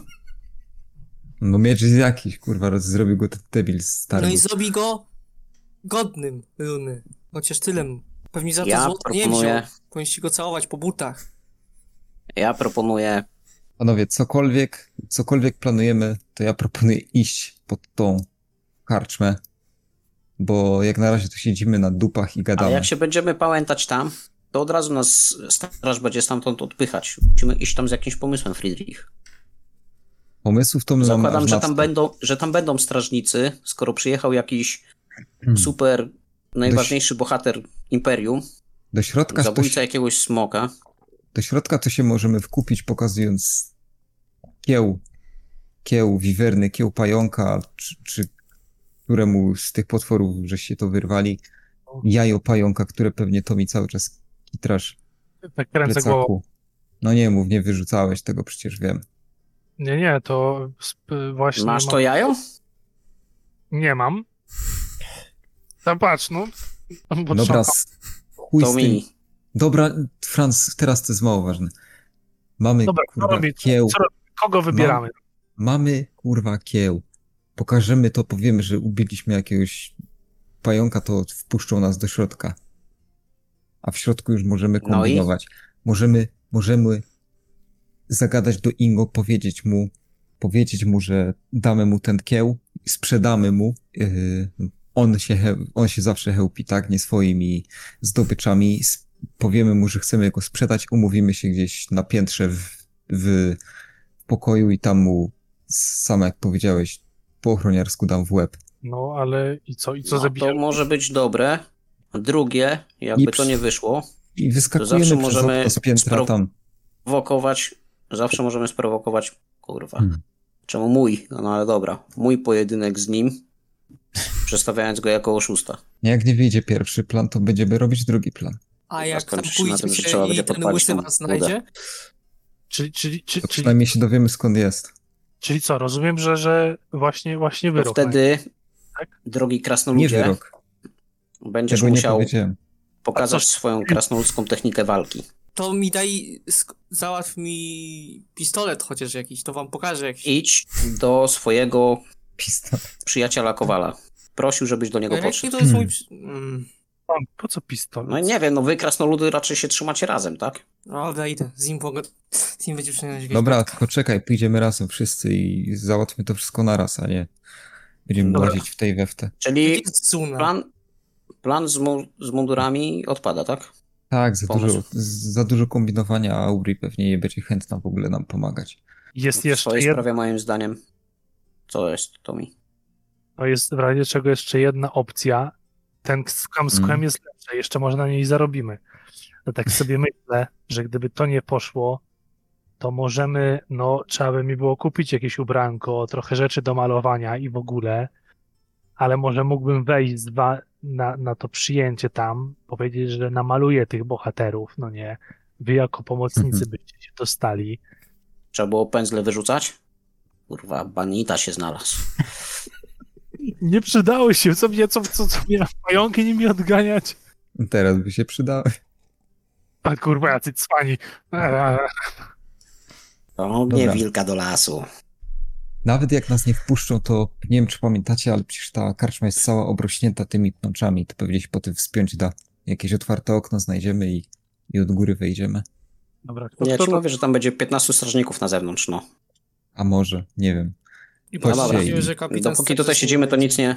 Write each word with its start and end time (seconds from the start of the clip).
No 1.43 1.57
miecz 1.57 1.81
jest 1.81 1.95
jakiś, 1.95 2.39
kurwa, 2.39 2.69
roz- 2.69 2.83
zrobił 2.83 3.17
go 3.17 3.29
ten 3.29 3.39
debil 3.51 3.81
stary. 3.81 4.27
No 4.27 4.33
i 4.33 4.37
zrobi 4.37 4.71
go 4.71 5.05
godnym 5.83 6.43
runy. 6.57 7.03
Chociaż 7.33 7.59
tyle. 7.59 7.85
Pewnie 8.31 8.53
za 8.53 8.63
to 8.63 8.69
Ja 8.69 8.83
złoto 8.85 9.09
nie 9.09 9.21
proponuję- 9.23 9.61
wziął. 9.61 9.71
Powinniście 9.89 10.21
go 10.21 10.29
całować 10.29 10.67
po 10.67 10.77
butach. 10.77 11.31
Ja 12.35 12.53
proponuję, 12.53 13.23
Panowie, 13.77 14.07
cokolwiek, 14.07 14.91
cokolwiek 15.09 15.57
planujemy, 15.57 16.17
to 16.33 16.43
ja 16.43 16.53
proponuję 16.53 16.97
iść 16.97 17.55
pod 17.67 17.79
tą 17.95 18.25
karczmę, 18.85 19.35
bo 20.39 20.83
jak 20.83 20.97
na 20.97 21.11
razie 21.11 21.29
tu 21.29 21.37
siedzimy 21.37 21.79
na 21.79 21.91
dupach 21.91 22.35
i 22.35 22.39
ale 22.39 22.43
gadamy. 22.43 22.71
jak 22.71 22.85
się 22.85 22.95
będziemy 22.95 23.35
pamiętać 23.35 23.85
tam, 23.87 24.11
to 24.51 24.61
od 24.61 24.69
razu 24.69 24.93
nas 24.93 25.35
straż 25.49 25.99
będzie 25.99 26.21
stamtąd 26.21 26.61
odpychać. 26.61 27.17
Musimy 27.31 27.53
iść 27.55 27.75
tam 27.75 27.87
z 27.87 27.91
jakimś 27.91 28.15
pomysłem, 28.15 28.53
Friedrich. 28.53 29.11
Pomysłów 30.43 30.85
to 30.85 30.97
my 30.97 31.07
mamy 31.07 31.23
Zakładam, 31.23 31.43
aż 31.43 31.49
że 31.49 31.59
tam, 31.59 31.75
będą, 31.75 32.09
że 32.21 32.37
tam 32.37 32.51
będą 32.51 32.77
strażnicy, 32.77 33.51
skoro 33.63 33.93
przyjechał 33.93 34.33
jakiś 34.33 34.83
Hmm. 35.39 35.57
super, 35.57 36.09
najważniejszy 36.55 37.15
bohater 37.15 37.61
Imperium, 37.91 38.41
Do 38.93 39.01
środka, 39.01 39.43
to 39.43 39.49
zabójca 39.49 39.75
się, 39.75 39.81
jakiegoś 39.81 40.17
smoka. 40.17 40.69
do 41.33 41.41
środka 41.41 41.77
to 41.77 41.89
się 41.89 42.03
możemy 42.03 42.39
wkupić 42.39 42.83
pokazując 42.83 43.73
kieł, 44.61 44.99
kieł 45.83 46.19
wiwerny, 46.19 46.69
kieł 46.69 46.91
pająka, 46.91 47.61
czy, 47.75 47.95
czy 48.03 48.27
któremu 49.03 49.55
z 49.55 49.71
tych 49.71 49.85
potworów, 49.85 50.35
żeście 50.45 50.75
to 50.75 50.89
wyrwali. 50.89 51.39
Jajo 52.03 52.39
pająka, 52.39 52.85
które 52.85 53.11
pewnie 53.11 53.41
to 53.41 53.55
mi 53.55 53.67
cały 53.67 53.87
czas 53.87 54.21
kitrasz 54.51 54.97
Tak 55.55 55.69
w 55.69 55.71
kręcę 55.71 56.01
głową. 56.01 56.41
No 57.01 57.13
nie 57.13 57.29
mów, 57.29 57.47
nie 57.47 57.61
wyrzucałeś 57.61 58.21
tego, 58.21 58.43
przecież 58.43 58.79
wiem. 58.79 59.01
Nie, 59.79 59.97
nie, 59.97 60.21
to 60.23 60.69
właśnie. 61.35 61.65
Masz 61.65 61.85
mam- 61.85 61.91
to 61.91 61.99
jajo? 61.99 62.35
Nie 63.71 63.95
mam. 63.95 64.25
Patrz, 65.99 66.29
no. 66.29 66.47
Bo 67.25 67.35
Dobra, 67.35 67.63
chuj 68.35 68.63
To 68.63 68.71
z 68.71 68.75
tym. 68.75 68.83
mi. 68.83 69.05
Dobra, 69.55 69.89
Franz, 70.25 70.75
teraz 70.75 71.03
to 71.03 71.13
jest 71.13 71.21
mało 71.21 71.41
ważne. 71.41 71.67
Mamy, 72.59 72.85
Dobra, 72.85 73.03
co 73.07 73.13
kurwa, 73.13 73.35
robić? 73.35 73.57
kieł. 73.59 73.87
Co? 73.87 74.03
Kogo 74.41 74.61
wybieramy? 74.61 75.09
Mamy, 75.55 76.05
kurwa, 76.15 76.57
kieł. 76.57 77.01
Pokażemy 77.55 78.09
to, 78.09 78.23
powiemy, 78.23 78.63
że 78.63 78.79
ubiliśmy 78.79 79.33
jakiegoś 79.33 79.95
pająka, 80.61 81.01
to 81.01 81.23
wpuszczą 81.37 81.79
nas 81.79 81.97
do 81.97 82.07
środka. 82.07 82.55
A 83.81 83.91
w 83.91 83.97
środku 83.97 84.31
już 84.31 84.43
możemy 84.43 84.79
No 84.83 84.87
i? 84.87 84.91
kombinować. 84.91 85.47
Możemy, 85.85 86.27
możemy 86.51 87.01
zagadać 88.13 88.61
do 88.61 88.69
Ingo, 88.79 89.05
powiedzieć 89.05 89.65
mu, 89.65 89.89
powiedzieć 90.39 90.85
mu, 90.85 90.99
że 90.99 91.33
damy 91.53 91.85
mu 91.85 91.99
ten 91.99 92.17
kieł, 92.17 92.57
sprzedamy 92.85 93.51
mu. 93.51 93.75
Yy, 93.93 94.49
on 94.95 95.19
się, 95.19 95.55
on 95.75 95.87
się 95.87 96.01
zawsze 96.01 96.33
chełpi, 96.33 96.65
tak, 96.65 96.89
nie 96.89 96.99
swoimi 96.99 97.65
zdobyczami. 98.01 98.81
Powiemy 99.37 99.75
mu, 99.75 99.87
że 99.87 99.99
chcemy 99.99 100.31
go 100.31 100.41
sprzedać, 100.41 100.85
umówimy 100.91 101.33
się 101.33 101.47
gdzieś 101.47 101.91
na 101.91 102.03
piętrze 102.03 102.49
w, 102.49 102.69
w 103.09 103.55
pokoju 104.27 104.69
i 104.69 104.79
tam 104.79 104.97
mu, 104.99 105.31
sam 105.67 106.21
jak 106.21 106.37
powiedziałeś, 106.37 107.01
po 107.41 107.51
ochroniarsku 107.51 108.05
dam 108.05 108.25
w 108.25 108.31
łeb. 108.31 108.57
No, 108.83 109.15
ale 109.17 109.57
i 109.67 109.75
co? 109.75 109.95
I 109.95 110.03
co 110.03 110.15
No, 110.23 110.29
to 110.39 110.55
może 110.55 110.85
być 110.85 111.11
dobre. 111.11 111.59
Drugie, 112.13 112.79
jakby 113.01 113.23
I 113.23 113.27
to 113.27 113.45
nie 113.45 113.57
wyszło, 113.57 114.03
I 114.35 114.51
wyskakujemy 114.51 115.05
zawsze 115.05 115.17
przez 115.17 115.33
możemy 115.33 115.59
okno 115.59 115.69
z 115.69 115.79
piętra 115.79 116.25
tam. 116.25 116.47
prowokować, 117.03 117.75
zawsze 118.17 118.43
możemy 118.43 118.67
sprowokować, 118.67 119.35
kurwa. 119.61 119.97
Hmm. 119.97 120.21
Czemu 120.65 120.89
mój? 120.89 121.27
No 121.31 121.55
ale 121.55 121.65
dobra, 121.65 122.03
mój 122.17 122.37
pojedynek 122.37 122.99
z 122.99 123.07
nim, 123.07 123.31
przedstawiając 124.45 124.99
go 124.99 125.09
jako 125.09 125.35
oszusta. 125.35 125.77
Jak 126.03 126.25
nie 126.25 126.35
wyjdzie 126.35 126.61
pierwszy 126.61 127.03
plan, 127.03 127.29
to 127.29 127.39
będziemy 127.39 127.77
robić 127.77 128.05
drugi 128.05 128.31
plan. 128.31 128.57
A 128.89 129.05
jak 129.05 129.23
tam 129.23 129.39
skończy 129.39 129.53
się 129.53 129.63
na 129.65 129.77
tym, 129.77 129.89
trzeba 129.89 130.27
będzie 130.27 130.41
i 130.41 130.45
ten 130.45 130.63
łysy 130.65 130.95
budę. 130.95 131.09
znajdzie, 131.09 131.61
Czyli, 132.67 132.91
czyli, 132.91 133.23
czy, 133.23 133.41
To 133.41 133.47
czyli, 133.47 133.51
przynajmniej 133.51 133.87
się 133.87 133.99
dowiemy 133.99 134.29
skąd 134.29 134.57
jest. 134.57 134.93
czyli 135.39 135.61
co? 135.61 135.77
Rozumiem, 135.77 136.19
że, 136.19 136.37
że 136.37 136.77
właśnie, 136.93 137.37
właśnie 137.37 137.69
To 137.69 137.73
wyrok. 137.73 137.93
wtedy, 137.99 138.39
Tak? 138.99 139.09
drogi 139.25 139.55
Nie 139.55 139.61
krasnoludzie, 139.61 140.21
wyrok. 140.23 140.51
będziesz 141.45 141.79
Tego 141.79 141.89
nie 141.89 141.95
musiał 141.95 142.19
pokazać 143.03 143.47
swoją 143.47 143.83
krasnoludzką 143.85 144.45
technikę 144.45 144.83
walki. 144.85 145.23
To 145.53 145.73
mi 145.73 145.91
daj, 145.91 146.41
załatw 146.89 147.37
mi 147.37 148.23
pistolet 148.35 148.83
chociaż 148.83 149.13
jakiś, 149.13 149.43
to 149.43 149.53
wam 149.53 149.67
pokażę 149.67 150.05
jakiś. 150.07 150.27
Idź 150.27 150.67
do 150.99 151.27
swojego 151.27 152.01
Pistolet. 152.37 152.97
przyjaciela 153.05 153.53
Kowala. 153.53 153.97
Prosił, 154.35 154.67
żebyś 154.67 154.89
do 154.89 154.99
niego 154.99 155.17
podszedł. 155.17 155.51
to 155.51 155.59
jest 155.59 155.73
mój... 155.73 155.87
Hmm. 155.87 155.89
przy- 155.89 156.05
Mm. 156.13 156.65
Pan, 157.07 157.17
po 157.37 157.47
co 157.47 157.61
pistolet? 157.61 158.09
No 158.09 158.19
nie 158.19 158.39
wiem, 158.39 158.53
no 158.53 158.61
wy 158.61 158.75
krasnoludy 158.77 159.31
raczej 159.31 159.57
się 159.57 159.67
trzymacie 159.67 160.05
razem, 160.05 160.37
tak? 160.37 160.59
No 160.85 161.13
wejdę, 161.13 161.51
z 161.55 161.67
nim 161.67 161.79
pogad... 161.79 162.11
Z 162.31 162.67
nim 162.67 162.75
będzie 162.75 162.91
przynajmniej 162.91 163.29
Dobra, 163.29 163.63
tylko 163.63 163.87
czekaj, 163.87 164.21
pójdziemy 164.21 164.59
razem 164.59 164.87
wszyscy 164.87 165.33
i 165.33 165.75
załatwmy 165.75 166.23
to 166.23 166.35
wszystko 166.35 166.63
naraz, 166.63 166.99
a 166.99 167.07
nie 167.07 167.27
będziemy 168.07 168.31
Dobra. 168.31 168.49
łazić 168.49 168.69
w 168.69 168.75
tej 168.75 168.95
we 168.95 169.07
w 169.07 169.15
te. 169.15 169.31
Czyli 169.39 169.83
plan, 170.37 170.63
plan 171.41 171.67
z, 171.67 171.77
mu, 171.77 172.05
z 172.19 172.29
mundurami 172.29 173.05
odpada, 173.05 173.43
tak? 173.43 173.71
Tak, 174.13 174.37
za 174.37 174.47
Pomysł. 174.47 174.65
dużo, 174.67 174.87
za 175.33 175.43
dużo 175.43 175.67
kombinowania, 175.67 176.35
a 176.35 176.45
Auri 176.45 176.75
pewnie 176.75 177.09
nie 177.09 177.17
będzie 177.17 177.41
chętna 177.41 177.79
w 177.79 177.85
ogóle 177.85 178.09
nam 178.09 178.25
pomagać. 178.25 178.83
Jest 179.15 179.41
w 179.41 179.45
jeszcze 179.45 179.61
swojej 179.61 179.85
jedna, 179.85 179.93
sprawie 180.01 180.13
moim 180.13 180.39
zdaniem. 180.39 180.75
Co 181.67 181.89
jest, 181.89 182.13
Tomi? 182.23 182.51
to 183.37 183.45
jest 183.45 183.75
w 183.75 183.79
razie 183.79 184.05
czego 184.05 184.29
jeszcze 184.29 184.59
jedna 184.59 184.91
opcja. 184.93 185.51
Ten 186.03 186.23
skam 186.27 186.69
z 186.69 186.79
Mm. 186.79 187.03
jest 187.03 187.19
lepszy, 187.25 187.57
jeszcze 187.57 187.79
może 187.79 187.97
na 187.97 188.07
niej 188.07 188.25
zarobimy. 188.25 188.77
No 189.45 189.53
tak 189.53 189.71
sobie 189.71 189.97
myślę, 189.97 190.47
że 190.69 190.83
gdyby 190.83 191.09
to 191.09 191.25
nie 191.25 191.41
poszło, 191.41 191.99
to 192.77 192.91
możemy, 192.91 193.59
no 193.69 194.03
trzeba 194.07 194.31
by 194.31 194.43
mi 194.43 194.57
było 194.57 194.77
kupić 194.77 195.13
jakieś 195.13 195.39
ubranko, 195.39 196.07
trochę 196.07 196.35
rzeczy 196.35 196.61
do 196.61 196.73
malowania 196.73 197.37
i 197.37 197.49
w 197.49 197.57
ogóle, 197.57 198.07
ale 198.95 199.17
może 199.17 199.43
mógłbym 199.43 199.83
wejść 199.83 200.19
z 200.19 200.29
wa- 200.29 200.59
na, 200.83 201.17
na 201.17 201.35
to 201.35 201.49
przyjęcie 201.49 202.09
tam, 202.09 202.55
powiedzieć, 202.67 203.11
że 203.11 203.29
namaluję 203.29 203.85
tych 203.85 204.03
bohaterów, 204.03 204.73
no 204.77 204.89
nie, 204.89 205.17
wy 205.59 205.73
jako 205.73 206.03
pomocnicy 206.03 206.47
Mhm. 206.63 206.69
byście 206.69 206.95
się 206.99 207.11
dostali. 207.17 207.79
Trzeba 208.51 208.67
było 208.67 208.85
pędzle 208.85 209.23
wyrzucać? 209.23 209.73
Kurwa, 210.47 210.85
banita 210.85 211.37
się 211.37 211.51
znalazł. 211.53 211.95
Nie 213.61 213.81
przydało 213.81 214.33
się, 214.33 214.55
co 214.55 214.67
mnie, 214.67 214.87
co, 214.87 215.01
co, 215.01 215.27
co 215.27 215.39
mnie 215.49 215.65
pająki 215.87 216.25
nimi 216.25 216.47
odganiać? 216.47 217.17
Teraz 217.69 217.97
by 217.97 218.11
się 218.11 218.25
przydały. 218.25 218.63
A 219.83 219.95
kurwa, 219.95 220.29
jacy 220.29 220.53
cwani. 220.53 220.97
Ciągnie 223.37 223.79
Dobra. 223.85 223.93
wilka 223.93 224.23
do 224.23 224.35
lasu. 224.35 224.83
Nawet 225.85 226.11
jak 226.11 226.29
nas 226.29 226.45
nie 226.45 226.53
wpuszczą, 226.53 226.99
to 226.99 227.29
nie 227.49 227.57
wiem, 227.57 227.67
czy 227.67 227.79
pamiętacie, 227.79 228.33
ale 228.33 228.43
przecież 228.43 228.71
ta 228.71 228.93
karczma 228.93 229.27
jest 229.27 229.43
cała 229.43 229.65
obrośnięta 229.65 230.25
tymi 230.25 230.51
pnączami. 230.51 231.05
To 231.05 231.15
pewnie 231.15 231.41
się 231.41 231.47
po 231.47 231.59
tym 231.59 231.73
wspiąć 231.73 232.15
da. 232.15 232.33
Jakieś 232.65 232.93
otwarte 232.93 233.33
okno 233.33 233.59
znajdziemy 233.59 234.11
i, 234.13 234.25
i 234.73 234.79
od 234.79 234.91
góry 234.91 235.15
wejdziemy. 235.15 235.61
Dobra, 236.25 236.49
kto, 236.49 236.65
Ja 236.69 236.75
kto, 236.75 236.85
ci 236.85 236.91
mówię, 236.91 237.09
że 237.09 237.17
tam 237.17 237.33
będzie 237.33 237.51
15 237.51 237.93
strażników 237.93 238.41
na 238.41 238.47
zewnątrz, 238.47 238.87
no. 238.87 239.05
A 239.73 239.83
może, 239.83 240.25
nie 240.37 240.55
wiem. 240.55 240.73
I 241.31 241.39
że 242.01 242.15
kapitan 242.15 242.53
Dopóki 242.53 242.63
Stewart 242.65 242.77
tutaj 242.77 242.95
siedzimy, 242.95 243.27
to 243.27 243.35
nic 243.35 243.57
nie... 243.57 243.75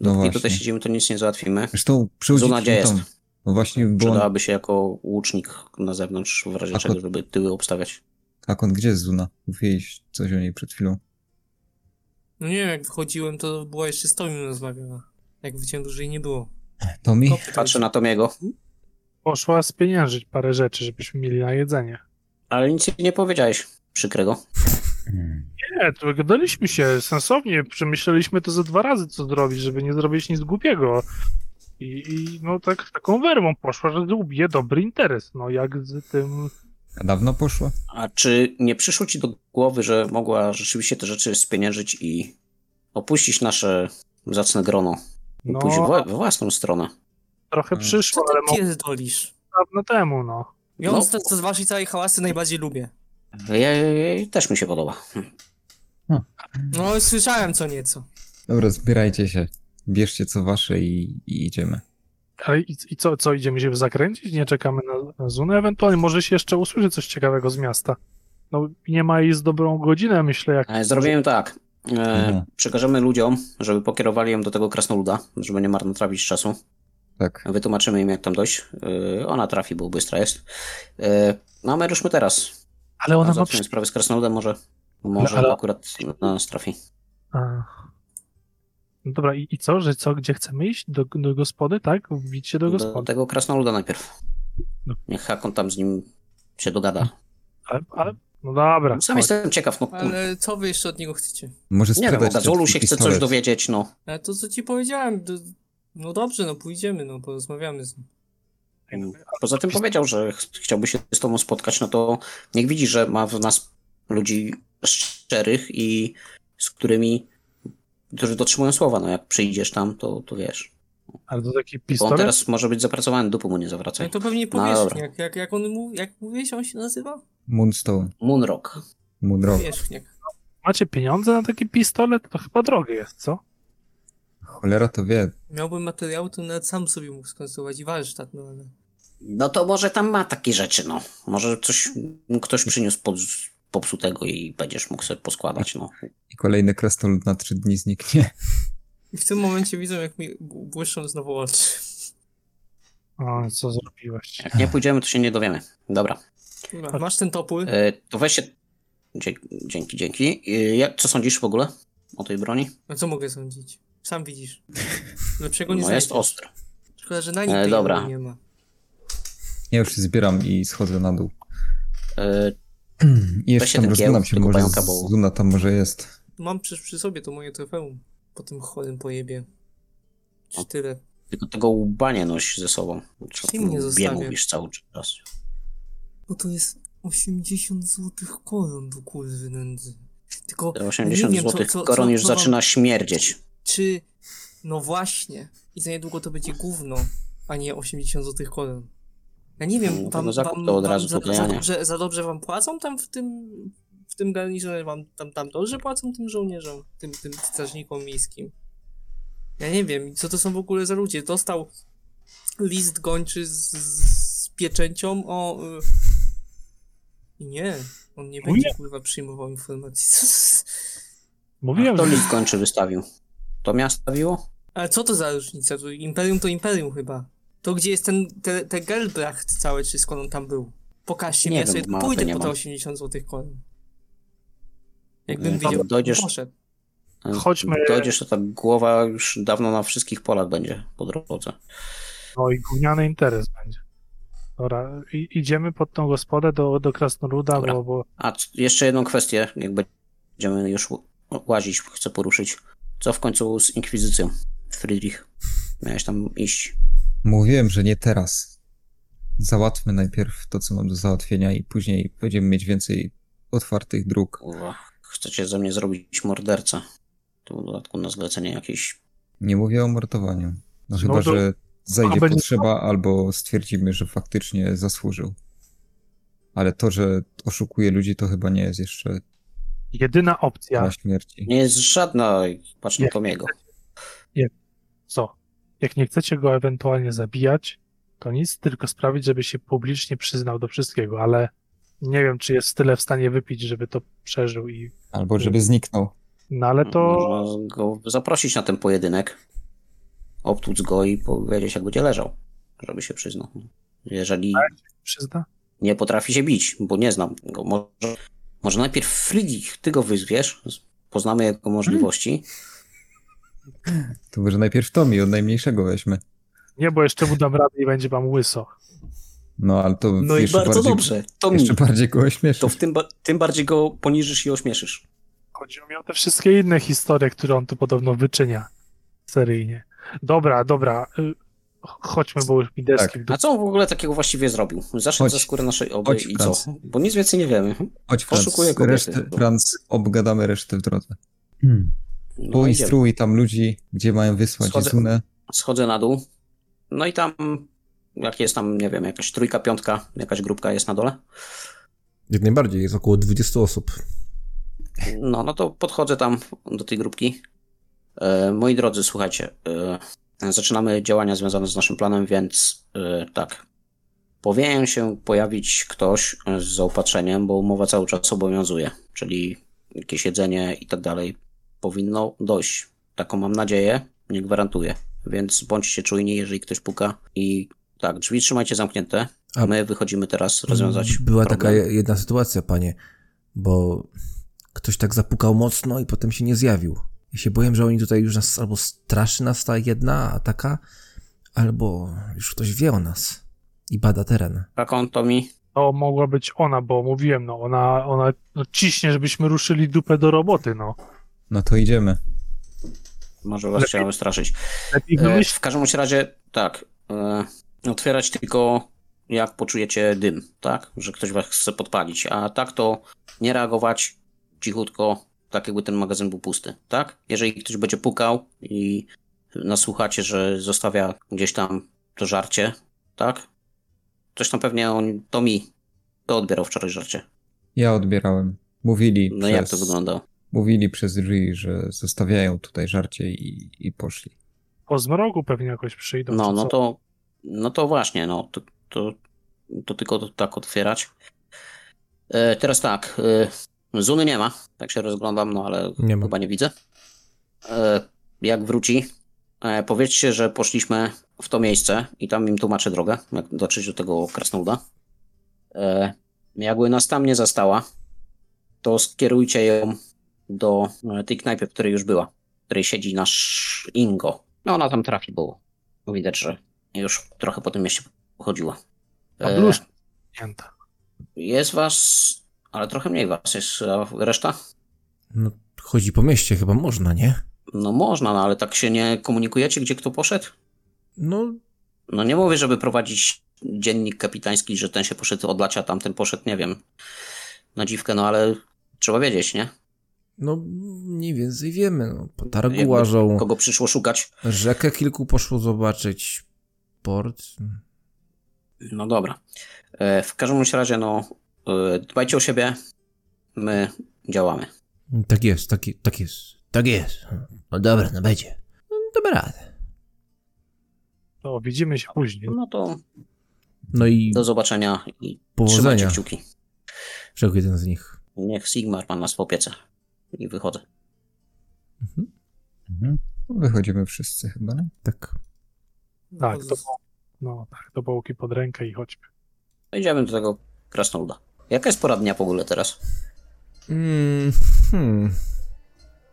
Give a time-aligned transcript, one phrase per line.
[0.00, 0.58] No Dopóki tutaj właśnie.
[0.58, 1.68] siedzimy, to nic nie załatwimy.
[1.70, 2.96] Zresztą przychodzi Zuna, gdzie tam.
[2.96, 3.16] jest?
[3.46, 7.22] No właśnie, bo on, Przydałaby się jako łucznik na zewnątrz, w razie A czego, żeby
[7.22, 8.02] tyły obstawiać.
[8.46, 9.28] tak on gdzie jest Zuna?
[9.46, 10.96] Mówiłeś coś o niej przed chwilą.
[12.40, 15.02] No nie wiem, jak wychodziłem, to była jeszcze z Tomim rozmawiała.
[15.42, 16.48] Jak wyciąłem dłużej nie było.
[17.02, 17.30] To mi?
[17.30, 18.32] Kopy Patrzę na Tomiego,
[19.22, 21.98] poszła spieniężyć parę rzeczy, żebyśmy mieli na jedzenie.
[22.48, 24.42] ale nic nie powiedziałeś przykrego.
[25.76, 30.28] Nie, to gadaliśmy się sensownie, przemyśleliśmy to ze dwa razy, co zrobić, żeby nie zrobić
[30.28, 31.02] nic głupiego.
[31.80, 35.34] I, i no tak taką werwą poszła, że ubije dobry interes.
[35.34, 36.50] No jak z tym...
[37.00, 37.70] A dawno poszła?
[37.94, 42.36] A czy nie przyszło ci do głowy, że mogła rzeczywiście te rzeczy spieniężyć i
[42.94, 43.88] opuścić nasze
[44.26, 44.96] zacne grono
[45.44, 46.88] i No, pójść w, we własną stronę?
[47.50, 49.34] trochę Co Co przyszło, ale ty mogło pierdolisz?
[49.58, 50.44] dawno temu, no.
[50.78, 51.02] Ja No.
[51.02, 52.88] z, z waszej całej hałasy najbardziej lubię.
[53.48, 54.96] Ja, ja, ja, też mi się podoba.
[56.72, 58.04] No, słyszałem co nieco.
[58.48, 59.48] Dobra, zbierajcie się.
[59.88, 61.80] Bierzcie co wasze i, i idziemy.
[62.44, 64.32] Ale i, i co, co, idziemy się zakręcić?
[64.32, 65.58] Nie czekamy na, na Zunę?
[65.58, 67.96] Ewentualnie może się jeszcze usłyszy coś ciekawego z miasta.
[68.52, 70.84] No nie ma jej z dobrą godzinę, myślę, jak...
[70.84, 71.58] Zrobimy tak.
[71.88, 72.44] E, Mhm.
[72.56, 76.54] przekażemy ludziom, żeby pokierowali ją do tego krasnoluda, żeby nie marnotrawić czasu.
[77.18, 77.44] Tak.
[77.46, 78.64] Wytłumaczymy im, jak tam dojść.
[79.22, 80.44] E, ona trafi, bo bystra jest.
[81.00, 81.34] E,
[81.64, 82.66] no a my ruszmy teraz.
[82.98, 83.44] Ale ona ma...
[83.46, 83.64] Przy...
[83.64, 84.54] sprawę z krasnoludem, może,
[85.04, 85.86] może ale- akurat
[86.20, 86.74] na nas trafi.
[87.32, 87.62] A.
[89.06, 90.84] No dobra, i, i co, że co, gdzie chcemy iść?
[90.88, 92.08] Do, do gospody, tak?
[92.10, 93.06] Wbić się do Do gospody.
[93.06, 94.18] tego krasnoluda najpierw.
[94.86, 94.94] No.
[95.08, 96.02] Niech Hakon tam z nim
[96.58, 97.08] się dogada.
[97.66, 99.00] Ale, ale No dobra.
[99.00, 99.30] Sam chodź.
[99.30, 99.88] jestem ciekaw, no.
[99.92, 101.50] Ale co wy jeszcze od niego chcecie?
[101.70, 103.92] Może Nie wiem, Gazolu się chce coś dowiedzieć, no.
[104.06, 105.32] Ale to co ci powiedziałem, to...
[105.94, 109.12] no dobrze, no pójdziemy, no porozmawiamy z nim.
[109.26, 112.18] A Poza tym powiedział, że ch- chciałby się z tobą spotkać, no to
[112.54, 113.70] niech widzi, że ma w nas
[114.08, 114.54] ludzi
[114.84, 116.14] szczerych i
[116.58, 117.26] z którymi,
[118.16, 120.72] którzy dotrzymują słowa, no jak przyjdziesz tam, to, to wiesz.
[121.26, 122.16] Ale to taki Bo on pistolet?
[122.18, 124.06] teraz może być zapracowany, dupy mu nie No zawracaj.
[124.06, 124.98] i to pewnie No powiesz, dobra.
[125.00, 127.20] jak, jak, jak on mówi, jak mówiłeś, on się nazywa?
[127.48, 128.78] Moonstone, Moonrock.
[129.22, 129.62] Moonrock.
[129.62, 130.02] Wierzchniak.
[130.66, 132.28] Macie pieniądze na taki pistolet?
[132.30, 133.38] To chyba drogie jest, co?
[134.42, 135.30] Cholera to wie.
[135.50, 138.64] Miałbym materiał, to nawet sam sobie mógł skonstruować i warsztat, no ale...
[139.20, 141.00] No to może tam ma takie rzeczy, no.
[141.26, 141.88] Może coś
[142.28, 143.16] mu ktoś przyniósł pod,
[143.80, 145.90] popsutego i będziesz mógł sobie poskładać, no.
[146.30, 148.30] I kolejny krasnolud na trzy dni zniknie.
[149.12, 151.64] I w tym momencie widzę, jak mi błyszczą znowu oczy.
[153.18, 154.38] O, co zrobiłeś?
[154.44, 155.60] Jak nie pójdziemy, to się nie dowiemy.
[155.88, 156.20] Dobra.
[156.72, 157.64] Dobra, masz ten topór?
[157.68, 158.42] E, to weź się...
[159.14, 159.96] Dzięki, dzięki.
[159.96, 160.42] dzięki.
[160.46, 161.68] E, jak, co sądzisz w ogóle
[162.16, 162.70] o tej broni?
[162.88, 163.78] No co mogę sądzić?
[164.02, 164.62] Sam widzisz.
[165.40, 166.48] Lepszego nie No jest ostry.
[166.96, 168.06] Szkoda, że na nim E, dobra.
[168.08, 168.36] nie ma.
[169.72, 171.30] Ja już się zbieram i schodzę na dół.
[173.46, 174.60] I jeszcze tam ten rozglądam się, może
[175.08, 176.08] Zuna tam może jest.
[176.38, 177.98] Mam przecież przy sobie to moje trofeum.
[178.34, 179.44] Po tym chorym pojebie.
[180.48, 180.98] Czy tyle.
[181.30, 183.00] tylko tego łba nie noś ze sobą.
[183.50, 185.14] Ty mnie Łbie mówisz cały czas.
[186.28, 189.94] Bo to jest 80 złotych koron do kurwy nędzy.
[190.46, 193.38] Tylko Te nie 80 wiem, co- złotych co- koron co- już co zaczyna śmierdzieć.
[193.64, 194.00] Czy...
[194.64, 195.48] No właśnie.
[195.74, 196.96] I za niedługo to będzie gówno,
[197.48, 198.86] a nie 80 złotych koron.
[199.58, 201.98] Ja nie wiem, wam, no zakup wam, to od wam razu za, za, dobrze, za
[201.98, 203.50] dobrze wam płacą tam w tym
[204.08, 208.50] w tym garnizorze, wam tam, tam dobrze płacą tym żołnierzom, tym, tym strażnikom miejskim.
[209.58, 211.22] Ja nie wiem, co to są w ogóle za ludzie.
[211.22, 211.70] Dostał
[212.60, 215.60] list gończy z, z pieczęcią o...
[215.78, 215.80] y,
[217.38, 217.76] I nie,
[218.16, 220.28] on nie będzie kurwa przyjmował informacji.
[221.62, 223.02] Mówiłem, To list kończy wystawił.
[223.62, 224.50] To miasto stawiło?
[224.74, 225.78] Ale co to za różnica?
[225.78, 227.24] To imperium to imperium chyba.
[227.66, 230.72] To gdzie jest ten, te, te Gelbracht całe, czy skąd on tam był?
[231.04, 232.50] Pokażcie Nie mi, ja sobie mapy pójdę po te mam.
[232.50, 233.56] 80 złotych koron.
[235.26, 236.52] Jakbym Nie, wiedział, dojdziesz- poszedł.
[237.34, 241.52] Chodźmy- Dojdziesz, to ta głowa już dawno na wszystkich polach będzie po drodze.
[242.36, 243.80] no i gówniany interes będzie.
[244.58, 249.48] Dobra, i, idziemy pod tą gospodę do, do Krasnoluda, bo, bo A jeszcze jedną kwestię,
[249.56, 250.88] jak będziemy już
[251.46, 252.56] łazić, chcę poruszyć.
[253.00, 254.30] Co w końcu z Inkwizycją?
[254.70, 255.28] Friedrich,
[255.82, 256.76] miałeś tam iść.
[257.26, 258.60] Mówiłem, że nie teraz.
[259.38, 263.10] Załatwmy najpierw to, co mam do załatwienia i później będziemy mieć więcej
[263.50, 264.38] otwartych dróg.
[264.38, 266.80] Kurwa, chcecie ze mnie zrobić mordercę.
[267.44, 269.00] Tu w dodatku na zlecenie jakieś.
[269.40, 270.48] Nie mówię o mordowaniu.
[270.48, 270.56] No,
[270.88, 275.34] No chyba, to- że zajdzie będzie- potrzeba albo stwierdzimy, że faktycznie zasłużył.
[276.54, 279.18] Ale to, że oszukuje ludzi, to chyba nie jest jeszcze
[279.92, 281.46] jedyna opcja, na śmierci.
[281.48, 282.42] Nie jest żadna,
[282.80, 283.46] patrz na Tomiego.
[285.06, 285.35] co?
[285.80, 287.78] Jak nie chcecie go ewentualnie zabijać,
[288.18, 291.48] to nic, tylko sprawić, żeby się publicznie przyznał do wszystkiego, ale
[292.02, 294.90] nie wiem, czy jest tyle w stanie wypić, żeby to przeżył i...
[295.12, 296.08] Albo żeby zniknął.
[296.50, 297.28] No ale to...
[297.28, 299.36] Można go zaprosić na ten pojedynek,
[300.42, 302.30] obtłuc go i powiedzieć, jak będzie leżał,
[302.88, 303.48] żeby się przyznał.
[304.04, 304.54] Jeżeli
[305.02, 305.44] Przyzna?
[305.80, 307.64] nie potrafi się bić, bo nie znam go.
[307.64, 308.16] Może,
[308.62, 310.62] może najpierw Friedrich, ty go wyzwiesz,
[311.10, 312.42] poznamy jego możliwości.
[314.30, 316.18] To może najpierw Tomi od najmniejszego weźmy.
[316.78, 318.66] Nie, bo jeszcze mu dam radę i będzie wam łyso.
[319.58, 321.22] No, ale to No i jeszcze bardzo bardziej, dobrze.
[321.40, 321.58] To mi.
[321.58, 322.60] Jeszcze bardziej go ośmieszy.
[322.60, 325.06] To w tym, ba- tym bardziej go poniżysz i ośmieszysz.
[325.52, 328.66] Chodziło mi o te wszystkie inne historie, które on tu podobno wyczynia
[329.26, 329.84] seryjnie.
[330.22, 331.06] Dobra, dobra.
[331.18, 331.34] y,
[331.88, 333.26] Chodźmy, bo już mi deski Tak.
[333.26, 333.30] w.
[333.32, 334.82] A co on w ogóle takiego właściwie zrobił?
[334.94, 335.32] Zaszedł Chodź.
[335.32, 336.44] za skórę naszej oby Chodź, i co?
[336.44, 336.68] Franz.
[336.84, 337.74] Bo nic więcej nie wiemy.
[338.08, 338.92] Chodź, Franz, Poszukuję kobiety.
[338.92, 341.14] resztę, Franz, obgadamy resztę w drodze.
[342.38, 342.52] No.
[342.52, 345.20] Poinstruuj tam ludzi, gdzie mają wysłać Schodzę.
[345.52, 346.22] Schodzę na dół.
[346.90, 347.32] No i tam,
[348.16, 351.16] jak jest tam, nie wiem, jakaś trójka, piątka, jakaś grupka jest na dole.
[352.30, 353.90] Jak najbardziej, jest około 20 osób.
[355.20, 357.42] No, no to podchodzę tam do tej grupki.
[358.20, 359.50] E, moi drodzy, słuchajcie,
[360.42, 363.66] e, zaczynamy działania związane z naszym planem, więc e, tak.
[364.40, 369.56] Powinien się pojawić ktoś z zaopatrzeniem, bo umowa cały czas obowiązuje, czyli
[369.94, 371.36] jakieś jedzenie i tak dalej
[371.80, 372.88] powinno dojść.
[373.14, 374.94] Taką mam nadzieję, nie gwarantuję.
[375.26, 377.68] Więc bądźcie czujni, jeżeli ktoś puka i
[378.00, 379.28] tak, drzwi trzymajcie zamknięte.
[379.56, 381.86] A- My wychodzimy teraz rozwiązać Była taka problem.
[381.86, 382.94] je- jedna sytuacja, panie,
[383.54, 384.06] bo
[384.72, 386.98] ktoś tak zapukał mocno i potem się nie zjawił.
[387.32, 390.78] Ja się boję, że oni tutaj już nas albo straszy nas ta jedna ataka,
[391.54, 393.44] albo już ktoś wie o nas
[393.90, 394.64] i bada teren.
[394.76, 399.88] Rakon, Tomi, To mogła być ona, bo mówiłem, no ona, ona no, ciśnie, żebyśmy ruszyli
[399.88, 400.94] dupę do roboty, no.
[401.50, 402.16] No to idziemy.
[403.44, 404.52] Może was chciałem straszyć.
[405.18, 406.84] E, w każdym razie, tak.
[407.10, 407.44] E,
[407.90, 408.88] otwierać tylko
[409.28, 410.92] jak poczujecie dym, tak?
[410.96, 412.26] Że ktoś was chce podpalić.
[412.26, 413.02] A tak to
[413.40, 414.16] nie reagować
[414.60, 417.16] cichutko, tak jakby ten magazyn był pusty, tak?
[417.28, 419.06] Jeżeli ktoś będzie pukał i
[419.54, 422.72] nasłuchacie, że zostawia gdzieś tam to żarcie,
[423.16, 423.48] tak?
[424.34, 425.72] Coś tam pewnie on, to mi,
[426.26, 427.22] to odbierał wczoraj żarcie.
[427.76, 428.56] Ja odbierałem.
[428.84, 430.20] Mówili No przez, jak to wyglądało?
[430.52, 434.32] Mówili przez drzwi, że zostawiają tutaj żarcie i, i poszli.
[434.86, 436.32] po zmrogu pewnie jakoś przyjdą.
[436.34, 436.68] No, no co?
[436.68, 436.96] to,
[437.44, 439.12] no to właśnie, no, to, to,
[439.84, 441.10] to tylko to, tak otwierać.
[442.28, 443.20] E, teraz tak,
[443.94, 446.22] e, Zuny nie ma, tak się rozglądam, no ale Nie ma.
[446.26, 446.70] chyba nie widzę.
[447.68, 448.00] E,
[448.42, 449.06] jak wróci,
[449.60, 451.10] e, powiedzcie, że poszliśmy
[451.42, 454.78] w to miejsce i tam im tłumaczę drogę, jak dotrzeć do tego krasnoluda.
[455.74, 456.14] E,
[456.56, 457.82] jakby nas tam nie zastała,
[458.82, 459.94] to skierujcie ją
[460.48, 460.88] do
[461.20, 462.26] e, tej knajpy, w której już była,
[462.62, 464.44] w której siedzi nasz Ingo.
[464.64, 465.60] No ona tam trafi, bo
[466.08, 466.56] widać, że
[466.94, 468.02] już trochę po tym mieście
[468.38, 468.76] pochodziła.
[469.40, 469.80] A E, blusz
[470.40, 470.72] Pięta.
[471.36, 471.96] jest was,
[472.72, 474.54] ale trochę mniej was jest, a reszta?
[475.34, 475.50] No,
[475.82, 477.34] chodzi po mieście, chyba można, nie?
[477.74, 480.44] No można, no ale tak się nie komunikujecie, gdzie kto poszedł?
[481.16, 481.54] No,
[482.12, 486.42] No nie mówię, żeby prowadzić dziennik kapitański, że ten się poszedł od lacia, tamten poszedł,
[486.46, 486.82] nie wiem,
[487.76, 488.54] na dziwkę, no ale
[488.98, 489.68] trzeba wiedzieć, nie?
[490.38, 490.56] No
[491.04, 492.14] mniej więcej wiemy.
[492.14, 494.30] No, po targu Jakby łażą, Kogo przyszło szukać?
[494.44, 496.44] rzekę kilku poszło zobaczyć,
[497.02, 497.42] port.
[498.92, 499.40] No dobra.
[499.92, 501.28] E, W każdym razie, no
[501.94, 502.74] e, dbajcie o siebie,
[503.56, 503.88] my
[504.28, 504.66] działamy.
[505.28, 506.36] Tak jest, tak, tak jest,
[506.70, 507.26] tak jest.
[507.70, 508.58] No dobra, no będzie.
[508.90, 509.52] No, dobra.
[511.42, 512.50] To widzimy się później.
[512.56, 512.96] No to
[513.94, 515.78] No i do zobaczenia i Powodzenia.
[515.78, 516.42] trzymajcie kciuki.
[517.34, 518.16] rzekł jeden z nich.
[518.36, 519.70] Niech Sigmar ma nas w opiece.
[520.32, 520.80] I wychodzę.
[522.90, 523.18] Mhm.
[523.48, 524.88] Wychodzimy wszyscy chyba, nie?
[525.02, 525.34] Tak.
[526.40, 526.74] Tak, to,
[527.40, 529.26] no, tak, do bołki pod rękę i chodźmy.
[529.92, 530.58] Idziemy do tego
[530.90, 531.38] krasnoluda.
[531.70, 533.00] Jaka jest pora dnia w ogóle teraz?
[533.88, 534.52] Mm,
[534.90, 535.30] hmm.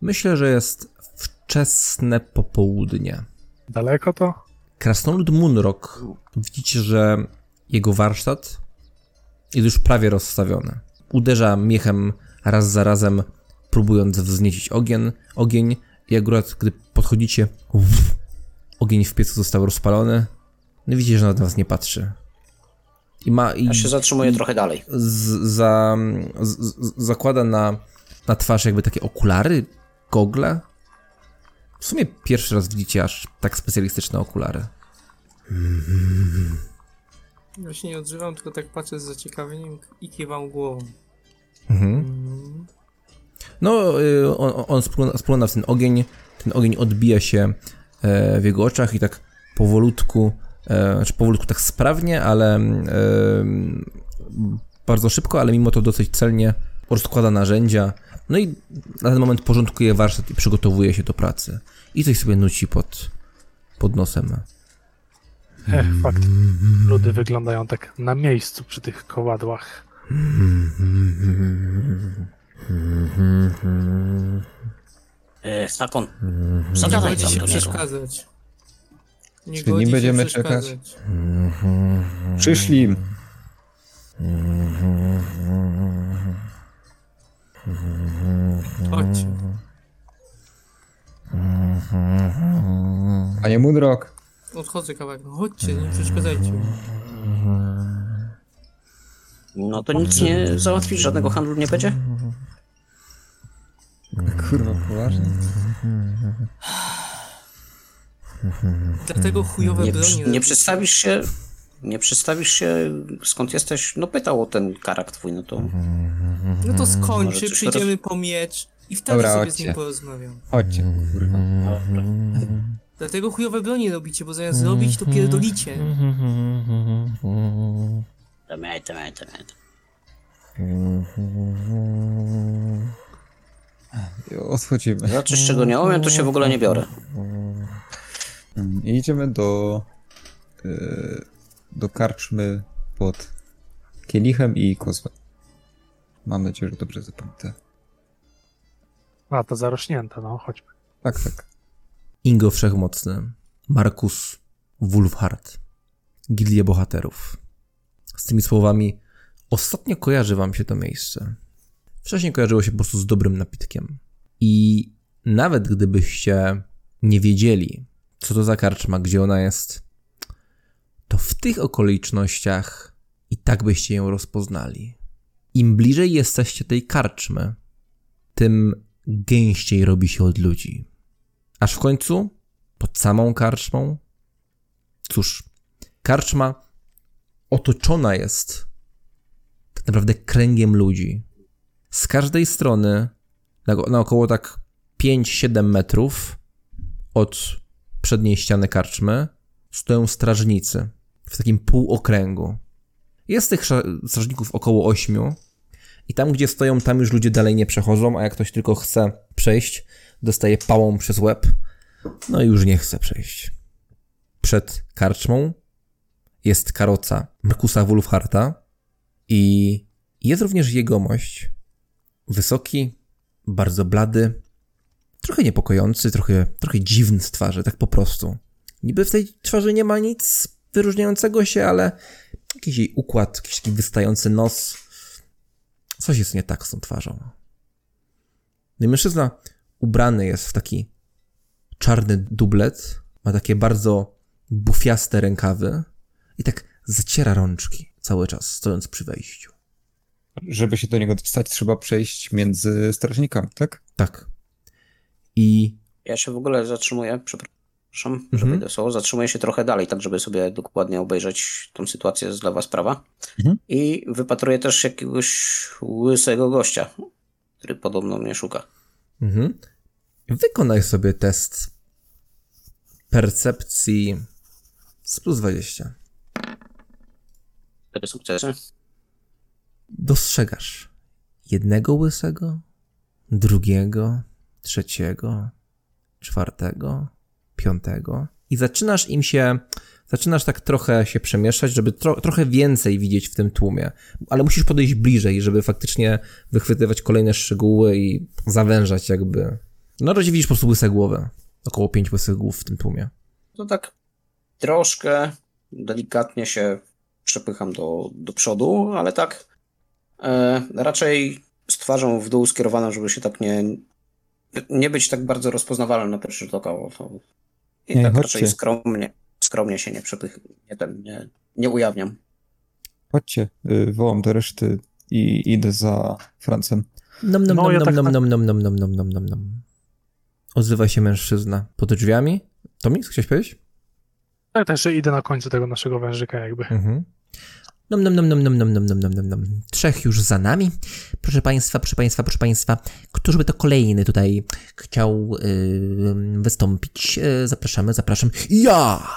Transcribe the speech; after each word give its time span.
Myślę, 0.01 0.37
że 0.37 0.49
jest 0.49 0.93
wczesne 1.15 2.19
popołudnie. 2.19 3.23
Daleko 3.69 4.13
to? 4.13 4.33
Krasnolud 4.77 5.29
Munrock. 5.29 6.03
Widzicie, 6.35 6.81
że 6.81 7.17
jego 7.69 7.93
warsztat 7.93 8.61
jest 9.53 9.65
już 9.65 9.79
prawie 9.79 10.09
rozstawiony. 10.09 10.79
Uderza 11.13 11.55
miechem 11.55 12.13
raz 12.45 12.71
za 12.71 12.83
razem, 12.83 13.23
próbując 13.73 14.19
wzniecić 14.19 14.69
ogień, 14.69 15.11
ogień 15.35 15.75
i 16.09 16.17
akurat 16.17 16.55
gdy 16.59 16.71
podchodzicie, 16.93 17.47
uff, 17.71 18.15
ogień 18.79 19.05
w 19.05 19.13
piecu 19.13 19.33
został 19.33 19.65
rozpalony. 19.65 20.25
No 20.87 20.97
widzicie, 20.97 21.19
że 21.19 21.25
na 21.25 21.33
was 21.33 21.57
nie 21.57 21.65
patrzy. 21.65 22.11
I 23.25 23.31
ma 23.31 23.53
i 23.53 23.65
Ja 23.65 23.73
się 23.73 23.87
zatrzymuję 23.87 24.33
trochę 24.33 24.53
dalej. 24.55 24.83
z, 24.87 25.51
za, 25.55 25.97
z, 26.41 26.57
z, 26.59 26.93
zakłada 26.97 27.43
na, 27.43 27.77
na 28.27 28.35
twarz 28.35 28.65
jakby 28.65 28.81
takie 28.81 29.01
okulary, 29.01 29.65
gogle. 30.11 30.59
W 31.79 31.85
sumie 31.85 32.05
pierwszy 32.05 32.55
raz 32.55 32.67
widzicie 32.67 33.03
aż 33.03 33.27
tak 33.41 33.57
specjalistyczne 33.57 34.19
okulary. 34.19 34.65
Ja 37.57 37.73
się 37.73 37.87
nie 37.87 37.97
odzywam, 37.97 38.35
tylko 38.35 38.51
tak 38.51 38.69
patrzę 38.69 38.99
z 38.99 39.03
zaciekawieniem 39.03 39.79
i 40.01 40.09
kiwam 40.09 40.49
głową. 40.49 40.79
Mhm. 41.69 41.93
Mm. 41.93 42.65
No, 43.61 44.01
y, 44.01 44.37
on, 44.37 44.63
on 44.67 44.81
spogląda, 45.17 45.47
w 45.47 45.53
ten 45.53 45.63
ogień, 45.67 46.03
ten 46.43 46.53
ogień 46.55 46.75
odbija 46.75 47.19
się 47.19 47.53
e, 48.01 48.41
w 48.41 48.45
jego 48.45 48.63
oczach 48.63 48.93
i 48.93 48.99
tak 48.99 49.19
powolutku, 49.55 50.33
e, 50.67 50.95
znaczy 50.95 51.13
powolutku 51.13 51.45
tak 51.45 51.61
sprawnie, 51.61 52.21
ale 52.21 52.55
e, 52.55 52.61
bardzo 54.87 55.09
szybko, 55.09 55.41
ale 55.41 55.51
mimo 55.51 55.71
to 55.71 55.81
dosyć 55.81 56.09
celnie 56.09 56.53
rozkłada 56.89 57.31
narzędzia. 57.31 57.93
No 58.29 58.37
i 58.37 58.47
na 59.01 59.09
ten 59.09 59.19
moment 59.19 59.41
porządkuje 59.41 59.93
warsztat 59.93 60.29
i 60.29 60.35
przygotowuje 60.35 60.93
się 60.93 61.03
do 61.03 61.13
pracy. 61.13 61.59
I 61.95 62.03
coś 62.03 62.19
sobie 62.19 62.35
nuci 62.35 62.67
pod, 62.67 63.11
pod 63.79 63.95
nosem. 63.95 64.37
Ech, 65.73 65.85
fakt. 66.01 66.23
Ludy 66.87 67.13
wyglądają 67.13 67.67
tak 67.67 67.93
na 67.99 68.15
miejscu 68.15 68.63
przy 68.63 68.81
tych 68.81 69.07
kowadłach. 69.07 69.83
E, 75.43 75.69
Sakon, 75.69 76.07
Nie 76.73 76.79
zagadaj 76.79 77.09
godzi 77.11 77.23
tam 77.23 77.31
się 77.33 77.39
do 77.39 77.45
niego. 77.45 77.59
przeszkadzać. 77.59 78.27
Nie 79.47 79.57
Czyli 79.59 79.71
godzi 79.71 79.91
będziemy 79.91 80.23
się 80.23 80.25
przeszkadzać. 80.29 80.65
czekać? 80.69 80.95
Przyszli. 82.37 82.95
Chodź. 88.91 89.25
Panie 93.41 93.59
Munrock, 93.59 94.13
Odchodzę 94.55 94.93
kawałek. 94.93 95.21
No 95.25 95.31
chodźcie, 95.31 95.73
nie 95.73 95.89
przeszkadzajcie. 95.89 96.51
No 99.55 99.83
to 99.83 99.93
nic 99.93 100.21
nie 100.21 100.59
załatwisz, 100.59 100.99
żadnego 101.01 101.29
handlu 101.29 101.55
nie 101.55 101.67
będzie? 101.67 101.91
kurwa, 104.49 104.71
poważnie? 104.87 105.25
Dlatego 109.07 109.43
chujowe 109.43 109.83
Nie, 109.83 109.91
bronie. 109.91 110.23
nie 110.27 110.41
przedstawisz 110.41 110.91
się, 110.91 111.21
nie 111.83 111.99
przedstawisz 111.99 112.51
się 112.51 112.75
skąd 113.23 113.53
jesteś? 113.53 113.95
No 113.95 114.07
pytał 114.07 114.41
o 114.41 114.45
ten 114.45 114.73
karak 114.73 115.11
twój, 115.11 115.31
no 115.31 115.43
to 115.43 115.61
No 116.65 116.73
to 116.73 116.79
Może 116.79 116.91
skończy, 116.91 117.49
przyjdziemy 117.49 117.97
po 117.97 118.15
miecz 118.17 118.67
i 118.89 118.95
wtedy 118.95 119.17
Dobra, 119.17 119.33
sobie 119.33 119.51
z 119.51 119.59
nim 119.59 119.73
porozmawiam. 119.73 120.39
Chodźcie, 120.51 120.83
kurwa. 121.13 121.37
Dlatego 122.97 123.31
chujowe 123.31 123.61
bronie 123.61 123.91
robicie, 123.91 124.25
bo 124.25 124.33
zamiast 124.33 124.63
robić 124.63 124.97
to 124.97 125.05
pierdolicie. 125.05 125.77
Dawaj, 128.49 128.81
dawaj, 128.87 129.13
dawaj. 129.13 129.43
Odchodzimy. 134.49 135.07
Za 135.07 135.23
coś, 135.23 135.47
czego 135.47 135.65
nie 135.65 135.79
umiem, 135.79 136.01
to 136.01 136.09
się 136.09 136.23
w 136.23 136.27
ogóle 136.27 136.49
nie 136.49 136.59
biorę. 136.59 136.85
I 138.83 138.97
idziemy 138.97 139.27
do, 139.27 139.81
y, 140.65 141.25
do 141.71 141.89
karczmy 141.89 142.63
pod 142.97 143.27
kielichem 144.07 144.55
i 144.55 144.75
kozłem. 144.75 145.13
Mam 146.25 146.43
nadzieję, 146.43 146.71
że 146.71 146.77
dobrze 146.77 147.01
zapamiętałem. 147.01 147.55
A, 149.29 149.43
to 149.43 149.55
zarośnięte, 149.55 150.21
no, 150.21 150.37
chodźmy. 150.37 150.67
Tak, 151.03 151.19
tak. 151.23 151.45
Ingo 152.23 152.51
Wszechmocny, 152.51 153.31
Markus 153.69 154.39
Wulfhard, 154.81 155.57
Gildia 156.31 156.63
Bohaterów. 156.63 157.37
Z 158.17 158.23
tymi 158.23 158.41
słowami 158.41 158.99
Ostatnio 159.53 159.95
kojarzy 159.95 160.35
wam 160.35 160.53
się 160.53 160.65
to 160.65 160.75
miejsce. 160.75 161.35
Wcześniej 162.03 162.33
kojarzyło 162.33 162.61
się 162.61 162.71
po 162.71 162.77
prostu 162.77 162.99
z 162.99 163.05
dobrym 163.05 163.37
napitkiem. 163.37 163.97
I 164.39 164.89
nawet 165.25 165.67
gdybyście 165.67 166.61
nie 167.01 167.19
wiedzieli, 167.19 167.85
co 168.19 168.33
to 168.33 168.43
za 168.43 168.55
karczma, 168.55 168.99
gdzie 168.99 169.21
ona 169.21 169.41
jest, 169.41 169.83
to 171.07 171.17
w 171.17 171.33
tych 171.33 171.59
okolicznościach 171.59 172.95
i 173.29 173.37
tak 173.37 173.63
byście 173.63 173.95
ją 173.95 174.09
rozpoznali. 174.09 174.97
Im 175.53 175.75
bliżej 175.75 176.11
jesteście 176.11 176.65
tej 176.65 176.87
karczmy, 176.87 177.55
tym 178.35 178.83
gęściej 179.07 179.85
robi 179.85 180.07
się 180.07 180.23
od 180.23 180.37
ludzi. 180.37 180.85
Aż 181.59 181.73
w 181.73 181.79
końcu, 181.79 182.29
pod 182.77 182.97
samą 182.97 183.33
karczmą, 183.33 183.97
cóż, 185.09 185.43
karczma 186.01 186.67
otoczona 187.49 188.15
jest 188.15 188.67
tak 189.73 189.87
naprawdę 189.87 190.13
kręgiem 190.13 190.75
ludzi. 190.75 191.23
Z 191.93 192.07
każdej 192.07 192.45
strony, 192.45 193.09
na, 193.67 193.75
na 193.75 193.99
około 193.99 194.27
tak 194.27 194.59
5-7 195.03 195.63
metrów 195.63 196.39
od 197.13 197.37
przedniej 198.01 198.37
ściany 198.37 198.67
karczmy, 198.67 199.27
stoją 199.71 200.07
strażnicy 200.07 200.89
w 201.29 201.37
takim 201.37 201.59
półokręgu. 201.59 202.57
Jest 203.27 203.49
tych 203.49 203.65
strażników 204.07 204.55
około 204.55 204.85
8 204.85 205.35
i 206.07 206.13
tam, 206.13 206.31
gdzie 206.31 206.47
stoją, 206.47 206.81
tam 206.81 206.99
już 206.99 207.13
ludzie 207.13 207.31
dalej 207.31 207.55
nie 207.55 207.65
przechodzą, 207.65 208.19
a 208.19 208.23
jak 208.23 208.33
ktoś 208.33 208.51
tylko 208.51 208.75
chce 208.75 209.11
przejść, 209.35 209.85
dostaje 210.23 210.57
pałą 210.57 210.97
przez 210.97 211.19
łeb, 211.19 211.47
no 212.29 212.41
i 212.41 212.47
już 212.47 212.65
nie 212.65 212.77
chce 212.77 212.99
przejść. 212.99 213.51
Przed 214.41 214.83
karczmą 214.93 215.53
jest 216.43 216.73
karoca 216.73 217.27
Markusa 217.43 217.85
Wolfharta 217.85 218.63
i 219.27 219.85
jest 220.21 220.41
również 220.41 220.73
jegomość. 220.73 221.53
Wysoki, 222.27 222.95
bardzo 223.47 223.85
blady, 223.85 224.41
trochę 225.21 225.43
niepokojący, 225.43 226.11
trochę, 226.11 226.45
trochę 226.59 226.79
dziwny 226.79 227.19
z 227.19 227.31
twarzy, 227.31 227.63
tak 227.63 227.77
po 227.77 227.87
prostu. 227.87 228.37
Niby 228.83 229.05
w 229.05 229.11
tej 229.11 229.27
twarzy 229.41 229.73
nie 229.73 229.83
ma 229.83 229.99
nic 229.99 230.47
wyróżniającego 230.73 231.45
się, 231.45 231.65
ale 231.65 231.91
jakiś 232.55 232.77
jej 232.77 232.93
układ, 232.95 233.35
jakiś 233.35 233.55
taki 233.55 233.71
wystający 233.71 234.29
nos. 234.29 234.77
Coś 235.97 236.17
jest 236.17 236.33
nie 236.33 236.43
tak 236.43 236.67
z 236.67 236.69
tą 236.69 236.79
twarzą. 236.79 237.19
No 238.79 238.85
i 238.85 238.87
mężczyzna 238.87 239.31
ubrany 239.79 240.25
jest 240.25 240.47
w 240.47 240.53
taki 240.53 240.89
czarny 241.77 242.25
dublet, 242.31 242.99
ma 243.23 243.31
takie 243.31 243.55
bardzo 243.55 244.15
bufiaste 244.51 245.21
rękawy 245.21 245.83
i 246.37 246.43
tak 246.43 246.63
zaciera 246.85 247.33
rączki 247.33 247.93
cały 248.01 248.27
czas, 248.27 248.51
stojąc 248.51 248.87
przy 248.87 249.03
wejściu. 249.03 249.52
Żeby 250.41 250.77
się 250.77 250.87
do 250.87 250.97
niego 250.97 251.15
dostać, 251.15 251.49
trzeba 251.49 251.75
przejść 251.75 252.31
między 252.31 252.93
strażnikami, 252.93 253.47
tak? 253.55 253.81
Tak. 253.95 254.25
I 255.35 255.75
Ja 256.05 256.17
się 256.17 256.31
w 256.31 256.37
ogóle 256.37 256.65
zatrzymuję, 256.65 257.19
przepraszam, 257.25 257.53
Mhm. 258.13 258.27
że 258.33 258.45
wejdę 258.45 258.69
słowo, 258.69 258.91
zatrzymuję 258.91 259.27
się 259.27 259.39
trochę 259.39 259.65
dalej, 259.65 259.87
tak 259.87 260.01
żeby 260.01 260.19
sobie 260.19 260.51
dokładnie 260.51 261.01
obejrzeć 261.01 261.69
tą 261.73 261.87
sytuację 261.87 262.33
z 262.33 262.43
lewa 262.43 262.61
sprawa. 262.61 263.03
Mhm. 263.39 263.57
I 263.69 264.05
wypatruję 264.07 264.59
też 264.59 264.83
jakiegoś 264.83 265.69
łysego 265.81 266.49
gościa, 266.49 266.89
który 267.57 267.75
podobno 267.75 268.17
mnie 268.17 268.35
szuka. 268.35 268.63
mhm. 269.21 269.53
wykonaj 270.29 270.83
sobie 270.83 271.13
test 271.13 271.73
percepcji 273.09 274.17
z 275.03 275.19
plus 275.19 275.37
20. 275.39 275.93
Cztery 277.89 278.07
sukcesy. 278.07 278.53
Dostrzegasz 279.97 280.89
jednego 281.51 281.93
łysego, 281.93 282.59
drugiego, 283.31 284.21
trzeciego, 284.61 285.49
czwartego, 286.19 287.07
piątego 287.55 288.27
i 288.49 288.57
zaczynasz 288.57 289.09
im 289.09 289.23
się, 289.23 289.59
zaczynasz 290.07 290.43
tak 290.43 290.61
trochę 290.61 291.05
się 291.05 291.19
przemieszczać, 291.19 291.73
żeby 291.73 291.91
tro, 291.91 292.21
trochę 292.21 292.45
więcej 292.45 292.99
widzieć 292.99 293.27
w 293.27 293.35
tym 293.35 293.51
tłumie, 293.51 293.91
ale 294.29 294.43
musisz 294.43 294.63
podejść 294.63 294.93
bliżej, 294.93 295.41
żeby 295.41 295.61
faktycznie 295.61 296.19
wychwytywać 296.51 297.01
kolejne 297.01 297.33
szczegóły 297.33 297.97
i 297.97 298.27
zawężać 298.47 299.09
jakby. 299.09 299.57
No 299.99 300.13
razie 300.13 300.31
widzisz 300.31 300.45
po 300.45 300.53
prostu 300.53 300.67
łyse 300.67 300.89
głowy. 300.89 301.29
Około 301.65 301.89
pięć 301.89 302.11
łysych 302.11 302.35
głów 302.35 302.59
w 302.59 302.63
tym 302.63 302.77
tłumie. 302.77 303.09
To 303.55 303.65
tak 303.65 303.91
troszkę 304.57 305.31
delikatnie 305.71 306.45
się 306.45 306.79
przepycham 307.23 307.73
do, 307.73 308.09
do 308.13 308.33
przodu, 308.33 308.91
ale 308.93 309.13
tak 309.13 309.52
E, 310.23 310.61
raczej 310.75 311.39
z 311.71 311.77
twarzą 311.77 312.19
w 312.19 312.29
dół 312.29 312.45
skierowaną, 312.45 312.91
żeby 312.91 313.09
się 313.09 313.21
tak 313.21 313.41
nie, 313.41 313.63
nie 314.69 314.89
być 314.89 315.09
tak 315.09 315.25
bardzo 315.25 315.51
rozpoznawalnym 315.51 316.11
na 316.11 316.17
pierwszy 316.17 316.45
rzut 316.45 316.53
oka. 316.53 316.73
I 317.87 317.97
nie, 317.97 318.03
tak 318.03 318.13
chodźcie. 318.13 318.39
raczej 318.39 318.47
skromnie, 318.47 319.13
skromnie 319.39 319.79
się 319.79 319.91
nie, 319.91 320.01
przepych, 320.01 320.39
nie, 320.69 320.77
ten, 320.77 321.03
nie, 321.03 321.29
nie 321.57 321.69
ujawniam. 321.69 322.15
Chodźcie, 323.11 323.49
y, 323.71 323.93
wołam 323.93 324.21
do 324.21 324.33
reszty 324.33 324.79
i 325.11 325.53
idę 325.53 325.71
za 325.71 326.17
Francem. 326.39 326.83
Nom, 327.23 327.43
nom, 327.43 327.43
no, 327.43 327.47
nom, 327.47 327.55
no, 327.55 327.63
nom, 327.63 327.73
ja 327.73 327.85
tak 327.85 327.95
nom, 327.95 328.05
tak... 328.05 328.13
nom, 328.13 328.29
nom, 328.29 328.45
nom, 328.45 328.61
nom, 328.61 328.75
nom, 328.75 328.95
nom, 328.95 329.09
nom, 329.09 329.25
nom. 329.25 329.51
Odzywa 330.55 330.87
się 330.87 331.01
mężczyzna 331.01 331.65
pod 331.75 331.93
drzwiami. 331.93 332.41
Tomi, 332.81 333.01
co 333.01 333.09
chciałeś 333.09 333.27
powiedzieć? 333.27 333.59
Tak, 334.53 334.67
też, 334.67 334.81
że 334.81 334.95
idę 334.95 335.11
na 335.11 335.21
końcu 335.21 335.49
tego 335.49 335.67
naszego 335.67 335.99
wężyka 335.99 336.39
jakby. 336.39 336.63
Mhm. 336.63 337.03
Nom, 337.89 338.03
nom, 338.03 338.15
nom, 338.15 338.29
nom, 338.29 338.43
nom, 338.43 338.57
nom, 338.57 338.73
nom, 338.73 338.85
nom, 338.85 338.99
nom, 338.99 339.13
nom, 339.13 339.29
nom. 339.29 339.61
Trzech 339.71 340.05
już 340.05 340.21
za 340.21 340.39
nami. 340.39 340.71
Proszę 341.21 341.41
Państwa, 341.41 341.79
proszę 341.79 341.95
Państwa, 341.95 342.23
proszę 342.23 342.37
Państwa. 342.37 342.77
Któż 343.11 343.37
by 343.37 343.45
to 343.45 343.53
kolejny 343.53 344.05
tutaj 344.05 344.43
chciał 344.75 345.31
yy, 345.41 346.41
wystąpić? 346.41 347.17
Yy, 347.17 347.47
zapraszamy, 347.47 347.93
zapraszam. 347.93 348.29
Ja! 348.49 349.07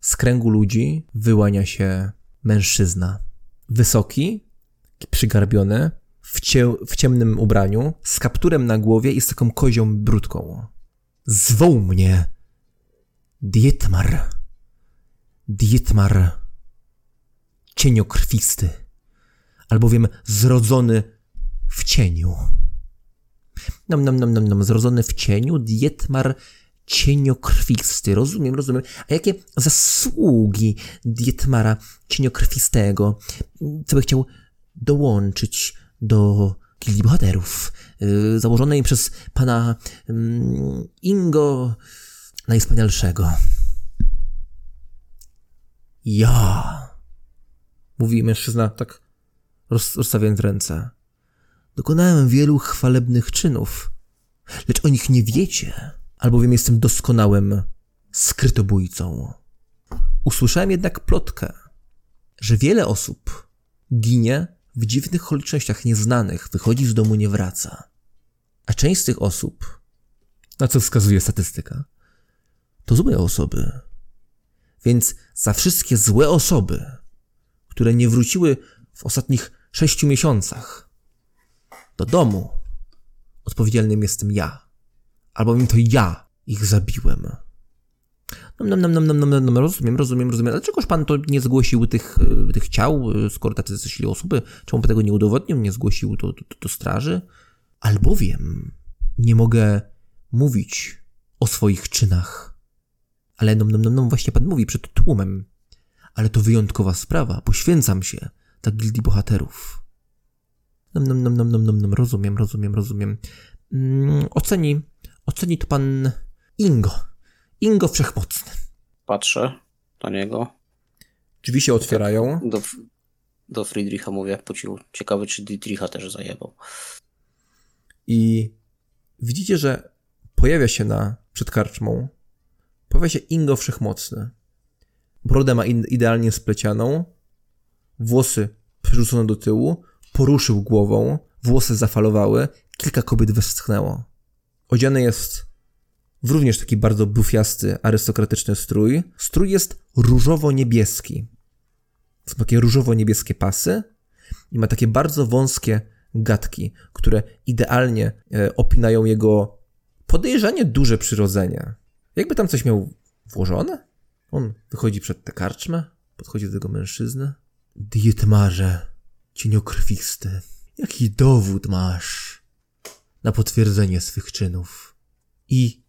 Z 0.00 0.16
kręgu 0.16 0.50
ludzi 0.50 1.06
wyłania 1.14 1.66
się 1.66 2.10
mężczyzna. 2.44 3.18
Wysoki, 3.68 4.44
przygarbiony, 5.10 5.90
w, 6.22 6.40
cie, 6.40 6.66
w 6.86 6.96
ciemnym 6.96 7.38
ubraniu, 7.38 7.94
z 8.02 8.20
kapturem 8.20 8.66
na 8.66 8.78
głowie 8.78 9.12
i 9.12 9.20
z 9.20 9.26
taką 9.26 9.50
kozią 9.50 9.96
brudką. 9.96 10.66
Zwoł 11.26 11.80
mnie 11.80 12.26
Dietmar. 13.42 14.30
Dietmar 15.48 16.41
cieniokrwisty, 17.76 18.70
albowiem 19.68 20.08
zrodzony 20.24 21.02
w 21.70 21.84
cieniu. 21.84 22.34
Nom, 23.88 24.04
nom, 24.04 24.20
nom, 24.20 24.32
nom, 24.32 24.48
nom, 24.48 24.64
zrodzony 24.64 25.02
w 25.02 25.12
cieniu, 25.12 25.58
Dietmar 25.58 26.34
cieniokrwisty. 26.86 28.14
Rozumiem, 28.14 28.54
rozumiem. 28.54 28.82
A 29.10 29.14
jakie 29.14 29.34
zasługi 29.56 30.76
Dietmara 31.04 31.76
cieniokrwistego, 32.08 33.18
co 33.86 33.96
by 33.96 34.02
chciał 34.02 34.26
dołączyć 34.76 35.74
do 36.00 36.54
gildii 36.80 37.02
bohaterów, 37.02 37.72
yy, 38.00 38.40
założonej 38.40 38.82
przez 38.82 39.10
pana 39.32 39.76
mm, 40.08 40.88
Ingo 41.02 41.76
Najwspanialszego. 42.48 43.32
Ja, 46.04 46.91
mówi 48.02 48.22
mężczyzna 48.22 48.68
tak 48.68 49.00
roz, 49.70 49.96
rozstawiając 49.96 50.40
ręce. 50.40 50.90
Dokonałem 51.76 52.28
wielu 52.28 52.58
chwalebnych 52.58 53.30
czynów, 53.30 53.90
lecz 54.68 54.84
o 54.84 54.88
nich 54.88 55.10
nie 55.10 55.22
wiecie, 55.22 55.90
albowiem 56.18 56.52
jestem 56.52 56.80
doskonałym 56.80 57.62
skrytobójcą. 58.12 59.32
Usłyszałem 60.24 60.70
jednak 60.70 61.00
plotkę, 61.00 61.52
że 62.40 62.56
wiele 62.56 62.86
osób 62.86 63.48
ginie 63.94 64.46
w 64.76 64.86
dziwnych 64.86 65.24
okolicznościach 65.24 65.84
nieznanych, 65.84 66.48
wychodzi 66.52 66.86
z 66.86 66.94
domu, 66.94 67.14
nie 67.14 67.28
wraca. 67.28 67.82
A 68.66 68.74
część 68.74 69.00
z 69.00 69.04
tych 69.04 69.22
osób, 69.22 69.80
na 70.60 70.68
co 70.68 70.80
wskazuje 70.80 71.20
statystyka, 71.20 71.84
to 72.84 72.96
złe 72.96 73.18
osoby. 73.18 73.80
Więc 74.84 75.14
za 75.34 75.52
wszystkie 75.52 75.96
złe 75.96 76.28
osoby, 76.28 77.01
które 77.72 77.94
nie 77.94 78.08
wróciły 78.08 78.56
w 78.94 79.06
ostatnich 79.06 79.52
sześciu 79.72 80.06
miesiącach 80.06 80.90
do 81.96 82.06
domu, 82.06 82.50
odpowiedzialnym 83.44 84.02
jestem 84.02 84.32
ja. 84.32 84.68
Albowiem 85.34 85.66
to 85.66 85.76
ja 85.78 86.28
ich 86.46 86.66
zabiłem. 86.66 87.26
No, 88.60 88.66
no, 88.66 88.76
no, 88.76 88.88
no, 88.88 89.14
no, 89.14 89.26
no, 89.26 89.40
no, 89.40 89.60
rozumiem, 89.60 89.96
rozumiem, 89.96 90.30
rozumiem. 90.30 90.52
Dlaczegoż 90.52 90.86
pan 90.86 91.04
to 91.04 91.16
nie 91.16 91.40
zgłosił 91.40 91.86
tych, 91.86 92.18
y, 92.48 92.52
tych 92.52 92.68
ciał, 92.68 93.10
y, 93.26 93.30
skoro 93.30 93.54
tacy 93.54 93.76
zeszli 93.76 94.06
osoby? 94.06 94.42
Czemu 94.64 94.82
pan 94.82 94.88
tego 94.88 95.02
nie 95.02 95.12
udowodnił, 95.12 95.58
nie 95.58 95.72
zgłosił 95.72 96.16
do, 96.16 96.32
do, 96.32 96.42
do 96.60 96.68
straży? 96.68 97.20
Albowiem 97.80 98.72
nie 99.18 99.34
mogę 99.34 99.80
mówić 100.32 101.02
o 101.40 101.46
swoich 101.46 101.88
czynach. 101.88 102.58
Ale 103.36 103.56
no, 103.56 103.64
no, 103.64 103.78
no, 103.78 103.90
no, 103.90 104.02
właśnie 104.02 104.32
pan 104.32 104.46
mówi 104.46 104.66
przed 104.66 104.94
tłumem. 104.94 105.44
Ale 106.14 106.28
to 106.30 106.40
wyjątkowa 106.40 106.94
sprawa. 106.94 107.40
Poświęcam 107.40 108.02
się 108.02 108.28
dla 108.62 108.72
gildii 108.72 109.02
bohaterów. 109.02 109.82
Nom, 110.94 111.06
nom, 111.06 111.22
nom, 111.22 111.36
nom, 111.36 111.52
nom, 111.52 111.64
nom, 111.64 111.80
nom. 111.80 111.94
Rozumiem, 111.94 112.38
rozumiem, 112.38 112.74
rozumiem. 112.74 113.18
Mm, 113.72 114.26
oceni, 114.30 114.80
oceni 115.26 115.58
to 115.58 115.66
pan 115.66 116.10
Ingo. 116.58 116.90
Ingo 117.60 117.88
Wszechmocny. 117.88 118.52
Patrzę 119.06 119.58
na 120.02 120.10
niego. 120.10 120.46
Drzwi 121.42 121.60
się 121.60 121.74
otwierają. 121.74 122.40
Do, 122.44 122.62
do 123.48 123.64
Friedricha 123.64 124.10
mówię 124.10 124.38
po 124.44 124.54
cichu. 124.54 124.78
Ciekawy, 124.92 125.26
czy 125.26 125.42
Dietricha 125.42 125.88
też 125.88 126.12
zajebał. 126.12 126.56
I 128.06 128.50
widzicie, 129.18 129.58
że 129.58 129.92
pojawia 130.34 130.68
się 130.68 130.84
na, 130.84 131.16
przed 131.32 131.50
karczmą, 131.50 132.08
pojawia 132.88 133.08
się 133.08 133.18
Ingo 133.18 133.56
Wszechmocny. 133.56 134.30
Brodę 135.24 135.54
ma 135.54 135.66
idealnie 135.66 136.32
splecianą, 136.32 137.04
włosy 137.98 138.48
przerzucone 138.82 139.26
do 139.26 139.36
tyłu, 139.36 139.82
poruszył 140.12 140.62
głową, 140.62 141.18
włosy 141.42 141.76
zafalowały, 141.76 142.48
kilka 142.76 143.02
kobiet 143.02 143.32
westchnęło. 143.32 144.04
Odziany 144.68 145.02
jest 145.02 145.46
w 146.22 146.30
również 146.30 146.58
taki 146.58 146.76
bardzo 146.76 147.06
bufiasty, 147.06 147.78
arystokratyczny 147.82 148.56
strój. 148.56 149.02
Strój 149.16 149.50
jest 149.50 149.82
różowo-niebieski. 149.96 151.26
Są 152.26 152.36
takie 152.36 152.60
różowo-niebieskie 152.60 153.34
pasy 153.34 153.82
i 154.52 154.58
ma 154.58 154.66
takie 154.66 154.86
bardzo 154.86 155.26
wąskie 155.26 155.80
gadki, 156.14 156.72
które 156.92 157.22
idealnie 157.46 158.12
e, 158.34 158.56
opinają 158.56 159.04
jego 159.04 159.58
podejrzanie 160.06 160.64
duże 160.64 160.98
przyrodzenie. 160.98 161.74
Jakby 162.16 162.34
tam 162.34 162.48
coś 162.48 162.64
miał 162.64 162.94
włożone? 163.26 163.91
On 164.32 164.54
wychodzi 164.70 165.00
przed 165.00 165.24
tę 165.24 165.32
karczmę, 165.32 165.84
podchodzi 166.16 166.46
do 166.46 166.52
tego 166.52 166.68
mężczyzny. 166.68 167.32
Dietmarze, 167.76 168.86
cieniokrwisty, 169.34 170.40
jaki 170.78 171.10
dowód 171.10 171.66
masz 171.66 172.42
na 173.22 173.32
potwierdzenie 173.32 174.00
swych 174.00 174.32
czynów? 174.32 174.96
I 175.48 175.84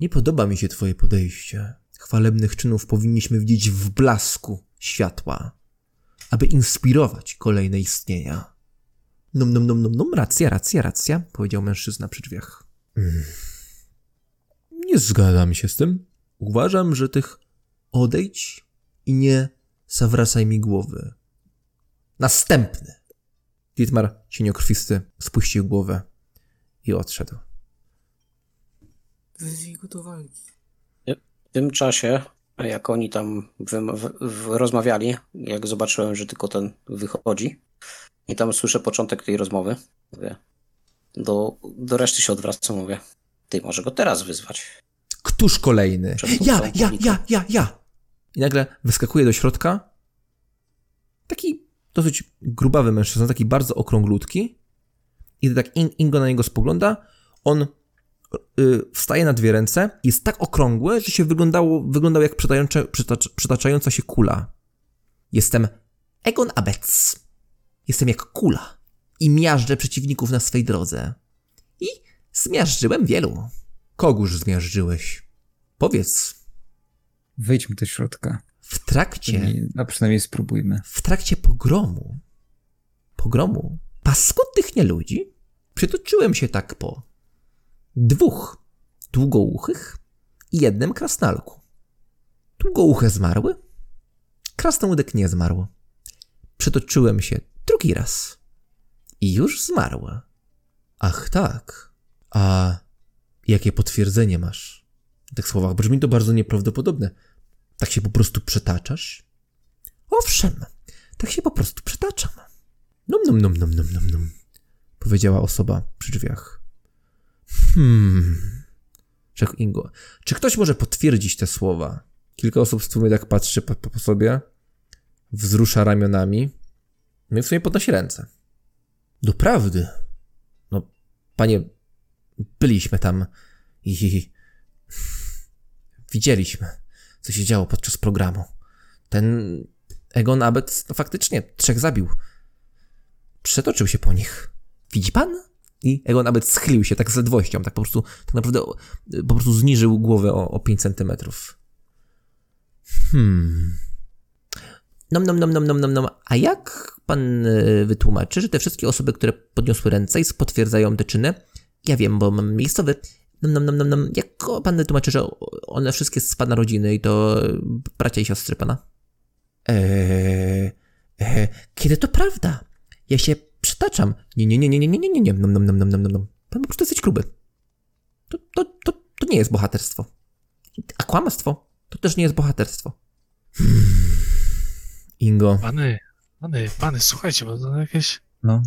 nie 0.00 0.08
podoba 0.08 0.46
mi 0.46 0.56
się 0.56 0.68
twoje 0.68 0.94
podejście. 0.94 1.74
Chwalebnych 1.98 2.56
czynów 2.56 2.86
powinniśmy 2.86 3.40
widzieć 3.40 3.70
w 3.70 3.90
blasku 3.90 4.64
światła, 4.78 5.58
aby 6.30 6.46
inspirować 6.46 7.34
kolejne 7.34 7.80
istnienia. 7.80 8.54
Nom, 9.34 9.52
nom, 9.52 9.66
nom, 9.66 9.82
nom, 9.82 9.92
nom, 9.92 10.14
racja, 10.14 10.50
racja, 10.50 10.82
racja, 10.82 11.20
powiedział 11.32 11.62
mężczyzna 11.62 12.08
przy 12.08 12.22
drzwiach. 12.22 12.64
Mm. 12.96 13.22
Nie 14.72 14.98
zgadzam 14.98 15.54
się 15.54 15.68
z 15.68 15.76
tym. 15.76 16.09
Uważam, 16.40 16.94
że 16.94 17.08
tych 17.08 17.38
odejdź 17.92 18.64
i 19.06 19.14
nie 19.14 19.48
zawracaj 19.86 20.46
mi 20.46 20.60
głowy. 20.60 21.14
Następny. 22.18 22.94
Dietmar 23.76 24.20
cieniokrwisty 24.28 25.00
spuścił 25.22 25.64
głowę 25.64 26.02
i 26.84 26.92
odszedł. 26.92 27.36
Wezwij 29.40 29.74
go 29.76 29.88
do 29.88 30.02
walki. 30.02 30.42
W 31.44 31.52
tym 31.52 31.70
czasie, 31.70 32.22
jak 32.58 32.90
oni 32.90 33.10
tam 33.10 33.48
wym- 33.60 33.96
w- 33.96 34.18
w- 34.20 34.46
rozmawiali, 34.46 35.16
jak 35.34 35.66
zobaczyłem, 35.66 36.14
że 36.16 36.26
tylko 36.26 36.48
ten 36.48 36.72
wychodzi 36.86 37.60
i 38.28 38.36
tam 38.36 38.52
słyszę 38.52 38.80
początek 38.80 39.22
tej 39.22 39.36
rozmowy, 39.36 39.76
mówię, 40.12 40.36
do, 41.14 41.56
do 41.78 41.96
reszty 41.96 42.22
się 42.22 42.32
odwracam, 42.32 42.76
mówię, 42.76 43.00
ty 43.48 43.60
może 43.60 43.82
go 43.82 43.90
teraz 43.90 44.22
wyzwać. 44.22 44.82
Któż 45.22 45.58
kolejny? 45.58 46.16
Ja, 46.40 46.60
ja, 46.74 46.90
ja, 47.00 47.18
ja, 47.28 47.44
ja. 47.48 47.78
I 48.36 48.40
nagle 48.40 48.66
wyskakuje 48.84 49.24
do 49.24 49.32
środka 49.32 49.90
taki 51.26 51.66
dosyć 51.94 52.24
grubawy 52.42 52.92
mężczyzna, 52.92 53.26
taki 53.26 53.44
bardzo 53.44 53.74
okrąglutki. 53.74 54.58
I 55.42 55.46
gdy 55.50 55.62
tak 55.62 55.76
In- 55.76 55.90
Ingo 55.98 56.20
na 56.20 56.28
niego 56.28 56.42
spogląda, 56.42 57.06
on 57.44 57.66
y, 58.60 58.82
wstaje 58.94 59.24
na 59.24 59.32
dwie 59.32 59.52
ręce, 59.52 59.90
jest 60.04 60.24
tak 60.24 60.42
okrągły, 60.42 61.00
że 61.00 61.06
się 61.06 61.24
wyglądało, 61.24 61.82
wyglądał 61.82 62.22
jak 62.22 62.36
przytacz, 62.92 63.28
przytaczająca 63.28 63.90
się 63.90 64.02
kula. 64.02 64.52
Jestem 65.32 65.68
Egon 66.24 66.50
Abec. 66.54 67.16
Jestem 67.88 68.08
jak 68.08 68.22
kula 68.22 68.78
i 69.20 69.30
miażdżę 69.30 69.76
przeciwników 69.76 70.30
na 70.30 70.40
swej 70.40 70.64
drodze. 70.64 71.14
I 71.80 71.86
zmiażdżyłem 72.32 73.06
wielu. 73.06 73.48
Kogóż 74.00 74.38
zmiażdżyłeś? 74.38 75.28
Powiedz, 75.78 76.34
Wejdźmy 77.38 77.74
do 77.74 77.86
środka. 77.86 78.42
w 78.60 78.78
trakcie, 78.78 79.68
A 79.76 79.84
przynajmniej 79.84 80.20
spróbujmy. 80.20 80.80
w 80.84 81.02
trakcie 81.02 81.36
pogromu, 81.36 82.18
pogromu 83.16 83.78
paskudnych 84.02 84.76
nieludzi, 84.76 85.34
przytoczyłem 85.74 86.34
się 86.34 86.48
tak 86.48 86.74
po 86.74 87.02
dwóch 87.96 88.64
długouchych 89.12 89.96
i 90.52 90.60
jednym 90.60 90.92
krasnalku. 90.92 91.60
Długouche 92.58 93.10
zmarły, 93.10 93.54
krasnoludek 94.56 95.14
nie 95.14 95.28
zmarł. 95.28 95.66
Przytoczyłem 96.56 97.20
się 97.20 97.40
drugi 97.66 97.94
raz 97.94 98.38
i 99.20 99.32
już 99.34 99.64
zmarła. 99.66 100.22
Ach 100.98 101.30
tak, 101.30 101.92
a 102.30 102.78
jakie 103.48 103.72
potwierdzenie 103.72 104.38
masz? 104.38 104.86
W 105.26 105.34
tych 105.34 105.48
słowach 105.48 105.74
brzmi 105.74 105.98
to 105.98 106.08
bardzo 106.08 106.32
nieprawdopodobne. 106.32 107.10
Tak 107.78 107.90
się 107.90 108.00
po 108.00 108.10
prostu 108.10 108.40
przetaczasz? 108.40 109.22
Owszem, 110.10 110.64
tak 111.16 111.30
się 111.30 111.42
po 111.42 111.50
prostu 111.50 111.82
przetaczam. 111.82 112.30
Num, 113.08 113.22
num, 113.26 113.40
num, 113.40 113.56
num, 113.56 113.74
num, 113.74 113.92
num, 113.92 114.10
num, 114.10 114.30
powiedziała 114.98 115.40
osoba 115.40 115.82
przy 115.98 116.12
drzwiach. 116.12 116.60
Hmm, 117.74 118.62
rzekł 119.34 119.56
Ingo. 119.56 119.90
Czy 120.24 120.34
ktoś 120.34 120.56
może 120.56 120.74
potwierdzić 120.74 121.36
te 121.36 121.46
słowa? 121.46 122.00
Kilka 122.36 122.60
osób 122.60 122.82
w 122.82 122.92
sumie 122.92 123.10
tak 123.10 123.26
patrzy 123.26 123.62
po, 123.62 123.74
po 123.74 123.98
sobie, 123.98 124.40
wzrusza 125.32 125.84
ramionami, 125.84 126.50
no 127.30 127.38
i 127.38 127.42
w 127.42 127.46
sumie 127.46 127.60
podnosi 127.60 127.90
ręce. 127.90 128.26
Doprawdy. 129.22 129.86
No, 130.70 130.90
panie, 131.36 131.60
byliśmy 132.60 132.98
tam 132.98 133.26
i 133.84 134.30
widzieliśmy, 136.12 136.68
co 137.20 137.32
się 137.32 137.44
działo 137.44 137.66
podczas 137.66 137.96
programu. 137.96 138.44
Ten 139.08 139.56
Egon 140.14 140.42
Abbott 140.42 140.84
no, 140.88 140.94
faktycznie 140.94 141.42
trzech 141.42 141.80
zabił. 141.80 142.08
Przetoczył 143.42 143.86
się 143.86 143.98
po 143.98 144.12
nich. 144.12 144.50
Widzi 144.92 145.12
pan? 145.12 145.42
I 145.82 146.02
Egon 146.04 146.26
Abbott 146.26 146.48
schylił 146.48 146.84
się 146.84 146.96
tak 146.96 147.10
z 147.10 147.16
ledwością, 147.16 147.62
tak 147.62 147.74
po 147.74 147.82
prostu, 147.82 148.02
tak 148.26 148.34
naprawdę 148.34 148.60
po 149.28 149.34
prostu 149.34 149.52
zniżył 149.52 149.98
głowę 149.98 150.32
o, 150.32 150.50
o 150.50 150.60
5 150.60 150.80
centymetrów. 150.80 151.58
Hmm. 153.12 153.74
Nom, 155.12 155.24
nom, 155.24 155.38
nom, 155.38 155.52
nom, 155.52 155.66
nom, 155.66 155.80
nom, 155.80 155.92
nom. 155.92 156.06
A 156.26 156.36
jak 156.36 156.96
pan 157.06 157.46
e, 157.46 157.84
wytłumaczy, 157.84 158.40
że 158.40 158.48
te 158.48 158.58
wszystkie 158.58 158.88
osoby, 158.88 159.12
które 159.12 159.32
podniosły 159.32 159.90
ręce 159.90 160.20
i 160.20 160.24
potwierdzają 160.38 160.96
te 160.96 161.04
czyny, 161.04 161.34
ja 161.84 161.96
wiem, 161.96 162.18
bo 162.18 162.30
mam 162.30 162.54
miejscowy. 162.56 162.94
Nam, 163.42 163.64
nam, 163.64 163.76
nam, 163.76 163.88
nam. 163.88 164.08
Jak 164.16 164.26
pan 164.64 164.84
tłumaczy, 164.84 165.10
że 165.10 165.26
one 165.66 165.92
wszystkie 165.92 166.20
z 166.20 166.36
pana 166.36 166.54
rodziny 166.54 166.94
i 166.94 167.00
to 167.00 167.42
bracia 167.98 168.20
i 168.20 168.24
siostry 168.24 168.56
pana? 168.56 168.86
Eee, 169.68 170.72
eee, 171.18 171.48
kiedy 171.74 171.96
to 171.96 172.08
prawda? 172.08 172.64
Ja 173.10 173.18
się 173.18 173.36
przytaczam. 173.60 174.14
Nie, 174.36 174.46
nie, 174.46 174.58
nie, 174.58 174.68
nie, 174.68 174.78
nie, 174.78 174.88
nie, 174.88 174.98
nie, 174.98 175.20
nie, 175.20 175.32
Nom, 175.32 175.52
nom, 175.52 175.64
nom, 175.64 175.78
nom, 175.78 175.88
nom, 175.90 176.02
nom. 176.02 176.26
Pan 176.50 176.62
po 176.62 176.68
prostu 176.68 176.82
jesteś 176.82 177.00
gruby. 177.00 177.22
To, 178.28 178.38
to, 178.56 178.64
to, 178.84 178.92
to 178.92 179.26
nie 179.30 179.38
jest 179.38 179.52
bohaterstwo. 179.52 180.06
A 180.98 181.02
kłamstwo 181.02 181.70
to 181.88 181.98
też 181.98 182.16
nie 182.16 182.22
jest 182.22 182.34
bohaterstwo. 182.34 182.98
Hmm. 183.52 183.84
Ingo. 185.20 185.58
Pany, 185.62 185.98
pany, 186.40 186.70
pany, 186.78 187.00
słuchajcie, 187.00 187.44
bo 187.44 187.58
to 187.58 187.76
jakieś... 187.76 188.20
No 188.42 188.62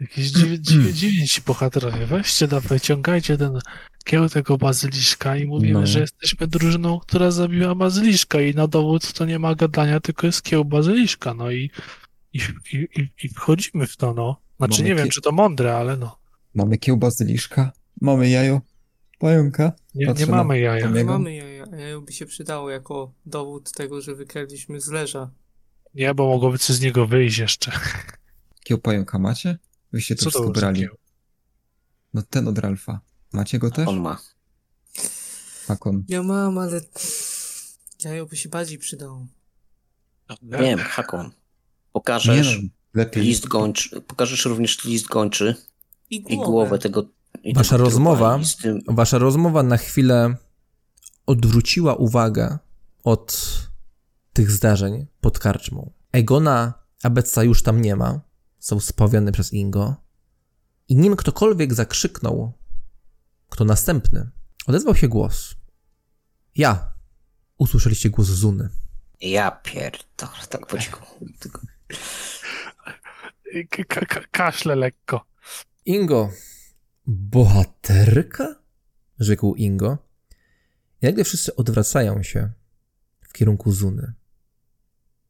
jakieś 0.00 0.26
dziwnie, 0.26 0.60
dziwnie, 0.68 0.92
dziwnie 0.92 1.28
ci 1.28 1.40
bohaterowie. 1.42 2.06
Weźcie, 2.06 2.48
da, 2.48 2.60
wyciągajcie 2.60 3.38
ten 3.38 3.58
kieł 4.04 4.28
tego 4.28 4.58
bazyliszka 4.58 5.36
i 5.36 5.46
mówimy, 5.46 5.80
No. 5.80 5.86
że 5.86 6.00
jesteśmy 6.00 6.46
drużyną, 6.46 6.98
która 7.00 7.30
zabiła 7.30 7.74
bazyliszka 7.74 8.40
i 8.40 8.54
na 8.54 8.66
dowód 8.68 9.12
to 9.12 9.24
nie 9.24 9.38
ma 9.38 9.54
gadania, 9.54 10.00
tylko 10.00 10.26
jest 10.26 10.42
kieł 10.42 10.64
bazyliszka, 10.64 11.34
no 11.34 11.50
i, 11.50 11.70
i, 12.32 12.38
i, 12.72 12.88
i- 13.22 13.28
wchodzimy 13.28 13.86
w 13.86 13.96
to, 13.96 14.14
no. 14.14 14.40
Znaczy 14.56 14.80
Mamy 14.82 14.88
nie 14.88 14.94
wiem, 14.94 15.06
kie- 15.08 15.10
czy 15.12 15.20
to 15.20 15.32
mądre, 15.32 15.76
ale 15.76 15.96
no. 15.96 16.18
Mamy 16.54 16.78
kiełbazyliszka, 16.78 17.72
mamy 18.00 18.28
jajo, 18.30 18.60
pająka. 19.18 19.72
Nie, 19.94 20.06
Patrzę 20.06 20.24
nie 20.26 20.30
mamy 20.32 20.60
jaja. 20.60 20.86
Tomiego. 20.86 21.12
Mamy 21.12 21.34
jaja. 21.34 21.66
Jajo 21.78 22.00
by 22.00 22.12
się 22.12 22.26
przydało 22.26 22.70
jako 22.70 23.12
dowód 23.26 23.72
tego, 23.72 24.00
że 24.00 24.14
wykradliśmy 24.14 24.80
z 24.80 24.88
leża. 24.88 25.30
Nie, 25.94 26.14
bo 26.14 26.26
mogłoby 26.26 26.58
coś 26.58 26.76
z 26.76 26.80
niego 26.80 27.06
wyjść 27.06 27.38
jeszcze. 27.38 27.72
Kieł 28.64 28.78
pająka 28.78 29.18
macie? 29.18 29.58
Wyście 29.94 30.14
to 30.14 30.18
Co 30.18 30.24
to 30.24 30.30
wszystko 30.30 30.46
za 30.46 30.60
brali. 30.60 30.86
No 32.14 32.22
ten 32.22 32.48
od 32.48 32.58
Ralfa. 32.58 33.00
Macie 33.32 33.58
go 33.58 33.70
też? 33.70 33.88
On 33.88 34.00
ma. 34.00 34.18
Hakon. 35.66 36.04
Ja 36.08 36.22
mam, 36.22 36.58
ale 36.58 36.80
jajo 38.04 38.26
by 38.26 38.36
się 38.36 38.48
bardziej 38.48 38.78
przydało. 38.78 39.26
Wiem, 40.42 40.78
Hakon. 40.78 41.30
Pokażesz 41.92 42.46
Nie 42.56 42.62
no, 42.62 42.68
lepiej. 42.94 43.22
list 43.22 43.48
gończy, 43.48 44.00
pokażesz 44.00 44.44
również 44.44 44.84
list 44.84 45.06
gończy 45.06 45.54
I 46.10 46.16
i 46.16 46.36
głowę. 46.36 46.44
głowę 46.50 46.78
tego. 46.78 47.04
I 47.42 47.54
Wasza 47.54 47.70
tego 47.76 47.84
rozmowa- 47.90 48.40
tym, 48.62 48.80
Wasza 48.88 49.18
rozmowa 49.18 49.62
na 49.62 49.76
chwilę 49.76 50.36
odwróciła 51.26 51.94
uwagę 51.94 52.58
od 53.04 53.48
tych 54.32 54.50
zdarzeń 54.50 55.06
pod 55.20 55.38
karczmą. 55.38 55.92
Egona 56.12 56.74
Abeca 57.02 57.44
już 57.44 57.62
tam 57.62 57.80
nie 57.82 57.96
ma, 57.96 58.20
są 58.64 58.80
spawiane 58.80 59.32
przez 59.32 59.52
Ingo. 59.52 59.96
I 60.88 60.96
nim 60.96 61.16
ktokolwiek 61.16 61.74
zakrzyknął, 61.74 62.52
kto 63.48 63.64
następny, 63.64 64.30
odezwał 64.66 64.94
się 64.94 65.08
głos. 65.08 65.54
Ja. 66.56 66.92
Usłyszeliście 67.58 68.10
głos 68.10 68.26
Zuny. 68.28 68.68
Ja 69.20 69.50
pierdolę, 69.50 70.46
tak 70.48 70.66
po 70.66 70.78
cichu. 70.78 71.04
K- 73.70 74.06
k- 74.06 74.24
kaszle 74.30 74.76
lekko. 74.76 75.26
Ingo, 75.84 76.30
bohaterka? 77.06 78.54
Rzekł 79.18 79.54
Ingo. 79.54 79.98
I 81.02 81.06
nagle 81.06 81.24
wszyscy 81.24 81.56
odwracają 81.56 82.22
się 82.22 82.52
w 83.20 83.32
kierunku 83.32 83.72
Zuny. 83.72 84.12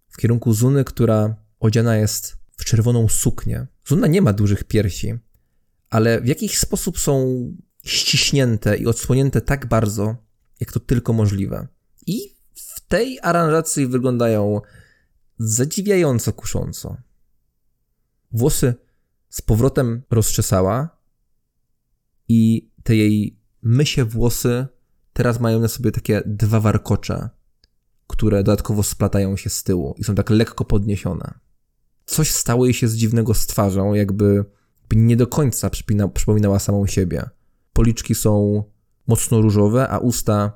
W 0.08 0.16
kierunku 0.16 0.52
Zuny, 0.52 0.84
która 0.84 1.36
odziana 1.60 1.96
jest 1.96 2.43
w 2.56 2.64
czerwoną 2.64 3.08
suknię. 3.08 3.66
Zuna 3.86 4.06
nie 4.06 4.22
ma 4.22 4.32
dużych 4.32 4.64
piersi, 4.64 5.14
ale 5.90 6.20
w 6.20 6.26
jakiś 6.26 6.58
sposób 6.58 6.98
są 6.98 7.36
ściśnięte 7.84 8.76
i 8.76 8.86
odsłonięte 8.86 9.40
tak 9.40 9.66
bardzo, 9.66 10.16
jak 10.60 10.72
to 10.72 10.80
tylko 10.80 11.12
możliwe. 11.12 11.68
I 12.06 12.34
w 12.54 12.80
tej 12.80 13.18
aranżacji 13.22 13.86
wyglądają 13.86 14.60
zadziwiająco 15.38 16.32
kusząco. 16.32 16.96
Włosy 18.32 18.74
z 19.28 19.42
powrotem 19.42 20.02
rozczesała 20.10 20.88
i 22.28 22.70
te 22.82 22.96
jej 22.96 23.38
mysie 23.62 24.04
włosy 24.04 24.66
teraz 25.12 25.40
mają 25.40 25.60
na 25.60 25.68
sobie 25.68 25.92
takie 25.92 26.22
dwa 26.26 26.60
warkocze, 26.60 27.28
które 28.06 28.44
dodatkowo 28.44 28.82
splatają 28.82 29.36
się 29.36 29.50
z 29.50 29.62
tyłu 29.62 29.94
i 29.98 30.04
są 30.04 30.14
tak 30.14 30.30
lekko 30.30 30.64
podniesione. 30.64 31.43
Coś 32.06 32.30
stało 32.30 32.64
jej 32.64 32.74
się 32.74 32.88
z 32.88 32.96
dziwnego 32.96 33.34
z 33.34 33.46
twarzą, 33.46 33.94
jakby, 33.94 34.44
nie 34.92 35.16
do 35.16 35.26
końca 35.26 35.70
przypina, 35.70 36.08
przypominała 36.08 36.58
samą 36.58 36.86
siebie. 36.86 37.28
Policzki 37.72 38.14
są 38.14 38.62
mocno 39.06 39.40
różowe, 39.40 39.88
a 39.88 39.98
usta 39.98 40.52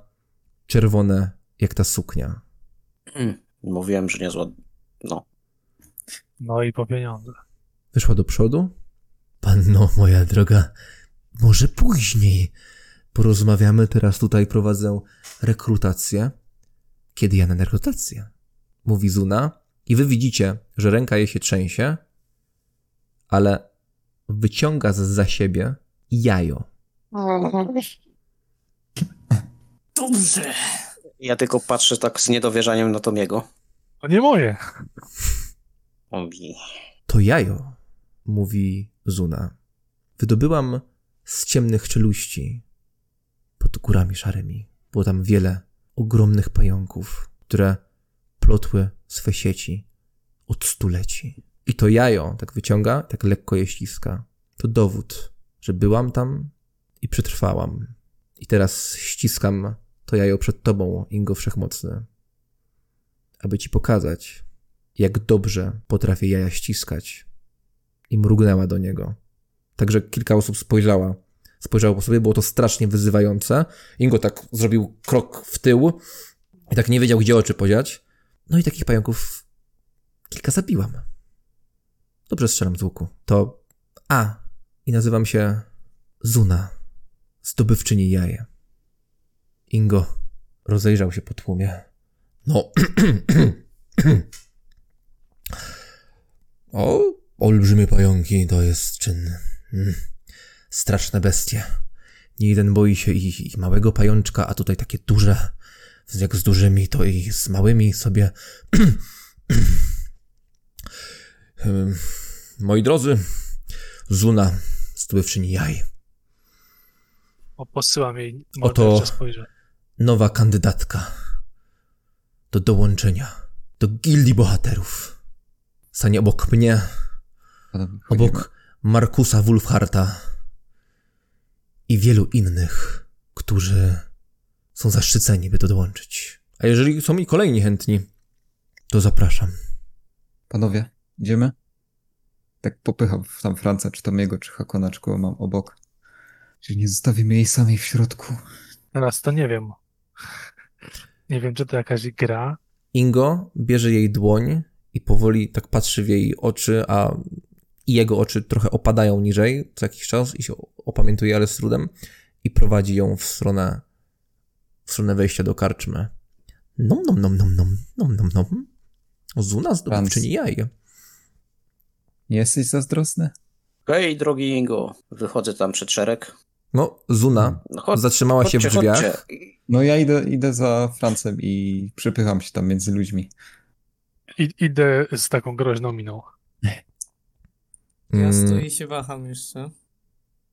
czerwone 0.66 1.30
jak 1.60 1.74
ta 1.74 1.84
suknia. 1.84 2.40
Hmm, 3.12 3.38
Mówiłem, 3.62 4.08
że 4.08 4.18
niezła. 4.18 4.46
No. 5.04 5.24
No 6.40 6.62
i 6.62 6.72
po 6.72 6.86
pieniądze. 6.86 7.32
Wyszła 7.94 8.14
do 8.14 8.24
przodu. 8.24 8.70
Panno 9.40 9.90
moja 9.96 10.24
droga, 10.24 10.72
może 11.40 11.68
później 11.68 12.52
porozmawiamy. 13.12 13.88
Teraz 13.88 14.18
tutaj 14.18 14.46
prowadzę 14.46 15.00
rekrutację. 15.42 16.30
Kiedy 17.14 17.36
ja 17.36 17.46
na 17.46 17.54
rekrutację? 17.54 18.26
Mówi 18.84 19.08
Zuna. 19.08 19.57
I 19.88 19.96
wy 19.96 20.06
widzicie, 20.06 20.56
że 20.76 20.90
ręka 20.90 21.16
jej 21.16 21.26
się 21.26 21.40
trzęsie, 21.40 21.96
ale 23.28 23.68
wyciąga 24.28 24.92
za 24.92 25.26
siebie 25.26 25.74
jajo. 26.10 26.64
Dobrze. 29.96 30.54
Ja 31.20 31.36
tylko 31.36 31.60
patrzę 31.60 31.96
tak 31.96 32.20
z 32.20 32.28
niedowierzaniem 32.28 32.92
na 32.92 33.00
Tomiego. 33.00 33.48
To 34.00 34.08
nie 34.08 34.20
moje. 34.20 34.56
To 37.06 37.20
jajo, 37.20 37.72
mówi 38.26 38.90
Zuna. 39.06 39.56
Wydobyłam 40.18 40.80
z 41.24 41.44
ciemnych 41.44 41.88
czeluści 41.88 42.62
pod 43.58 43.78
górami 43.78 44.14
szarymi. 44.14 44.68
Było 44.92 45.04
tam 45.04 45.22
wiele 45.22 45.60
ogromnych 45.96 46.50
pająków, 46.50 47.30
które 47.40 47.76
plotły 48.40 48.90
swe 49.08 49.32
sieci 49.32 49.86
od 50.46 50.64
stuleci. 50.64 51.42
I 51.66 51.74
to 51.74 51.88
jajo 51.88 52.36
tak 52.38 52.52
wyciąga, 52.52 53.02
tak 53.02 53.24
lekko 53.24 53.56
je 53.56 53.66
ściska. 53.66 54.24
To 54.56 54.68
dowód, 54.68 55.32
że 55.60 55.72
byłam 55.72 56.12
tam 56.12 56.50
i 57.02 57.08
przetrwałam. 57.08 57.86
I 58.36 58.46
teraz 58.46 58.96
ściskam 58.96 59.74
to 60.04 60.16
jajo 60.16 60.38
przed 60.38 60.62
tobą, 60.62 61.06
Ingo 61.10 61.34
Wszechmocny, 61.34 62.04
aby 63.38 63.58
ci 63.58 63.70
pokazać, 63.70 64.44
jak 64.98 65.18
dobrze 65.18 65.80
potrafię 65.86 66.28
jaja 66.28 66.50
ściskać. 66.50 67.26
I 68.10 68.18
mrugnęła 68.18 68.66
do 68.66 68.78
niego. 68.78 69.14
Także 69.76 70.02
kilka 70.02 70.34
osób 70.34 70.56
spojrzała. 70.56 71.14
Spojrzało 71.60 71.94
po 71.94 72.02
sobie, 72.02 72.20
było 72.20 72.34
to 72.34 72.42
strasznie 72.42 72.88
wyzywające. 72.88 73.64
Ingo 73.98 74.18
tak 74.18 74.46
zrobił 74.52 74.96
krok 75.06 75.44
w 75.46 75.58
tył 75.58 76.00
i 76.70 76.76
tak 76.76 76.88
nie 76.88 77.00
wiedział, 77.00 77.18
gdzie 77.18 77.36
oczy 77.36 77.54
podziać. 77.54 78.04
No 78.50 78.58
i 78.58 78.62
takich 78.62 78.84
pająków 78.84 79.46
kilka 80.28 80.52
zabiłam. 80.52 80.92
Dobrze 82.28 82.48
strzelam 82.48 82.76
z 82.76 82.82
łuku. 82.82 83.08
To 83.24 83.64
A. 84.08 84.48
I 84.86 84.92
nazywam 84.92 85.26
się 85.26 85.60
Zuna, 86.20 86.70
zdobywczyni 87.42 88.10
jaje. 88.10 88.44
Ingo 89.66 90.18
rozejrzał 90.64 91.12
się 91.12 91.22
po 91.22 91.34
tłumie. 91.34 91.80
No, 92.46 92.72
O, 96.72 97.14
olbrzymie 97.38 97.86
pająki 97.86 98.46
to 98.46 98.62
jest 98.62 98.98
czyn. 98.98 99.34
Mm, 99.72 99.94
straszne 100.70 101.20
bestie. 101.20 101.62
Nie 102.40 102.48
jeden 102.48 102.74
boi 102.74 102.96
się 102.96 103.12
ich, 103.12 103.40
ich 103.40 103.56
małego 103.56 103.92
pajączka, 103.92 104.46
a 104.46 104.54
tutaj 104.54 104.76
takie 104.76 104.98
duże. 104.98 105.48
Jak 106.14 106.36
z 106.36 106.42
dużymi, 106.42 106.88
to 106.88 107.04
i 107.04 107.32
z 107.32 107.48
małymi 107.48 107.92
sobie. 107.92 108.30
Moi 112.58 112.82
drodzy, 112.82 113.18
Zuna, 114.08 114.58
zdobywczyni 114.96 115.50
jaj. 115.50 115.82
O, 117.56 117.66
posyłam 117.66 118.16
jej 118.18 118.44
Oto-. 118.60 119.02
Nowa 119.98 120.28
kandydatka 120.28 121.14
do 122.50 122.60
dołączenia 122.60 123.48
do 123.78 123.88
gildii 123.88 124.34
bohaterów. 124.34 125.22
Stanie 125.92 126.20
obok 126.20 126.52
mnie, 126.52 126.80
obok 128.08 128.50
Markusa 128.82 129.42
Wulfharta 129.42 130.20
i 131.88 131.98
wielu 131.98 132.24
innych, 132.24 133.06
którzy 133.34 134.07
są 134.78 134.90
zaszczyceni, 134.90 135.50
by 135.50 135.58
to 135.58 135.68
dołączyć. 135.68 136.40
A 136.58 136.66
jeżeli 136.66 137.02
są 137.02 137.16
i 137.16 137.26
kolejni 137.26 137.60
chętni, 137.60 138.00
to 138.90 139.00
zapraszam. 139.00 139.48
Panowie, 140.48 140.90
idziemy? 141.18 141.52
Tak 142.60 142.78
popycham 142.82 143.24
w 143.24 143.42
tam 143.42 143.56
Franca, 143.56 143.90
czy 143.90 144.02
Tomiego, 144.02 144.38
czy 144.38 144.50
Hakona, 144.52 144.90
czy 144.90 145.00
kogo 145.00 145.18
mam 145.18 145.34
obok. 145.34 145.76
Czy 146.60 146.76
nie 146.76 146.88
zostawimy 146.88 147.34
jej 147.34 147.46
samej 147.46 147.78
w 147.78 147.84
środku? 147.84 148.34
Teraz 148.92 149.22
to 149.22 149.30
nie 149.30 149.48
wiem. 149.48 149.72
Nie 151.30 151.40
wiem, 151.40 151.54
czy 151.54 151.66
to 151.66 151.76
jakaś 151.76 152.10
gra. 152.10 152.56
Ingo 152.94 153.50
bierze 153.56 153.92
jej 153.92 154.10
dłoń 154.10 154.62
i 154.94 155.00
powoli 155.00 155.48
tak 155.48 155.68
patrzy 155.68 156.04
w 156.04 156.08
jej 156.08 156.36
oczy, 156.36 156.84
a 156.88 157.16
i 157.86 157.92
jego 157.92 158.18
oczy 158.18 158.42
trochę 158.42 158.70
opadają 158.70 159.20
niżej 159.20 159.72
co 159.74 159.86
jakiś 159.86 160.06
czas 160.08 160.34
i 160.34 160.42
się 160.42 160.54
opamiętuje, 160.86 161.36
ale 161.36 161.46
z 161.46 161.56
trudem 161.56 161.88
i 162.44 162.50
prowadzi 162.50 162.94
ją 162.94 163.16
w 163.16 163.24
stronę 163.24 163.87
w 164.88 164.92
stronę 164.92 165.14
wejścia 165.14 165.42
do 165.42 165.54
karczmy. 165.54 166.08
Nom, 166.78 167.02
nom, 167.02 167.20
nom, 167.20 167.36
nom, 167.36 167.54
nom, 167.56 167.76
nom, 167.96 168.16
nom, 168.16 168.28
nom. 168.34 168.66
Zuna 169.36 169.74
zdobywczyni 169.74 170.30
jaj. 170.30 170.56
Nie 172.30 172.36
jesteś 172.38 172.66
zazdrosny? 172.66 173.30
hej, 173.86 174.16
drogi 174.16 174.48
Ingo, 174.48 174.94
wychodzę 175.10 175.54
tam 175.54 175.72
przed 175.72 175.90
szereg. 175.90 176.36
No, 176.74 176.98
Zuna 177.08 177.60
No 177.70 177.82
chodź, 177.82 178.00
zatrzymała 178.00 178.44
się 178.44 178.58
w 178.58 178.62
chodźcie, 178.62 178.78
drzwiach. 178.78 178.96
chodźcie. 179.02 179.36
No 179.68 179.82
ja 179.82 179.96
idę, 179.96 180.24
idę 180.28 180.54
za 180.54 180.88
Francem 180.98 181.36
i 181.40 181.90
przypycham 181.96 182.40
się 182.40 182.52
tam 182.52 182.66
między 182.68 182.92
ludźmi. 182.92 183.30
I, 184.38 184.48
idę 184.60 185.06
z 185.16 185.28
taką 185.28 185.56
groźną 185.56 185.92
miną. 185.92 186.22
Ja 186.62 186.72
Mm, 188.12 188.46
stoję 188.46 188.66
i 188.66 188.70
się 188.70 188.86
waham 188.86 189.24
jeszcze. 189.24 189.70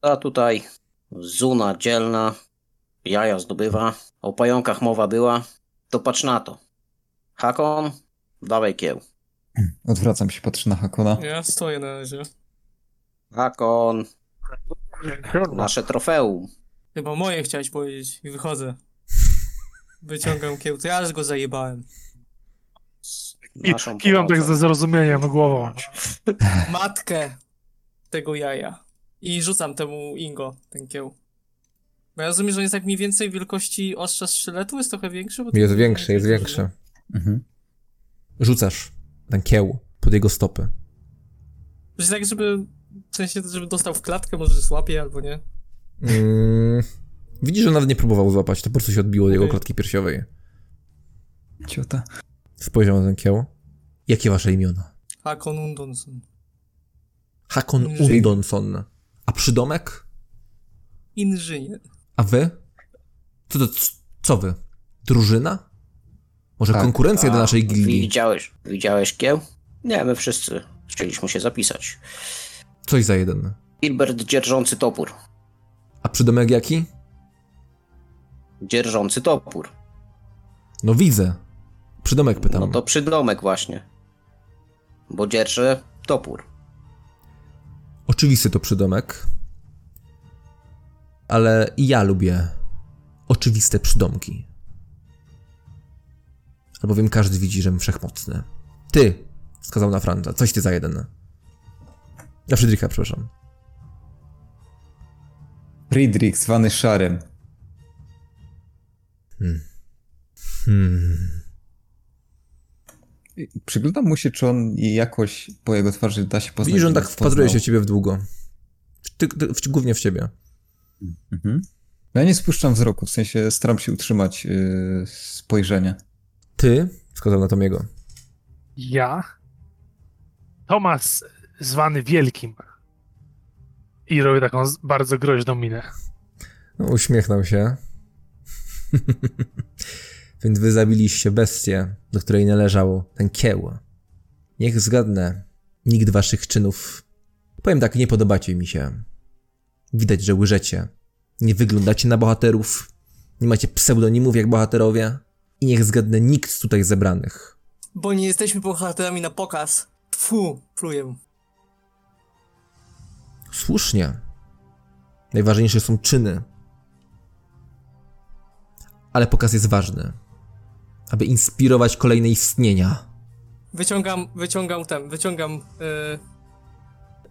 A 0.01 0.15
tutaj 0.17 0.63
Zuna 1.11 1.77
dzielna, 1.77 2.35
jaja 3.05 3.39
zdobywa, 3.39 3.93
o 4.21 4.33
pająkach 4.33 4.81
mowa 4.81 5.07
była, 5.07 5.43
to 5.89 5.99
patrz 5.99 6.23
na 6.23 6.39
to. 6.39 6.57
Hakon, 7.33 7.91
dawaj 8.41 8.75
kieł. 8.75 9.01
Odwracam 9.87 10.29
się, 10.29 10.41
patrzę 10.41 10.69
na 10.69 10.75
Hakona. 10.75 11.17
Ja 11.21 11.43
stoję 11.43 11.79
na 11.79 11.99
razie. 11.99 12.21
Hakon, 13.33 14.05
nasze 15.53 15.83
trofeum. 15.83 16.47
Chyba 16.93 17.15
moje 17.15 17.43
chciałeś 17.43 17.69
powiedzieć 17.69 18.19
i 18.23 18.29
wychodzę. 18.29 18.75
Wyciągam 20.01 20.57
kiełty, 20.57 20.87
ja 20.87 21.01
już 21.01 21.13
go 21.13 21.23
zajebałem. 21.23 21.83
I 23.55 23.73
kiwam 23.99 24.27
tak 24.27 24.43
ze 24.43 24.55
zrozumieniem 24.55 25.21
głową. 25.21 25.71
Matkę 26.71 27.37
tego 28.09 28.35
jaja. 28.35 28.83
I 29.21 29.41
rzucam 29.41 29.75
temu 29.75 30.15
Ingo, 30.17 30.55
ten 30.69 30.87
kieł. 30.87 31.13
Bo 32.15 32.21
ja 32.21 32.27
rozumiem, 32.27 32.51
że 32.51 32.57
on 32.57 32.61
jest 32.61 32.73
jak 32.73 32.85
mniej 32.85 32.97
więcej 32.97 33.31
wielkości 33.31 33.95
ostrza 33.95 34.27
sztyletu, 34.27 34.77
jest 34.77 34.89
trochę 34.89 35.09
większy? 35.09 35.43
Bo 35.43 35.51
to 35.51 35.57
Jest 35.57 35.75
większy, 35.75 36.13
jest 36.13 36.27
większy. 36.27 36.69
Mhm. 37.13 37.43
Rzucasz 38.39 38.91
ten 39.29 39.41
kieł 39.41 39.79
pod 39.99 40.13
jego 40.13 40.29
stopy. 40.29 40.61
To 41.95 42.01
jest 42.01 42.11
tak, 42.11 42.25
żeby... 42.25 42.65
W 43.11 43.15
sensie, 43.15 43.41
żeby 43.51 43.67
dostał 43.67 43.93
w 43.93 44.01
klatkę, 44.01 44.37
może 44.37 44.61
złapie 44.61 45.01
albo 45.01 45.21
nie. 45.21 45.39
Mm, 46.01 46.83
widzisz, 47.43 47.63
że 47.63 47.71
nawet 47.71 47.89
nie 47.89 47.95
próbował 47.95 48.31
złapać, 48.31 48.61
to 48.61 48.69
po 48.69 48.73
prostu 48.73 48.91
się 48.91 48.99
odbiło 48.99 49.27
od 49.27 49.33
jego 49.33 49.47
klatki 49.47 49.73
piersiowej. 49.73 50.23
Ciota. 51.67 52.03
Spojrzał 52.55 52.99
na 52.99 53.05
ten 53.05 53.15
kieł. 53.15 53.45
Jakie 54.07 54.29
wasze 54.29 54.53
imiona? 54.53 54.93
Hakon 55.23 55.57
Undonson. 55.57 56.21
Hakon. 57.49 57.87
Undonson. 57.99 58.83
A 59.25 59.31
przydomek? 59.31 60.07
Inżynier. 61.15 61.79
A 62.15 62.23
wy? 62.23 62.49
Co 63.49 63.59
to, 63.59 63.67
co 64.21 64.37
wy? 64.37 64.53
Drużyna? 65.05 65.69
Może 66.59 66.73
Tak. 66.73 66.81
konkurencja 66.81 67.29
do 67.29 67.35
A, 67.35 67.39
naszej 67.39 67.67
gildii? 67.67 68.01
Widziałeś, 68.01 68.53
widziałeś 68.65 69.17
kieł? 69.17 69.39
Nie, 69.83 70.05
my 70.05 70.15
wszyscy 70.15 70.61
chcieliśmy 70.87 71.29
się 71.29 71.39
zapisać. 71.39 71.99
Coś 72.87 73.05
za 73.05 73.15
jeden. 73.15 73.53
Gilbert 73.81 74.21
dzierżący 74.21 74.77
topór. 74.77 75.11
A 76.03 76.09
przydomek 76.09 76.49
jaki? 76.49 76.85
Dzierżący 78.61 79.21
topór. 79.21 79.69
No 80.83 80.95
widzę. 80.95 81.33
Przydomek 82.03 82.39
pytam. 82.39 82.61
No 82.61 82.67
to 82.67 82.81
przydomek 82.81 83.41
właśnie. 83.41 83.85
Bo 85.09 85.27
dzierżę 85.27 85.81
topór. 86.07 86.43
Oczywisty 88.07 88.49
to 88.49 88.59
przydomek. 88.59 89.27
Ale 91.27 91.73
i 91.77 91.87
ja 91.87 92.03
lubię 92.03 92.47
oczywiste 93.27 93.79
przydomki. 93.79 94.47
Albowiem 96.81 97.09
każdy 97.09 97.39
widzi, 97.39 97.61
że 97.61 97.77
wszechmocny. 97.77 98.43
Ty, 98.91 99.23
wskazał 99.61 99.91
na 99.91 99.99
Franza. 99.99 100.33
Coś 100.33 100.53
ty 100.53 100.61
za 100.61 100.71
jeden. 100.71 101.05
Na 102.47 102.57
Friedricha, 102.57 102.87
przepraszam. 102.87 103.27
Friedrich 105.91 106.37
zwany 106.37 106.69
Szarem. 106.69 107.19
Hmm. 109.37 109.61
I 113.37 113.61
Przyglądam 113.65 114.05
mu 114.05 114.17
się, 114.17 114.31
czy 114.31 114.47
on 114.47 114.75
jakoś 114.77 115.51
po 115.63 115.75
jego 115.75 115.91
twarzy 115.91 116.25
da 116.25 116.39
się 116.39 116.51
poznać. 116.51 116.67
Widzisz, 116.67 116.81
że 116.81 116.87
on 116.87 116.93
tak 116.93 117.09
wpatruje 117.09 117.49
się 117.49 117.59
w 117.59 117.61
ciebie 117.61 117.79
w 117.79 117.85
długo. 117.85 118.17
Ty, 119.17 119.27
ty, 119.27 119.47
w, 119.47 119.67
głównie 119.67 119.93
w 119.93 119.99
ciebie. 119.99 120.29
Mhm. 121.31 121.61
Ja 122.13 122.23
nie 122.23 122.35
spuszczam 122.35 122.73
wzroku, 122.73 123.05
w 123.05 123.09
sensie 123.09 123.51
staram 123.51 123.79
się 123.79 123.91
utrzymać 123.91 124.45
yy, 124.45 125.03
spojrzenie. 125.07 125.95
Ty, 126.55 126.89
wskazał 127.13 127.39
na 127.39 127.47
Tomiego. 127.47 127.85
Ja, 128.77 129.23
Tomas, 130.67 131.23
zwany 131.59 132.03
Wielkim. 132.03 132.55
I 134.07 134.21
robię 134.21 134.41
taką 134.41 134.63
bardzo 134.83 135.19
groźną 135.19 135.55
minę. 135.55 135.83
No, 136.79 136.85
uśmiechnął 136.85 137.43
się. 137.43 137.75
Więc 140.43 140.59
wy 140.59 140.71
zabiliście 140.71 141.31
bestię, 141.31 141.95
do 142.11 142.19
której 142.19 142.45
należał 142.45 143.03
ten 143.15 143.29
kieł. 143.29 143.77
Niech 144.59 144.79
zgadnę, 144.79 145.43
nikt 145.85 146.09
waszych 146.09 146.47
czynów... 146.47 147.05
Powiem 147.61 147.79
tak, 147.79 147.95
nie 147.95 148.07
podobacie 148.07 148.55
mi 148.55 148.67
się. 148.67 149.03
Widać, 149.93 150.23
że 150.23 150.33
łyżecie. 150.33 150.87
Nie 151.41 151.55
wyglądacie 151.55 152.07
na 152.07 152.17
bohaterów. 152.17 152.91
Nie 153.41 153.47
macie 153.47 153.67
pseudonimów 153.67 154.35
jak 154.35 154.49
bohaterowie. 154.49 155.17
I 155.61 155.65
niech 155.65 155.83
zgadnę, 155.83 156.21
nikt 156.21 156.51
z 156.51 156.59
tutaj 156.59 156.83
zebranych. 156.83 157.57
Bo 157.95 158.13
nie 158.13 158.27
jesteśmy 158.27 158.61
bohaterami 158.61 159.21
na 159.21 159.29
pokaz. 159.29 159.87
Tfu, 160.11 160.61
pluję. 160.75 161.15
Słusznie. 163.51 164.19
Najważniejsze 165.33 165.79
są 165.79 165.97
czyny. 165.97 166.41
Ale 169.13 169.27
pokaz 169.27 169.53
jest 169.53 169.69
ważny. 169.69 170.13
Aby 171.11 171.25
inspirować 171.25 171.97
kolejne 171.97 172.29
istnienia. 172.29 173.05
Wyciągam, 173.73 174.27
wyciągam 174.35 174.85
ten, 174.85 175.09
wyciągam 175.09 175.51
yy, 175.51 176.19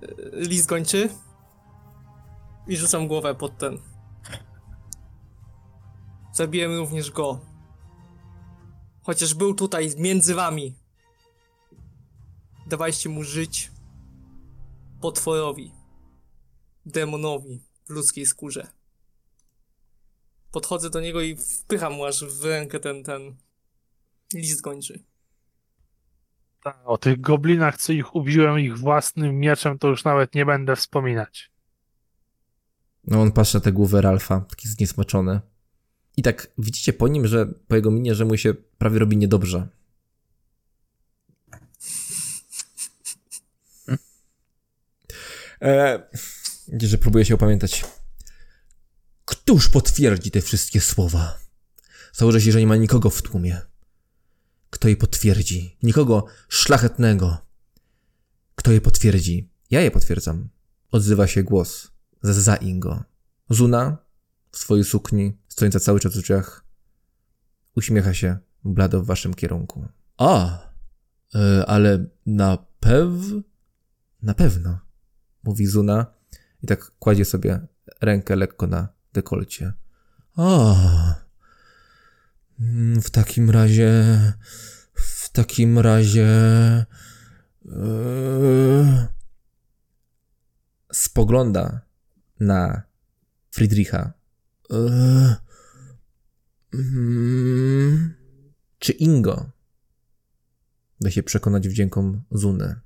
yy, 0.01 0.47
list 0.49 0.67
gończy 0.67 1.09
i 2.67 2.77
rzucam 2.77 3.09
głowę 3.09 3.35
pod 3.35 3.59
ten. 3.59 3.79
Zabiłem 6.33 6.77
również 6.77 7.11
go. 7.11 7.41
Chociaż 9.03 9.35
był 9.35 9.55
tutaj 9.55 9.91
między 9.99 10.35
wami. 10.35 10.75
Dawajcie 12.67 13.09
mu 13.09 13.23
żyć 13.25 13.71
potworowi, 15.01 15.73
demonowi 16.87 17.61
w 17.87 17.91
ludzkiej 17.91 18.27
skórze. 18.27 18.67
Podchodzę 20.53 20.91
do 20.91 21.01
niego 21.01 21.21
i 21.21 21.37
wpycham 21.37 21.93
mu 21.93 22.05
aż 22.05 22.25
w 22.25 22.45
rękę 22.45 22.81
ten, 22.81 23.05
ten 23.05 23.37
list 24.35 24.61
gończy. 24.61 25.05
O 26.85 26.99
tych 26.99 27.21
goblinach, 27.21 27.79
co 27.79 27.93
ich 27.93 28.15
ubiłem 28.15 28.61
ich 28.61 28.79
własnym 28.79 29.39
mieczem, 29.39 29.79
to 29.79 29.89
już 29.89 30.05
nawet 30.05 30.35
nie 30.35 30.47
będę 30.47 30.77
wspominać. 30.77 31.54
No 33.07 33.23
on 33.23 33.33
patrzy 33.33 33.57
na 33.57 33.61
tę 33.61 33.73
głowę 33.73 34.01
Ralfa, 34.01 34.41
taki 34.41 34.69
zniesmaczony. 34.69 35.41
I 36.17 36.23
tak 36.23 36.53
widzicie 36.59 36.93
po 36.93 37.09
nim, 37.09 37.27
że 37.27 37.47
po 37.47 37.77
jego 37.77 37.91
minie, 37.91 38.15
że 38.15 38.25
mu 38.25 38.37
się 38.37 38.55
prawie 38.55 38.99
robi 38.99 39.17
niedobrze. 39.17 39.69
Eee, 45.61 45.99
że 46.83 46.99
próbuje 46.99 47.25
się 47.25 47.35
opamiętać. 47.35 47.85
Któż 49.25 49.69
potwierdzi 49.69 50.31
te 50.31 50.41
wszystkie 50.41 50.81
słowa? 50.81 51.39
Założę 52.13 52.41
się, 52.41 52.53
że 52.53 52.61
nie 52.61 52.67
ma 52.67 52.77
nikogo 52.77 53.11
w 53.11 53.23
tłumie. 53.23 53.61
Kto 54.71 54.89
je 54.89 54.97
potwierdzi? 54.97 55.77
Nikogo 55.83 56.27
szlachetnego. 56.49 57.39
Kto 58.55 58.73
je 58.73 58.81
potwierdzi? 58.81 59.51
Ja 59.71 59.81
je 59.81 59.91
potwierdzam. 59.91 60.49
Odzywa 60.91 61.27
się 61.27 61.43
głos 61.43 61.94
za 62.33 62.57
Ingo. 62.57 63.05
Zuna 63.51 63.99
w 64.51 64.59
swojej 64.59 64.85
sukni, 64.85 65.39
stojąca 65.49 65.81
cały 65.81 66.01
czas 66.01 66.17
w 66.17 66.23
drzwiach, 66.23 66.65
uśmiecha 67.77 68.15
się 68.15 68.39
blado 68.65 69.03
w 69.03 69.07
waszym 69.07 69.35
kierunku. 69.35 69.89
A, 70.19 70.59
e, 71.35 71.67
ale 71.67 72.07
na 72.27 72.59
pew... 72.81 73.11
Na 74.23 74.35
pewno, 74.35 74.79
mówi 75.43 75.67
Zuna 75.67 76.07
i 76.63 76.67
tak 76.67 76.91
kładzie 76.99 77.25
sobie 77.25 77.67
rękę 78.01 78.37
lekko 78.37 78.67
na 78.67 78.89
dekolcie. 79.13 79.73
A, 80.37 80.75
mm, 82.61 83.03
w 83.03 83.11
takim 83.11 83.51
razie... 83.51 83.93
W 84.95 85.29
takim 85.33 85.79
razie... 85.79 86.27
e, 87.67 89.09
spogląda 90.93 91.84
na 92.45 92.83
Friedricha. 93.51 94.13
Eee, 94.71 95.35
mm, 96.75 98.15
czy 98.79 98.93
Ingo 98.93 99.51
da 101.01 101.11
się 101.11 101.23
przekonać 101.23 101.69
wdziękom 101.69 102.23
Zuny? 102.31 102.81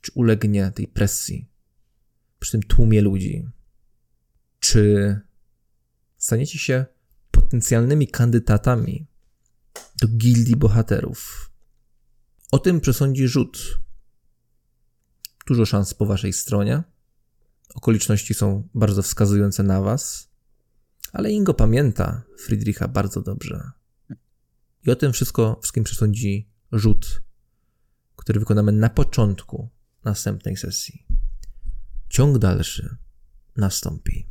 Czy 0.00 0.12
ulegnie 0.14 0.70
tej 0.70 0.88
presji 0.88 1.48
przy 2.38 2.52
tym 2.52 2.62
tłumie 2.62 3.00
ludzi? 3.00 3.48
Czy 4.60 5.20
staniecie 6.16 6.58
się 6.58 6.86
potencjalnymi 7.30 8.08
kandydatami 8.08 9.06
do 10.00 10.08
gildii 10.08 10.56
bohaterów? 10.56 11.50
O 12.50 12.58
tym 12.58 12.80
przesądzi 12.80 13.28
rzut. 13.28 13.80
Dużo 15.46 15.66
szans 15.66 15.94
po 15.94 16.06
waszej 16.06 16.32
stronie. 16.32 16.82
Okoliczności 17.74 18.34
są 18.34 18.68
bardzo 18.74 19.02
wskazujące 19.02 19.62
na 19.62 19.80
was, 19.80 20.28
ale 21.12 21.32
Ingo 21.32 21.54
pamięta 21.54 22.22
Friedricha 22.38 22.88
bardzo 22.88 23.22
dobrze. 23.22 23.70
I 24.86 24.90
o 24.90 24.96
tym 24.96 25.12
wszystko 25.12 25.58
wszystkim 25.62 25.84
przesądzi 25.84 26.48
rzut, 26.72 27.22
który 28.16 28.40
wykonamy 28.40 28.72
na 28.72 28.90
początku 28.90 29.68
następnej 30.04 30.56
sesji. 30.56 31.06
Ciąg 32.08 32.38
dalszy 32.38 32.96
nastąpi. 33.56 34.26